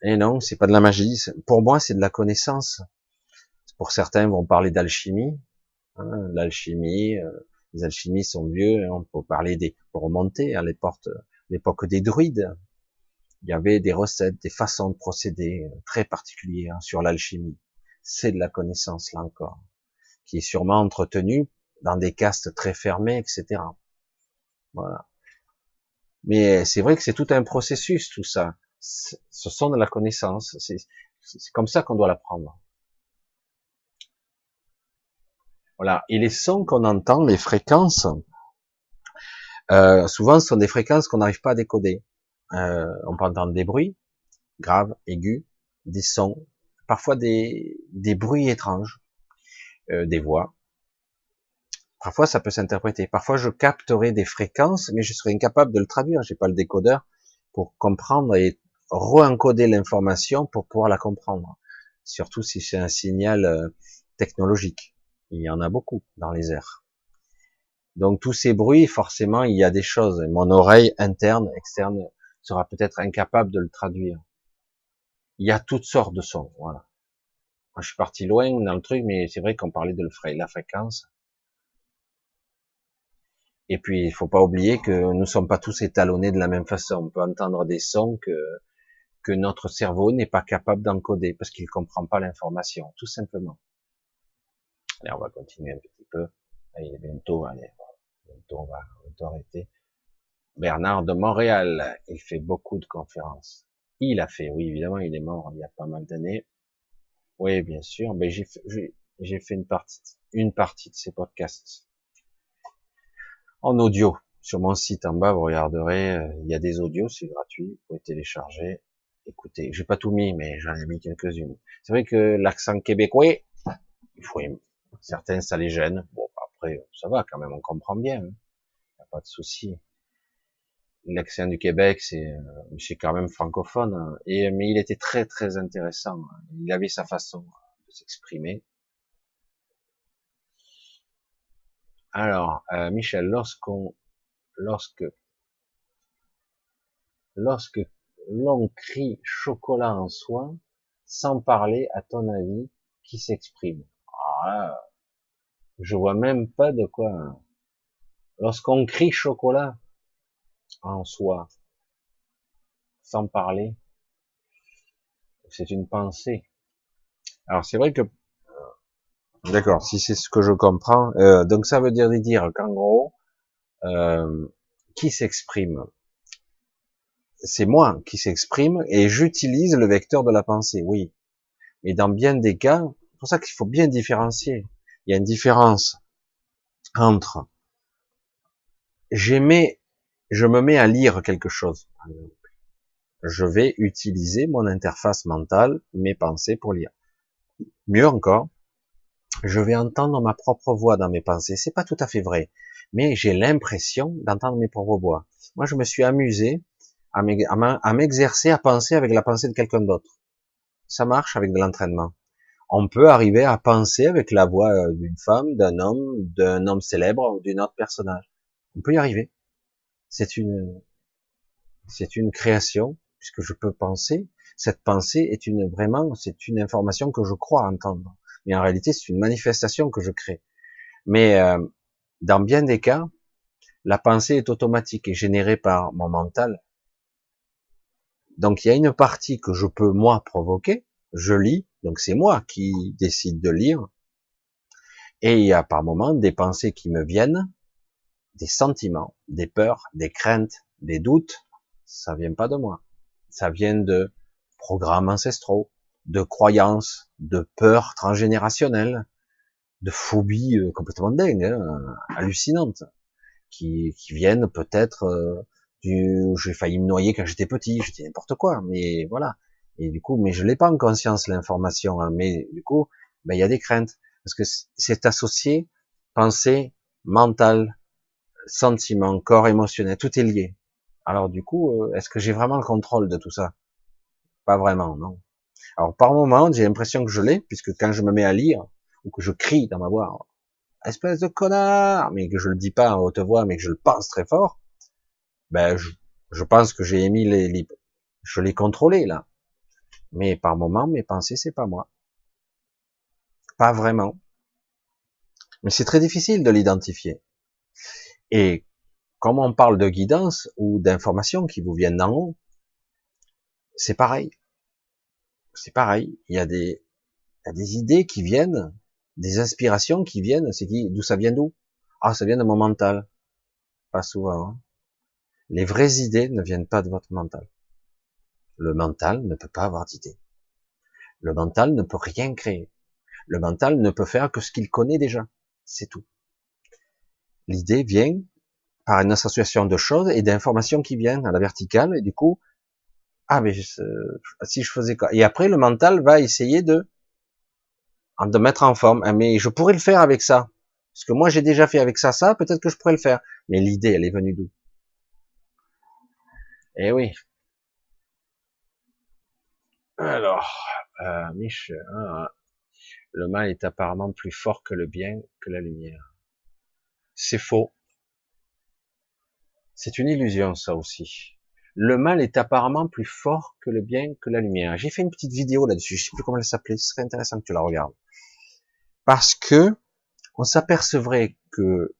Et 0.03 0.15
non, 0.15 0.39
c'est 0.39 0.55
pas 0.55 0.67
de 0.67 0.71
la 0.71 0.79
magie. 0.79 1.17
Pour 1.45 1.61
moi, 1.61 1.79
c'est 1.79 1.93
de 1.93 1.99
la 1.99 2.09
connaissance. 2.09 2.81
Pour 3.81 3.91
certains 3.91 4.27
vont 4.27 4.45
parler 4.45 4.69
d'alchimie. 4.69 5.41
Hein, 5.95 6.29
L'alchimie, 6.35 7.17
euh, 7.17 7.31
les 7.73 7.83
alchimistes 7.83 8.33
sont 8.33 8.45
vieux. 8.45 8.85
Hein, 8.85 9.03
peut 9.11 9.23
parler 9.23 9.57
des, 9.57 9.75
pour 9.91 10.03
remonter 10.03 10.53
à 10.53 10.61
l'époque 10.61 11.87
des 11.87 11.99
druides, 11.99 12.55
il 13.41 13.49
y 13.49 13.53
avait 13.53 13.79
des 13.79 13.91
recettes, 13.91 14.39
des 14.43 14.51
façons 14.51 14.91
de 14.91 14.97
procéder 14.97 15.63
euh, 15.63 15.81
très 15.87 16.05
particulières 16.05 16.77
sur 16.79 17.01
l'alchimie. 17.01 17.57
C'est 18.03 18.31
de 18.31 18.37
la 18.37 18.49
connaissance 18.49 19.13
là 19.13 19.21
encore, 19.21 19.63
qui 20.27 20.37
est 20.37 20.41
sûrement 20.41 20.79
entretenue 20.79 21.49
dans 21.81 21.97
des 21.97 22.13
castes 22.13 22.53
très 22.53 22.75
fermées, 22.75 23.17
etc. 23.17 23.63
Voilà. 24.75 25.07
Mais 26.23 26.65
c'est 26.65 26.83
vrai 26.83 26.95
que 26.95 27.01
c'est 27.01 27.13
tout 27.13 27.25
un 27.31 27.41
processus, 27.41 28.11
tout 28.11 28.23
ça. 28.23 28.57
Ce 28.79 29.17
sont 29.31 29.71
de 29.71 29.77
la 29.77 29.87
connaissance. 29.87 30.55
C'est 30.59 31.51
comme 31.51 31.65
ça 31.65 31.81
qu'on 31.81 31.95
doit 31.95 32.07
l'apprendre. 32.07 32.60
Voilà. 35.81 36.05
Et 36.09 36.19
les 36.19 36.29
sons 36.29 36.63
qu'on 36.63 36.83
entend, 36.83 37.25
les 37.25 37.37
fréquences, 37.37 38.05
euh, 39.71 40.05
souvent 40.05 40.39
ce 40.39 40.45
sont 40.45 40.57
des 40.57 40.67
fréquences 40.67 41.07
qu'on 41.07 41.17
n'arrive 41.17 41.41
pas 41.41 41.51
à 41.51 41.55
décoder. 41.55 42.03
Euh, 42.53 42.85
on 43.07 43.17
peut 43.17 43.25
entendre 43.25 43.51
des 43.51 43.63
bruits 43.63 43.97
graves, 44.59 44.93
aigus, 45.07 45.43
des 45.87 46.03
sons, 46.03 46.45
parfois 46.85 47.15
des, 47.15 47.79
bruits 48.15 48.47
étranges, 48.47 49.01
euh, 49.89 50.05
des 50.05 50.19
voix. 50.19 50.53
Parfois, 51.99 52.27
ça 52.27 52.39
peut 52.41 52.51
s'interpréter. 52.51 53.07
Parfois, 53.07 53.37
je 53.37 53.49
capterai 53.49 54.11
des 54.11 54.25
fréquences, 54.25 54.91
mais 54.93 55.01
je 55.01 55.13
serai 55.13 55.33
incapable 55.33 55.73
de 55.73 55.79
le 55.79 55.87
traduire. 55.87 56.21
J'ai 56.21 56.35
pas 56.35 56.47
le 56.47 56.53
décodeur 56.53 57.07
pour 57.53 57.73
comprendre 57.79 58.35
et 58.35 58.59
re-encoder 58.91 59.65
l'information 59.65 60.45
pour 60.45 60.67
pouvoir 60.67 60.89
la 60.89 60.99
comprendre. 60.99 61.57
Surtout 62.03 62.43
si 62.43 62.61
c'est 62.61 62.77
un 62.77 62.87
signal 62.87 63.73
technologique. 64.17 64.93
Il 65.31 65.41
y 65.41 65.49
en 65.49 65.61
a 65.61 65.69
beaucoup 65.69 66.03
dans 66.17 66.31
les 66.31 66.51
airs. 66.51 66.83
Donc 67.95 68.21
tous 68.21 68.33
ces 68.33 68.53
bruits, 68.53 68.87
forcément, 68.87 69.43
il 69.43 69.55
y 69.55 69.63
a 69.63 69.71
des 69.71 69.81
choses. 69.81 70.21
Mon 70.29 70.49
oreille 70.51 70.93
interne, 70.97 71.49
externe, 71.55 71.99
sera 72.41 72.65
peut-être 72.65 72.99
incapable 72.99 73.51
de 73.51 73.59
le 73.59 73.69
traduire. 73.69 74.19
Il 75.37 75.47
y 75.47 75.51
a 75.51 75.59
toutes 75.59 75.85
sortes 75.85 76.13
de 76.13 76.21
sons. 76.21 76.51
Voilà. 76.59 76.85
Moi, 77.75 77.81
je 77.81 77.87
suis 77.87 77.97
parti 77.97 78.25
loin 78.25 78.51
dans 78.63 78.75
le 78.75 78.81
truc, 78.81 79.03
mais 79.05 79.27
c'est 79.27 79.39
vrai 79.39 79.55
qu'on 79.55 79.71
parlait 79.71 79.93
de 79.93 80.03
la 80.37 80.47
fréquence. 80.47 81.07
Et 83.69 83.77
puis, 83.77 84.05
il 84.05 84.11
faut 84.11 84.27
pas 84.27 84.41
oublier 84.41 84.81
que 84.81 85.13
nous 85.13 85.25
sommes 85.25 85.47
pas 85.47 85.57
tous 85.57 85.81
étalonnés 85.81 86.33
de 86.33 86.37
la 86.37 86.49
même 86.49 86.67
façon. 86.67 86.95
On 86.95 87.09
peut 87.09 87.21
entendre 87.21 87.63
des 87.65 87.79
sons 87.79 88.19
que, 88.21 89.31
notre 89.33 89.69
cerveau 89.69 90.11
n'est 90.11 90.25
pas 90.25 90.41
capable 90.41 90.81
d'encoder 90.81 91.33
parce 91.33 91.51
qu'il 91.51 91.69
comprend 91.69 92.05
pas 92.05 92.19
l'information, 92.19 92.93
tout 92.97 93.05
simplement. 93.05 93.57
On 95.09 95.17
va 95.17 95.29
continuer 95.29 95.73
un 95.73 95.79
petit 95.79 96.05
peu. 96.11 96.27
Allez, 96.75 96.97
bientôt, 96.99 97.45
allez, 97.45 97.69
bientôt 98.25 98.59
on 98.59 98.65
va, 98.65 98.79
va 99.19 99.27
arrêter. 99.27 99.67
Bernard 100.57 101.03
de 101.03 101.13
Montréal, 101.13 101.99
il 102.07 102.19
fait 102.19 102.39
beaucoup 102.39 102.77
de 102.77 102.85
conférences. 102.85 103.65
Il 103.99 104.19
a 104.19 104.27
fait, 104.27 104.49
oui, 104.49 104.69
évidemment, 104.69 104.99
il 104.99 105.15
est 105.15 105.21
mort 105.21 105.51
il 105.53 105.59
y 105.59 105.63
a 105.63 105.71
pas 105.77 105.85
mal 105.85 106.05
d'années. 106.05 106.45
Oui, 107.39 107.61
bien 107.63 107.81
sûr, 107.81 108.13
mais 108.13 108.29
j'ai 108.29 109.39
fait 109.39 109.53
une 109.55 109.65
partie, 109.65 110.17
une 110.33 110.53
partie 110.53 110.89
de 110.89 110.95
ses 110.95 111.11
podcasts 111.11 111.87
en 113.61 113.77
audio. 113.79 114.17
Sur 114.41 114.59
mon 114.59 114.73
site 114.73 115.05
en 115.05 115.13
bas, 115.13 115.33
vous 115.33 115.41
regarderez, 115.41 116.17
euh, 116.17 116.33
il 116.43 116.49
y 116.49 116.55
a 116.55 116.59
des 116.59 116.79
audios, 116.79 117.09
c'est 117.09 117.27
gratuit, 117.27 117.65
vous 117.65 117.79
pouvez 117.87 117.99
télécharger. 117.99 118.81
Écoutez, 119.27 119.69
j'ai 119.71 119.83
pas 119.83 119.97
tout 119.97 120.11
mis, 120.11 120.33
mais 120.33 120.59
j'en 120.59 120.73
ai 120.73 120.85
mis 120.87 120.99
quelques-unes. 120.99 121.55
C'est 121.83 121.93
vrai 121.93 122.03
que 122.03 122.37
l'accent 122.39 122.79
québécois, 122.79 123.35
il 124.15 124.25
faut, 124.25 124.39
certains 124.99 125.41
ça 125.41 125.57
les 125.57 125.69
gêne. 125.69 126.07
Bon, 126.13 126.27
après, 126.35 126.85
ça 126.93 127.07
va 127.09 127.25
quand 127.29 127.39
même, 127.39 127.53
on 127.53 127.61
comprend 127.61 127.95
bien. 127.95 128.23
Hein. 128.23 128.33
a 128.99 129.05
pas 129.05 129.21
de 129.21 129.25
souci. 129.25 129.79
L'accent 131.05 131.47
du 131.47 131.57
Québec, 131.57 131.99
c'est, 132.01 132.27
euh, 132.27 132.77
c'est 132.77 132.95
quand 132.95 133.13
même 133.13 133.27
francophone. 133.27 133.93
Hein. 133.95 134.17
Et, 134.27 134.51
mais 134.51 134.69
il 134.69 134.77
était 134.77 134.95
très, 134.95 135.25
très 135.25 135.57
intéressant. 135.57 136.21
Il 136.59 136.71
avait 136.71 136.89
sa 136.89 137.05
façon 137.05 137.41
de 137.87 137.91
s'exprimer. 137.91 138.63
Alors, 142.13 142.63
euh, 142.73 142.91
Michel, 142.91 143.25
lorsqu'on, 143.25 143.95
lorsque, 144.57 145.05
lorsque 147.35 147.79
l'on 148.29 148.67
crie 148.75 149.19
chocolat 149.23 149.95
en 149.95 150.09
soi, 150.09 150.53
sans 151.05 151.41
parler, 151.41 151.87
à 151.93 152.01
ton 152.01 152.27
avis, 152.27 152.69
qui 153.03 153.17
s'exprime? 153.17 153.83
Ah, 154.45 154.79
Je 155.79 155.95
vois 155.95 156.13
même 156.13 156.49
pas 156.51 156.71
de 156.71 156.85
quoi. 156.85 157.11
Hein. 157.11 157.39
Lorsqu'on 158.39 158.85
crie 158.85 159.11
chocolat 159.11 159.77
en 160.81 161.03
soi, 161.03 161.47
sans 163.03 163.27
parler, 163.27 163.75
c'est 165.49 165.69
une 165.69 165.87
pensée. 165.87 166.43
Alors 167.47 167.65
c'est 167.65 167.77
vrai 167.77 167.93
que 167.93 168.01
D'accord, 169.45 169.81
si 169.81 169.99
c'est 169.99 170.13
ce 170.13 170.29
que 170.29 170.41
je 170.41 170.51
comprends. 170.51 171.11
Euh, 171.15 171.45
donc 171.45 171.65
ça 171.65 171.79
veut 171.79 171.91
dire 171.91 172.09
dire 172.09 172.49
qu'en 172.53 172.71
gros, 172.71 173.13
euh, 173.83 174.47
qui 174.95 175.09
s'exprime 175.09 175.83
C'est 177.37 177.65
moi 177.65 178.01
qui 178.05 178.17
s'exprime 178.17 178.83
et 178.87 179.09
j'utilise 179.09 179.75
le 179.75 179.87
vecteur 179.87 180.23
de 180.23 180.31
la 180.31 180.43
pensée, 180.43 180.83
oui. 180.85 181.11
Mais 181.83 181.95
dans 181.95 182.09
bien 182.09 182.35
des 182.35 182.57
cas, 182.57 182.83
pour 183.21 183.29
ça 183.29 183.37
qu'il 183.37 183.53
faut 183.53 183.65
bien 183.65 183.87
différencier. 183.87 184.65
Il 185.05 185.11
y 185.11 185.13
a 185.13 185.17
une 185.17 185.23
différence 185.23 185.95
entre 186.95 187.47
j'aimais, 189.11 189.79
je 190.31 190.47
me 190.47 190.59
mets 190.59 190.79
à 190.79 190.87
lire 190.87 191.21
quelque 191.21 191.47
chose. 191.47 191.87
Je 193.21 193.45
vais 193.45 193.75
utiliser 193.77 194.47
mon 194.47 194.65
interface 194.65 195.25
mentale, 195.25 195.81
mes 195.93 196.15
pensées 196.15 196.55
pour 196.55 196.73
lire. 196.73 196.89
Mieux 197.87 198.07
encore, 198.07 198.49
je 199.43 199.59
vais 199.59 199.75
entendre 199.75 200.19
ma 200.19 200.33
propre 200.33 200.73
voix 200.73 200.97
dans 200.97 201.09
mes 201.09 201.21
pensées. 201.21 201.57
C'est 201.57 201.75
pas 201.75 201.83
tout 201.83 201.97
à 201.99 202.07
fait 202.07 202.21
vrai, 202.21 202.49
mais 202.91 203.15
j'ai 203.15 203.33
l'impression 203.33 204.15
d'entendre 204.23 204.57
mes 204.57 204.67
propres 204.67 204.97
voix. 204.97 205.27
Moi, 205.55 205.67
je 205.67 205.75
me 205.75 205.83
suis 205.83 206.03
amusé 206.03 206.63
à 207.13 207.93
m'exercer 207.93 208.49
à 208.49 208.57
penser 208.57 208.95
avec 208.95 209.13
la 209.13 209.21
pensée 209.21 209.47
de 209.47 209.53
quelqu'un 209.53 209.81
d'autre. 209.81 210.19
Ça 210.87 211.05
marche 211.05 211.35
avec 211.35 211.53
de 211.53 211.59
l'entraînement. 211.59 212.13
On 212.71 212.87
peut 212.87 213.09
arriver 213.09 213.43
à 213.43 213.57
penser 213.57 214.07
avec 214.07 214.31
la 214.31 214.45
voix 214.45 214.71
euh, 214.71 214.93
d'une 214.93 215.17
femme, 215.17 215.55
d'un 215.55 215.77
homme, 215.79 216.15
d'un 216.35 216.65
homme 216.67 216.81
célèbre 216.81 217.35
ou 217.35 217.41
d'un 217.41 217.63
autre 217.63 217.75
personnage. 217.75 218.31
On 218.75 218.81
peut 218.81 218.93
y 218.93 218.97
arriver. 218.97 219.31
C'est 220.09 220.37
une, 220.37 220.81
c'est 221.87 222.15
une 222.15 222.31
création 222.31 222.97
puisque 223.19 223.41
je 223.41 223.53
peux 223.53 223.71
penser. 223.71 224.27
Cette 224.57 224.81
pensée 224.81 225.27
est 225.31 225.45
une 225.47 225.69
vraiment, 225.69 226.15
c'est 226.15 226.47
une 226.47 226.59
information 226.59 227.11
que 227.11 227.23
je 227.23 227.33
crois 227.33 227.67
entendre 227.67 228.15
mais 228.45 228.55
en 228.55 228.61
réalité 228.61 228.93
c'est 228.93 229.09
une 229.09 229.19
manifestation 229.19 229.89
que 229.89 230.01
je 230.01 230.11
crée. 230.11 230.41
Mais 231.05 231.39
euh, 231.39 231.59
dans 232.21 232.39
bien 232.39 232.63
des 232.63 232.79
cas, 232.79 233.05
la 233.83 233.97
pensée 233.97 234.35
est 234.35 234.49
automatique 234.49 235.07
et 235.07 235.13
générée 235.13 235.57
par 235.57 235.93
mon 235.93 236.09
mental. 236.09 236.61
Donc 238.37 238.63
il 238.63 238.69
y 238.69 238.71
a 238.71 238.75
une 238.75 238.93
partie 238.93 239.39
que 239.39 239.53
je 239.53 239.67
peux 239.67 239.91
moi 239.91 240.23
provoquer, 240.23 240.85
je 241.13 241.33
lis, 241.33 241.67
donc 241.83 241.99
c'est 241.99 242.13
moi 242.15 242.41
qui 242.47 242.95
décide 242.99 243.41
de 243.41 243.49
lire, 243.49 243.87
et 245.21 245.39
il 245.39 245.45
y 245.45 245.53
a 245.53 245.63
par 245.63 245.83
moments 245.83 246.13
des 246.13 246.31
pensées 246.31 246.71
qui 246.71 246.89
me 246.89 247.03
viennent, 247.03 247.51
des 248.35 248.47
sentiments, 248.47 249.15
des 249.27 249.47
peurs, 249.47 249.83
des 249.93 250.09
craintes, 250.09 250.53
des 250.81 250.99
doutes, 250.99 251.35
ça 251.85 252.15
vient 252.15 252.33
pas 252.33 252.47
de 252.47 252.55
moi, 252.55 252.83
ça 253.29 253.49
vient 253.49 253.75
de 253.75 254.13
programmes 254.57 255.09
ancestraux, 255.09 255.71
de 256.05 256.23
croyances, 256.23 257.11
de 257.19 257.49
peurs 257.55 257.93
transgénérationnelles, 257.95 259.05
de 259.81 259.91
phobies 259.91 260.57
euh, 260.57 260.71
complètement 260.71 261.11
dingues, 261.11 261.43
hein, 261.43 261.95
hallucinantes, 262.15 262.83
qui, 263.49 263.93
qui 263.97 264.13
viennent 264.13 264.47
peut-être 264.49 265.03
euh, 265.03 265.41
du 265.83 266.33
j'ai 266.41 266.53
failli 266.53 266.79
me 266.79 266.85
noyer 266.85 267.13
quand 267.13 267.25
j'étais 267.25 267.45
petit, 267.45 267.81
je 267.81 267.91
dis 267.91 268.03
n'importe 268.03 268.35
quoi, 268.35 268.61
mais 268.61 269.05
voilà. 269.09 269.35
Et 269.77 269.89
du 269.89 270.01
coup, 270.01 270.17
mais 270.17 270.31
je 270.31 270.43
l'ai 270.43 270.55
pas 270.55 270.69
en 270.71 270.77
conscience 270.77 271.27
l'information, 271.27 272.01
hein, 272.01 272.11
mais 272.11 272.47
du 272.53 272.63
coup, 272.63 272.87
ben 273.25 273.35
il 273.35 273.39
y 273.39 273.43
a 273.43 273.47
des 273.47 273.59
craintes 273.59 273.97
parce 274.23 274.35
que 274.35 274.43
c'est 274.75 275.05
associé 275.05 275.67
pensée, 276.13 276.73
mental, 277.05 277.77
sentiment, 278.45 279.19
corps 279.19 279.47
émotionnel, 279.47 279.97
tout 279.97 280.17
est 280.19 280.23
lié. 280.23 280.55
Alors 281.05 281.29
du 281.29 281.43
coup, 281.43 281.83
euh, 281.83 281.93
est-ce 281.95 282.09
que 282.09 282.19
j'ai 282.19 282.31
vraiment 282.31 282.57
le 282.57 282.63
contrôle 282.63 283.09
de 283.09 283.17
tout 283.17 283.31
ça? 283.31 283.53
Pas 284.45 284.57
vraiment, 284.57 284.95
non. 284.97 285.19
Alors 285.77 285.95
par 285.95 286.13
moment, 286.13 286.51
j'ai 286.51 286.63
l'impression 286.63 287.05
que 287.05 287.11
je 287.11 287.21
l'ai, 287.21 287.39
puisque 287.41 287.71
quand 287.79 287.91
je 287.91 288.01
me 288.03 288.11
mets 288.11 288.25
à 288.25 288.33
lire, 288.33 288.65
ou 289.03 289.09
que 289.09 289.21
je 289.21 289.31
crie 289.31 289.67
dans 289.67 289.79
ma 289.79 289.87
voix, 289.87 290.27
espèce 290.85 291.19
de 291.19 291.27
connard, 291.27 292.11
mais 292.11 292.29
que 292.29 292.37
je 292.37 292.49
le 292.49 292.55
dis 292.55 292.71
pas 292.71 292.95
en 292.95 292.99
haute 292.99 293.19
voix, 293.19 293.45
mais 293.45 293.57
que 293.57 293.63
je 293.63 293.69
le 293.69 293.77
pense 293.77 294.07
très 294.09 294.25
fort, 294.25 294.59
ben 295.51 295.77
je, 295.77 296.43
pense 296.43 296.73
que 296.73 296.83
j'ai 296.83 297.03
émis 297.03 297.25
les, 297.25 297.47
les 297.47 297.67
je 298.23 298.41
l'ai 298.41 298.53
contrôlé 298.53 299.05
là. 299.05 299.27
Mais 300.11 300.35
par 300.35 300.57
moment, 300.57 300.87
mes 300.87 301.03
pensées, 301.03 301.35
c'est 301.35 301.51
pas 301.51 301.67
moi. 301.67 301.89
Pas 303.57 303.73
vraiment. 303.73 304.19
Mais 305.63 305.69
c'est 305.69 305.85
très 305.85 305.99
difficile 305.99 306.43
de 306.43 306.51
l'identifier. 306.51 307.21
Et 308.31 308.65
comme 309.19 309.39
on 309.39 309.53
parle 309.53 309.77
de 309.77 309.89
guidance 309.89 310.49
ou 310.57 310.79
d'informations 310.79 311.45
qui 311.45 311.61
vous 311.61 311.73
viennent 311.73 311.97
d'en 311.97 312.11
haut, 312.11 312.37
c'est 313.75 313.93
pareil 313.93 314.31
c'est 315.53 315.71
pareil. 315.71 316.19
Il 316.27 316.35
y 316.35 316.39
a 316.39 316.45
des, 316.45 316.81
idées 317.75 318.05
qui 318.05 318.23
viennent, 318.23 318.73
des 319.17 319.39
inspirations 319.39 320.03
qui 320.03 320.21
viennent. 320.21 320.51
C'est 320.51 320.67
qui, 320.67 320.89
d'où 320.89 321.01
ça 321.01 321.15
vient 321.15 321.31
d'où? 321.31 321.53
Ah, 322.01 322.13
ça 322.13 322.25
vient 322.25 322.37
de 322.37 322.43
mon 322.43 322.57
mental. 322.57 323.07
Pas 323.91 324.01
souvent. 324.01 324.47
Hein. 324.49 324.59
Les 325.49 325.65
vraies 325.65 325.99
idées 325.99 326.29
ne 326.29 326.41
viennent 326.41 326.67
pas 326.67 326.81
de 326.81 326.89
votre 326.89 327.11
mental. 327.11 327.47
Le 328.57 328.73
mental 328.73 329.25
ne 329.25 329.35
peut 329.35 329.47
pas 329.47 329.63
avoir 329.63 329.85
d'idées. 329.85 330.17
Le 331.21 331.33
mental 331.33 331.73
ne 331.73 331.81
peut 331.83 331.97
rien 331.97 332.33
créer. 332.33 332.71
Le 333.27 333.39
mental 333.39 333.79
ne 333.79 333.91
peut 333.91 334.05
faire 334.05 334.31
que 334.31 334.41
ce 334.41 334.51
qu'il 334.51 334.69
connaît 334.69 334.97
déjà. 334.97 335.27
C'est 335.65 335.87
tout. 335.87 336.05
L'idée 337.47 337.83
vient 337.83 338.19
par 338.85 339.01
une 339.01 339.11
association 339.11 339.65
de 339.65 339.77
choses 339.77 340.09
et 340.09 340.21
d'informations 340.21 340.81
qui 340.81 340.95
viennent 340.95 341.25
à 341.25 341.31
la 341.31 341.39
verticale 341.39 341.95
et 341.97 342.01
du 342.01 342.13
coup, 342.13 342.39
ah 343.27 343.41
mais 343.41 343.53
si 344.43 344.63
je 344.63 344.71
faisais 344.71 344.97
quoi? 344.97 345.13
Et 345.13 345.23
après 345.23 345.47
le 345.47 345.57
mental 345.57 346.01
va 346.03 346.19
essayer 346.19 346.61
de 346.63 346.87
de 348.25 348.37
mettre 348.37 348.63
en 348.63 348.75
forme. 348.75 349.01
Ah, 349.03 349.13
mais 349.13 349.39
je 349.39 349.49
pourrais 349.49 349.73
le 349.73 349.79
faire 349.79 349.99
avec 349.99 350.21
ça, 350.21 350.49
parce 350.93 351.05
que 351.05 351.13
moi 351.13 351.29
j'ai 351.29 351.41
déjà 351.41 351.67
fait 351.67 351.79
avec 351.79 351.97
ça 351.97 352.11
ça, 352.11 352.35
peut-être 352.35 352.59
que 352.59 352.69
je 352.69 352.77
pourrais 352.77 352.93
le 352.93 352.99
faire. 352.99 353.19
Mais 353.49 353.59
l'idée, 353.59 353.93
elle 353.93 354.05
est 354.05 354.11
venue 354.11 354.33
d'où? 354.33 354.49
Eh 356.75 356.91
oui. 356.91 357.11
Alors, 360.03 360.65
euh, 361.01 361.31
Mich, 361.35 361.71
hein, 361.93 362.27
le 363.11 363.27
mal 363.27 363.51
est 363.51 363.63
apparemment 363.63 364.11
plus 364.11 364.31
fort 364.31 364.63
que 364.63 364.73
le 364.73 364.87
bien, 364.87 365.21
que 365.39 365.51
la 365.51 365.61
lumière. 365.61 366.15
C'est 367.13 367.37
faux. 367.37 367.71
C'est 369.75 369.99
une 369.99 370.09
illusion, 370.09 370.55
ça 370.55 370.75
aussi. 370.75 371.37
Le 371.75 371.99
mal 371.99 372.19
est 372.19 372.35
apparemment 372.35 372.87
plus 372.87 373.05
fort 373.05 373.55
que 373.61 373.69
le 373.69 373.81
bien, 373.81 374.15
que 374.21 374.31
la 374.31 374.41
lumière. 374.41 374.75
J'ai 374.75 374.89
fait 374.89 375.03
une 375.03 375.11
petite 375.11 375.33
vidéo 375.33 375.67
là-dessus. 375.67 375.97
Je 375.97 376.05
sais 376.05 376.09
plus 376.15 376.23
comment 376.23 376.37
elle 376.37 376.45
s'appelait. 376.45 376.77
Ce 376.77 376.87
serait 376.87 377.03
intéressant 377.03 377.39
que 377.39 377.45
tu 377.45 377.53
la 377.53 377.61
regardes. 377.61 377.93
Parce 379.05 379.35
que 379.35 379.75
on 380.35 380.43
s'apercevrait 380.43 381.37
que 381.51 381.93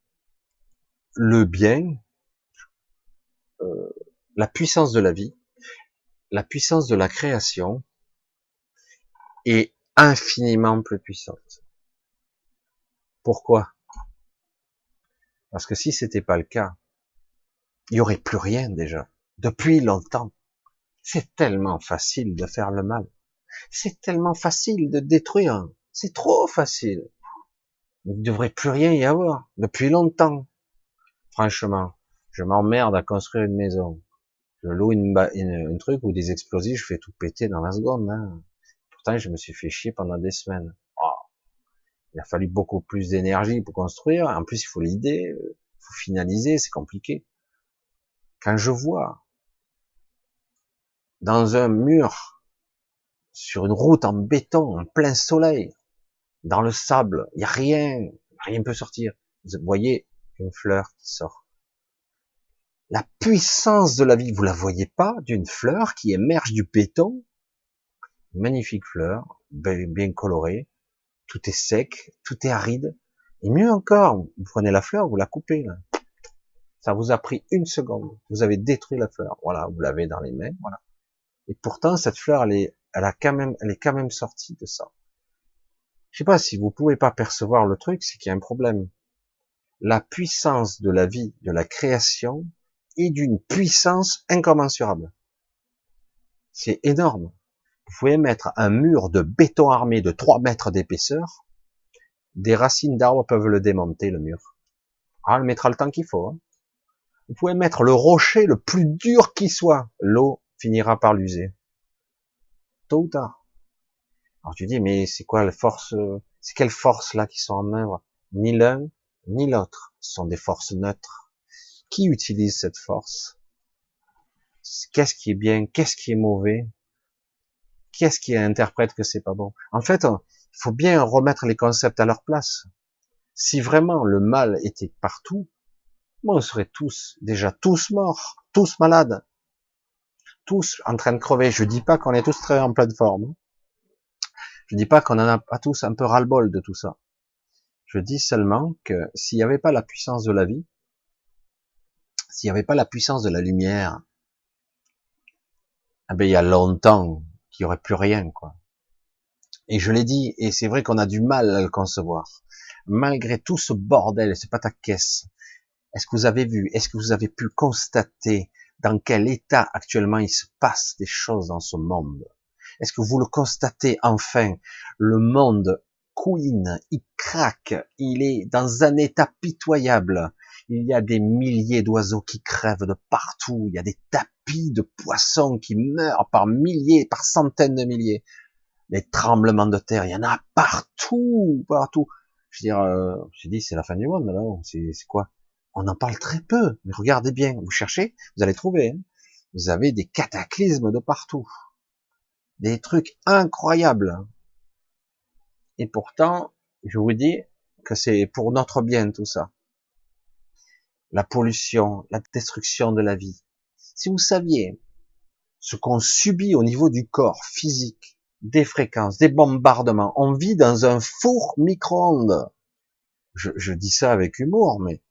le 1.13 1.45
bien, 1.45 1.83
euh, 3.61 3.89
la 4.35 4.47
puissance 4.47 4.91
de 4.91 4.99
la 4.99 5.11
vie, 5.11 5.37
la 6.31 6.43
puissance 6.43 6.87
de 6.87 6.95
la 6.95 7.07
création 7.07 7.83
est 9.45 9.73
infiniment 9.95 10.81
plus 10.81 10.99
puissante. 10.99 11.63
Pourquoi? 13.23 13.71
Parce 15.51 15.65
que 15.65 15.75
si 15.75 15.91
c'était 15.91 16.21
pas 16.21 16.37
le 16.37 16.43
cas, 16.43 16.75
il 17.91 17.97
y 17.97 18.01
aurait 18.01 18.17
plus 18.17 18.37
rien 18.37 18.69
déjà. 18.69 19.09
Depuis 19.37 19.79
longtemps. 19.79 20.31
C'est 21.03 21.35
tellement 21.35 21.79
facile 21.79 22.35
de 22.35 22.45
faire 22.45 22.71
le 22.71 22.83
mal. 22.83 23.07
C'est 23.69 23.99
tellement 24.01 24.33
facile 24.33 24.89
de 24.89 24.99
détruire. 24.99 25.67
C'est 25.91 26.13
trop 26.13 26.47
facile. 26.47 27.09
Il 28.05 28.19
ne 28.19 28.23
devrait 28.23 28.49
plus 28.49 28.69
rien 28.69 28.93
y 28.93 29.03
avoir. 29.03 29.49
Depuis 29.57 29.89
longtemps. 29.89 30.47
Franchement, 31.31 31.93
je 32.31 32.43
m'emmerde 32.43 32.95
à 32.95 33.03
construire 33.03 33.45
une 33.45 33.55
maison. 33.55 34.01
Je 34.63 34.69
loue 34.69 34.93
une, 34.93 35.17
une, 35.33 35.77
truc 35.79 35.99
ou 36.03 36.11
des 36.11 36.31
explosifs, 36.31 36.81
je 36.81 36.85
fais 36.85 36.97
tout 36.97 37.11
péter 37.19 37.47
dans 37.47 37.61
la 37.61 37.71
seconde. 37.71 38.09
Hein. 38.09 38.43
Je 39.07 39.29
me 39.29 39.37
suis 39.37 39.53
fait 39.53 39.69
chier 39.69 39.91
pendant 39.91 40.17
des 40.17 40.31
semaines. 40.31 40.75
Oh. 40.97 41.09
Il 42.13 42.19
a 42.19 42.25
fallu 42.25 42.47
beaucoup 42.47 42.81
plus 42.81 43.09
d'énergie 43.09 43.61
pour 43.61 43.73
construire. 43.73 44.27
En 44.27 44.43
plus, 44.43 44.63
il 44.63 44.67
faut 44.67 44.81
l'idée, 44.81 45.33
il 45.35 45.79
faut 45.79 45.93
finaliser, 45.93 46.57
c'est 46.57 46.69
compliqué. 46.69 47.25
Quand 48.41 48.57
je 48.57 48.71
vois 48.71 49.25
dans 51.21 51.55
un 51.55 51.67
mur, 51.67 52.43
sur 53.31 53.65
une 53.65 53.71
route 53.71 54.05
en 54.05 54.13
béton, 54.13 54.79
en 54.79 54.85
plein 54.85 55.15
soleil, 55.15 55.73
dans 56.43 56.61
le 56.61 56.71
sable, 56.71 57.27
il 57.35 57.39
n'y 57.39 57.43
a 57.43 57.47
rien, 57.47 58.09
rien 58.45 58.63
peut 58.63 58.73
sortir. 58.73 59.13
Vous 59.43 59.63
voyez 59.63 60.07
une 60.39 60.51
fleur 60.53 60.89
qui 60.97 61.13
sort. 61.13 61.45
La 62.89 63.07
puissance 63.19 63.95
de 63.95 64.03
la 64.03 64.15
vie, 64.15 64.31
vous 64.31 64.43
la 64.43 64.53
voyez 64.53 64.87
pas 64.87 65.15
d'une 65.21 65.45
fleur 65.45 65.93
qui 65.93 66.11
émerge 66.11 66.51
du 66.51 66.63
béton. 66.63 67.23
Magnifique 68.33 68.85
fleur, 68.85 69.41
bien 69.51 70.13
colorée. 70.13 70.67
Tout 71.27 71.41
est 71.49 71.55
sec, 71.55 72.11
tout 72.23 72.37
est 72.45 72.49
aride. 72.49 72.97
Et 73.41 73.49
mieux 73.49 73.71
encore, 73.71 74.17
vous 74.17 74.43
prenez 74.45 74.71
la 74.71 74.81
fleur, 74.81 75.07
vous 75.07 75.15
la 75.15 75.25
coupez. 75.25 75.63
Là. 75.63 75.77
Ça 76.81 76.93
vous 76.93 77.11
a 77.11 77.17
pris 77.17 77.45
une 77.51 77.65
seconde. 77.65 78.17
Vous 78.29 78.43
avez 78.43 78.57
détruit 78.57 78.97
la 78.97 79.07
fleur. 79.07 79.37
Voilà, 79.43 79.67
vous 79.67 79.79
l'avez 79.79 80.07
dans 80.07 80.19
les 80.19 80.31
mains. 80.31 80.51
Voilà. 80.61 80.81
Et 81.47 81.55
pourtant, 81.55 81.97
cette 81.97 82.17
fleur, 82.17 82.43
elle 82.43 82.53
est, 82.53 82.75
elle 82.93 83.03
a 83.03 83.13
quand 83.13 83.33
même, 83.33 83.55
elle 83.61 83.71
est 83.71 83.77
quand 83.77 83.93
même 83.93 84.11
sortie 84.11 84.55
de 84.59 84.65
ça. 84.65 84.91
Je 86.11 86.17
sais 86.17 86.23
pas 86.23 86.37
si 86.37 86.57
vous 86.57 86.71
pouvez 86.71 86.97
pas 86.97 87.11
percevoir 87.11 87.65
le 87.65 87.77
truc, 87.77 88.03
c'est 88.03 88.17
qu'il 88.17 88.29
y 88.29 88.33
a 88.33 88.35
un 88.35 88.39
problème. 88.39 88.89
La 89.79 90.01
puissance 90.01 90.81
de 90.81 90.91
la 90.91 91.05
vie, 91.05 91.33
de 91.41 91.51
la 91.51 91.63
création, 91.63 92.45
est 92.97 93.09
d'une 93.09 93.39
puissance 93.39 94.25
incommensurable. 94.29 95.11
C'est 96.51 96.79
énorme. 96.83 97.31
Vous 97.87 97.95
pouvez 97.99 98.17
mettre 98.17 98.51
un 98.55 98.69
mur 98.69 99.09
de 99.09 99.21
béton 99.21 99.69
armé 99.69 100.01
de 100.01 100.11
3 100.11 100.39
mètres 100.39 100.71
d'épaisseur. 100.71 101.45
Des 102.35 102.55
racines 102.55 102.97
d'arbres 102.97 103.25
peuvent 103.25 103.47
le 103.47 103.59
démonter, 103.59 104.09
le 104.09 104.19
mur. 104.19 104.55
Ah, 105.25 105.37
elle 105.37 105.43
mettra 105.43 105.69
le 105.69 105.75
temps 105.75 105.89
qu'il 105.89 106.05
faut. 106.05 106.27
Hein. 106.27 106.39
Vous 107.27 107.35
pouvez 107.35 107.53
mettre 107.53 107.83
le 107.83 107.93
rocher 107.93 108.45
le 108.45 108.59
plus 108.59 108.85
dur 108.85 109.33
qui 109.33 109.49
soit, 109.49 109.89
l'eau 109.99 110.41
finira 110.57 110.99
par 110.99 111.13
l'user. 111.13 111.53
Tôt 112.87 113.03
ou 113.03 113.07
tard. 113.07 113.45
Alors 114.43 114.55
tu 114.55 114.65
dis, 114.65 114.79
mais 114.79 115.05
c'est 115.05 115.23
quoi 115.23 115.43
la 115.43 115.51
force, 115.51 115.93
c'est 116.39 116.55
quelle 116.55 116.69
force 116.69 117.13
là 117.13 117.27
qui 117.27 117.39
sont 117.39 117.53
en 117.53 117.73
œuvre? 117.73 118.03
Ni 118.33 118.57
l'un, 118.57 118.87
ni 119.27 119.49
l'autre. 119.49 119.93
Sont 119.99 120.25
des 120.25 120.37
forces 120.37 120.71
neutres. 120.71 121.31
Qui 121.89 122.07
utilise 122.07 122.57
cette 122.57 122.77
force? 122.77 123.37
Qu'est-ce 124.93 125.15
qui 125.15 125.31
est 125.31 125.35
bien? 125.35 125.67
Qu'est-ce 125.67 125.95
qui 125.95 126.11
est 126.11 126.15
mauvais? 126.15 126.67
Qu'est-ce 127.91 128.19
qui 128.19 128.35
interprète 128.35 128.93
que 128.93 129.03
c'est 129.03 129.21
pas 129.21 129.33
bon? 129.33 129.53
En 129.71 129.81
fait, 129.81 130.03
il 130.05 130.59
faut 130.59 130.71
bien 130.71 131.01
remettre 131.01 131.45
les 131.45 131.55
concepts 131.55 131.99
à 131.99 132.05
leur 132.05 132.23
place. 132.23 132.65
Si 133.33 133.61
vraiment 133.61 134.03
le 134.03 134.19
mal 134.19 134.57
était 134.63 134.93
partout, 135.01 135.49
on 136.23 136.39
serait 136.41 136.69
tous, 136.71 137.17
déjà 137.21 137.51
tous 137.51 137.89
morts, 137.91 138.45
tous 138.53 138.79
malades, 138.79 139.25
tous 140.45 140.81
en 140.85 140.95
train 140.95 141.13
de 141.13 141.17
crever. 141.17 141.51
Je 141.51 141.63
dis 141.63 141.81
pas 141.81 141.97
qu'on 141.97 142.13
est 142.13 142.23
tous 142.23 142.39
très 142.39 142.59
en 142.59 142.73
pleine 142.73 142.93
forme. 142.95 143.35
Je 144.67 144.75
dis 144.75 144.85
pas 144.85 145.01
qu'on 145.01 145.15
en 145.15 145.27
a 145.27 145.39
pas 145.39 145.59
tous 145.59 145.83
un 145.83 145.93
peu 145.93 146.05
ras-le-bol 146.05 146.51
de 146.51 146.59
tout 146.59 146.73
ça. 146.73 146.97
Je 147.85 147.99
dis 147.99 148.19
seulement 148.19 148.75
que 148.83 148.93
s'il 149.15 149.37
n'y 149.37 149.43
avait 149.43 149.57
pas 149.57 149.71
la 149.71 149.81
puissance 149.81 150.23
de 150.23 150.31
la 150.31 150.45
vie, 150.45 150.65
s'il 152.29 152.47
n'y 152.47 152.51
avait 152.51 152.63
pas 152.63 152.75
la 152.75 152.85
puissance 152.85 153.23
de 153.23 153.29
la 153.29 153.41
lumière, 153.41 153.99
eh 156.09 156.15
ben, 156.15 156.25
il 156.25 156.31
y 156.31 156.35
a 156.35 156.41
longtemps 156.41 157.23
qu'il 157.61 157.67
n'y 157.67 157.73
aurait 157.73 157.81
plus 157.83 157.93
rien, 157.93 158.31
quoi. 158.31 158.55
Et 159.67 159.77
je 159.77 159.91
l'ai 159.91 160.03
dit, 160.03 160.33
et 160.39 160.51
c'est 160.51 160.67
vrai 160.67 160.81
qu'on 160.81 160.97
a 160.97 161.05
du 161.05 161.21
mal 161.21 161.47
à 161.51 161.61
le 161.61 161.69
concevoir. 161.69 162.41
Malgré 162.87 163.37
tout 163.37 163.59
ce 163.59 163.71
bordel, 163.71 164.35
c'est 164.35 164.49
pas 164.49 164.57
ta 164.57 164.71
est-ce 164.89 165.27
que 166.07 166.15
vous 166.15 166.25
avez 166.25 166.45
vu, 166.45 166.71
est-ce 166.73 166.89
que 166.89 166.97
vous 166.97 167.11
avez 167.11 167.27
pu 167.27 167.49
constater 167.49 168.49
dans 168.79 168.97
quel 168.97 169.27
état 169.27 169.69
actuellement 169.73 170.17
il 170.17 170.29
se 170.29 170.47
passe 170.59 170.95
des 170.97 171.05
choses 171.05 171.49
dans 171.49 171.59
ce 171.59 171.77
monde? 171.77 172.25
Est-ce 172.79 172.93
que 172.93 173.01
vous 173.01 173.19
le 173.19 173.27
constatez 173.27 173.99
enfin? 174.01 174.55
Le 174.97 175.19
monde 175.19 175.83
couine, 176.15 176.79
il 176.89 177.03
craque, 177.15 177.75
il 177.99 178.23
est 178.23 178.45
dans 178.45 178.83
un 178.83 178.97
état 178.97 179.31
pitoyable. 179.39 180.33
Il 180.73 180.85
y 180.87 180.93
a 180.93 181.01
des 181.01 181.19
milliers 181.19 181.83
d'oiseaux 181.83 182.21
qui 182.21 182.41
crèvent 182.41 182.87
de 182.87 182.95
partout, 183.09 183.65
il 183.67 183.75
y 183.75 183.77
a 183.77 183.83
des 183.83 183.99
tapis 184.09 184.71
de 184.71 184.81
poissons 184.81 185.59
qui 185.59 185.75
meurent 185.75 186.29
par 186.31 186.47
milliers, 186.47 187.05
par 187.05 187.25
centaines 187.25 187.75
de 187.75 187.83
milliers. 187.83 188.23
Les 188.87 189.05
tremblements 189.05 189.67
de 189.67 189.77
terre, 189.79 190.05
il 190.05 190.11
y 190.11 190.15
en 190.15 190.23
a 190.23 190.39
partout, 190.55 191.65
partout. 191.67 192.07
Je 192.51 192.63
veux 192.63 192.67
dire, 192.67 192.79
euh, 192.79 193.17
je 193.33 193.49
dis, 193.49 193.61
c'est 193.61 193.75
la 193.75 193.83
fin 193.83 193.97
du 193.97 194.07
monde 194.07 194.25
là, 194.27 194.39
c'est 194.63 195.07
quoi? 195.09 195.29
On 195.73 195.85
en 195.89 195.95
parle 195.95 196.17
très 196.17 196.39
peu, 196.39 196.79
mais 196.85 196.93
regardez 196.95 197.33
bien, 197.33 197.53
vous 197.61 197.69
cherchez, 197.69 198.15
vous 198.37 198.43
allez 198.43 198.53
trouver. 198.53 198.91
Hein. 198.91 199.01
Vous 199.53 199.67
avez 199.67 199.91
des 199.91 200.05
cataclysmes 200.05 200.93
de 200.93 200.99
partout, 200.99 201.45
des 202.59 202.79
trucs 202.79 203.17
incroyables. 203.25 204.25
Et 205.77 205.87
pourtant, 205.87 206.53
je 206.85 206.97
vous 206.97 207.11
dis 207.11 207.41
que 207.83 207.93
c'est 207.93 208.25
pour 208.25 208.53
notre 208.53 208.81
bien 208.81 209.11
tout 209.11 209.25
ça. 209.25 209.51
La 211.11 211.23
pollution, 211.23 212.05
la 212.09 212.21
destruction 212.33 212.91
de 212.91 213.01
la 213.01 213.15
vie. 213.15 213.43
Si 213.77 214.09
vous 214.09 214.17
saviez 214.17 214.79
ce 215.59 215.75
qu'on 215.75 215.99
subit 215.99 216.55
au 216.55 216.63
niveau 216.63 216.89
du 216.89 217.07
corps 217.07 217.43
physique, 217.45 218.17
des 218.41 218.65
fréquences, 218.65 219.17
des 219.17 219.29
bombardements, 219.29 220.13
on 220.15 220.33
vit 220.33 220.55
dans 220.55 220.85
un 220.85 220.99
four 220.99 221.53
micro-ondes. 221.57 222.49
Je, 223.33 223.71
dis 223.73 223.89
ça 223.89 224.11
avec 224.11 224.39
humour, 224.39 224.79
mais 224.81 225.01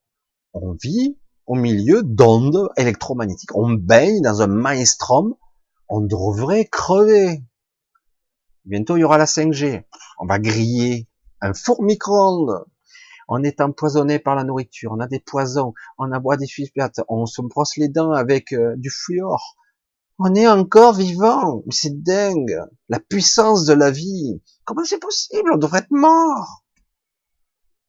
on 0.53 0.73
vit 0.73 1.17
au 1.47 1.55
milieu 1.55 2.03
d'ondes 2.03 2.69
électromagnétiques. 2.77 3.57
On 3.57 3.71
baigne 3.73 4.21
dans 4.21 4.43
un 4.43 4.47
maelstrom. 4.47 5.37
On 5.89 6.01
devrait 6.01 6.67
crever. 6.67 7.43
Bientôt, 8.65 8.97
il 8.97 9.01
y 9.01 9.05
aura 9.05 9.19
la 9.19 9.25
5G. 9.25 9.85
On 10.19 10.27
va 10.27 10.39
griller 10.39 11.09
un 11.41 11.55
four 11.55 11.83
micro-ondes. 11.83 12.65
On 13.31 13.45
est 13.45 13.61
empoisonné 13.61 14.19
par 14.19 14.35
la 14.35 14.43
nourriture, 14.43 14.91
on 14.93 14.99
a 14.99 15.07
des 15.07 15.21
poisons, 15.21 15.73
on 15.99 16.11
a 16.11 16.19
boit 16.19 16.37
des 16.37 16.47
sulfates, 16.47 17.01
on 17.09 17.27
se 17.27 17.41
brosse 17.41 17.77
les 17.77 17.89
dents 17.89 18.11
avec 18.11 18.53
euh, 18.53 18.75
du 18.77 18.91
fluor. 18.91 19.57
On 20.19 20.35
est 20.35 20.49
encore 20.49 20.95
vivant, 20.95 21.63
c'est 21.71 22.03
dingue. 22.03 22.61
La 22.89 22.99
puissance 22.99 23.65
de 23.65 23.73
la 23.73 23.93
vie. 23.93 24.43
Comment 24.65 24.85
c'est 24.85 24.99
possible? 24.99 25.49
On 25.55 25.59
devrait 25.59 25.79
être 25.79 25.93
mort. 25.93 26.65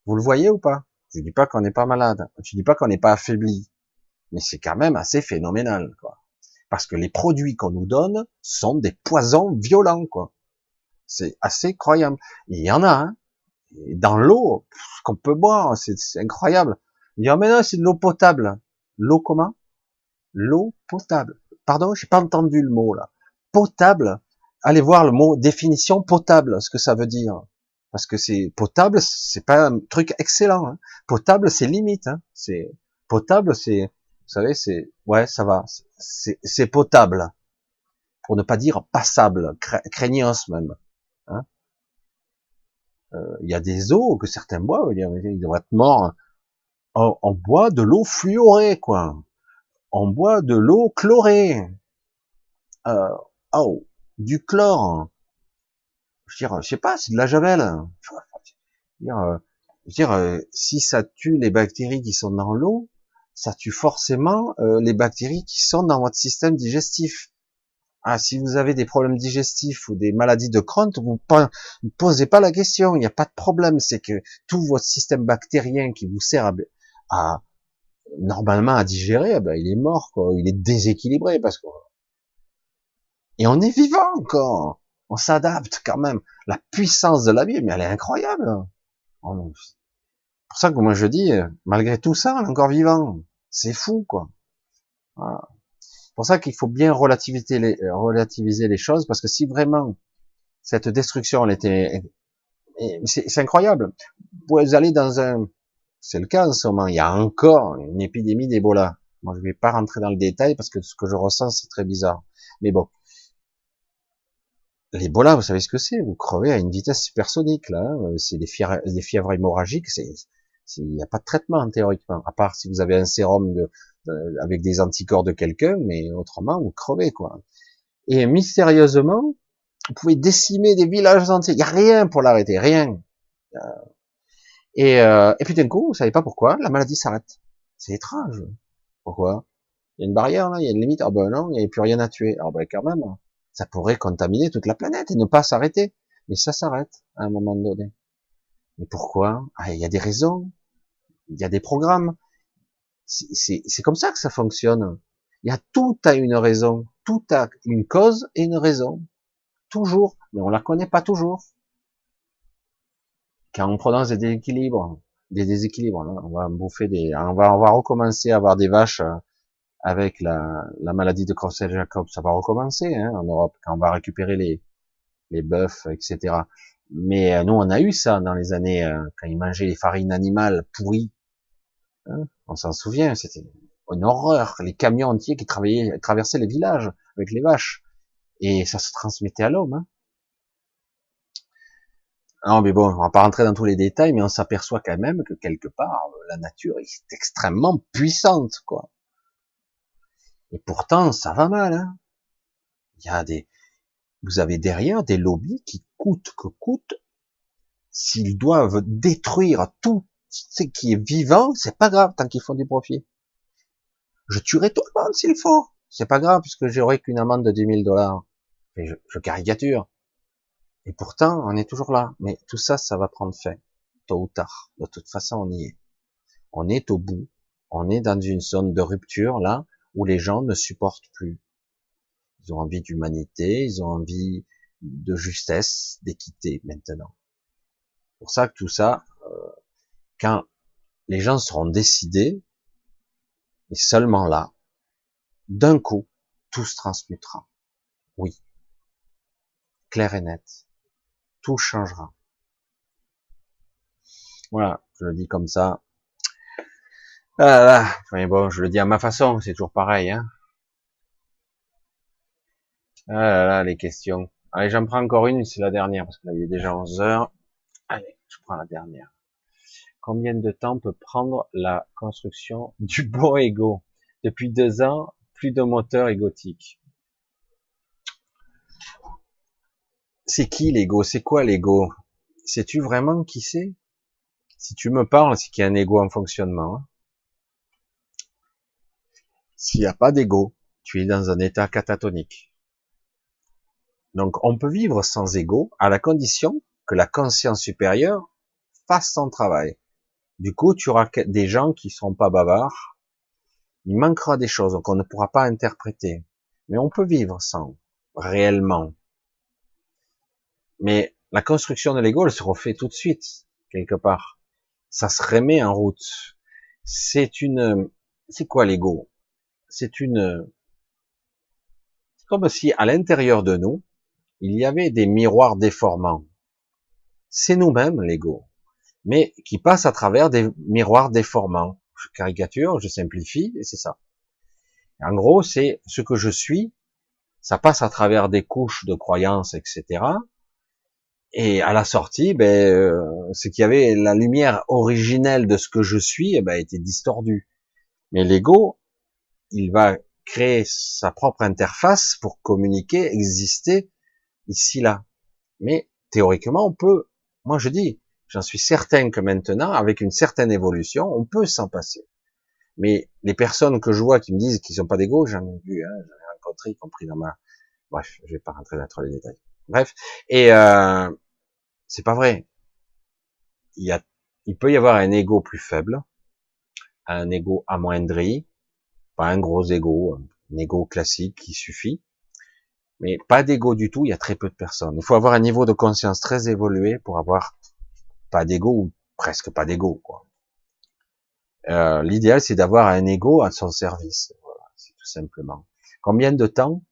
Vous 0.06 0.16
le 0.16 0.22
voyez 0.22 0.52
ou 0.52 0.60
pas? 0.60 0.86
Je 1.14 1.22
dis 1.22 1.32
pas 1.32 1.48
qu'on 1.48 1.61
n'est 1.61 1.72
pas 1.72 1.88
malade, 1.88 2.30
je 2.44 2.56
dis 2.56 2.64
pas 2.64 2.76
qu'on 2.76 2.88
n'est 2.88 3.00
pas 3.00 3.11
affaibli, 3.11 3.70
mais 4.32 4.40
c'est 4.40 4.60
quand 4.60 4.78
même 4.78 4.95
assez 4.95 5.22
phénoménal, 5.22 5.92
quoi. 6.00 6.20
Parce 6.70 6.86
que 6.86 6.95
les 6.95 7.10
produits 7.10 7.56
qu'on 7.56 7.72
nous 7.72 7.86
donne 7.88 8.26
sont 8.42 8.76
des 8.76 8.94
poisons 9.03 9.58
violents, 9.60 10.06
quoi. 10.06 10.32
C'est 11.08 11.36
assez 11.42 11.76
croyable. 11.76 12.18
Il 12.48 12.64
y 12.64 12.72
en 12.72 12.84
a, 12.84 12.92
hein. 12.92 13.16
Dans 13.72 14.17
l'eau 14.17 14.66
qu'on 15.03 15.16
peut 15.16 15.35
boire, 15.35 15.77
c'est 15.77 15.95
incroyable. 16.19 16.77
Il 17.17 17.24
dit, 17.24 17.30
oh, 17.30 17.38
mais 17.38 17.50
non, 17.50 17.64
c'est 17.64 17.77
de 17.77 17.83
l'eau 17.83 17.95
potable. 17.95 18.59
L'eau 18.98 19.19
comment? 19.19 19.56
L'eau 20.33 20.74
potable. 20.88 21.40
Pardon, 21.66 21.93
j'ai 21.93 22.08
pas 22.08 22.22
entendu 22.22 22.61
le 22.61 22.69
mot 22.69 22.93
là. 22.93 23.11
Potable. 23.51 24.19
Allez 24.64 24.82
voir 24.82 25.06
le 25.06 25.11
mot 25.11 25.35
définition 25.35 26.01
potable, 26.01 26.61
ce 26.61 26.69
que 26.69 26.77
ça 26.77 26.95
veut 26.95 27.08
dire. 27.08 27.41
Parce 27.91 28.06
que 28.06 28.17
c'est 28.17 28.53
potable, 28.56 29.01
c'est 29.01 29.45
pas 29.45 29.67
un 29.67 29.80
truc 29.90 30.14
excellent. 30.17 30.67
Hein. 30.67 30.80
Potable, 31.08 31.51
c'est 31.51 31.67
limite. 31.67 32.08
Hein. 32.08 32.22
C'est 32.33 32.72
potable, 33.08 33.56
c'est, 33.56 33.82
vous 33.82 34.27
savez, 34.27 34.53
c'est 34.53 34.91
ouais, 35.06 35.27
ça 35.27 35.43
va. 35.43 35.66
C'est 35.98 36.67
potable, 36.67 37.32
pour 38.24 38.38
ne 38.38 38.43
pas 38.43 38.58
dire 38.58 38.83
passable, 38.91 39.58
craignos 39.91 40.48
même. 40.48 40.75
Hein. 43.12 43.18
Euh, 43.18 43.38
il 43.42 43.50
y 43.50 43.54
a 43.54 43.60
des 43.60 43.92
eaux 43.94 44.18
que 44.18 44.28
certains 44.28 44.60
boivent, 44.60 44.92
ils 44.94 45.40
devraient 45.40 45.60
être 45.60 45.72
morts. 45.72 46.14
On, 46.94 47.34
boit 47.34 47.70
de 47.70 47.82
l'eau 47.82 48.04
fluorée, 48.04 48.80
quoi. 48.80 49.16
On 49.92 50.10
boit 50.10 50.42
de 50.42 50.56
l'eau 50.56 50.92
chlorée. 50.96 51.70
Euh, 52.88 53.10
oh, 53.54 53.88
du 54.18 54.44
chlore. 54.44 55.10
Je 56.28 56.46
veux 56.46 56.62
sais 56.62 56.78
pas, 56.78 56.98
c'est 56.98 57.12
de 57.12 57.18
la 57.18 57.28
javel. 57.28 57.60
Je 58.02 58.14
veux 58.14 58.20
dire, 59.00 59.40
je 59.86 59.90
veux 59.90 59.94
dire 59.94 60.12
euh, 60.12 60.40
si 60.52 60.80
ça 60.80 61.04
tue 61.04 61.38
les 61.38 61.50
bactéries 61.50 62.02
qui 62.02 62.14
sont 62.14 62.32
dans 62.32 62.54
l'eau, 62.54 62.90
ça 63.34 63.54
tue 63.54 63.72
forcément 63.72 64.54
les 64.82 64.94
bactéries 64.94 65.46
qui 65.46 65.66
sont 65.66 65.84
dans 65.84 66.02
votre 66.02 66.16
système 66.16 66.56
digestif. 66.56 67.31
Ah, 68.04 68.18
si 68.18 68.40
vous 68.40 68.56
avez 68.58 68.74
des 68.74 68.86
problèmes 68.86 69.18
digestifs 69.18 69.88
ou 69.90 69.96
des 69.96 70.12
maladies 70.12 70.50
de 70.50 70.60
Crohn, 70.60 70.90
vous 70.96 71.20
ne 71.84 71.90
posez 71.98 72.26
pas 72.26 72.40
la 72.40 72.52
question. 72.52 72.96
Il 72.96 73.00
n'y 73.00 73.06
a 73.06 73.12
pas 73.12 73.26
de 73.26 73.34
problème. 73.36 73.80
C'est 73.80 74.00
que 74.00 74.22
tout 74.48 74.66
votre 74.66 74.86
système 74.86 75.24
bactérien 75.24 75.92
qui 75.92 76.08
vous 76.08 76.20
sert 76.20 76.52
à, 77.12 77.44
normalement 78.20 78.74
à 78.76 78.84
digérer, 78.84 79.34
eh 79.36 79.40
ben, 79.40 79.54
il 79.56 79.72
est 79.72 79.82
mort, 79.82 80.10
quoi. 80.14 80.32
Il 80.36 80.48
est 80.48 80.60
déséquilibré 80.60 81.40
parce 81.40 81.60
que 81.60 81.68
et 83.42 83.48
on 83.48 83.60
est 83.60 83.76
vivant 83.76 84.14
encore. 84.18 84.82
On 85.10 85.16
s'adapte 85.16 85.82
quand 85.84 85.98
même. 85.98 86.20
La 86.46 86.60
puissance 86.70 87.24
de 87.26 87.32
la 87.32 87.44
vie, 87.44 87.60
mais 87.64 87.74
elle 87.74 87.82
est 87.82 87.86
incroyable. 87.86 88.46
C'est 89.24 89.30
pour 90.50 90.58
ça 90.58 90.72
que 90.72 90.80
moi 90.80 90.94
je 90.94 91.08
dis, 91.08 91.32
malgré 91.66 91.98
tout 91.98 92.14
ça, 92.14 92.36
on 92.36 92.46
est 92.46 92.50
encore 92.50 92.70
vivant. 92.70 93.20
C'est 93.50 93.74
fou, 93.74 94.06
quoi. 94.08 94.30
Pour 96.16 96.26
ça 96.26 96.40
qu'il 96.40 96.54
faut 96.54 96.68
bien 96.68 96.94
relativiser 96.94 97.60
les, 97.60 97.76
euh, 97.84 97.96
relativiser 97.96 98.68
les 98.68 98.78
choses, 98.78 99.06
parce 99.08 99.22
que 99.22 99.28
si 99.28 99.46
vraiment 99.46 99.98
cette 100.62 100.88
destruction 100.90 101.46
elle 101.46 101.52
était, 101.52 102.04
c'est 103.06 103.38
incroyable. 103.40 103.94
Vous 104.50 104.76
allez 104.76 104.92
dans 104.92 105.20
un, 105.20 105.50
c'est 106.00 106.20
le 106.20 106.26
cas 106.26 106.48
en 106.48 106.54
ce 106.54 106.68
moment, 106.68 106.88
il 106.88 106.96
y 106.96 107.00
a 107.00 107.14
encore 107.14 107.76
une 107.76 108.02
épidémie 108.02 108.48
d'Ebola. 108.48 108.98
Moi, 109.24 109.36
je 109.38 109.42
vais 109.42 109.54
pas 109.54 109.72
rentrer 109.72 110.02
dans 110.02 110.10
le 110.10 110.18
détail 110.18 110.56
parce 110.56 110.70
que 110.70 110.82
ce 110.82 110.96
que 110.96 111.08
je 111.08 111.16
ressens, 111.16 111.52
c'est 111.52 111.68
très 111.68 111.86
bizarre. 111.86 112.24
Mais 112.62 112.72
bon. 112.72 112.90
L'Ebola, 114.94 115.36
vous 115.36 115.42
savez 115.42 115.60
ce 115.60 115.70
que 115.70 115.78
c'est? 115.78 116.02
Vous 116.02 116.16
crevez 116.16 116.52
à 116.52 116.58
une 116.58 116.72
vitesse 116.72 117.04
supersonique, 117.04 117.70
là. 117.70 117.82
Hein. 117.82 118.18
C'est 118.18 118.38
des 118.38 118.48
fièvres, 118.48 119.32
hémorragiques. 119.32 119.90
C'est, 119.90 120.12
il 120.78 120.96
n'y 120.96 121.04
a 121.04 121.08
pas 121.08 121.20
de 121.20 121.24
traitement, 121.24 121.70
théoriquement. 121.70 122.24
À 122.26 122.32
part 122.32 122.56
si 122.56 122.68
vous 122.68 122.82
avez 122.82 122.96
un 122.96 123.06
sérum 123.06 123.54
de, 123.54 123.62
euh, 123.62 123.68
avec 124.42 124.62
des 124.62 124.80
anticorps 124.80 125.24
de 125.24 125.32
quelqu'un, 125.32 125.76
mais 125.80 126.12
autrement, 126.12 126.62
vous 126.62 126.72
crevez, 126.72 127.12
quoi. 127.12 127.42
Et 128.08 128.26
mystérieusement, 128.26 129.36
vous 129.88 129.94
pouvez 129.96 130.16
décimer 130.16 130.76
des 130.76 130.88
villages 130.88 131.30
entiers. 131.30 131.54
Il 131.54 131.58
n'y 131.58 131.64
a 131.64 131.66
rien 131.66 132.08
pour 132.08 132.22
l'arrêter, 132.22 132.60
rien. 132.60 133.00
Euh, 133.56 133.60
et, 134.76 135.02
euh, 135.02 135.34
et 135.40 135.44
puis 135.44 135.54
d'un 135.54 135.68
coup, 135.68 135.88
vous 135.88 135.94
savez 135.94 136.12
pas 136.12 136.22
pourquoi, 136.22 136.58
la 136.62 136.70
maladie 136.70 136.96
s'arrête. 136.96 137.40
C'est 137.78 137.94
étrange. 137.94 138.44
Pourquoi? 139.04 139.46
Il 139.98 140.04
y 140.04 140.06
a 140.06 140.08
une 140.08 140.14
barrière 140.14 140.50
là, 140.50 140.60
il 140.60 140.66
y 140.66 140.68
a 140.68 140.72
une 140.72 140.82
limite. 140.82 141.02
Ah 141.02 141.10
ben 141.12 141.30
non, 141.30 141.50
il 141.52 141.58
n'y 141.58 141.66
a 141.66 141.68
plus 141.68 141.82
rien 141.82 142.00
à 142.00 142.08
tuer. 142.08 142.38
Ah 142.40 142.50
ben 142.54 142.66
quand 142.70 142.84
même, 142.84 143.04
ça 143.54 143.66
pourrait 143.66 143.98
contaminer 143.98 144.50
toute 144.50 144.66
la 144.66 144.76
planète 144.76 145.12
et 145.12 145.16
ne 145.16 145.26
pas 145.26 145.44
s'arrêter. 145.44 145.94
Mais 146.28 146.36
ça 146.36 146.54
s'arrête 146.54 147.04
à 147.18 147.24
un 147.24 147.30
moment 147.30 147.56
donné. 147.56 147.92
Mais 148.78 148.86
pourquoi? 148.86 149.44
Ah, 149.58 149.74
Il 149.74 149.80
y 149.80 149.86
a 149.86 149.90
des 149.90 149.98
raisons, 149.98 150.50
il 151.30 151.40
y 151.40 151.44
a 151.44 151.50
des 151.50 151.60
programmes, 151.60 152.16
c'est 153.12 153.82
comme 153.84 153.96
ça 153.96 154.12
que 154.12 154.20
ça 154.20 154.30
fonctionne. 154.30 155.00
Il 155.44 155.52
y 155.52 155.54
a 155.54 155.60
tout 155.74 156.00
à 156.06 156.14
une 156.14 156.36
raison, 156.36 156.86
tout 157.04 157.24
a 157.32 157.50
une 157.66 157.86
cause 157.86 158.30
et 158.36 158.44
une 158.44 158.58
raison. 158.58 159.02
Toujours, 159.70 160.18
mais 160.34 160.42
on 160.42 160.50
la 160.50 160.62
connaît 160.62 160.88
pas 160.88 161.02
toujours. 161.02 161.44
Quand 163.54 163.70
on 163.70 163.78
prononce 163.78 164.10
des 164.10 164.18
déséquilibres, 164.18 165.00
des 165.30 165.46
déséquilibres, 165.46 166.00
on 166.00 166.30
va 166.30 166.48
bouffer 166.50 166.88
des, 166.88 167.12
on 167.16 167.34
va, 167.34 167.56
on 167.56 167.60
va 167.60 167.72
recommencer 167.72 168.32
à 168.32 168.38
avoir 168.38 168.56
des 168.56 168.68
vaches 168.68 169.02
euh, 169.02 169.14
avec 169.84 170.22
la, 170.22 170.66
la 170.82 170.94
maladie 170.94 171.26
de 171.26 171.34
Creutzfeldt-Jacob, 171.34 172.08
ça 172.10 172.22
va 172.22 172.32
recommencer 172.32 172.94
hein, 172.96 173.12
en 173.16 173.24
Europe 173.24 173.56
quand 173.64 173.74
on 173.74 173.78
va 173.78 173.92
récupérer 173.92 174.36
les 174.38 174.62
les 175.32 175.42
bœufs, 175.42 175.88
etc. 175.92 176.36
Mais 176.92 177.36
euh, 177.36 177.44
nous, 177.44 177.54
on 177.54 177.70
a 177.70 177.80
eu 177.80 177.92
ça 177.92 178.20
dans 178.20 178.34
les 178.34 178.54
années 178.54 178.86
euh, 178.86 179.02
quand 179.18 179.28
ils 179.28 179.38
mangeaient 179.38 179.66
les 179.66 179.76
farines 179.76 180.12
animales 180.12 180.64
pourries 180.74 181.10
On 182.48 182.56
s'en 182.56 182.72
souvient, 182.72 183.16
c'était 183.16 183.44
une 183.92 184.04
horreur. 184.04 184.56
Les 184.60 184.74
camions 184.74 185.10
entiers 185.10 185.36
qui 185.36 185.46
travaillaient, 185.46 186.00
traversaient 186.00 186.40
les 186.40 186.48
villages 186.48 186.92
avec 187.18 187.32
les 187.32 187.42
vaches. 187.42 187.84
Et 188.40 188.66
ça 188.66 188.80
se 188.80 188.92
transmettait 188.92 189.44
à 189.44 189.50
l'homme. 189.50 189.74
Hein. 189.74 189.86
Non, 192.46 192.62
mais 192.62 192.74
bon, 192.74 192.92
on 192.92 193.02
va 193.02 193.12
pas 193.12 193.22
rentrer 193.22 193.44
dans 193.44 193.54
tous 193.54 193.66
les 193.66 193.76
détails, 193.76 194.14
mais 194.14 194.24
on 194.24 194.30
s'aperçoit 194.30 194.82
quand 194.84 194.98
même 194.98 195.24
que 195.24 195.36
quelque 195.36 195.68
part, 195.68 196.10
la 196.28 196.38
nature 196.38 196.80
est 196.80 197.14
extrêmement 197.14 197.84
puissante, 197.92 198.62
quoi. 198.66 198.90
Et 200.52 200.60
pourtant, 200.60 201.12
ça 201.12 201.34
va 201.34 201.50
mal. 201.50 201.74
Hein. 201.74 201.98
Il 202.98 203.06
y 203.06 203.10
a 203.10 203.24
des, 203.24 203.48
vous 204.24 204.40
avez 204.40 204.58
derrière 204.58 205.04
des 205.04 205.18
lobbies 205.18 205.64
qui 205.66 205.86
coûtent 205.98 206.34
que 206.36 206.48
coûtent, 206.48 206.96
s'ils 207.92 208.38
doivent 208.38 208.82
détruire 208.86 209.68
tout 209.82 210.08
ce 210.32 210.64
qui 210.64 210.93
est 210.93 211.08
vivant, 211.08 211.53
c'est 211.53 211.77
pas 211.77 211.90
grave 211.90 212.14
tant 212.16 212.27
qu'ils 212.27 212.42
font 212.42 212.56
du 212.56 212.66
profit. 212.66 213.06
Je 214.30 214.40
tuerai 214.40 214.74
tout 214.74 214.82
le 214.95 215.01
monde 215.01 215.14
s'il 215.14 215.35
faut. 215.35 215.68
C'est 215.90 216.06
pas 216.06 216.19
grave 216.19 216.42
puisque 216.42 216.68
j'aurai 216.68 217.00
qu'une 217.00 217.19
amende 217.19 217.45
de 217.45 217.51
10 217.51 217.66
000 217.66 217.84
dollars. 217.84 218.26
Je, 218.77 218.95
je 219.10 219.19
caricature. 219.19 219.90
Et 220.85 220.93
pourtant, 220.93 221.43
on 221.45 221.56
est 221.58 221.69
toujours 221.69 221.92
là. 221.92 222.16
Mais 222.19 222.38
tout 222.48 222.58
ça, 222.58 222.77
ça 222.77 222.98
va 222.98 223.10
prendre 223.10 223.35
fin, 223.35 223.56
tôt 224.08 224.22
ou 224.22 224.27
tard. 224.34 224.72
De 224.80 224.85
toute 224.85 225.10
façon, 225.10 225.35
on 225.38 225.51
y 225.51 225.66
est. 225.66 225.77
On 226.53 226.69
est 226.69 226.90
au 226.92 226.98
bout. 226.98 227.27
On 227.69 227.90
est 227.90 228.01
dans 228.01 228.19
une 228.19 228.42
zone 228.42 228.74
de 228.74 228.82
rupture, 228.82 229.40
là, 229.40 229.66
où 229.95 230.06
les 230.06 230.19
gens 230.19 230.42
ne 230.42 230.53
supportent 230.53 231.10
plus. 231.14 231.42
Ils 232.43 232.53
ont 232.53 232.60
envie 232.60 232.82
d'humanité, 232.82 233.66
ils 233.66 233.84
ont 233.84 233.88
envie 233.88 234.45
de 234.82 235.16
justesse, 235.16 236.00
d'équité, 236.01 236.61
maintenant. 236.64 237.16
pour 238.19 238.32
ça 238.32 238.48
que 238.48 238.53
tout 238.56 238.68
ça, 238.68 239.03
quand 240.22 240.43
les 241.08 241.19
gens 241.19 241.40
seront 241.40 241.66
décidés, 241.66 242.43
et 243.72 243.75
seulement 243.75 244.27
là, 244.27 244.51
d'un 245.50 245.80
coup, 245.80 246.08
tout 246.51 246.64
se 246.64 246.75
transmutera. 246.75 247.48
Oui. 248.17 248.41
Clair 249.90 250.14
et 250.14 250.22
net. 250.22 250.67
Tout 251.41 251.58
changera. 251.58 252.14
Voilà, 254.51 254.83
je 255.00 255.06
le 255.06 255.14
dis 255.14 255.27
comme 255.27 255.48
ça. 255.48 255.82
Ah 257.40 257.91
mais 258.11 258.27
bon, 258.27 258.50
je 258.50 258.61
le 258.61 258.69
dis 258.69 258.77
à 258.77 258.85
ma 258.85 259.00
façon, 259.00 259.40
c'est 259.40 259.53
toujours 259.53 259.72
pareil. 259.72 260.11
Hein 260.11 260.30
ah 263.08 263.14
là 263.14 263.45
là, 263.48 263.64
les 263.64 263.77
questions. 263.77 264.30
Allez, 264.51 264.69
j'en 264.69 264.85
prends 264.85 265.03
encore 265.03 265.27
une, 265.27 265.43
c'est 265.45 265.61
la 265.61 265.72
dernière, 265.72 266.06
parce 266.06 266.19
que 266.19 266.27
là, 266.27 266.33
est 266.33 266.48
déjà 266.48 266.75
11 266.75 267.01
heures. 267.01 267.32
Allez, 267.88 268.17
je 268.27 268.38
prends 268.43 268.56
la 268.56 268.66
dernière. 268.66 269.11
Combien 270.02 270.34
de 270.34 270.52
temps 270.52 270.80
peut 270.80 270.94
prendre 270.94 271.48
la 271.54 271.88
construction 271.96 272.74
du 272.80 273.04
bon 273.04 273.38
ego? 273.38 273.84
Depuis 274.24 274.50
deux 274.50 274.82
ans, 274.82 275.14
plus 275.34 275.52
de 275.52 275.62
moteur 275.62 276.10
égotique. 276.10 276.80
C'est 280.26 280.48
qui 280.48 280.72
l'ego? 280.72 281.04
C'est 281.04 281.22
quoi 281.22 281.44
l'ego? 281.44 281.94
Sais-tu 282.46 282.82
vraiment 282.82 283.24
qui 283.24 283.42
c'est? 283.42 283.74
Si 284.58 284.76
tu 284.76 284.90
me 284.90 285.06
parles, 285.06 285.38
c'est 285.38 285.50
qu'il 285.50 285.64
y 285.64 285.66
a 285.66 285.68
un 285.70 285.76
ego 285.76 286.00
en 286.00 286.10
fonctionnement. 286.10 286.78
Hein. 286.78 286.88
S'il 289.56 289.82
n'y 289.82 289.88
a 289.88 289.94
pas 289.94 290.12
d'ego, 290.12 290.56
tu 290.84 291.02
es 291.02 291.06
dans 291.06 291.30
un 291.30 291.40
état 291.40 291.68
catatonique. 291.68 292.52
Donc 294.14 294.44
on 294.44 294.58
peut 294.58 294.72
vivre 294.72 295.04
sans 295.04 295.38
ego 295.38 295.72
à 295.80 295.90
la 295.90 296.00
condition 296.00 296.62
que 296.88 296.96
la 296.96 297.08
conscience 297.08 297.62
supérieure 297.62 298.30
fasse 298.88 299.14
son 299.14 299.30
travail. 299.30 299.78
Du 300.42 300.56
coup, 300.56 300.74
tu 300.74 300.90
auras 300.90 301.08
des 301.28 301.48
gens 301.48 301.72
qui 301.72 301.92
seront 301.92 302.16
pas 302.16 302.32
bavards. 302.32 302.98
Il 303.86 303.95
manquera 303.95 304.38
des 304.38 304.48
choses 304.48 304.76
qu'on 304.84 304.95
ne 304.95 305.03
pourra 305.03 305.32
pas 305.32 305.44
interpréter. 305.44 306.26
Mais 306.68 306.80
on 306.80 306.90
peut 306.90 307.06
vivre 307.06 307.40
sans, 307.40 307.78
réellement. 308.16 308.95
Mais 310.80 311.16
la 311.32 311.44
construction 311.44 311.94
de 311.94 312.00
l'ego, 312.00 312.26
elle 312.26 312.32
se 312.32 312.42
refait 312.42 312.74
tout 312.74 312.88
de 312.88 312.94
suite, 312.94 313.45
quelque 313.70 313.94
part. 313.94 314.40
Ça 314.90 315.10
se 315.10 315.22
remet 315.22 315.61
en 315.61 315.76
route. 315.76 316.36
C'est 316.84 317.42
une, 317.42 317.92
c'est 318.28 318.48
quoi 318.48 318.66
l'ego? 318.66 319.11
C'est 319.70 320.00
une, 320.00 320.52
comme 322.26 322.50
si 322.50 322.74
à 322.80 322.88
l'intérieur 322.88 323.44
de 323.44 323.58
nous, 323.58 323.84
il 324.40 324.58
y 324.58 324.66
avait 324.66 324.90
des 324.90 325.06
miroirs 325.06 325.56
déformants. 325.56 326.26
C'est 327.30 327.58
nous-mêmes, 327.58 328.02
l'ego, 328.02 328.48
mais 329.06 329.34
qui 329.46 329.58
passe 329.58 329.86
à 329.86 329.92
travers 329.92 330.30
des 330.30 330.50
miroirs 330.68 331.10
déformants. 331.10 331.80
Je 331.96 332.10
caricature, 332.16 332.80
je 332.80 332.88
simplifie, 332.88 333.54
et 333.58 333.64
c'est 333.64 333.78
ça. 333.78 333.98
En 335.00 335.14
gros, 335.14 335.42
c'est 335.42 335.82
ce 335.86 336.02
que 336.02 336.16
je 336.16 336.30
suis, 336.30 336.74
ça 337.42 337.58
passe 337.58 337.82
à 337.82 337.90
travers 337.90 338.30
des 338.30 338.44
couches 338.44 338.86
de 338.86 338.94
croyances, 338.94 339.54
etc. 339.54 340.04
Et 341.34 341.62
à 341.62 341.74
la 341.74 341.86
sortie, 341.86 342.34
ben, 342.34 342.46
euh, 342.46 342.94
ce 343.34 343.48
qui 343.48 343.64
avait 343.64 343.96
la 343.96 344.14
lumière 344.14 344.64
originelle 344.68 345.48
de 345.48 345.58
ce 345.58 345.70
que 345.70 345.82
je 345.82 345.98
suis, 345.98 346.36
eh 346.36 346.42
ben, 346.42 346.56
était 346.56 346.78
distordu. 346.78 347.48
Mais 348.12 348.24
l'ego, 348.24 348.80
il 349.52 349.72
va 349.72 349.98
créer 350.26 350.64
sa 350.66 351.12
propre 351.12 351.42
interface 351.42 352.18
pour 352.22 352.42
communiquer, 352.42 353.06
exister 353.06 353.90
ici 354.48 354.82
là. 354.82 355.06
Mais 355.60 355.90
théoriquement, 356.12 356.68
on 356.68 356.74
peut. 356.74 357.10
Moi, 357.46 357.58
je 357.60 357.70
dis, 357.70 358.01
j'en 358.32 358.42
suis 358.42 358.60
certain 358.60 359.10
que 359.10 359.19
maintenant, 359.19 359.74
avec 359.74 360.00
une 360.00 360.10
certaine 360.10 360.51
évolution, 360.51 361.06
on 361.14 361.26
peut 361.26 361.45
s'en 361.45 361.68
passer. 361.68 362.08
Mais 362.77 363.10
les 363.24 363.34
personnes 363.34 363.82
que 363.82 363.92
je 363.92 364.01
vois 364.01 364.22
qui 364.22 364.34
me 364.34 364.40
disent 364.40 364.61
qu'ils 364.61 364.77
n'ont 364.80 364.88
pas 364.88 364.95
d'ego, 364.95 365.26
j'en 365.26 365.45
ai 365.45 365.60
vu, 365.66 365.84
hein, 365.84 365.90
j'en 366.00 366.14
ai 366.14 366.38
rencontré, 366.38 366.69
y 366.72 366.76
compris 366.77 367.06
dans 367.08 367.18
ma. 367.18 367.38
Bref, 367.92 368.19
je 368.26 368.34
vais 368.34 368.40
pas 368.40 368.53
rentrer 368.53 368.77
dans 368.77 369.01
les 369.03 369.11
détails. 369.11 369.38
Bref, 369.68 369.93
et 370.30 370.53
euh, 370.53 371.11
c'est 371.88 372.03
pas 372.03 372.16
vrai. 372.16 372.48
Il 373.76 373.85
y 373.85 373.92
a, 373.92 374.01
il 374.45 374.58
peut 374.58 374.72
y 374.72 374.77
avoir 374.77 374.95
un 374.95 375.11
ego 375.11 375.42
plus 375.42 375.60
faible, 375.60 376.01
un 377.08 377.30
ego 377.32 377.66
amoindri, 377.68 378.48
pas 379.18 379.27
un 379.27 379.40
gros 379.40 379.66
ego, 379.66 380.18
un 380.53 380.58
ego 380.58 380.85
classique 380.85 381.35
qui 381.35 381.53
suffit, 381.53 382.01
mais 383.01 383.18
pas 383.27 383.43
d'ego 383.43 383.76
du 383.76 383.92
tout. 383.92 384.06
Il 384.06 384.10
y 384.10 384.14
a 384.14 384.18
très 384.18 384.35
peu 384.35 384.50
de 384.50 384.56
personnes. 384.56 384.95
Il 384.95 385.03
faut 385.03 385.16
avoir 385.16 385.34
un 385.34 385.40
niveau 385.40 385.66
de 385.66 385.74
conscience 385.74 386.22
très 386.22 386.48
évolué 386.48 386.98
pour 387.00 387.19
avoir 387.19 387.58
pas 388.32 388.45
d'ego 388.45 388.72
ou 388.72 388.92
presque 389.18 389.51
pas 389.51 389.66
d'ego, 389.66 390.01
quoi. 390.03 390.26
Euh, 391.69 392.01
L'idéal, 392.01 392.42
c'est 392.42 392.56
d'avoir 392.56 392.88
un 392.88 393.06
ego 393.06 393.43
à 393.43 393.51
son 393.51 393.69
service. 393.69 394.34
C'est 394.76 394.93
tout 394.93 395.06
simplement. 395.06 395.68
Combien 396.01 396.32
de 396.32 396.48
temps? 396.48 396.84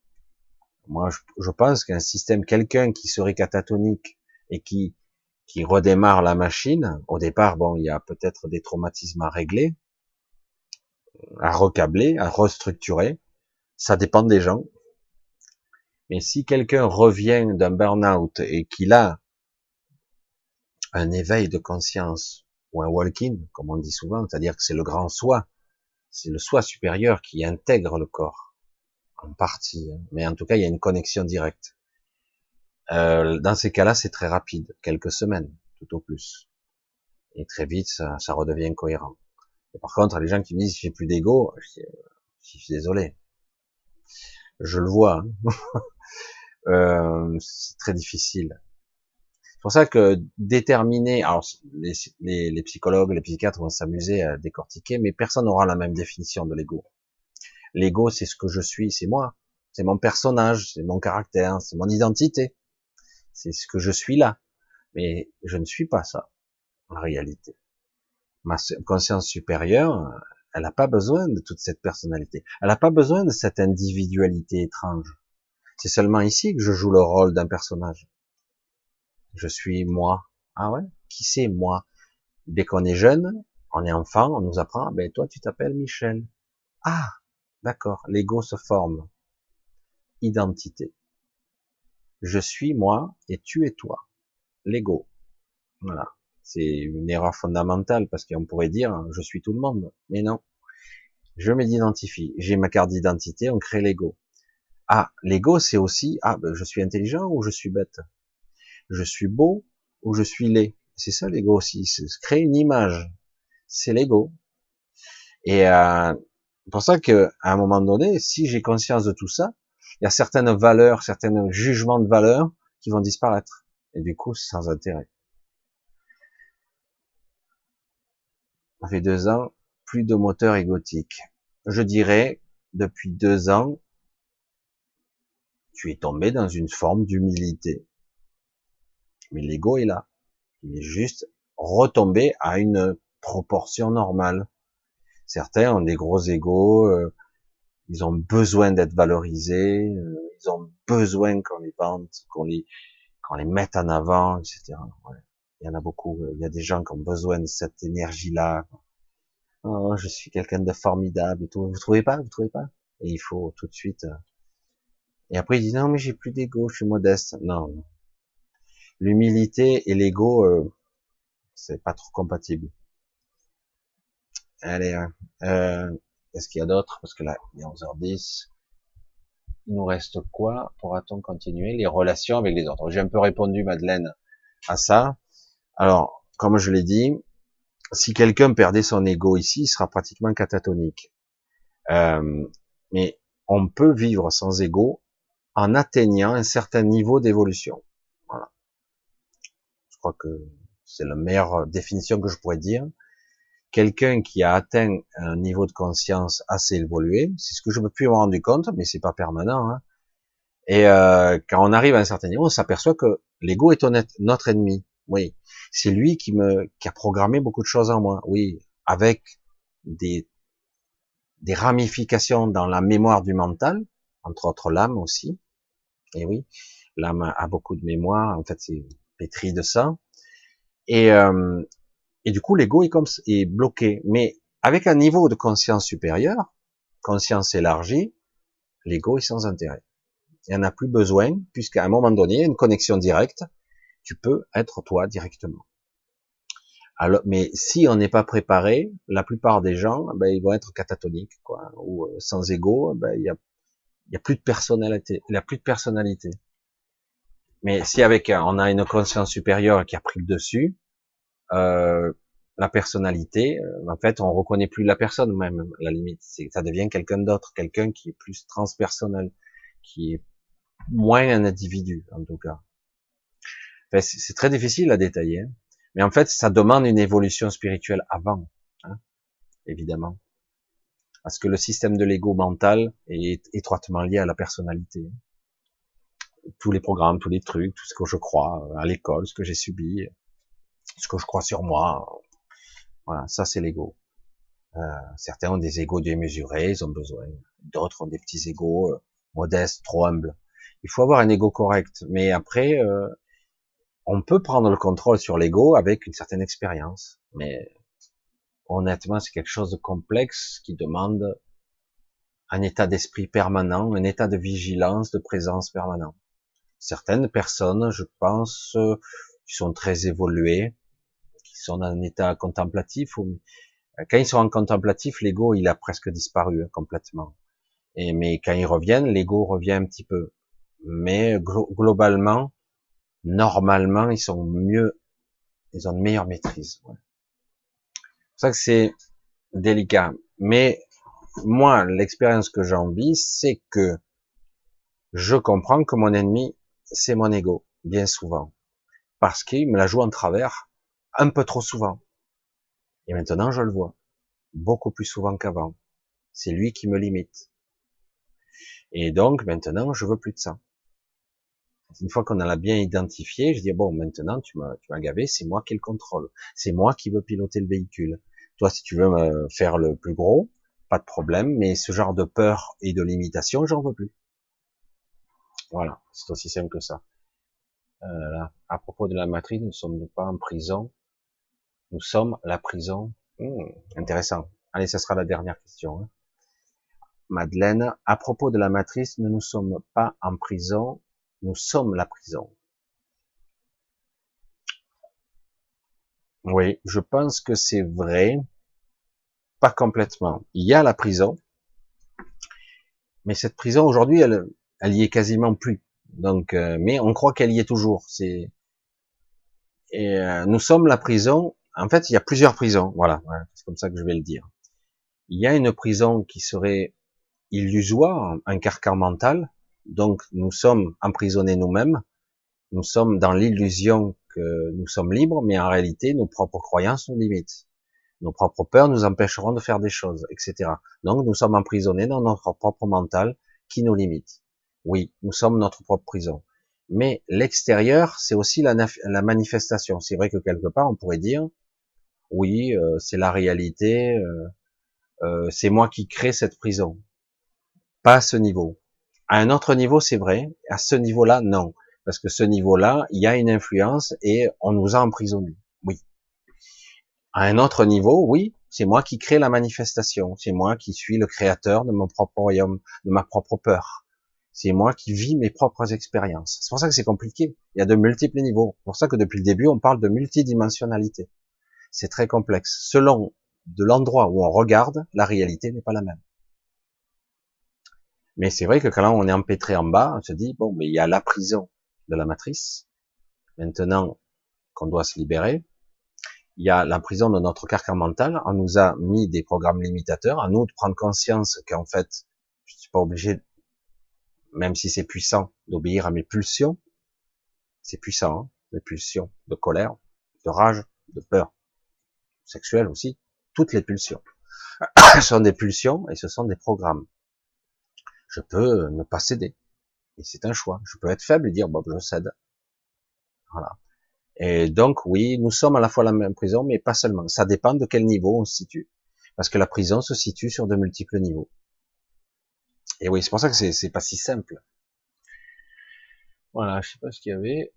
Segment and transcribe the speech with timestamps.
[0.86, 4.18] Moi, je, je pense qu'un système, quelqu'un qui serait catatonique
[4.50, 4.94] et qui
[5.50, 7.02] qui redémarre la machine.
[7.08, 9.74] Au départ, bon, il y a peut-être des traumatismes à régler,
[11.40, 13.18] à recabler, à restructurer.
[13.76, 14.62] Ça dépend des gens.
[16.08, 19.18] Mais si quelqu'un revient d'un burn-out et qu'il a
[20.92, 24.82] un éveil de conscience ou un walk-in, comme on dit souvent, c'est-à-dire que c'est le
[24.82, 25.48] grand soi,
[26.10, 28.54] c'est le soi supérieur qui intègre le corps,
[29.18, 30.00] en partie, hein.
[30.12, 31.76] mais en tout cas il y a une connexion directe.
[32.92, 36.48] Euh, dans ces cas-là, c'est très rapide, quelques semaines, tout au plus.
[37.36, 39.16] Et très vite, ça, redevient cohérent.
[39.74, 41.82] Et par contre, les gens qui me disent j'ai plus d'ego, je,
[42.42, 43.16] je suis désolé.
[44.58, 45.22] Je le vois.
[45.46, 45.50] Hein.
[46.66, 48.60] euh, c'est très difficile.
[49.60, 54.38] C'est pour ça que déterminer, alors les, les, les psychologues, les psychiatres vont s'amuser à
[54.38, 56.84] décortiquer, mais personne n'aura la même définition de l'ego.
[57.74, 59.36] L'ego, c'est ce que je suis, c'est moi,
[59.72, 62.54] c'est mon personnage, c'est mon caractère, c'est mon identité
[63.40, 64.38] c'est ce que je suis là.
[64.94, 66.30] Mais je ne suis pas ça,
[66.88, 67.56] en réalité.
[68.44, 70.10] Ma conscience supérieure,
[70.52, 72.44] elle n'a pas besoin de toute cette personnalité.
[72.60, 75.16] Elle n'a pas besoin de cette individualité étrange.
[75.78, 78.09] C'est seulement ici que je joue le rôle d'un personnage.
[79.34, 80.24] Je suis moi.
[80.54, 80.82] Ah ouais?
[81.08, 81.86] Qui c'est moi?
[82.46, 86.26] Dès qu'on est jeune, on est enfant, on nous apprend, ben toi tu t'appelles Michel.
[86.84, 87.08] Ah,
[87.62, 89.08] d'accord, l'ego se forme.
[90.22, 90.92] Identité
[92.22, 94.08] je suis moi et tu es toi.
[94.64, 95.08] L'ego.
[95.80, 96.08] Voilà.
[96.42, 99.92] C'est une erreur fondamentale parce qu'on pourrait dire je suis tout le monde.
[100.08, 100.40] Mais non.
[101.36, 102.34] Je m'identifie.
[102.38, 104.16] J'ai ma carte d'identité, on crée l'ego.
[104.88, 108.00] Ah, l'ego c'est aussi ah ben, je suis intelligent ou je suis bête?
[108.90, 109.64] Je suis beau
[110.02, 110.76] ou je suis laid.
[110.96, 111.86] C'est ça l'ego aussi.
[111.86, 113.10] C'est créer une image.
[113.66, 114.32] C'est l'ego.
[115.44, 116.14] Et euh,
[116.70, 119.54] pour ça que à un moment donné, si j'ai conscience de tout ça,
[120.00, 123.66] il y a certaines valeurs, certains jugements de valeurs qui vont disparaître.
[123.94, 125.08] Et du coup, sans intérêt.
[128.80, 129.52] Ça fait deux ans,
[129.84, 131.20] plus de moteur égotique.
[131.66, 132.40] Je dirais,
[132.72, 133.78] depuis deux ans,
[135.74, 137.86] tu es tombé dans une forme d'humilité.
[139.32, 140.08] Mais l'ego est là.
[140.62, 144.46] Il est juste retombé à une proportion normale.
[145.26, 147.14] Certains ont des gros égos, euh,
[147.88, 152.64] ils ont besoin d'être valorisés, euh, ils ont besoin qu'on les vente, qu'on les,
[153.22, 154.74] qu'on les mette en avant, etc.
[155.60, 156.22] Il y en a beaucoup.
[156.22, 158.66] Euh, il y a des gens qui ont besoin de cette énergie-là.
[159.64, 161.66] Oh, je suis quelqu'un de formidable et tout.
[161.68, 162.16] Vous trouvez pas?
[162.18, 162.68] Vous trouvez pas?
[163.00, 164.04] Et il faut tout de suite.
[164.04, 164.14] Euh,
[165.30, 167.36] et après il dit non mais j'ai plus d'ego, je suis modeste.
[167.40, 167.84] Non.
[169.00, 170.72] L'humilité et l'ego, euh,
[171.54, 172.68] c'est pas trop compatible.
[174.62, 174.94] Allez,
[175.42, 175.90] euh,
[176.32, 178.48] Qu'est-ce qu'il y a d'autre Parce que là, il est 11h10.
[179.66, 182.88] Il nous reste quoi Pourra-t-on continuer les relations avec les autres?
[182.90, 184.12] J'ai un peu répondu, Madeleine,
[184.68, 185.16] à ça.
[185.76, 187.12] Alors, comme je l'ai dit,
[187.92, 191.12] si quelqu'un perdait son ego ici, il sera pratiquement catatonique.
[191.90, 192.46] Euh,
[192.92, 195.02] mais on peut vivre sans ego
[195.54, 197.82] en atteignant un certain niveau d'évolution.
[200.00, 200.28] Crois que
[200.84, 202.86] c'est la meilleure définition que je pourrais dire.
[203.70, 207.88] Quelqu'un qui a atteint un niveau de conscience assez évolué, c'est ce que je me
[207.94, 209.70] suis rendu compte, mais c'est pas permanent.
[209.70, 209.80] Hein.
[210.66, 213.84] Et euh, quand on arrive à un certain niveau, on s'aperçoit que l'ego est
[214.18, 214.84] notre ennemi.
[215.08, 215.34] Oui,
[215.72, 218.20] c'est lui qui me qui a programmé beaucoup de choses en moi.
[218.24, 219.22] Oui, avec
[219.84, 220.28] des
[221.42, 223.84] des ramifications dans la mémoire du mental,
[224.22, 225.38] entre autres l'âme aussi.
[226.14, 226.44] Et oui,
[226.96, 228.38] l'âme a beaucoup de mémoire.
[228.38, 228.84] En fait, c'est
[229.20, 229.96] pétri de ça.
[230.88, 231.62] Et euh,
[232.24, 234.00] et du coup, l'ego est comme est bloqué.
[234.04, 236.54] Mais avec un niveau de conscience supérieur,
[237.02, 238.14] conscience élargie,
[238.84, 239.82] l'ego est sans intérêt.
[240.48, 242.96] Il n'y en a plus besoin, puisqu'à un moment donné, il y a une connexion
[242.96, 243.44] directe,
[244.02, 245.66] tu peux être toi directement.
[246.96, 250.72] Alors, mais si on n'est pas préparé, la plupart des gens, ben, ils vont être
[250.74, 253.36] catatoniques, quoi, ou euh, sans ego, ben, il y a,
[254.10, 256.30] y a plus de personnalité, il y a plus de personnalité.
[257.62, 260.76] Mais si avec on a une conscience supérieure qui a pris le dessus,
[261.52, 262.12] euh,
[262.58, 266.22] la personnalité, euh, en fait, on reconnaît plus la personne même, à la limite.
[266.22, 269.30] Ça devient quelqu'un d'autre, quelqu'un qui est plus transpersonnel,
[269.82, 270.22] qui est
[270.90, 272.60] moins un individu, en tout cas.
[274.00, 275.52] c'est très difficile à détailler, hein.
[275.94, 278.48] mais en fait, ça demande une évolution spirituelle avant,
[278.84, 278.98] hein,
[279.66, 280.18] évidemment.
[281.22, 285.10] Parce que le système de l'ego mental est étroitement lié à la personnalité.
[286.58, 289.44] Tous les programmes, tous les trucs, tout ce que je crois à l'école, ce que
[289.44, 290.06] j'ai subi,
[290.96, 292.20] ce que je crois sur moi.
[293.06, 293.96] Voilà, ça c'est l'ego.
[294.76, 294.80] Euh,
[295.16, 297.24] certains ont des égos démesurés, ils ont besoin.
[297.72, 299.02] D'autres ont des petits égos euh,
[299.34, 300.36] modestes, trop humbles.
[300.82, 302.04] Il faut avoir un ego correct.
[302.08, 303.08] Mais après, euh,
[304.06, 307.20] on peut prendre le contrôle sur l'ego avec une certaine expérience.
[307.34, 307.74] Mais
[308.66, 311.38] honnêtement, c'est quelque chose de complexe qui demande
[312.48, 316.14] un état d'esprit permanent, un état de vigilance, de présence permanent.
[316.80, 318.76] Certaines personnes, je pense,
[319.46, 320.74] qui sont très évoluées,
[321.44, 323.38] qui sont dans un état contemplatif, ou
[324.10, 327.36] quand ils sont en contemplatif, l'ego il a presque disparu hein, complètement.
[327.94, 330.32] Et mais quand ils reviennent, l'ego revient un petit peu
[330.84, 332.52] mais globalement,
[333.24, 335.00] normalement, ils sont mieux,
[335.72, 336.74] ils ont une meilleure maîtrise.
[336.74, 336.96] C'est pour
[338.36, 338.94] ça que c'est
[339.52, 340.12] délicat.
[340.38, 340.80] Mais
[341.44, 343.98] moi, l'expérience que j'en vis, c'est que
[345.12, 346.56] je comprends que mon ennemi,
[346.92, 348.52] c'est mon ego, bien souvent,
[349.18, 350.70] parce qu'il me la joue en travers
[351.18, 352.00] un peu trop souvent.
[353.06, 353.96] Et maintenant, je le vois
[354.54, 355.76] beaucoup plus souvent qu'avant.
[356.32, 357.50] C'est lui qui me limite.
[358.92, 360.58] Et donc, maintenant, je veux plus de ça.
[362.00, 365.26] Une fois qu'on l'a bien identifié, je dis bon, maintenant tu m'as, tu m'as gavé,
[365.26, 368.20] c'est moi qui le contrôle, c'est moi qui veux piloter le véhicule.
[368.58, 370.50] Toi, si tu veux me faire le plus gros,
[370.88, 374.12] pas de problème, mais ce genre de peur et de limitation, j'en veux plus.
[375.70, 377.02] Voilà, c'est aussi simple que ça.
[378.02, 380.90] Euh, à propos de la matrice, nous ne sommes pas en prison,
[381.92, 383.12] nous sommes la prison.
[383.38, 383.64] Hmm,
[383.96, 384.50] intéressant.
[384.72, 386.00] Allez, ce sera la dernière question.
[386.00, 386.10] Hein.
[387.28, 391.00] Madeleine, à propos de la matrice, nous ne sommes pas en prison,
[391.42, 392.50] nous sommes la prison.
[396.44, 398.36] Oui, je pense que c'est vrai.
[399.60, 400.44] Pas complètement.
[400.54, 401.38] Il y a la prison,
[403.24, 404.46] mais cette prison aujourd'hui, elle,
[404.80, 405.82] elle y est quasiment plus.
[406.12, 408.04] Donc, euh, mais on croit qu'elle y est toujours.
[408.08, 408.50] C'est
[409.94, 411.54] euh, nous sommes la prison.
[411.76, 412.92] En fait, il y a plusieurs prisons.
[412.96, 413.22] Voilà,
[413.54, 414.48] c'est comme ça que je vais le dire.
[415.28, 416.94] Il y a une prison qui serait
[417.52, 419.50] illusoire, un carcan mental,
[419.86, 422.00] donc nous sommes emprisonnés nous-mêmes,
[422.72, 427.18] nous sommes dans l'illusion que nous sommes libres, mais en réalité nos propres croyances nous
[427.18, 427.66] limitent.
[428.20, 430.70] Nos propres peurs nous empêcheront de faire des choses, etc.
[431.02, 433.36] Donc nous sommes emprisonnés dans notre propre mental
[433.68, 434.39] qui nous limite.
[434.84, 436.42] Oui, nous sommes notre propre prison.
[436.88, 438.74] Mais l'extérieur, c'est aussi la,
[439.22, 440.00] manifestation.
[440.00, 441.46] C'est vrai que quelque part, on pourrait dire,
[442.30, 444.48] oui, euh, c'est la réalité, euh,
[445.22, 446.98] euh, c'est moi qui crée cette prison.
[448.02, 448.80] Pas à ce niveau.
[449.28, 450.48] À un autre niveau, c'est vrai.
[450.68, 451.74] À ce niveau-là, non.
[452.04, 455.56] Parce que ce niveau-là, il y a une influence et on nous a emprisonnés.
[455.84, 456.00] Oui.
[457.32, 460.34] À un autre niveau, oui, c'est moi qui crée la manifestation.
[460.36, 464.06] C'est moi qui suis le créateur de mon propre royaume, de ma propre peur.
[464.62, 466.58] C'est moi qui vis mes propres expériences.
[466.60, 467.56] C'est pour ça que c'est compliqué.
[467.74, 468.76] Il y a de multiples niveaux.
[468.76, 471.30] C'est pour ça que depuis le début, on parle de multidimensionnalité.
[471.90, 472.76] C'est très complexe.
[472.90, 473.32] Selon
[473.64, 476.20] de l'endroit où on regarde, la réalité n'est pas la même.
[478.36, 480.84] Mais c'est vrai que quand on est empêtré en bas, on se dit, bon, mais
[480.84, 481.70] il y a la prison
[482.08, 482.86] de la matrice.
[483.56, 484.18] Maintenant
[484.74, 485.64] qu'on doit se libérer,
[486.58, 488.42] il y a la prison de notre carcan mental.
[488.44, 490.38] On nous a mis des programmes limitateurs.
[490.38, 492.26] À nous de prendre conscience qu'en fait,
[492.66, 493.40] je suis pas obligé,
[494.52, 496.78] même si c'est puissant, d'obéir à mes pulsions.
[497.82, 499.94] C'est puissant, hein, mes pulsions de colère,
[500.44, 501.52] de rage, de peur,
[502.44, 503.18] sexuelle aussi.
[503.54, 504.22] Toutes les pulsions.
[505.14, 507.06] ce sont des pulsions et ce sont des programmes.
[508.28, 509.56] Je peux ne pas céder.
[510.18, 510.80] Et c'est un choix.
[510.84, 512.30] Je peux être faible et dire, bon, je cède.
[513.52, 513.70] Voilà.
[514.36, 517.26] Et donc, oui, nous sommes à la fois la même prison, mais pas seulement.
[517.28, 518.88] Ça dépend de quel niveau on se situe.
[519.36, 521.50] Parce que la prison se situe sur de multiples niveaux.
[523.00, 524.54] Et oui, c'est pour ça que c'est pas si simple.
[526.52, 527.72] Voilà, je sais pas ce qu'il y avait.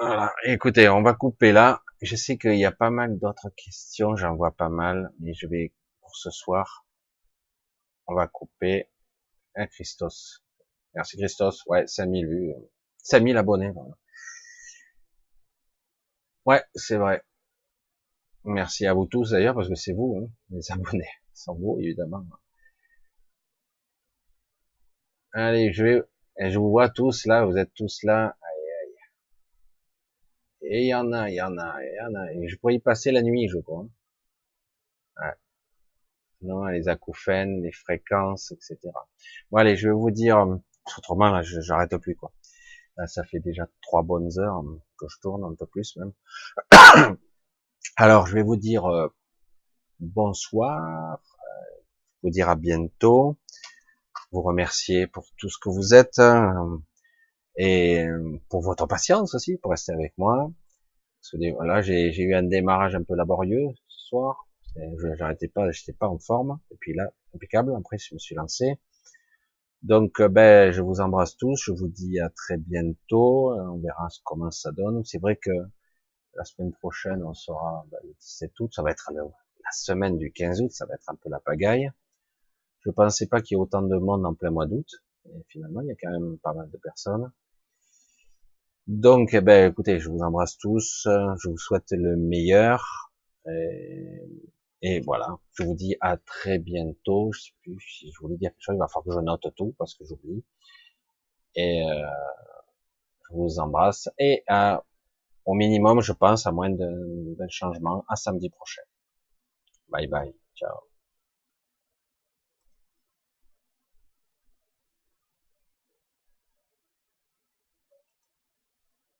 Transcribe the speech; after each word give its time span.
Voilà, 0.00 0.32
écoutez, 0.44 0.88
on 0.88 1.02
va 1.02 1.14
couper 1.14 1.52
là. 1.52 1.82
Je 2.02 2.16
sais 2.16 2.36
qu'il 2.36 2.56
y 2.58 2.64
a 2.64 2.72
pas 2.72 2.90
mal 2.90 3.18
d'autres 3.18 3.50
questions, 3.56 4.16
j'en 4.16 4.34
vois 4.34 4.50
pas 4.52 4.68
mal, 4.68 5.12
mais 5.20 5.34
je 5.34 5.46
vais, 5.46 5.72
pour 6.00 6.16
ce 6.16 6.30
soir, 6.30 6.84
on 8.08 8.14
va 8.16 8.26
couper. 8.26 8.88
un 9.56 9.66
Christos. 9.68 10.42
Merci 10.94 11.18
Christos. 11.18 11.64
Ouais, 11.66 11.86
5000 11.86 12.26
vues. 12.28 12.54
5000 12.98 13.36
abonnés. 13.38 13.72
Ouais, 16.44 16.64
c'est 16.74 16.96
vrai. 16.96 17.22
Merci 18.48 18.86
à 18.86 18.94
vous 18.94 19.04
tous 19.04 19.32
d'ailleurs, 19.32 19.54
parce 19.54 19.68
que 19.68 19.74
c'est 19.74 19.92
vous, 19.92 20.16
hein, 20.16 20.30
les 20.50 20.72
abonnés. 20.72 21.10
Sans 21.34 21.54
vous, 21.54 21.78
évidemment. 21.80 22.24
Allez, 25.32 25.70
je 25.72 25.84
vais, 25.84 26.02
je 26.50 26.58
vous 26.58 26.70
vois 26.70 26.88
tous 26.88 27.26
là, 27.26 27.44
vous 27.44 27.58
êtes 27.58 27.74
tous 27.74 28.02
là. 28.04 28.36
Et 30.62 30.84
il 30.84 30.88
y 30.88 30.94
en 30.94 31.12
a, 31.12 31.28
il 31.28 31.34
y 31.34 31.42
en 31.42 31.56
a, 31.58 31.82
il 31.82 31.94
y 31.94 32.00
en 32.00 32.14
a. 32.14 32.32
Et 32.32 32.48
je 32.48 32.56
pourrais 32.56 32.74
y 32.76 32.78
passer 32.78 33.12
la 33.12 33.22
nuit, 33.22 33.48
je 33.48 33.58
crois. 33.58 33.86
Ouais. 35.20 35.32
Non, 36.40 36.64
les 36.66 36.88
acouphènes, 36.88 37.62
les 37.62 37.72
fréquences, 37.72 38.52
etc. 38.52 38.78
Bon, 39.50 39.58
allez, 39.58 39.76
je 39.76 39.88
vais 39.88 39.94
vous 39.94 40.10
dire, 40.10 40.38
autrement, 40.96 41.30
là, 41.30 41.42
j'arrête 41.42 41.96
plus, 41.98 42.16
quoi. 42.16 42.32
Là, 42.96 43.06
ça 43.06 43.24
fait 43.24 43.40
déjà 43.40 43.68
trois 43.82 44.02
bonnes 44.02 44.38
heures 44.38 44.62
que 44.98 45.06
je 45.08 45.20
tourne, 45.20 45.44
un 45.44 45.54
peu 45.54 45.66
plus 45.66 45.96
même. 45.96 46.12
Alors, 47.96 48.26
je 48.26 48.34
vais 48.34 48.42
vous 48.42 48.56
dire 48.56 48.86
euh, 48.86 49.08
bonsoir, 50.00 51.14
euh, 51.14 51.80
vous 52.22 52.30
dire 52.30 52.48
à 52.48 52.56
bientôt, 52.56 53.36
vous 54.32 54.42
remercier 54.42 55.06
pour 55.06 55.26
tout 55.36 55.48
ce 55.48 55.58
que 55.58 55.68
vous 55.68 55.94
êtes, 55.94 56.18
euh, 56.18 56.78
et 57.56 58.04
euh, 58.04 58.40
pour 58.48 58.62
votre 58.62 58.86
patience 58.86 59.34
aussi, 59.34 59.56
pour 59.56 59.72
rester 59.72 59.92
avec 59.92 60.16
moi. 60.16 60.50
Parce 61.20 61.32
que 61.32 61.52
voilà, 61.54 61.82
j'ai 61.82 62.16
eu 62.22 62.34
un 62.34 62.44
démarrage 62.44 62.94
un 62.94 63.02
peu 63.02 63.14
laborieux 63.16 63.66
ce 63.88 64.08
soir. 64.08 64.46
J'arrêtais 65.18 65.48
pas, 65.48 65.70
j'étais 65.72 65.92
pas 65.92 66.08
en 66.08 66.18
forme. 66.18 66.60
Et 66.70 66.76
puis 66.78 66.94
là, 66.94 67.10
impeccable. 67.34 67.74
Après, 67.76 67.98
je 67.98 68.14
me 68.14 68.18
suis 68.18 68.36
lancé. 68.36 68.78
Donc, 69.82 70.22
ben, 70.22 70.70
je 70.70 70.80
vous 70.82 71.00
embrasse 71.00 71.36
tous. 71.36 71.60
Je 71.64 71.72
vous 71.72 71.88
dis 71.88 72.20
à 72.20 72.30
très 72.30 72.58
bientôt. 72.58 73.52
On 73.54 73.78
verra 73.78 74.06
comment 74.22 74.52
ça 74.52 74.70
donne. 74.70 75.04
C'est 75.04 75.18
vrai 75.20 75.36
que 75.36 75.50
la 76.38 76.44
semaine 76.44 76.72
prochaine, 76.72 77.22
on 77.22 77.34
sera 77.34 77.84
ben, 77.90 77.98
le 78.04 78.14
17 78.18 78.60
août. 78.60 78.72
Ça 78.72 78.82
va 78.82 78.90
être 78.90 79.10
la 79.12 79.70
semaine 79.72 80.16
du 80.16 80.32
15 80.32 80.62
août. 80.62 80.70
Ça 80.70 80.86
va 80.86 80.94
être 80.94 81.08
un 81.08 81.16
peu 81.16 81.28
la 81.28 81.40
pagaille. 81.40 81.90
Je 82.80 82.90
pensais 82.90 83.26
pas 83.26 83.42
qu'il 83.42 83.56
y 83.56 83.58
ait 83.58 83.62
autant 83.62 83.82
de 83.82 83.96
monde 83.96 84.24
en 84.24 84.34
plein 84.34 84.50
mois 84.50 84.66
d'août. 84.66 84.88
Et 85.26 85.44
finalement, 85.48 85.82
il 85.82 85.88
y 85.88 85.92
a 85.92 85.96
quand 86.00 86.10
même 86.10 86.38
pas 86.38 86.54
mal 86.54 86.70
de 86.70 86.78
personnes. 86.78 87.30
Donc, 88.86 89.34
eh 89.34 89.42
ben, 89.42 89.70
écoutez, 89.70 89.98
je 89.98 90.08
vous 90.08 90.20
embrasse 90.20 90.56
tous, 90.56 91.02
je 91.04 91.48
vous 91.50 91.58
souhaite 91.58 91.90
le 91.90 92.16
meilleur, 92.16 93.08
et, 94.80 95.00
voilà, 95.00 95.36
je 95.52 95.64
vous 95.64 95.74
dis 95.74 95.96
à 96.00 96.16
très 96.16 96.58
bientôt, 96.58 97.32
je 97.32 97.40
sais 97.40 97.52
plus 97.62 97.80
si 97.80 98.10
je 98.12 98.18
voulais 98.20 98.36
dire 98.36 98.50
quelque 98.50 98.62
chose, 98.62 98.76
il 98.76 98.78
va 98.78 98.88
falloir 98.88 99.04
que 99.04 99.12
je 99.12 99.24
note 99.24 99.54
tout, 99.56 99.74
parce 99.78 99.94
que 99.94 100.04
j'oublie, 100.04 100.44
et 101.54 101.82
euh, 101.82 102.06
je 103.28 103.34
vous 103.34 103.58
embrasse, 103.58 104.08
et 104.18 104.44
euh, 104.50 104.78
au 105.48 105.54
minimum, 105.54 106.00
je 106.02 106.12
pense, 106.12 106.46
à 106.46 106.52
moins 106.52 106.70
d'un 106.70 107.48
changement, 107.48 108.04
à 108.08 108.16
samedi 108.16 108.50
prochain. 108.50 108.82
Bye 109.88 110.06
bye, 110.06 110.32
ciao. 110.54 110.87